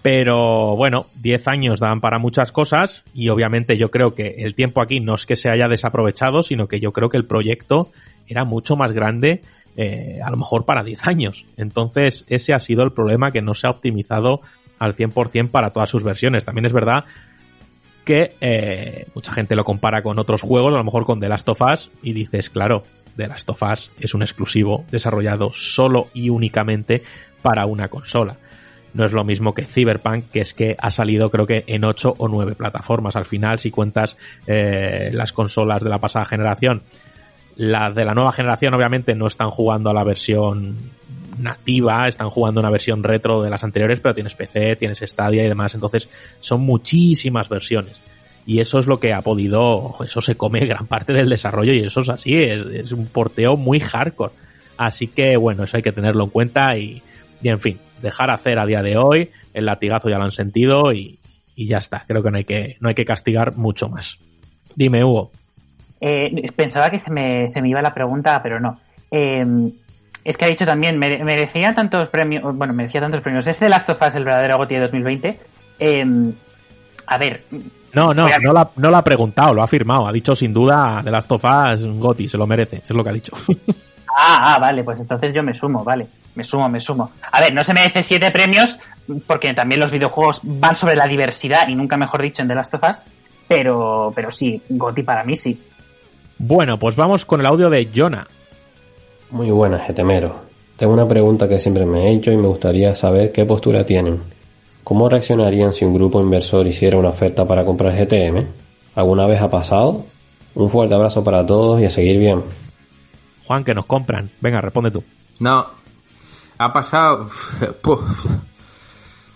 Pero 0.05 0.77
bueno, 0.77 1.07
10 1.23 1.49
años 1.49 1.81
dan 1.81 2.03
para 2.03 2.19
muchas 2.19 2.53
cosas 2.53 3.05
y 3.15 3.31
obviamente 3.31 3.79
yo 3.79 3.91
creo 3.91 4.15
que 4.15 4.35
el 4.41 4.55
tiempo 4.55 4.83
aquí 4.83 5.01
no 5.01 5.15
es 5.15 5.25
que 5.25 5.35
se 5.35 5.49
haya 5.49 5.67
desaprovechado, 5.67 6.43
sino 6.43 6.69
que 6.69 6.79
yo 6.79 6.93
creo 6.93 7.09
que 7.09 7.17
el 7.17 7.25
proyecto 7.25 7.91
era 8.29 8.45
mucho 8.45 8.77
más 8.77 8.93
grande, 8.93 9.41
eh, 9.79 10.21
a 10.23 10.29
lo 10.29 10.37
mejor 10.37 10.67
para 10.67 10.85
10 10.85 11.07
años. 11.07 11.47
Entonces 11.57 12.27
ese 12.29 12.53
ha 12.53 12.61
sido 12.61 12.83
el 12.83 12.93
problema 12.93 13.33
que 13.33 13.41
no 13.41 13.55
se 13.55 13.67
ha 13.67 13.71
optimizado 13.71 14.43
al 14.79 14.95
100% 14.95 15.49
para 15.49 15.71
todas 15.71 15.89
sus 15.89 16.05
versiones. 16.05 16.45
También 16.45 16.67
es 16.67 16.75
verdad 16.75 17.07
que 18.05 18.35
eh, 18.43 19.07
mucha 19.15 19.33
gente 19.33 19.57
lo 19.57 19.65
compara 19.65 20.03
con 20.03 20.19
otros 20.19 20.43
juegos, 20.43 20.75
a 20.75 20.77
lo 20.77 20.85
mejor 20.85 21.07
con 21.07 21.19
The 21.19 21.31
Last 21.31 21.49
of 21.49 21.63
Us, 21.63 21.91
y 22.03 22.13
dices, 22.13 22.51
claro, 22.51 22.83
The 23.17 23.27
Last 23.27 23.49
of 23.49 23.63
Us 23.63 23.91
es 23.99 24.13
un 24.13 24.21
exclusivo 24.21 24.85
desarrollado 24.91 25.51
solo 25.55 26.09
y 26.13 26.29
únicamente 26.29 27.03
para 27.41 27.65
una 27.65 27.89
consola. 27.89 28.37
No 28.95 29.05
es 29.05 29.13
lo 29.13 29.25
mismo 29.25 29.55
que 29.55 29.65
Cyberpunk, 29.65 30.31
que 30.31 30.41
es 30.41 30.55
que 30.55 30.77
ha 30.79 30.91
salido 30.91 31.31
creo 31.31 31.47
que 31.47 31.65
en 31.67 31.85
8 31.85 32.15
o 32.17 32.29
9 32.29 32.55
plataformas. 32.55 33.17
Al 33.17 33.25
final, 33.25 33.59
si 33.59 33.71
cuentas 33.71 34.17
eh, 34.47 35.11
las 35.13 35.33
consolas 35.33 35.83
de 35.83 35.91
la 35.91 35.99
pasada 35.99 36.25
generación, 36.25 36.83
las 37.57 37.95
de 37.95 38.05
la 38.05 38.15
nueva 38.15 38.33
generación 38.33 38.73
obviamente 38.73 39.15
no 39.15 39.27
están 39.27 39.51
jugando 39.51 39.91
a 39.91 39.95
la 39.95 40.05
versión 40.05 40.77
nativa, 41.39 42.07
están 42.07 42.31
jugando 42.31 42.61
una 42.61 42.71
versión 42.71 43.03
retro 43.03 43.43
de 43.43 43.51
las 43.51 43.65
anteriores, 43.65 43.99
pero 44.01 44.15
tienes 44.15 44.37
PC, 44.37 44.77
tienes 44.77 45.01
Stadia 45.01 45.45
y 45.45 45.49
demás, 45.49 45.75
entonces 45.75 46.09
son 46.39 46.61
muchísimas 46.61 47.49
versiones. 47.49 48.01
Y 48.47 48.61
eso 48.61 48.79
es 48.79 48.87
lo 48.87 49.01
que 49.01 49.13
ha 49.13 49.23
podido, 49.23 49.97
eso 50.05 50.21
se 50.21 50.37
come 50.37 50.61
gran 50.67 50.87
parte 50.87 51.13
del 51.13 51.29
desarrollo 51.29 51.73
y 51.73 51.81
eso 51.81 52.01
es 52.01 52.11
así, 52.11 52.33
es, 52.35 52.65
es 52.67 52.93
un 52.93 53.07
porteo 53.07 53.57
muy 53.57 53.81
hardcore. 53.81 54.33
Así 54.77 55.09
que 55.09 55.37
bueno, 55.37 55.65
eso 55.65 55.77
hay 55.77 55.83
que 55.83 55.93
tenerlo 55.93 56.25
en 56.25 56.31
cuenta 56.31 56.77
y, 56.77 57.03
y 57.43 57.49
en 57.49 57.59
fin, 57.59 57.79
dejar 58.03 58.31
hacer 58.31 58.59
a 58.59 58.67
día 58.67 58.83
de 58.83 58.97
hoy, 58.97 59.31
el 59.53 59.67
latigazo 59.67 60.09
ya 60.09 60.19
lo 60.19 60.25
han 60.25 60.33
sentido 60.33 60.93
y, 60.93 61.19
y 61.55 61.67
ya 61.67 61.79
está, 61.79 62.05
creo 62.07 62.23
que 62.23 62.31
no 62.31 62.37
hay 62.39 62.45
que, 62.45 62.77
no 62.81 62.89
hay 62.89 62.95
que 62.95 63.05
castigar 63.05 63.57
mucho 63.57 63.89
más. 63.89 64.19
Dime, 64.75 65.05
Hugo. 65.05 65.31
Eh, 66.01 66.51
pensaba 66.57 66.91
que 66.91 66.99
se 66.99 67.11
me, 67.13 67.49
se 67.49 67.63
me 67.63 67.69
iba 67.69 67.81
la 67.81 67.95
pregunta, 67.95 68.43
pero 68.43 68.61
no. 68.61 68.79
Eh, 69.11 69.45
es 70.25 70.37
que 70.37 70.45
ha 70.45 70.49
dicho 70.49 70.67
también, 70.67 70.99
mere- 70.99 71.23
merecía 71.25 71.75
tantos 71.75 72.09
premios, 72.09 72.43
bueno, 72.57 72.73
merecía 72.73 73.01
tantos 73.01 73.21
premios. 73.21 73.47
Es 73.47 73.61
de 73.61 73.69
Last 73.69 73.89
of 73.91 74.01
Us 74.01 74.15
el 74.15 74.25
verdadero 74.25 74.57
GOTY 74.59 74.75
de 74.75 74.81
2020. 74.81 75.41
Eh, 75.79 76.05
a 77.07 77.19
ver, 77.19 77.43
No, 77.93 78.13
no, 78.13 78.27
a- 78.27 78.39
no 78.41 78.53
la, 78.53 78.71
no 78.77 78.91
lo 78.91 78.97
ha 78.97 79.05
preguntado, 79.05 79.55
lo 79.55 79.61
ha 79.61 79.67
afirmado. 79.67 80.07
Ha 80.09 80.13
dicho 80.13 80.35
sin 80.35 80.53
duda 80.53 81.01
de 81.05 81.11
las 81.11 81.27
tofas 81.29 81.83
un 81.83 82.01
Goti, 82.01 82.29
se 82.29 82.37
lo 82.39 82.47
merece, 82.47 82.77
es 82.79 82.91
lo 82.91 83.05
que 83.05 83.11
ha 83.11 83.15
dicho. 83.15 83.33
Ah, 84.17 84.55
ah, 84.55 84.59
vale, 84.61 84.85
pues 84.85 85.01
entonces 85.01 85.33
yo 85.35 85.43
me 85.43 85.53
sumo, 85.53 85.83
vale. 85.83 86.07
Me 86.35 86.45
sumo, 86.45 86.69
me 86.69 86.81
sumo. 86.81 87.11
A 87.31 87.41
ver, 87.41 87.55
no 87.55 87.63
se 87.63 87.75
merece 87.75 88.03
siete 88.03 88.31
premios, 88.31 88.79
porque 89.27 89.55
también 89.55 89.81
los 89.81 89.91
videojuegos 89.91 90.41
van 90.43 90.77
sobre 90.77 90.97
la 90.97 91.07
diversidad, 91.07 91.69
y 91.69 91.75
nunca 91.75 91.97
mejor 91.97 92.23
dicho 92.23 92.43
en 92.43 92.49
The 92.49 92.55
Last 92.55 92.75
of 92.75 92.83
Us, 92.83 93.03
pero, 93.49 94.13
pero 94.15 94.31
sí, 94.31 94.61
Goti 94.69 95.03
para 95.03 95.25
mí 95.25 95.37
sí. 95.37 95.61
bueno, 96.39 96.79
pues 96.79 96.97
vamos 96.97 97.25
con 97.25 97.41
el 97.41 97.47
audio 97.47 97.71
de 97.71 97.89
Jonah. 97.95 98.27
Muy 99.31 99.51
buenas, 99.51 99.87
GTMero. 99.89 100.45
Tengo 100.77 100.93
una 100.93 101.07
pregunta 101.07 101.49
que 101.49 101.61
siempre 101.61 101.87
me 101.87 102.09
he 102.09 102.15
hecho 102.15 102.33
y 102.33 102.37
me 102.37 102.49
gustaría 102.49 102.95
saber 102.95 103.33
qué 103.33 103.45
postura 103.45 103.87
tienen. 103.87 104.21
¿Cómo 104.83 105.09
reaccionarían 105.09 105.73
si 105.73 105.85
un 105.85 105.95
grupo 105.95 106.21
inversor 106.21 106.67
hiciera 106.67 106.97
una 106.99 107.11
oferta 107.11 107.47
para 107.47 107.65
comprar 107.65 107.95
GTM? 107.95 108.47
¿Alguna 108.95 109.27
vez 109.27 109.41
ha 109.41 109.49
pasado? 109.49 110.05
Un 110.55 110.71
fuerte 110.71 110.95
abrazo 110.95 111.25
para 111.25 111.45
todos 111.47 111.81
y 111.81 111.85
a 111.85 111.91
seguir 111.91 112.19
bien. 112.19 112.43
Juan, 113.47 113.65
que 113.65 113.75
nos 113.75 113.87
compran. 113.87 114.31
Venga, 114.41 114.61
responde 114.61 114.91
tú. 114.91 115.03
No. 115.39 115.67
Ha 116.59 116.73
pasado... 116.73 117.29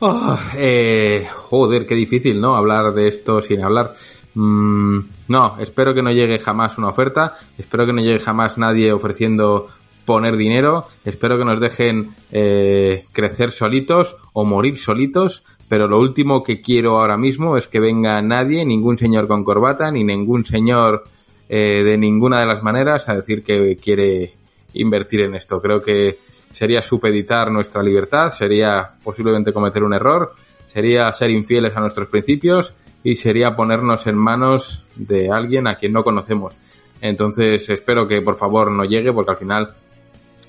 Oh, 0.01 0.39
eh, 0.57 1.27
joder, 1.35 1.85
qué 1.85 1.97
difícil, 1.97 2.41
¿no? 2.41 2.55
Hablar 2.55 2.95
de 2.95 3.09
esto 3.09 3.43
sin 3.43 3.65
hablar. 3.65 3.95
Mm, 4.35 5.01
no, 5.27 5.57
espero 5.59 5.93
que 5.93 6.03
no 6.03 6.13
llegue 6.13 6.39
jamás 6.39 6.79
una 6.79 6.91
oferta. 6.91 7.35
Espero 7.59 7.85
que 7.85 7.93
no 7.93 8.01
llegue 8.01 8.21
jamás 8.21 8.59
nadie 8.59 8.93
ofreciendo 8.93 9.67
poner 10.05 10.37
dinero. 10.37 10.87
Espero 11.05 11.37
que 11.37 11.45
nos 11.45 11.59
dejen 11.59 12.11
eh, 12.31 13.07
crecer 13.11 13.51
solitos 13.51 14.17
o 14.33 14.45
morir 14.45 14.79
solitos. 14.79 15.43
Pero 15.69 15.89
lo 15.89 15.99
último 15.99 16.45
que 16.45 16.61
quiero 16.61 17.01
ahora 17.01 17.17
mismo 17.17 17.57
es 17.57 17.67
que 17.67 17.81
venga 17.81 18.23
nadie, 18.23 18.65
ningún 18.65 18.99
señor 18.99 19.27
con 19.27 19.43
corbata, 19.43 19.91
ni 19.91 20.05
ningún 20.05 20.45
señor 20.45 21.05
eh, 21.49 21.83
de 21.83 21.99
ninguna 21.99 22.39
de 22.39 22.47
las 22.47 22.63
maneras 22.63 23.09
a 23.09 23.15
decir 23.15 23.43
que 23.43 23.75
quiere 23.77 24.38
invertir 24.75 25.23
en 25.23 25.35
esto. 25.35 25.61
Creo 25.61 25.81
que 25.81 26.19
sería 26.53 26.83
supeditar 26.83 27.51
nuestra 27.51 27.83
libertad, 27.83 28.33
sería 28.33 28.95
posiblemente 29.03 29.53
cometer 29.53 29.83
un 29.83 29.95
error, 29.95 30.35
sería 30.67 31.13
ser 31.13 31.31
infieles 31.31 31.77
a 31.77 31.81
nuestros 31.81 32.09
principios 32.09 32.75
y 33.03 33.17
sería 33.17 33.55
ponernos 33.55 34.07
en 34.07 34.17
manos 34.17 34.85
de 34.97 35.31
alguien 35.31 35.67
a 35.67 35.77
quien 35.77 35.93
no 35.93 36.05
conocemos. 36.05 36.59
Entonces 37.01 37.69
espero 37.69 38.07
que 38.07 38.21
por 38.23 38.37
favor 38.37 38.71
no 38.71 38.85
llegue 38.85 39.13
porque 39.13 39.31
al 39.31 39.37
final 39.37 39.75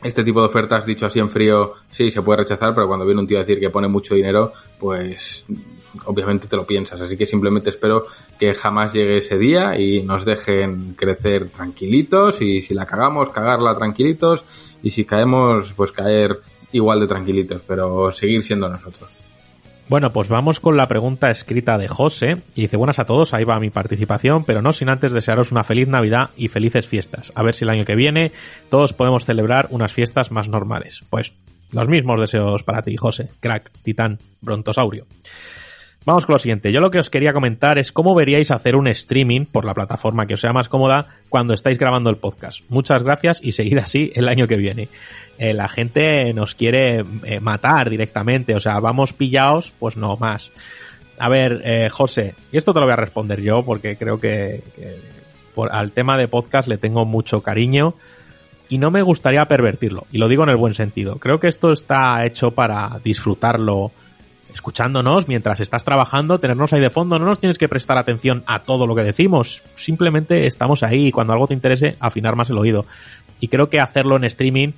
este 0.03 0.23
tipo 0.23 0.39
de 0.39 0.47
ofertas, 0.47 0.85
dicho 0.85 1.05
así 1.05 1.19
en 1.19 1.29
frío, 1.29 1.73
sí, 1.91 2.09
se 2.09 2.21
puede 2.21 2.39
rechazar, 2.39 2.73
pero 2.73 2.87
cuando 2.87 3.05
viene 3.05 3.21
un 3.21 3.27
tío 3.27 3.37
a 3.37 3.41
decir 3.41 3.59
que 3.59 3.69
pone 3.69 3.87
mucho 3.87 4.15
dinero, 4.15 4.53
pues 4.79 5.45
obviamente 6.05 6.47
te 6.47 6.55
lo 6.55 6.65
piensas. 6.65 7.01
Así 7.01 7.17
que 7.17 7.25
simplemente 7.25 7.69
espero 7.69 8.05
que 8.39 8.53
jamás 8.53 8.93
llegue 8.93 9.17
ese 9.17 9.37
día 9.37 9.79
y 9.79 10.03
nos 10.03 10.25
dejen 10.25 10.93
crecer 10.93 11.49
tranquilitos 11.49 12.41
y 12.41 12.61
si 12.61 12.73
la 12.73 12.85
cagamos, 12.85 13.29
cagarla 13.29 13.77
tranquilitos 13.77 14.45
y 14.81 14.91
si 14.91 15.05
caemos, 15.05 15.73
pues 15.73 15.91
caer 15.91 16.39
igual 16.71 16.99
de 16.99 17.07
tranquilitos, 17.07 17.63
pero 17.65 18.11
seguir 18.11 18.43
siendo 18.43 18.69
nosotros. 18.69 19.17
Bueno, 19.89 20.11
pues 20.11 20.29
vamos 20.29 20.59
con 20.59 20.77
la 20.77 20.87
pregunta 20.87 21.31
escrita 21.31 21.79
de 21.79 21.87
José. 21.87 22.43
Y 22.53 22.61
dice, 22.61 22.77
buenas 22.77 22.99
a 22.99 23.05
todos, 23.05 23.33
ahí 23.33 23.43
va 23.43 23.59
mi 23.59 23.71
participación, 23.71 24.43
pero 24.43 24.61
no 24.61 24.71
sin 24.71 24.87
antes 24.87 25.11
desearos 25.11 25.51
una 25.51 25.63
feliz 25.63 25.87
Navidad 25.87 26.29
y 26.37 26.47
felices 26.47 26.87
fiestas. 26.87 27.31
A 27.33 27.41
ver 27.41 27.55
si 27.55 27.65
el 27.65 27.71
año 27.71 27.85
que 27.85 27.95
viene 27.95 28.31
todos 28.69 28.93
podemos 28.93 29.25
celebrar 29.25 29.67
unas 29.71 29.91
fiestas 29.91 30.31
más 30.31 30.47
normales. 30.47 31.03
Pues 31.09 31.33
los 31.71 31.87
mismos 31.87 32.19
deseos 32.19 32.61
para 32.61 32.83
ti, 32.83 32.97
José, 32.97 33.29
crack, 33.39 33.71
titán, 33.81 34.19
brontosaurio. 34.41 35.07
Vamos 36.05 36.25
con 36.25 36.33
lo 36.33 36.39
siguiente. 36.39 36.71
Yo 36.71 36.79
lo 36.79 36.91
que 36.91 36.99
os 36.99 37.09
quería 37.09 37.33
comentar 37.33 37.77
es 37.77 37.91
cómo 37.91 38.15
veríais 38.15 38.51
hacer 38.51 38.75
un 38.75 38.87
streaming 38.87 39.45
por 39.45 39.65
la 39.65 39.73
plataforma 39.73 40.25
que 40.25 40.35
os 40.35 40.41
sea 40.41 40.53
más 40.53 40.69
cómoda 40.69 41.07
cuando 41.27 41.53
estáis 41.53 41.77
grabando 41.77 42.09
el 42.09 42.17
podcast. 42.17 42.61
Muchas 42.69 43.03
gracias 43.03 43.41
y 43.43 43.51
seguid 43.51 43.77
así 43.77 44.11
el 44.15 44.29
año 44.29 44.47
que 44.47 44.55
viene. 44.55 44.87
Eh, 45.37 45.53
la 45.53 45.67
gente 45.67 46.33
nos 46.33 46.55
quiere 46.55 47.03
eh, 47.23 47.39
matar 47.41 47.89
directamente, 47.89 48.55
o 48.55 48.59
sea, 48.59 48.79
vamos 48.79 49.13
pillados, 49.13 49.73
pues 49.77 49.97
no 49.97 50.15
más. 50.15 50.51
A 51.17 51.27
ver, 51.27 51.61
eh, 51.65 51.89
José, 51.89 52.33
y 52.51 52.57
esto 52.57 52.73
te 52.73 52.79
lo 52.79 52.85
voy 52.85 52.93
a 52.93 52.97
responder 52.97 53.41
yo 53.41 53.63
porque 53.65 53.97
creo 53.97 54.19
que, 54.19 54.63
por, 55.53 55.73
al 55.73 55.91
tema 55.91 56.17
de 56.17 56.29
podcast 56.29 56.69
le 56.69 56.77
tengo 56.77 57.03
mucho 57.05 57.41
cariño 57.43 57.93
y 58.69 58.77
no 58.77 58.89
me 58.89 59.01
gustaría 59.01 59.43
pervertirlo, 59.45 60.05
y 60.11 60.17
lo 60.17 60.29
digo 60.29 60.43
en 60.43 60.49
el 60.49 60.55
buen 60.55 60.73
sentido. 60.73 61.17
Creo 61.17 61.39
que 61.41 61.49
esto 61.49 61.73
está 61.73 62.25
hecho 62.25 62.51
para 62.51 62.99
disfrutarlo 63.03 63.91
escuchándonos 64.53 65.27
mientras 65.27 65.59
estás 65.59 65.83
trabajando, 65.83 66.39
tenernos 66.39 66.73
ahí 66.73 66.81
de 66.81 66.89
fondo, 66.89 67.19
no 67.19 67.25
nos 67.25 67.39
tienes 67.39 67.57
que 67.57 67.69
prestar 67.69 67.97
atención 67.97 68.43
a 68.47 68.63
todo 68.63 68.87
lo 68.87 68.95
que 68.95 69.03
decimos, 69.03 69.63
simplemente 69.75 70.47
estamos 70.47 70.83
ahí 70.83 71.07
y 71.07 71.11
cuando 71.11 71.33
algo 71.33 71.47
te 71.47 71.53
interese, 71.53 71.95
afinar 71.99 72.35
más 72.35 72.49
el 72.49 72.57
oído. 72.57 72.85
Y 73.39 73.47
creo 73.47 73.69
que 73.69 73.79
hacerlo 73.79 74.17
en 74.17 74.25
streaming, 74.25 74.73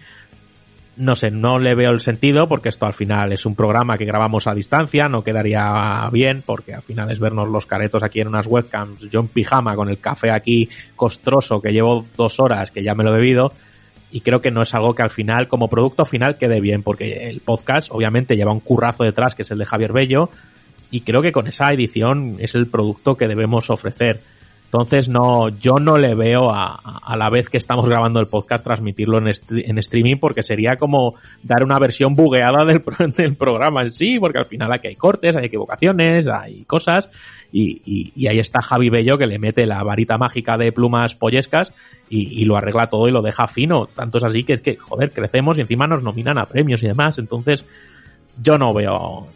no 0.97 1.15
sé, 1.15 1.31
no 1.31 1.57
le 1.57 1.73
veo 1.73 1.91
el 1.91 2.01
sentido 2.01 2.47
porque 2.47 2.69
esto 2.69 2.85
al 2.85 2.93
final 2.93 3.31
es 3.31 3.45
un 3.45 3.55
programa 3.55 3.97
que 3.97 4.05
grabamos 4.05 4.47
a 4.47 4.53
distancia, 4.53 5.07
no 5.07 5.23
quedaría 5.23 6.07
bien 6.11 6.43
porque 6.45 6.73
al 6.73 6.83
final 6.83 7.09
es 7.11 7.19
vernos 7.19 7.47
los 7.47 7.65
caretos 7.65 8.03
aquí 8.03 8.19
en 8.19 8.27
unas 8.27 8.47
webcams, 8.47 9.09
yo 9.09 9.21
en 9.21 9.27
pijama 9.29 9.75
con 9.75 9.89
el 9.89 9.99
café 9.99 10.31
aquí 10.31 10.69
costroso 10.95 11.61
que 11.61 11.71
llevo 11.71 12.05
dos 12.15 12.39
horas 12.39 12.71
que 12.71 12.83
ya 12.83 12.93
me 12.93 13.03
lo 13.03 13.11
he 13.11 13.17
bebido 13.17 13.53
y 14.11 14.21
creo 14.21 14.41
que 14.41 14.51
no 14.51 14.61
es 14.61 14.73
algo 14.73 14.93
que 14.93 15.03
al 15.03 15.09
final, 15.09 15.47
como 15.47 15.69
producto 15.69 16.05
final, 16.05 16.37
quede 16.37 16.59
bien, 16.59 16.83
porque 16.83 17.29
el 17.29 17.39
podcast 17.39 17.89
obviamente 17.91 18.35
lleva 18.35 18.51
un 18.51 18.59
currazo 18.59 19.03
detrás, 19.03 19.35
que 19.35 19.43
es 19.43 19.51
el 19.51 19.57
de 19.57 19.65
Javier 19.65 19.93
Bello, 19.93 20.29
y 20.91 21.01
creo 21.01 21.21
que 21.21 21.31
con 21.31 21.47
esa 21.47 21.71
edición 21.71 22.35
es 22.39 22.53
el 22.55 22.67
producto 22.67 23.15
que 23.15 23.27
debemos 23.27 23.69
ofrecer. 23.69 24.21
Entonces 24.65 25.09
no, 25.09 25.49
yo 25.49 25.79
no 25.81 25.97
le 25.97 26.15
veo 26.15 26.49
a, 26.49 26.75
a 26.75 27.17
la 27.17 27.29
vez 27.29 27.49
que 27.49 27.57
estamos 27.57 27.85
grabando 27.89 28.21
el 28.21 28.27
podcast 28.27 28.63
transmitirlo 28.63 29.17
en, 29.17 29.27
en, 29.27 29.77
streaming 29.79 30.15
porque 30.15 30.43
sería 30.43 30.77
como 30.77 31.15
dar 31.43 31.65
una 31.65 31.77
versión 31.77 32.13
bugueada 32.13 32.63
del, 32.65 32.81
del, 33.17 33.35
programa 33.35 33.81
en 33.81 33.91
sí, 33.91 34.17
porque 34.17 34.39
al 34.39 34.45
final 34.45 34.71
aquí 34.71 34.87
hay 34.87 34.95
cortes, 34.95 35.35
hay 35.35 35.47
equivocaciones, 35.47 36.29
hay 36.29 36.63
cosas 36.63 37.09
y, 37.51 37.81
y, 37.85 38.13
y, 38.15 38.27
ahí 38.27 38.39
está 38.39 38.61
Javi 38.61 38.89
Bello 38.89 39.17
que 39.17 39.27
le 39.27 39.37
mete 39.37 39.65
la 39.65 39.83
varita 39.83 40.17
mágica 40.17 40.57
de 40.57 40.71
plumas 40.71 41.15
pollescas 41.15 41.73
y, 42.09 42.41
y, 42.41 42.45
lo 42.45 42.55
arregla 42.55 42.87
todo 42.87 43.07
y 43.07 43.11
lo 43.11 43.21
deja 43.21 43.47
fino. 43.47 43.87
Tanto 43.87 44.19
es 44.19 44.23
así 44.23 44.43
que 44.43 44.53
es 44.53 44.61
que, 44.61 44.77
joder, 44.77 45.11
crecemos 45.11 45.57
y 45.57 45.61
encima 45.61 45.87
nos 45.87 46.03
nominan 46.03 46.39
a 46.39 46.45
premios 46.45 46.81
y 46.83 46.87
demás. 46.87 47.19
Entonces 47.19 47.65
yo 48.41 48.57
no 48.57 48.73
veo... 48.73 49.27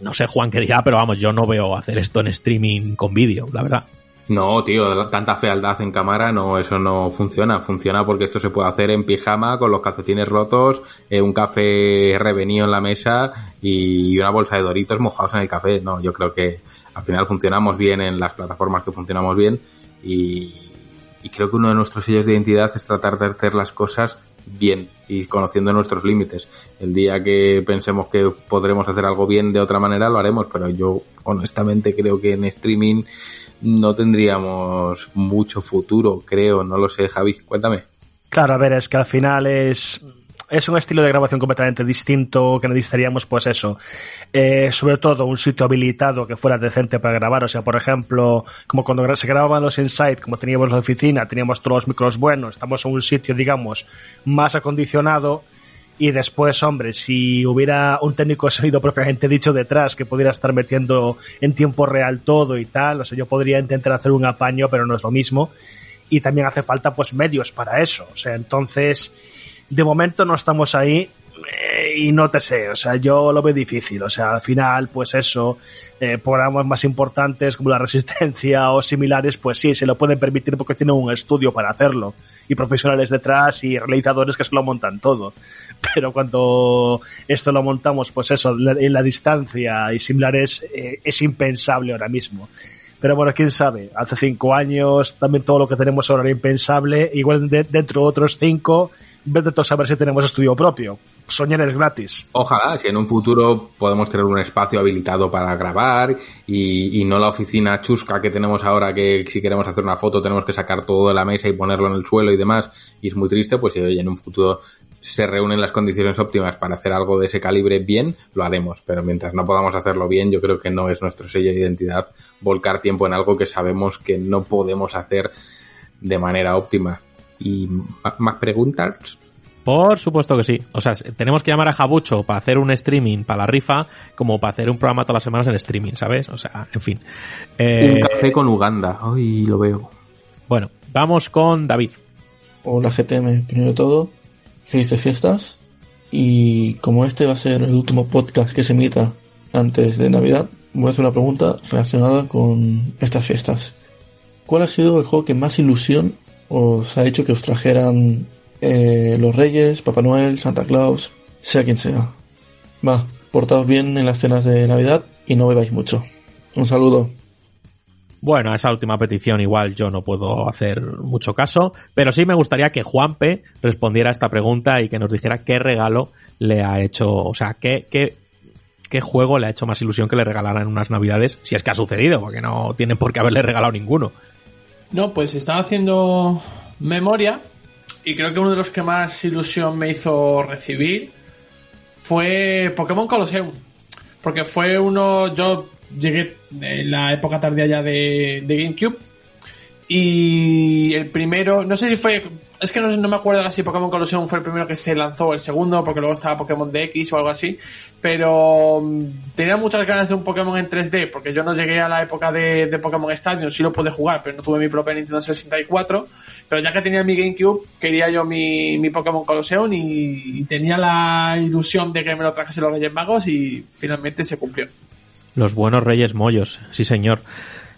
No 0.00 0.12
sé 0.12 0.26
Juan 0.26 0.50
qué 0.50 0.60
dirá, 0.60 0.82
pero 0.82 0.96
vamos, 0.96 1.20
yo 1.20 1.32
no 1.32 1.46
veo 1.46 1.76
hacer 1.76 1.98
esto 1.98 2.20
en 2.20 2.28
streaming 2.28 2.96
con 2.96 3.14
vídeo, 3.14 3.46
la 3.52 3.62
verdad. 3.62 3.84
No, 4.28 4.62
tío, 4.64 5.08
tanta 5.08 5.36
fealdad 5.36 5.80
en 5.82 5.90
cámara, 5.90 6.32
no, 6.32 6.58
eso 6.58 6.78
no 6.78 7.10
funciona. 7.10 7.60
Funciona 7.60 8.04
porque 8.04 8.24
esto 8.24 8.38
se 8.38 8.50
puede 8.50 8.68
hacer 8.68 8.90
en 8.90 9.04
pijama, 9.04 9.58
con 9.58 9.70
los 9.70 9.80
calcetines 9.80 10.28
rotos, 10.28 10.82
eh, 11.10 11.20
un 11.20 11.32
café 11.32 12.16
revenido 12.18 12.64
en 12.64 12.70
la 12.70 12.80
mesa 12.80 13.32
y 13.60 14.18
una 14.18 14.30
bolsa 14.30 14.56
de 14.56 14.62
doritos 14.62 15.00
mojados 15.00 15.34
en 15.34 15.40
el 15.40 15.48
café. 15.48 15.80
No, 15.80 16.00
yo 16.00 16.12
creo 16.12 16.32
que 16.32 16.60
al 16.94 17.04
final 17.04 17.26
funcionamos 17.26 17.76
bien 17.76 18.00
en 18.00 18.18
las 18.18 18.34
plataformas 18.34 18.82
que 18.82 18.92
funcionamos 18.92 19.36
bien 19.36 19.60
y, 20.02 20.54
y 21.22 21.28
creo 21.30 21.50
que 21.50 21.56
uno 21.56 21.68
de 21.68 21.74
nuestros 21.74 22.04
sellos 22.04 22.26
de 22.26 22.32
identidad 22.32 22.70
es 22.74 22.84
tratar 22.84 23.18
de 23.18 23.26
hacer 23.26 23.54
las 23.54 23.72
cosas 23.72 24.18
bien 24.44 24.88
y 25.08 25.26
conociendo 25.26 25.72
nuestros 25.72 26.04
límites. 26.04 26.48
El 26.80 26.94
día 26.94 27.22
que 27.22 27.62
pensemos 27.66 28.08
que 28.08 28.30
podremos 28.48 28.88
hacer 28.88 29.04
algo 29.04 29.26
bien 29.26 29.52
de 29.52 29.60
otra 29.60 29.78
manera 29.78 30.08
lo 30.08 30.18
haremos, 30.18 30.48
pero 30.52 30.68
yo 30.68 31.02
honestamente 31.24 31.94
creo 31.94 32.20
que 32.20 32.32
en 32.32 32.44
streaming 32.44 33.04
no 33.62 33.94
tendríamos 33.94 35.10
mucho 35.14 35.60
futuro, 35.60 36.22
creo, 36.24 36.64
no 36.64 36.76
lo 36.76 36.88
sé, 36.88 37.08
Javi, 37.08 37.34
cuéntame. 37.34 37.84
Claro, 38.28 38.54
a 38.54 38.58
ver, 38.58 38.72
es 38.72 38.88
que 38.88 38.96
al 38.96 39.04
final 39.04 39.46
es 39.46 40.04
es 40.52 40.68
un 40.68 40.76
estilo 40.76 41.00
de 41.02 41.08
grabación 41.08 41.40
completamente 41.40 41.82
distinto 41.82 42.58
que 42.60 42.68
necesitaríamos, 42.68 43.24
pues 43.24 43.46
eso, 43.46 43.78
eh, 44.34 44.70
sobre 44.70 44.98
todo 44.98 45.24
un 45.24 45.38
sitio 45.38 45.64
habilitado 45.64 46.26
que 46.26 46.36
fuera 46.36 46.58
decente 46.58 47.00
para 47.00 47.14
grabar, 47.14 47.42
o 47.44 47.48
sea, 47.48 47.62
por 47.62 47.74
ejemplo, 47.74 48.44
como 48.66 48.84
cuando 48.84 49.16
se 49.16 49.26
grababan 49.26 49.62
los 49.62 49.78
Inside, 49.78 50.18
como 50.18 50.36
teníamos 50.36 50.70
la 50.70 50.76
oficina, 50.76 51.26
teníamos 51.26 51.62
todos 51.62 51.76
los 51.76 51.88
micros 51.88 52.18
buenos, 52.18 52.56
estamos 52.56 52.84
en 52.84 52.92
un 52.92 53.00
sitio, 53.00 53.34
digamos, 53.34 53.86
más 54.26 54.54
acondicionado, 54.54 55.42
y 55.98 56.10
después, 56.10 56.62
hombre, 56.62 56.92
si 56.92 57.46
hubiera 57.46 57.98
un 58.02 58.14
técnico 58.14 58.46
de 58.46 58.50
sonido 58.52 58.80
propiamente 58.82 59.28
dicho 59.28 59.54
detrás 59.54 59.96
que 59.96 60.04
pudiera 60.04 60.32
estar 60.32 60.52
metiendo 60.52 61.16
en 61.40 61.54
tiempo 61.54 61.86
real 61.86 62.20
todo 62.20 62.58
y 62.58 62.66
tal, 62.66 63.00
o 63.00 63.04
sea, 63.06 63.16
yo 63.16 63.24
podría 63.24 63.58
intentar 63.58 63.94
hacer 63.94 64.12
un 64.12 64.26
apaño, 64.26 64.68
pero 64.68 64.84
no 64.84 64.96
es 64.96 65.02
lo 65.02 65.10
mismo. 65.10 65.50
Y 66.10 66.20
también 66.20 66.46
hace 66.46 66.62
falta 66.62 66.94
pues 66.94 67.14
medios 67.14 67.52
para 67.52 67.80
eso. 67.80 68.06
O 68.12 68.16
sea, 68.16 68.34
entonces, 68.34 69.14
de 69.72 69.84
momento 69.84 70.24
no 70.24 70.34
estamos 70.34 70.74
ahí 70.74 71.08
eh, 71.34 71.94
y 71.96 72.12
no 72.12 72.28
te 72.28 72.40
sé, 72.40 72.68
o 72.68 72.76
sea, 72.76 72.96
yo 72.96 73.32
lo 73.32 73.40
veo 73.40 73.54
difícil, 73.54 74.02
o 74.02 74.10
sea, 74.10 74.34
al 74.34 74.42
final, 74.42 74.88
pues 74.88 75.14
eso, 75.14 75.56
eh, 75.98 76.18
programas 76.18 76.66
más 76.66 76.84
importantes 76.84 77.56
como 77.56 77.70
la 77.70 77.78
resistencia 77.86 78.70
o 78.70 78.82
similares, 78.82 79.38
pues 79.38 79.58
sí, 79.58 79.74
se 79.74 79.86
lo 79.86 79.96
pueden 79.96 80.18
permitir 80.18 80.58
porque 80.58 80.74
tienen 80.74 80.94
un 80.94 81.10
estudio 81.10 81.52
para 81.52 81.70
hacerlo 81.70 82.14
y 82.48 82.54
profesionales 82.54 83.08
detrás 83.08 83.64
y 83.64 83.78
realizadores 83.78 84.36
que 84.36 84.44
se 84.44 84.54
lo 84.54 84.62
montan 84.62 85.00
todo. 85.00 85.32
Pero 85.94 86.12
cuando 86.12 87.00
esto 87.26 87.50
lo 87.50 87.62
montamos, 87.62 88.12
pues 88.12 88.30
eso, 88.30 88.50
en 88.50 88.92
la 88.92 89.02
distancia 89.02 89.92
y 89.92 89.98
similares, 89.98 90.66
eh, 90.74 91.00
es 91.02 91.22
impensable 91.22 91.92
ahora 91.92 92.08
mismo. 92.08 92.48
Pero 93.02 93.16
bueno, 93.16 93.32
quién 93.34 93.50
sabe, 93.50 93.90
hace 93.96 94.14
cinco 94.14 94.54
años 94.54 95.18
también 95.18 95.42
todo 95.42 95.58
lo 95.58 95.66
que 95.66 95.74
tenemos 95.74 96.08
ahora 96.08 96.22
era 96.22 96.30
impensable, 96.30 97.10
igual 97.12 97.48
de, 97.48 97.64
dentro 97.64 98.02
de 98.02 98.06
otros 98.06 98.38
cinco, 98.38 98.92
vete 99.24 99.60
a 99.60 99.64
saber 99.64 99.86
si 99.86 99.96
tenemos 99.96 100.24
estudio 100.24 100.54
propio. 100.56 100.98
Soñar 101.26 101.60
es 101.62 101.76
gratis. 101.76 102.26
Ojalá, 102.32 102.76
si 102.76 102.88
en 102.88 102.96
un 102.96 103.06
futuro 103.06 103.70
podemos 103.78 104.10
tener 104.10 104.24
un 104.24 104.38
espacio 104.38 104.80
habilitado 104.80 105.30
para 105.30 105.54
grabar 105.56 106.16
y, 106.46 107.00
y, 107.00 107.04
no 107.04 107.18
la 107.18 107.28
oficina 107.28 107.80
chusca 107.80 108.20
que 108.20 108.30
tenemos 108.30 108.64
ahora 108.64 108.92
que 108.92 109.24
si 109.28 109.40
queremos 109.40 109.66
hacer 109.66 109.84
una 109.84 109.96
foto 109.96 110.20
tenemos 110.20 110.44
que 110.44 110.52
sacar 110.52 110.84
todo 110.84 111.08
de 111.08 111.14
la 111.14 111.24
mesa 111.24 111.48
y 111.48 111.52
ponerlo 111.52 111.86
en 111.86 111.94
el 111.94 112.04
suelo 112.04 112.32
y 112.32 112.36
demás 112.36 112.70
y 113.00 113.08
es 113.08 113.16
muy 113.16 113.28
triste, 113.28 113.58
pues 113.58 113.72
si 113.72 113.80
oye, 113.80 114.00
en 114.00 114.08
un 114.08 114.18
futuro 114.18 114.60
se 115.02 115.26
reúnen 115.26 115.60
las 115.60 115.72
condiciones 115.72 116.18
óptimas 116.18 116.56
para 116.56 116.74
hacer 116.74 116.92
algo 116.92 117.18
de 117.18 117.26
ese 117.26 117.40
calibre 117.40 117.80
bien, 117.80 118.16
lo 118.34 118.44
haremos. 118.44 118.82
Pero 118.82 119.02
mientras 119.02 119.34
no 119.34 119.44
podamos 119.44 119.74
hacerlo 119.74 120.06
bien, 120.06 120.30
yo 120.30 120.40
creo 120.40 120.60
que 120.60 120.70
no 120.70 120.88
es 120.88 121.02
nuestro 121.02 121.28
sello 121.28 121.50
de 121.50 121.58
identidad 121.58 122.06
volcar 122.40 122.80
tiempo 122.80 123.06
en 123.06 123.12
algo 123.12 123.36
que 123.36 123.44
sabemos 123.44 123.98
que 123.98 124.16
no 124.16 124.44
podemos 124.44 124.94
hacer 124.94 125.32
de 126.00 126.18
manera 126.18 126.56
óptima. 126.56 127.00
¿Y 127.38 127.68
más 128.18 128.36
preguntas? 128.36 129.18
Por 129.64 129.98
supuesto 129.98 130.36
que 130.36 130.44
sí. 130.44 130.60
O 130.72 130.80
sea, 130.80 130.94
tenemos 130.94 131.42
que 131.42 131.52
llamar 131.52 131.68
a 131.68 131.72
Jabucho 131.72 132.24
para 132.24 132.38
hacer 132.38 132.58
un 132.58 132.70
streaming 132.72 133.24
para 133.24 133.38
la 133.38 133.46
rifa, 133.46 133.86
como 134.16 134.40
para 134.40 134.52
hacer 134.52 134.68
un 134.68 134.78
programa 134.78 135.04
todas 135.04 135.16
las 135.16 135.22
semanas 135.22 135.46
en 135.48 135.54
streaming, 135.54 135.92
¿sabes? 135.94 136.28
O 136.28 136.38
sea, 136.38 136.66
en 136.72 136.80
fin. 136.80 137.00
Eh, 137.58 137.94
Un 137.94 138.08
café 138.08 138.32
con 138.32 138.48
Uganda. 138.48 138.98
Ay, 139.00 139.46
lo 139.46 139.58
veo. 139.58 139.88
Bueno, 140.48 140.70
vamos 140.92 141.30
con 141.30 141.66
David. 141.66 141.90
Hola 142.64 142.90
GTM, 142.90 143.46
primero 143.46 143.68
de 143.68 143.74
todo, 143.74 144.10
felices 144.64 145.00
fiestas. 145.00 145.58
Y 146.10 146.74
como 146.74 147.04
este 147.04 147.26
va 147.26 147.32
a 147.32 147.36
ser 147.36 147.62
el 147.62 147.72
último 147.74 148.06
podcast 148.06 148.52
que 148.52 148.62
se 148.62 148.72
emita 148.72 149.12
antes 149.52 149.96
de 149.96 150.10
Navidad, 150.10 150.48
voy 150.74 150.88
a 150.88 150.90
hacer 150.90 151.04
una 151.04 151.12
pregunta 151.12 151.56
relacionada 151.70 152.28
con 152.28 152.94
estas 153.00 153.24
fiestas. 153.24 153.74
¿Cuál 154.44 154.62
ha 154.62 154.66
sido 154.66 154.98
el 154.98 155.06
juego 155.06 155.24
que 155.24 155.34
más 155.34 155.58
ilusión 155.58 156.14
os 156.52 156.98
ha 156.98 157.04
hecho 157.06 157.24
que 157.24 157.32
os 157.32 157.40
trajeran 157.40 158.26
eh, 158.60 159.16
los 159.18 159.34
Reyes, 159.34 159.80
Papá 159.80 160.02
Noel, 160.02 160.38
Santa 160.38 160.64
Claus, 160.64 161.10
sea 161.40 161.64
quien 161.64 161.78
sea? 161.78 162.12
Va, 162.86 163.06
portaos 163.30 163.66
bien 163.66 163.96
en 163.96 164.04
las 164.04 164.18
cenas 164.18 164.44
de 164.44 164.68
Navidad 164.68 165.04
y 165.26 165.34
no 165.34 165.48
bebáis 165.48 165.72
mucho. 165.72 166.04
Un 166.54 166.66
saludo. 166.66 167.08
Bueno, 168.20 168.52
a 168.52 168.56
esa 168.56 168.70
última 168.70 168.98
petición 168.98 169.40
igual 169.40 169.74
yo 169.74 169.90
no 169.90 170.02
puedo 170.02 170.48
hacer 170.48 170.82
mucho 170.98 171.34
caso, 171.34 171.72
pero 171.94 172.12
sí 172.12 172.26
me 172.26 172.34
gustaría 172.34 172.70
que 172.70 172.82
Juanpe 172.82 173.42
respondiera 173.62 174.10
a 174.10 174.12
esta 174.12 174.28
pregunta 174.28 174.80
y 174.82 174.90
que 174.90 174.98
nos 174.98 175.10
dijera 175.10 175.44
qué 175.44 175.58
regalo 175.58 176.12
le 176.38 176.62
ha 176.62 176.80
hecho, 176.80 177.12
o 177.12 177.34
sea, 177.34 177.54
qué, 177.54 177.88
qué, 177.90 178.16
qué 178.90 179.00
juego 179.00 179.38
le 179.38 179.46
ha 179.46 179.50
hecho 179.50 179.66
más 179.66 179.80
ilusión 179.80 180.06
que 180.06 180.16
le 180.16 180.24
regalaran 180.24 180.68
unas 180.68 180.90
navidades, 180.90 181.38
si 181.42 181.54
es 181.54 181.62
que 181.62 181.70
ha 181.70 181.74
sucedido, 181.74 182.20
porque 182.20 182.42
no 182.42 182.74
tienen 182.74 182.98
por 182.98 183.12
qué 183.12 183.20
haberle 183.20 183.40
regalado 183.42 183.72
ninguno. 183.72 184.12
No, 184.92 185.12
pues 185.12 185.34
estaba 185.34 185.60
haciendo 185.60 186.42
memoria 186.78 187.40
y 188.04 188.14
creo 188.14 188.32
que 188.32 188.40
uno 188.40 188.50
de 188.50 188.56
los 188.56 188.70
que 188.70 188.82
más 188.82 189.24
ilusión 189.24 189.78
me 189.78 189.90
hizo 189.90 190.42
recibir 190.42 191.10
fue 191.96 192.72
Pokémon 192.76 193.06
Colosseum. 193.06 193.50
Porque 194.20 194.44
fue 194.44 194.78
uno, 194.78 195.34
yo 195.34 195.70
llegué 195.98 196.36
en 196.60 196.90
la 196.90 197.12
época 197.12 197.40
tardía 197.40 197.66
ya 197.66 197.82
de, 197.82 198.42
de 198.44 198.56
GameCube 198.56 198.98
y 199.88 200.94
el 200.94 201.06
primero, 201.10 201.64
no 201.64 201.76
sé 201.76 201.88
si 201.88 201.96
fue, 201.96 202.22
es 202.62 202.70
que 202.70 202.80
no, 202.80 202.88
no 202.96 203.08
me 203.08 203.16
acuerdo 203.16 203.40
ahora 203.40 203.50
si 203.50 203.62
Pokémon 203.62 203.90
Colosseum 203.90 204.28
fue 204.28 204.38
el 204.38 204.44
primero 204.44 204.66
que 204.66 204.76
se 204.76 204.94
lanzó 204.94 205.26
o 205.26 205.32
el 205.32 205.40
segundo, 205.40 205.82
porque 205.82 206.00
luego 206.00 206.14
estaba 206.14 206.36
Pokémon 206.36 206.70
DX 206.70 207.12
o 207.12 207.16
algo 207.16 207.28
así, 207.28 207.58
pero 208.00 208.80
mm, 208.80 209.34
tenía 209.34 209.56
muchas 209.56 209.86
ganas 209.86 210.08
de 210.08 210.14
un 210.14 210.22
Pokémon 210.22 210.56
en 210.56 210.70
3D, 210.70 211.10
porque 211.10 211.34
yo 211.34 211.42
no 211.42 211.54
llegué 211.54 211.80
a 211.80 211.88
la 211.88 212.02
época 212.02 212.30
de, 212.30 212.78
Pokémon 212.80 213.10
Stadium, 213.12 213.50
sí 213.50 213.62
lo 213.62 213.72
pude 213.72 213.90
jugar, 213.90 214.20
pero 214.22 214.36
no 214.36 214.42
tuve 214.42 214.60
mi 214.60 214.68
propia 214.68 214.94
Nintendo 214.94 215.20
64, 215.20 216.06
pero 216.48 216.62
ya 216.62 216.72
que 216.72 216.80
tenía 216.80 217.02
mi 217.02 217.16
GameCube, 217.16 217.66
quería 217.80 218.08
yo 218.10 218.24
mi, 218.24 218.78
mi 218.78 218.90
Pokémon 218.90 219.24
Colosseum 219.24 219.72
y, 219.72 220.40
y 220.40 220.44
tenía 220.44 220.78
la 220.78 221.36
ilusión 221.38 221.92
de 221.92 222.04
que 222.04 222.14
me 222.14 222.22
lo 222.22 222.32
trajese 222.32 222.60
los 222.60 222.72
Reyes 222.72 222.92
Magos 222.92 223.26
y 223.26 223.66
finalmente 223.76 224.22
se 224.22 224.38
cumplió. 224.38 224.68
Los 225.34 225.54
buenos 225.54 225.82
Reyes 225.82 226.14
Mollos, 226.14 226.60
sí 226.70 226.84
señor. 226.84 227.22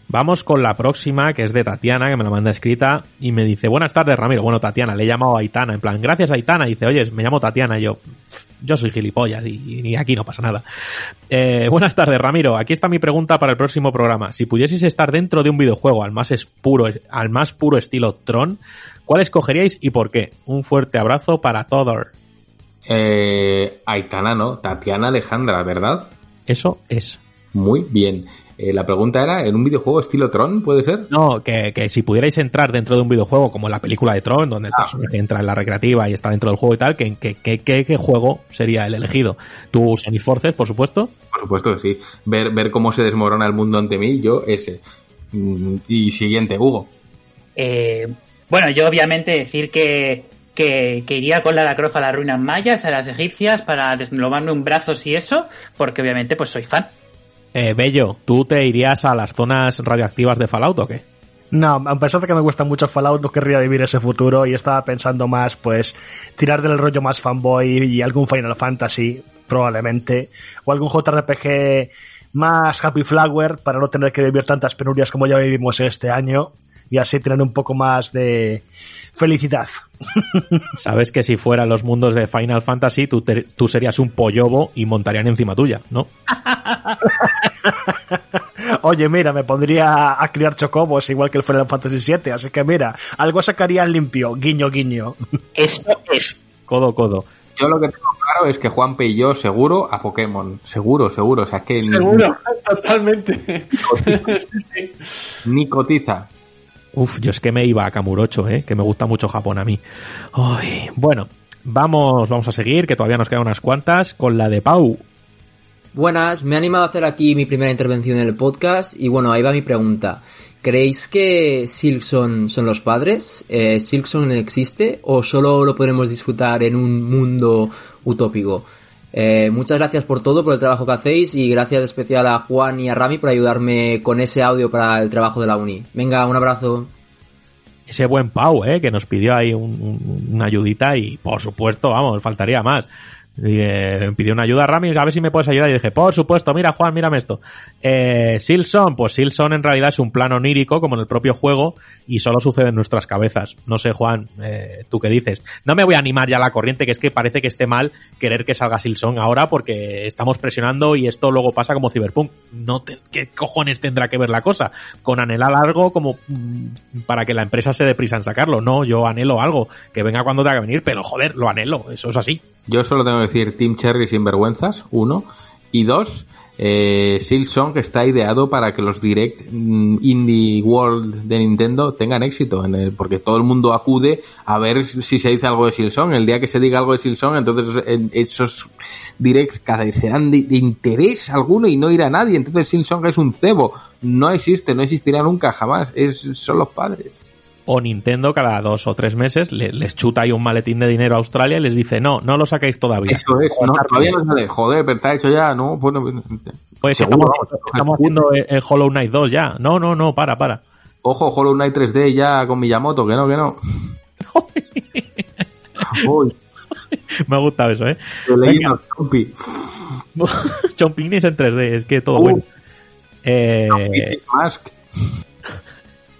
Vamos 0.08 0.44
con 0.44 0.62
la 0.62 0.76
próxima, 0.76 1.32
que 1.32 1.42
es 1.42 1.52
de 1.52 1.64
Tatiana, 1.64 2.08
que 2.08 2.16
me 2.16 2.24
la 2.24 2.30
manda 2.30 2.50
escrita, 2.50 3.02
y 3.20 3.32
me 3.32 3.44
dice, 3.44 3.68
buenas 3.68 3.92
tardes, 3.92 4.16
Ramiro. 4.16 4.42
Bueno, 4.42 4.60
Tatiana, 4.60 4.94
le 4.94 5.04
he 5.04 5.06
llamado 5.06 5.36
a 5.36 5.40
Aitana, 5.40 5.74
en 5.74 5.80
plan, 5.80 6.00
gracias 6.00 6.30
Aitana. 6.30 6.66
Y 6.66 6.70
dice, 6.70 6.86
oye, 6.86 7.10
me 7.10 7.22
llamo 7.22 7.40
Tatiana, 7.40 7.78
y 7.78 7.82
yo, 7.82 7.98
yo 8.62 8.76
soy 8.76 8.90
gilipollas 8.90 9.44
y, 9.44 9.80
y 9.84 9.96
aquí 9.96 10.14
no 10.14 10.24
pasa 10.24 10.42
nada. 10.42 10.62
Eh, 11.28 11.68
buenas 11.68 11.94
tardes, 11.94 12.18
Ramiro. 12.18 12.56
Aquí 12.56 12.72
está 12.72 12.88
mi 12.88 12.98
pregunta 12.98 13.38
para 13.38 13.52
el 13.52 13.58
próximo 13.58 13.92
programa. 13.92 14.32
Si 14.32 14.46
pudieseis 14.46 14.82
estar 14.82 15.10
dentro 15.10 15.42
de 15.42 15.50
un 15.50 15.58
videojuego 15.58 16.04
al 16.04 16.12
más, 16.12 16.30
es 16.30 16.44
puro, 16.44 16.86
al 17.10 17.30
más 17.30 17.52
puro 17.52 17.78
estilo 17.78 18.14
Tron, 18.14 18.58
¿cuál 19.04 19.22
escogeríais 19.22 19.78
y 19.80 19.90
por 19.90 20.10
qué? 20.10 20.32
Un 20.46 20.64
fuerte 20.64 20.98
abrazo 20.98 21.40
para 21.40 21.64
todos. 21.64 22.08
Eh, 22.88 23.80
Aitana, 23.86 24.34
no. 24.34 24.58
Tatiana 24.58 25.08
Alejandra, 25.08 25.62
¿verdad? 25.62 26.08
Eso 26.46 26.78
es. 26.88 27.18
Muy 27.52 27.86
bien. 27.88 28.26
Eh, 28.56 28.72
la 28.72 28.86
pregunta 28.86 29.20
era, 29.22 29.44
¿en 29.44 29.54
un 29.56 29.64
videojuego 29.64 29.98
estilo 29.98 30.30
Tron 30.30 30.62
puede 30.62 30.84
ser? 30.84 31.06
No, 31.10 31.42
que, 31.42 31.72
que 31.74 31.88
si 31.88 32.02
pudierais 32.02 32.38
entrar 32.38 32.70
dentro 32.70 32.94
de 32.94 33.02
un 33.02 33.08
videojuego 33.08 33.50
como 33.50 33.68
la 33.68 33.80
película 33.80 34.12
de 34.14 34.20
Tron, 34.22 34.48
donde 34.48 34.68
el 34.68 34.74
personaje 34.76 35.16
entra 35.16 35.40
en 35.40 35.46
la 35.46 35.56
recreativa 35.56 36.08
y 36.08 36.12
está 36.12 36.30
dentro 36.30 36.50
del 36.50 36.56
juego 36.56 36.74
y 36.74 36.78
tal, 36.78 36.94
¿qué, 36.96 37.16
qué, 37.18 37.34
qué, 37.34 37.58
qué- 37.58 37.84
qué 37.84 37.96
juego 37.96 38.40
sería 38.50 38.86
el 38.86 38.94
elegido? 38.94 39.36
¿Tú, 39.72 39.96
Sony 39.96 40.20
Forces, 40.20 40.54
por 40.54 40.68
supuesto? 40.68 41.08
Por 41.32 41.40
supuesto 41.40 41.72
que 41.74 41.78
sí. 41.80 42.00
Ver, 42.26 42.50
ver 42.52 42.70
cómo 42.70 42.92
se 42.92 43.02
desmorona 43.02 43.44
el 43.46 43.54
mundo 43.54 43.76
ante 43.78 43.98
mí, 43.98 44.20
yo 44.20 44.44
ese. 44.46 44.80
Mm, 45.32 45.76
Y 45.88 46.12
siguiente, 46.12 46.56
Hugo. 46.56 46.86
Eh, 47.56 48.06
bueno, 48.48 48.70
yo 48.70 48.86
obviamente 48.86 49.32
decir 49.32 49.70
que, 49.70 50.24
que, 50.54 51.02
que 51.06 51.16
iría 51.16 51.42
con 51.42 51.56
la 51.56 51.74
Croft 51.74 51.96
a 51.96 52.00
las 52.00 52.14
ruinas 52.14 52.40
mayas, 52.40 52.84
a 52.84 52.90
las 52.92 53.08
egipcias, 53.08 53.62
para 53.62 53.96
deslomarme 53.96 54.52
un 54.52 54.62
brazo 54.62 54.92
y 55.04 55.16
eso, 55.16 55.46
porque 55.76 56.02
obviamente 56.02 56.36
pues 56.36 56.50
soy 56.50 56.62
fan. 56.64 56.86
Eh, 57.56 57.72
Bello, 57.72 58.16
¿tú 58.24 58.44
te 58.44 58.66
irías 58.66 59.04
a 59.04 59.14
las 59.14 59.32
zonas 59.32 59.78
radioactivas 59.78 60.36
de 60.40 60.48
Fallout 60.48 60.78
o 60.80 60.88
qué? 60.88 61.04
No, 61.52 61.76
a 61.86 61.98
pesar 62.00 62.20
de 62.20 62.26
que 62.26 62.34
me 62.34 62.40
gusta 62.40 62.64
mucho 62.64 62.88
Fallout, 62.88 63.22
no 63.22 63.30
querría 63.30 63.60
vivir 63.60 63.80
ese 63.80 64.00
futuro 64.00 64.44
y 64.44 64.54
estaba 64.54 64.84
pensando 64.84 65.28
más, 65.28 65.54
pues, 65.54 65.94
tirar 66.34 66.62
del 66.62 66.76
rollo 66.76 67.00
más 67.00 67.20
fanboy 67.20 67.84
y 67.86 68.02
algún 68.02 68.26
Final 68.26 68.56
Fantasy, 68.56 69.22
probablemente, 69.46 70.30
o 70.64 70.72
algún 70.72 70.88
JRPG 70.88 71.90
más 72.32 72.84
Happy 72.84 73.04
Flower 73.04 73.58
para 73.58 73.78
no 73.78 73.86
tener 73.86 74.10
que 74.10 74.24
vivir 74.24 74.42
tantas 74.42 74.74
penurias 74.74 75.12
como 75.12 75.28
ya 75.28 75.38
vivimos 75.38 75.78
este 75.78 76.10
año 76.10 76.54
y 76.90 76.98
así 76.98 77.20
tener 77.20 77.40
un 77.42 77.52
poco 77.52 77.74
más 77.74 78.12
de 78.12 78.62
felicidad. 79.12 79.68
Sabes 80.76 81.12
que 81.12 81.22
si 81.22 81.36
fueran 81.36 81.68
los 81.68 81.84
mundos 81.84 82.14
de 82.14 82.26
Final 82.26 82.62
Fantasy, 82.62 83.06
tú, 83.06 83.22
te- 83.22 83.42
tú 83.44 83.68
serías 83.68 83.98
un 83.98 84.10
pollobo 84.10 84.70
y 84.74 84.86
montarían 84.86 85.26
encima 85.28 85.54
tuya, 85.54 85.80
¿no? 85.90 86.06
Oye, 88.82 89.08
mira, 89.08 89.32
me 89.32 89.44
pondría 89.44 90.22
a 90.22 90.28
criar 90.32 90.54
chocobos 90.56 91.08
igual 91.10 91.30
que 91.30 91.38
el 91.38 91.44
Final 91.44 91.66
Fantasy 91.66 91.96
VII, 92.12 92.32
así 92.32 92.50
que 92.50 92.64
mira, 92.64 92.96
algo 93.18 93.42
sacaría 93.42 93.84
limpio, 93.86 94.34
guiño, 94.34 94.70
guiño. 94.70 95.14
Eso 95.54 95.82
es. 96.12 96.38
Codo, 96.64 96.94
codo. 96.94 97.24
Yo 97.56 97.68
lo 97.68 97.78
que 97.80 97.88
tengo 97.88 98.08
claro 98.20 98.46
es 98.50 98.58
que 98.58 98.68
Juanpe 98.68 99.06
y 99.06 99.14
yo 99.16 99.32
seguro 99.34 99.88
a 99.92 100.00
Pokémon. 100.02 100.58
Seguro, 100.64 101.08
seguro. 101.08 101.44
O 101.44 101.46
sea, 101.46 101.60
que 101.60 101.74
ni- 101.74 101.82
Seguro, 101.82 102.36
totalmente. 102.68 103.68
Sí, 104.04 104.58
sí. 104.74 104.92
ni 105.44 105.68
cotiza. 105.68 106.28
Uf, 106.94 107.20
yo 107.20 107.30
es 107.30 107.40
que 107.40 107.52
me 107.52 107.64
iba 107.66 107.84
a 107.84 107.90
Kamurocho, 107.90 108.48
¿eh? 108.48 108.64
que 108.66 108.74
me 108.74 108.82
gusta 108.82 109.06
mucho 109.06 109.28
Japón 109.28 109.58
a 109.58 109.64
mí. 109.64 109.78
Bueno, 110.96 111.28
vamos, 111.64 112.28
vamos 112.28 112.48
a 112.48 112.52
seguir, 112.52 112.86
que 112.86 112.96
todavía 112.96 113.18
nos 113.18 113.28
quedan 113.28 113.42
unas 113.42 113.60
cuantas, 113.60 114.14
con 114.14 114.38
la 114.38 114.48
de 114.48 114.62
Pau. 114.62 114.98
Buenas, 115.92 116.42
me 116.44 116.54
he 116.54 116.58
animado 116.58 116.84
a 116.84 116.88
hacer 116.88 117.04
aquí 117.04 117.34
mi 117.34 117.46
primera 117.46 117.70
intervención 117.70 118.18
en 118.18 118.26
el 118.26 118.34
podcast 118.34 118.94
y 118.98 119.08
bueno, 119.08 119.32
ahí 119.32 119.42
va 119.42 119.52
mi 119.52 119.62
pregunta. 119.62 120.22
¿Creéis 120.60 121.08
que 121.08 121.66
Silkson 121.68 122.48
son 122.48 122.64
los 122.64 122.80
padres? 122.80 123.44
Eh, 123.48 123.78
¿Silkson 123.78 124.32
existe 124.32 124.98
o 125.02 125.22
solo 125.22 125.64
lo 125.64 125.76
podremos 125.76 126.08
disfrutar 126.08 126.62
en 126.62 126.74
un 126.74 127.02
mundo 127.02 127.68
utópico? 128.04 128.64
Eh, 129.16 129.48
muchas 129.52 129.78
gracias 129.78 130.02
por 130.02 130.24
todo, 130.24 130.42
por 130.42 130.54
el 130.54 130.58
trabajo 130.58 130.84
que 130.84 130.90
hacéis 130.92 131.36
y 131.36 131.48
gracias 131.48 131.84
especial 131.84 132.26
a 132.26 132.40
Juan 132.40 132.80
y 132.80 132.88
a 132.88 132.96
Rami 132.96 133.18
por 133.18 133.30
ayudarme 133.30 134.00
con 134.02 134.18
ese 134.18 134.42
audio 134.42 134.68
para 134.72 135.00
el 135.00 135.08
trabajo 135.08 135.40
de 135.40 135.46
la 135.46 135.56
uni. 135.56 135.84
Venga, 135.94 136.26
un 136.26 136.34
abrazo. 136.34 136.88
Ese 137.86 138.06
buen 138.06 138.30
Pau, 138.30 138.64
¿eh? 138.64 138.80
que 138.80 138.90
nos 138.90 139.06
pidió 139.06 139.36
ahí 139.36 139.54
un- 139.54 140.26
una 140.32 140.46
ayudita 140.46 140.96
y 140.96 141.16
por 141.18 141.40
supuesto, 141.40 141.90
vamos, 141.90 142.20
faltaría 142.22 142.60
más. 142.64 142.86
Y, 143.36 143.58
eh, 143.58 144.12
pidió 144.16 144.32
una 144.32 144.44
ayuda 144.44 144.62
a 144.64 144.66
Rami, 144.68 144.96
a 144.96 145.04
ver 145.04 145.12
si 145.12 145.20
me 145.20 145.30
puedes 145.32 145.48
ayudar. 145.48 145.68
Y 145.70 145.72
dije, 145.74 145.90
por 145.90 146.14
supuesto, 146.14 146.54
mira 146.54 146.72
Juan, 146.72 146.94
mírame 146.94 147.18
esto. 147.18 147.40
Eh, 147.82 148.38
Silson, 148.40 148.94
pues 148.94 149.14
Silson 149.14 149.52
en 149.52 149.62
realidad 149.62 149.88
es 149.88 149.98
un 149.98 150.12
plan 150.12 150.30
onírico, 150.32 150.80
como 150.80 150.94
en 150.94 151.00
el 151.00 151.06
propio 151.08 151.34
juego, 151.34 151.74
y 152.06 152.20
solo 152.20 152.38
sucede 152.38 152.68
en 152.68 152.76
nuestras 152.76 153.06
cabezas. 153.08 153.56
No 153.66 153.76
sé, 153.78 153.90
Juan, 153.92 154.28
eh, 154.40 154.84
¿tú 154.88 155.00
qué 155.00 155.08
dices? 155.08 155.42
No 155.64 155.74
me 155.74 155.82
voy 155.84 155.94
a 155.96 155.98
animar 155.98 156.28
ya 156.28 156.36
a 156.36 156.40
la 156.40 156.50
corriente, 156.52 156.86
que 156.86 156.92
es 156.92 156.98
que 157.00 157.10
parece 157.10 157.42
que 157.42 157.48
esté 157.48 157.66
mal 157.66 157.90
querer 158.20 158.44
que 158.44 158.54
salga 158.54 158.78
Silson 158.78 159.18
ahora, 159.18 159.48
porque 159.48 160.06
estamos 160.06 160.38
presionando 160.38 160.94
y 160.94 161.08
esto 161.08 161.30
luego 161.32 161.50
pasa 161.52 161.74
como 161.74 161.90
Cyberpunk. 161.90 162.30
No 162.52 162.82
te- 162.82 162.98
¿Qué 163.10 163.26
cojones 163.34 163.80
tendrá 163.80 164.08
que 164.08 164.16
ver 164.18 164.30
la 164.30 164.42
cosa? 164.42 164.70
Con 165.02 165.18
anhelar 165.18 165.52
algo 165.56 165.92
como 165.92 166.18
mm, 166.28 167.00
para 167.06 167.24
que 167.24 167.34
la 167.34 167.42
empresa 167.42 167.72
se 167.72 167.84
dé 167.84 167.94
prisa 167.96 168.16
en 168.16 168.22
sacarlo. 168.22 168.60
No, 168.60 168.84
yo 168.84 169.06
anhelo 169.08 169.40
algo, 169.40 169.68
que 169.92 170.04
venga 170.04 170.22
cuando 170.22 170.42
tenga 170.44 170.56
que 170.60 170.66
venir, 170.66 170.82
pero 170.84 171.02
joder, 171.02 171.34
lo 171.34 171.48
anhelo, 171.48 171.86
eso 171.90 172.10
es 172.10 172.16
así. 172.16 172.40
Yo 172.66 172.82
solo 172.84 173.04
tengo 173.04 173.18
que 173.18 173.26
decir 173.26 173.56
Team 173.56 173.76
Cherry 173.76 174.06
sin 174.06 174.24
vergüenzas, 174.24 174.84
uno. 174.90 175.24
Y 175.70 175.82
dos, 175.84 176.26
eh, 176.56 177.18
Silksong 177.20 177.76
está 177.78 178.06
ideado 178.06 178.48
para 178.48 178.72
que 178.72 178.80
los 178.80 179.00
Direct 179.00 179.42
mm, 179.50 179.98
Indie 180.02 180.62
World 180.62 181.24
de 181.24 181.40
Nintendo 181.40 181.94
tengan 181.94 182.22
éxito, 182.22 182.64
en 182.64 182.76
el- 182.76 182.92
porque 182.92 183.18
todo 183.18 183.36
el 183.36 183.42
mundo 183.42 183.72
acude 183.72 184.22
a 184.46 184.58
ver 184.60 184.84
si 184.84 185.18
se 185.18 185.30
dice 185.30 185.46
algo 185.48 185.66
de 185.66 185.72
Silksong. 185.72 186.14
El 186.14 186.26
día 186.26 186.38
que 186.38 186.46
se 186.46 186.60
diga 186.60 186.78
algo 186.78 186.92
de 186.92 186.98
Silksong, 186.98 187.36
entonces 187.36 187.82
en- 187.86 188.10
esos 188.12 188.70
Directs 189.18 189.58
carecerán 189.58 190.30
de, 190.30 190.42
de 190.42 190.56
interés 190.56 191.28
alguno 191.30 191.66
y 191.68 191.76
no 191.76 191.90
irá 191.90 192.08
nadie. 192.08 192.36
Entonces 192.36 192.68
Silksong 192.68 193.04
es 193.06 193.18
un 193.18 193.32
cebo. 193.34 193.72
No 194.02 194.30
existe, 194.30 194.74
no 194.74 194.82
existirá 194.82 195.22
nunca, 195.22 195.52
jamás. 195.52 195.92
Es, 195.96 196.20
son 196.34 196.58
los 196.58 196.68
padres. 196.68 197.20
O 197.66 197.80
Nintendo 197.80 198.34
cada 198.34 198.60
dos 198.60 198.86
o 198.86 198.94
tres 198.94 199.14
meses 199.16 199.50
le- 199.52 199.72
les 199.72 199.94
chuta 199.94 200.22
ahí 200.22 200.32
un 200.32 200.42
maletín 200.42 200.78
de 200.80 200.86
dinero 200.86 201.14
a 201.14 201.18
Australia 201.18 201.56
y 201.56 201.60
les 201.60 201.74
dice, 201.74 202.00
no, 202.00 202.20
no 202.20 202.36
lo 202.36 202.44
saquéis 202.46 202.78
todavía. 202.78 203.12
Eso 203.12 203.40
es, 203.40 203.56
no, 203.64 203.72
todavía 203.88 204.10
no 204.12 204.24
sale. 204.24 204.46
Joder, 204.48 204.84
pero 204.84 204.96
está 204.96 205.14
hecho 205.14 205.30
ya, 205.30 205.54
¿no? 205.54 205.76
Bueno, 205.78 206.02
Pues 206.80 206.96
seguro, 206.98 207.30
estamos, 207.42 207.62
estamos 207.72 207.94
haciendo 207.94 208.32
el, 208.32 208.46
el 208.48 208.62
Hollow 208.68 208.90
Knight 208.90 209.10
2 209.10 209.30
ya. 209.30 209.56
No, 209.58 209.78
no, 209.78 209.94
no, 209.94 210.14
para, 210.14 210.36
para. 210.36 210.62
Ojo, 211.02 211.28
Hollow 211.28 211.54
Knight 211.54 211.74
3D 211.76 212.12
ya 212.14 212.46
con 212.46 212.58
Miyamoto, 212.60 213.06
que 213.06 213.14
no, 213.16 213.26
que 213.28 213.36
no. 213.36 213.56
Uy, 216.08 216.34
Me 217.28 217.36
ha 217.36 217.38
gustado 217.38 217.70
eso, 217.70 217.86
¿eh? 217.86 217.96
Chompy. 218.96 219.32
Chompinis 220.76 221.24
en 221.24 221.36
3D, 221.36 221.60
es 221.74 221.84
que 221.84 222.00
todo 222.00 222.18
Uh. 222.18 222.22
bueno. 222.22 222.42
Eh, 223.24 224.20
Mask. 224.32 224.68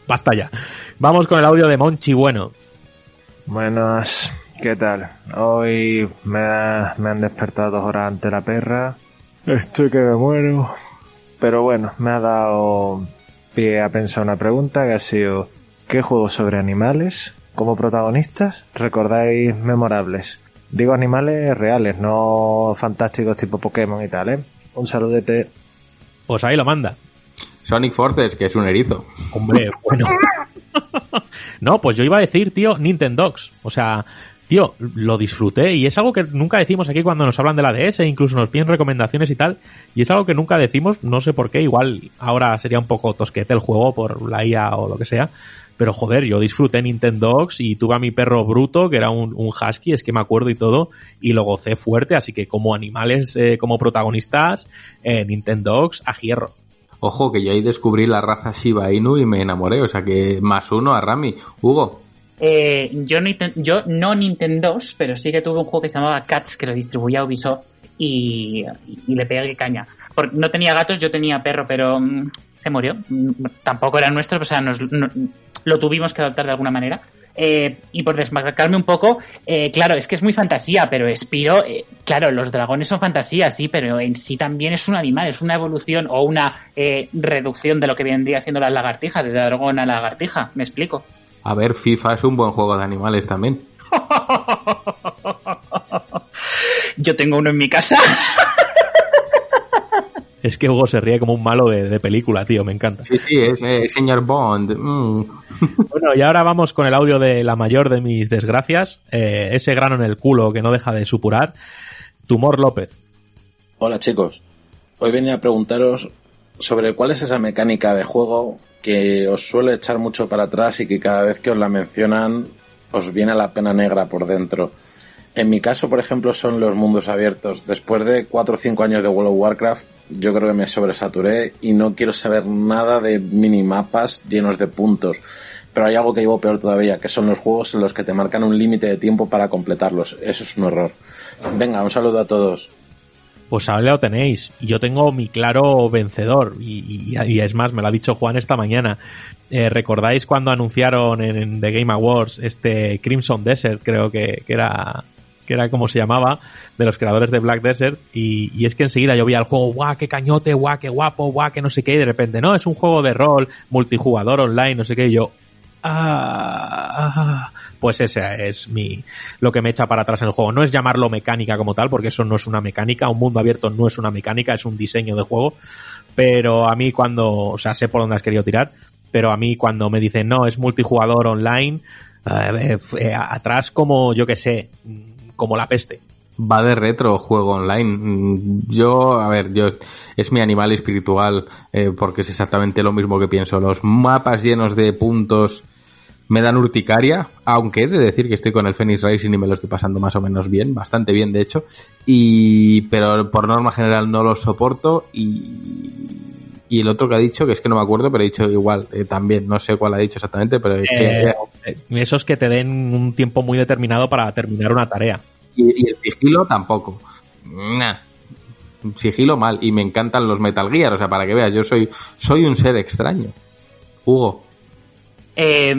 Basta 0.06 0.34
ya. 0.34 0.50
Vamos 0.98 1.26
con 1.26 1.38
el 1.38 1.44
audio 1.44 1.68
de 1.68 1.76
Monchi 1.76 2.12
Bueno. 2.12 2.52
Buenas, 3.46 4.34
¿qué 4.62 4.74
tal? 4.76 5.10
Hoy 5.36 6.08
me, 6.24 6.38
ha- 6.40 6.94
me 6.98 7.10
han 7.10 7.20
despertado 7.20 7.72
dos 7.72 7.84
horas 7.86 8.08
ante 8.08 8.30
la 8.30 8.40
perra. 8.40 8.96
Estoy 9.46 9.90
que 9.90 9.98
me 9.98 10.14
muero. 10.14 10.74
Pero 11.40 11.62
bueno, 11.62 11.90
me 11.98 12.10
ha 12.10 12.20
dado 12.20 13.06
pie 13.54 13.82
a 13.82 13.90
pensar 13.90 14.22
una 14.24 14.36
pregunta 14.36 14.86
que 14.86 14.94
ha 14.94 14.98
sido 15.00 15.50
¿qué 15.88 16.00
juegos 16.00 16.32
sobre 16.32 16.58
animales 16.58 17.34
como 17.54 17.76
protagonistas 17.76 18.64
recordáis 18.74 19.54
memorables? 19.54 20.40
Digo 20.70 20.94
animales 20.94 21.56
reales, 21.56 21.98
no 21.98 22.72
fantásticos 22.76 23.36
tipo 23.36 23.58
Pokémon 23.58 24.02
y 24.02 24.08
tal, 24.08 24.28
¿eh? 24.30 24.38
Un 24.74 24.86
saludete. 24.86 25.50
Pues 26.26 26.42
ahí 26.44 26.56
lo 26.56 26.64
manda. 26.64 26.94
Sonic 27.64 27.92
Forces, 27.92 28.36
que 28.36 28.44
es 28.44 28.54
un 28.54 28.68
erizo. 28.68 29.06
Hombre, 29.32 29.70
bueno. 29.82 30.06
no, 31.60 31.80
pues 31.80 31.96
yo 31.96 32.04
iba 32.04 32.18
a 32.18 32.20
decir, 32.20 32.52
tío, 32.52 32.76
Nintendogs. 32.78 33.52
O 33.62 33.70
sea, 33.70 34.04
tío, 34.46 34.74
lo 34.78 35.16
disfruté 35.16 35.74
y 35.74 35.86
es 35.86 35.96
algo 35.96 36.12
que 36.12 36.24
nunca 36.24 36.58
decimos 36.58 36.88
aquí 36.88 37.02
cuando 37.02 37.24
nos 37.24 37.38
hablan 37.38 37.56
de 37.56 37.62
la 37.62 37.72
DS, 37.72 38.00
incluso 38.00 38.36
nos 38.36 38.50
piden 38.50 38.68
recomendaciones 38.68 39.30
y 39.30 39.34
tal. 39.34 39.58
Y 39.94 40.02
es 40.02 40.10
algo 40.10 40.26
que 40.26 40.34
nunca 40.34 40.58
decimos, 40.58 41.02
no 41.02 41.20
sé 41.22 41.32
por 41.32 41.50
qué, 41.50 41.62
igual 41.62 42.10
ahora 42.18 42.58
sería 42.58 42.78
un 42.78 42.86
poco 42.86 43.14
tosquete 43.14 43.54
el 43.54 43.60
juego 43.60 43.94
por 43.94 44.28
la 44.28 44.44
IA 44.44 44.76
o 44.76 44.88
lo 44.88 44.98
que 44.98 45.06
sea. 45.06 45.30
Pero 45.76 45.92
joder, 45.92 46.24
yo 46.24 46.38
disfruté 46.38 46.82
Nintendogs 46.82 47.60
y 47.60 47.74
tuve 47.76 47.96
a 47.96 47.98
mi 47.98 48.12
perro 48.12 48.44
bruto, 48.44 48.88
que 48.90 48.96
era 48.96 49.10
un, 49.10 49.34
un 49.34 49.48
husky, 49.48 49.92
es 49.92 50.04
que 50.04 50.12
me 50.12 50.20
acuerdo 50.20 50.50
y 50.50 50.54
todo, 50.54 50.90
y 51.20 51.32
lo 51.32 51.42
gocé 51.42 51.74
fuerte, 51.74 52.14
así 52.14 52.32
que 52.32 52.46
como 52.46 52.74
animales, 52.76 53.34
eh, 53.34 53.58
como 53.58 53.76
protagonistas, 53.76 54.68
eh, 55.02 55.24
Nintendogs 55.24 56.02
a 56.04 56.14
hierro. 56.14 56.54
Ojo, 57.06 57.30
que 57.30 57.42
yo 57.44 57.52
ahí 57.52 57.60
descubrí 57.60 58.06
la 58.06 58.22
raza 58.22 58.52
Shiba 58.52 58.90
Inu 58.92 59.18
y 59.18 59.26
me 59.26 59.42
enamoré. 59.42 59.82
O 59.82 59.88
sea 59.88 60.02
que 60.02 60.38
más 60.40 60.72
uno 60.72 60.94
a 60.94 61.00
Rami. 61.02 61.34
Hugo, 61.60 62.00
Eh, 62.40 62.90
yo, 63.04 63.20
no, 63.20 63.28
yo 63.56 63.82
no 63.86 64.14
Nintendo, 64.14 64.78
pero 64.96 65.14
sí 65.16 65.30
que 65.30 65.42
tuve 65.42 65.58
un 65.58 65.64
juego 65.66 65.82
que 65.82 65.88
se 65.90 65.98
llamaba 65.98 66.22
Cats 66.22 66.56
que 66.56 66.66
lo 66.66 66.72
distribuía 66.74 67.22
Ubisoft 67.22 67.66
y, 67.98 68.64
le 69.06 69.26
pegué 69.26 69.54
caña. 69.54 69.86
Porque 70.14 70.34
no 70.36 70.48
tenía 70.50 70.72
gatos, 70.74 70.98
yo 70.98 71.10
tenía 71.10 71.42
perro, 71.42 71.64
pero 71.68 72.00
mm, 72.00 72.30
se 72.62 72.70
murió. 72.70 72.94
Mm, 73.08 73.30
Tampoco 73.62 73.98
era 73.98 74.10
nuestro, 74.10 74.40
o 74.40 74.44
sea, 74.44 74.60
nos, 74.60 74.80
no- 74.90 75.08
lo 75.64 75.78
tuvimos 75.78 76.12
que 76.14 76.22
adoptar 76.22 76.46
de 76.46 76.52
alguna 76.52 76.70
manera. 76.70 77.00
Eh, 77.36 77.78
y 77.90 78.04
por 78.04 78.16
desmarcarme 78.16 78.76
un 78.76 78.84
poco, 78.84 79.18
eh, 79.44 79.72
claro, 79.72 79.96
es 79.96 80.06
que 80.06 80.14
es 80.14 80.22
muy 80.22 80.32
fantasía, 80.32 80.86
pero 80.88 81.08
Spiro, 81.16 81.64
eh, 81.64 81.84
claro, 82.04 82.30
los 82.30 82.52
dragones 82.52 82.86
son 82.86 83.00
fantasía, 83.00 83.50
sí, 83.50 83.66
pero 83.66 83.98
en 83.98 84.14
sí 84.14 84.36
también 84.36 84.72
es 84.72 84.86
un 84.86 84.94
animal, 84.96 85.28
es 85.28 85.42
una 85.42 85.54
evolución 85.54 86.06
o 86.08 86.22
una 86.22 86.68
eh, 86.76 87.08
reducción 87.12 87.80
de 87.80 87.88
lo 87.88 87.96
que 87.96 88.04
vendría 88.04 88.40
siendo 88.40 88.60
la 88.60 88.70
lagartija, 88.70 89.24
de 89.24 89.32
dragón 89.32 89.80
a 89.80 89.86
lagartija, 89.86 90.52
me 90.54 90.62
explico. 90.62 91.04
a 91.42 91.54
ver, 91.54 91.74
FIFA 91.74 92.14
es 92.14 92.24
un 92.24 92.36
buen 92.36 92.52
juego 92.52 92.76
de 92.76 92.84
animales 92.84 93.26
también. 93.26 93.60
Yo 96.96 97.16
tengo 97.16 97.38
uno 97.38 97.50
en 97.50 97.56
mi 97.56 97.68
casa. 97.68 97.96
Es 100.44 100.58
que 100.58 100.68
Hugo 100.68 100.86
se 100.86 101.00
ríe 101.00 101.18
como 101.18 101.32
un 101.32 101.42
malo 101.42 101.70
de, 101.70 101.88
de 101.88 102.00
película, 102.00 102.44
tío, 102.44 102.64
me 102.64 102.72
encanta. 102.72 103.02
Sí, 103.02 103.16
sí, 103.16 103.40
es 103.40 103.62
eh, 103.62 103.88
señor 103.88 104.26
Bond. 104.26 104.76
Mm. 104.76 105.24
Bueno, 105.88 106.14
y 106.14 106.20
ahora 106.20 106.42
vamos 106.42 106.74
con 106.74 106.86
el 106.86 106.92
audio 106.92 107.18
de 107.18 107.42
la 107.42 107.56
mayor 107.56 107.88
de 107.88 108.02
mis 108.02 108.28
desgracias, 108.28 109.00
eh, 109.10 109.48
ese 109.52 109.74
grano 109.74 109.94
en 109.94 110.02
el 110.02 110.18
culo 110.18 110.52
que 110.52 110.60
no 110.60 110.70
deja 110.70 110.92
de 110.92 111.06
supurar, 111.06 111.54
Tumor 112.26 112.60
López. 112.60 112.92
Hola 113.78 113.98
chicos, 113.98 114.42
hoy 114.98 115.12
venía 115.12 115.34
a 115.34 115.40
preguntaros 115.40 116.08
sobre 116.58 116.94
cuál 116.94 117.12
es 117.12 117.22
esa 117.22 117.38
mecánica 117.38 117.94
de 117.94 118.04
juego 118.04 118.58
que 118.82 119.26
os 119.28 119.48
suele 119.48 119.72
echar 119.72 119.96
mucho 119.96 120.28
para 120.28 120.42
atrás 120.42 120.78
y 120.80 120.86
que 120.86 121.00
cada 121.00 121.22
vez 121.22 121.40
que 121.40 121.52
os 121.52 121.56
la 121.56 121.70
mencionan 121.70 122.48
os 122.92 123.14
viene 123.14 123.34
la 123.34 123.54
pena 123.54 123.72
negra 123.72 124.10
por 124.10 124.26
dentro. 124.26 124.72
En 125.34 125.48
mi 125.48 125.62
caso, 125.62 125.88
por 125.88 126.00
ejemplo, 126.00 126.34
son 126.34 126.60
los 126.60 126.74
mundos 126.74 127.08
abiertos. 127.08 127.66
Después 127.66 128.04
de 128.04 128.26
4 128.26 128.54
o 128.54 128.58
5 128.58 128.82
años 128.82 129.02
de 129.02 129.08
World 129.08 129.30
of 129.30 129.38
Warcraft, 129.38 129.93
yo 130.10 130.34
creo 130.34 130.48
que 130.48 130.54
me 130.54 130.66
sobresaturé 130.66 131.54
y 131.60 131.72
no 131.72 131.94
quiero 131.94 132.12
saber 132.12 132.46
nada 132.46 133.00
de 133.00 133.18
minimapas 133.18 134.22
llenos 134.28 134.58
de 134.58 134.66
puntos. 134.66 135.18
Pero 135.72 135.86
hay 135.86 135.96
algo 135.96 136.14
que 136.14 136.20
llevo 136.20 136.40
peor 136.40 136.60
todavía, 136.60 136.98
que 136.98 137.08
son 137.08 137.26
los 137.26 137.38
juegos 137.38 137.74
en 137.74 137.80
los 137.80 137.92
que 137.92 138.04
te 138.04 138.12
marcan 138.12 138.44
un 138.44 138.56
límite 138.56 138.86
de 138.86 138.96
tiempo 138.96 139.28
para 139.28 139.48
completarlos. 139.48 140.16
Eso 140.22 140.44
es 140.44 140.56
un 140.56 140.64
horror. 140.64 140.92
Venga, 141.58 141.82
un 141.82 141.90
saludo 141.90 142.20
a 142.20 142.26
todos. 142.26 142.70
Pues 143.48 143.68
ahora 143.68 143.90
lo 143.90 143.98
tenéis. 143.98 144.52
Y 144.60 144.68
yo 144.68 144.78
tengo 144.78 145.10
mi 145.10 145.28
claro 145.28 145.90
vencedor. 145.90 146.56
Y, 146.60 147.16
es 147.40 147.54
más, 147.54 147.72
me 147.72 147.82
lo 147.82 147.88
ha 147.88 147.90
dicho 147.90 148.14
Juan 148.14 148.36
esta 148.36 148.56
mañana. 148.56 148.98
Eh, 149.50 149.68
¿Recordáis 149.68 150.26
cuando 150.26 150.52
anunciaron 150.52 151.22
en, 151.22 151.36
en 151.36 151.60
The 151.60 151.72
Game 151.72 151.92
Awards 151.92 152.38
este 152.38 153.00
Crimson 153.00 153.42
Desert, 153.42 153.82
creo 153.82 154.10
que, 154.10 154.44
que 154.46 154.52
era 154.52 155.04
que 155.46 155.54
era 155.54 155.68
como 155.68 155.88
se 155.88 155.98
llamaba, 155.98 156.40
de 156.78 156.84
los 156.84 156.98
creadores 156.98 157.30
de 157.30 157.38
Black 157.38 157.62
Desert, 157.62 157.98
y, 158.12 158.50
y 158.54 158.66
es 158.66 158.74
que 158.74 158.84
enseguida 158.84 159.14
yo 159.16 159.24
vi 159.24 159.34
al 159.34 159.44
juego, 159.44 159.72
guau, 159.72 159.96
qué 159.96 160.08
cañote, 160.08 160.54
guau, 160.54 160.78
qué 160.78 160.88
guapo, 160.88 161.26
guau, 161.32 161.52
que 161.52 161.62
no 161.62 161.70
sé 161.70 161.82
qué, 161.82 161.94
y 161.94 161.98
de 161.98 162.04
repente, 162.04 162.40
no, 162.40 162.54
es 162.54 162.66
un 162.66 162.74
juego 162.74 163.02
de 163.02 163.14
rol, 163.14 163.48
multijugador 163.70 164.40
online, 164.40 164.74
no 164.74 164.84
sé 164.84 164.96
qué, 164.96 165.06
y 165.08 165.12
yo, 165.12 165.32
ah, 165.84 167.52
pues 167.78 168.00
ese 168.00 168.48
es 168.48 168.68
mi 168.68 169.04
lo 169.40 169.52
que 169.52 169.60
me 169.60 169.70
echa 169.70 169.86
para 169.86 170.02
atrás 170.02 170.22
en 170.22 170.28
el 170.28 170.32
juego. 170.32 170.50
No 170.50 170.62
es 170.62 170.72
llamarlo 170.72 171.10
mecánica 171.10 171.56
como 171.56 171.74
tal, 171.74 171.90
porque 171.90 172.08
eso 172.08 172.24
no 172.24 172.36
es 172.36 172.46
una 172.46 172.60
mecánica, 172.60 173.08
un 173.08 173.18
mundo 173.18 173.38
abierto 173.38 173.70
no 173.70 173.86
es 173.86 173.98
una 173.98 174.10
mecánica, 174.10 174.54
es 174.54 174.64
un 174.64 174.76
diseño 174.76 175.14
de 175.14 175.22
juego, 175.22 175.54
pero 176.14 176.68
a 176.68 176.74
mí 176.74 176.90
cuando, 176.90 177.30
o 177.30 177.58
sea, 177.58 177.74
sé 177.74 177.88
por 177.88 178.00
dónde 178.00 178.16
has 178.16 178.22
querido 178.22 178.42
tirar, 178.42 178.72
pero 179.10 179.30
a 179.30 179.36
mí 179.36 179.56
cuando 179.56 179.90
me 179.90 180.00
dicen, 180.00 180.26
no, 180.28 180.46
es 180.46 180.58
multijugador 180.58 181.26
online, 181.26 181.80
eh, 182.26 182.78
eh, 182.98 183.14
atrás 183.14 183.70
como, 183.70 184.14
yo 184.14 184.26
que 184.26 184.36
sé, 184.36 184.70
como 185.36 185.56
la 185.56 185.66
peste. 185.68 186.00
Va 186.40 186.62
de 186.62 186.74
retro 186.74 187.18
juego 187.18 187.52
online. 187.52 187.96
Mm, 187.96 188.62
Yo, 188.68 189.20
a 189.20 189.28
ver, 189.28 189.52
yo 189.52 189.68
es 190.16 190.32
mi 190.32 190.40
animal 190.40 190.72
espiritual 190.72 191.46
eh, 191.72 191.92
porque 191.96 192.22
es 192.22 192.30
exactamente 192.30 192.82
lo 192.82 192.92
mismo 192.92 193.18
que 193.18 193.28
pienso. 193.28 193.60
Los 193.60 193.84
mapas 193.84 194.42
llenos 194.42 194.74
de 194.74 194.92
puntos 194.92 195.62
me 196.28 196.40
dan 196.40 196.56
urticaria, 196.56 197.28
aunque 197.44 197.82
he 197.82 197.86
de 197.86 197.98
decir 197.98 198.28
que 198.28 198.34
estoy 198.34 198.50
con 198.50 198.66
el 198.66 198.74
Phoenix 198.74 199.02
Racing 199.02 199.32
y 199.34 199.38
me 199.38 199.46
lo 199.46 199.54
estoy 199.54 199.68
pasando 199.68 200.00
más 200.00 200.16
o 200.16 200.22
menos 200.22 200.48
bien, 200.48 200.74
bastante 200.74 201.12
bien 201.12 201.32
de 201.32 201.42
hecho, 201.42 201.64
y 202.06 202.82
pero 202.82 203.30
por 203.30 203.46
norma 203.46 203.72
general 203.72 204.10
no 204.10 204.22
los 204.22 204.40
soporto 204.40 205.06
y, 205.12 206.33
y 206.74 206.80
el 206.80 206.88
otro 206.88 207.08
que 207.08 207.14
ha 207.14 207.18
dicho, 207.18 207.46
que 207.46 207.52
es 207.52 207.60
que 207.60 207.68
no 207.68 207.76
me 207.76 207.82
acuerdo, 207.82 208.10
pero 208.10 208.24
he 208.24 208.26
dicho 208.26 208.50
igual, 208.50 208.88
eh, 208.92 209.04
también, 209.04 209.46
no 209.46 209.58
sé 209.58 209.76
cuál 209.76 209.94
ha 209.94 209.98
dicho 209.98 210.16
exactamente, 210.16 210.58
pero 210.58 210.76
es 210.76 210.88
que... 210.88 211.04
Eh, 211.04 211.34
eh, 211.64 211.76
esos 211.90 212.24
que 212.24 212.36
te 212.36 212.48
den 212.48 212.68
un 212.92 213.14
tiempo 213.14 213.42
muy 213.42 213.56
determinado 213.56 214.08
para 214.08 214.32
terminar 214.32 214.72
una 214.72 214.88
tarea. 214.88 215.20
Y, 215.54 215.62
y 215.64 215.90
el 215.90 215.96
sigilo 216.02 216.46
tampoco. 216.46 217.00
Nah. 217.44 217.94
Sigilo 218.96 219.36
mal. 219.36 219.58
Y 219.60 219.72
me 219.72 219.82
encantan 219.82 220.26
los 220.26 220.40
Metal 220.40 220.70
Gear. 220.70 220.92
O 220.92 220.96
sea, 220.96 221.08
para 221.08 221.26
que 221.26 221.34
veas, 221.34 221.54
yo 221.54 221.62
soy, 221.62 221.88
soy 222.18 222.44
un 222.44 222.56
ser 222.56 222.76
extraño. 222.76 223.30
Hugo. 224.04 224.44
Eh, 225.36 225.74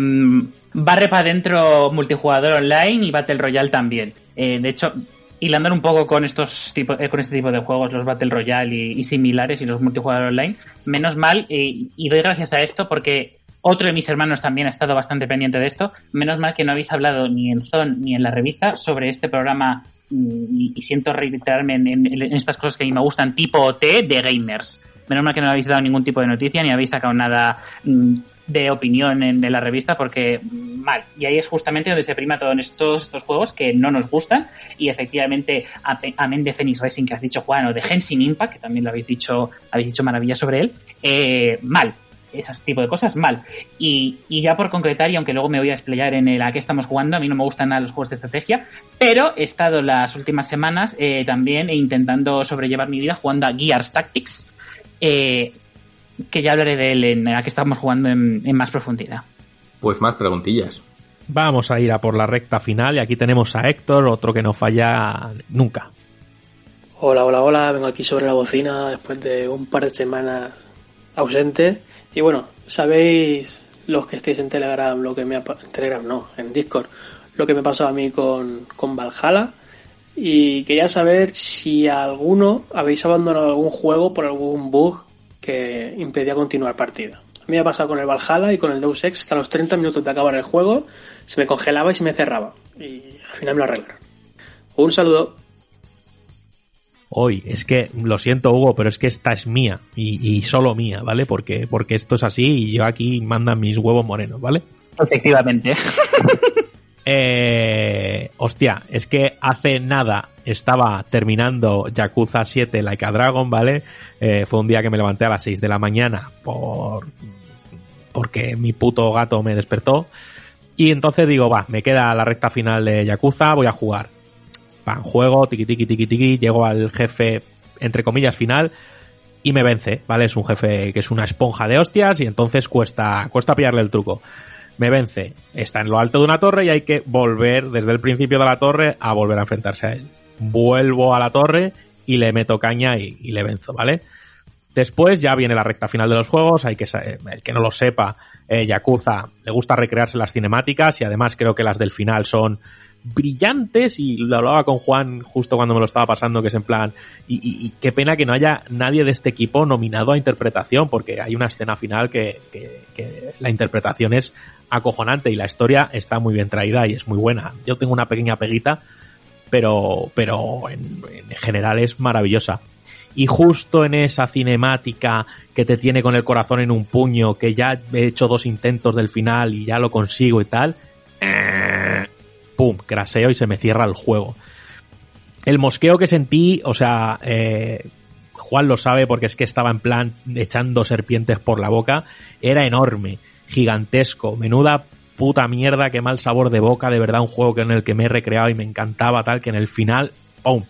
barre 0.73 1.07
para 1.07 1.21
adentro 1.21 1.91
multijugador 1.91 2.53
online 2.53 3.05
y 3.05 3.11
Battle 3.11 3.37
Royale 3.37 3.69
también. 3.69 4.13
Eh, 4.35 4.59
de 4.59 4.69
hecho, 4.69 4.93
hilando 5.39 5.71
un 5.73 5.81
poco 5.81 6.07
con 6.07 6.23
estos 6.25 6.73
tipos, 6.73 6.99
eh, 6.99 7.09
con 7.09 7.19
este 7.19 7.35
tipo 7.35 7.51
de 7.51 7.59
juegos, 7.59 7.91
los 7.91 8.05
Battle 8.05 8.29
Royale 8.29 8.75
y, 8.75 8.91
y 8.99 9.03
similares 9.03 9.61
y 9.61 9.65
los 9.65 9.81
multijugador 9.81 10.27
online, 10.29 10.55
menos 10.85 11.15
mal, 11.15 11.45
eh, 11.49 11.87
y 11.95 12.09
doy 12.09 12.21
gracias 12.21 12.53
a 12.53 12.61
esto 12.61 12.87
porque 12.87 13.37
otro 13.61 13.87
de 13.87 13.93
mis 13.93 14.07
hermanos 14.09 14.41
también 14.41 14.67
ha 14.67 14.69
estado 14.69 14.93
bastante 14.93 15.27
pendiente 15.27 15.57
de 15.59 15.65
esto. 15.65 15.91
Menos 16.11 16.37
mal 16.37 16.53
que 16.55 16.63
no 16.63 16.71
habéis 16.71 16.91
hablado 16.93 17.27
ni 17.27 17.51
en 17.51 17.61
Zone 17.63 17.95
ni 17.99 18.13
en 18.15 18.21
la 18.21 18.29
revista 18.31 18.77
sobre 18.77 19.09
este 19.09 19.27
programa 19.27 19.83
mm, 20.11 20.27
y, 20.51 20.73
y 20.75 20.81
siento 20.83 21.11
reiterarme 21.13 21.73
en, 21.75 21.87
en- 21.87 22.21
en 22.21 22.33
estas 22.33 22.57
cosas 22.57 22.77
que 22.77 22.83
a 22.83 22.87
mí 22.87 22.91
me 22.93 23.01
gustan, 23.01 23.33
tipo 23.33 23.73
T 23.75 24.03
de 24.03 24.21
gamers. 24.21 24.79
Menos 25.09 25.23
mal 25.23 25.33
que 25.33 25.41
no 25.41 25.49
habéis 25.49 25.67
dado 25.67 25.81
ningún 25.81 26.03
tipo 26.03 26.21
de 26.21 26.27
noticia 26.27 26.61
ni 26.63 26.69
habéis 26.69 26.91
sacado 26.91 27.13
nada 27.13 27.57
mm, 27.83 28.15
de 28.47 28.69
opinión 28.69 29.23
en, 29.23 29.43
en 29.43 29.51
la 29.51 29.59
revista 29.59 29.97
porque 29.97 30.39
mm, 30.39 30.81
mal. 30.81 31.03
Y 31.17 31.25
ahí 31.25 31.37
es 31.37 31.47
justamente 31.47 31.89
donde 31.89 32.03
se 32.03 32.15
prima 32.15 32.39
todos 32.39 32.57
estos, 32.59 33.03
estos 33.03 33.23
juegos 33.23 33.53
que 33.53 33.73
no 33.73 33.91
nos 33.91 34.09
gustan 34.09 34.47
y 34.77 34.89
efectivamente, 34.89 35.65
amén 36.17 36.43
de 36.43 36.53
Phoenix 36.53 36.79
Racing 36.79 37.05
que 37.05 37.13
has 37.15 37.21
dicho 37.21 37.41
Juan 37.41 37.67
o 37.67 37.73
de 37.73 37.81
Genshin 37.81 38.21
Impact, 38.21 38.53
que 38.53 38.59
también 38.59 38.83
lo 38.83 38.91
habéis 38.91 39.07
dicho, 39.07 39.51
habéis 39.71 39.87
dicho 39.87 40.03
maravillas 40.03 40.37
sobre 40.37 40.59
él, 40.59 40.73
eh, 41.01 41.59
mal. 41.61 41.93
ese 42.31 42.51
tipo 42.63 42.81
de 42.81 42.87
cosas, 42.87 43.15
mal. 43.15 43.43
Y, 43.79 44.17
y 44.29 44.41
ya 44.41 44.55
por 44.55 44.69
concretar, 44.69 45.09
y 45.09 45.15
aunque 45.15 45.33
luego 45.33 45.49
me 45.49 45.59
voy 45.59 45.69
a 45.69 45.73
explayar 45.73 46.13
en 46.13 46.27
el 46.27 46.41
a 46.41 46.51
qué 46.51 46.59
estamos 46.59 46.85
jugando, 46.85 47.17
a 47.17 47.19
mí 47.19 47.27
no 47.27 47.35
me 47.35 47.43
gustan 47.43 47.69
nada 47.69 47.81
los 47.81 47.91
juegos 47.91 48.09
de 48.09 48.15
estrategia, 48.15 48.67
pero 48.99 49.33
he 49.35 49.43
estado 49.43 49.81
las 49.81 50.15
últimas 50.15 50.47
semanas 50.47 50.95
eh, 50.99 51.23
también 51.25 51.69
intentando 51.69 52.43
sobrellevar 52.43 52.89
mi 52.89 52.99
vida 52.99 53.15
jugando 53.15 53.47
a 53.47 53.53
Gears 53.57 53.91
Tactics, 53.91 54.45
eh, 55.01 55.53
que 56.29 56.41
ya 56.41 56.53
hablaré 56.53 56.75
de 56.75 56.91
él 56.91 57.03
en 57.03 57.27
a 57.27 57.41
qué 57.43 57.49
estamos 57.49 57.77
jugando 57.77 58.09
en, 58.09 58.41
en 58.45 58.55
más 58.55 58.71
profundidad. 58.71 59.21
Pues 59.79 60.01
más 60.01 60.15
preguntillas. 60.15 60.81
Vamos 61.27 61.71
a 61.71 61.79
ir 61.79 61.91
a 61.91 61.99
por 61.99 62.15
la 62.15 62.27
recta 62.27 62.59
final 62.59 62.95
y 62.95 62.99
aquí 62.99 63.15
tenemos 63.15 63.55
a 63.55 63.67
Héctor, 63.67 64.07
otro 64.07 64.33
que 64.33 64.43
no 64.43 64.53
falla 64.53 65.31
nunca. 65.49 65.91
Hola, 66.99 67.25
hola, 67.25 67.41
hola, 67.41 67.71
vengo 67.71 67.87
aquí 67.87 68.03
sobre 68.03 68.25
la 68.25 68.33
bocina 68.33 68.89
después 68.89 69.19
de 69.19 69.49
un 69.49 69.65
par 69.65 69.83
de 69.83 69.89
semanas 69.89 70.51
ausente. 71.15 71.81
Y 72.13 72.21
bueno, 72.21 72.47
sabéis 72.67 73.61
los 73.87 74.05
que 74.05 74.15
estéis 74.15 74.39
en 74.39 74.49
Telegram, 74.49 74.99
lo 74.99 75.15
que 75.15 75.25
me 75.25 75.35
ha 75.35 75.39
en 75.39 75.71
Telegram 75.71 76.05
no, 76.05 76.27
en 76.37 76.53
Discord, 76.53 76.87
lo 77.35 77.45
que 77.45 77.53
me 77.53 77.63
pasó 77.63 77.87
a 77.87 77.91
mí 77.91 78.11
con, 78.11 78.67
con 78.75 78.95
Valhalla. 78.95 79.53
Y 80.15 80.63
quería 80.63 80.87
saber 80.87 81.31
si 81.35 81.87
alguno 81.87 82.65
habéis 82.73 83.03
abandonado 83.03 83.47
algún 83.47 83.69
juego 83.69 84.13
por 84.13 84.25
algún 84.25 84.71
bug 84.71 85.04
que 85.45 85.93
impedía 85.97 86.35
continuar 86.35 86.75
partida. 86.75 87.21
A 87.41 87.45
mí 87.47 87.51
me 87.51 87.59
ha 87.59 87.63
pasado 87.63 87.89
con 87.89 87.99
el 87.99 88.07
Valhalla 88.07 88.51
y 88.51 88.57
con 88.57 88.71
el 88.71 88.81
Deus 88.81 89.03
Ex 89.03 89.23
que 89.23 89.33
a 89.33 89.37
los 89.37 89.49
30 89.49 89.77
minutos 89.77 90.03
de 90.03 90.09
acabar 90.09 90.33
el 90.33 90.41
juego 90.41 90.87
se 91.25 91.39
me 91.39 91.45
congelaba 91.45 91.91
y 91.91 91.95
se 91.95 92.03
me 92.03 92.13
cerraba. 92.13 92.53
Y 92.79 93.19
al 93.29 93.35
final 93.35 93.55
me 93.55 93.59
lo 93.59 93.63
arreglaron. 93.65 93.97
Un 94.75 94.91
saludo. 94.91 95.35
Hoy, 97.09 97.43
es 97.45 97.63
que 97.63 97.91
lo 97.95 98.17
siento 98.17 98.51
Hugo, 98.51 98.75
pero 98.75 98.89
es 98.89 98.97
que 98.97 99.07
esta 99.07 99.31
es 99.31 99.45
mía 99.45 99.79
y, 99.95 100.37
y 100.37 100.41
solo 100.41 100.73
mía, 100.73 101.01
¿vale? 101.03 101.25
Porque, 101.25 101.67
porque 101.67 101.95
esto 101.95 102.15
es 102.15 102.23
así 102.23 102.43
y 102.43 102.73
yo 102.73 102.83
aquí 102.83 103.21
mandan 103.21 103.59
mis 103.59 103.77
huevos 103.77 104.05
morenos, 104.05 104.41
¿vale? 104.41 104.63
Efectivamente. 104.99 105.75
Eh, 107.05 108.31
hostia, 108.37 108.81
es 108.89 109.05
que 109.05 109.37
hace 109.39 109.79
nada 109.79 110.29
estaba 110.43 111.05
terminando 111.07 111.87
Yakuza 111.87 112.43
7 112.43 112.81
Like 112.81 113.05
a 113.05 113.11
Dragon, 113.11 113.49
¿vale? 113.49 113.83
Eh, 114.19 114.45
fue 114.47 114.59
un 114.59 114.67
día 114.67 114.81
que 114.81 114.89
me 114.89 114.97
levanté 114.97 115.25
a 115.25 115.29
las 115.29 115.43
6 115.43 115.61
de 115.61 115.69
la 115.69 115.79
mañana 115.79 116.31
por 116.43 117.07
porque 118.11 118.55
mi 118.55 118.73
puto 118.73 119.11
gato 119.11 119.43
me 119.43 119.55
despertó. 119.55 120.07
Y 120.77 120.91
entonces 120.91 121.27
digo, 121.27 121.49
va, 121.49 121.65
me 121.67 121.83
queda 121.83 122.13
la 122.15 122.25
recta 122.25 122.49
final 122.49 122.85
de 122.85 123.05
Yakuza, 123.05 123.53
voy 123.53 123.67
a 123.67 123.71
jugar. 123.71 124.07
Va, 124.87 124.95
juego, 124.95 125.47
tiki 125.47 125.65
tiki 125.65 125.85
tiki 125.85 126.07
tiki, 126.07 126.37
llego 126.37 126.65
al 126.65 126.91
jefe, 126.91 127.41
entre 127.79 128.03
comillas, 128.03 128.35
final 128.35 128.71
y 129.45 129.53
me 129.53 129.61
vence, 129.61 130.01
¿vale? 130.07 130.25
Es 130.25 130.35
un 130.35 130.43
jefe 130.43 130.91
que 130.91 131.01
es 131.01 131.11
una 131.11 131.23
esponja 131.23 131.67
de 131.67 131.77
hostias 131.77 132.19
y 132.19 132.25
entonces 132.25 132.67
cuesta, 132.67 133.27
cuesta 133.31 133.53
pillarle 133.53 133.81
el 133.81 133.91
truco. 133.91 134.21
Me 134.77 134.89
vence, 134.89 135.33
está 135.53 135.81
en 135.81 135.89
lo 135.89 135.99
alto 135.99 136.19
de 136.19 136.25
una 136.25 136.39
torre 136.39 136.65
y 136.65 136.69
hay 136.69 136.81
que 136.81 137.01
volver 137.05 137.69
desde 137.69 137.91
el 137.91 137.99
principio 137.99 138.39
de 138.39 138.45
la 138.45 138.57
torre 138.59 138.97
a 138.99 139.13
volver 139.13 139.37
a 139.37 139.41
enfrentarse 139.41 139.87
a 139.87 139.93
él. 139.93 140.07
Vuelvo 140.39 141.15
a 141.15 141.19
la 141.19 141.29
torre 141.29 141.71
y 142.05 142.17
le 142.17 142.33
meto 142.33 142.59
caña 142.59 142.97
y, 142.97 143.31
le 143.31 143.43
venzo, 143.43 143.71
¿vale? 143.73 144.01
Después 144.73 145.21
ya 145.21 145.33
viene 145.35 145.55
la 145.55 145.63
recta 145.63 145.87
final 145.87 146.09
de 146.09 146.15
los 146.17 146.27
juegos, 146.27 146.65
hay 146.65 146.75
que 146.75 146.85
sa- 146.85 146.99
el 146.99 147.41
que 147.41 147.53
no 147.53 147.61
lo 147.61 147.71
sepa, 147.71 148.17
eh, 148.49 148.65
Yakuza 148.65 149.29
le 149.45 149.51
gusta 149.51 149.77
recrearse 149.77 150.17
las 150.17 150.33
cinemáticas 150.33 150.99
y 150.99 151.05
además 151.05 151.37
creo 151.37 151.55
que 151.55 151.63
las 151.63 151.79
del 151.79 151.91
final 151.91 152.25
son 152.25 152.59
brillantes 153.15 153.99
y 153.99 154.17
lo 154.17 154.35
hablaba 154.37 154.63
con 154.65 154.79
Juan 154.79 155.21
justo 155.21 155.55
cuando 155.55 155.73
me 155.75 155.79
lo 155.79 155.85
estaba 155.85 156.07
pasando 156.07 156.41
que 156.41 156.49
es 156.49 156.53
en 156.55 156.63
plan 156.63 156.91
y, 157.27 157.35
y- 157.35 157.67
y 157.67 157.73
qué 157.79 157.91
pena 157.91 158.17
que 158.17 158.25
no 158.25 158.33
haya 158.33 158.63
nadie 158.69 159.03
de 159.03 159.11
este 159.11 159.29
equipo 159.29 159.65
nominado 159.65 160.11
a 160.11 160.17
interpretación 160.17 160.89
porque 160.89 161.21
hay 161.21 161.35
una 161.35 161.45
escena 161.45 161.75
final 161.75 162.09
que, 162.09 162.41
que- 162.51 162.81
que 162.95 163.33
la 163.39 163.49
interpretación 163.49 164.11
es 164.13 164.33
acojonante 164.69 165.31
y 165.31 165.35
la 165.35 165.45
historia 165.45 165.89
está 165.93 166.19
muy 166.19 166.33
bien 166.33 166.49
traída 166.49 166.87
y 166.87 166.93
es 166.93 167.07
muy 167.07 167.17
buena. 167.17 167.53
Yo 167.65 167.77
tengo 167.77 167.93
una 167.93 168.07
pequeña 168.07 168.35
peguita 168.35 168.79
pero 169.49 170.11
pero 170.13 170.69
en, 170.69 171.01
en 171.29 171.37
general 171.37 171.79
es 171.79 171.99
maravillosa. 171.99 172.61
Y 173.15 173.27
justo 173.27 173.85
en 173.85 173.93
esa 173.93 174.27
cinemática 174.27 175.25
que 175.53 175.63
te 175.63 175.77
tiene 175.77 176.03
con 176.03 176.15
el 176.15 176.25
corazón 176.25 176.59
en 176.59 176.71
un 176.71 176.83
puño, 176.83 177.35
que 177.35 177.55
ya 177.55 177.79
he 177.93 178.07
hecho 178.07 178.27
dos 178.27 178.45
intentos 178.45 178.95
del 178.95 179.07
final 179.07 179.53
y 179.53 179.65
ya 179.65 179.79
lo 179.79 179.89
consigo 179.89 180.41
y 180.41 180.45
tal, 180.45 180.75
eh, 181.21 182.07
pum, 182.57 182.75
craseo 182.85 183.29
y 183.29 183.35
se 183.35 183.47
me 183.47 183.55
cierra 183.55 183.85
el 183.85 183.93
juego. 183.93 184.35
El 185.45 185.59
mosqueo 185.59 185.97
que 185.97 186.07
sentí, 186.07 186.61
o 186.65 186.73
sea, 186.73 187.17
eh, 187.23 187.87
Juan 188.33 188.67
lo 188.67 188.77
sabe 188.77 189.07
porque 189.07 189.27
es 189.27 189.37
que 189.37 189.45
estaba 189.45 189.71
en 189.71 189.79
plan 189.79 190.13
echando 190.35 190.83
serpientes 190.83 191.39
por 191.39 191.61
la 191.61 191.69
boca, 191.69 192.03
era 192.41 192.67
enorme, 192.67 193.19
gigantesco, 193.47 194.35
menuda 194.35 194.85
puta 195.15 195.47
mierda, 195.47 195.89
qué 195.89 196.01
mal 196.01 196.19
sabor 196.19 196.49
de 196.49 196.59
boca, 196.59 196.89
de 196.89 196.99
verdad 196.99 197.21
un 197.21 197.27
juego 197.27 197.55
que 197.55 197.61
en 197.61 197.71
el 197.71 197.83
que 197.83 197.93
me 197.93 198.05
he 198.05 198.09
recreado 198.09 198.49
y 198.49 198.53
me 198.53 198.63
encantaba 198.63 199.23
tal, 199.23 199.41
que 199.41 199.49
en 199.49 199.55
el 199.55 199.67
final, 199.67 200.11
¡pum! 200.43 200.63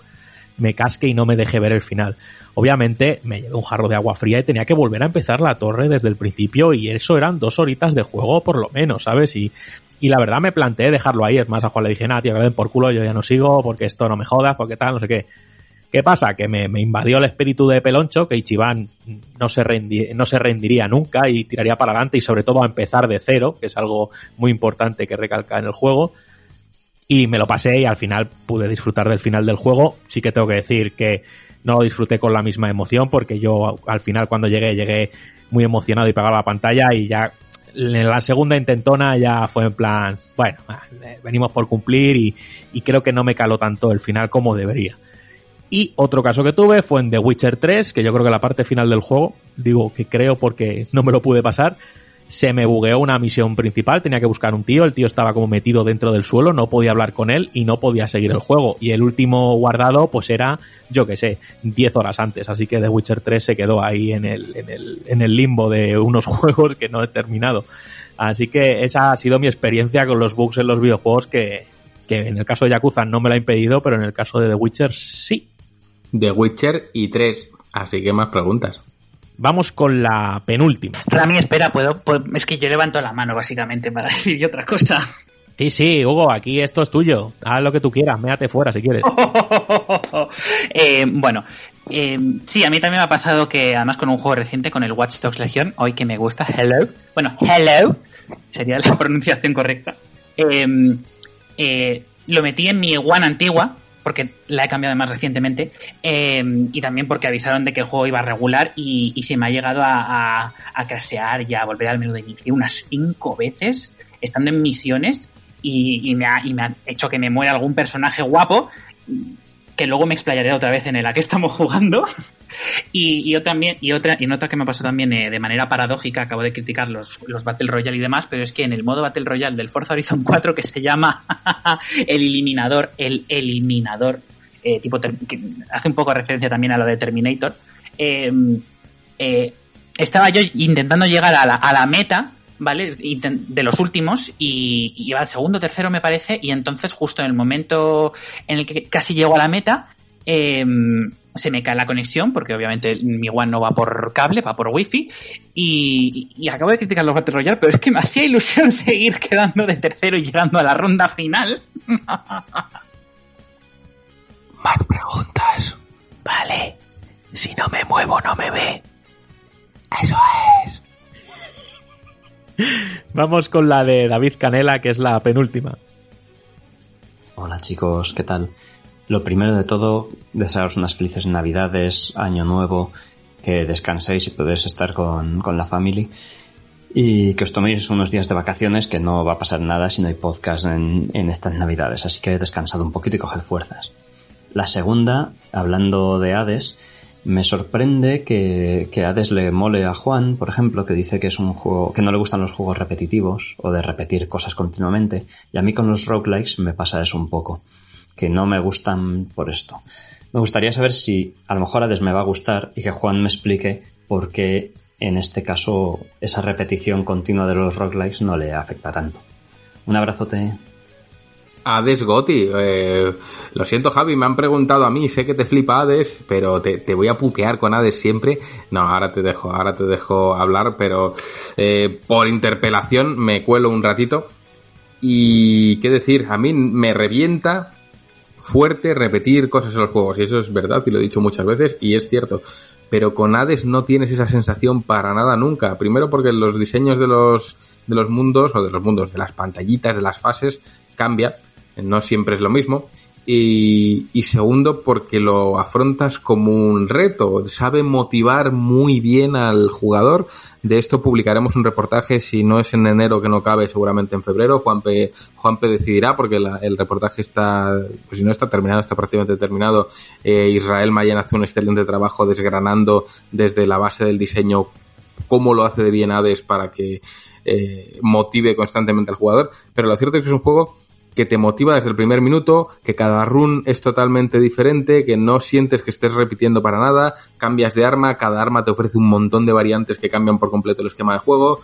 me 0.57 0.73
casque 0.73 1.07
y 1.07 1.13
no 1.13 1.25
me 1.25 1.35
deje 1.35 1.59
ver 1.59 1.73
el 1.73 1.81
final. 1.81 2.15
Obviamente 2.53 3.19
me 3.23 3.41
llevé 3.41 3.55
un 3.55 3.63
jarro 3.63 3.89
de 3.89 3.95
agua 3.95 4.15
fría 4.15 4.39
y 4.39 4.43
tenía 4.43 4.65
que 4.65 4.73
volver 4.73 5.03
a 5.03 5.07
empezar 5.07 5.41
la 5.41 5.55
torre 5.55 5.89
desde 5.89 6.07
el 6.07 6.15
principio 6.15 6.73
y 6.73 6.89
eso 6.89 7.17
eran 7.17 7.39
dos 7.39 7.59
horitas 7.59 7.93
de 7.93 8.03
juego 8.03 8.41
por 8.41 8.57
lo 8.57 8.69
menos, 8.69 9.03
¿sabes? 9.03 9.35
Y, 9.35 9.51
y 9.99 10.09
la 10.09 10.19
verdad 10.19 10.39
me 10.39 10.51
planteé 10.51 10.91
dejarlo 10.91 11.25
ahí, 11.25 11.37
es 11.37 11.49
más, 11.49 11.63
a 11.63 11.69
Juan 11.69 11.83
le 11.83 11.89
dije, 11.89 12.07
nada, 12.07 12.21
tío, 12.21 12.39
que 12.39 12.51
por 12.51 12.69
culo, 12.69 12.91
yo 12.91 13.03
ya 13.03 13.13
no 13.13 13.21
sigo 13.21 13.61
porque 13.63 13.85
esto 13.85 14.07
no 14.07 14.15
me 14.15 14.25
jodas, 14.25 14.55
porque 14.55 14.77
tal, 14.77 14.93
no 14.93 14.99
sé 14.99 15.07
qué. 15.07 15.25
¿Qué 15.91 16.03
pasa? 16.03 16.33
Que 16.35 16.47
me, 16.47 16.65
invadió 16.80 17.19
el 17.19 17.25
espíritu 17.25 17.67
de 17.67 17.81
Peloncho, 17.81 18.27
que 18.27 18.35
Ichiban 18.35 18.89
no 19.39 19.47
se, 19.47 19.64
no 20.14 20.25
se 20.25 20.39
rendiría 20.39 20.88
nunca 20.88 21.30
y 21.30 21.45
tiraría 21.45 21.77
para 21.77 21.93
adelante 21.93 22.17
y 22.17 22.22
sobre 22.22 22.43
todo 22.43 22.64
a 22.64 22.65
empezar 22.65 23.07
de 23.07 23.19
cero, 23.19 23.55
que 23.59 23.67
es 23.67 23.77
algo 23.77 24.09
muy 24.38 24.51
importante 24.51 25.07
que 25.07 25.15
recalca 25.15 25.57
en 25.57 25.65
el 25.65 25.72
juego. 25.72 26.11
Y 27.07 27.27
me 27.27 27.38
lo 27.38 27.47
pasé 27.47 27.80
y 27.80 27.85
al 27.85 27.95
final 27.95 28.30
pude 28.45 28.67
disfrutar 28.67 29.07
del 29.07 29.19
final 29.19 29.45
del 29.45 29.55
juego. 29.55 29.97
Sí 30.07 30.22
que 30.22 30.31
tengo 30.31 30.47
que 30.47 30.55
decir 30.55 30.93
que 30.93 31.23
no 31.64 31.75
lo 31.75 31.83
disfruté 31.83 32.19
con 32.19 32.33
la 32.33 32.41
misma 32.41 32.69
emoción 32.69 33.09
porque 33.09 33.39
yo 33.39 33.80
al 33.88 34.01
final 34.01 34.27
cuando 34.27 34.47
llegué 34.47 34.75
llegué 34.75 35.11
muy 35.51 35.64
emocionado 35.64 36.07
y 36.07 36.14
pegaba 36.14 36.38
la 36.38 36.43
pantalla 36.43 36.93
y 36.93 37.07
ya 37.07 37.31
en 37.73 38.07
la 38.07 38.22
segunda 38.22 38.57
intentona 38.57 39.17
ya 39.17 39.47
fue 39.47 39.65
en 39.65 39.73
plan, 39.73 40.17
bueno, 40.35 40.57
venimos 41.23 41.51
por 41.51 41.67
cumplir 41.67 42.35
y 42.73 42.81
creo 42.81 43.03
que 43.03 43.14
no 43.14 43.23
me 43.23 43.35
caló 43.35 43.57
tanto 43.57 43.91
el 43.91 43.99
final 43.99 44.30
como 44.30 44.55
debería. 44.55 44.97
Y 45.69 45.93
otro 45.95 46.21
caso 46.21 46.43
que 46.43 46.53
tuve 46.53 46.81
fue 46.81 47.01
en 47.01 47.09
The 47.09 47.17
Witcher 47.17 47.57
3, 47.57 47.91
que 47.93 48.03
yo 48.03 48.13
creo 48.13 48.23
que 48.23 48.31
la 48.31 48.39
parte 48.39 48.63
final 48.63 48.89
del 48.89 48.99
juego, 48.99 49.33
digo 49.57 49.91
que 49.93 50.05
creo 50.05 50.35
porque 50.35 50.85
no 50.93 51.03
me 51.03 51.11
lo 51.11 51.21
pude 51.21 51.41
pasar, 51.41 51.75
se 52.27 52.53
me 52.53 52.65
bugueó 52.65 52.99
una 52.99 53.19
misión 53.19 53.55
principal, 53.55 54.01
tenía 54.01 54.19
que 54.19 54.25
buscar 54.25 54.55
un 54.55 54.63
tío, 54.63 54.83
el 54.83 54.93
tío 54.93 55.05
estaba 55.05 55.33
como 55.33 55.47
metido 55.47 55.83
dentro 55.83 56.11
del 56.11 56.23
suelo, 56.23 56.53
no 56.53 56.67
podía 56.67 56.91
hablar 56.91 57.13
con 57.13 57.29
él 57.29 57.49
y 57.53 57.65
no 57.65 57.79
podía 57.79 58.07
seguir 58.07 58.31
el 58.31 58.39
juego. 58.39 58.77
Y 58.79 58.91
el 58.91 59.03
último 59.03 59.55
guardado, 59.57 60.07
pues 60.07 60.29
era, 60.29 60.59
yo 60.89 61.05
que 61.05 61.17
sé, 61.17 61.37
10 61.63 61.95
horas 61.95 62.19
antes, 62.19 62.49
así 62.49 62.65
que 62.67 62.79
The 62.79 62.89
Witcher 62.89 63.21
3 63.21 63.43
se 63.43 63.55
quedó 63.55 63.83
ahí 63.83 64.11
en 64.11 64.25
el, 64.25 64.55
en 64.55 64.69
el, 64.69 65.01
en 65.05 65.21
el 65.21 65.35
limbo 65.35 65.69
de 65.69 65.97
unos 65.97 66.25
juegos 66.25 66.75
que 66.75 66.89
no 66.89 67.03
he 67.03 67.07
terminado. 67.07 67.65
Así 68.17 68.47
que 68.47 68.83
esa 68.85 69.11
ha 69.11 69.17
sido 69.17 69.39
mi 69.39 69.47
experiencia 69.47 70.05
con 70.05 70.19
los 70.19 70.35
bugs 70.35 70.57
en 70.57 70.67
los 70.67 70.79
videojuegos 70.79 71.27
que, 71.27 71.67
que 72.07 72.27
en 72.27 72.37
el 72.37 72.45
caso 72.45 72.65
de 72.65 72.71
Yakuza 72.71 73.05
no 73.05 73.19
me 73.19 73.29
la 73.29 73.35
ha 73.35 73.37
impedido, 73.37 73.81
pero 73.81 73.97
en 73.97 74.03
el 74.03 74.13
caso 74.13 74.39
de 74.39 74.47
The 74.47 74.55
Witcher 74.55 74.93
sí. 74.93 75.47
The 76.19 76.31
Witcher 76.31 76.89
y 76.93 77.09
3, 77.09 77.49
así 77.73 78.03
que 78.03 78.13
más 78.13 78.27
preguntas. 78.29 78.81
Vamos 79.37 79.71
con 79.71 80.01
la 80.01 80.41
penúltima. 80.45 80.99
Para 81.09 81.25
mí, 81.25 81.37
espera, 81.37 81.71
puedo, 81.71 82.01
Es 82.33 82.45
que 82.45 82.57
yo 82.57 82.69
levanto 82.69 83.01
la 83.01 83.11
mano, 83.11 83.35
básicamente, 83.35 83.91
para 83.91 84.07
decir 84.13 84.45
otra 84.45 84.63
cosa. 84.63 84.99
Sí, 85.57 85.69
sí, 85.69 86.05
Hugo, 86.05 86.31
aquí 86.31 86.61
esto 86.61 86.81
es 86.81 86.89
tuyo. 86.89 87.31
Haz 87.43 87.61
lo 87.61 87.71
que 87.71 87.79
tú 87.79 87.89
quieras, 87.89 88.19
méate 88.19 88.49
fuera 88.49 88.71
si 88.71 88.81
quieres. 88.81 89.03
Eh, 90.69 91.05
bueno, 91.07 91.43
eh, 91.89 92.17
sí, 92.45 92.63
a 92.63 92.69
mí 92.69 92.79
también 92.79 93.01
me 93.01 93.05
ha 93.05 93.09
pasado 93.09 93.47
que, 93.47 93.75
además, 93.75 93.97
con 93.97 94.09
un 94.09 94.17
juego 94.17 94.35
reciente, 94.35 94.71
con 94.71 94.83
el 94.83 94.91
Watch 94.91 95.19
Dogs 95.21 95.39
Legion, 95.39 95.73
hoy 95.77 95.93
que 95.93 96.05
me 96.05 96.15
gusta, 96.15 96.45
Hello. 96.45 96.87
Bueno, 97.13 97.37
Hello 97.39 97.95
sería 98.49 98.77
la 98.77 98.97
pronunciación 98.97 99.53
correcta. 99.53 99.95
Eh, 100.37 100.97
eh, 101.57 102.03
lo 102.27 102.41
metí 102.41 102.67
en 102.67 102.79
mi 102.79 102.97
One 102.97 103.25
antigua, 103.25 103.75
porque 104.06 104.35
la 104.50 104.66
he 104.66 104.67
cambiado 104.67 104.95
más 104.95 105.09
recientemente, 105.09 105.72
eh, 106.03 106.43
y 106.72 106.80
también 106.80 107.08
porque 107.08 107.25
avisaron 107.25 107.66
de 107.66 107.74
que 107.74 107.80
el 107.80 107.88
juego 107.88 108.06
iba 108.06 108.19
a 108.19 108.22
regular 108.22 108.72
y, 108.75 109.19
se 109.24 109.35
me 109.35 109.48
ha 109.48 109.50
llegado 109.50 109.82
a, 109.82 110.43
a, 110.43 110.53
a 110.75 110.85
crashear 110.85 111.50
y 111.50 111.56
a 111.56 111.66
volver 111.66 111.88
al 111.88 111.98
menú 111.98 112.14
de 112.14 112.19
inicio 112.19 112.53
unas 112.53 112.85
cinco 112.88 113.35
veces, 113.35 113.98
estando 114.22 114.51
en 114.51 114.61
misiones, 114.61 115.27
y 115.64 116.14
me 116.14 116.27
ha, 116.27 116.42
y 116.45 116.53
me 116.53 116.61
ha 116.61 116.75
hecho 116.85 117.09
que 117.09 117.17
me 117.17 117.32
muera 117.32 117.53
algún 117.53 117.74
personaje 117.74 118.22
guapo, 118.22 118.69
que 119.75 119.87
luego 119.87 120.05
me 120.05 120.13
explayaré 120.13 120.53
otra 120.53 120.71
vez 120.71 120.87
en 120.87 120.95
el 120.95 121.05
a 121.05 121.13
que 121.13 121.19
estamos 121.19 121.51
jugando. 121.51 122.05
Y, 122.91 123.29
y 123.29 123.33
yo 123.33 123.43
también, 123.43 123.77
y 123.81 123.91
otra, 123.91 124.15
y 124.19 124.27
nota 124.27 124.47
que 124.47 124.55
me 124.55 124.65
pasó 124.65 124.83
también 124.83 125.11
eh, 125.11 125.29
de 125.29 125.39
manera 125.39 125.67
paradójica, 125.67 126.21
acabo 126.21 126.41
de 126.41 126.53
criticar 126.53 126.87
los, 126.87 127.19
los 127.27 127.43
Battle 127.43 127.67
Royale 127.69 127.97
y 127.97 127.99
demás, 127.99 128.27
pero 128.27 128.43
es 128.43 128.53
que 128.53 128.63
en 128.63 128.71
el 128.71 128.83
modo 128.83 129.01
Battle 129.01 129.25
Royale 129.25 129.57
del 129.57 129.69
Forza 129.69 129.93
Horizon 129.93 130.23
4 130.23 130.55
que 130.55 130.63
se 130.63 130.81
llama 130.81 131.25
el 132.07 132.21
eliminador, 132.21 132.91
el 132.97 133.25
eliminador, 133.27 134.21
eh, 134.63 134.79
tipo 134.79 134.99
que 134.99 135.39
hace 135.69 135.89
un 135.89 135.95
poco 135.95 136.13
referencia 136.13 136.49
también 136.49 136.71
a 136.71 136.77
lo 136.77 136.85
de 136.85 136.95
Terminator, 136.97 137.55
eh, 137.97 138.31
estaba 139.97 140.29
yo 140.29 140.41
intentando 140.53 141.05
llegar 141.05 141.35
a 141.35 141.45
la, 141.45 141.55
a 141.55 141.73
la 141.73 141.85
meta, 141.85 142.31
¿vale? 142.59 142.95
De 142.95 143.64
los 143.64 143.80
últimos 143.80 144.32
y 144.40 144.93
y 144.95 145.09
iba 145.09 145.19
al 145.19 145.27
segundo, 145.27 145.59
tercero 145.59 145.90
me 145.90 146.01
parece, 146.01 146.40
y 146.42 146.51
entonces 146.51 146.93
justo 146.93 147.22
en 147.22 147.27
el 147.27 147.34
momento 147.34 148.14
en 148.48 148.59
el 148.59 148.66
que 148.66 148.84
casi 148.84 149.14
llego 149.14 149.35
a 149.35 149.40
la 149.40 149.48
meta, 149.48 149.90
em, 150.25 151.11
se 151.34 151.51
me 151.51 151.61
cae 151.61 151.75
la 151.75 151.85
conexión, 151.85 152.32
porque 152.32 152.53
obviamente 152.53 152.95
mi 153.01 153.27
One 153.30 153.51
no 153.51 153.59
va 153.59 153.72
por 153.72 154.14
cable, 154.14 154.42
va 154.42 154.56
por 154.56 154.69
wifi, 154.69 155.09
y, 155.53 156.30
y 156.35 156.50
acabo 156.50 156.72
de 156.72 156.77
criticar 156.77 157.03
los 157.03 157.14
Battle 157.14 157.35
Royale, 157.35 157.58
pero 157.58 157.72
es 157.74 157.80
que 157.80 157.92
me 157.92 158.00
hacía 158.00 158.24
ilusión 158.24 158.72
seguir 158.72 159.19
quedando 159.19 159.66
de 159.66 159.75
tercero 159.75 160.17
y 160.17 160.24
llegando 160.24 160.58
a 160.59 160.64
la 160.64 160.74
ronda 160.74 161.09
final. 161.09 161.61
Más 164.64 164.84
preguntas. 164.88 165.77
Vale. 166.24 166.75
Si 167.34 167.53
no 167.53 167.67
me 167.67 167.84
muevo, 167.84 168.19
no 168.22 168.34
me 168.35 168.50
ve. 168.50 168.82
Eso 170.01 170.16
es. 170.66 170.82
Vamos 173.14 173.50
con 173.50 173.69
la 173.69 173.84
de 173.84 174.08
David 174.08 174.34
Canela, 174.38 174.82
que 174.82 174.90
es 174.90 174.98
la 174.98 175.19
penúltima. 175.19 175.77
Hola 177.35 177.59
chicos, 177.59 178.14
¿qué 178.14 178.24
tal? 178.24 178.50
Lo 179.08 179.24
primero 179.24 179.56
de 179.56 179.64
todo, 179.64 180.09
desearos 180.34 180.77
unas 180.77 180.95
felices 180.95 181.25
navidades, 181.25 182.14
año 182.16 182.45
nuevo, 182.45 182.92
que 183.43 183.66
descanséis 183.66 184.27
y 184.27 184.32
podéis 184.32 184.66
estar 184.66 184.93
con, 184.93 185.42
con 185.42 185.58
la 185.58 185.66
family 185.66 186.09
y 186.93 187.34
que 187.34 187.43
os 187.43 187.51
toméis 187.51 187.90
unos 187.90 188.09
días 188.09 188.30
de 188.30 188.35
vacaciones 188.35 188.88
que 188.88 189.01
no 189.01 189.25
va 189.25 189.34
a 189.34 189.38
pasar 189.38 189.59
nada 189.59 189.90
si 189.90 190.01
no 190.01 190.08
hay 190.08 190.14
podcast 190.14 190.66
en, 190.66 191.11
en 191.14 191.30
estas 191.30 191.53
navidades, 191.53 192.06
así 192.06 192.22
que 192.22 192.40
descansad 192.40 192.82
un 192.82 192.93
poquito 192.93 193.17
y 193.17 193.19
coged 193.19 193.42
fuerzas. 193.42 193.92
La 194.53 194.66
segunda, 194.66 195.34
hablando 195.51 196.19
de 196.19 196.34
Hades, 196.34 196.77
me 197.25 197.43
sorprende 197.43 198.23
que, 198.23 198.87
que 198.91 199.03
Hades 199.03 199.31
le 199.31 199.51
mole 199.51 199.83
a 199.83 199.93
Juan, 199.93 200.37
por 200.37 200.47
ejemplo, 200.47 200.85
que 200.85 200.93
dice 200.93 201.19
que 201.19 201.27
es 201.27 201.39
un 201.39 201.53
juego, 201.53 201.91
que 201.91 202.01
no 202.01 202.11
le 202.11 202.17
gustan 202.17 202.41
los 202.41 202.51
juegos 202.51 202.77
repetitivos 202.77 203.55
o 203.57 203.71
de 203.71 203.81
repetir 203.81 204.29
cosas 204.29 204.55
continuamente, 204.55 205.25
y 205.51 205.57
a 205.57 205.61
mí 205.61 205.73
con 205.73 205.87
los 205.87 206.05
roguelikes 206.05 206.59
me 206.59 206.73
pasa 206.73 207.01
eso 207.01 207.17
un 207.17 207.29
poco, 207.29 207.61
que 208.15 208.29
no 208.29 208.45
me 208.45 208.59
gustan 208.59 209.25
por 209.25 209.49
esto. 209.49 209.81
Me 210.33 210.39
gustaría 210.39 210.71
saber 210.71 210.91
si 210.91 211.35
a 211.47 211.55
lo 211.55 211.61
mejor 211.61 211.83
Hades 211.83 212.01
me 212.01 212.13
va 212.13 212.21
a 212.21 212.25
gustar 212.25 212.71
y 212.75 212.83
que 212.83 212.91
Juan 212.91 213.21
me 213.21 213.27
explique 213.27 213.83
por 214.07 214.31
qué 214.31 214.73
en 214.99 215.17
este 215.17 215.43
caso 215.43 215.99
esa 216.21 216.41
repetición 216.41 217.03
continua 217.03 217.47
de 217.47 217.55
los 217.55 217.75
roguelikes 217.75 218.23
no 218.23 218.37
le 218.37 218.53
afecta 218.53 218.91
tanto. 218.91 219.19
Un 219.87 219.95
abrazote. 219.95 220.53
Hades 221.65 222.03
Goti. 222.03 222.47
Eh, 222.55 223.13
lo 223.53 223.65
siento, 223.65 223.89
Javi, 223.89 224.15
me 224.15 224.25
han 224.25 224.35
preguntado 224.35 224.85
a 224.85 224.91
mí, 224.91 225.09
sé 225.09 225.25
que 225.25 225.33
te 225.33 225.45
flipa 225.45 225.81
Hades, 225.81 226.21
pero 226.27 226.61
te, 226.61 226.93
voy 226.93 227.07
a 227.07 227.17
putear 227.17 227.59
con 227.59 227.73
Hades 227.73 227.99
siempre. 227.99 228.39
No, 228.71 228.81
ahora 228.81 229.11
te 229.11 229.21
dejo, 229.21 229.51
ahora 229.51 229.73
te 229.73 229.83
dejo 229.83 230.35
hablar, 230.35 230.75
pero 230.77 231.13
eh, 231.57 231.99
por 232.07 232.27
interpelación 232.27 233.19
me 233.19 233.43
cuelo 233.43 233.69
un 233.69 233.83
ratito. 233.83 234.27
Y 235.01 235.77
qué 235.77 235.89
decir, 235.89 236.27
a 236.29 236.37
mí 236.37 236.53
me 236.53 236.93
revienta 236.93 237.71
fuerte 238.41 238.93
repetir 238.93 239.49
cosas 239.49 239.73
en 239.73 239.81
los 239.81 239.89
juegos, 239.89 240.19
y 240.19 240.23
eso 240.23 240.39
es 240.39 240.53
verdad, 240.53 240.83
y 240.85 240.91
lo 240.91 240.99
he 240.99 241.01
dicho 241.01 241.19
muchas 241.19 241.45
veces, 241.45 241.77
y 241.81 241.95
es 241.95 242.07
cierto. 242.07 242.41
Pero 242.89 243.15
con 243.15 243.35
Hades 243.35 243.65
no 243.65 243.83
tienes 243.83 244.11
esa 244.11 244.27
sensación 244.27 244.83
para 244.83 245.13
nada 245.15 245.35
nunca. 245.35 245.77
Primero 245.79 246.09
porque 246.11 246.31
los 246.31 246.59
diseños 246.59 246.99
de 246.99 247.07
los, 247.07 247.57
de 247.87 247.95
los 247.95 248.09
mundos, 248.09 248.51
o 248.53 248.63
de 248.63 248.69
los 248.69 248.83
mundos, 248.83 249.11
de 249.11 249.17
las 249.17 249.31
pantallitas, 249.31 249.95
de 249.95 250.03
las 250.03 250.19
fases, 250.19 250.61
cambia. 250.95 251.35
No 251.77 252.01
siempre 252.01 252.35
es 252.35 252.41
lo 252.41 252.49
mismo. 252.49 252.87
Y, 253.27 254.05
y 254.13 254.23
segundo, 254.23 254.81
porque 254.81 255.19
lo 255.19 255.57
afrontas 255.57 256.19
como 256.19 256.51
un 256.53 256.87
reto. 256.87 257.47
Sabe 257.47 257.81
motivar 257.81 258.51
muy 258.51 258.99
bien 258.99 259.35
al 259.35 259.69
jugador. 259.69 260.27
De 260.61 260.77
esto 260.77 261.01
publicaremos 261.01 261.55
un 261.55 261.63
reportaje, 261.63 262.19
si 262.19 262.43
no 262.43 262.59
es 262.59 262.73
en 262.75 262.85
enero 262.85 263.21
que 263.21 263.29
no 263.29 263.41
cabe, 263.41 263.67
seguramente 263.67 264.15
en 264.15 264.21
febrero. 264.21 264.59
Juanpe, 264.59 265.11
Juanpe 265.35 265.67
decidirá, 265.67 266.15
porque 266.15 266.37
el 266.37 266.77
reportaje 266.77 267.21
está, 267.21 267.71
pues 268.07 268.19
si 268.19 268.23
no 268.23 268.31
está 268.31 268.47
terminado, 268.47 268.81
está 268.81 268.95
prácticamente 268.95 269.37
terminado. 269.37 269.89
Eh, 270.23 270.49
Israel 270.49 270.91
Mayen 270.91 271.17
hace 271.17 271.35
un 271.35 271.43
excelente 271.43 271.83
trabajo 271.83 272.27
desgranando 272.27 273.05
desde 273.31 273.65
la 273.65 273.79
base 273.79 274.05
del 274.05 274.19
diseño 274.19 274.67
cómo 275.27 275.53
lo 275.53 275.65
hace 275.65 275.83
de 275.83 275.91
bien 275.91 276.11
Hades 276.11 276.41
para 276.43 276.71
que 276.71 277.01
eh, 277.43 277.99
motive 278.01 278.55
constantemente 278.55 279.11
al 279.11 279.17
jugador. 279.17 279.49
Pero 279.73 279.87
lo 279.87 279.95
cierto 279.95 280.17
es 280.17 280.23
que 280.23 280.29
es 280.29 280.33
un 280.33 280.39
juego 280.39 280.75
que 281.15 281.25
te 281.25 281.37
motiva 281.37 281.75
desde 281.75 281.89
el 281.89 281.95
primer 281.95 282.21
minuto, 282.21 282.69
que 282.83 282.93
cada 282.93 283.25
run 283.25 283.63
es 283.65 283.81
totalmente 283.81 284.39
diferente, 284.39 285.05
que 285.05 285.17
no 285.17 285.39
sientes 285.39 285.81
que 285.81 285.89
estés 285.89 286.13
repitiendo 286.13 286.61
para 286.61 286.79
nada, 286.79 287.15
cambias 287.37 287.73
de 287.73 287.85
arma, 287.85 288.17
cada 288.17 288.41
arma 288.41 288.65
te 288.65 288.71
ofrece 288.71 288.97
un 288.97 289.07
montón 289.07 289.45
de 289.45 289.53
variantes 289.53 289.97
que 289.97 290.09
cambian 290.09 290.37
por 290.37 290.51
completo 290.51 290.81
el 290.81 290.87
esquema 290.87 291.13
de 291.13 291.19
juego. 291.19 291.61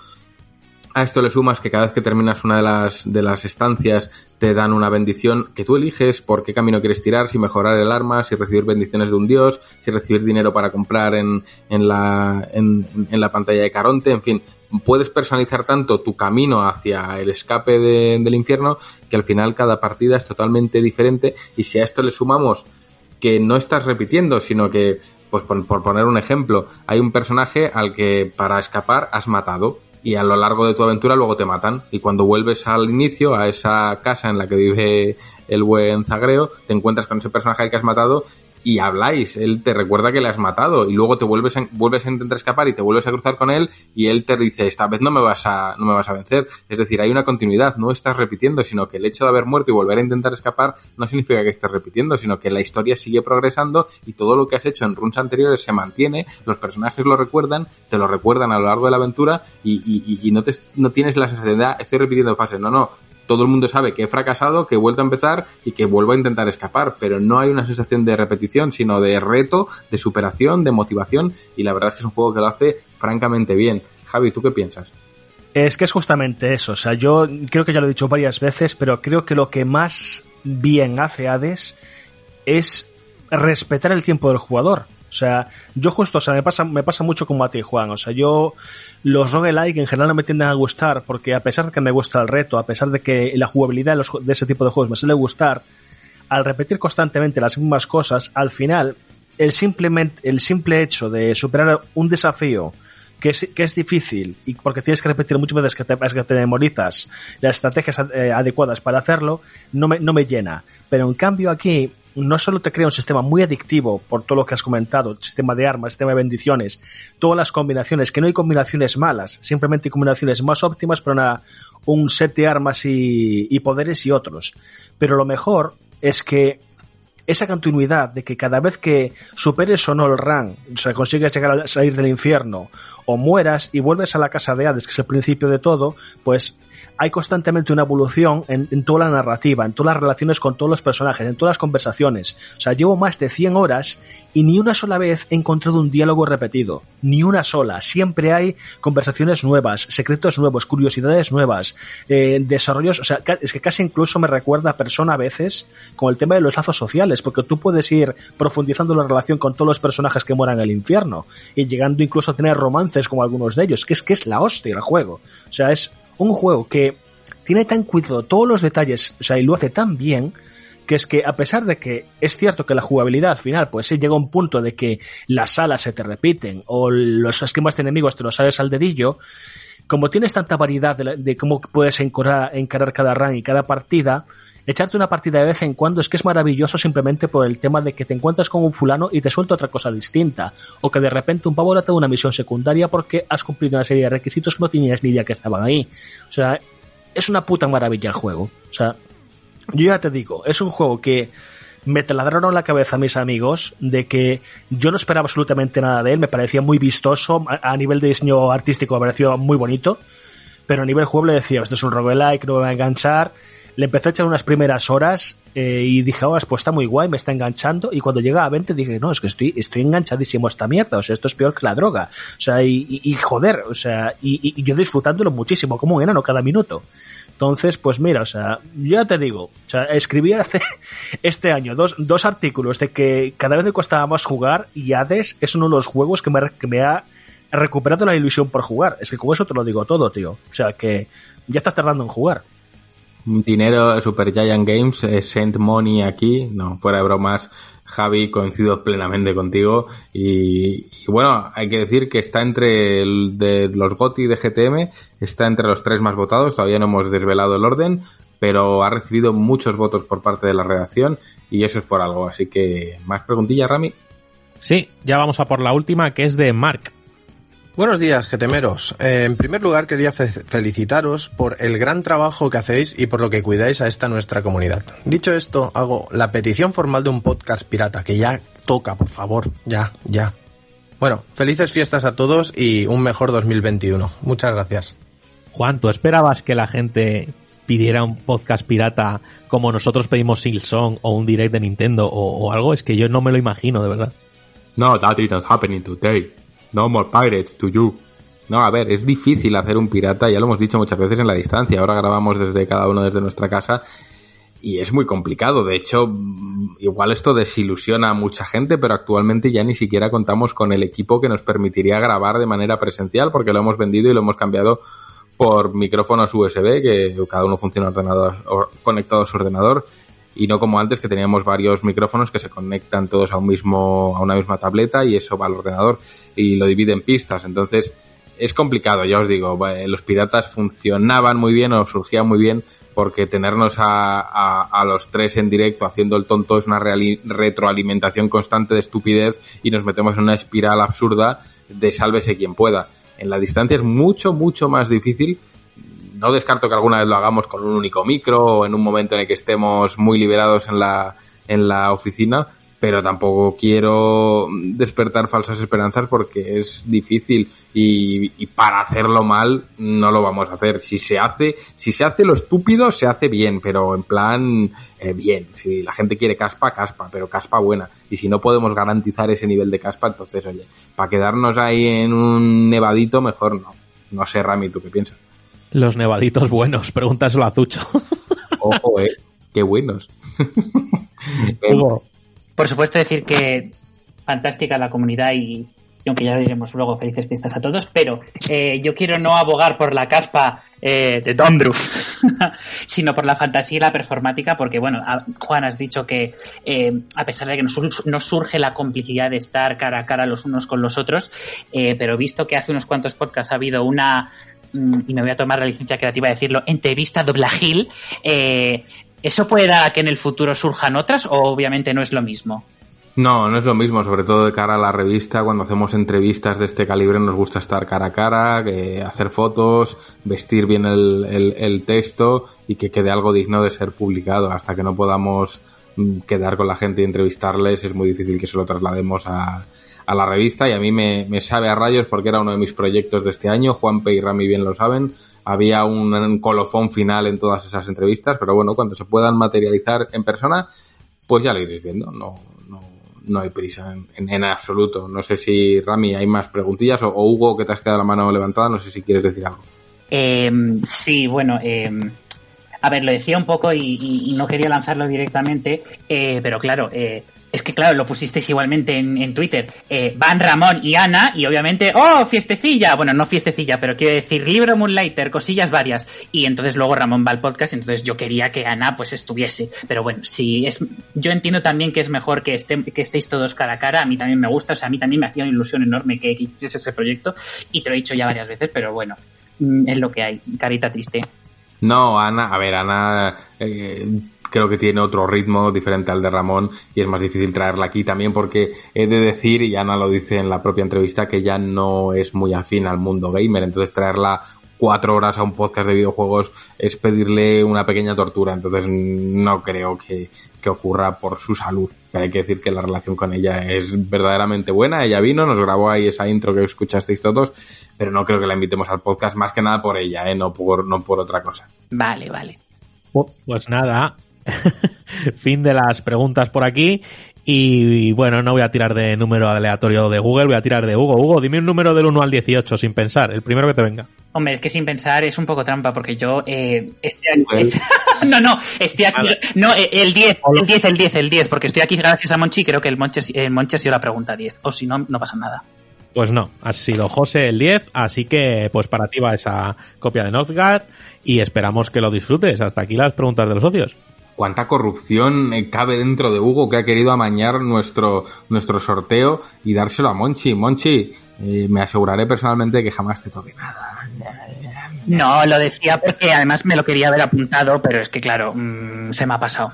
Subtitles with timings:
[0.93, 4.11] A esto le sumas que cada vez que terminas una de las, de las estancias
[4.39, 7.93] te dan una bendición que tú eliges por qué camino quieres tirar, si mejorar el
[7.93, 12.45] arma, si recibir bendiciones de un dios, si recibir dinero para comprar en, en, la,
[12.51, 14.41] en, la pantalla de Caronte, en fin.
[14.83, 18.77] Puedes personalizar tanto tu camino hacia el escape de- del infierno
[19.09, 22.65] que al final cada partida es totalmente diferente y si a esto le sumamos
[23.21, 27.71] que no estás repitiendo, sino que, pues por, por poner un ejemplo, hay un personaje
[27.73, 31.45] al que para escapar has matado y a lo largo de tu aventura luego te
[31.45, 31.83] matan.
[31.91, 36.49] Y cuando vuelves al inicio, a esa casa en la que vive el buen Zagreo,
[36.67, 38.23] te encuentras con ese personaje que has matado
[38.63, 42.05] y habláis, él te recuerda que le has matado y luego te vuelves a, vuelves
[42.05, 44.87] a intentar escapar y te vuelves a cruzar con él y él te dice esta
[44.87, 47.75] vez no me vas a no me vas a vencer, es decir, hay una continuidad,
[47.77, 50.75] no estás repitiendo, sino que el hecho de haber muerto y volver a intentar escapar
[50.97, 54.55] no significa que estés repitiendo, sino que la historia sigue progresando y todo lo que
[54.55, 58.59] has hecho en runs anteriores se mantiene, los personajes lo recuerdan, te lo recuerdan a
[58.59, 61.65] lo largo de la aventura y, y- y- no te no tienes la sensación de
[61.65, 62.89] "Ah, estoy repitiendo fases, no, no,
[63.27, 66.11] todo el mundo sabe que he fracasado, que he vuelto a empezar y que vuelvo
[66.11, 70.63] a intentar escapar, pero no hay una sensación de repetición, sino de reto, de superación,
[70.63, 73.81] de motivación, y la verdad es que es un juego que lo hace francamente bien.
[74.05, 74.91] Javi, ¿tú qué piensas?
[75.53, 76.73] Es que es justamente eso.
[76.73, 79.49] O sea, yo creo que ya lo he dicho varias veces, pero creo que lo
[79.49, 81.77] que más bien hace Hades
[82.45, 82.89] es
[83.29, 84.85] respetar el tiempo del jugador.
[85.11, 87.91] O sea, yo justo, o sea, me pasa, me pasa mucho como a ti, Juan.
[87.91, 88.53] O sea, yo
[89.03, 91.91] los roguelike en general no me tienden a gustar porque a pesar de que me
[91.91, 94.71] gusta el reto, a pesar de que la jugabilidad de, los de ese tipo de
[94.71, 95.63] juegos me suele gustar,
[96.29, 98.95] al repetir constantemente las mismas cosas, al final,
[99.37, 102.71] el, simplemente, el simple hecho de superar un desafío
[103.19, 106.23] que es, que es difícil y porque tienes que repetir muchas veces que te, que
[106.23, 107.09] te memorizas
[107.41, 109.41] las estrategias eh, adecuadas para hacerlo,
[109.73, 110.63] no me, no me llena.
[110.89, 114.45] Pero en cambio aquí no solo te crea un sistema muy adictivo por todo lo
[114.45, 116.81] que has comentado, sistema de armas, sistema de bendiciones,
[117.19, 121.41] todas las combinaciones, que no hay combinaciones malas, simplemente hay combinaciones más óptimas para una-
[121.85, 124.53] un set de armas y, y poderes y otros.
[124.97, 126.59] Pero lo mejor es que
[127.27, 131.31] esa continuidad de que cada vez que superes o no el run, o sea, consigues
[131.31, 132.69] llegar a salir del infierno,
[133.05, 135.95] o mueras y vuelves a la casa de Hades, que es el principio de todo,
[136.23, 136.57] pues
[136.97, 140.81] hay constantemente una evolución en, toda la narrativa, en todas las relaciones con todos los
[140.81, 142.37] personajes, en todas las conversaciones.
[142.57, 143.99] O sea, llevo más de 100 horas
[144.33, 146.83] y ni una sola vez he encontrado un diálogo repetido.
[147.01, 147.81] Ni una sola.
[147.81, 151.75] Siempre hay conversaciones nuevas, secretos nuevos, curiosidades nuevas,
[152.07, 152.99] eh, desarrollos.
[152.99, 156.35] O sea, es que casi incluso me recuerda a persona a veces con el tema
[156.35, 160.23] de los lazos sociales, porque tú puedes ir profundizando la relación con todos los personajes
[160.23, 163.85] que moran en el infierno y llegando incluso a tener romances como algunos de ellos,
[163.85, 165.13] que es que es la hostia el juego.
[165.49, 166.95] O sea, es un juego que
[167.43, 170.33] tiene tan cuidado todos los detalles, o sea, y lo hace tan bien,
[170.85, 173.87] que es que a pesar de que es cierto que la jugabilidad al final pues
[173.87, 177.75] sí llega a un punto de que las salas se te repiten o los esquemas
[177.75, 179.17] de enemigos te los sales al dedillo,
[179.87, 184.25] como tienes tanta variedad de, de cómo puedes encarar, encarar cada run y cada partida,
[184.65, 187.81] echarte una partida de vez en cuando es que es maravilloso simplemente por el tema
[187.81, 190.53] de que te encuentras con un fulano y te suelta otra cosa distinta.
[190.81, 194.03] O que de repente un pavo da una misión secundaria porque has cumplido una serie
[194.03, 195.87] de requisitos que no tenías ni idea que estaban ahí.
[196.27, 196.59] O sea,
[197.13, 198.43] es una puta maravilla el juego.
[198.43, 198.95] O sea,
[199.73, 201.29] yo ya te digo, es un juego que
[201.85, 206.19] me taladraron la cabeza mis amigos de que yo no esperaba absolutamente nada de él,
[206.19, 209.97] me parecía muy vistoso, a nivel de diseño artístico me pareció muy bonito,
[210.67, 213.33] pero a nivel juego le decía, esto es un roguelike, no me va a enganchar,
[213.75, 217.09] le empecé a echar unas primeras horas eh, y dije, oh, pues está muy guay,
[217.09, 217.89] me está enganchando.
[217.91, 220.97] Y cuando llega a 20 dije, no, es que estoy, estoy enganchadísimo a esta mierda.
[220.97, 222.09] O sea, esto es peor que la droga.
[222.11, 226.21] O sea, y, y, joder, o sea, y, y, yo disfrutándolo muchísimo, como un enano
[226.23, 226.83] cada minuto.
[227.29, 230.61] Entonces, pues mira, o sea, ya te digo, o sea, escribí hace
[231.23, 235.37] este año dos, dos artículos de que cada vez me costaba más jugar y Hades
[235.41, 237.03] es uno de los juegos que me, que me ha
[237.51, 238.97] recuperado la ilusión por jugar.
[239.01, 240.31] Es que con eso te lo digo todo, tío.
[240.31, 241.07] O sea, que
[241.47, 242.43] ya estás tardando en jugar.
[243.25, 247.49] Dinero Super Giant Games, eh, Send Money aquí, no, fuera de bromas,
[247.83, 253.67] Javi, coincido plenamente contigo y, y, bueno, hay que decir que está entre el de
[253.67, 257.65] los GOTI de GTM, está entre los tres más votados, todavía no hemos desvelado el
[257.65, 258.01] orden,
[258.39, 261.19] pero ha recibido muchos votos por parte de la redacción
[261.51, 263.93] y eso es por algo, así que más preguntillas, Rami.
[264.59, 266.91] Sí, ya vamos a por la última que es de Mark.
[267.77, 268.95] Buenos días, getemeros.
[268.99, 273.21] Eh, en primer lugar, quería fe felicitaros por el gran trabajo que hacéis y por
[273.21, 274.83] lo que cuidáis a esta nuestra comunidad.
[275.05, 279.51] Dicho esto, hago la petición formal de un podcast pirata, que ya toca, por favor,
[279.65, 280.33] ya, ya.
[280.99, 284.11] Bueno, felices fiestas a todos y un mejor 2021.
[284.21, 284.95] Muchas gracias.
[285.53, 287.29] Juan, ¿tú esperabas que la gente
[287.65, 292.51] pidiera un podcast pirata como nosotros pedimos Silsong o un direct de Nintendo o, o
[292.51, 292.73] algo?
[292.73, 294.13] Es que yo no me lo imagino, de verdad.
[294.75, 296.33] No, that isn't happening today.
[296.73, 297.95] No more pirates to you.
[298.49, 301.27] No, a ver, es difícil hacer un pirata, ya lo hemos dicho muchas veces en
[301.27, 301.79] la distancia.
[301.79, 303.81] Ahora grabamos desde cada uno desde nuestra casa
[304.61, 305.63] y es muy complicado.
[305.63, 306.11] De hecho,
[306.79, 311.19] igual esto desilusiona a mucha gente, pero actualmente ya ni siquiera contamos con el equipo
[311.21, 314.81] que nos permitiría grabar de manera presencial porque lo hemos vendido y lo hemos cambiado
[315.37, 319.85] por micrófonos USB, que cada uno funciona ordenador, conectado a su ordenador
[320.35, 324.15] y no como antes que teníamos varios micrófonos que se conectan todos a un mismo
[324.15, 325.99] a una misma tableta y eso va al ordenador
[326.35, 327.43] y lo divide en pistas.
[327.43, 327.93] Entonces
[328.37, 333.25] es complicado ya os digo los piratas funcionaban muy bien o surgían muy bien porque
[333.25, 338.73] tenernos a, a, a los tres en directo haciendo el tonto es una retroalimentación constante
[338.73, 342.89] de estupidez y nos metemos en una espiral absurda de sálvese quien pueda.
[343.17, 345.39] En la distancia es mucho mucho más difícil
[346.21, 349.15] no descarto que alguna vez lo hagamos con un único micro o en un momento
[349.15, 351.15] en el que estemos muy liberados en la,
[351.47, 352.47] en la oficina,
[352.79, 360.11] pero tampoco quiero despertar falsas esperanzas porque es difícil y, y, para hacerlo mal no
[360.11, 360.79] lo vamos a hacer.
[360.79, 365.13] Si se hace, si se hace lo estúpido, se hace bien, pero en plan eh,
[365.13, 365.47] bien.
[365.53, 367.89] Si la gente quiere caspa, caspa, pero caspa buena.
[368.11, 372.13] Y si no podemos garantizar ese nivel de caspa, entonces oye, para quedarnos ahí en
[372.13, 373.73] un nevadito, mejor no.
[374.11, 375.30] No sé, Rami, ¿tú qué piensas?
[375.71, 377.81] Los nevaditos buenos, pregúntaselo a Zucho.
[378.59, 379.15] Ojo, eh,
[379.53, 380.09] qué buenos.
[381.69, 382.03] Hugo.
[382.55, 383.71] Por supuesto decir que
[384.25, 385.65] fantástica la comunidad y,
[386.05, 388.19] aunque ya lo diremos luego, felices fiestas a todos, pero
[388.49, 392.21] eh, yo quiero no abogar por la caspa eh, de Domdruf,
[392.87, 396.33] sino por la fantasía y la performática, porque bueno, a, Juan has dicho que
[396.65, 400.25] eh, a pesar de que nos, nos, surge la complicidad de estar cara a cara
[400.25, 401.31] los unos con los otros,
[401.71, 404.31] eh, pero visto que hace unos cuantos podcasts ha habido una
[404.73, 407.89] y me voy a tomar la licencia creativa de decirlo, entrevista doblajil,
[408.23, 408.85] eh,
[409.21, 412.21] ¿eso puede dar a que en el futuro surjan otras o obviamente no es lo
[412.21, 412.63] mismo?
[413.13, 416.57] No, no es lo mismo, sobre todo de cara a la revista, cuando hacemos entrevistas
[416.57, 418.63] de este calibre nos gusta estar cara a cara,
[419.05, 423.91] hacer fotos, vestir bien el, el, el texto y que quede algo digno de ser
[423.91, 424.49] publicado.
[424.49, 425.61] Hasta que no podamos
[425.97, 429.65] mm, quedar con la gente y entrevistarles, es muy difícil que se lo traslademos a,
[430.11, 432.57] a la revista y a mí me, me sabe a rayos porque era uno de
[432.57, 435.13] mis proyectos de este año, Juanpe y Rami bien lo saben,
[435.45, 440.25] había un, colofón final en todas esas entrevistas, pero bueno, cuando se puedan materializar en
[440.25, 440.67] persona,
[441.25, 442.35] pues ya lo iréis viendo, no,
[442.67, 442.81] no,
[443.23, 445.07] no hay prisa en, absoluto.
[445.07, 448.29] No sé si, Rami, hay más preguntillas o, Hugo, que te has quedado la mano
[448.33, 449.63] levantada, no sé si quieres decir algo.
[450.09, 450.51] Eh,
[450.83, 451.89] sí, bueno, eh,
[452.81, 457.23] a ver, lo decía un poco y no quería lanzarlo directamente, eh, pero claro, eh,
[457.51, 459.73] es que claro, lo pusisteis igualmente en, en Twitter.
[459.89, 462.95] Eh, van Ramón y Ana y obviamente, ¡oh, fiestecilla!
[462.95, 466.07] Bueno, no fiestecilla, pero quiero decir, libro Moonlighter, cosillas varias.
[466.31, 469.69] Y entonces luego Ramón va al podcast, entonces yo quería que Ana pues estuviese.
[469.87, 473.73] Pero bueno, si es, yo entiendo también que es mejor que, que estéis todos cara
[473.73, 475.51] a cara, a mí también me gusta, o sea, a mí también me hacía una
[475.51, 477.35] ilusión enorme que, que hiciese ese proyecto
[477.71, 479.15] y te lo he dicho ya varias veces, pero bueno,
[479.59, 481.21] mm, es lo que hay, carita triste.
[481.81, 484.05] No, Ana, a ver, Ana eh,
[484.51, 488.03] creo que tiene otro ritmo diferente al de Ramón y es más difícil traerla aquí
[488.03, 491.57] también porque he de decir, y Ana lo dice en la propia entrevista, que ya
[491.57, 494.41] no es muy afín al mundo gamer, entonces traerla
[494.77, 499.95] cuatro horas a un podcast de videojuegos es pedirle una pequeña tortura, entonces no creo
[499.97, 501.89] que, que ocurra por su salud.
[502.11, 505.59] Pero hay que decir que la relación con ella es verdaderamente buena, ella vino, nos
[505.59, 507.53] grabó ahí esa intro que escuchasteis todos,
[507.95, 510.35] pero no creo que la invitemos al podcast más que nada por ella, ¿eh?
[510.35, 511.69] no, por, no por otra cosa.
[511.91, 512.57] Vale, vale.
[513.45, 514.15] Pues nada,
[515.37, 517.01] fin de las preguntas por aquí.
[517.43, 520.95] Y bueno, no voy a tirar de número aleatorio de Google, voy a tirar de
[520.95, 521.15] Hugo.
[521.19, 524.05] Hugo, dime un número del 1 al 18 sin pensar, el primero que te venga.
[524.33, 526.43] Hombre, es que sin pensar es un poco trampa, porque yo.
[526.45, 527.81] Eh, estoy aquí- es-
[528.27, 529.27] no, no, estoy aquí.
[529.55, 532.37] No, eh, el 10, el 10, el 10, el 10, porque estoy aquí gracias a
[532.37, 534.59] Monchi y creo que el Monchi, el Monchi ha sido la pregunta 10.
[534.61, 535.63] O si no, no pasa nada.
[536.13, 540.23] Pues no, ha sido José el 10, así que pues para ti va esa copia
[540.25, 540.83] de Northgard
[541.23, 542.61] y esperamos que lo disfrutes.
[542.61, 543.95] Hasta aquí las preguntas de los socios.
[544.35, 549.73] Cuánta corrupción eh, cabe dentro de Hugo que ha querido amañar nuestro, nuestro sorteo y
[549.73, 550.53] dárselo a Monchi.
[550.53, 553.97] Monchi, eh, me aseguraré personalmente que jamás te toque nada.
[555.07, 559.11] No, lo decía porque además me lo quería haber apuntado, pero es que claro, mm,
[559.11, 559.71] se me ha pasado.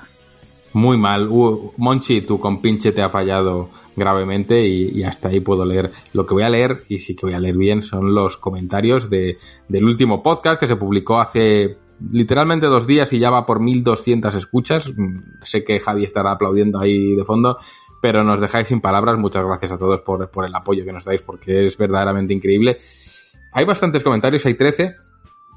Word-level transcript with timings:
Muy 0.74 0.98
mal. 0.98 1.28
Uh, 1.30 1.74
Monchi, 1.78 2.22
tu 2.22 2.40
compinche 2.40 2.92
te 2.92 3.02
ha 3.02 3.10
fallado 3.10 3.70
gravemente 3.96 4.66
y, 4.66 5.00
y 5.00 5.04
hasta 5.04 5.30
ahí 5.30 5.40
puedo 5.40 5.66
leer. 5.66 5.92
Lo 6.14 6.26
que 6.26 6.34
voy 6.34 6.44
a 6.44 6.50
leer, 6.50 6.84
y 6.88 7.00
sí 7.00 7.16
que 7.16 7.26
voy 7.26 7.36
a 7.36 7.40
leer 7.40 7.58
bien, 7.58 7.82
son 7.82 8.14
los 8.14 8.38
comentarios 8.38 9.10
de, 9.10 9.38
del 9.68 9.86
último 9.86 10.22
podcast 10.22 10.60
que 10.60 10.68
se 10.68 10.76
publicó 10.76 11.20
hace 11.20 11.78
literalmente 12.12 12.68
dos 12.68 12.88
días 12.88 13.12
y 13.14 13.20
ya 13.20 13.30
va 13.30 13.46
por 13.46 13.60
1200 13.60 14.34
escuchas. 14.36 14.92
Mm, 14.96 15.42
Sé 15.42 15.64
que 15.64 15.80
Javi 15.80 16.04
estará 16.04 16.32
aplaudiendo 16.32 16.80
ahí 16.80 17.16
de 17.16 17.26
fondo, 17.26 17.58
pero 18.02 18.24
nos 18.24 18.40
dejáis 18.40 18.68
sin 18.68 18.82
palabras. 18.82 19.18
Muchas 19.18 19.46
gracias 19.46 19.72
a 19.72 19.78
todos 19.78 20.02
por, 20.02 20.30
por 20.30 20.46
el 20.46 20.56
apoyo 20.56 20.86
que 20.86 20.94
nos 20.94 21.06
dais 21.06 21.22
porque 21.22 21.66
es 21.66 21.78
verdaderamente 21.78 22.34
increíble. 22.34 22.78
Hay 23.52 23.66
bastantes 23.66 24.04
comentarios, 24.04 24.46
hay 24.46 24.56
13, 24.56 24.96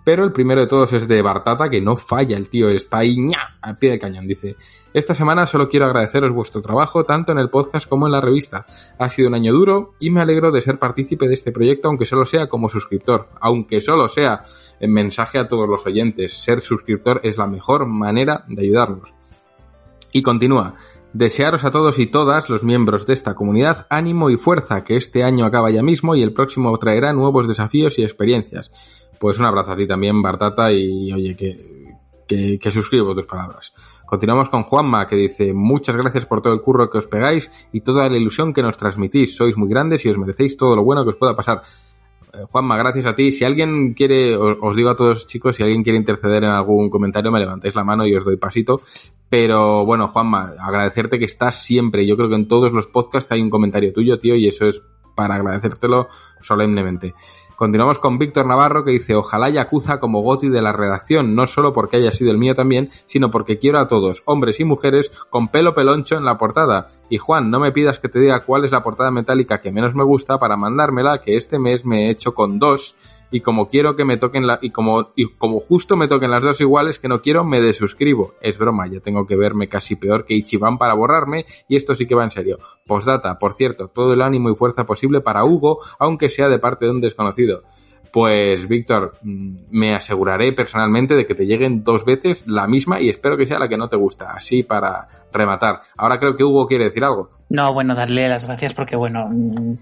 pero 0.04 0.24
el 0.24 0.32
primero 0.32 0.60
de 0.60 0.66
todos 0.66 0.92
es 0.92 1.06
de 1.06 1.22
Bartata, 1.22 1.68
que 1.68 1.80
no 1.80 1.96
falla, 1.96 2.36
el 2.36 2.48
tío 2.48 2.68
está 2.68 2.98
ahí 2.98 3.16
ña, 3.18 3.56
al 3.60 3.76
pie 3.76 3.90
de 3.90 3.98
cañón. 3.98 4.26
Dice, 4.26 4.56
esta 4.94 5.14
semana 5.14 5.46
solo 5.46 5.68
quiero 5.68 5.86
agradeceros 5.86 6.32
vuestro 6.32 6.62
trabajo, 6.62 7.04
tanto 7.04 7.32
en 7.32 7.38
el 7.38 7.50
podcast 7.50 7.88
como 7.88 8.06
en 8.06 8.12
la 8.12 8.20
revista. 8.20 8.66
Ha 8.98 9.10
sido 9.10 9.28
un 9.28 9.34
año 9.34 9.52
duro 9.52 9.94
y 9.98 10.10
me 10.10 10.20
alegro 10.20 10.50
de 10.50 10.60
ser 10.62 10.78
partícipe 10.78 11.28
de 11.28 11.34
este 11.34 11.52
proyecto, 11.52 11.88
aunque 11.88 12.06
solo 12.06 12.24
sea 12.24 12.48
como 12.48 12.68
suscriptor. 12.68 13.28
Aunque 13.40 13.80
solo 13.80 14.08
sea 14.08 14.40
en 14.80 14.92
mensaje 14.92 15.38
a 15.38 15.48
todos 15.48 15.68
los 15.68 15.86
oyentes. 15.86 16.32
Ser 16.42 16.62
suscriptor 16.62 17.20
es 17.22 17.36
la 17.36 17.46
mejor 17.46 17.86
manera 17.86 18.44
de 18.48 18.62
ayudarnos. 18.62 19.14
Y 20.12 20.22
continúa. 20.22 20.74
Desearos 21.12 21.64
a 21.64 21.72
todos 21.72 21.98
y 21.98 22.06
todas 22.06 22.48
los 22.48 22.62
miembros 22.62 23.04
de 23.04 23.14
esta 23.14 23.34
comunidad 23.34 23.86
ánimo 23.90 24.30
y 24.30 24.36
fuerza, 24.36 24.84
que 24.84 24.96
este 24.96 25.24
año 25.24 25.44
acaba 25.44 25.70
ya 25.70 25.82
mismo 25.82 26.14
y 26.14 26.22
el 26.22 26.32
próximo 26.32 26.76
traerá 26.78 27.12
nuevos 27.12 27.48
desafíos 27.48 27.98
y 27.98 28.04
experiencias. 28.04 28.70
Pues 29.20 29.38
un 29.38 29.44
abrazo 29.44 29.72
a 29.72 29.76
ti 29.76 29.86
también, 29.86 30.22
Bartata, 30.22 30.72
y 30.72 31.12
oye, 31.12 31.36
que, 31.36 31.94
que, 32.26 32.58
que 32.58 32.70
suscribo 32.70 33.14
tus 33.14 33.26
palabras. 33.26 33.74
Continuamos 34.06 34.48
con 34.48 34.62
Juanma, 34.62 35.06
que 35.06 35.14
dice, 35.14 35.52
muchas 35.52 35.94
gracias 35.94 36.24
por 36.24 36.40
todo 36.40 36.54
el 36.54 36.62
curro 36.62 36.88
que 36.88 36.96
os 36.96 37.06
pegáis 37.06 37.50
y 37.70 37.82
toda 37.82 38.08
la 38.08 38.16
ilusión 38.16 38.54
que 38.54 38.62
nos 38.62 38.78
transmitís. 38.78 39.36
Sois 39.36 39.58
muy 39.58 39.68
grandes 39.68 40.06
y 40.06 40.08
os 40.08 40.16
merecéis 40.16 40.56
todo 40.56 40.74
lo 40.74 40.82
bueno 40.82 41.04
que 41.04 41.10
os 41.10 41.16
pueda 41.16 41.36
pasar. 41.36 41.60
Eh, 42.32 42.44
Juanma, 42.50 42.78
gracias 42.78 43.04
a 43.04 43.14
ti. 43.14 43.30
Si 43.30 43.44
alguien 43.44 43.92
quiere, 43.92 44.36
os, 44.38 44.56
os 44.58 44.74
digo 44.74 44.88
a 44.88 44.96
todos 44.96 45.26
chicos, 45.26 45.56
si 45.56 45.64
alguien 45.64 45.82
quiere 45.82 45.98
interceder 45.98 46.42
en 46.42 46.50
algún 46.50 46.88
comentario, 46.88 47.30
me 47.30 47.40
levantáis 47.40 47.74
la 47.74 47.84
mano 47.84 48.06
y 48.06 48.16
os 48.16 48.24
doy 48.24 48.38
pasito. 48.38 48.80
Pero 49.28 49.84
bueno, 49.84 50.08
Juanma, 50.08 50.54
agradecerte 50.58 51.18
que 51.18 51.26
estás 51.26 51.62
siempre. 51.62 52.06
Yo 52.06 52.16
creo 52.16 52.30
que 52.30 52.36
en 52.36 52.48
todos 52.48 52.72
los 52.72 52.86
podcasts 52.86 53.30
hay 53.32 53.42
un 53.42 53.50
comentario 53.50 53.92
tuyo, 53.92 54.18
tío, 54.18 54.34
y 54.34 54.48
eso 54.48 54.66
es 54.66 54.82
para 55.14 55.34
agradecértelo 55.34 56.08
solemnemente. 56.40 57.14
Continuamos 57.60 57.98
con 57.98 58.16
Víctor 58.16 58.46
Navarro 58.46 58.86
que 58.86 58.92
dice, 58.92 59.14
ojalá 59.14 59.50
Yakuza 59.50 60.00
como 60.00 60.22
Goti 60.22 60.48
de 60.48 60.62
la 60.62 60.72
redacción, 60.72 61.34
no 61.34 61.46
solo 61.46 61.74
porque 61.74 61.98
haya 61.98 62.10
sido 62.10 62.30
el 62.30 62.38
mío 62.38 62.54
también, 62.54 62.88
sino 63.04 63.30
porque 63.30 63.58
quiero 63.58 63.78
a 63.78 63.86
todos, 63.86 64.22
hombres 64.24 64.60
y 64.60 64.64
mujeres, 64.64 65.12
con 65.28 65.48
pelo 65.48 65.74
peloncho 65.74 66.16
en 66.16 66.24
la 66.24 66.38
portada. 66.38 66.86
Y 67.10 67.18
Juan, 67.18 67.50
no 67.50 67.60
me 67.60 67.70
pidas 67.70 67.98
que 67.98 68.08
te 68.08 68.18
diga 68.18 68.44
cuál 68.46 68.64
es 68.64 68.72
la 68.72 68.82
portada 68.82 69.10
metálica 69.10 69.60
que 69.60 69.72
menos 69.72 69.94
me 69.94 70.04
gusta 70.04 70.38
para 70.38 70.56
mandármela, 70.56 71.20
que 71.20 71.36
este 71.36 71.58
mes 71.58 71.84
me 71.84 72.06
he 72.06 72.10
hecho 72.10 72.32
con 72.32 72.58
dos, 72.58 72.96
y 73.30 73.40
como 73.40 73.68
quiero 73.68 73.96
que 73.96 74.04
me 74.04 74.16
toquen 74.16 74.46
la, 74.46 74.58
y 74.62 74.70
como, 74.70 75.10
y 75.16 75.26
como 75.34 75.60
justo 75.60 75.96
me 75.96 76.08
toquen 76.08 76.30
las 76.30 76.42
dos 76.42 76.60
iguales 76.60 76.98
que 76.98 77.08
no 77.08 77.22
quiero, 77.22 77.44
me 77.44 77.60
desuscribo. 77.60 78.34
Es 78.40 78.58
broma, 78.58 78.86
ya 78.86 79.00
tengo 79.00 79.26
que 79.26 79.36
verme 79.36 79.68
casi 79.68 79.96
peor 79.96 80.24
que 80.24 80.34
Ichiban 80.34 80.78
para 80.78 80.94
borrarme, 80.94 81.44
y 81.68 81.76
esto 81.76 81.94
sí 81.94 82.06
que 82.06 82.14
va 82.14 82.24
en 82.24 82.30
serio. 82.30 82.58
Postdata, 82.86 83.38
por 83.38 83.54
cierto, 83.54 83.88
todo 83.88 84.12
el 84.12 84.22
ánimo 84.22 84.50
y 84.50 84.54
fuerza 84.54 84.86
posible 84.86 85.20
para 85.20 85.44
Hugo, 85.44 85.80
aunque 85.98 86.28
sea 86.28 86.48
de 86.48 86.58
parte 86.58 86.86
de 86.86 86.92
un 86.92 87.00
desconocido. 87.00 87.62
Pues, 88.12 88.66
Víctor, 88.66 89.12
mm, 89.22 89.56
me 89.70 89.94
aseguraré 89.94 90.52
personalmente 90.52 91.14
de 91.14 91.26
que 91.26 91.34
te 91.34 91.46
lleguen 91.46 91.84
dos 91.84 92.04
veces 92.04 92.44
la 92.46 92.66
misma 92.66 93.00
y 93.00 93.08
espero 93.08 93.36
que 93.36 93.46
sea 93.46 93.58
la 93.58 93.68
que 93.68 93.76
no 93.76 93.88
te 93.88 93.96
gusta. 93.96 94.32
Así 94.32 94.62
para 94.62 95.06
rematar. 95.32 95.80
Ahora 95.96 96.18
creo 96.18 96.36
que 96.36 96.44
Hugo 96.44 96.66
quiere 96.66 96.84
decir 96.84 97.04
algo. 97.04 97.30
No, 97.48 97.72
bueno, 97.72 97.94
darle 97.94 98.28
las 98.28 98.46
gracias 98.46 98.74
porque, 98.74 98.96
bueno, 98.96 99.28
mm, 99.30 99.74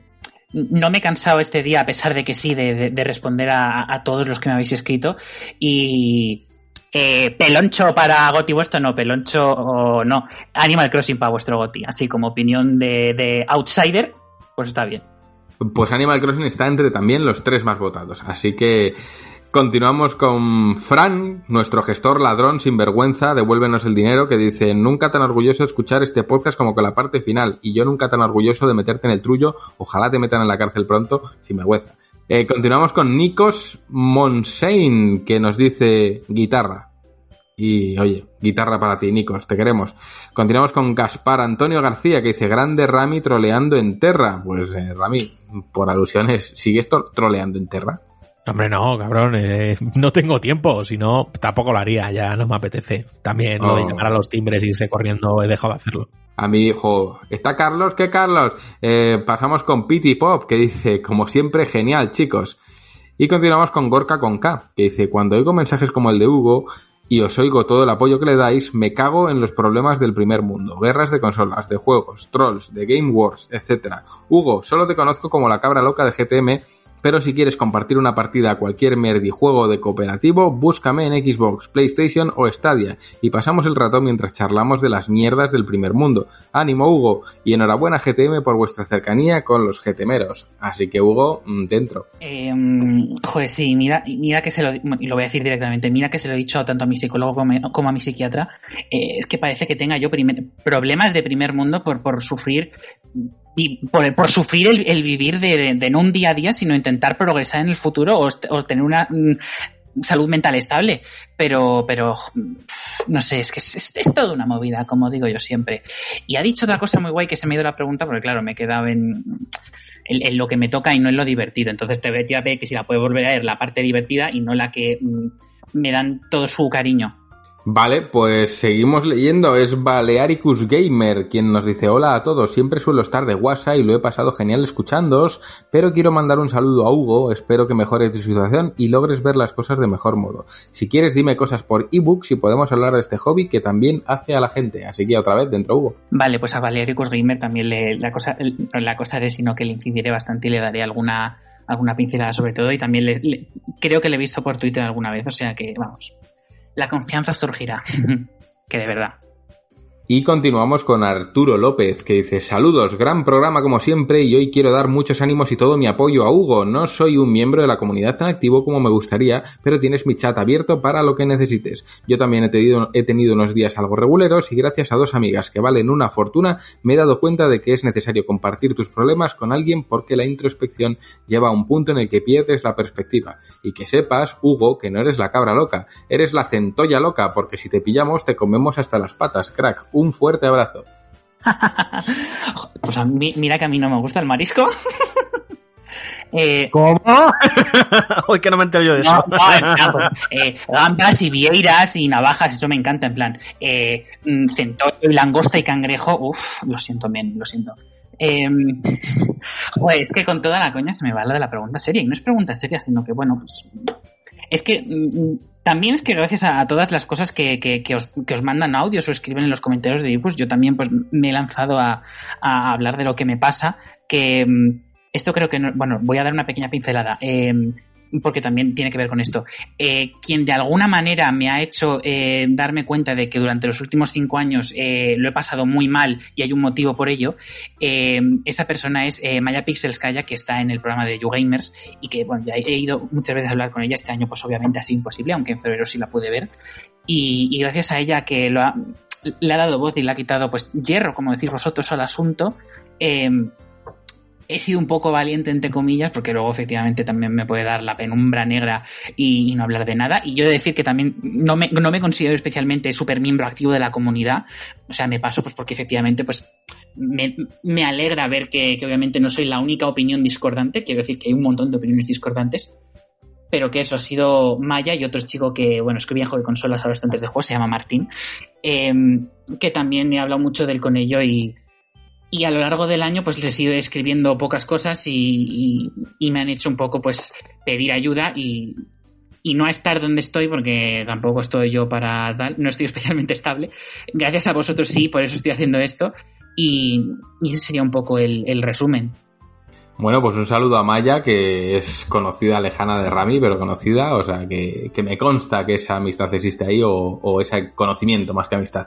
no 0.52 0.90
me 0.90 0.98
he 0.98 1.00
cansado 1.00 1.40
este 1.40 1.62
día, 1.62 1.80
a 1.82 1.86
pesar 1.86 2.14
de 2.14 2.24
que 2.24 2.34
sí, 2.34 2.54
de, 2.54 2.74
de- 2.74 2.90
de 2.90 3.04
responder 3.04 3.48
a, 3.50 4.02
todos 4.04 4.26
los 4.28 4.40
que 4.40 4.48
me 4.48 4.54
habéis 4.54 4.72
escrito. 4.72 5.16
Y. 5.58 6.46
eh, 6.92 7.30
peloncho 7.38 7.94
para 7.94 8.30
Goti 8.30 8.52
vuestro, 8.54 8.80
no, 8.80 8.94
peloncho 8.94 9.50
o 9.52 10.04
no. 10.04 10.24
Animal 10.54 10.88
Crossing 10.90 11.18
para 11.18 11.30
vuestro 11.30 11.58
Goti. 11.58 11.82
Así 11.86 12.08
como 12.08 12.28
opinión 12.28 12.78
de, 12.78 13.12
de 13.16 13.44
Outsider, 13.46 14.14
pues 14.56 14.68
está 14.68 14.84
bien. 14.86 15.02
Pues 15.74 15.92
Animal 15.92 16.20
Crossing 16.20 16.46
está 16.46 16.66
entre 16.66 16.90
también 16.90 17.26
los 17.26 17.42
tres 17.44 17.64
más 17.64 17.78
votados. 17.78 18.22
Así 18.26 18.54
que 18.56 18.94
continuamos 19.50 20.14
con 20.14 20.76
Fran, 20.76 21.44
nuestro 21.48 21.82
gestor 21.82 22.20
ladrón 22.20 22.60
sin 22.60 22.76
vergüenza, 22.76 23.34
devuélvenos 23.34 23.84
el 23.84 23.94
dinero, 23.94 24.28
que 24.28 24.36
dice, 24.36 24.74
nunca 24.74 25.10
tan 25.10 25.22
orgulloso 25.22 25.62
de 25.62 25.66
escuchar 25.66 26.02
este 26.02 26.24
podcast 26.24 26.56
como 26.56 26.74
con 26.74 26.84
la 26.84 26.94
parte 26.94 27.20
final, 27.20 27.58
y 27.62 27.74
yo 27.74 27.84
nunca 27.84 28.08
tan 28.08 28.20
orgulloso 28.20 28.66
de 28.66 28.74
meterte 28.74 29.06
en 29.06 29.12
el 29.12 29.22
trullo, 29.22 29.56
ojalá 29.78 30.10
te 30.10 30.18
metan 30.18 30.42
en 30.42 30.48
la 30.48 30.58
cárcel 30.58 30.86
pronto, 30.86 31.22
sin 31.42 31.56
vergüenza. 31.56 31.94
Eh, 32.28 32.46
continuamos 32.46 32.92
con 32.92 33.16
Nikos 33.16 33.78
Monsein, 33.88 35.24
que 35.24 35.40
nos 35.40 35.56
dice 35.56 36.22
guitarra. 36.28 36.90
Y 37.56 37.98
oye, 37.98 38.24
guitarra 38.40 38.78
para 38.78 38.98
ti, 38.98 39.10
Nicos, 39.10 39.48
te 39.48 39.56
queremos. 39.56 39.96
Continuamos 40.32 40.70
con 40.70 40.94
Gaspar 40.94 41.40
Antonio 41.40 41.82
García, 41.82 42.22
que 42.22 42.28
dice, 42.28 42.46
grande 42.46 42.86
Rami 42.86 43.20
troleando 43.20 43.76
en 43.76 43.98
Terra. 43.98 44.40
Pues 44.44 44.72
eh, 44.74 44.94
Rami, 44.94 45.32
por 45.72 45.90
alusiones, 45.90 46.52
¿sigues 46.54 46.88
troleando 47.14 47.58
en 47.58 47.66
Terra? 47.66 48.00
Hombre, 48.48 48.68
no, 48.68 48.96
cabrón, 48.98 49.34
eh, 49.36 49.76
no 49.96 50.12
tengo 50.12 50.40
tiempo, 50.40 50.84
si 50.84 50.96
no, 50.96 51.30
tampoco 51.40 51.72
lo 51.72 51.78
haría, 51.78 52.10
ya 52.10 52.34
no 52.36 52.46
me 52.46 52.56
apetece. 52.56 53.06
También 53.22 53.60
lo 53.60 53.76
de 53.76 53.82
Oh. 53.82 53.88
llamar 53.88 54.06
a 54.06 54.10
los 54.10 54.28
timbres 54.28 54.62
y 54.62 54.68
irse 54.68 54.88
corriendo, 54.88 55.42
he 55.42 55.48
dejado 55.48 55.74
de 55.74 55.78
hacerlo. 55.78 56.08
A 56.36 56.46
mi 56.48 56.68
hijo, 56.68 57.18
¿está 57.30 57.56
Carlos? 57.56 57.94
¿Qué 57.94 58.10
Carlos? 58.10 58.54
Eh, 58.80 59.22
pasamos 59.26 59.64
con 59.64 59.86
Pity 59.88 60.14
Pop, 60.14 60.44
que 60.46 60.54
dice, 60.54 61.02
como 61.02 61.26
siempre, 61.26 61.66
genial, 61.66 62.12
chicos. 62.12 62.58
Y 63.18 63.26
continuamos 63.26 63.72
con 63.72 63.90
Gorka 63.90 64.20
con 64.20 64.38
K, 64.38 64.70
que 64.76 64.84
dice, 64.84 65.10
cuando 65.10 65.34
oigo 65.36 65.52
mensajes 65.52 65.90
como 65.90 66.10
el 66.10 66.20
de 66.20 66.28
Hugo 66.28 66.66
y 67.08 67.20
os 67.22 67.36
oigo 67.40 67.66
todo 67.66 67.82
el 67.82 67.88
apoyo 67.90 68.20
que 68.20 68.26
le 68.26 68.36
dais, 68.36 68.72
me 68.74 68.94
cago 68.94 69.28
en 69.30 69.40
los 69.40 69.50
problemas 69.50 69.98
del 69.98 70.14
primer 70.14 70.42
mundo. 70.42 70.78
Guerras 70.78 71.10
de 71.10 71.18
consolas, 71.20 71.68
de 71.68 71.76
juegos, 71.78 72.28
trolls, 72.30 72.72
de 72.72 72.86
Game 72.86 73.10
Wars, 73.10 73.48
etc. 73.50 73.96
Hugo, 74.28 74.62
solo 74.62 74.86
te 74.86 74.94
conozco 74.94 75.28
como 75.30 75.48
la 75.48 75.58
cabra 75.60 75.82
loca 75.82 76.04
de 76.04 76.12
GTM, 76.12 76.62
pero 77.02 77.20
si 77.20 77.34
quieres 77.34 77.56
compartir 77.56 77.98
una 77.98 78.14
partida 78.14 78.50
a 78.52 78.58
cualquier 78.58 78.96
merdijuego 78.96 79.68
de 79.68 79.80
cooperativo, 79.80 80.50
búscame 80.50 81.06
en 81.06 81.12
Xbox, 81.24 81.68
PlayStation 81.68 82.30
o 82.36 82.50
Stadia 82.50 82.96
y 83.20 83.30
pasamos 83.30 83.66
el 83.66 83.74
rato 83.76 84.00
mientras 84.00 84.32
charlamos 84.32 84.80
de 84.80 84.88
las 84.88 85.08
mierdas 85.08 85.52
del 85.52 85.64
primer 85.64 85.94
mundo. 85.94 86.26
Ánimo 86.52 86.88
Hugo 86.88 87.22
y 87.44 87.54
enhorabuena 87.54 87.98
GTM 87.98 88.42
por 88.42 88.56
vuestra 88.56 88.84
cercanía 88.84 89.42
con 89.44 89.66
los 89.66 89.80
GTMeros. 89.82 90.48
Así 90.60 90.88
que 90.88 91.00
Hugo, 91.00 91.42
mm, 91.46 91.64
dentro. 91.66 92.06
Eh, 92.20 92.52
mm, 92.54 93.14
joder, 93.26 93.48
sí, 93.48 93.74
mira, 93.76 94.02
mira 94.06 94.40
que 94.42 94.50
se 94.50 94.62
lo, 94.62 94.74
y 94.74 95.06
lo 95.06 95.14
voy 95.14 95.22
a 95.24 95.26
decir 95.26 95.42
directamente, 95.42 95.90
mira 95.90 96.08
que 96.08 96.18
se 96.18 96.28
lo 96.28 96.34
he 96.34 96.36
dicho 96.38 96.64
tanto 96.64 96.84
a 96.84 96.86
mi 96.86 96.96
psicólogo 96.96 97.34
como, 97.34 97.72
como 97.72 97.88
a 97.88 97.92
mi 97.92 98.00
psiquiatra, 98.00 98.48
eh, 98.90 99.18
es 99.20 99.26
que 99.26 99.38
parece 99.38 99.66
que 99.66 99.76
tenga 99.76 99.96
yo 99.98 100.10
primer- 100.10 100.44
problemas 100.64 101.12
de 101.12 101.22
primer 101.22 101.52
mundo 101.52 101.82
por, 101.84 102.02
por 102.02 102.22
sufrir 102.22 102.72
y 103.58 103.84
por, 103.88 104.14
por 104.14 104.28
sufrir 104.28 104.84
el, 104.86 105.02
vivir 105.02 105.40
de, 105.40 105.74
de- 105.74 105.90
no 105.90 105.98
un 105.98 106.12
día 106.12 106.30
a 106.30 106.34
día, 106.34 106.52
sino 106.52 106.76
intentar 106.76 107.18
progresar 107.18 107.62
en 107.62 107.68
el 107.70 107.74
futuro 107.76 108.16
o, 108.16 108.62
tener 108.62 108.84
una 108.84 109.08
mm, 109.10 109.32
salud 110.00 110.28
mental 110.28 110.54
estable. 110.54 111.02
Pero, 111.36 111.84
pero 111.86 112.14
no 113.08 113.20
sé, 113.20 113.40
es 113.40 113.50
que 113.50 113.58
es, 113.58 113.74
es- 113.96 114.14
toda 114.14 114.32
una 114.32 114.46
movida, 114.46 114.84
como 114.84 115.10
digo 115.10 115.26
yo 115.26 115.40
siempre. 115.40 115.82
Y 116.28 116.36
ha 116.36 116.42
dicho 116.42 116.66
otra 116.66 116.78
cosa 116.78 117.00
muy 117.00 117.10
guay 117.10 117.26
que 117.26 117.34
se 117.34 117.48
me 117.48 117.54
ha 117.54 117.56
ido 117.56 117.64
la 117.64 117.74
pregunta, 117.74 118.06
porque 118.06 118.20
claro, 118.20 118.42
me 118.42 118.52
he 118.52 118.54
quedado 118.54 118.86
en, 118.86 119.24
en, 120.04 120.38
lo 120.38 120.46
que 120.46 120.56
me 120.56 120.68
toca 120.68 120.94
y 120.94 121.00
no 121.00 121.08
en 121.08 121.16
lo 121.16 121.24
divertido. 121.24 121.70
Entonces 121.70 122.00
te 122.00 122.10
voy 122.10 122.32
a 122.32 122.42
que 122.42 122.60
si 122.66 122.74
la 122.76 122.86
puedo 122.86 123.00
volver 123.00 123.26
a 123.26 123.32
ver 123.32 123.44
la 123.44 123.58
parte 123.58 123.82
divertida 123.82 124.30
y 124.32 124.38
no 124.40 124.54
la 124.54 124.70
que 124.70 124.98
mm, 125.00 125.26
me 125.72 125.90
dan 125.90 126.20
todo 126.30 126.46
su 126.46 126.68
cariño. 126.68 127.16
Vale, 127.70 128.00
pues 128.00 128.56
seguimos 128.56 129.04
leyendo. 129.04 129.54
Es 129.54 129.82
Balearicus 129.82 130.66
Gamer 130.66 131.28
quien 131.28 131.52
nos 131.52 131.66
dice: 131.66 131.90
Hola 131.90 132.14
a 132.14 132.22
todos, 132.22 132.50
siempre 132.54 132.80
suelo 132.80 133.02
estar 133.02 133.26
de 133.26 133.34
WhatsApp 133.34 133.76
y 133.76 133.82
lo 133.82 133.94
he 133.94 133.98
pasado 133.98 134.32
genial 134.32 134.64
escuchándoos, 134.64 135.42
pero 135.70 135.92
quiero 135.92 136.10
mandar 136.10 136.38
un 136.38 136.48
saludo 136.48 136.86
a 136.86 136.90
Hugo. 136.94 137.30
Espero 137.30 137.68
que 137.68 137.74
mejores 137.74 138.10
tu 138.10 138.18
situación 138.18 138.72
y 138.78 138.88
logres 138.88 139.22
ver 139.22 139.36
las 139.36 139.52
cosas 139.52 139.78
de 139.78 139.86
mejor 139.86 140.16
modo. 140.16 140.46
Si 140.70 140.88
quieres, 140.88 141.12
dime 141.12 141.36
cosas 141.36 141.62
por 141.62 141.90
ebooks 141.92 142.30
y 142.30 142.36
podemos 142.36 142.72
hablar 142.72 142.94
de 142.94 143.00
este 143.00 143.18
hobby 143.18 143.48
que 143.50 143.60
también 143.60 144.02
hace 144.06 144.34
a 144.34 144.40
la 144.40 144.48
gente. 144.48 144.86
Así 144.86 145.06
que 145.06 145.18
otra 145.18 145.34
vez 145.34 145.50
dentro, 145.50 145.76
Hugo. 145.76 145.94
Vale, 146.10 146.38
pues 146.38 146.54
a 146.54 146.60
Valericus 146.60 147.10
Gamer 147.10 147.38
también 147.38 147.68
le, 147.68 147.98
la 147.98 148.10
cosa 148.12 148.34
la 148.72 148.96
cosa 148.96 149.18
es 149.18 149.34
sino 149.34 149.54
que 149.54 149.66
le 149.66 149.72
incidiré 149.72 150.10
bastante 150.10 150.48
y 150.48 150.52
le 150.52 150.60
daré 150.60 150.82
alguna 150.82 151.42
alguna 151.66 151.94
pincelada 151.94 152.32
sobre 152.32 152.54
todo 152.54 152.72
y 152.72 152.78
también 152.78 153.04
le- 153.04 153.48
creo 153.78 154.00
que 154.00 154.08
le 154.08 154.16
he 154.16 154.18
visto 154.18 154.40
por 154.42 154.56
Twitter 154.56 154.82
alguna 154.82 155.10
vez, 155.10 155.26
o 155.26 155.30
sea 155.30 155.54
que 155.54 155.74
vamos, 155.76 156.16
la 156.78 156.88
confianza 156.88 157.34
surgirá, 157.34 157.82
que 158.68 158.78
de 158.78 158.86
verdad. 158.86 159.14
Y 160.10 160.22
continuamos 160.22 160.84
con 160.84 161.04
Arturo 161.04 161.58
López, 161.58 162.02
que 162.02 162.14
dice, 162.14 162.40
saludos, 162.40 162.96
gran 162.96 163.26
programa 163.26 163.60
como 163.60 163.78
siempre 163.78 164.22
y 164.22 164.34
hoy 164.34 164.50
quiero 164.50 164.72
dar 164.72 164.88
muchos 164.88 165.20
ánimos 165.20 165.52
y 165.52 165.56
todo 165.58 165.76
mi 165.76 165.86
apoyo 165.86 166.24
a 166.24 166.32
Hugo. 166.32 166.64
No 166.64 166.86
soy 166.86 167.18
un 167.18 167.30
miembro 167.30 167.60
de 167.60 167.68
la 167.68 167.76
comunidad 167.76 168.16
tan 168.16 168.28
activo 168.28 168.64
como 168.64 168.80
me 168.80 168.88
gustaría, 168.88 169.44
pero 169.62 169.78
tienes 169.78 170.06
mi 170.06 170.16
chat 170.16 170.38
abierto 170.38 170.80
para 170.80 171.02
lo 171.02 171.14
que 171.14 171.26
necesites. 171.26 171.84
Yo 172.06 172.16
también 172.16 172.44
he 172.44 172.48
tenido, 172.48 172.88
he 172.94 173.02
tenido 173.02 173.34
unos 173.34 173.52
días 173.52 173.76
algo 173.76 173.96
reguleros 173.96 174.50
y 174.50 174.56
gracias 174.56 174.92
a 174.92 174.96
dos 174.96 175.14
amigas 175.14 175.50
que 175.50 175.60
valen 175.60 175.90
una 175.90 176.08
fortuna 176.08 176.56
me 176.82 176.94
he 176.94 176.96
dado 176.96 177.20
cuenta 177.20 177.46
de 177.46 177.60
que 177.60 177.74
es 177.74 177.84
necesario 177.84 178.24
compartir 178.24 178.74
tus 178.74 178.88
problemas 178.88 179.34
con 179.34 179.52
alguien 179.52 179.84
porque 179.84 180.16
la 180.16 180.24
introspección 180.24 180.96
lleva 181.26 181.48
a 181.48 181.52
un 181.52 181.66
punto 181.66 181.92
en 181.92 181.98
el 181.98 182.08
que 182.08 182.22
pierdes 182.22 182.64
la 182.64 182.74
perspectiva. 182.74 183.40
Y 183.62 183.72
que 183.72 183.86
sepas, 183.86 184.38
Hugo, 184.40 184.78
que 184.78 184.90
no 184.90 185.02
eres 185.02 185.18
la 185.18 185.30
cabra 185.30 185.52
loca, 185.52 185.86
eres 186.08 186.32
la 186.32 186.44
centolla 186.44 186.98
loca, 186.98 187.34
porque 187.34 187.58
si 187.58 187.68
te 187.68 187.82
pillamos 187.82 188.24
te 188.24 188.36
comemos 188.36 188.78
hasta 188.78 188.98
las 188.98 189.12
patas, 189.12 189.50
crack. 189.50 189.97
Un 189.98 190.12
fuerte 190.12 190.46
abrazo. 190.46 190.84
Pues 192.80 192.96
a 192.96 193.04
mí, 193.04 193.34
mira 193.36 193.58
que 193.58 193.64
a 193.64 193.68
mí 193.68 193.78
no 193.78 193.90
me 193.90 194.00
gusta 194.00 194.20
el 194.20 194.26
marisco. 194.26 194.66
Eh, 196.30 196.68
¿Cómo? 196.70 197.00
Hoy 198.28 198.38
que 198.38 198.50
no 198.50 198.58
me 198.58 198.64
entero 198.64 198.84
yo 198.84 198.94
de 198.94 199.00
eso. 199.00 199.14
No, 199.14 199.24
pues, 199.24 200.26
eh, 200.30 200.54
gambas 200.68 201.22
y 201.22 201.30
vieiras 201.30 201.96
y 201.96 202.06
navajas, 202.06 202.52
eso 202.52 202.68
me 202.68 202.74
encanta, 202.74 203.06
en 203.06 203.14
plan. 203.14 203.38
Eh, 203.58 204.04
mm, 204.26 204.46
centollo 204.48 204.98
y 205.00 205.14
langosta 205.14 205.58
y 205.58 205.62
cangrejo, 205.62 206.18
uff, 206.20 206.64
lo 206.64 206.76
siento, 206.76 207.08
men, 207.08 207.32
lo 207.38 207.46
siento. 207.46 207.72
Eh, 208.18 208.44
joder, 209.80 210.02
es 210.02 210.12
que 210.12 210.26
con 210.26 210.42
toda 210.42 210.58
la 210.58 210.70
coña 210.70 210.92
se 210.92 211.06
me 211.06 211.14
va 211.14 211.24
la 211.24 211.32
de 211.32 211.40
la 211.40 211.48
pregunta 211.48 211.78
seria. 211.78 212.02
Y 212.02 212.06
no 212.06 212.12
es 212.12 212.20
pregunta 212.20 212.54
seria, 212.54 212.78
sino 212.78 213.02
que, 213.02 213.12
bueno, 213.12 213.38
pues. 213.38 213.66
Es 214.50 214.60
que 214.60 214.82
mm, 214.82 215.38
también 215.68 215.92
es 215.92 216.00
que 216.02 216.14
gracias 216.14 216.44
a, 216.44 216.66
todas 216.66 216.90
las 216.90 217.04
cosas 217.04 217.30
que, 217.30 217.60
que- 217.60 217.82
que 217.82 217.94
os, 217.94 218.06
que 218.26 218.32
os 218.32 218.42
mandan 218.42 218.74
audios 218.74 219.06
o 219.06 219.12
escriben 219.12 219.44
en 219.44 219.50
los 219.50 219.60
comentarios 219.60 220.02
de 220.02 220.18
pues 220.18 220.34
yo 220.34 220.48
también 220.48 220.76
pues 220.76 220.88
me 221.10 221.28
he 221.28 221.32
lanzado 221.32 221.78
a, 221.78 222.02
hablar 222.40 222.96
de 222.96 223.04
lo 223.04 223.14
que 223.14 223.26
me 223.26 223.36
pasa. 223.36 223.76
Que 224.08 224.46
mm, 224.46 224.80
esto 225.12 225.34
creo 225.34 225.50
que 225.50 225.58
no, 225.58 225.70
bueno, 225.74 225.98
voy 226.00 226.16
a 226.16 226.24
dar 226.24 226.32
una 226.32 226.46
pequeña 226.46 226.70
pincelada. 226.70 227.18
eh, 227.20 227.52
porque 228.22 228.40
también 228.40 228.74
tiene 228.74 228.90
que 228.90 228.98
ver 228.98 229.08
con 229.08 229.20
esto. 229.20 229.44
Eh, 229.78 230.12
quien 230.20 230.44
de 230.44 230.52
alguna 230.52 230.86
manera 230.88 231.30
me 231.32 231.48
ha 231.50 231.60
hecho 231.62 232.00
eh, 232.02 232.46
darme 232.48 232.84
cuenta 232.84 233.14
de 233.14 233.28
que 233.28 233.38
durante 233.38 233.66
los 233.66 233.80
últimos 233.80 234.10
cinco 234.12 234.38
años 234.38 234.72
eh, 234.76 235.14
lo 235.18 235.28
he 235.28 235.32
pasado 235.32 235.66
muy 235.66 235.88
mal 235.88 236.20
y 236.34 236.42
hay 236.42 236.52
un 236.52 236.60
motivo 236.60 236.94
por 236.94 237.08
ello, 237.08 237.36
eh, 237.80 238.20
esa 238.44 238.66
persona 238.66 239.06
es 239.06 239.20
eh, 239.22 239.40
Maya 239.40 239.64
Pixelskaya, 239.64 240.22
que 240.24 240.34
está 240.34 240.60
en 240.60 240.70
el 240.70 240.80
programa 240.80 241.04
de 241.06 241.18
YouGamers 241.18 241.72
y 242.00 242.08
que, 242.08 242.24
bueno, 242.24 242.44
ya 242.46 242.54
he 242.54 242.78
ido 242.78 243.08
muchas 243.12 243.34
veces 243.34 243.50
a 243.50 243.52
hablar 243.52 243.70
con 243.70 243.82
ella 243.82 243.94
este 243.94 244.12
año, 244.12 244.26
pues 244.26 244.44
obviamente 244.44 244.78
sido 244.82 244.98
imposible, 244.98 245.32
aunque 245.32 245.52
en 245.52 245.60
febrero 245.60 245.84
sí 245.84 245.98
la 245.98 246.06
pude 246.08 246.30
ver. 246.30 246.48
Y, 247.06 247.48
y 247.50 247.58
gracias 247.60 247.92
a 247.92 247.98
ella 247.98 248.24
que 248.24 248.50
lo 248.50 248.60
ha- 248.60 248.74
le 249.40 249.52
ha 249.52 249.56
dado 249.56 249.78
voz 249.78 249.96
y 249.96 250.02
le 250.02 250.12
ha 250.12 250.14
quitado, 250.14 250.50
pues, 250.50 250.72
hierro, 250.72 251.12
como 251.14 251.32
decís 251.32 251.50
vosotros, 251.50 251.90
al 251.92 252.00
asunto, 252.00 252.56
eh, 253.00 253.28
he 254.48 254.58
sido 254.58 254.78
un 254.78 254.86
poco 254.86 255.12
valiente, 255.12 255.50
entre 255.50 255.70
comillas, 255.70 256.10
porque 256.10 256.32
luego 256.32 256.50
efectivamente 256.50 257.04
también 257.04 257.34
me 257.34 257.44
puede 257.44 257.64
dar 257.64 257.82
la 257.82 257.96
penumbra 257.96 258.46
negra 258.46 258.82
y, 259.14 259.54
no 259.54 259.64
hablar 259.64 259.84
de 259.84 259.94
nada. 259.94 260.22
Y 260.24 260.34
yo 260.34 260.44
he 260.44 260.46
de 260.46 260.54
decir 260.54 260.74
que 260.74 260.82
también 260.82 261.16
no 261.22 261.54
me, 261.54 261.68
no 261.68 261.90
me 261.90 262.00
considero 262.00 262.34
especialmente 262.34 262.92
súper 262.92 263.20
miembro 263.20 263.46
activo 263.46 263.72
de 263.72 263.78
la 263.78 263.90
comunidad. 263.90 264.46
O 264.88 264.92
sea, 264.94 265.06
me 265.06 265.20
paso 265.20 265.42
pues 265.42 265.54
porque 265.54 265.74
efectivamente 265.74 266.24
pues 266.24 266.50
me, 266.96 267.36
me 267.62 267.84
alegra 267.84 268.26
ver 268.26 268.48
que, 268.48 268.78
que 268.78 268.86
obviamente 268.86 269.20
no 269.20 269.28
soy 269.28 269.44
la 269.44 269.60
única 269.60 269.86
opinión 269.86 270.22
discordante. 270.22 270.82
Quiero 270.82 271.02
decir 271.02 271.18
que 271.18 271.28
hay 271.28 271.34
un 271.34 271.42
montón 271.42 271.70
de 271.70 271.76
opiniones 271.76 272.06
discordantes. 272.06 272.74
Pero 273.50 273.70
que 273.70 273.80
eso 273.80 273.96
ha 273.96 273.98
sido 273.98 274.58
Maya 274.58 274.94
y 274.94 275.04
otro 275.04 275.22
chico 275.22 275.54
que, 275.54 275.80
bueno, 275.80 275.98
es 275.98 276.06
que 276.06 276.12
viejo 276.12 276.36
de 276.36 276.42
consolas 276.42 276.84
a 276.84 276.88
bastantes 276.88 277.22
de 277.22 277.28
juegos, 277.28 277.46
se 277.46 277.54
llama 277.54 277.66
Martín, 277.66 278.08
eh, 278.62 278.92
que 279.58 279.70
también 279.70 280.12
he 280.12 280.20
hablado 280.20 280.38
mucho 280.38 280.66
del 280.66 280.82
con 280.82 280.98
ello 280.98 281.22
y, 281.22 281.54
y 282.30 282.44
a 282.44 282.50
lo 282.50 282.60
largo 282.60 282.86
del 282.86 283.02
año 283.02 283.24
pues 283.24 283.42
les 283.42 283.58
he 283.58 283.62
ido 283.62 283.72
escribiendo 283.74 284.36
pocas 284.36 284.66
cosas 284.66 285.06
y, 285.06 285.90
y- 286.18 286.30
me 286.30 286.40
han 286.40 286.48
hecho 286.48 286.68
un 286.68 286.76
poco 286.76 287.00
pues 287.00 287.32
pedir 287.64 287.90
ayuda 287.92 288.32
y, 288.36 288.74
y 289.42 289.54
no 289.54 289.64
a 289.66 289.70
estar 289.70 290.00
donde 290.00 290.20
estoy 290.20 290.48
porque 290.48 291.04
tampoco 291.06 291.40
estoy 291.40 291.70
yo 291.70 291.88
para 291.88 292.36
tal, 292.36 292.54
no 292.58 292.68
estoy 292.68 292.84
especialmente 292.92 293.32
estable. 293.32 293.70
Gracias 294.12 294.46
a 294.46 294.52
vosotros 294.52 294.88
sí, 294.88 295.08
por 295.08 295.22
eso 295.22 295.36
estoy 295.36 295.52
haciendo 295.52 295.78
esto 295.78 296.12
y, 296.56 297.02
y 297.40 297.52
ese 297.52 297.66
sería 297.66 297.82
un 297.82 297.90
poco 297.90 298.18
el, 298.18 298.44
el 298.46 298.62
resumen. 298.62 299.10
Bueno, 300.00 300.22
pues 300.22 300.36
un 300.36 300.46
saludo 300.46 300.76
a 300.76 300.84
Maya, 300.84 301.22
que 301.22 301.76
es 301.76 302.06
conocida 302.08 302.60
lejana 302.60 303.02
de 303.02 303.10
Rami, 303.10 303.40
pero 303.40 303.58
conocida, 303.58 304.14
o 304.14 304.22
sea, 304.22 304.46
que, 304.46 304.92
que 304.94 305.02
me 305.02 305.18
consta 305.18 305.66
que 305.66 305.74
esa 305.74 305.96
amistad 305.96 306.32
existe 306.32 306.64
ahí 306.64 306.82
o, 306.84 306.92
o 306.92 307.40
ese 307.40 307.74
conocimiento 307.74 308.32
más 308.32 308.48
que 308.48 308.54
amistad. 308.54 308.86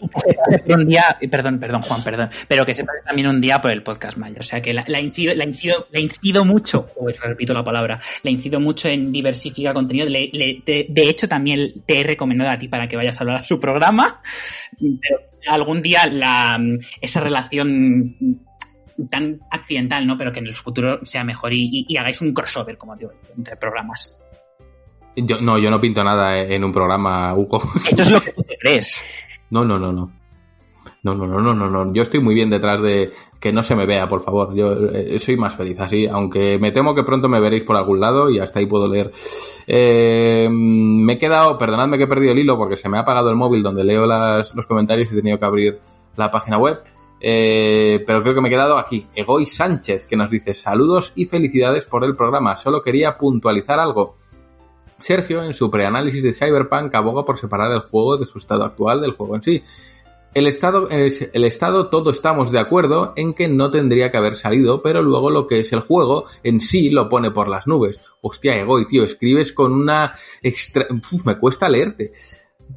Un 0.68 0.86
día, 0.86 1.16
eh, 1.20 1.28
perdón, 1.28 1.58
perdón, 1.58 1.82
Juan, 1.82 2.04
perdón, 2.04 2.28
pero 2.48 2.64
que 2.66 2.74
se 2.74 2.84
pase 2.84 3.02
también 3.04 3.28
un 3.28 3.40
día 3.40 3.60
por 3.60 3.72
el 3.72 3.82
podcast 3.82 4.18
Maya. 4.18 4.36
O 4.40 4.42
sea 4.42 4.60
que 4.60 4.74
la, 4.74 4.84
incido, 5.00 5.34
la, 5.34 5.44
incido, 5.44 5.86
la 5.90 6.00
incido 6.00 6.44
mucho, 6.44 6.88
repito 7.22 7.54
la 7.54 7.64
palabra, 7.64 8.00
la 8.22 8.30
incido 8.30 8.60
mucho 8.60 8.88
en 8.88 9.10
diversificar 9.12 9.74
contenido. 9.74 10.06
De, 10.06 10.90
hecho, 10.96 11.28
también 11.28 11.82
te 11.86 12.00
he 12.00 12.04
recomendado 12.04 12.50
a 12.50 12.58
ti 12.58 12.68
para 12.68 12.86
que 12.88 12.96
vayas 12.96 13.18
a 13.18 13.24
hablar 13.24 13.40
a 13.40 13.44
su 13.44 13.58
programa. 13.58 14.20
Pero 14.78 15.20
algún 15.48 15.80
día 15.82 16.02
esa 17.00 17.20
relación 17.20 18.16
tan 19.10 19.40
accidental, 19.50 20.06
¿no? 20.06 20.16
Pero 20.18 20.32
que 20.32 20.40
en 20.40 20.46
el 20.46 20.54
futuro 20.54 21.00
sea 21.04 21.24
mejor 21.24 21.52
y, 21.52 21.64
y- 21.70 21.86
y 21.88 21.96
hagáis 21.96 22.20
un 22.20 22.32
crossover, 22.32 22.76
como 22.78 22.96
digo, 22.96 23.12
entre 23.36 23.56
programas. 23.56 24.18
Yo, 25.16 25.40
no, 25.40 25.58
yo 25.58 25.70
no 25.70 25.80
pinto 25.80 26.04
nada 26.04 26.38
en 26.38 26.62
un 26.62 26.72
programa, 26.72 27.34
Hugo. 27.34 27.62
Esto 27.88 28.02
es 28.02 28.10
lo 28.10 28.20
que 28.20 28.32
tú 28.32 28.42
te 28.42 28.56
crees. 28.58 29.04
No, 29.50 29.64
no, 29.64 29.78
no, 29.78 29.92
no. 29.92 30.12
No, 31.02 31.14
no, 31.14 31.26
no, 31.26 31.40
no, 31.40 31.54
no, 31.54 31.70
no. 31.70 31.94
Yo 31.94 32.02
estoy 32.02 32.20
muy 32.20 32.34
bien 32.34 32.50
detrás 32.50 32.82
de 32.82 33.12
que 33.38 33.52
no 33.52 33.62
se 33.62 33.76
me 33.76 33.86
vea, 33.86 34.08
por 34.08 34.24
favor. 34.24 34.54
Yo 34.54 34.72
eh, 34.92 35.18
soy 35.20 35.36
más 35.36 35.54
feliz 35.54 35.78
así, 35.78 36.06
aunque 36.06 36.58
me 36.58 36.72
temo 36.72 36.96
que 36.96 37.04
pronto 37.04 37.28
me 37.28 37.38
veréis 37.38 37.62
por 37.62 37.76
algún 37.76 38.00
lado 38.00 38.28
y 38.28 38.40
hasta 38.40 38.58
ahí 38.58 38.66
puedo 38.66 38.88
leer. 38.88 39.12
Eh, 39.68 40.48
me 40.50 41.12
he 41.12 41.18
quedado, 41.18 41.56
perdonadme 41.58 41.96
que 41.96 42.04
he 42.04 42.08
perdido 42.08 42.32
el 42.32 42.40
hilo 42.40 42.58
porque 42.58 42.76
se 42.76 42.88
me 42.88 42.98
ha 42.98 43.02
apagado 43.02 43.30
el 43.30 43.36
móvil 43.36 43.62
donde 43.62 43.84
leo 43.84 44.04
las, 44.04 44.52
los 44.54 44.66
comentarios 44.66 45.10
y 45.10 45.14
he 45.14 45.18
tenido 45.18 45.38
que 45.38 45.44
abrir 45.44 45.78
la 46.16 46.30
página 46.30 46.58
web. 46.58 46.80
Eh, 47.20 48.02
pero 48.06 48.22
creo 48.22 48.34
que 48.34 48.40
me 48.40 48.48
he 48.48 48.50
quedado 48.50 48.76
aquí. 48.76 49.06
Egoy 49.14 49.46
Sánchez, 49.46 50.06
que 50.06 50.16
nos 50.16 50.30
dice 50.30 50.54
saludos 50.54 51.12
y 51.14 51.26
felicidades 51.26 51.86
por 51.86 52.04
el 52.04 52.16
programa. 52.16 52.56
Solo 52.56 52.82
quería 52.82 53.16
puntualizar 53.16 53.78
algo. 53.78 54.16
Sergio, 55.00 55.42
en 55.42 55.52
su 55.52 55.70
preanálisis 55.70 56.22
de 56.22 56.32
Cyberpunk, 56.32 56.94
aboga 56.94 57.24
por 57.24 57.38
separar 57.38 57.72
el 57.72 57.80
juego 57.80 58.16
de 58.16 58.26
su 58.26 58.38
estado 58.38 58.64
actual 58.64 59.00
del 59.00 59.12
juego 59.12 59.36
en 59.36 59.42
sí. 59.42 59.62
El 60.34 60.46
estado, 60.46 60.88
el 60.90 61.44
estado, 61.44 61.88
todo 61.88 62.10
estamos 62.10 62.52
de 62.52 62.58
acuerdo 62.58 63.14
en 63.16 63.32
que 63.32 63.48
no 63.48 63.70
tendría 63.70 64.10
que 64.10 64.18
haber 64.18 64.34
salido, 64.34 64.82
pero 64.82 65.00
luego 65.00 65.30
lo 65.30 65.46
que 65.46 65.60
es 65.60 65.72
el 65.72 65.80
juego 65.80 66.24
en 66.42 66.60
sí 66.60 66.90
lo 66.90 67.08
pone 67.08 67.30
por 67.30 67.48
las 67.48 67.66
nubes. 67.66 67.98
Hostia, 68.20 68.54
Egoy, 68.54 68.86
tío, 68.86 69.02
escribes 69.04 69.52
con 69.52 69.72
una 69.72 70.12
extra... 70.42 70.86
Uf, 70.90 71.24
me 71.24 71.38
cuesta 71.38 71.70
leerte. 71.70 72.12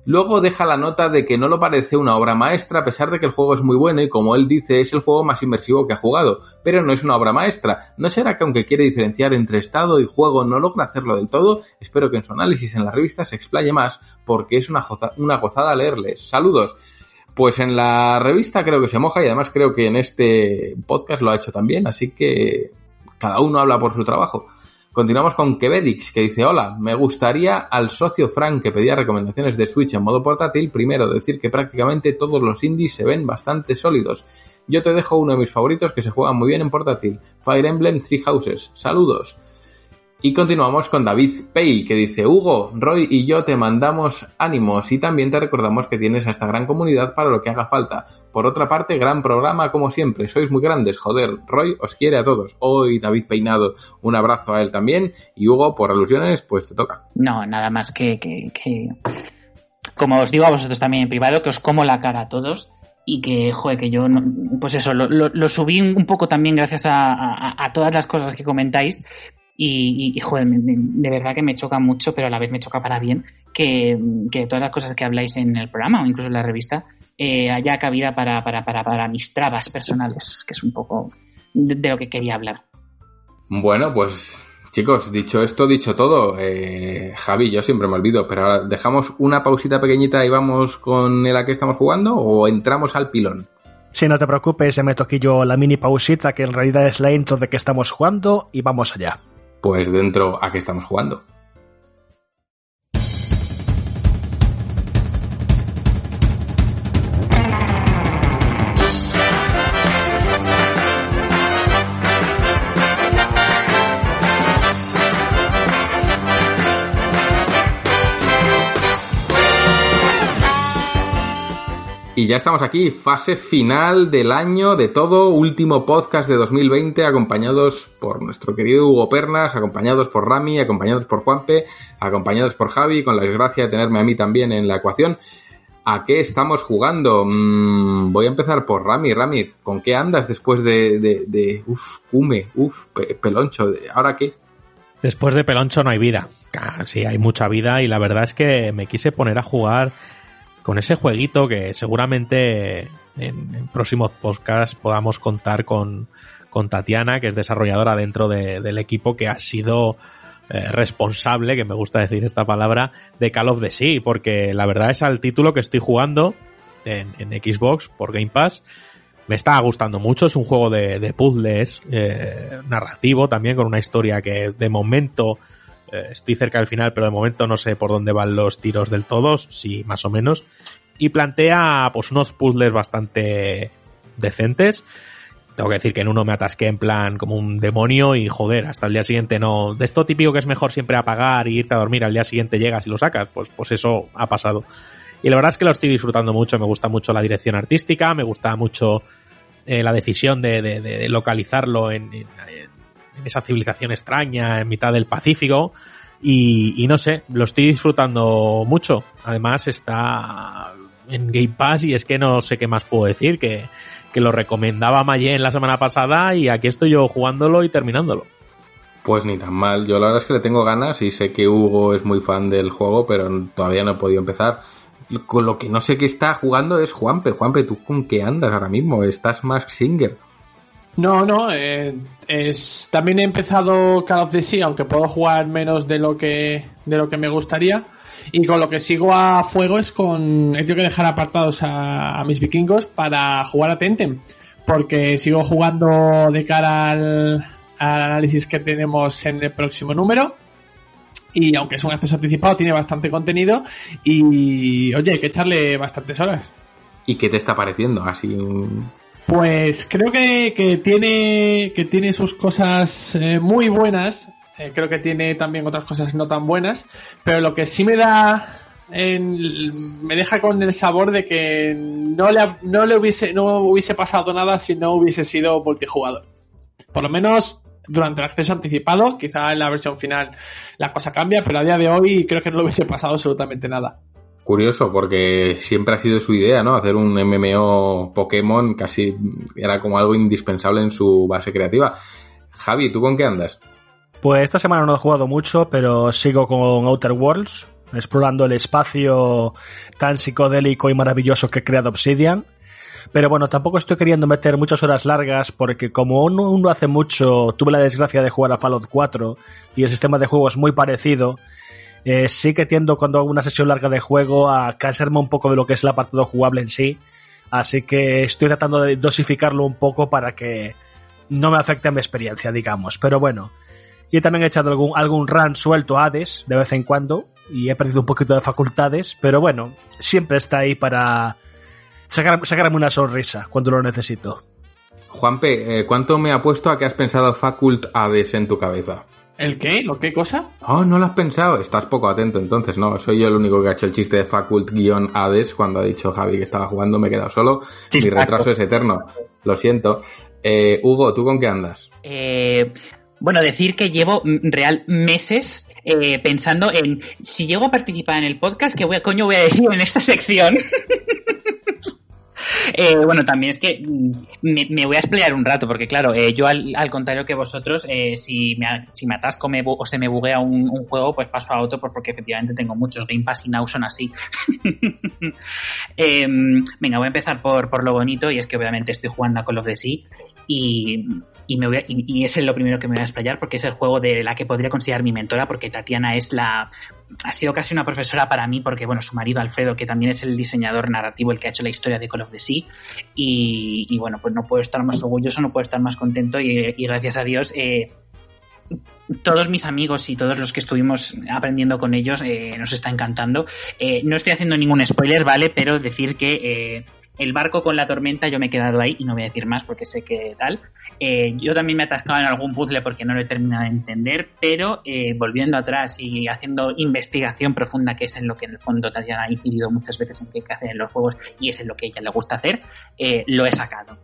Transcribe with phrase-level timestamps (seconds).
[0.05, 3.19] Luego deja la nota de que no lo parece una obra maestra a pesar de
[3.19, 5.85] que el juego es muy bueno y como él dice es el juego más inmersivo
[5.85, 7.79] que ha jugado, pero no es una obra maestra.
[7.97, 11.61] ¿No será que aunque quiere diferenciar entre estado y juego no logra hacerlo del todo?
[11.79, 14.85] Espero que en su análisis en la revista se explaye más porque es una,
[15.17, 16.27] una gozada leerles.
[16.27, 16.75] Saludos.
[17.35, 21.21] Pues en la revista creo que se moja y además creo que en este podcast
[21.21, 22.71] lo ha hecho también, así que
[23.17, 24.47] cada uno habla por su trabajo.
[24.99, 29.65] Continuamos con Quevedix, que dice, hola, me gustaría al socio Frank que pedía recomendaciones de
[29.65, 34.25] Switch en modo portátil, primero decir que prácticamente todos los indies se ven bastante sólidos.
[34.67, 37.65] Yo te dejo uno de mis favoritos que se juega muy bien en portátil, Fire
[37.65, 38.71] Emblem Three Houses.
[38.73, 39.39] Saludos.
[40.21, 44.99] Y continuamos con David Pay, que dice, Hugo, Roy y yo te mandamos ánimos y
[44.99, 48.05] también te recordamos que tienes a esta gran comunidad para lo que haga falta.
[48.33, 52.25] Por otra parte, gran programa como siempre, sois muy grandes, joder, Roy os quiere a
[52.25, 52.57] todos.
[52.59, 57.05] Hoy David Peinado, un abrazo a él también y Hugo, por alusiones, pues te toca.
[57.15, 58.89] No, nada más que, que,
[59.95, 62.69] como os digo a vosotros también en privado, que os como la cara a todos
[63.05, 64.21] y que, joder, que yo, no,
[64.59, 68.43] pues eso, lo, lo, subí un poco también gracias a, a, todas las cosas que
[68.43, 69.03] comentáis,
[69.61, 72.49] y, y, joder, me, me, de verdad que me choca mucho, pero a la vez
[72.49, 73.99] me choca para bien que,
[74.31, 76.85] que todas las cosas que habláis en el programa o incluso en la revista
[77.17, 81.11] eh, haya cabida para, para, para, para, mis trabas personales, que es un poco
[81.53, 82.61] de, de, lo que quería hablar.
[83.49, 88.63] Bueno, pues chicos, dicho esto, dicho todo, eh, Javi, yo siempre me olvido, pero ahora
[88.63, 93.11] dejamos una pausita pequeñita y vamos con el a que estamos jugando o entramos al
[93.11, 93.49] pilón.
[93.91, 97.01] Si no te preocupes, me meto aquí yo la mini pausita que en realidad es
[97.01, 99.19] la intro de que estamos jugando y vamos allá
[99.61, 101.23] pues dentro a qué estamos jugando.
[122.19, 127.89] Y ya estamos aquí, fase final del año, de todo, último podcast de 2020, acompañados
[127.97, 131.63] por nuestro querido Hugo Pernas, acompañados por Rami, acompañados por Juanpe,
[131.97, 135.17] acompañados por Javi, con la desgracia de tenerme a mí también en la ecuación.
[135.85, 137.23] ¿A qué estamos jugando?
[137.25, 139.13] Mm, voy a empezar por Rami.
[139.13, 142.87] Rami, ¿con qué andas después de, de, de uf, Cume, uf,
[143.21, 143.71] Peloncho?
[143.93, 144.33] ¿Ahora qué?
[145.01, 146.27] Después de Peloncho no hay vida.
[146.85, 149.93] Sí, hay mucha vida y la verdad es que me quise poner a jugar
[150.69, 156.09] con ese jueguito que seguramente en, próximos podcasts podamos contar con,
[156.51, 159.97] con, Tatiana, que es desarrolladora dentro de, del equipo que ha sido
[160.51, 164.67] eh, responsable, que me gusta decir esta palabra, de Call of the Sea, porque la
[164.67, 166.35] verdad es al título que estoy jugando
[166.85, 168.61] en, Xbox por Game Pass.
[169.25, 173.79] Me está gustando mucho, es un juego de, de puzzles, eh, narrativo también, con una
[173.79, 175.39] historia que de momento
[175.91, 179.05] estoy cerca del final, pero de momento no sé por dónde van los tiros del
[179.05, 180.43] todo, sí, más o menos.
[180.97, 183.71] Y plantea pues unos puzzles bastante
[184.17, 184.83] decentes.
[185.55, 188.65] Tengo que decir que en uno me atasqué en plan como un demonio y joder,
[188.65, 189.75] hasta el día siguiente no.
[189.75, 192.59] De esto típico que es mejor siempre apagar y irte a dormir, al día siguiente
[192.59, 194.63] llegas y lo sacas, pues, pues eso ha pasado.
[195.21, 198.13] Y la verdad es que lo estoy disfrutando mucho, me gusta mucho la dirección artística,
[198.13, 199.03] me gusta mucho
[199.65, 202.09] eh, la decisión de, de, de localizarlo en,
[203.25, 205.73] esa civilización extraña en mitad del Pacífico.
[206.21, 209.03] Y, no sé, lo estoy disfrutando mucho.
[209.23, 210.73] Además está
[211.07, 213.63] en Game Pass y es que no sé qué más puedo decir, que,
[214.11, 218.25] que lo recomendaba Mayen la semana pasada y aquí estoy yo jugándolo y terminándolo.
[219.03, 219.87] Pues ni tan mal.
[219.87, 222.49] Yo la verdad es que le tengo ganas y sé que Hugo es muy fan
[222.49, 224.61] del juego, pero todavía no he podido empezar
[225.25, 227.31] con lo que no sé qué está jugando es Juanpe.
[227.31, 229.03] Juanpe, ¿tú con qué andas ahora mismo?
[229.03, 230.17] ¿Estás más Singer?
[230.97, 231.95] No, no, eh,
[232.27, 236.97] es, también he empezado Call of Sea, aunque puedo jugar menos de lo que, de
[236.97, 237.85] lo que me gustaría.
[238.31, 242.19] Y con lo que sigo a fuego es con, he tenido que dejar apartados a,
[242.19, 244.19] a mis vikingos para jugar a Tentem.
[244.65, 247.45] Porque sigo jugando de cara al,
[247.79, 250.35] al análisis que tenemos en el próximo número
[251.33, 253.63] Y aunque es un acceso anticipado, tiene bastante contenido.
[254.03, 256.51] Y oye, hay que echarle bastantes horas.
[257.05, 258.03] ¿Y qué te está pareciendo?
[258.03, 258.37] Así.
[259.29, 264.31] Pues creo que, tiene que tiene sus cosas eh, muy buenas.
[264.57, 266.87] Eh, creo que tiene también otras cosas no tan buenas.
[267.23, 268.57] Pero lo que sí me da.
[268.91, 273.93] en- me deja con el sabor de que no le, no le hubiese, no hubiese
[273.93, 276.25] pasado nada si no hubiese sido multijugador.
[276.91, 280.31] Por lo menos durante el acceso anticipado, quizá en la versión final
[280.79, 283.67] la cosa cambia, pero a día de hoy creo que no le hubiese pasado absolutamente
[283.67, 283.99] nada.
[284.49, 286.75] Curioso, porque siempre ha sido su idea, ¿no?
[286.75, 289.15] Hacer un MMO Pokémon casi
[289.55, 291.93] era como algo indispensable en su base creativa.
[292.49, 293.59] Javi, ¿tú con qué andas?
[294.19, 299.53] Pues esta semana no he jugado mucho, pero sigo con Outer Worlds, explorando el espacio
[299.99, 302.43] tan psicodélico y maravilloso que ha creado Obsidian.
[303.11, 307.71] Pero bueno, tampoco estoy queriendo meter muchas horas largas porque como uno, hace mucho, tuve
[307.71, 309.37] la desgracia de jugar a Fallout 4
[309.75, 311.35] y el sistema de juego es muy parecido,
[312.05, 315.49] eh, sí que tiendo cuando hago una sesión larga de juego a cansarme un poco
[315.49, 316.97] de lo que es el apartado jugable en sí.
[317.51, 320.75] Así que estoy tratando de dosificarlo un poco para que
[321.29, 322.97] no me afecte a mi experiencia, digamos.
[322.97, 323.51] Pero bueno,
[324.11, 327.69] y también he echado algún, algún run suelto a Hades de vez en cuando y
[327.69, 331.37] he perdido un poquito de facultades, pero bueno, siempre está ahí para
[332.07, 334.41] sacar, sacarme una sonrisa cuando lo necesito.
[335.07, 339.03] Juanpe, eh, ¿cuánto me ha puesto a que has pensado Fakult Hades en tu cabeza?
[339.39, 339.81] ¿El qué?
[339.83, 340.49] ¿Lo qué cosa?
[340.67, 341.61] Oh, no lo has pensado.
[341.61, 342.97] Estás poco atento entonces, ¿no?
[342.99, 346.35] Soy yo el único que ha hecho el chiste de Fakult-Hades cuando ha dicho Javi
[346.35, 347.61] que estaba jugando, me he quedado solo.
[347.93, 349.05] Mi retraso es eterno.
[349.45, 350.03] Lo siento.
[350.43, 351.89] Eh, Hugo, ¿tú con qué andas?
[352.03, 352.73] Eh,
[353.21, 358.39] bueno, decir que llevo real meses eh, pensando en si llego a participar en el
[358.39, 360.57] podcast, ¿qué voy a, coño voy a decir en esta sección?
[362.73, 366.33] Eh, bueno, también es que mm, me, voy a explayar un rato, porque claro, eh,
[366.33, 370.07] yo al, contrario que vosotros, eh, si, me, si me atasco me o se me
[370.07, 373.49] buguea un, juego, pues paso a otro, pues porque efectivamente tengo muchos Game Pass y
[373.49, 374.11] Now son así.
[375.97, 376.25] Eh,
[376.79, 379.45] venga, voy a empezar por, por lo bonito, y es que obviamente estoy jugando a
[379.45, 379.97] Call of the Sea,
[380.47, 381.05] y,
[381.45, 383.73] y, me voy y, es lo primero que me voy a explayar, porque es el
[383.73, 386.71] juego de la que podría considerar mi mentora, porque Tatiana es la
[387.23, 390.23] ha sido casi una profesora para mí, porque bueno, su marido Alfredo, que también es
[390.23, 392.63] el diseñador narrativo, el que ha hecho la historia de Call of the Sea,
[393.15, 397.17] y, bueno, pues no puedo estar más orgulloso, no puedo estar más contento, y, gracias
[397.17, 397.91] a Dios, eh,
[399.23, 403.45] todos mis amigos y todos los que estuvimos aprendiendo con ellos eh, nos está encantando.
[403.79, 405.49] Eh, no estoy haciendo ningún spoiler, ¿vale?
[405.49, 406.85] Pero decir que
[407.19, 409.45] el barco con la tormenta yo me he quedado ahí y no voy a decir
[409.45, 410.59] más porque sé que tal.
[410.99, 413.69] Eh, yo también me he atascado en algún puzzle porque no lo he terminado de
[413.69, 418.51] entender, pero eh, volviendo atrás y haciendo investigación profunda, que es en lo que en
[418.51, 421.49] el fondo Tatiana ha incidido muchas veces en que hay hacer en los juegos y
[421.49, 422.61] es en lo que ella le gusta hacer,
[422.97, 423.97] eh, lo he sacado.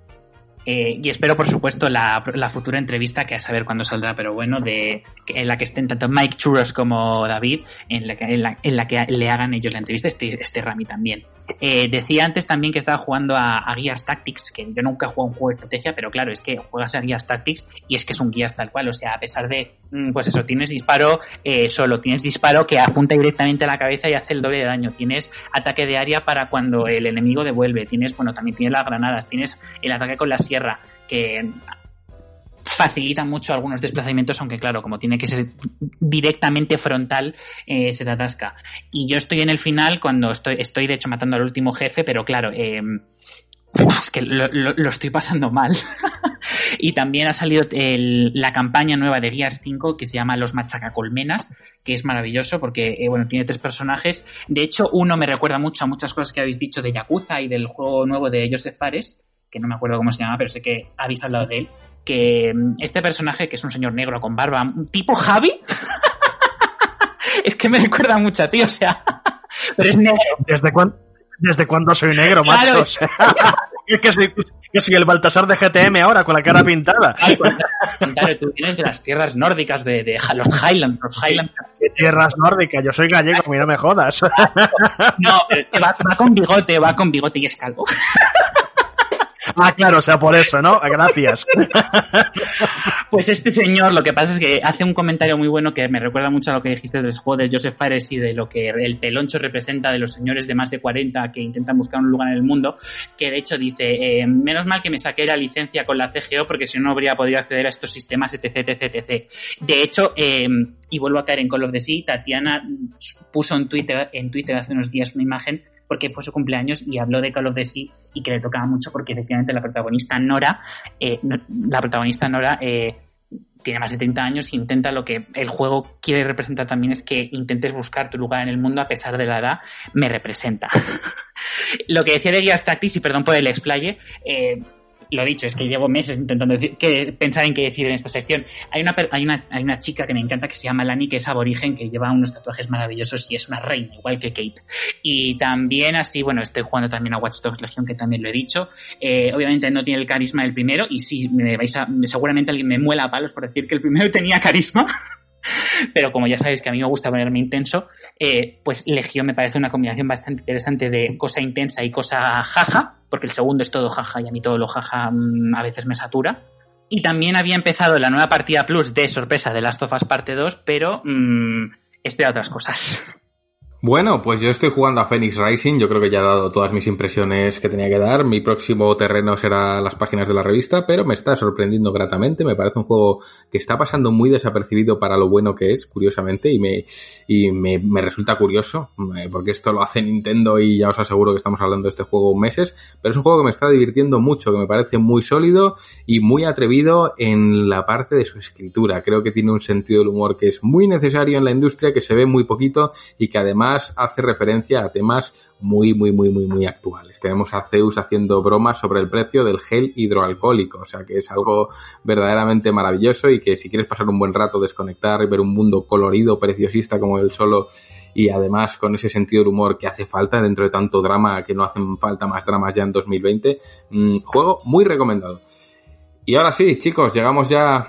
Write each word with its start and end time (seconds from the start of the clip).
Eh, 0.65 0.99
y 1.01 1.09
espero, 1.09 1.37
por 1.37 1.47
supuesto, 1.47 1.89
la, 1.89 2.23
futura 2.49 2.79
entrevista, 2.79 3.25
que 3.25 3.35
a 3.35 3.39
saber 3.39 3.65
cuándo 3.65 3.83
saldrá, 3.83 4.15
pero 4.15 4.33
bueno, 4.33 4.59
de, 4.59 5.03
en 5.27 5.47
la 5.47 5.57
que 5.57 5.63
estén 5.63 5.87
tanto 5.87 6.09
Mike 6.09 6.37
Churros 6.37 6.73
como 6.73 7.27
David, 7.27 7.61
en 7.87 8.07
la 8.07 8.15
que, 8.15 8.25
en 8.25 8.41
la, 8.41 8.57
en 8.63 8.75
la 8.75 8.87
que 8.87 9.05
le 9.07 9.29
hagan 9.29 9.53
ellos 9.53 9.73
la 9.73 9.79
entrevista, 9.79 10.07
este, 10.07 10.41
este 10.41 10.61
Rami 10.61 10.85
también. 10.85 11.23
Eh, 11.61 11.87
decía 11.89 12.25
antes 12.25 12.47
también 12.47 12.73
que 12.73 12.79
estaba 12.79 12.97
jugando 12.97 13.35
a, 13.35 13.57
a 13.57 13.75
Gears 13.75 14.05
Tactics, 14.05 14.51
que 14.51 14.65
yo 14.73 14.81
nunca 14.81 15.05
he 15.05 15.09
jugado 15.09 15.29
un 15.29 15.33
juego 15.33 15.49
de 15.49 15.53
estrategia, 15.55 15.93
pero 15.95 16.09
claro, 16.09 16.31
es 16.31 16.41
que 16.41 16.57
juegas 16.57 16.95
a 16.95 17.01
Gears 17.01 17.27
Tactics 17.27 17.67
y 17.87 17.95
es 17.95 18.05
que 18.05 18.13
es 18.13 18.19
un 18.19 18.33
Gears 18.33 18.55
tal 18.55 18.71
cual, 18.71 18.89
o 18.89 18.93
sea, 18.93 19.13
a 19.13 19.19
pesar 19.19 19.47
de, 19.47 19.73
mm, 19.91 20.11
pues 20.11 20.27
eso, 20.27 20.43
tienes 20.43 20.69
disparo 20.69 21.19
eh, 21.43 21.69
solo, 21.69 21.99
tienes 21.99 22.23
disparo 22.23 22.65
que 22.65 22.79
apunta 22.79 23.15
directamente 23.15 23.63
a 23.63 23.67
la 23.67 23.77
cabeza 23.77 24.09
y 24.09 24.13
hace 24.13 24.33
el 24.33 24.41
doble 24.41 24.57
de 24.57 24.65
daño, 24.65 24.91
tienes 24.91 25.31
ataque 25.53 25.85
de 25.85 25.97
área 25.97 26.21
para 26.21 26.49
cuando 26.49 26.87
el 26.87 27.05
enemigo 27.05 27.43
devuelve, 27.43 27.85
tienes, 27.85 28.15
bueno, 28.15 28.33
también 28.33 28.57
tienes 28.57 28.73
las 28.73 28.85
granadas, 28.85 29.27
tienes 29.27 29.61
el 29.81 29.91
ataque 29.91 30.17
con 30.17 30.29
la 30.29 30.37
sierra, 30.39 30.79
que 31.07 31.51
facilita 32.65 33.23
mucho 33.23 33.53
algunos 33.53 33.79
desplazamientos, 33.79 34.39
aunque 34.41 34.59
claro, 34.59 34.81
como 34.81 34.99
tiene 34.99 35.17
que 35.17 35.27
ser 35.27 35.47
directamente 35.99 36.77
frontal, 36.77 37.35
eh, 37.65 37.93
se 37.93 38.03
te 38.03 38.11
atasca. 38.11 38.55
Y 38.91 39.07
yo 39.07 39.17
estoy 39.17 39.41
en 39.41 39.49
el 39.49 39.59
final 39.59 39.99
cuando 39.99 40.31
estoy, 40.31 40.55
estoy 40.59 40.87
de 40.87 40.95
hecho 40.95 41.09
matando 41.09 41.37
al 41.37 41.43
último 41.43 41.71
jefe, 41.71 42.03
pero 42.03 42.25
claro, 42.25 42.51
eh, 42.51 42.81
es 44.01 44.09
que 44.09 44.21
lo, 44.21 44.89
estoy 44.89 45.09
pasando 45.09 45.51
mal. 45.51 45.71
y 46.79 46.93
también 46.93 47.27
ha 47.27 47.33
salido 47.33 47.65
la 47.71 48.51
campaña 48.51 48.97
nueva 48.97 49.19
de 49.19 49.31
Gears 49.31 49.59
5 49.61 49.97
que 49.97 50.05
se 50.05 50.17
llama 50.17 50.37
Los 50.37 50.53
Machacacolmenas, 50.53 51.53
que 51.83 51.93
es 51.93 52.05
maravilloso 52.05 52.59
porque, 52.59 52.95
eh, 52.99 53.09
bueno, 53.09 53.27
tiene 53.27 53.45
tres 53.45 53.57
personajes. 53.57 54.25
De 54.47 54.63
hecho, 54.63 54.89
uno 54.91 55.17
me 55.17 55.25
recuerda 55.25 55.59
mucho 55.59 55.83
a 55.83 55.87
muchas 55.87 56.13
cosas 56.13 56.33
que 56.33 56.41
habéis 56.41 56.57
dicho 56.57 56.81
de 56.81 56.93
Yakuza 56.93 57.41
y 57.41 57.47
del 57.47 57.67
juego 57.67 58.05
nuevo 58.05 58.29
de 58.29 58.49
Joseph 58.49 58.77
Fares, 58.77 59.25
que 59.55 59.59
no 59.61 59.69
me 59.69 59.75
acuerdo 59.75 59.95
cómo 59.97 60.11
se 60.11 60.19
llama, 60.19 60.35
pero 60.37 60.49
sé 60.49 60.61
que 60.61 60.91
habéis 60.97 61.23
hablado 61.23 61.47
de 61.47 61.59
él. 61.59 61.69
Que 62.03 62.51
mm, 62.53 62.75
este 62.81 63.01
personaje, 63.01 63.47
que 63.47 63.55
es 63.55 63.63
un 63.63 63.69
señor 63.71 63.93
negro 63.93 64.19
con 64.19 64.35
barba, 64.35 64.61
un 64.63 64.87
tipo 64.87 65.15
Javi, 65.15 65.61
es 67.45 67.55
que 67.55 67.69
me 67.69 67.79
recuerda 67.79 68.17
mucho 68.17 68.43
a 68.43 68.47
ti, 68.49 68.61
o 68.61 68.67
sea, 68.69 69.01
pero 69.77 69.89
es 69.89 69.95
negro. 69.97 70.19
¿Desde, 70.39 70.73
cuán- 70.73 70.95
¿Desde 71.37 71.65
cuándo 71.65 71.95
soy 71.95 72.15
negro, 72.15 72.43
Claro. 72.43 72.59
macho? 72.59 72.79
O 72.81 72.85
sea, 72.85 73.09
es 73.87 73.99
que 73.99 74.11
soy, 74.11 74.33
que 74.73 74.79
soy 74.81 74.95
el 74.95 75.05
Baltasar 75.05 75.47
de 75.47 75.55
GTM 75.55 75.95
ahora, 75.97 76.23
con 76.25 76.33
la 76.35 76.41
cara 76.43 76.63
pintada. 76.63 77.15
Claro, 77.15 78.37
tú 78.39 78.51
vienes 78.55 78.75
de 78.77 78.83
las 78.83 79.01
tierras 79.03 79.35
nórdicas 79.35 79.83
de, 79.85 80.03
de 80.03 80.17
los 80.35 80.47
Highlands, 80.63 80.99
los 81.01 81.17
Highlands. 81.23 81.53
¿Qué 81.79 81.89
tierras 81.95 82.35
nórdicas? 82.37 82.83
Yo 82.83 82.91
soy 82.91 83.07
gallego, 83.09 83.43
a 83.45 83.49
mí 83.49 83.57
no 83.57 83.67
me 83.67 83.77
jodas. 83.77 84.21
No, 85.19 85.41
pero 85.49 85.67
va, 85.81 85.95
va 86.09 86.15
con 86.15 86.33
bigote, 86.33 86.77
va 86.79 86.95
con 86.95 87.11
bigote 87.11 87.39
y 87.39 87.45
es 87.45 87.55
calvo. 87.55 87.85
Ah, 89.55 89.73
claro, 89.75 89.99
o 89.99 90.01
sea, 90.01 90.17
por 90.17 90.35
eso, 90.35 90.61
¿no? 90.61 90.79
Gracias. 90.79 91.45
Pues 93.11 93.29
este 93.29 93.51
señor, 93.51 93.93
lo 93.93 94.03
que 94.03 94.13
pasa 94.13 94.33
es 94.33 94.39
que 94.39 94.59
hace 94.61 94.83
un 94.83 94.93
comentario 94.93 95.37
muy 95.37 95.47
bueno 95.47 95.73
que 95.73 95.87
me 95.87 95.99
recuerda 95.99 96.29
mucho 96.29 96.51
a 96.51 96.55
lo 96.55 96.61
que 96.61 96.69
dijiste 96.69 97.01
del 97.01 97.15
juego 97.17 97.37
de 97.37 97.49
Joseph 97.49 97.75
Fares 97.77 98.11
y 98.11 98.17
de 98.17 98.33
lo 98.33 98.49
que 98.49 98.69
el 98.69 98.97
peloncho 98.97 99.37
representa 99.37 99.91
de 99.91 99.99
los 99.99 100.13
señores 100.13 100.47
de 100.47 100.55
más 100.55 100.69
de 100.69 100.79
40 100.79 101.31
que 101.31 101.39
intentan 101.39 101.77
buscar 101.77 102.01
un 102.01 102.09
lugar 102.09 102.29
en 102.29 102.35
el 102.35 102.43
mundo, 102.43 102.77
que 103.17 103.29
de 103.31 103.37
hecho 103.37 103.57
dice, 103.57 104.19
eh, 104.19 104.27
menos 104.27 104.65
mal 104.65 104.81
que 104.81 104.89
me 104.89 104.99
saqué 104.99 105.25
la 105.25 105.37
licencia 105.37 105.85
con 105.85 105.97
la 105.97 106.11
CGO 106.11 106.45
porque 106.45 106.67
si 106.67 106.77
no 106.77 106.85
no 106.85 106.91
habría 106.91 107.15
podido 107.15 107.39
acceder 107.39 107.65
a 107.65 107.69
estos 107.69 107.91
sistemas, 107.91 108.33
etc, 108.33 108.57
etc, 108.57 108.95
etc. 108.95 109.31
De 109.59 109.81
hecho, 109.81 110.13
eh, 110.15 110.47
y 110.89 110.99
vuelvo 110.99 111.19
a 111.19 111.25
caer 111.25 111.39
en 111.39 111.49
Call 111.49 111.63
of 111.63 111.71
the 111.71 111.79
Sea, 111.79 112.05
Tatiana 112.05 112.63
puso 113.33 113.55
en 113.55 113.67
Twitter, 113.67 114.09
en 114.13 114.29
Twitter 114.31 114.55
hace 114.55 114.73
unos 114.73 114.91
días 114.91 115.13
una 115.15 115.23
imagen 115.23 115.63
porque 115.87 116.09
fue 116.09 116.23
su 116.23 116.31
cumpleaños 116.31 116.85
y 116.87 116.97
habló 116.99 117.21
de 117.21 117.31
Call 117.31 117.47
of 117.47 117.55
Sea 117.63 117.85
y 118.13 118.23
que 118.23 118.31
le 118.31 118.39
tocaba 118.39 118.65
mucho 118.65 118.91
porque 118.91 119.13
efectivamente 119.13 119.53
la 119.53 119.61
protagonista 119.61 120.19
Nora, 120.19 120.61
eh, 120.99 121.19
no- 121.23 121.39
la 121.69 121.79
protagonista 121.81 122.27
Nora 122.29 122.57
eh, 122.61 122.95
tiene 123.63 123.79
más 123.79 123.91
de 123.91 123.97
30 123.97 124.21
años 124.23 124.53
e 124.53 124.55
intenta 124.57 124.91
lo 124.91 125.03
que 125.03 125.25
el 125.33 125.49
juego 125.49 125.97
quiere 126.01 126.23
representar 126.23 126.67
también 126.67 126.91
es 126.91 127.03
que 127.03 127.27
intentes 127.31 127.73
buscar 127.73 128.09
tu 128.11 128.17
lugar 128.17 128.43
en 128.43 128.49
el 128.49 128.59
mundo 128.59 128.79
a 128.81 128.87
pesar 128.87 129.17
de 129.17 129.25
la 129.25 129.39
edad, 129.39 129.59
me 129.93 130.07
representa. 130.07 130.69
lo 131.87 132.03
que 132.03 132.13
decía 132.13 132.31
de 132.31 132.41
Gears 132.41 132.63
Tactics, 132.63 132.95
y 132.97 132.99
perdón 132.99 133.23
por 133.23 133.35
el 133.35 133.47
explaye, 133.47 133.97
eh, 134.25 134.61
lo 135.11 135.25
dicho, 135.25 135.47
es 135.47 135.55
que 135.55 135.67
llevo 135.67 135.87
meses 135.87 136.19
intentando 136.19 136.55
decir, 136.55 136.77
que, 136.77 137.13
pensar 137.17 137.45
en 137.45 137.53
qué 137.53 137.63
decir 137.63 137.87
en 137.87 137.93
esta 137.93 138.09
sección. 138.09 138.45
Hay 138.71 138.81
una, 138.81 138.95
hay, 139.11 139.23
una, 139.23 139.45
hay 139.49 139.63
una 139.63 139.77
chica 139.77 140.05
que 140.05 140.13
me 140.13 140.19
encanta 140.19 140.47
que 140.47 140.55
se 140.55 140.63
llama 140.63 140.83
Lani, 140.83 141.07
que 141.07 141.17
es 141.17 141.27
aborigen, 141.27 141.75
que 141.75 141.89
lleva 141.89 142.11
unos 142.11 142.33
tatuajes 142.33 142.69
maravillosos 142.69 143.29
y 143.29 143.35
es 143.35 143.47
una 143.47 143.59
reina, 143.59 143.93
igual 143.95 144.19
que 144.19 144.29
Kate. 144.29 144.61
Y 145.01 145.37
también 145.37 145.95
así, 145.95 146.21
bueno, 146.21 146.41
estoy 146.41 146.63
jugando 146.63 146.89
también 146.89 147.13
a 147.13 147.17
Watch 147.17 147.41
Dogs 147.41 147.61
Legion, 147.61 147.85
que 147.85 147.95
también 147.95 148.21
lo 148.21 148.29
he 148.29 148.33
dicho. 148.33 148.69
Eh, 148.99 149.31
obviamente 149.33 149.69
no 149.71 149.83
tiene 149.83 150.01
el 150.01 150.07
carisma 150.07 150.43
del 150.43 150.53
primero 150.53 150.85
y 150.89 150.99
sí, 150.99 151.27
me 151.29 151.57
vais 151.57 151.75
a, 151.75 151.87
seguramente 152.03 152.51
alguien 152.51 152.67
me 152.67 152.79
muela 152.79 153.05
a 153.05 153.11
palos 153.11 153.31
por 153.31 153.47
decir 153.47 153.67
que 153.67 153.75
el 153.75 153.81
primero 153.81 154.09
tenía 154.11 154.39
carisma. 154.39 154.85
Pero 155.93 156.11
como 156.11 156.27
ya 156.27 156.37
sabéis 156.37 156.61
que 156.61 156.69
a 156.69 156.71
mí 156.71 156.79
me 156.79 156.87
gusta 156.87 157.09
ponerme 157.09 157.39
intenso, 157.39 157.87
eh, 158.19 158.59
pues 158.63 158.83
Legión 158.85 159.25
me 159.25 159.33
parece 159.33 159.57
una 159.57 159.69
combinación 159.69 160.07
bastante 160.07 160.41
interesante 160.41 160.89
de 160.89 161.17
cosa 161.17 161.41
intensa 161.41 161.83
y 161.83 161.91
cosa 161.91 162.43
jaja, 162.43 162.95
porque 163.09 163.27
el 163.27 163.31
segundo 163.31 163.61
es 163.61 163.71
todo 163.71 163.89
jaja 163.89 164.21
y 164.21 164.27
a 164.27 164.31
mí 164.31 164.41
todo 164.41 164.57
lo 164.57 164.67
jaja 164.67 165.09
mm, 165.11 165.55
a 165.55 165.63
veces 165.63 165.85
me 165.85 165.95
satura. 165.95 166.39
Y 166.87 167.01
también 167.01 167.35
había 167.35 167.55
empezado 167.55 167.97
la 167.97 168.09
nueva 168.09 168.29
partida 168.29 168.65
plus 168.65 168.93
de 168.93 169.09
sorpresa 169.09 169.53
de 169.53 169.61
Last 169.61 169.81
of 169.81 169.93
Us 169.93 170.03
parte 170.03 170.35
2, 170.35 170.57
pero 170.57 171.01
mmm, 171.03 171.71
estoy 172.03 172.25
a 172.25 172.29
otras 172.29 172.49
cosas. 172.49 173.03
Bueno, 173.87 174.23
pues 174.23 174.39
yo 174.39 174.49
estoy 174.49 174.71
jugando 174.71 174.99
a 174.99 175.05
Phoenix 175.05 175.37
Rising, 175.37 175.77
yo 175.77 175.87
creo 175.87 176.01
que 176.01 176.09
ya 176.09 176.17
he 176.17 176.23
dado 176.23 176.51
todas 176.51 176.73
mis 176.73 176.87
impresiones 176.87 177.59
que 177.59 177.69
tenía 177.69 177.87
que 177.87 177.99
dar, 177.99 178.25
mi 178.25 178.41
próximo 178.41 178.97
terreno 178.97 179.37
será 179.37 179.79
las 179.79 179.93
páginas 179.93 180.27
de 180.27 180.33
la 180.33 180.41
revista, 180.41 180.87
pero 180.87 181.05
me 181.05 181.13
está 181.13 181.35
sorprendiendo 181.35 181.93
gratamente, 181.93 182.43
me 182.43 182.55
parece 182.55 182.79
un 182.79 182.85
juego 182.85 183.19
que 183.51 183.59
está 183.59 183.77
pasando 183.77 184.11
muy 184.11 184.31
desapercibido 184.31 184.97
para 184.97 185.17
lo 185.17 185.29
bueno 185.29 185.53
que 185.53 185.71
es, 185.71 185.85
curiosamente, 185.85 186.51
y 186.51 186.57
me, 186.57 186.83
y 187.27 187.51
me, 187.51 187.77
me 187.77 188.01
resulta 188.01 188.35
curioso, 188.39 188.89
eh, 189.17 189.29
porque 189.31 189.51
esto 189.51 189.71
lo 189.71 189.83
hace 189.83 190.01
Nintendo 190.01 190.57
y 190.57 190.79
ya 190.79 190.89
os 190.89 190.97
aseguro 190.97 191.33
que 191.33 191.37
estamos 191.37 191.61
hablando 191.61 191.83
de 191.83 191.89
este 191.91 192.01
juego 192.01 192.35
meses, 192.35 192.97
pero 193.03 193.11
es 193.11 193.17
un 193.17 193.21
juego 193.21 193.41
que 193.41 193.45
me 193.45 193.51
está 193.51 193.69
divirtiendo 193.69 194.19
mucho, 194.19 194.51
que 194.51 194.57
me 194.57 194.65
parece 194.65 194.97
muy 194.97 195.21
sólido 195.21 195.75
y 196.07 196.21
muy 196.21 196.43
atrevido 196.43 197.13
en 197.19 197.69
la 197.69 197.85
parte 197.85 198.15
de 198.15 198.25
su 198.25 198.39
escritura, 198.39 199.03
creo 199.03 199.21
que 199.21 199.31
tiene 199.31 199.51
un 199.51 199.61
sentido 199.61 199.99
del 199.99 200.07
humor 200.07 200.37
que 200.37 200.47
es 200.47 200.63
muy 200.63 200.87
necesario 200.87 201.37
en 201.37 201.43
la 201.43 201.51
industria, 201.51 201.93
que 201.93 202.01
se 202.01 202.15
ve 202.15 202.25
muy 202.25 202.45
poquito 202.45 202.91
y 203.19 203.27
que 203.27 203.37
además 203.37 203.74
hace 203.95 204.21
referencia 204.21 204.83
a 204.83 204.89
temas 204.89 205.33
muy, 205.61 205.93
muy, 205.93 206.11
muy, 206.11 206.29
muy, 206.29 206.45
muy 206.47 206.65
actuales. 206.65 207.19
Tenemos 207.19 207.53
a 207.53 207.61
Zeus 207.61 207.97
haciendo 207.97 208.41
bromas 208.41 208.79
sobre 208.79 208.99
el 208.99 209.09
precio 209.09 209.43
del 209.43 209.59
gel 209.59 209.93
hidroalcohólico, 209.95 210.79
o 210.79 210.85
sea 210.85 211.05
que 211.05 211.17
es 211.17 211.31
algo 211.31 211.69
verdaderamente 212.03 212.71
maravilloso 212.71 213.29
y 213.29 213.39
que 213.39 213.55
si 213.55 213.69
quieres 213.69 213.87
pasar 213.87 214.07
un 214.07 214.19
buen 214.19 214.33
rato, 214.33 214.59
desconectar 214.59 215.21
y 215.21 215.27
ver 215.27 215.39
un 215.39 215.53
mundo 215.53 215.85
colorido, 215.87 216.39
preciosista 216.39 216.99
como 216.99 217.19
el 217.19 217.31
solo 217.31 217.67
y 218.13 218.29
además 218.29 218.77
con 218.77 218.95
ese 218.95 219.09
sentido 219.09 219.43
del 219.43 219.49
humor 219.49 219.77
que 219.77 219.87
hace 219.87 220.05
falta 220.05 220.41
dentro 220.41 220.63
de 220.63 220.71
tanto 220.71 221.01
drama 221.01 221.43
que 221.43 221.53
no 221.53 221.63
hacen 221.63 221.97
falta 221.97 222.27
más 222.27 222.45
dramas 222.45 222.73
ya 222.73 222.83
en 222.83 222.91
2020, 222.91 223.57
mm, 223.91 224.17
juego 224.23 224.59
muy 224.65 224.85
recomendado. 224.85 225.39
Y 226.25 226.35
ahora 226.35 226.51
sí, 226.51 226.77
chicos, 226.77 227.13
llegamos 227.13 227.49
ya 227.49 227.85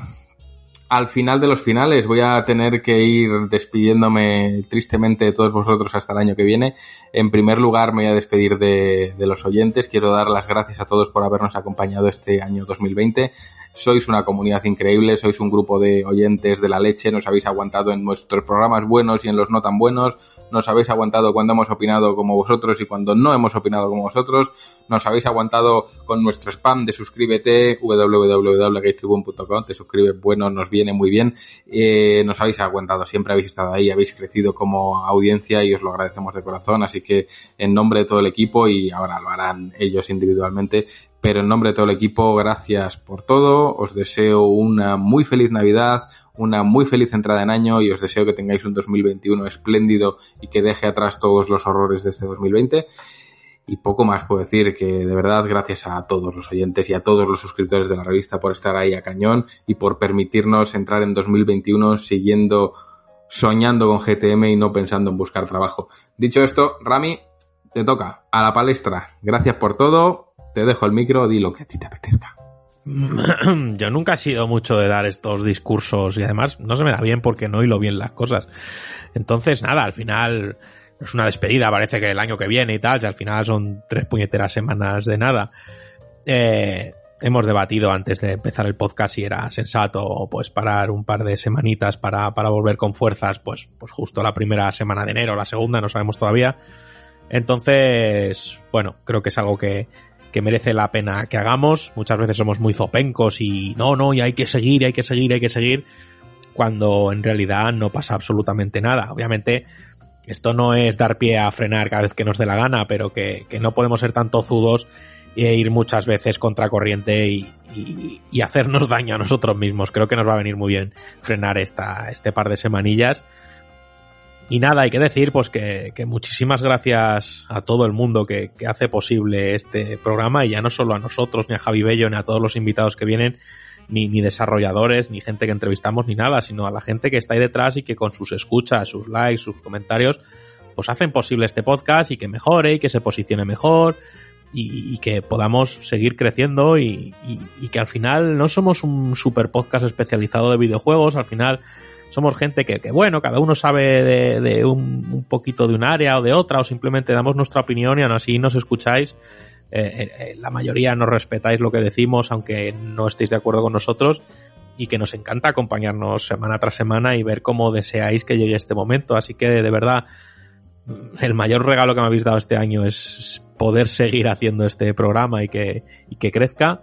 al 0.89 1.09
final 1.09 1.41
de 1.41 1.49
los 1.49 1.61
finales 1.61 2.07
voy 2.07 2.21
a 2.21 2.45
tener 2.45 2.81
que 2.81 3.01
ir 3.01 3.31
despidiéndome 3.51 4.63
tristemente 4.69 5.25
de 5.25 5.33
todos 5.33 5.53
vosotros 5.53 5.95
hasta 5.95 6.13
el 6.13 6.21
año 6.21 6.37
que 6.37 6.45
viene. 6.45 6.75
En 7.13 7.31
primer 7.31 7.59
lugar 7.59 7.93
me 7.93 8.03
voy 8.03 8.13
a 8.13 8.15
despedir 8.15 8.59
de, 8.59 9.15
los 9.19 9.45
oyentes. 9.45 9.89
Quiero 9.89 10.11
dar 10.11 10.29
las 10.29 10.47
gracias 10.47 10.81
a 10.81 10.85
todos 10.85 11.11
por 11.11 11.25
habernos 11.25 11.57
acompañado 11.57 12.09
este 12.09 12.41
año 12.41 12.65
2020 12.65 13.33
sois 13.77 14.09
una 14.09 14.25
comunidad 14.25 14.65
increíble, 14.65 15.17
sois 15.17 15.39
un 15.39 15.51
grupo 15.51 15.79
de 15.79 16.05
oyentes 16.05 16.61
de 16.61 16.69
la 16.69 16.81
leche, 16.81 17.13
nos 17.13 17.27
habéis 17.27 17.47
aguantado 17.47 17.93
en 17.93 18.05
nuestros 18.05 18.43
programas 18.45 18.87
buenos 18.87 19.25
y 19.25 19.29
en 19.29 19.37
los 19.37 19.51
no 19.51 19.61
tan 19.61 19.79
buenos, 19.79 20.17
nos 20.51 20.67
habéis 20.69 20.89
aguantado 20.89 21.33
cuando 21.33 21.53
hemos 21.53 21.69
opinado 21.71 22.17
como 22.17 22.35
vosotros 22.35 22.81
y 22.81 22.87
cuando 22.87 23.15
no 23.15 23.35
hemos 23.35 23.55
opinado 23.55 23.89
como 23.91 24.03
vosotros, 24.03 24.51
nos 24.89 25.07
habéis 25.07 25.27
aguantado 25.27 25.87
con 26.07 26.23
nuestro 26.23 26.51
spam 26.51 26.87
de 26.87 26.93
suscríbete 26.93 27.79
www.gatetribune.com, 27.81 29.65
te 29.65 29.75
suscribes, 29.75 30.19
bueno, 30.21 30.49
nos 30.49 30.71
viene 30.71 30.95
muy 30.95 31.11
bien, 31.11 31.35
eh, 31.67 32.23
nos 32.25 32.41
habéis 32.41 32.61
aguantado, 32.61 33.05
siempre 33.05 33.35
habéis 33.35 33.49
estado 33.49 33.75
ahí, 33.75 33.91
habéis 33.91 34.15
crecido 34.15 34.55
como 34.55 35.05
audiencia 35.05 35.63
y 35.65 35.75
os 35.75 35.83
lo 35.83 35.91
agradecemos 35.91 36.35
de 36.35 36.43
corazón, 36.43 36.83
así 36.83 37.03
que 37.03 37.29
en 37.59 37.75
nombre 37.75 38.01
de 38.01 38.07
todo 38.07 38.21
el 38.21 38.27
equipo 38.27 38.69
y 38.69 38.91
ahora 38.91 39.21
lo 39.21 39.29
harán 39.29 39.73
ellos 39.79 40.09
individualmente, 40.09 40.87
pero 41.27 41.41
en 41.41 41.49
nombre 41.49 41.71
de 41.71 41.75
todo 41.75 41.87
el 41.87 41.97
equipo, 41.97 42.37
gracias 42.37 42.99
por 42.99 43.23
todo. 43.23 43.75
Os 43.75 43.97
deseo 43.97 44.43
una 44.45 44.97
muy 44.97 45.25
feliz 45.25 45.51
Navidad, 45.51 46.09
una 46.37 46.63
muy 46.63 46.87
feliz 46.87 47.13
entrada 47.15 47.43
en 47.43 47.51
año 47.51 47.83
y 47.83 47.91
os 47.91 48.01
deseo 48.01 48.25
que 48.25 48.33
tengáis 48.33 48.65
un 48.65 48.75
2021 48.75 49.45
espléndido 49.45 50.19
y 50.41 50.47
que 50.47 50.63
deje 50.63 50.87
atrás 50.87 51.19
todos 51.19 51.49
los 51.49 51.67
horrores 51.67 52.05
de 52.05 52.11
este 52.11 52.27
2020. 52.27 52.87
Y 53.67 53.77
poco 53.79 54.05
más 54.05 54.25
puedo 54.27 54.39
decir 54.39 54.73
que 54.73 55.05
de 55.05 55.15
verdad 55.17 55.49
gracias 55.49 55.89
a 55.89 56.07
todos 56.07 56.33
los 56.33 56.53
oyentes 56.53 56.89
y 56.91 56.95
a 56.95 57.03
todos 57.03 57.27
los 57.27 57.41
suscriptores 57.41 57.89
de 57.89 57.97
la 57.97 58.05
revista 58.05 58.39
por 58.39 58.53
estar 58.53 58.77
ahí 58.77 58.95
a 58.95 59.03
cañón 59.03 59.47
y 59.67 59.75
por 59.75 59.99
permitirnos 59.99 60.77
entrar 60.77 61.03
en 61.03 61.13
2021 61.13 61.97
siguiendo 61.97 62.73
soñando 63.29 63.89
con 63.89 63.99
GTM 63.99 64.45
y 64.45 64.55
no 64.55 64.71
pensando 64.71 65.11
en 65.11 65.19
buscar 65.19 65.49
trabajo. 65.49 65.89
Dicho 66.17 66.45
esto, 66.45 66.77
Rami, 66.85 67.19
te 67.75 67.83
toca 67.83 68.27
a 68.31 68.43
la 68.43 68.55
palestra. 68.55 69.19
Gracias 69.23 69.57
por 69.57 69.77
todo 69.77 70.26
te 70.57 70.65
dejo 70.65 70.87
el 70.87 70.93
micro, 70.93 71.29
di 71.29 71.39
lo 71.39 71.53
que 71.53 71.65
a 71.65 71.67
ti 71.67 71.79
te 71.79 71.87
apetezca. 71.87 72.35
Yo 72.87 73.91
nunca 73.91 74.15
he 74.15 74.17
sido 74.17 74.49
mucho 74.49 74.79
de 74.79 74.89
dar 74.89 75.05
estos 75.05 75.45
discursos 75.45 76.17
y 76.17 76.23
además 76.23 76.59
no 76.61 76.77
se 76.77 76.85
me 76.85 76.93
da 76.93 77.01
bien 77.03 77.21
porque 77.21 77.47
no 77.47 77.63
hilo 77.63 77.79
bien 77.79 77.99
las 77.99 78.13
cosas. 78.13 78.49
Entonces, 79.13 79.63
nada, 79.63 79.85
al 79.85 79.93
final 79.93 80.57
es 80.99 81.13
una 81.13 81.27
despedida, 81.27 81.71
parece 81.71 82.01
que 82.01 82.11
el 82.11 82.19
año 82.19 82.39
que 82.39 82.49
viene 82.49 82.73
y 82.73 82.79
tal, 82.79 82.99
si 83.01 83.07
al 83.07 83.13
final 83.13 83.45
son 83.45 83.83
tres 83.87 84.07
puñeteras 84.07 84.55
semanas 84.55 85.05
de 85.05 85.19
nada. 85.19 85.51
Eh, 86.25 86.95
hemos 87.21 87.45
debatido 87.45 87.93
antes 87.93 88.23
de 88.23 88.33
empezar 88.33 88.65
el 88.65 88.77
podcast 88.77 89.15
si 89.15 89.25
era 89.25 89.51
sensato 89.51 90.27
pues 90.31 90.49
parar 90.49 90.91
un 90.91 91.05
par 91.05 91.23
de 91.23 91.37
semanitas 91.37 91.99
para, 91.99 92.33
para 92.33 92.49
volver 92.49 92.79
con 92.79 92.95
fuerzas, 92.95 93.41
pues, 93.41 93.69
pues 93.79 93.93
justo 93.93 94.23
la 94.23 94.33
primera 94.33 94.73
semana 94.73 95.05
de 95.05 95.11
enero, 95.11 95.37
la 95.37 95.45
segunda, 95.45 95.83
no 95.83 95.91
sabemos 95.91 96.17
todavía. 96.17 96.57
Entonces, 97.29 98.59
bueno, 98.73 98.97
creo 99.05 99.21
que 99.21 99.29
es 99.31 99.39
algo 99.39 99.59
que, 99.59 99.89
que 100.37 100.43
merece 100.43 100.75
la 100.75 100.93
pena 100.93 101.25
que 101.25 101.39
hagamos. 101.39 101.95
Muchas 101.97 102.19
veces 102.19 102.37
somos 102.37 102.61
muy 102.61 102.75
zopencos 102.75 103.41
y 103.41 103.75
no, 103.79 103.97
no, 103.97 104.13
y 104.13 104.21
hay 104.21 104.35
que 104.35 104.47
seguir, 104.47 104.85
hay 104.85 104.93
que 104.93 105.03
seguir, 105.03 105.33
hay 105.33 105.41
que 105.41 105.49
seguir, 105.49 105.87
cuando 106.53 107.11
en 107.11 107.23
realidad 107.23 107.73
no 107.73 107.89
pasa 107.89 108.15
absolutamente 108.17 108.83
nada. 108.83 109.11
Obviamente, 109.13 109.65
esto 110.27 110.53
no 110.53 110.75
es 110.75 110.99
dar 110.99 111.17
pie 111.17 111.39
a 111.39 111.51
frenar 111.53 111.89
cada 111.89 112.03
vez 112.03 112.13
que 112.13 112.27
nos 112.27 112.37
dé 112.37 112.45
la 112.45 112.55
gana, 112.55 112.87
pero 112.87 113.15
que, 113.15 113.47
no 113.63 113.73
podemos 113.73 114.01
ser 114.01 114.13
tan 114.13 114.31
tozudos 114.31 114.87
e 115.37 115.55
ir 115.55 115.71
muchas 115.71 116.05
veces 116.05 116.39
contracorriente 116.39 117.29
y, 117.29 117.51
y, 117.75 118.21
y, 118.31 118.41
hacernos 118.43 118.89
daño 118.91 119.15
a 119.15 119.19
nosotros 119.19 119.57
mismos. 119.57 119.91
Creo 119.91 120.07
que 120.07 120.17
nos 120.17 120.29
va 120.29 120.35
a 120.35 120.37
venir 120.37 120.57
muy 120.57 120.69
bien 120.69 120.93
frenar 121.23 121.57
esta, 121.57 122.11
este 122.11 122.31
par 122.31 122.51
de 122.51 122.59
semanillas 122.59 123.25
y 124.49 124.61
nada, 124.61 124.83
hay 124.83 124.91
que 124.91 125.01
decir 125.01 125.33
pues 125.33 125.51
que, 125.51 125.93
que 125.95 126.07
muchísimas 126.07 126.63
gracias 126.63 127.45
a 127.49 127.63
todo 127.63 127.85
el 127.85 127.93
mundo 127.93 128.27
que, 128.27 128.53
que, 128.57 128.67
hace 128.67 128.89
posible 128.89 129.57
este 129.57 129.99
programa 129.99 130.47
y 130.47 130.51
ya 130.51 130.63
no 130.63 130.71
solo 130.71 130.95
a 130.95 131.01
nosotros, 131.01 131.49
ni 131.49 131.57
a 131.57 131.59
Javi 131.59 131.83
Bello, 131.83 132.09
ni 132.09 132.17
a 132.17 132.23
todos 132.23 132.41
los 132.41 132.55
invitados 132.55 132.95
que 132.95 133.05
vienen, 133.05 133.39
ni, 133.89 134.07
ni 134.09 134.21
desarrolladores, 134.21 135.11
ni 135.11 135.21
gente 135.21 135.47
que 135.47 135.53
entrevistamos, 135.53 136.07
ni 136.07 136.15
nada, 136.15 136.41
sino 136.43 136.67
a 136.67 136.71
la 136.71 136.81
gente 136.81 137.11
que 137.11 137.17
está 137.17 137.35
ahí 137.35 137.41
detrás 137.41 137.77
y 137.77 137.83
que 137.83 137.97
con 137.97 138.13
sus 138.13 138.31
escuchas, 138.31 138.89
sus 138.89 139.09
likes, 139.09 139.39
sus 139.39 139.61
comentarios, 139.61 140.21
pues 140.77 140.89
hacen 140.89 141.11
posible 141.11 141.47
este 141.47 141.65
podcast 141.65 142.13
y 142.13 142.17
que 142.17 142.29
mejore 142.29 142.75
y 142.75 142.79
que 142.79 142.89
se 142.89 143.01
posicione 143.01 143.45
mejor 143.45 143.97
y, 144.53 144.95
y 144.95 144.99
que 144.99 145.23
podamos 145.23 145.71
seguir 145.71 146.15
creciendo 146.15 146.79
y, 146.79 147.15
y, 147.27 147.41
y 147.61 147.69
que 147.69 147.81
al 147.81 147.89
final 147.89 148.39
no 148.39 148.47
somos 148.47 148.85
un 148.85 149.17
super 149.17 149.51
podcast 149.51 149.85
especializado 149.85 150.53
de 150.53 150.57
videojuegos, 150.57 151.17
al 151.17 151.25
final 151.25 151.61
somos 152.11 152.37
gente 152.37 152.65
que, 152.65 152.91
bueno, 152.91 153.21
cada 153.21 153.41
uno 153.41 153.55
sabe 153.55 154.41
de, 154.41 154.65
un, 154.65 155.25
poquito 155.29 155.69
de 155.69 155.75
un 155.75 155.85
área 155.85 156.19
o 156.19 156.23
de 156.23 156.33
otra, 156.33 156.61
o 156.61 156.65
simplemente 156.65 157.13
damos 157.13 157.37
nuestra 157.37 157.61
opinión 157.61 157.99
y 157.99 158.03
aún 158.03 158.13
así 158.13 158.39
nos 158.39 158.55
escucháis. 158.55 159.17
Eh, 159.71 160.09
eh, 160.19 160.35
la 160.39 160.51
mayoría 160.51 160.95
nos 160.95 161.09
respetáis 161.09 161.61
lo 161.61 161.71
que 161.71 161.81
decimos, 161.81 162.31
aunque 162.31 162.73
no 162.73 163.09
estéis 163.09 163.31
de 163.31 163.37
acuerdo 163.37 163.63
con 163.63 163.73
nosotros, 163.73 164.23
y 164.79 164.87
que 164.87 164.99
nos 164.99 165.15
encanta 165.15 165.49
acompañarnos 165.49 166.27
semana 166.27 166.59
tras 166.59 166.75
semana 166.75 167.17
y 167.17 167.23
ver 167.23 167.43
cómo 167.43 167.73
deseáis 167.73 168.25
que 168.25 168.39
llegue 168.39 168.55
este 168.55 168.75
momento. 168.75 169.17
Así 169.17 169.35
que 169.35 169.49
de 169.49 169.71
verdad, 169.71 170.05
el 171.21 171.35
mayor 171.35 171.67
regalo 171.67 171.95
que 171.95 172.01
me 172.01 172.07
habéis 172.07 172.25
dado 172.25 172.39
este 172.39 172.57
año 172.57 172.85
es 172.85 173.45
poder 173.59 173.89
seguir 173.89 174.29
haciendo 174.29 174.67
este 174.67 174.93
programa 174.95 175.43
y 175.43 175.49
que, 175.49 175.85
y 176.09 176.17
que 176.17 176.31
crezca 176.31 176.83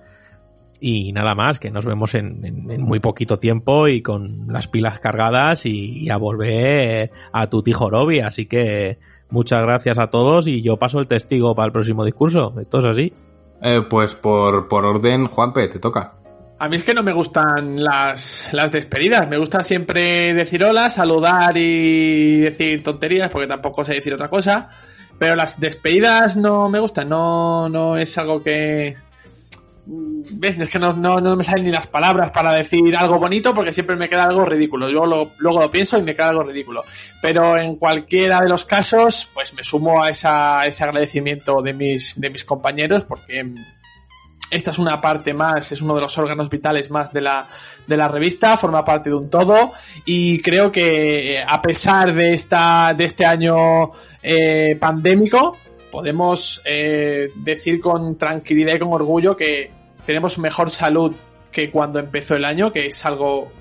y 0.86 1.14
nada 1.14 1.34
más, 1.34 1.60
que 1.60 1.72
nos 1.72 1.86
vemos 1.86 2.14
en, 2.14 2.44
en, 2.44 2.70
en, 2.70 2.82
muy 2.82 3.00
poquito 3.00 3.40
tiempo 3.40 3.88
y 3.88 4.02
con 4.02 4.48
las 4.50 4.68
pilas 4.68 5.00
cargadas 5.00 5.66
y, 5.66 6.04
y 6.04 6.10
a 6.10 6.18
volver 6.18 7.10
a 7.32 7.48
tu 7.48 7.64
Jorobi. 7.72 8.20
Así 8.20 8.48
que 8.48 9.00
muchas 9.30 9.62
gracias 9.62 9.98
a 9.98 10.08
todos 10.08 10.46
y 10.46 10.62
yo 10.62 10.76
paso 10.78 11.00
el 11.00 11.08
testigo 11.08 11.56
para 11.56 11.68
el 11.68 11.72
próximo 11.72 12.04
discurso. 12.04 12.54
Esto 12.60 12.80
es 12.80 12.86
así. 12.86 13.14
Eh, 13.62 13.84
pues 13.90 14.14
por, 14.14 14.68
por 14.68 14.84
orden, 14.84 15.28
Juanpe, 15.28 15.70
te 15.70 15.80
toca. 15.80 16.16
A 16.60 16.68
mí 16.68 16.76
es 16.76 16.84
que 16.84 16.94
no 16.94 17.02
me 17.02 17.14
gustan 17.14 17.82
las, 17.82 18.50
las 18.52 18.70
despedidas. 18.70 19.26
Me 19.30 19.38
gusta 19.38 19.64
siempre 19.64 20.34
decir 20.34 20.66
hola, 20.66 20.90
saludar 20.90 21.56
y 21.56 22.42
decir 22.42 22.84
tonterías, 22.84 23.32
porque 23.32 23.48
tampoco 23.48 23.86
sé 23.86 23.94
decir 23.94 24.14
otra 24.14 24.28
cosa. 24.28 24.68
Pero 25.18 25.38
las 25.38 25.62
despedidas 25.62 26.36
no 26.36 26.68
me 26.68 26.80
gustan. 26.80 27.08
No, 27.08 27.70
no 27.70 27.96
es 27.96 28.18
algo 28.18 28.44
que. 28.44 28.98
¿Ves? 30.32 30.58
Es 30.60 30.70
que 30.70 30.80
no, 30.80 30.94
no, 30.94 31.20
no 31.20 31.36
me 31.36 31.44
salen 31.44 31.66
ni 31.66 31.72
las 31.72 31.88
palabras 31.88 32.32
para 32.32 32.54
decir 32.54 32.96
algo 32.96 33.18
bonito 33.20 33.54
porque 33.54 33.72
siempre 33.72 33.96
me 33.96 34.08
queda 34.08 34.24
algo 34.26 34.46
ridículo. 34.46 34.90
Yo 34.90 35.06
lo- 35.06 35.32
luego 35.40 35.60
lo 35.62 35.70
pienso 35.72 35.98
y 35.98 36.02
me 36.04 36.16
queda 36.16 36.30
algo 36.30 36.44
ridículo. 36.44 36.84
Pero 37.22 37.58
en 37.58 37.76
cualquiera 37.76 38.42
de 38.42 38.50
los 38.50 38.66
casos, 38.66 39.30
pues 39.34 39.54
me 39.54 39.64
sumo 39.64 40.02
a, 40.02 40.10
esa, 40.10 40.66
ese 40.66 40.84
agradecimiento 40.84 41.62
de 41.62 41.74
mis, 41.74 42.20
de 42.20 42.30
mis 42.30 42.44
compañeros 42.44 43.04
porque 43.04 43.46
esta 44.52 44.72
es 44.72 44.78
una 44.78 45.02
parte 45.02 45.34
más, 45.34 45.72
es 45.72 45.82
uno 45.82 45.96
de 45.96 46.02
los 46.02 46.18
órganos 46.18 46.48
vitales 46.50 46.92
más 46.92 47.12
de 47.12 47.22
la, 47.22 47.48
de 47.88 47.98
la 47.98 48.08
revista, 48.08 48.56
forma 48.58 48.86
parte 48.86 49.10
de 49.10 49.16
un 49.16 49.30
todo 49.30 49.72
y 50.06 50.40
creo 50.42 50.72
que 50.72 51.38
eh, 51.38 51.44
a 51.46 51.60
pesar 51.62 52.14
de 52.14 52.34
esta, 52.34 52.94
de 52.96 53.06
este 53.06 53.26
año 53.26 53.92
eh, 54.22 54.76
pandémico, 54.80 55.58
podemos 55.92 56.62
eh, 56.66 57.32
decir 57.36 57.80
con 57.80 58.16
tranquilidad 58.18 58.76
y 58.76 58.80
con 58.80 58.94
orgullo 58.94 59.36
que 59.36 59.72
tenemos 60.06 60.38
mejor 60.40 60.70
salud 60.70 61.16
que 61.52 61.70
cuando 61.70 62.00
empezó 62.00 62.36
el 62.36 62.46
año, 62.46 62.72
que 62.72 62.88
es 62.88 63.06
algo 63.06 63.52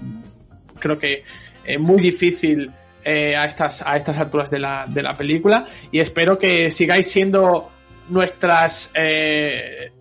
creo 0.78 0.98
que 0.98 1.22
eh, 1.64 1.78
muy 1.78 2.00
difícil 2.00 2.70
eh, 3.04 3.36
a 3.36 3.44
estas 3.44 3.82
a 3.86 3.96
estas 3.96 4.18
alturas 4.18 4.50
de 4.50 4.58
la, 4.58 4.86
de 4.88 5.02
la 5.02 5.14
película. 5.14 5.64
Y 5.90 6.00
espero 6.00 6.38
que 6.38 6.70
sigáis 6.70 7.10
siendo 7.10 7.70
nuestras 8.08 8.90
eh, 8.94 9.92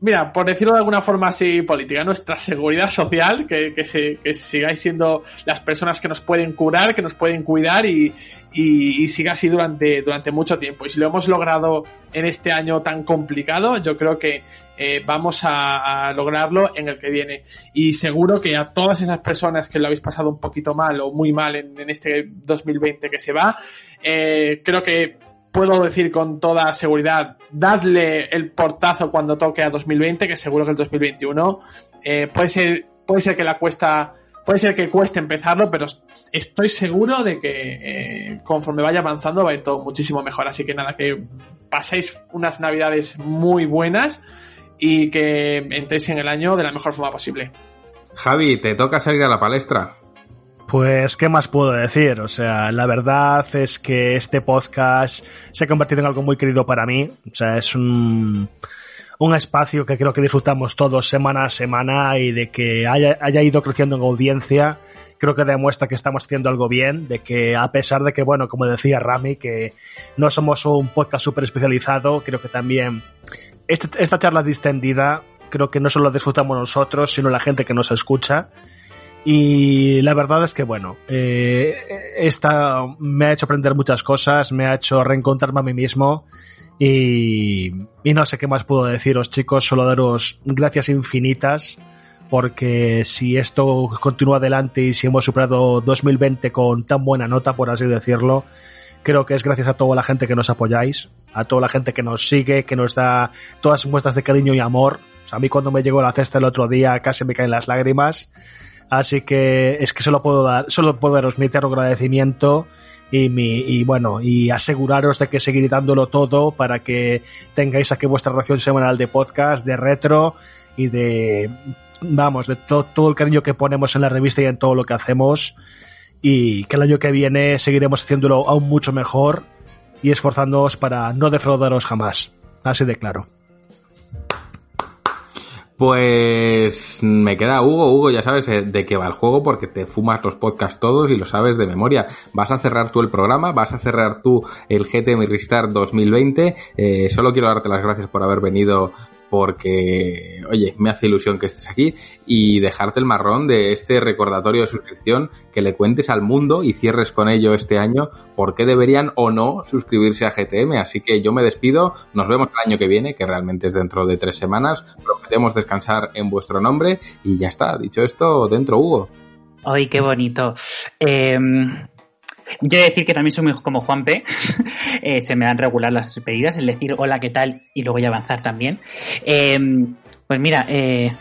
mira 0.00 0.32
por 0.32 0.46
decirlo 0.46 0.72
de 0.74 0.80
alguna 0.80 1.00
forma 1.00 1.28
así 1.28 1.62
política 1.62 2.02
nuestra 2.04 2.36
seguridad 2.36 2.88
social 2.90 3.46
que, 3.46 3.72
que, 3.72 3.84
se- 3.84 4.18
que 4.22 4.34
sigáis 4.34 4.80
siendo 4.80 5.22
las 5.46 5.60
personas 5.60 6.00
que 6.00 6.08
nos 6.08 6.20
pueden 6.20 6.52
curar 6.52 6.94
que 6.94 7.00
nos 7.02 7.14
pueden 7.14 7.42
cuidar 7.42 7.86
y, 7.86 8.12
y, 8.52 9.02
y 9.04 9.08
siga 9.08 9.32
así 9.32 9.48
durante 9.48 10.02
durante 10.02 10.30
mucho 10.30 10.58
tiempo. 10.58 10.84
Y 10.86 10.90
si 10.90 10.98
lo 10.98 11.06
hemos 11.06 11.28
logrado 11.28 11.84
en 12.12 12.26
este 12.26 12.52
año 12.52 12.82
tan 12.82 13.04
complicado 13.04 13.76
yo 13.78 13.96
creo 13.96 14.18
que 14.18 14.42
eh, 14.76 15.02
vamos 15.04 15.40
a, 15.44 16.12
lograrlo 16.14 16.70
en 16.76 16.88
el 16.88 16.98
que 16.98 17.10
viene. 17.10 17.44
Y 17.72 17.92
seguro 17.92 18.40
que 18.40 18.56
a 18.56 18.72
todas 18.72 19.00
esas 19.00 19.18
personas 19.18 19.68
que 19.68 19.78
lo 19.78 19.86
habéis 19.86 20.00
pasado 20.00 20.28
un 20.28 20.40
poquito 20.40 20.74
mal 20.74 21.00
o 21.00 21.12
muy 21.12 21.32
mal 21.32 21.56
en, 21.56 21.78
en 21.78 21.90
este 21.90 22.28
2020 22.28 23.08
que 23.08 23.18
se 23.18 23.32
va, 23.32 23.56
eh, 24.02 24.62
creo 24.64 24.82
que 24.82 25.18
puedo 25.54 25.82
decir 25.82 26.10
con 26.10 26.40
toda 26.40 26.74
seguridad, 26.74 27.36
dadle 27.52 28.24
el 28.24 28.50
portazo 28.50 29.10
cuando 29.10 29.38
toque 29.38 29.62
a 29.62 29.70
2020, 29.70 30.26
que 30.26 30.36
seguro 30.36 30.64
que 30.64 30.72
el 30.72 30.76
2021 30.76 31.60
eh, 32.02 32.26
puede 32.26 32.48
ser 32.48 32.86
puede 33.06 33.20
ser 33.20 33.36
que 33.36 33.44
la 33.44 33.58
cuesta 33.58 34.14
puede 34.44 34.58
ser 34.58 34.74
que 34.74 34.90
cueste 34.90 35.20
empezarlo, 35.20 35.70
pero 35.70 35.86
estoy 36.32 36.68
seguro 36.68 37.22
de 37.22 37.38
que 37.38 38.40
conforme 38.42 38.82
vaya 38.82 38.98
avanzando 38.98 39.44
va 39.44 39.52
a 39.52 39.54
ir 39.54 39.62
todo 39.62 39.82
muchísimo 39.82 40.22
mejor. 40.22 40.48
Así 40.48 40.66
que 40.66 40.74
nada, 40.74 40.94
que 40.96 41.22
paséis 41.70 42.20
unas 42.32 42.60
navidades 42.60 43.18
muy 43.18 43.64
buenas 43.64 44.22
y 44.78 45.10
que 45.10 45.58
entréis 45.58 46.08
en 46.08 46.18
el 46.18 46.28
año 46.28 46.56
de 46.56 46.62
la 46.62 46.72
mejor 46.72 46.92
forma 46.92 47.10
posible. 47.10 47.50
Javi, 48.14 48.56
te 48.56 48.74
toca 48.74 49.00
salir 49.00 49.22
a 49.22 49.28
la 49.28 49.40
palestra. 49.40 49.96
Pues, 50.68 51.16
¿qué 51.16 51.28
más 51.28 51.46
puedo 51.46 51.72
decir? 51.72 52.20
O 52.20 52.28
sea, 52.28 52.72
la 52.72 52.86
verdad 52.86 53.46
es 53.54 53.78
que 53.78 54.16
este 54.16 54.40
podcast 54.40 55.26
se 55.52 55.64
ha 55.64 55.68
convertido 55.68 56.00
en 56.00 56.06
algo 56.06 56.22
muy 56.22 56.36
querido 56.36 56.64
para 56.64 56.86
mí. 56.86 57.10
O 57.30 57.34
sea, 57.34 57.58
es 57.58 57.74
un, 57.74 58.48
un 59.18 59.34
espacio 59.34 59.84
que 59.84 59.98
creo 59.98 60.12
que 60.12 60.20
disfrutamos 60.20 60.74
todos 60.74 61.08
semana 61.08 61.44
a 61.44 61.50
semana 61.50 62.18
y 62.18 62.32
de 62.32 62.50
que 62.50 62.86
haya, 62.86 63.18
haya 63.20 63.42
ido 63.42 63.62
creciendo 63.62 63.96
en 63.96 64.02
audiencia, 64.02 64.78
creo 65.18 65.34
que 65.34 65.44
demuestra 65.44 65.86
que 65.86 65.94
estamos 65.94 66.24
haciendo 66.24 66.48
algo 66.48 66.68
bien, 66.68 67.08
de 67.08 67.20
que 67.20 67.56
a 67.56 67.70
pesar 67.70 68.02
de 68.02 68.12
que, 68.12 68.22
bueno, 68.22 68.48
como 68.48 68.66
decía 68.66 68.98
Rami, 68.98 69.36
que 69.36 69.74
no 70.16 70.30
somos 70.30 70.64
un 70.66 70.88
podcast 70.88 71.24
súper 71.24 71.44
especializado, 71.44 72.22
creo 72.22 72.40
que 72.40 72.48
también 72.48 73.02
este- 73.68 74.02
esta 74.02 74.18
charla 74.18 74.42
distendida, 74.42 75.22
creo 75.50 75.70
que 75.70 75.80
no 75.80 75.88
solo 75.88 76.06
la 76.06 76.10
disfrutamos 76.10 76.56
nosotros, 76.58 77.12
sino 77.12 77.30
la 77.30 77.40
gente 77.40 77.64
que 77.64 77.74
nos 77.74 77.90
escucha. 77.90 78.48
Y 79.24 80.02
la 80.02 80.12
verdad 80.12 80.44
es 80.44 80.52
que, 80.52 80.64
bueno, 80.64 80.96
eh, 81.08 81.76
esta 82.18 82.82
me 82.98 83.26
ha 83.26 83.32
hecho 83.32 83.46
aprender 83.46 83.74
muchas 83.74 84.02
cosas, 84.02 84.52
me 84.52 84.66
ha 84.66 84.74
hecho 84.74 85.02
reencontrarme 85.02 85.60
a 85.60 85.62
mí 85.62 85.72
mismo. 85.74 86.26
Y, 86.78 87.72
y 88.02 88.14
no 88.14 88.26
sé 88.26 88.36
qué 88.36 88.46
más 88.48 88.64
puedo 88.64 88.84
deciros, 88.84 89.30
chicos, 89.30 89.64
solo 89.64 89.86
daros 89.86 90.40
gracias 90.44 90.88
infinitas. 90.90 91.78
Porque 92.28 93.02
si 93.04 93.36
esto 93.36 93.88
continúa 94.00 94.38
adelante 94.38 94.82
y 94.82 94.94
si 94.94 95.06
hemos 95.06 95.24
superado 95.24 95.80
2020 95.80 96.50
con 96.52 96.84
tan 96.84 97.04
buena 97.04 97.28
nota, 97.28 97.54
por 97.54 97.70
así 97.70 97.86
decirlo, 97.86 98.44
creo 99.02 99.24
que 99.24 99.34
es 99.34 99.44
gracias 99.44 99.68
a 99.68 99.74
toda 99.74 99.94
la 99.94 100.02
gente 100.02 100.26
que 100.26 100.34
nos 100.34 100.50
apoyáis, 100.50 101.10
a 101.34 101.44
toda 101.44 101.62
la 101.62 101.68
gente 101.68 101.92
que 101.92 102.02
nos 102.02 102.28
sigue, 102.28 102.64
que 102.64 102.76
nos 102.76 102.94
da 102.94 103.30
todas 103.60 103.84
muestras 103.86 104.14
de 104.14 104.22
cariño 104.22 104.54
y 104.54 104.60
amor. 104.60 105.00
A 105.30 105.38
mí 105.38 105.48
cuando 105.48 105.70
me 105.70 105.82
llegó 105.82 106.00
la 106.00 106.12
cesta 106.12 106.38
el 106.38 106.44
otro 106.44 106.68
día 106.68 107.00
casi 107.00 107.24
me 107.24 107.34
caen 107.34 107.50
las 107.50 107.68
lágrimas. 107.68 108.30
Así 108.90 109.22
que 109.22 109.78
es 109.80 109.92
que 109.92 110.02
solo 110.02 110.22
puedo 110.22 110.42
dar, 110.44 110.66
solo 110.68 111.00
puedo 111.00 111.14
daros 111.14 111.38
mi 111.38 111.46
eterno 111.46 111.68
agradecimiento 111.68 112.66
y 113.10 113.28
mi, 113.28 113.60
y 113.60 113.82
bueno, 113.84 114.20
y 114.20 114.50
aseguraros 114.50 115.18
de 115.18 115.28
que 115.28 115.40
seguiré 115.40 115.68
dándolo 115.68 116.06
todo 116.06 116.52
para 116.52 116.80
que 116.80 117.22
tengáis 117.54 117.92
aquí 117.92 118.06
vuestra 118.06 118.32
ración 118.32 118.58
semanal 118.60 118.96
de 118.98 119.08
podcast, 119.08 119.64
de 119.64 119.76
retro 119.76 120.34
y 120.76 120.88
de, 120.88 121.50
vamos, 122.02 122.46
de 122.46 122.56
to- 122.56 122.84
todo 122.94 123.08
el 123.08 123.14
cariño 123.14 123.42
que 123.42 123.54
ponemos 123.54 123.94
en 123.94 124.02
la 124.02 124.08
revista 124.08 124.42
y 124.42 124.46
en 124.46 124.58
todo 124.58 124.74
lo 124.74 124.84
que 124.84 124.94
hacemos. 124.94 125.56
Y 126.20 126.64
que 126.64 126.76
el 126.76 126.82
año 126.82 126.98
que 126.98 127.10
viene 127.12 127.58
seguiremos 127.58 128.02
haciéndolo 128.02 128.48
aún 128.48 128.68
mucho 128.68 128.92
mejor 128.92 129.44
y 130.04 130.10
esforzándonos 130.10 130.76
para 130.76 131.14
no 131.14 131.30
defraudaros 131.30 131.86
jamás. 131.86 132.34
Así 132.62 132.84
de 132.84 132.96
claro. 132.96 133.26
Pues 135.78 137.02
me 137.02 137.36
queda 137.36 137.62
Hugo, 137.62 137.92
Hugo, 137.92 138.10
ya 138.10 138.22
sabes 138.22 138.46
eh, 138.48 138.62
de 138.62 138.84
qué 138.84 138.96
va 138.96 139.06
el 139.06 139.12
juego 139.14 139.42
porque 139.42 139.66
te 139.66 139.86
fumas 139.86 140.22
los 140.22 140.36
podcasts 140.36 140.78
todos 140.78 141.10
y 141.10 141.16
lo 141.16 141.24
sabes 141.24 141.56
de 141.56 141.66
memoria. 141.66 142.06
Vas 142.34 142.50
a 142.50 142.58
cerrar 142.58 142.90
tú 142.90 143.00
el 143.00 143.10
programa, 143.10 143.52
vas 143.52 143.72
a 143.72 143.78
cerrar 143.78 144.20
tú 144.22 144.44
el 144.68 144.84
GTM 144.84 145.26
Restart 145.26 145.70
2020. 145.70 146.54
Eh, 146.76 147.08
solo 147.10 147.32
quiero 147.32 147.48
darte 147.48 147.70
las 147.70 147.82
gracias 147.82 148.06
por 148.06 148.22
haber 148.22 148.40
venido 148.40 148.92
porque, 149.34 150.42
oye, 150.48 150.76
me 150.78 150.90
hace 150.90 151.08
ilusión 151.08 151.40
que 151.40 151.46
estés 151.46 151.68
aquí 151.68 151.92
y 152.24 152.60
dejarte 152.60 153.00
el 153.00 153.04
marrón 153.04 153.48
de 153.48 153.72
este 153.72 153.98
recordatorio 153.98 154.60
de 154.60 154.68
suscripción 154.68 155.28
que 155.52 155.60
le 155.60 155.74
cuentes 155.74 156.08
al 156.08 156.22
mundo 156.22 156.62
y 156.62 156.72
cierres 156.72 157.10
con 157.10 157.28
ello 157.28 157.52
este 157.52 157.76
año 157.76 158.10
por 158.36 158.54
qué 158.54 158.64
deberían 158.64 159.10
o 159.16 159.32
no 159.32 159.64
suscribirse 159.64 160.24
a 160.24 160.30
GTM. 160.30 160.74
Así 160.74 161.00
que 161.00 161.20
yo 161.20 161.32
me 161.32 161.42
despido, 161.42 161.94
nos 162.12 162.28
vemos 162.28 162.46
el 162.46 162.70
año 162.70 162.78
que 162.78 162.86
viene, 162.86 163.16
que 163.16 163.26
realmente 163.26 163.66
es 163.66 163.74
dentro 163.74 164.06
de 164.06 164.18
tres 164.18 164.36
semanas. 164.36 164.96
Prometemos 165.04 165.52
descansar 165.52 166.10
en 166.14 166.30
vuestro 166.30 166.60
nombre 166.60 167.00
y 167.24 167.36
ya 167.36 167.48
está. 167.48 167.76
Dicho 167.76 168.02
esto, 168.02 168.46
dentro 168.46 168.78
Hugo. 168.78 169.08
¡Ay, 169.64 169.88
qué 169.88 170.00
bonito! 170.00 170.54
Eh, 171.00 171.36
yo 172.60 172.78
he 172.78 172.82
de 172.82 172.88
decir 172.88 173.06
que 173.06 173.14
también 173.14 173.32
soy 173.32 173.44
muy 173.44 173.52
como 173.54 173.80
Juan 173.80 174.04
P. 174.04 174.24
Eh, 175.02 175.20
se 175.20 175.34
me 175.34 175.44
dan 175.44 175.58
regular 175.58 175.92
las 175.92 176.18
pedidas, 176.20 176.56
el 176.56 176.66
decir 176.66 176.94
hola, 176.96 177.18
¿qué 177.18 177.28
tal? 177.28 177.62
Y 177.74 177.82
luego 177.82 177.98
ya 177.98 178.08
avanzar 178.08 178.42
también. 178.42 178.78
Eh, 179.26 179.58
pues 180.26 180.40
mira, 180.40 180.64
eh, 180.68 181.12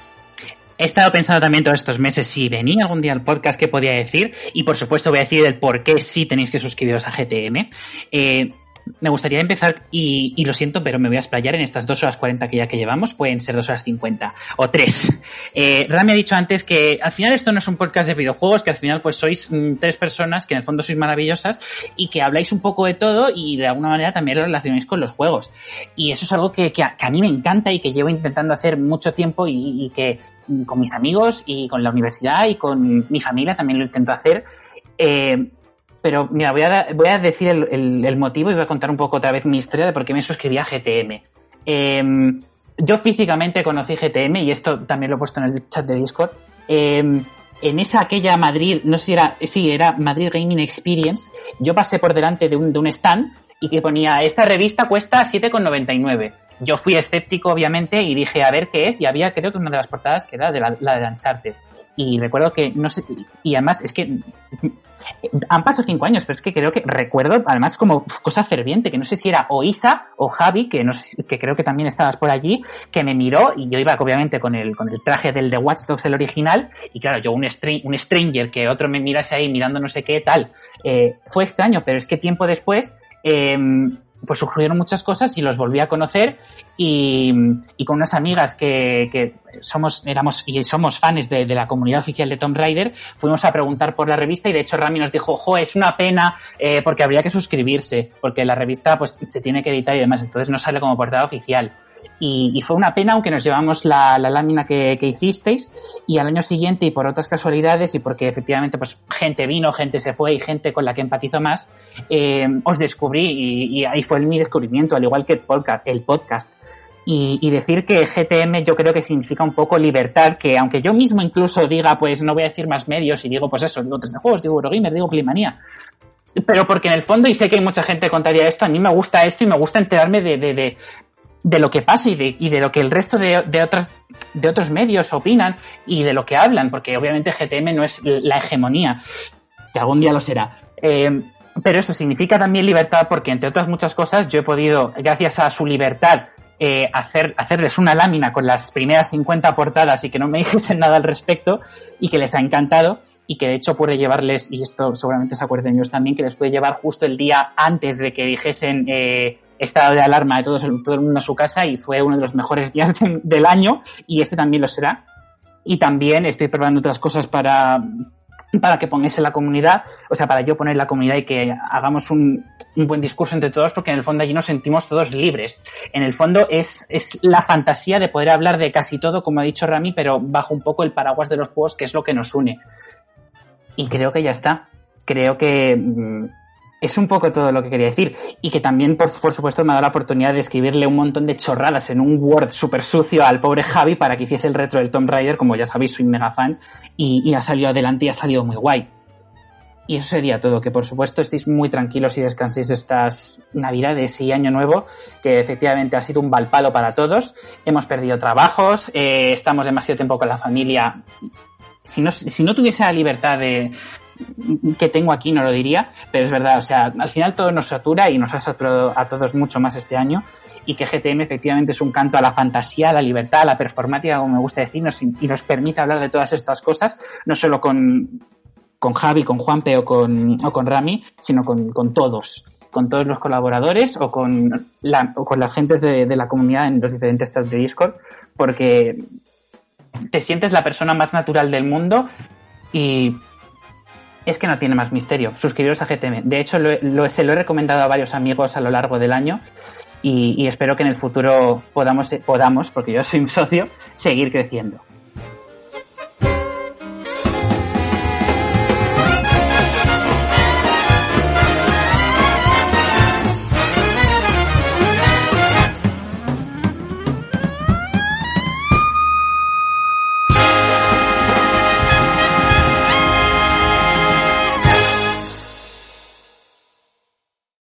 he 0.77 0.85
estado 0.85 1.11
pensando 1.11 1.42
también 1.42 1.64
todos 1.64 1.80
estos 1.80 2.00
meses 2.00 2.27
si 2.27 2.50
venía 2.50 2.85
algún 2.85 3.02
día 3.02 3.11
al 3.14 3.24
podcast 3.24 3.60
qué 3.60 3.68
podía 3.68 3.93
decir. 3.93 4.34
Y 4.53 4.64
por 4.64 4.77
supuesto 4.77 5.10
voy 5.10 5.19
a 5.19 5.24
decir 5.24 5.45
el 5.45 5.60
por 5.60 5.84
qué 5.84 6.00
sí 6.00 6.26
tenéis 6.26 6.52
que 6.52 6.60
suscribiros 6.60 7.08
a 7.08 7.11
GTM. 7.11 7.69
Eh, 8.11 8.52
me 8.99 9.09
gustaría 9.09 9.39
empezar, 9.39 9.83
y, 9.91 10.33
y 10.35 10.45
lo 10.45 10.53
siento, 10.53 10.83
pero 10.83 10.99
me 10.99 11.07
voy 11.07 11.17
a 11.17 11.19
explayar 11.19 11.55
en 11.55 11.61
estas 11.61 11.87
2 11.87 12.03
horas 12.03 12.17
40 12.17 12.47
que 12.47 12.57
ya 12.57 12.67
que 12.67 12.77
llevamos, 12.77 13.13
pueden 13.13 13.39
ser 13.39 13.55
2 13.55 13.69
horas 13.69 13.83
50 13.83 14.33
o 14.57 14.69
3. 14.69 15.19
Eh, 15.55 15.85
Rami 15.87 16.13
ha 16.13 16.15
dicho 16.15 16.35
antes 16.35 16.63
que 16.63 16.99
al 17.01 17.11
final 17.11 17.33
esto 17.33 17.51
no 17.51 17.59
es 17.59 17.67
un 17.67 17.77
podcast 17.77 18.07
de 18.07 18.15
videojuegos, 18.15 18.63
que 18.63 18.71
al 18.71 18.75
final 18.75 19.01
pues 19.01 19.15
sois 19.15 19.51
mm, 19.51 19.75
tres 19.75 19.97
personas 19.97 20.45
que 20.45 20.55
en 20.55 20.59
el 20.59 20.63
fondo 20.63 20.81
sois 20.81 20.97
maravillosas 20.97 21.59
y 21.95 22.07
que 22.07 22.21
habláis 22.21 22.51
un 22.51 22.59
poco 22.59 22.85
de 22.85 22.95
todo 22.95 23.29
y 23.33 23.57
de 23.57 23.67
alguna 23.67 23.89
manera 23.89 24.11
también 24.11 24.37
lo 24.37 24.45
relacionáis 24.45 24.85
con 24.85 24.99
los 24.99 25.11
juegos. 25.11 25.51
Y 25.95 26.11
eso 26.11 26.25
es 26.25 26.31
algo 26.31 26.51
que, 26.51 26.71
a, 26.81 27.09
mí 27.09 27.21
me 27.21 27.27
encanta 27.27 27.71
y 27.71 27.79
que 27.79 27.93
llevo 27.93 28.09
intentando 28.09 28.53
hacer 28.53 28.77
mucho 28.77 29.13
tiempo 29.13 29.47
y, 29.47 29.85
y 29.85 29.89
que 29.89 30.19
mm, 30.47 30.63
con 30.63 30.79
mis 30.79 30.93
amigos 30.93 31.43
y 31.45 31.67
con 31.67 31.83
la 31.83 31.91
universidad 31.91 32.47
y 32.47 32.55
con 32.55 33.05
mi 33.09 33.21
familia 33.21 33.55
también 33.55 33.79
lo 33.79 33.85
intento 33.85 34.11
hacer. 34.11 34.43
Eh, 34.97 35.49
pero 36.03 36.27
mira, 36.30 36.51
voy 36.51 36.64
a, 36.64 36.88
voy 36.93 37.07
a 37.07 37.17
decir 37.17 37.48
el, 37.48 38.17
motivo 38.17 38.51
y 38.51 38.53
voy 38.53 38.64
a 38.64 38.67
contar 38.67 38.90
un 38.90 38.98
poco 38.98 39.17
otra 39.17 39.32
vez 39.32 39.45
mi 39.45 39.57
historia 39.57 39.85
de 39.85 39.93
por 39.93 40.03
qué 40.03 40.14
me 40.14 40.22
suscribí 40.22 40.57
a 40.57 40.65
GTM. 40.65 41.22
Em, 41.65 42.41
yo 42.77 42.98
físicamente 42.98 43.64
conocí 43.64 43.95
GTM 43.95 44.35
y 44.35 44.51
esto 44.51 44.82
también 44.82 45.11
lo 45.11 45.15
he 45.15 45.19
puesto 45.19 45.40
en 45.40 45.45
el 45.45 45.69
chat 45.69 45.85
de 45.85 45.95
Discord. 45.95 46.32
Em, 46.67 47.23
en 47.61 47.80
esa 47.80 48.01
aquella 48.01 48.35
Madrid, 48.35 48.82
no 48.83 48.98
sé 48.98 49.06
si 49.06 49.14
era, 49.14 49.35
sí, 49.43 49.72
era 49.72 49.93
Madrid 49.93 50.30
Gaming 50.33 50.59
Experience, 50.59 51.33
yo 51.59 51.73
pasé 51.73 51.99
por 51.99 52.14
delante 52.14 52.49
de 52.49 52.57
un, 52.57 52.88
stand 52.88 53.32
y 53.61 53.69
que 53.69 53.82
ponía, 53.82 54.17
esta 54.23 54.43
revista 54.43 54.90
cuesta 54.90 55.22
7,99. 55.22 56.33
yo 56.59 56.75
fui 56.75 56.95
escéptico, 56.95 57.49
obviamente, 57.49 58.03
y 58.03 58.14
dije 58.14 58.43
a 58.43 58.51
ver 58.51 58.67
qué 58.67 58.90
es, 58.90 58.99
y 58.99 59.06
había 59.06 59.32
creo 59.32 59.53
que 59.53 59.57
una 59.57 59.72
de 59.72 59.77
las 59.77 59.88
portadas 59.88 60.27
que 60.27 60.35
era 60.35 60.51
de 60.51 60.59
la, 60.59 60.75
la 60.82 60.99
de 60.99 61.07
Uncharted. 61.07 61.56
Y 61.95 62.19
recuerdo 62.19 62.51
que, 62.51 62.72
no 62.72 62.90
sé, 62.90 63.03
y 63.43 63.56
además 63.56 63.82
es 63.83 63.93
que 63.93 64.17
han 65.50 65.64
pasado 65.64 65.85
cinco 65.85 66.06
años, 66.06 66.25
pero 66.25 66.33
es 66.33 66.42
que 66.42 66.53
creo 66.53 66.72
que 66.72 66.83
recuerdo, 66.85 67.43
además, 67.45 67.77
como 67.77 68.06
cosa 68.22 68.43
ferviente, 68.43 68.92
que 68.92 68.98
no 68.98 69.03
sé 69.03 69.16
si 69.16 69.30
era 69.30 69.48
o 69.50 69.64
Isa 69.64 70.08
o 70.17 70.27
Javi, 70.27 70.69
que, 70.69 70.83
no 70.83 70.93
sé, 70.93 71.24
que 71.24 71.40
creo 71.40 71.56
que 71.56 71.64
también 71.64 71.88
estabas 71.88 72.17
por 72.17 72.30
allí, 72.30 72.64
que 72.92 73.03
me 73.03 73.14
miró 73.14 73.53
y 73.56 73.69
yo 73.69 73.80
iba 73.80 73.95
obviamente 74.00 74.40
con 74.40 74.56
el, 74.56 74.75
con 74.75 74.90
el 74.90 75.01
traje 75.03 75.32
del 75.32 75.50
de 75.50 75.58
Watch 75.58 75.85
Dogs, 75.88 76.06
el 76.06 76.14
original, 76.14 76.69
y 76.93 77.00
claro, 77.00 77.22
yo 77.22 77.32
un, 77.32 77.48
un 77.83 78.00
stranger, 78.00 78.51
que 78.51 78.67
otro 78.67 78.90
me 78.90 79.00
mirase 79.00 79.35
ahí 79.35 79.50
mirando 79.50 79.80
no 79.80 79.90
sé 79.90 80.03
qué 80.03 80.22
tal, 80.22 80.51
eh, 80.83 81.17
fue 81.27 81.43
extraño, 81.43 81.83
pero 81.85 81.98
es 81.98 82.08
que 82.08 82.17
tiempo 82.17 82.45
después 82.45 82.98
eh, 83.24 83.58
pues 84.26 84.40
surgieron 84.40 84.77
muchas 84.77 85.03
cosas 85.03 85.38
y 85.38 85.42
los 85.42 85.58
volví 85.58 85.80
a 85.80 85.88
conocer 85.88 86.40
y, 86.77 87.32
y 87.77 87.85
con 87.85 87.98
unas 87.98 88.14
amigas 88.14 88.56
que, 88.56 89.10
que, 89.11 89.35
somos, 89.61 90.06
éramos 90.08 90.43
y 90.45 90.64
somos 90.64 91.00
fans 91.00 91.30
de, 91.30 91.45
de, 91.45 91.56
la 91.56 91.68
comunidad 91.68 92.00
oficial 92.00 92.30
de 92.30 92.38
Tomb 92.38 92.58
Raider, 92.58 92.93
fuimos 93.16 93.45
a 93.45 93.52
preguntar 93.52 93.95
por 93.95 94.10
la 94.10 94.16
revista 94.16 94.50
y 94.50 94.53
de 94.53 94.61
hecho 94.61 94.77
Rami 94.77 95.00
nos 95.00 95.11
dijo, 95.11 95.38
jo, 95.38 95.58
es 95.58 95.76
una 95.76 95.95
pena 95.95 96.35
eh, 96.58 96.82
porque 96.82 97.03
habría 97.03 97.22
que 97.22 97.30
suscribirse, 97.30 98.10
porque 98.22 98.45
la 98.45 98.56
revista 98.56 98.98
pues 98.98 99.19
se 99.22 99.42
tiene 99.42 99.61
que 99.61 99.69
editar 99.69 99.95
y 99.95 100.00
demás, 100.00 100.24
entonces 100.24 100.50
no 100.50 100.58
sale 100.58 100.80
como 100.80 100.98
portada 100.98 101.26
oficial. 101.26 101.74
Y, 102.19 102.61
fue 102.64 102.77
una 102.77 102.93
pena, 102.93 103.14
aunque 103.14 103.30
nos 103.32 103.43
llevamos 103.43 103.83
la, 103.83 104.17
lámina 104.17 104.66
que, 104.66 104.98
que, 104.98 105.08
hicisteis, 105.08 105.74
y 106.08 106.19
al 106.19 106.27
año 106.27 106.42
siguiente, 106.42 106.85
y 106.85 106.92
por 106.92 107.06
otras 107.06 107.27
casualidades, 107.27 107.95
y 107.95 108.00
porque 108.00 108.27
efectivamente 108.30 108.77
pues 108.77 108.98
gente 109.09 109.45
vino, 109.45 109.72
gente 109.74 110.00
se 110.00 110.14
fue, 110.14 110.35
y 110.35 110.40
gente 110.40 110.72
con 110.72 110.85
la 110.85 110.93
que 110.93 111.01
empatizo 111.01 111.42
más, 111.42 111.69
eh, 112.09 112.45
os 112.64 112.80
descubrí, 112.80 113.80
y, 113.80 113.85
ahí 113.85 114.03
fue 114.03 114.19
mi 114.22 114.38
descubrimiento, 114.38 114.95
al 114.95 115.03
igual 115.03 115.25
que 115.25 115.42
el 115.85 116.01
podcast. 116.01 116.51
Y, 117.06 117.51
decir 117.51 117.83
que 117.83 118.06
GTM 118.06 118.64
yo 118.64 118.75
creo 118.75 118.93
que 118.93 119.01
significa 119.01 119.43
un 119.43 119.53
poco 119.53 119.77
libertad, 119.77 120.38
que 120.38 120.58
aunque 120.58 120.82
yo 120.82 120.93
mismo 120.93 121.22
incluso 121.22 121.67
diga, 121.67 122.00
pues 122.00 122.24
no 122.24 122.33
voy 122.33 122.43
a 122.43 122.48
decir 122.48 122.69
más 122.69 122.88
medios, 122.88 123.25
y 123.25 123.30
digo, 123.30 123.50
pues 123.50 123.64
eso, 123.64 123.83
digo 123.83 124.00
3 124.00 124.14
de 124.14 124.19
juegos, 124.19 124.42
digo 124.42 124.56
Eurogamer, 124.56 124.93
digo 124.93 125.09
Plimanía, 125.09 125.59
pero 126.45 126.66
porque 126.66 126.88
en 126.88 126.93
el 126.93 127.01
fondo, 127.01 127.27
y 127.27 127.33
sé 127.33 127.50
que 127.50 127.58
hay 127.58 127.61
mucha 127.61 127.83
gente 127.83 128.08
que 128.08 128.11
contaría 128.11 128.48
esto, 128.48 128.64
a 128.64 128.69
mí 128.69 128.80
me 128.80 128.93
gusta 128.93 129.24
esto 129.25 129.43
y 129.43 129.48
me 129.48 129.58
gusta 129.58 129.80
enterarme 129.80 130.22
de 130.22 130.77
de 131.43 131.59
lo 131.59 131.69
que 131.69 131.81
pasa 131.81 132.09
y 132.09 132.15
de, 132.15 132.35
y 132.39 132.49
de 132.49 132.59
lo 132.59 132.72
que 132.72 132.80
el 132.80 132.89
resto 132.89 133.17
de, 133.17 133.43
de, 133.45 133.61
otras, 133.61 133.93
de 134.33 134.47
otros 134.47 134.72
medios 134.72 135.11
opinan 135.13 135.57
y 135.85 136.03
de 136.03 136.13
lo 136.13 136.25
que 136.25 136.38
hablan, 136.38 136.72
porque 136.72 136.97
obviamente 136.97 137.31
GTM 137.31 137.75
no 137.75 137.83
es 137.83 138.01
la 138.03 138.38
hegemonía, 138.38 139.01
que 139.73 139.80
algún 139.80 139.99
día 139.99 140.13
lo 140.13 140.22
será. 140.22 140.59
Eh, 140.81 141.22
pero 141.61 141.80
eso 141.80 141.93
significa 141.93 142.39
también 142.39 142.65
libertad 142.65 143.07
porque, 143.07 143.31
entre 143.31 143.49
otras 143.49 143.67
muchas 143.67 143.93
cosas, 143.93 144.27
yo 144.27 144.39
he 144.39 144.43
podido, 144.43 144.93
gracias 144.97 145.38
a 145.39 145.51
su 145.51 145.65
libertad, 145.65 146.30
eh, 146.59 146.89
hacer, 146.93 147.35
hacerles 147.38 147.77
una 147.77 147.93
lámina 147.93 148.31
con 148.31 148.45
las 148.45 148.72
primeras 148.72 149.09
50 149.09 149.55
portadas 149.55 150.03
y 150.03 150.09
que 150.09 150.19
no 150.19 150.27
me 150.27 150.38
dijesen 150.39 150.80
nada 150.80 150.95
al 150.95 151.03
respecto 151.03 151.59
y 151.99 152.09
que 152.09 152.17
les 152.17 152.33
ha 152.35 152.39
encantado 152.39 153.01
y 153.27 153.38
que 153.38 153.47
de 153.47 153.55
hecho 153.55 153.75
puede 153.75 153.97
llevarles, 153.97 154.51
y 154.51 154.61
esto 154.61 154.95
seguramente 154.95 155.35
se 155.35 155.43
acuerden 155.43 155.75
ellos 155.75 155.89
también, 155.89 156.15
que 156.15 156.23
les 156.23 156.35
puede 156.35 156.51
llevar 156.51 156.80
justo 156.81 157.05
el 157.05 157.15
día 157.15 157.53
antes 157.55 157.97
de 157.97 158.11
que 158.11 158.25
dijesen 158.25 158.85
eh, 158.89 159.39
estado 159.59 159.93
de 159.93 160.01
alarma 160.01 160.38
de 160.38 160.43
todos, 160.43 160.61
todo 160.83 160.95
el 160.95 161.01
mundo 161.01 161.19
a 161.19 161.22
su 161.22 161.35
casa 161.35 161.65
y 161.65 161.77
fue 161.77 162.01
uno 162.01 162.15
de 162.15 162.22
los 162.22 162.35
mejores 162.35 162.73
días 162.73 162.93
de, 162.99 163.19
del 163.23 163.45
año 163.45 163.83
y 164.07 164.22
este 164.22 164.35
también 164.35 164.61
lo 164.61 164.67
será. 164.67 165.06
Y 165.65 165.77
también 165.77 166.25
estoy 166.25 166.49
probando 166.49 166.80
otras 166.80 166.99
cosas 166.99 167.25
para, 167.27 167.82
para 168.61 168.77
que 168.77 168.88
pongáis 168.88 169.17
en 169.17 169.23
la 169.23 169.32
comunidad, 169.32 169.83
o 170.09 170.15
sea, 170.15 170.27
para 170.27 170.41
yo 170.41 170.57
poner 170.57 170.73
en 170.73 170.77
la 170.77 170.88
comunidad 170.88 171.15
y 171.15 171.23
que 171.23 171.56
hagamos 171.69 172.11
un, 172.11 172.45
un, 172.75 172.88
buen 172.88 172.99
discurso 172.99 173.35
entre 173.35 173.49
todos, 173.49 173.72
porque 173.72 173.91
en 173.91 173.98
el 173.98 174.03
fondo 174.03 174.23
allí 174.23 174.33
nos 174.33 174.45
sentimos 174.45 174.88
todos 174.88 175.14
libres. 175.14 175.61
En 175.93 176.03
el 176.03 176.14
fondo 176.14 176.48
es, 176.49 176.85
es 176.90 177.17
la 177.22 177.41
fantasía 177.41 177.99
de 177.99 178.09
poder 178.09 178.30
hablar 178.30 178.57
de 178.57 178.72
casi 178.72 178.99
todo, 178.99 179.23
como 179.23 179.40
ha 179.40 179.43
dicho 179.43 179.65
Rami, 179.65 179.93
pero 179.93 180.19
bajo 180.19 180.53
un 180.53 180.61
poco 180.61 180.83
el 180.83 180.91
paraguas 180.91 181.30
de 181.30 181.38
los 181.38 181.48
juegos, 181.48 181.75
que 181.75 181.85
es 181.85 181.93
lo 181.93 182.03
que 182.03 182.14
nos 182.14 182.35
une. 182.35 182.59
Y 183.75 183.88
creo 183.88 184.11
que 184.11 184.22
ya 184.22 184.32
está. 184.32 184.69
Creo 185.06 185.38
que 185.38 185.75
mmm, 185.75 186.25
es 186.83 186.97
un 186.97 187.07
poco 187.07 187.31
todo 187.31 187.51
lo 187.53 187.63
que 187.63 187.69
quería 187.69 187.87
decir. 187.87 188.17
Y 188.41 188.51
que 188.51 188.59
también, 188.59 188.97
por, 188.97 189.09
por, 189.21 189.31
supuesto, 189.31 189.63
me 189.63 189.71
ha 189.71 189.75
dado 189.75 189.83
la 189.83 189.87
oportunidad 189.87 190.33
de 190.33 190.39
escribirle 190.39 190.85
un 190.85 190.97
montón 190.97 191.25
de 191.25 191.37
chorradas 191.37 191.89
en 191.89 192.01
un 192.01 192.17
Word 192.21 192.51
súper 192.51 192.83
sucio 192.83 193.25
al 193.25 193.39
pobre 193.39 193.63
Javi 193.63 193.95
para 193.95 194.17
que 194.17 194.25
hiciese 194.25 194.47
el 194.47 194.53
retro 194.53 194.81
del 194.81 194.91
Tomb 194.91 195.09
Raider, 195.09 195.37
como 195.37 195.55
ya 195.55 195.65
sabéis, 195.65 195.93
soy 195.95 196.05
mega 196.05 196.31
fan, 196.31 196.59
y, 196.97 197.21
y 197.23 197.33
ha 197.35 197.41
salido 197.41 197.69
adelante 197.69 198.05
y 198.05 198.09
ha 198.09 198.13
salido 198.13 198.43
muy 198.43 198.57
guay. 198.57 198.89
Y 199.87 199.95
eso 199.97 200.09
sería 200.09 200.39
todo, 200.39 200.59
que 200.59 200.71
por 200.71 200.85
supuesto 200.85 201.21
estéis 201.21 201.47
muy 201.47 201.69
tranquilos 201.69 202.17
y 202.17 202.21
descanséis 202.21 202.69
estas 202.69 203.39
navidades 203.53 204.19
y 204.19 204.31
año 204.33 204.51
nuevo, 204.51 204.85
que 205.21 205.39
efectivamente 205.39 205.95
ha 205.95 206.01
sido 206.01 206.19
un 206.19 206.29
balpalo 206.29 206.73
para 206.73 206.95
todos. 206.95 207.33
Hemos 207.65 207.85
perdido 207.85 208.17
trabajos, 208.17 208.91
eh, 208.93 209.31
estamos 209.33 209.65
demasiado 209.65 209.97
tiempo 209.97 210.19
con 210.19 210.27
la 210.27 210.37
familia. 210.37 211.01
Si 211.83 212.01
no, 212.01 212.11
si 212.11 212.43
no 212.43 212.55
tuviese 212.55 212.83
la 212.83 212.93
libertad 212.93 213.37
de, 213.39 213.71
que 214.77 214.90
tengo 214.90 215.11
aquí 215.11 215.32
no 215.32 215.43
lo 215.43 215.51
diría, 215.51 215.92
pero 216.11 216.24
es 216.24 216.32
verdad, 216.32 216.58
o 216.58 216.61
sea, 216.61 216.93
al 216.98 217.09
final 217.09 217.33
todo 217.33 217.51
nos 217.51 217.67
satura 217.67 218.09
y 218.09 218.17
nos 218.17 218.33
ha 218.33 218.40
saturado 218.40 218.93
a 218.95 219.08
todos 219.08 219.35
mucho 219.35 219.59
más 219.59 219.75
este 219.75 219.95
año 219.95 220.24
y 220.66 220.75
que 220.75 220.85
GTM 220.85 221.22
efectivamente 221.22 221.74
es 221.74 221.82
un 221.82 221.92
canto 221.92 222.17
a 222.17 222.22
la 222.22 222.33
fantasía, 222.33 222.92
a 222.92 222.93
la 222.93 223.01
libertad, 223.01 223.42
a 223.42 223.45
la 223.45 223.58
performática, 223.58 224.17
como 224.17 224.35
me 224.35 224.40
gusta 224.40 224.61
decir, 224.61 224.82
nos, 224.82 225.01
y 225.01 225.27
nos 225.27 225.42
permite 225.42 225.82
hablar 225.82 226.00
de 226.00 226.09
todas 226.09 226.32
estas 226.33 226.61
cosas, 226.61 226.98
no 227.25 227.35
solo 227.35 227.59
con, 227.59 228.22
con 228.80 228.93
Javi, 228.93 229.24
con 229.24 229.38
Juanpe 229.38 229.77
o 229.77 229.83
con, 229.83 230.38
o 230.43 230.51
con 230.51 230.66
Rami, 230.66 231.03
sino 231.19 231.43
con, 231.43 231.72
con 231.72 231.93
todos 231.93 232.45
con 232.74 232.90
todos 232.90 233.06
los 233.06 233.19
colaboradores 233.19 233.98
o 233.98 234.09
con, 234.09 234.66
la, 234.82 235.14
o 235.16 235.25
con 235.25 235.40
las 235.40 235.53
gentes 235.53 235.80
de, 235.80 236.08
de, 236.08 236.16
la 236.16 236.27
comunidad 236.27 236.66
en 236.67 236.82
los 236.82 236.92
diferentes 236.92 237.32
chats 237.32 237.51
de 237.51 237.58
Discord, 237.58 237.93
porque 238.35 238.98
te 240.09 240.19
sientes 240.19 240.51
la 240.51 240.64
persona 240.64 240.95
más 240.95 241.14
natural 241.14 241.51
del 241.51 241.66
mundo 241.66 242.09
y 242.74 243.16
es 244.26 244.38
que 244.38 244.48
no 244.48 244.58
tiene 244.58 244.76
más 244.76 244.92
misterio. 244.92 245.35
Suscribiros 245.35 245.82
a 245.82 245.85
GTM. 245.85 246.24
De 246.24 246.40
hecho, 246.40 246.60
lo, 246.60 247.10
se 247.10 247.24
lo 247.24 247.34
he 247.34 247.35
recomendado 247.35 247.82
a 247.82 247.88
varios 247.88 248.14
amigos 248.14 248.58
a 248.58 248.61
lo 248.61 248.69
largo 248.69 249.00
del 249.00 249.11
año 249.11 249.40
y, 250.02 250.35
y 250.38 250.48
espero 250.48 250.76
que 250.76 250.84
en 250.84 250.90
el 250.90 250.95
futuro 250.95 251.61
podamos, 251.74 252.14
podamos, 252.26 252.72
porque 252.72 252.93
yo 252.93 253.03
soy 253.03 253.19
un 253.22 253.30
socio, 253.30 253.68
seguir 253.95 254.32
creciendo. 254.32 254.80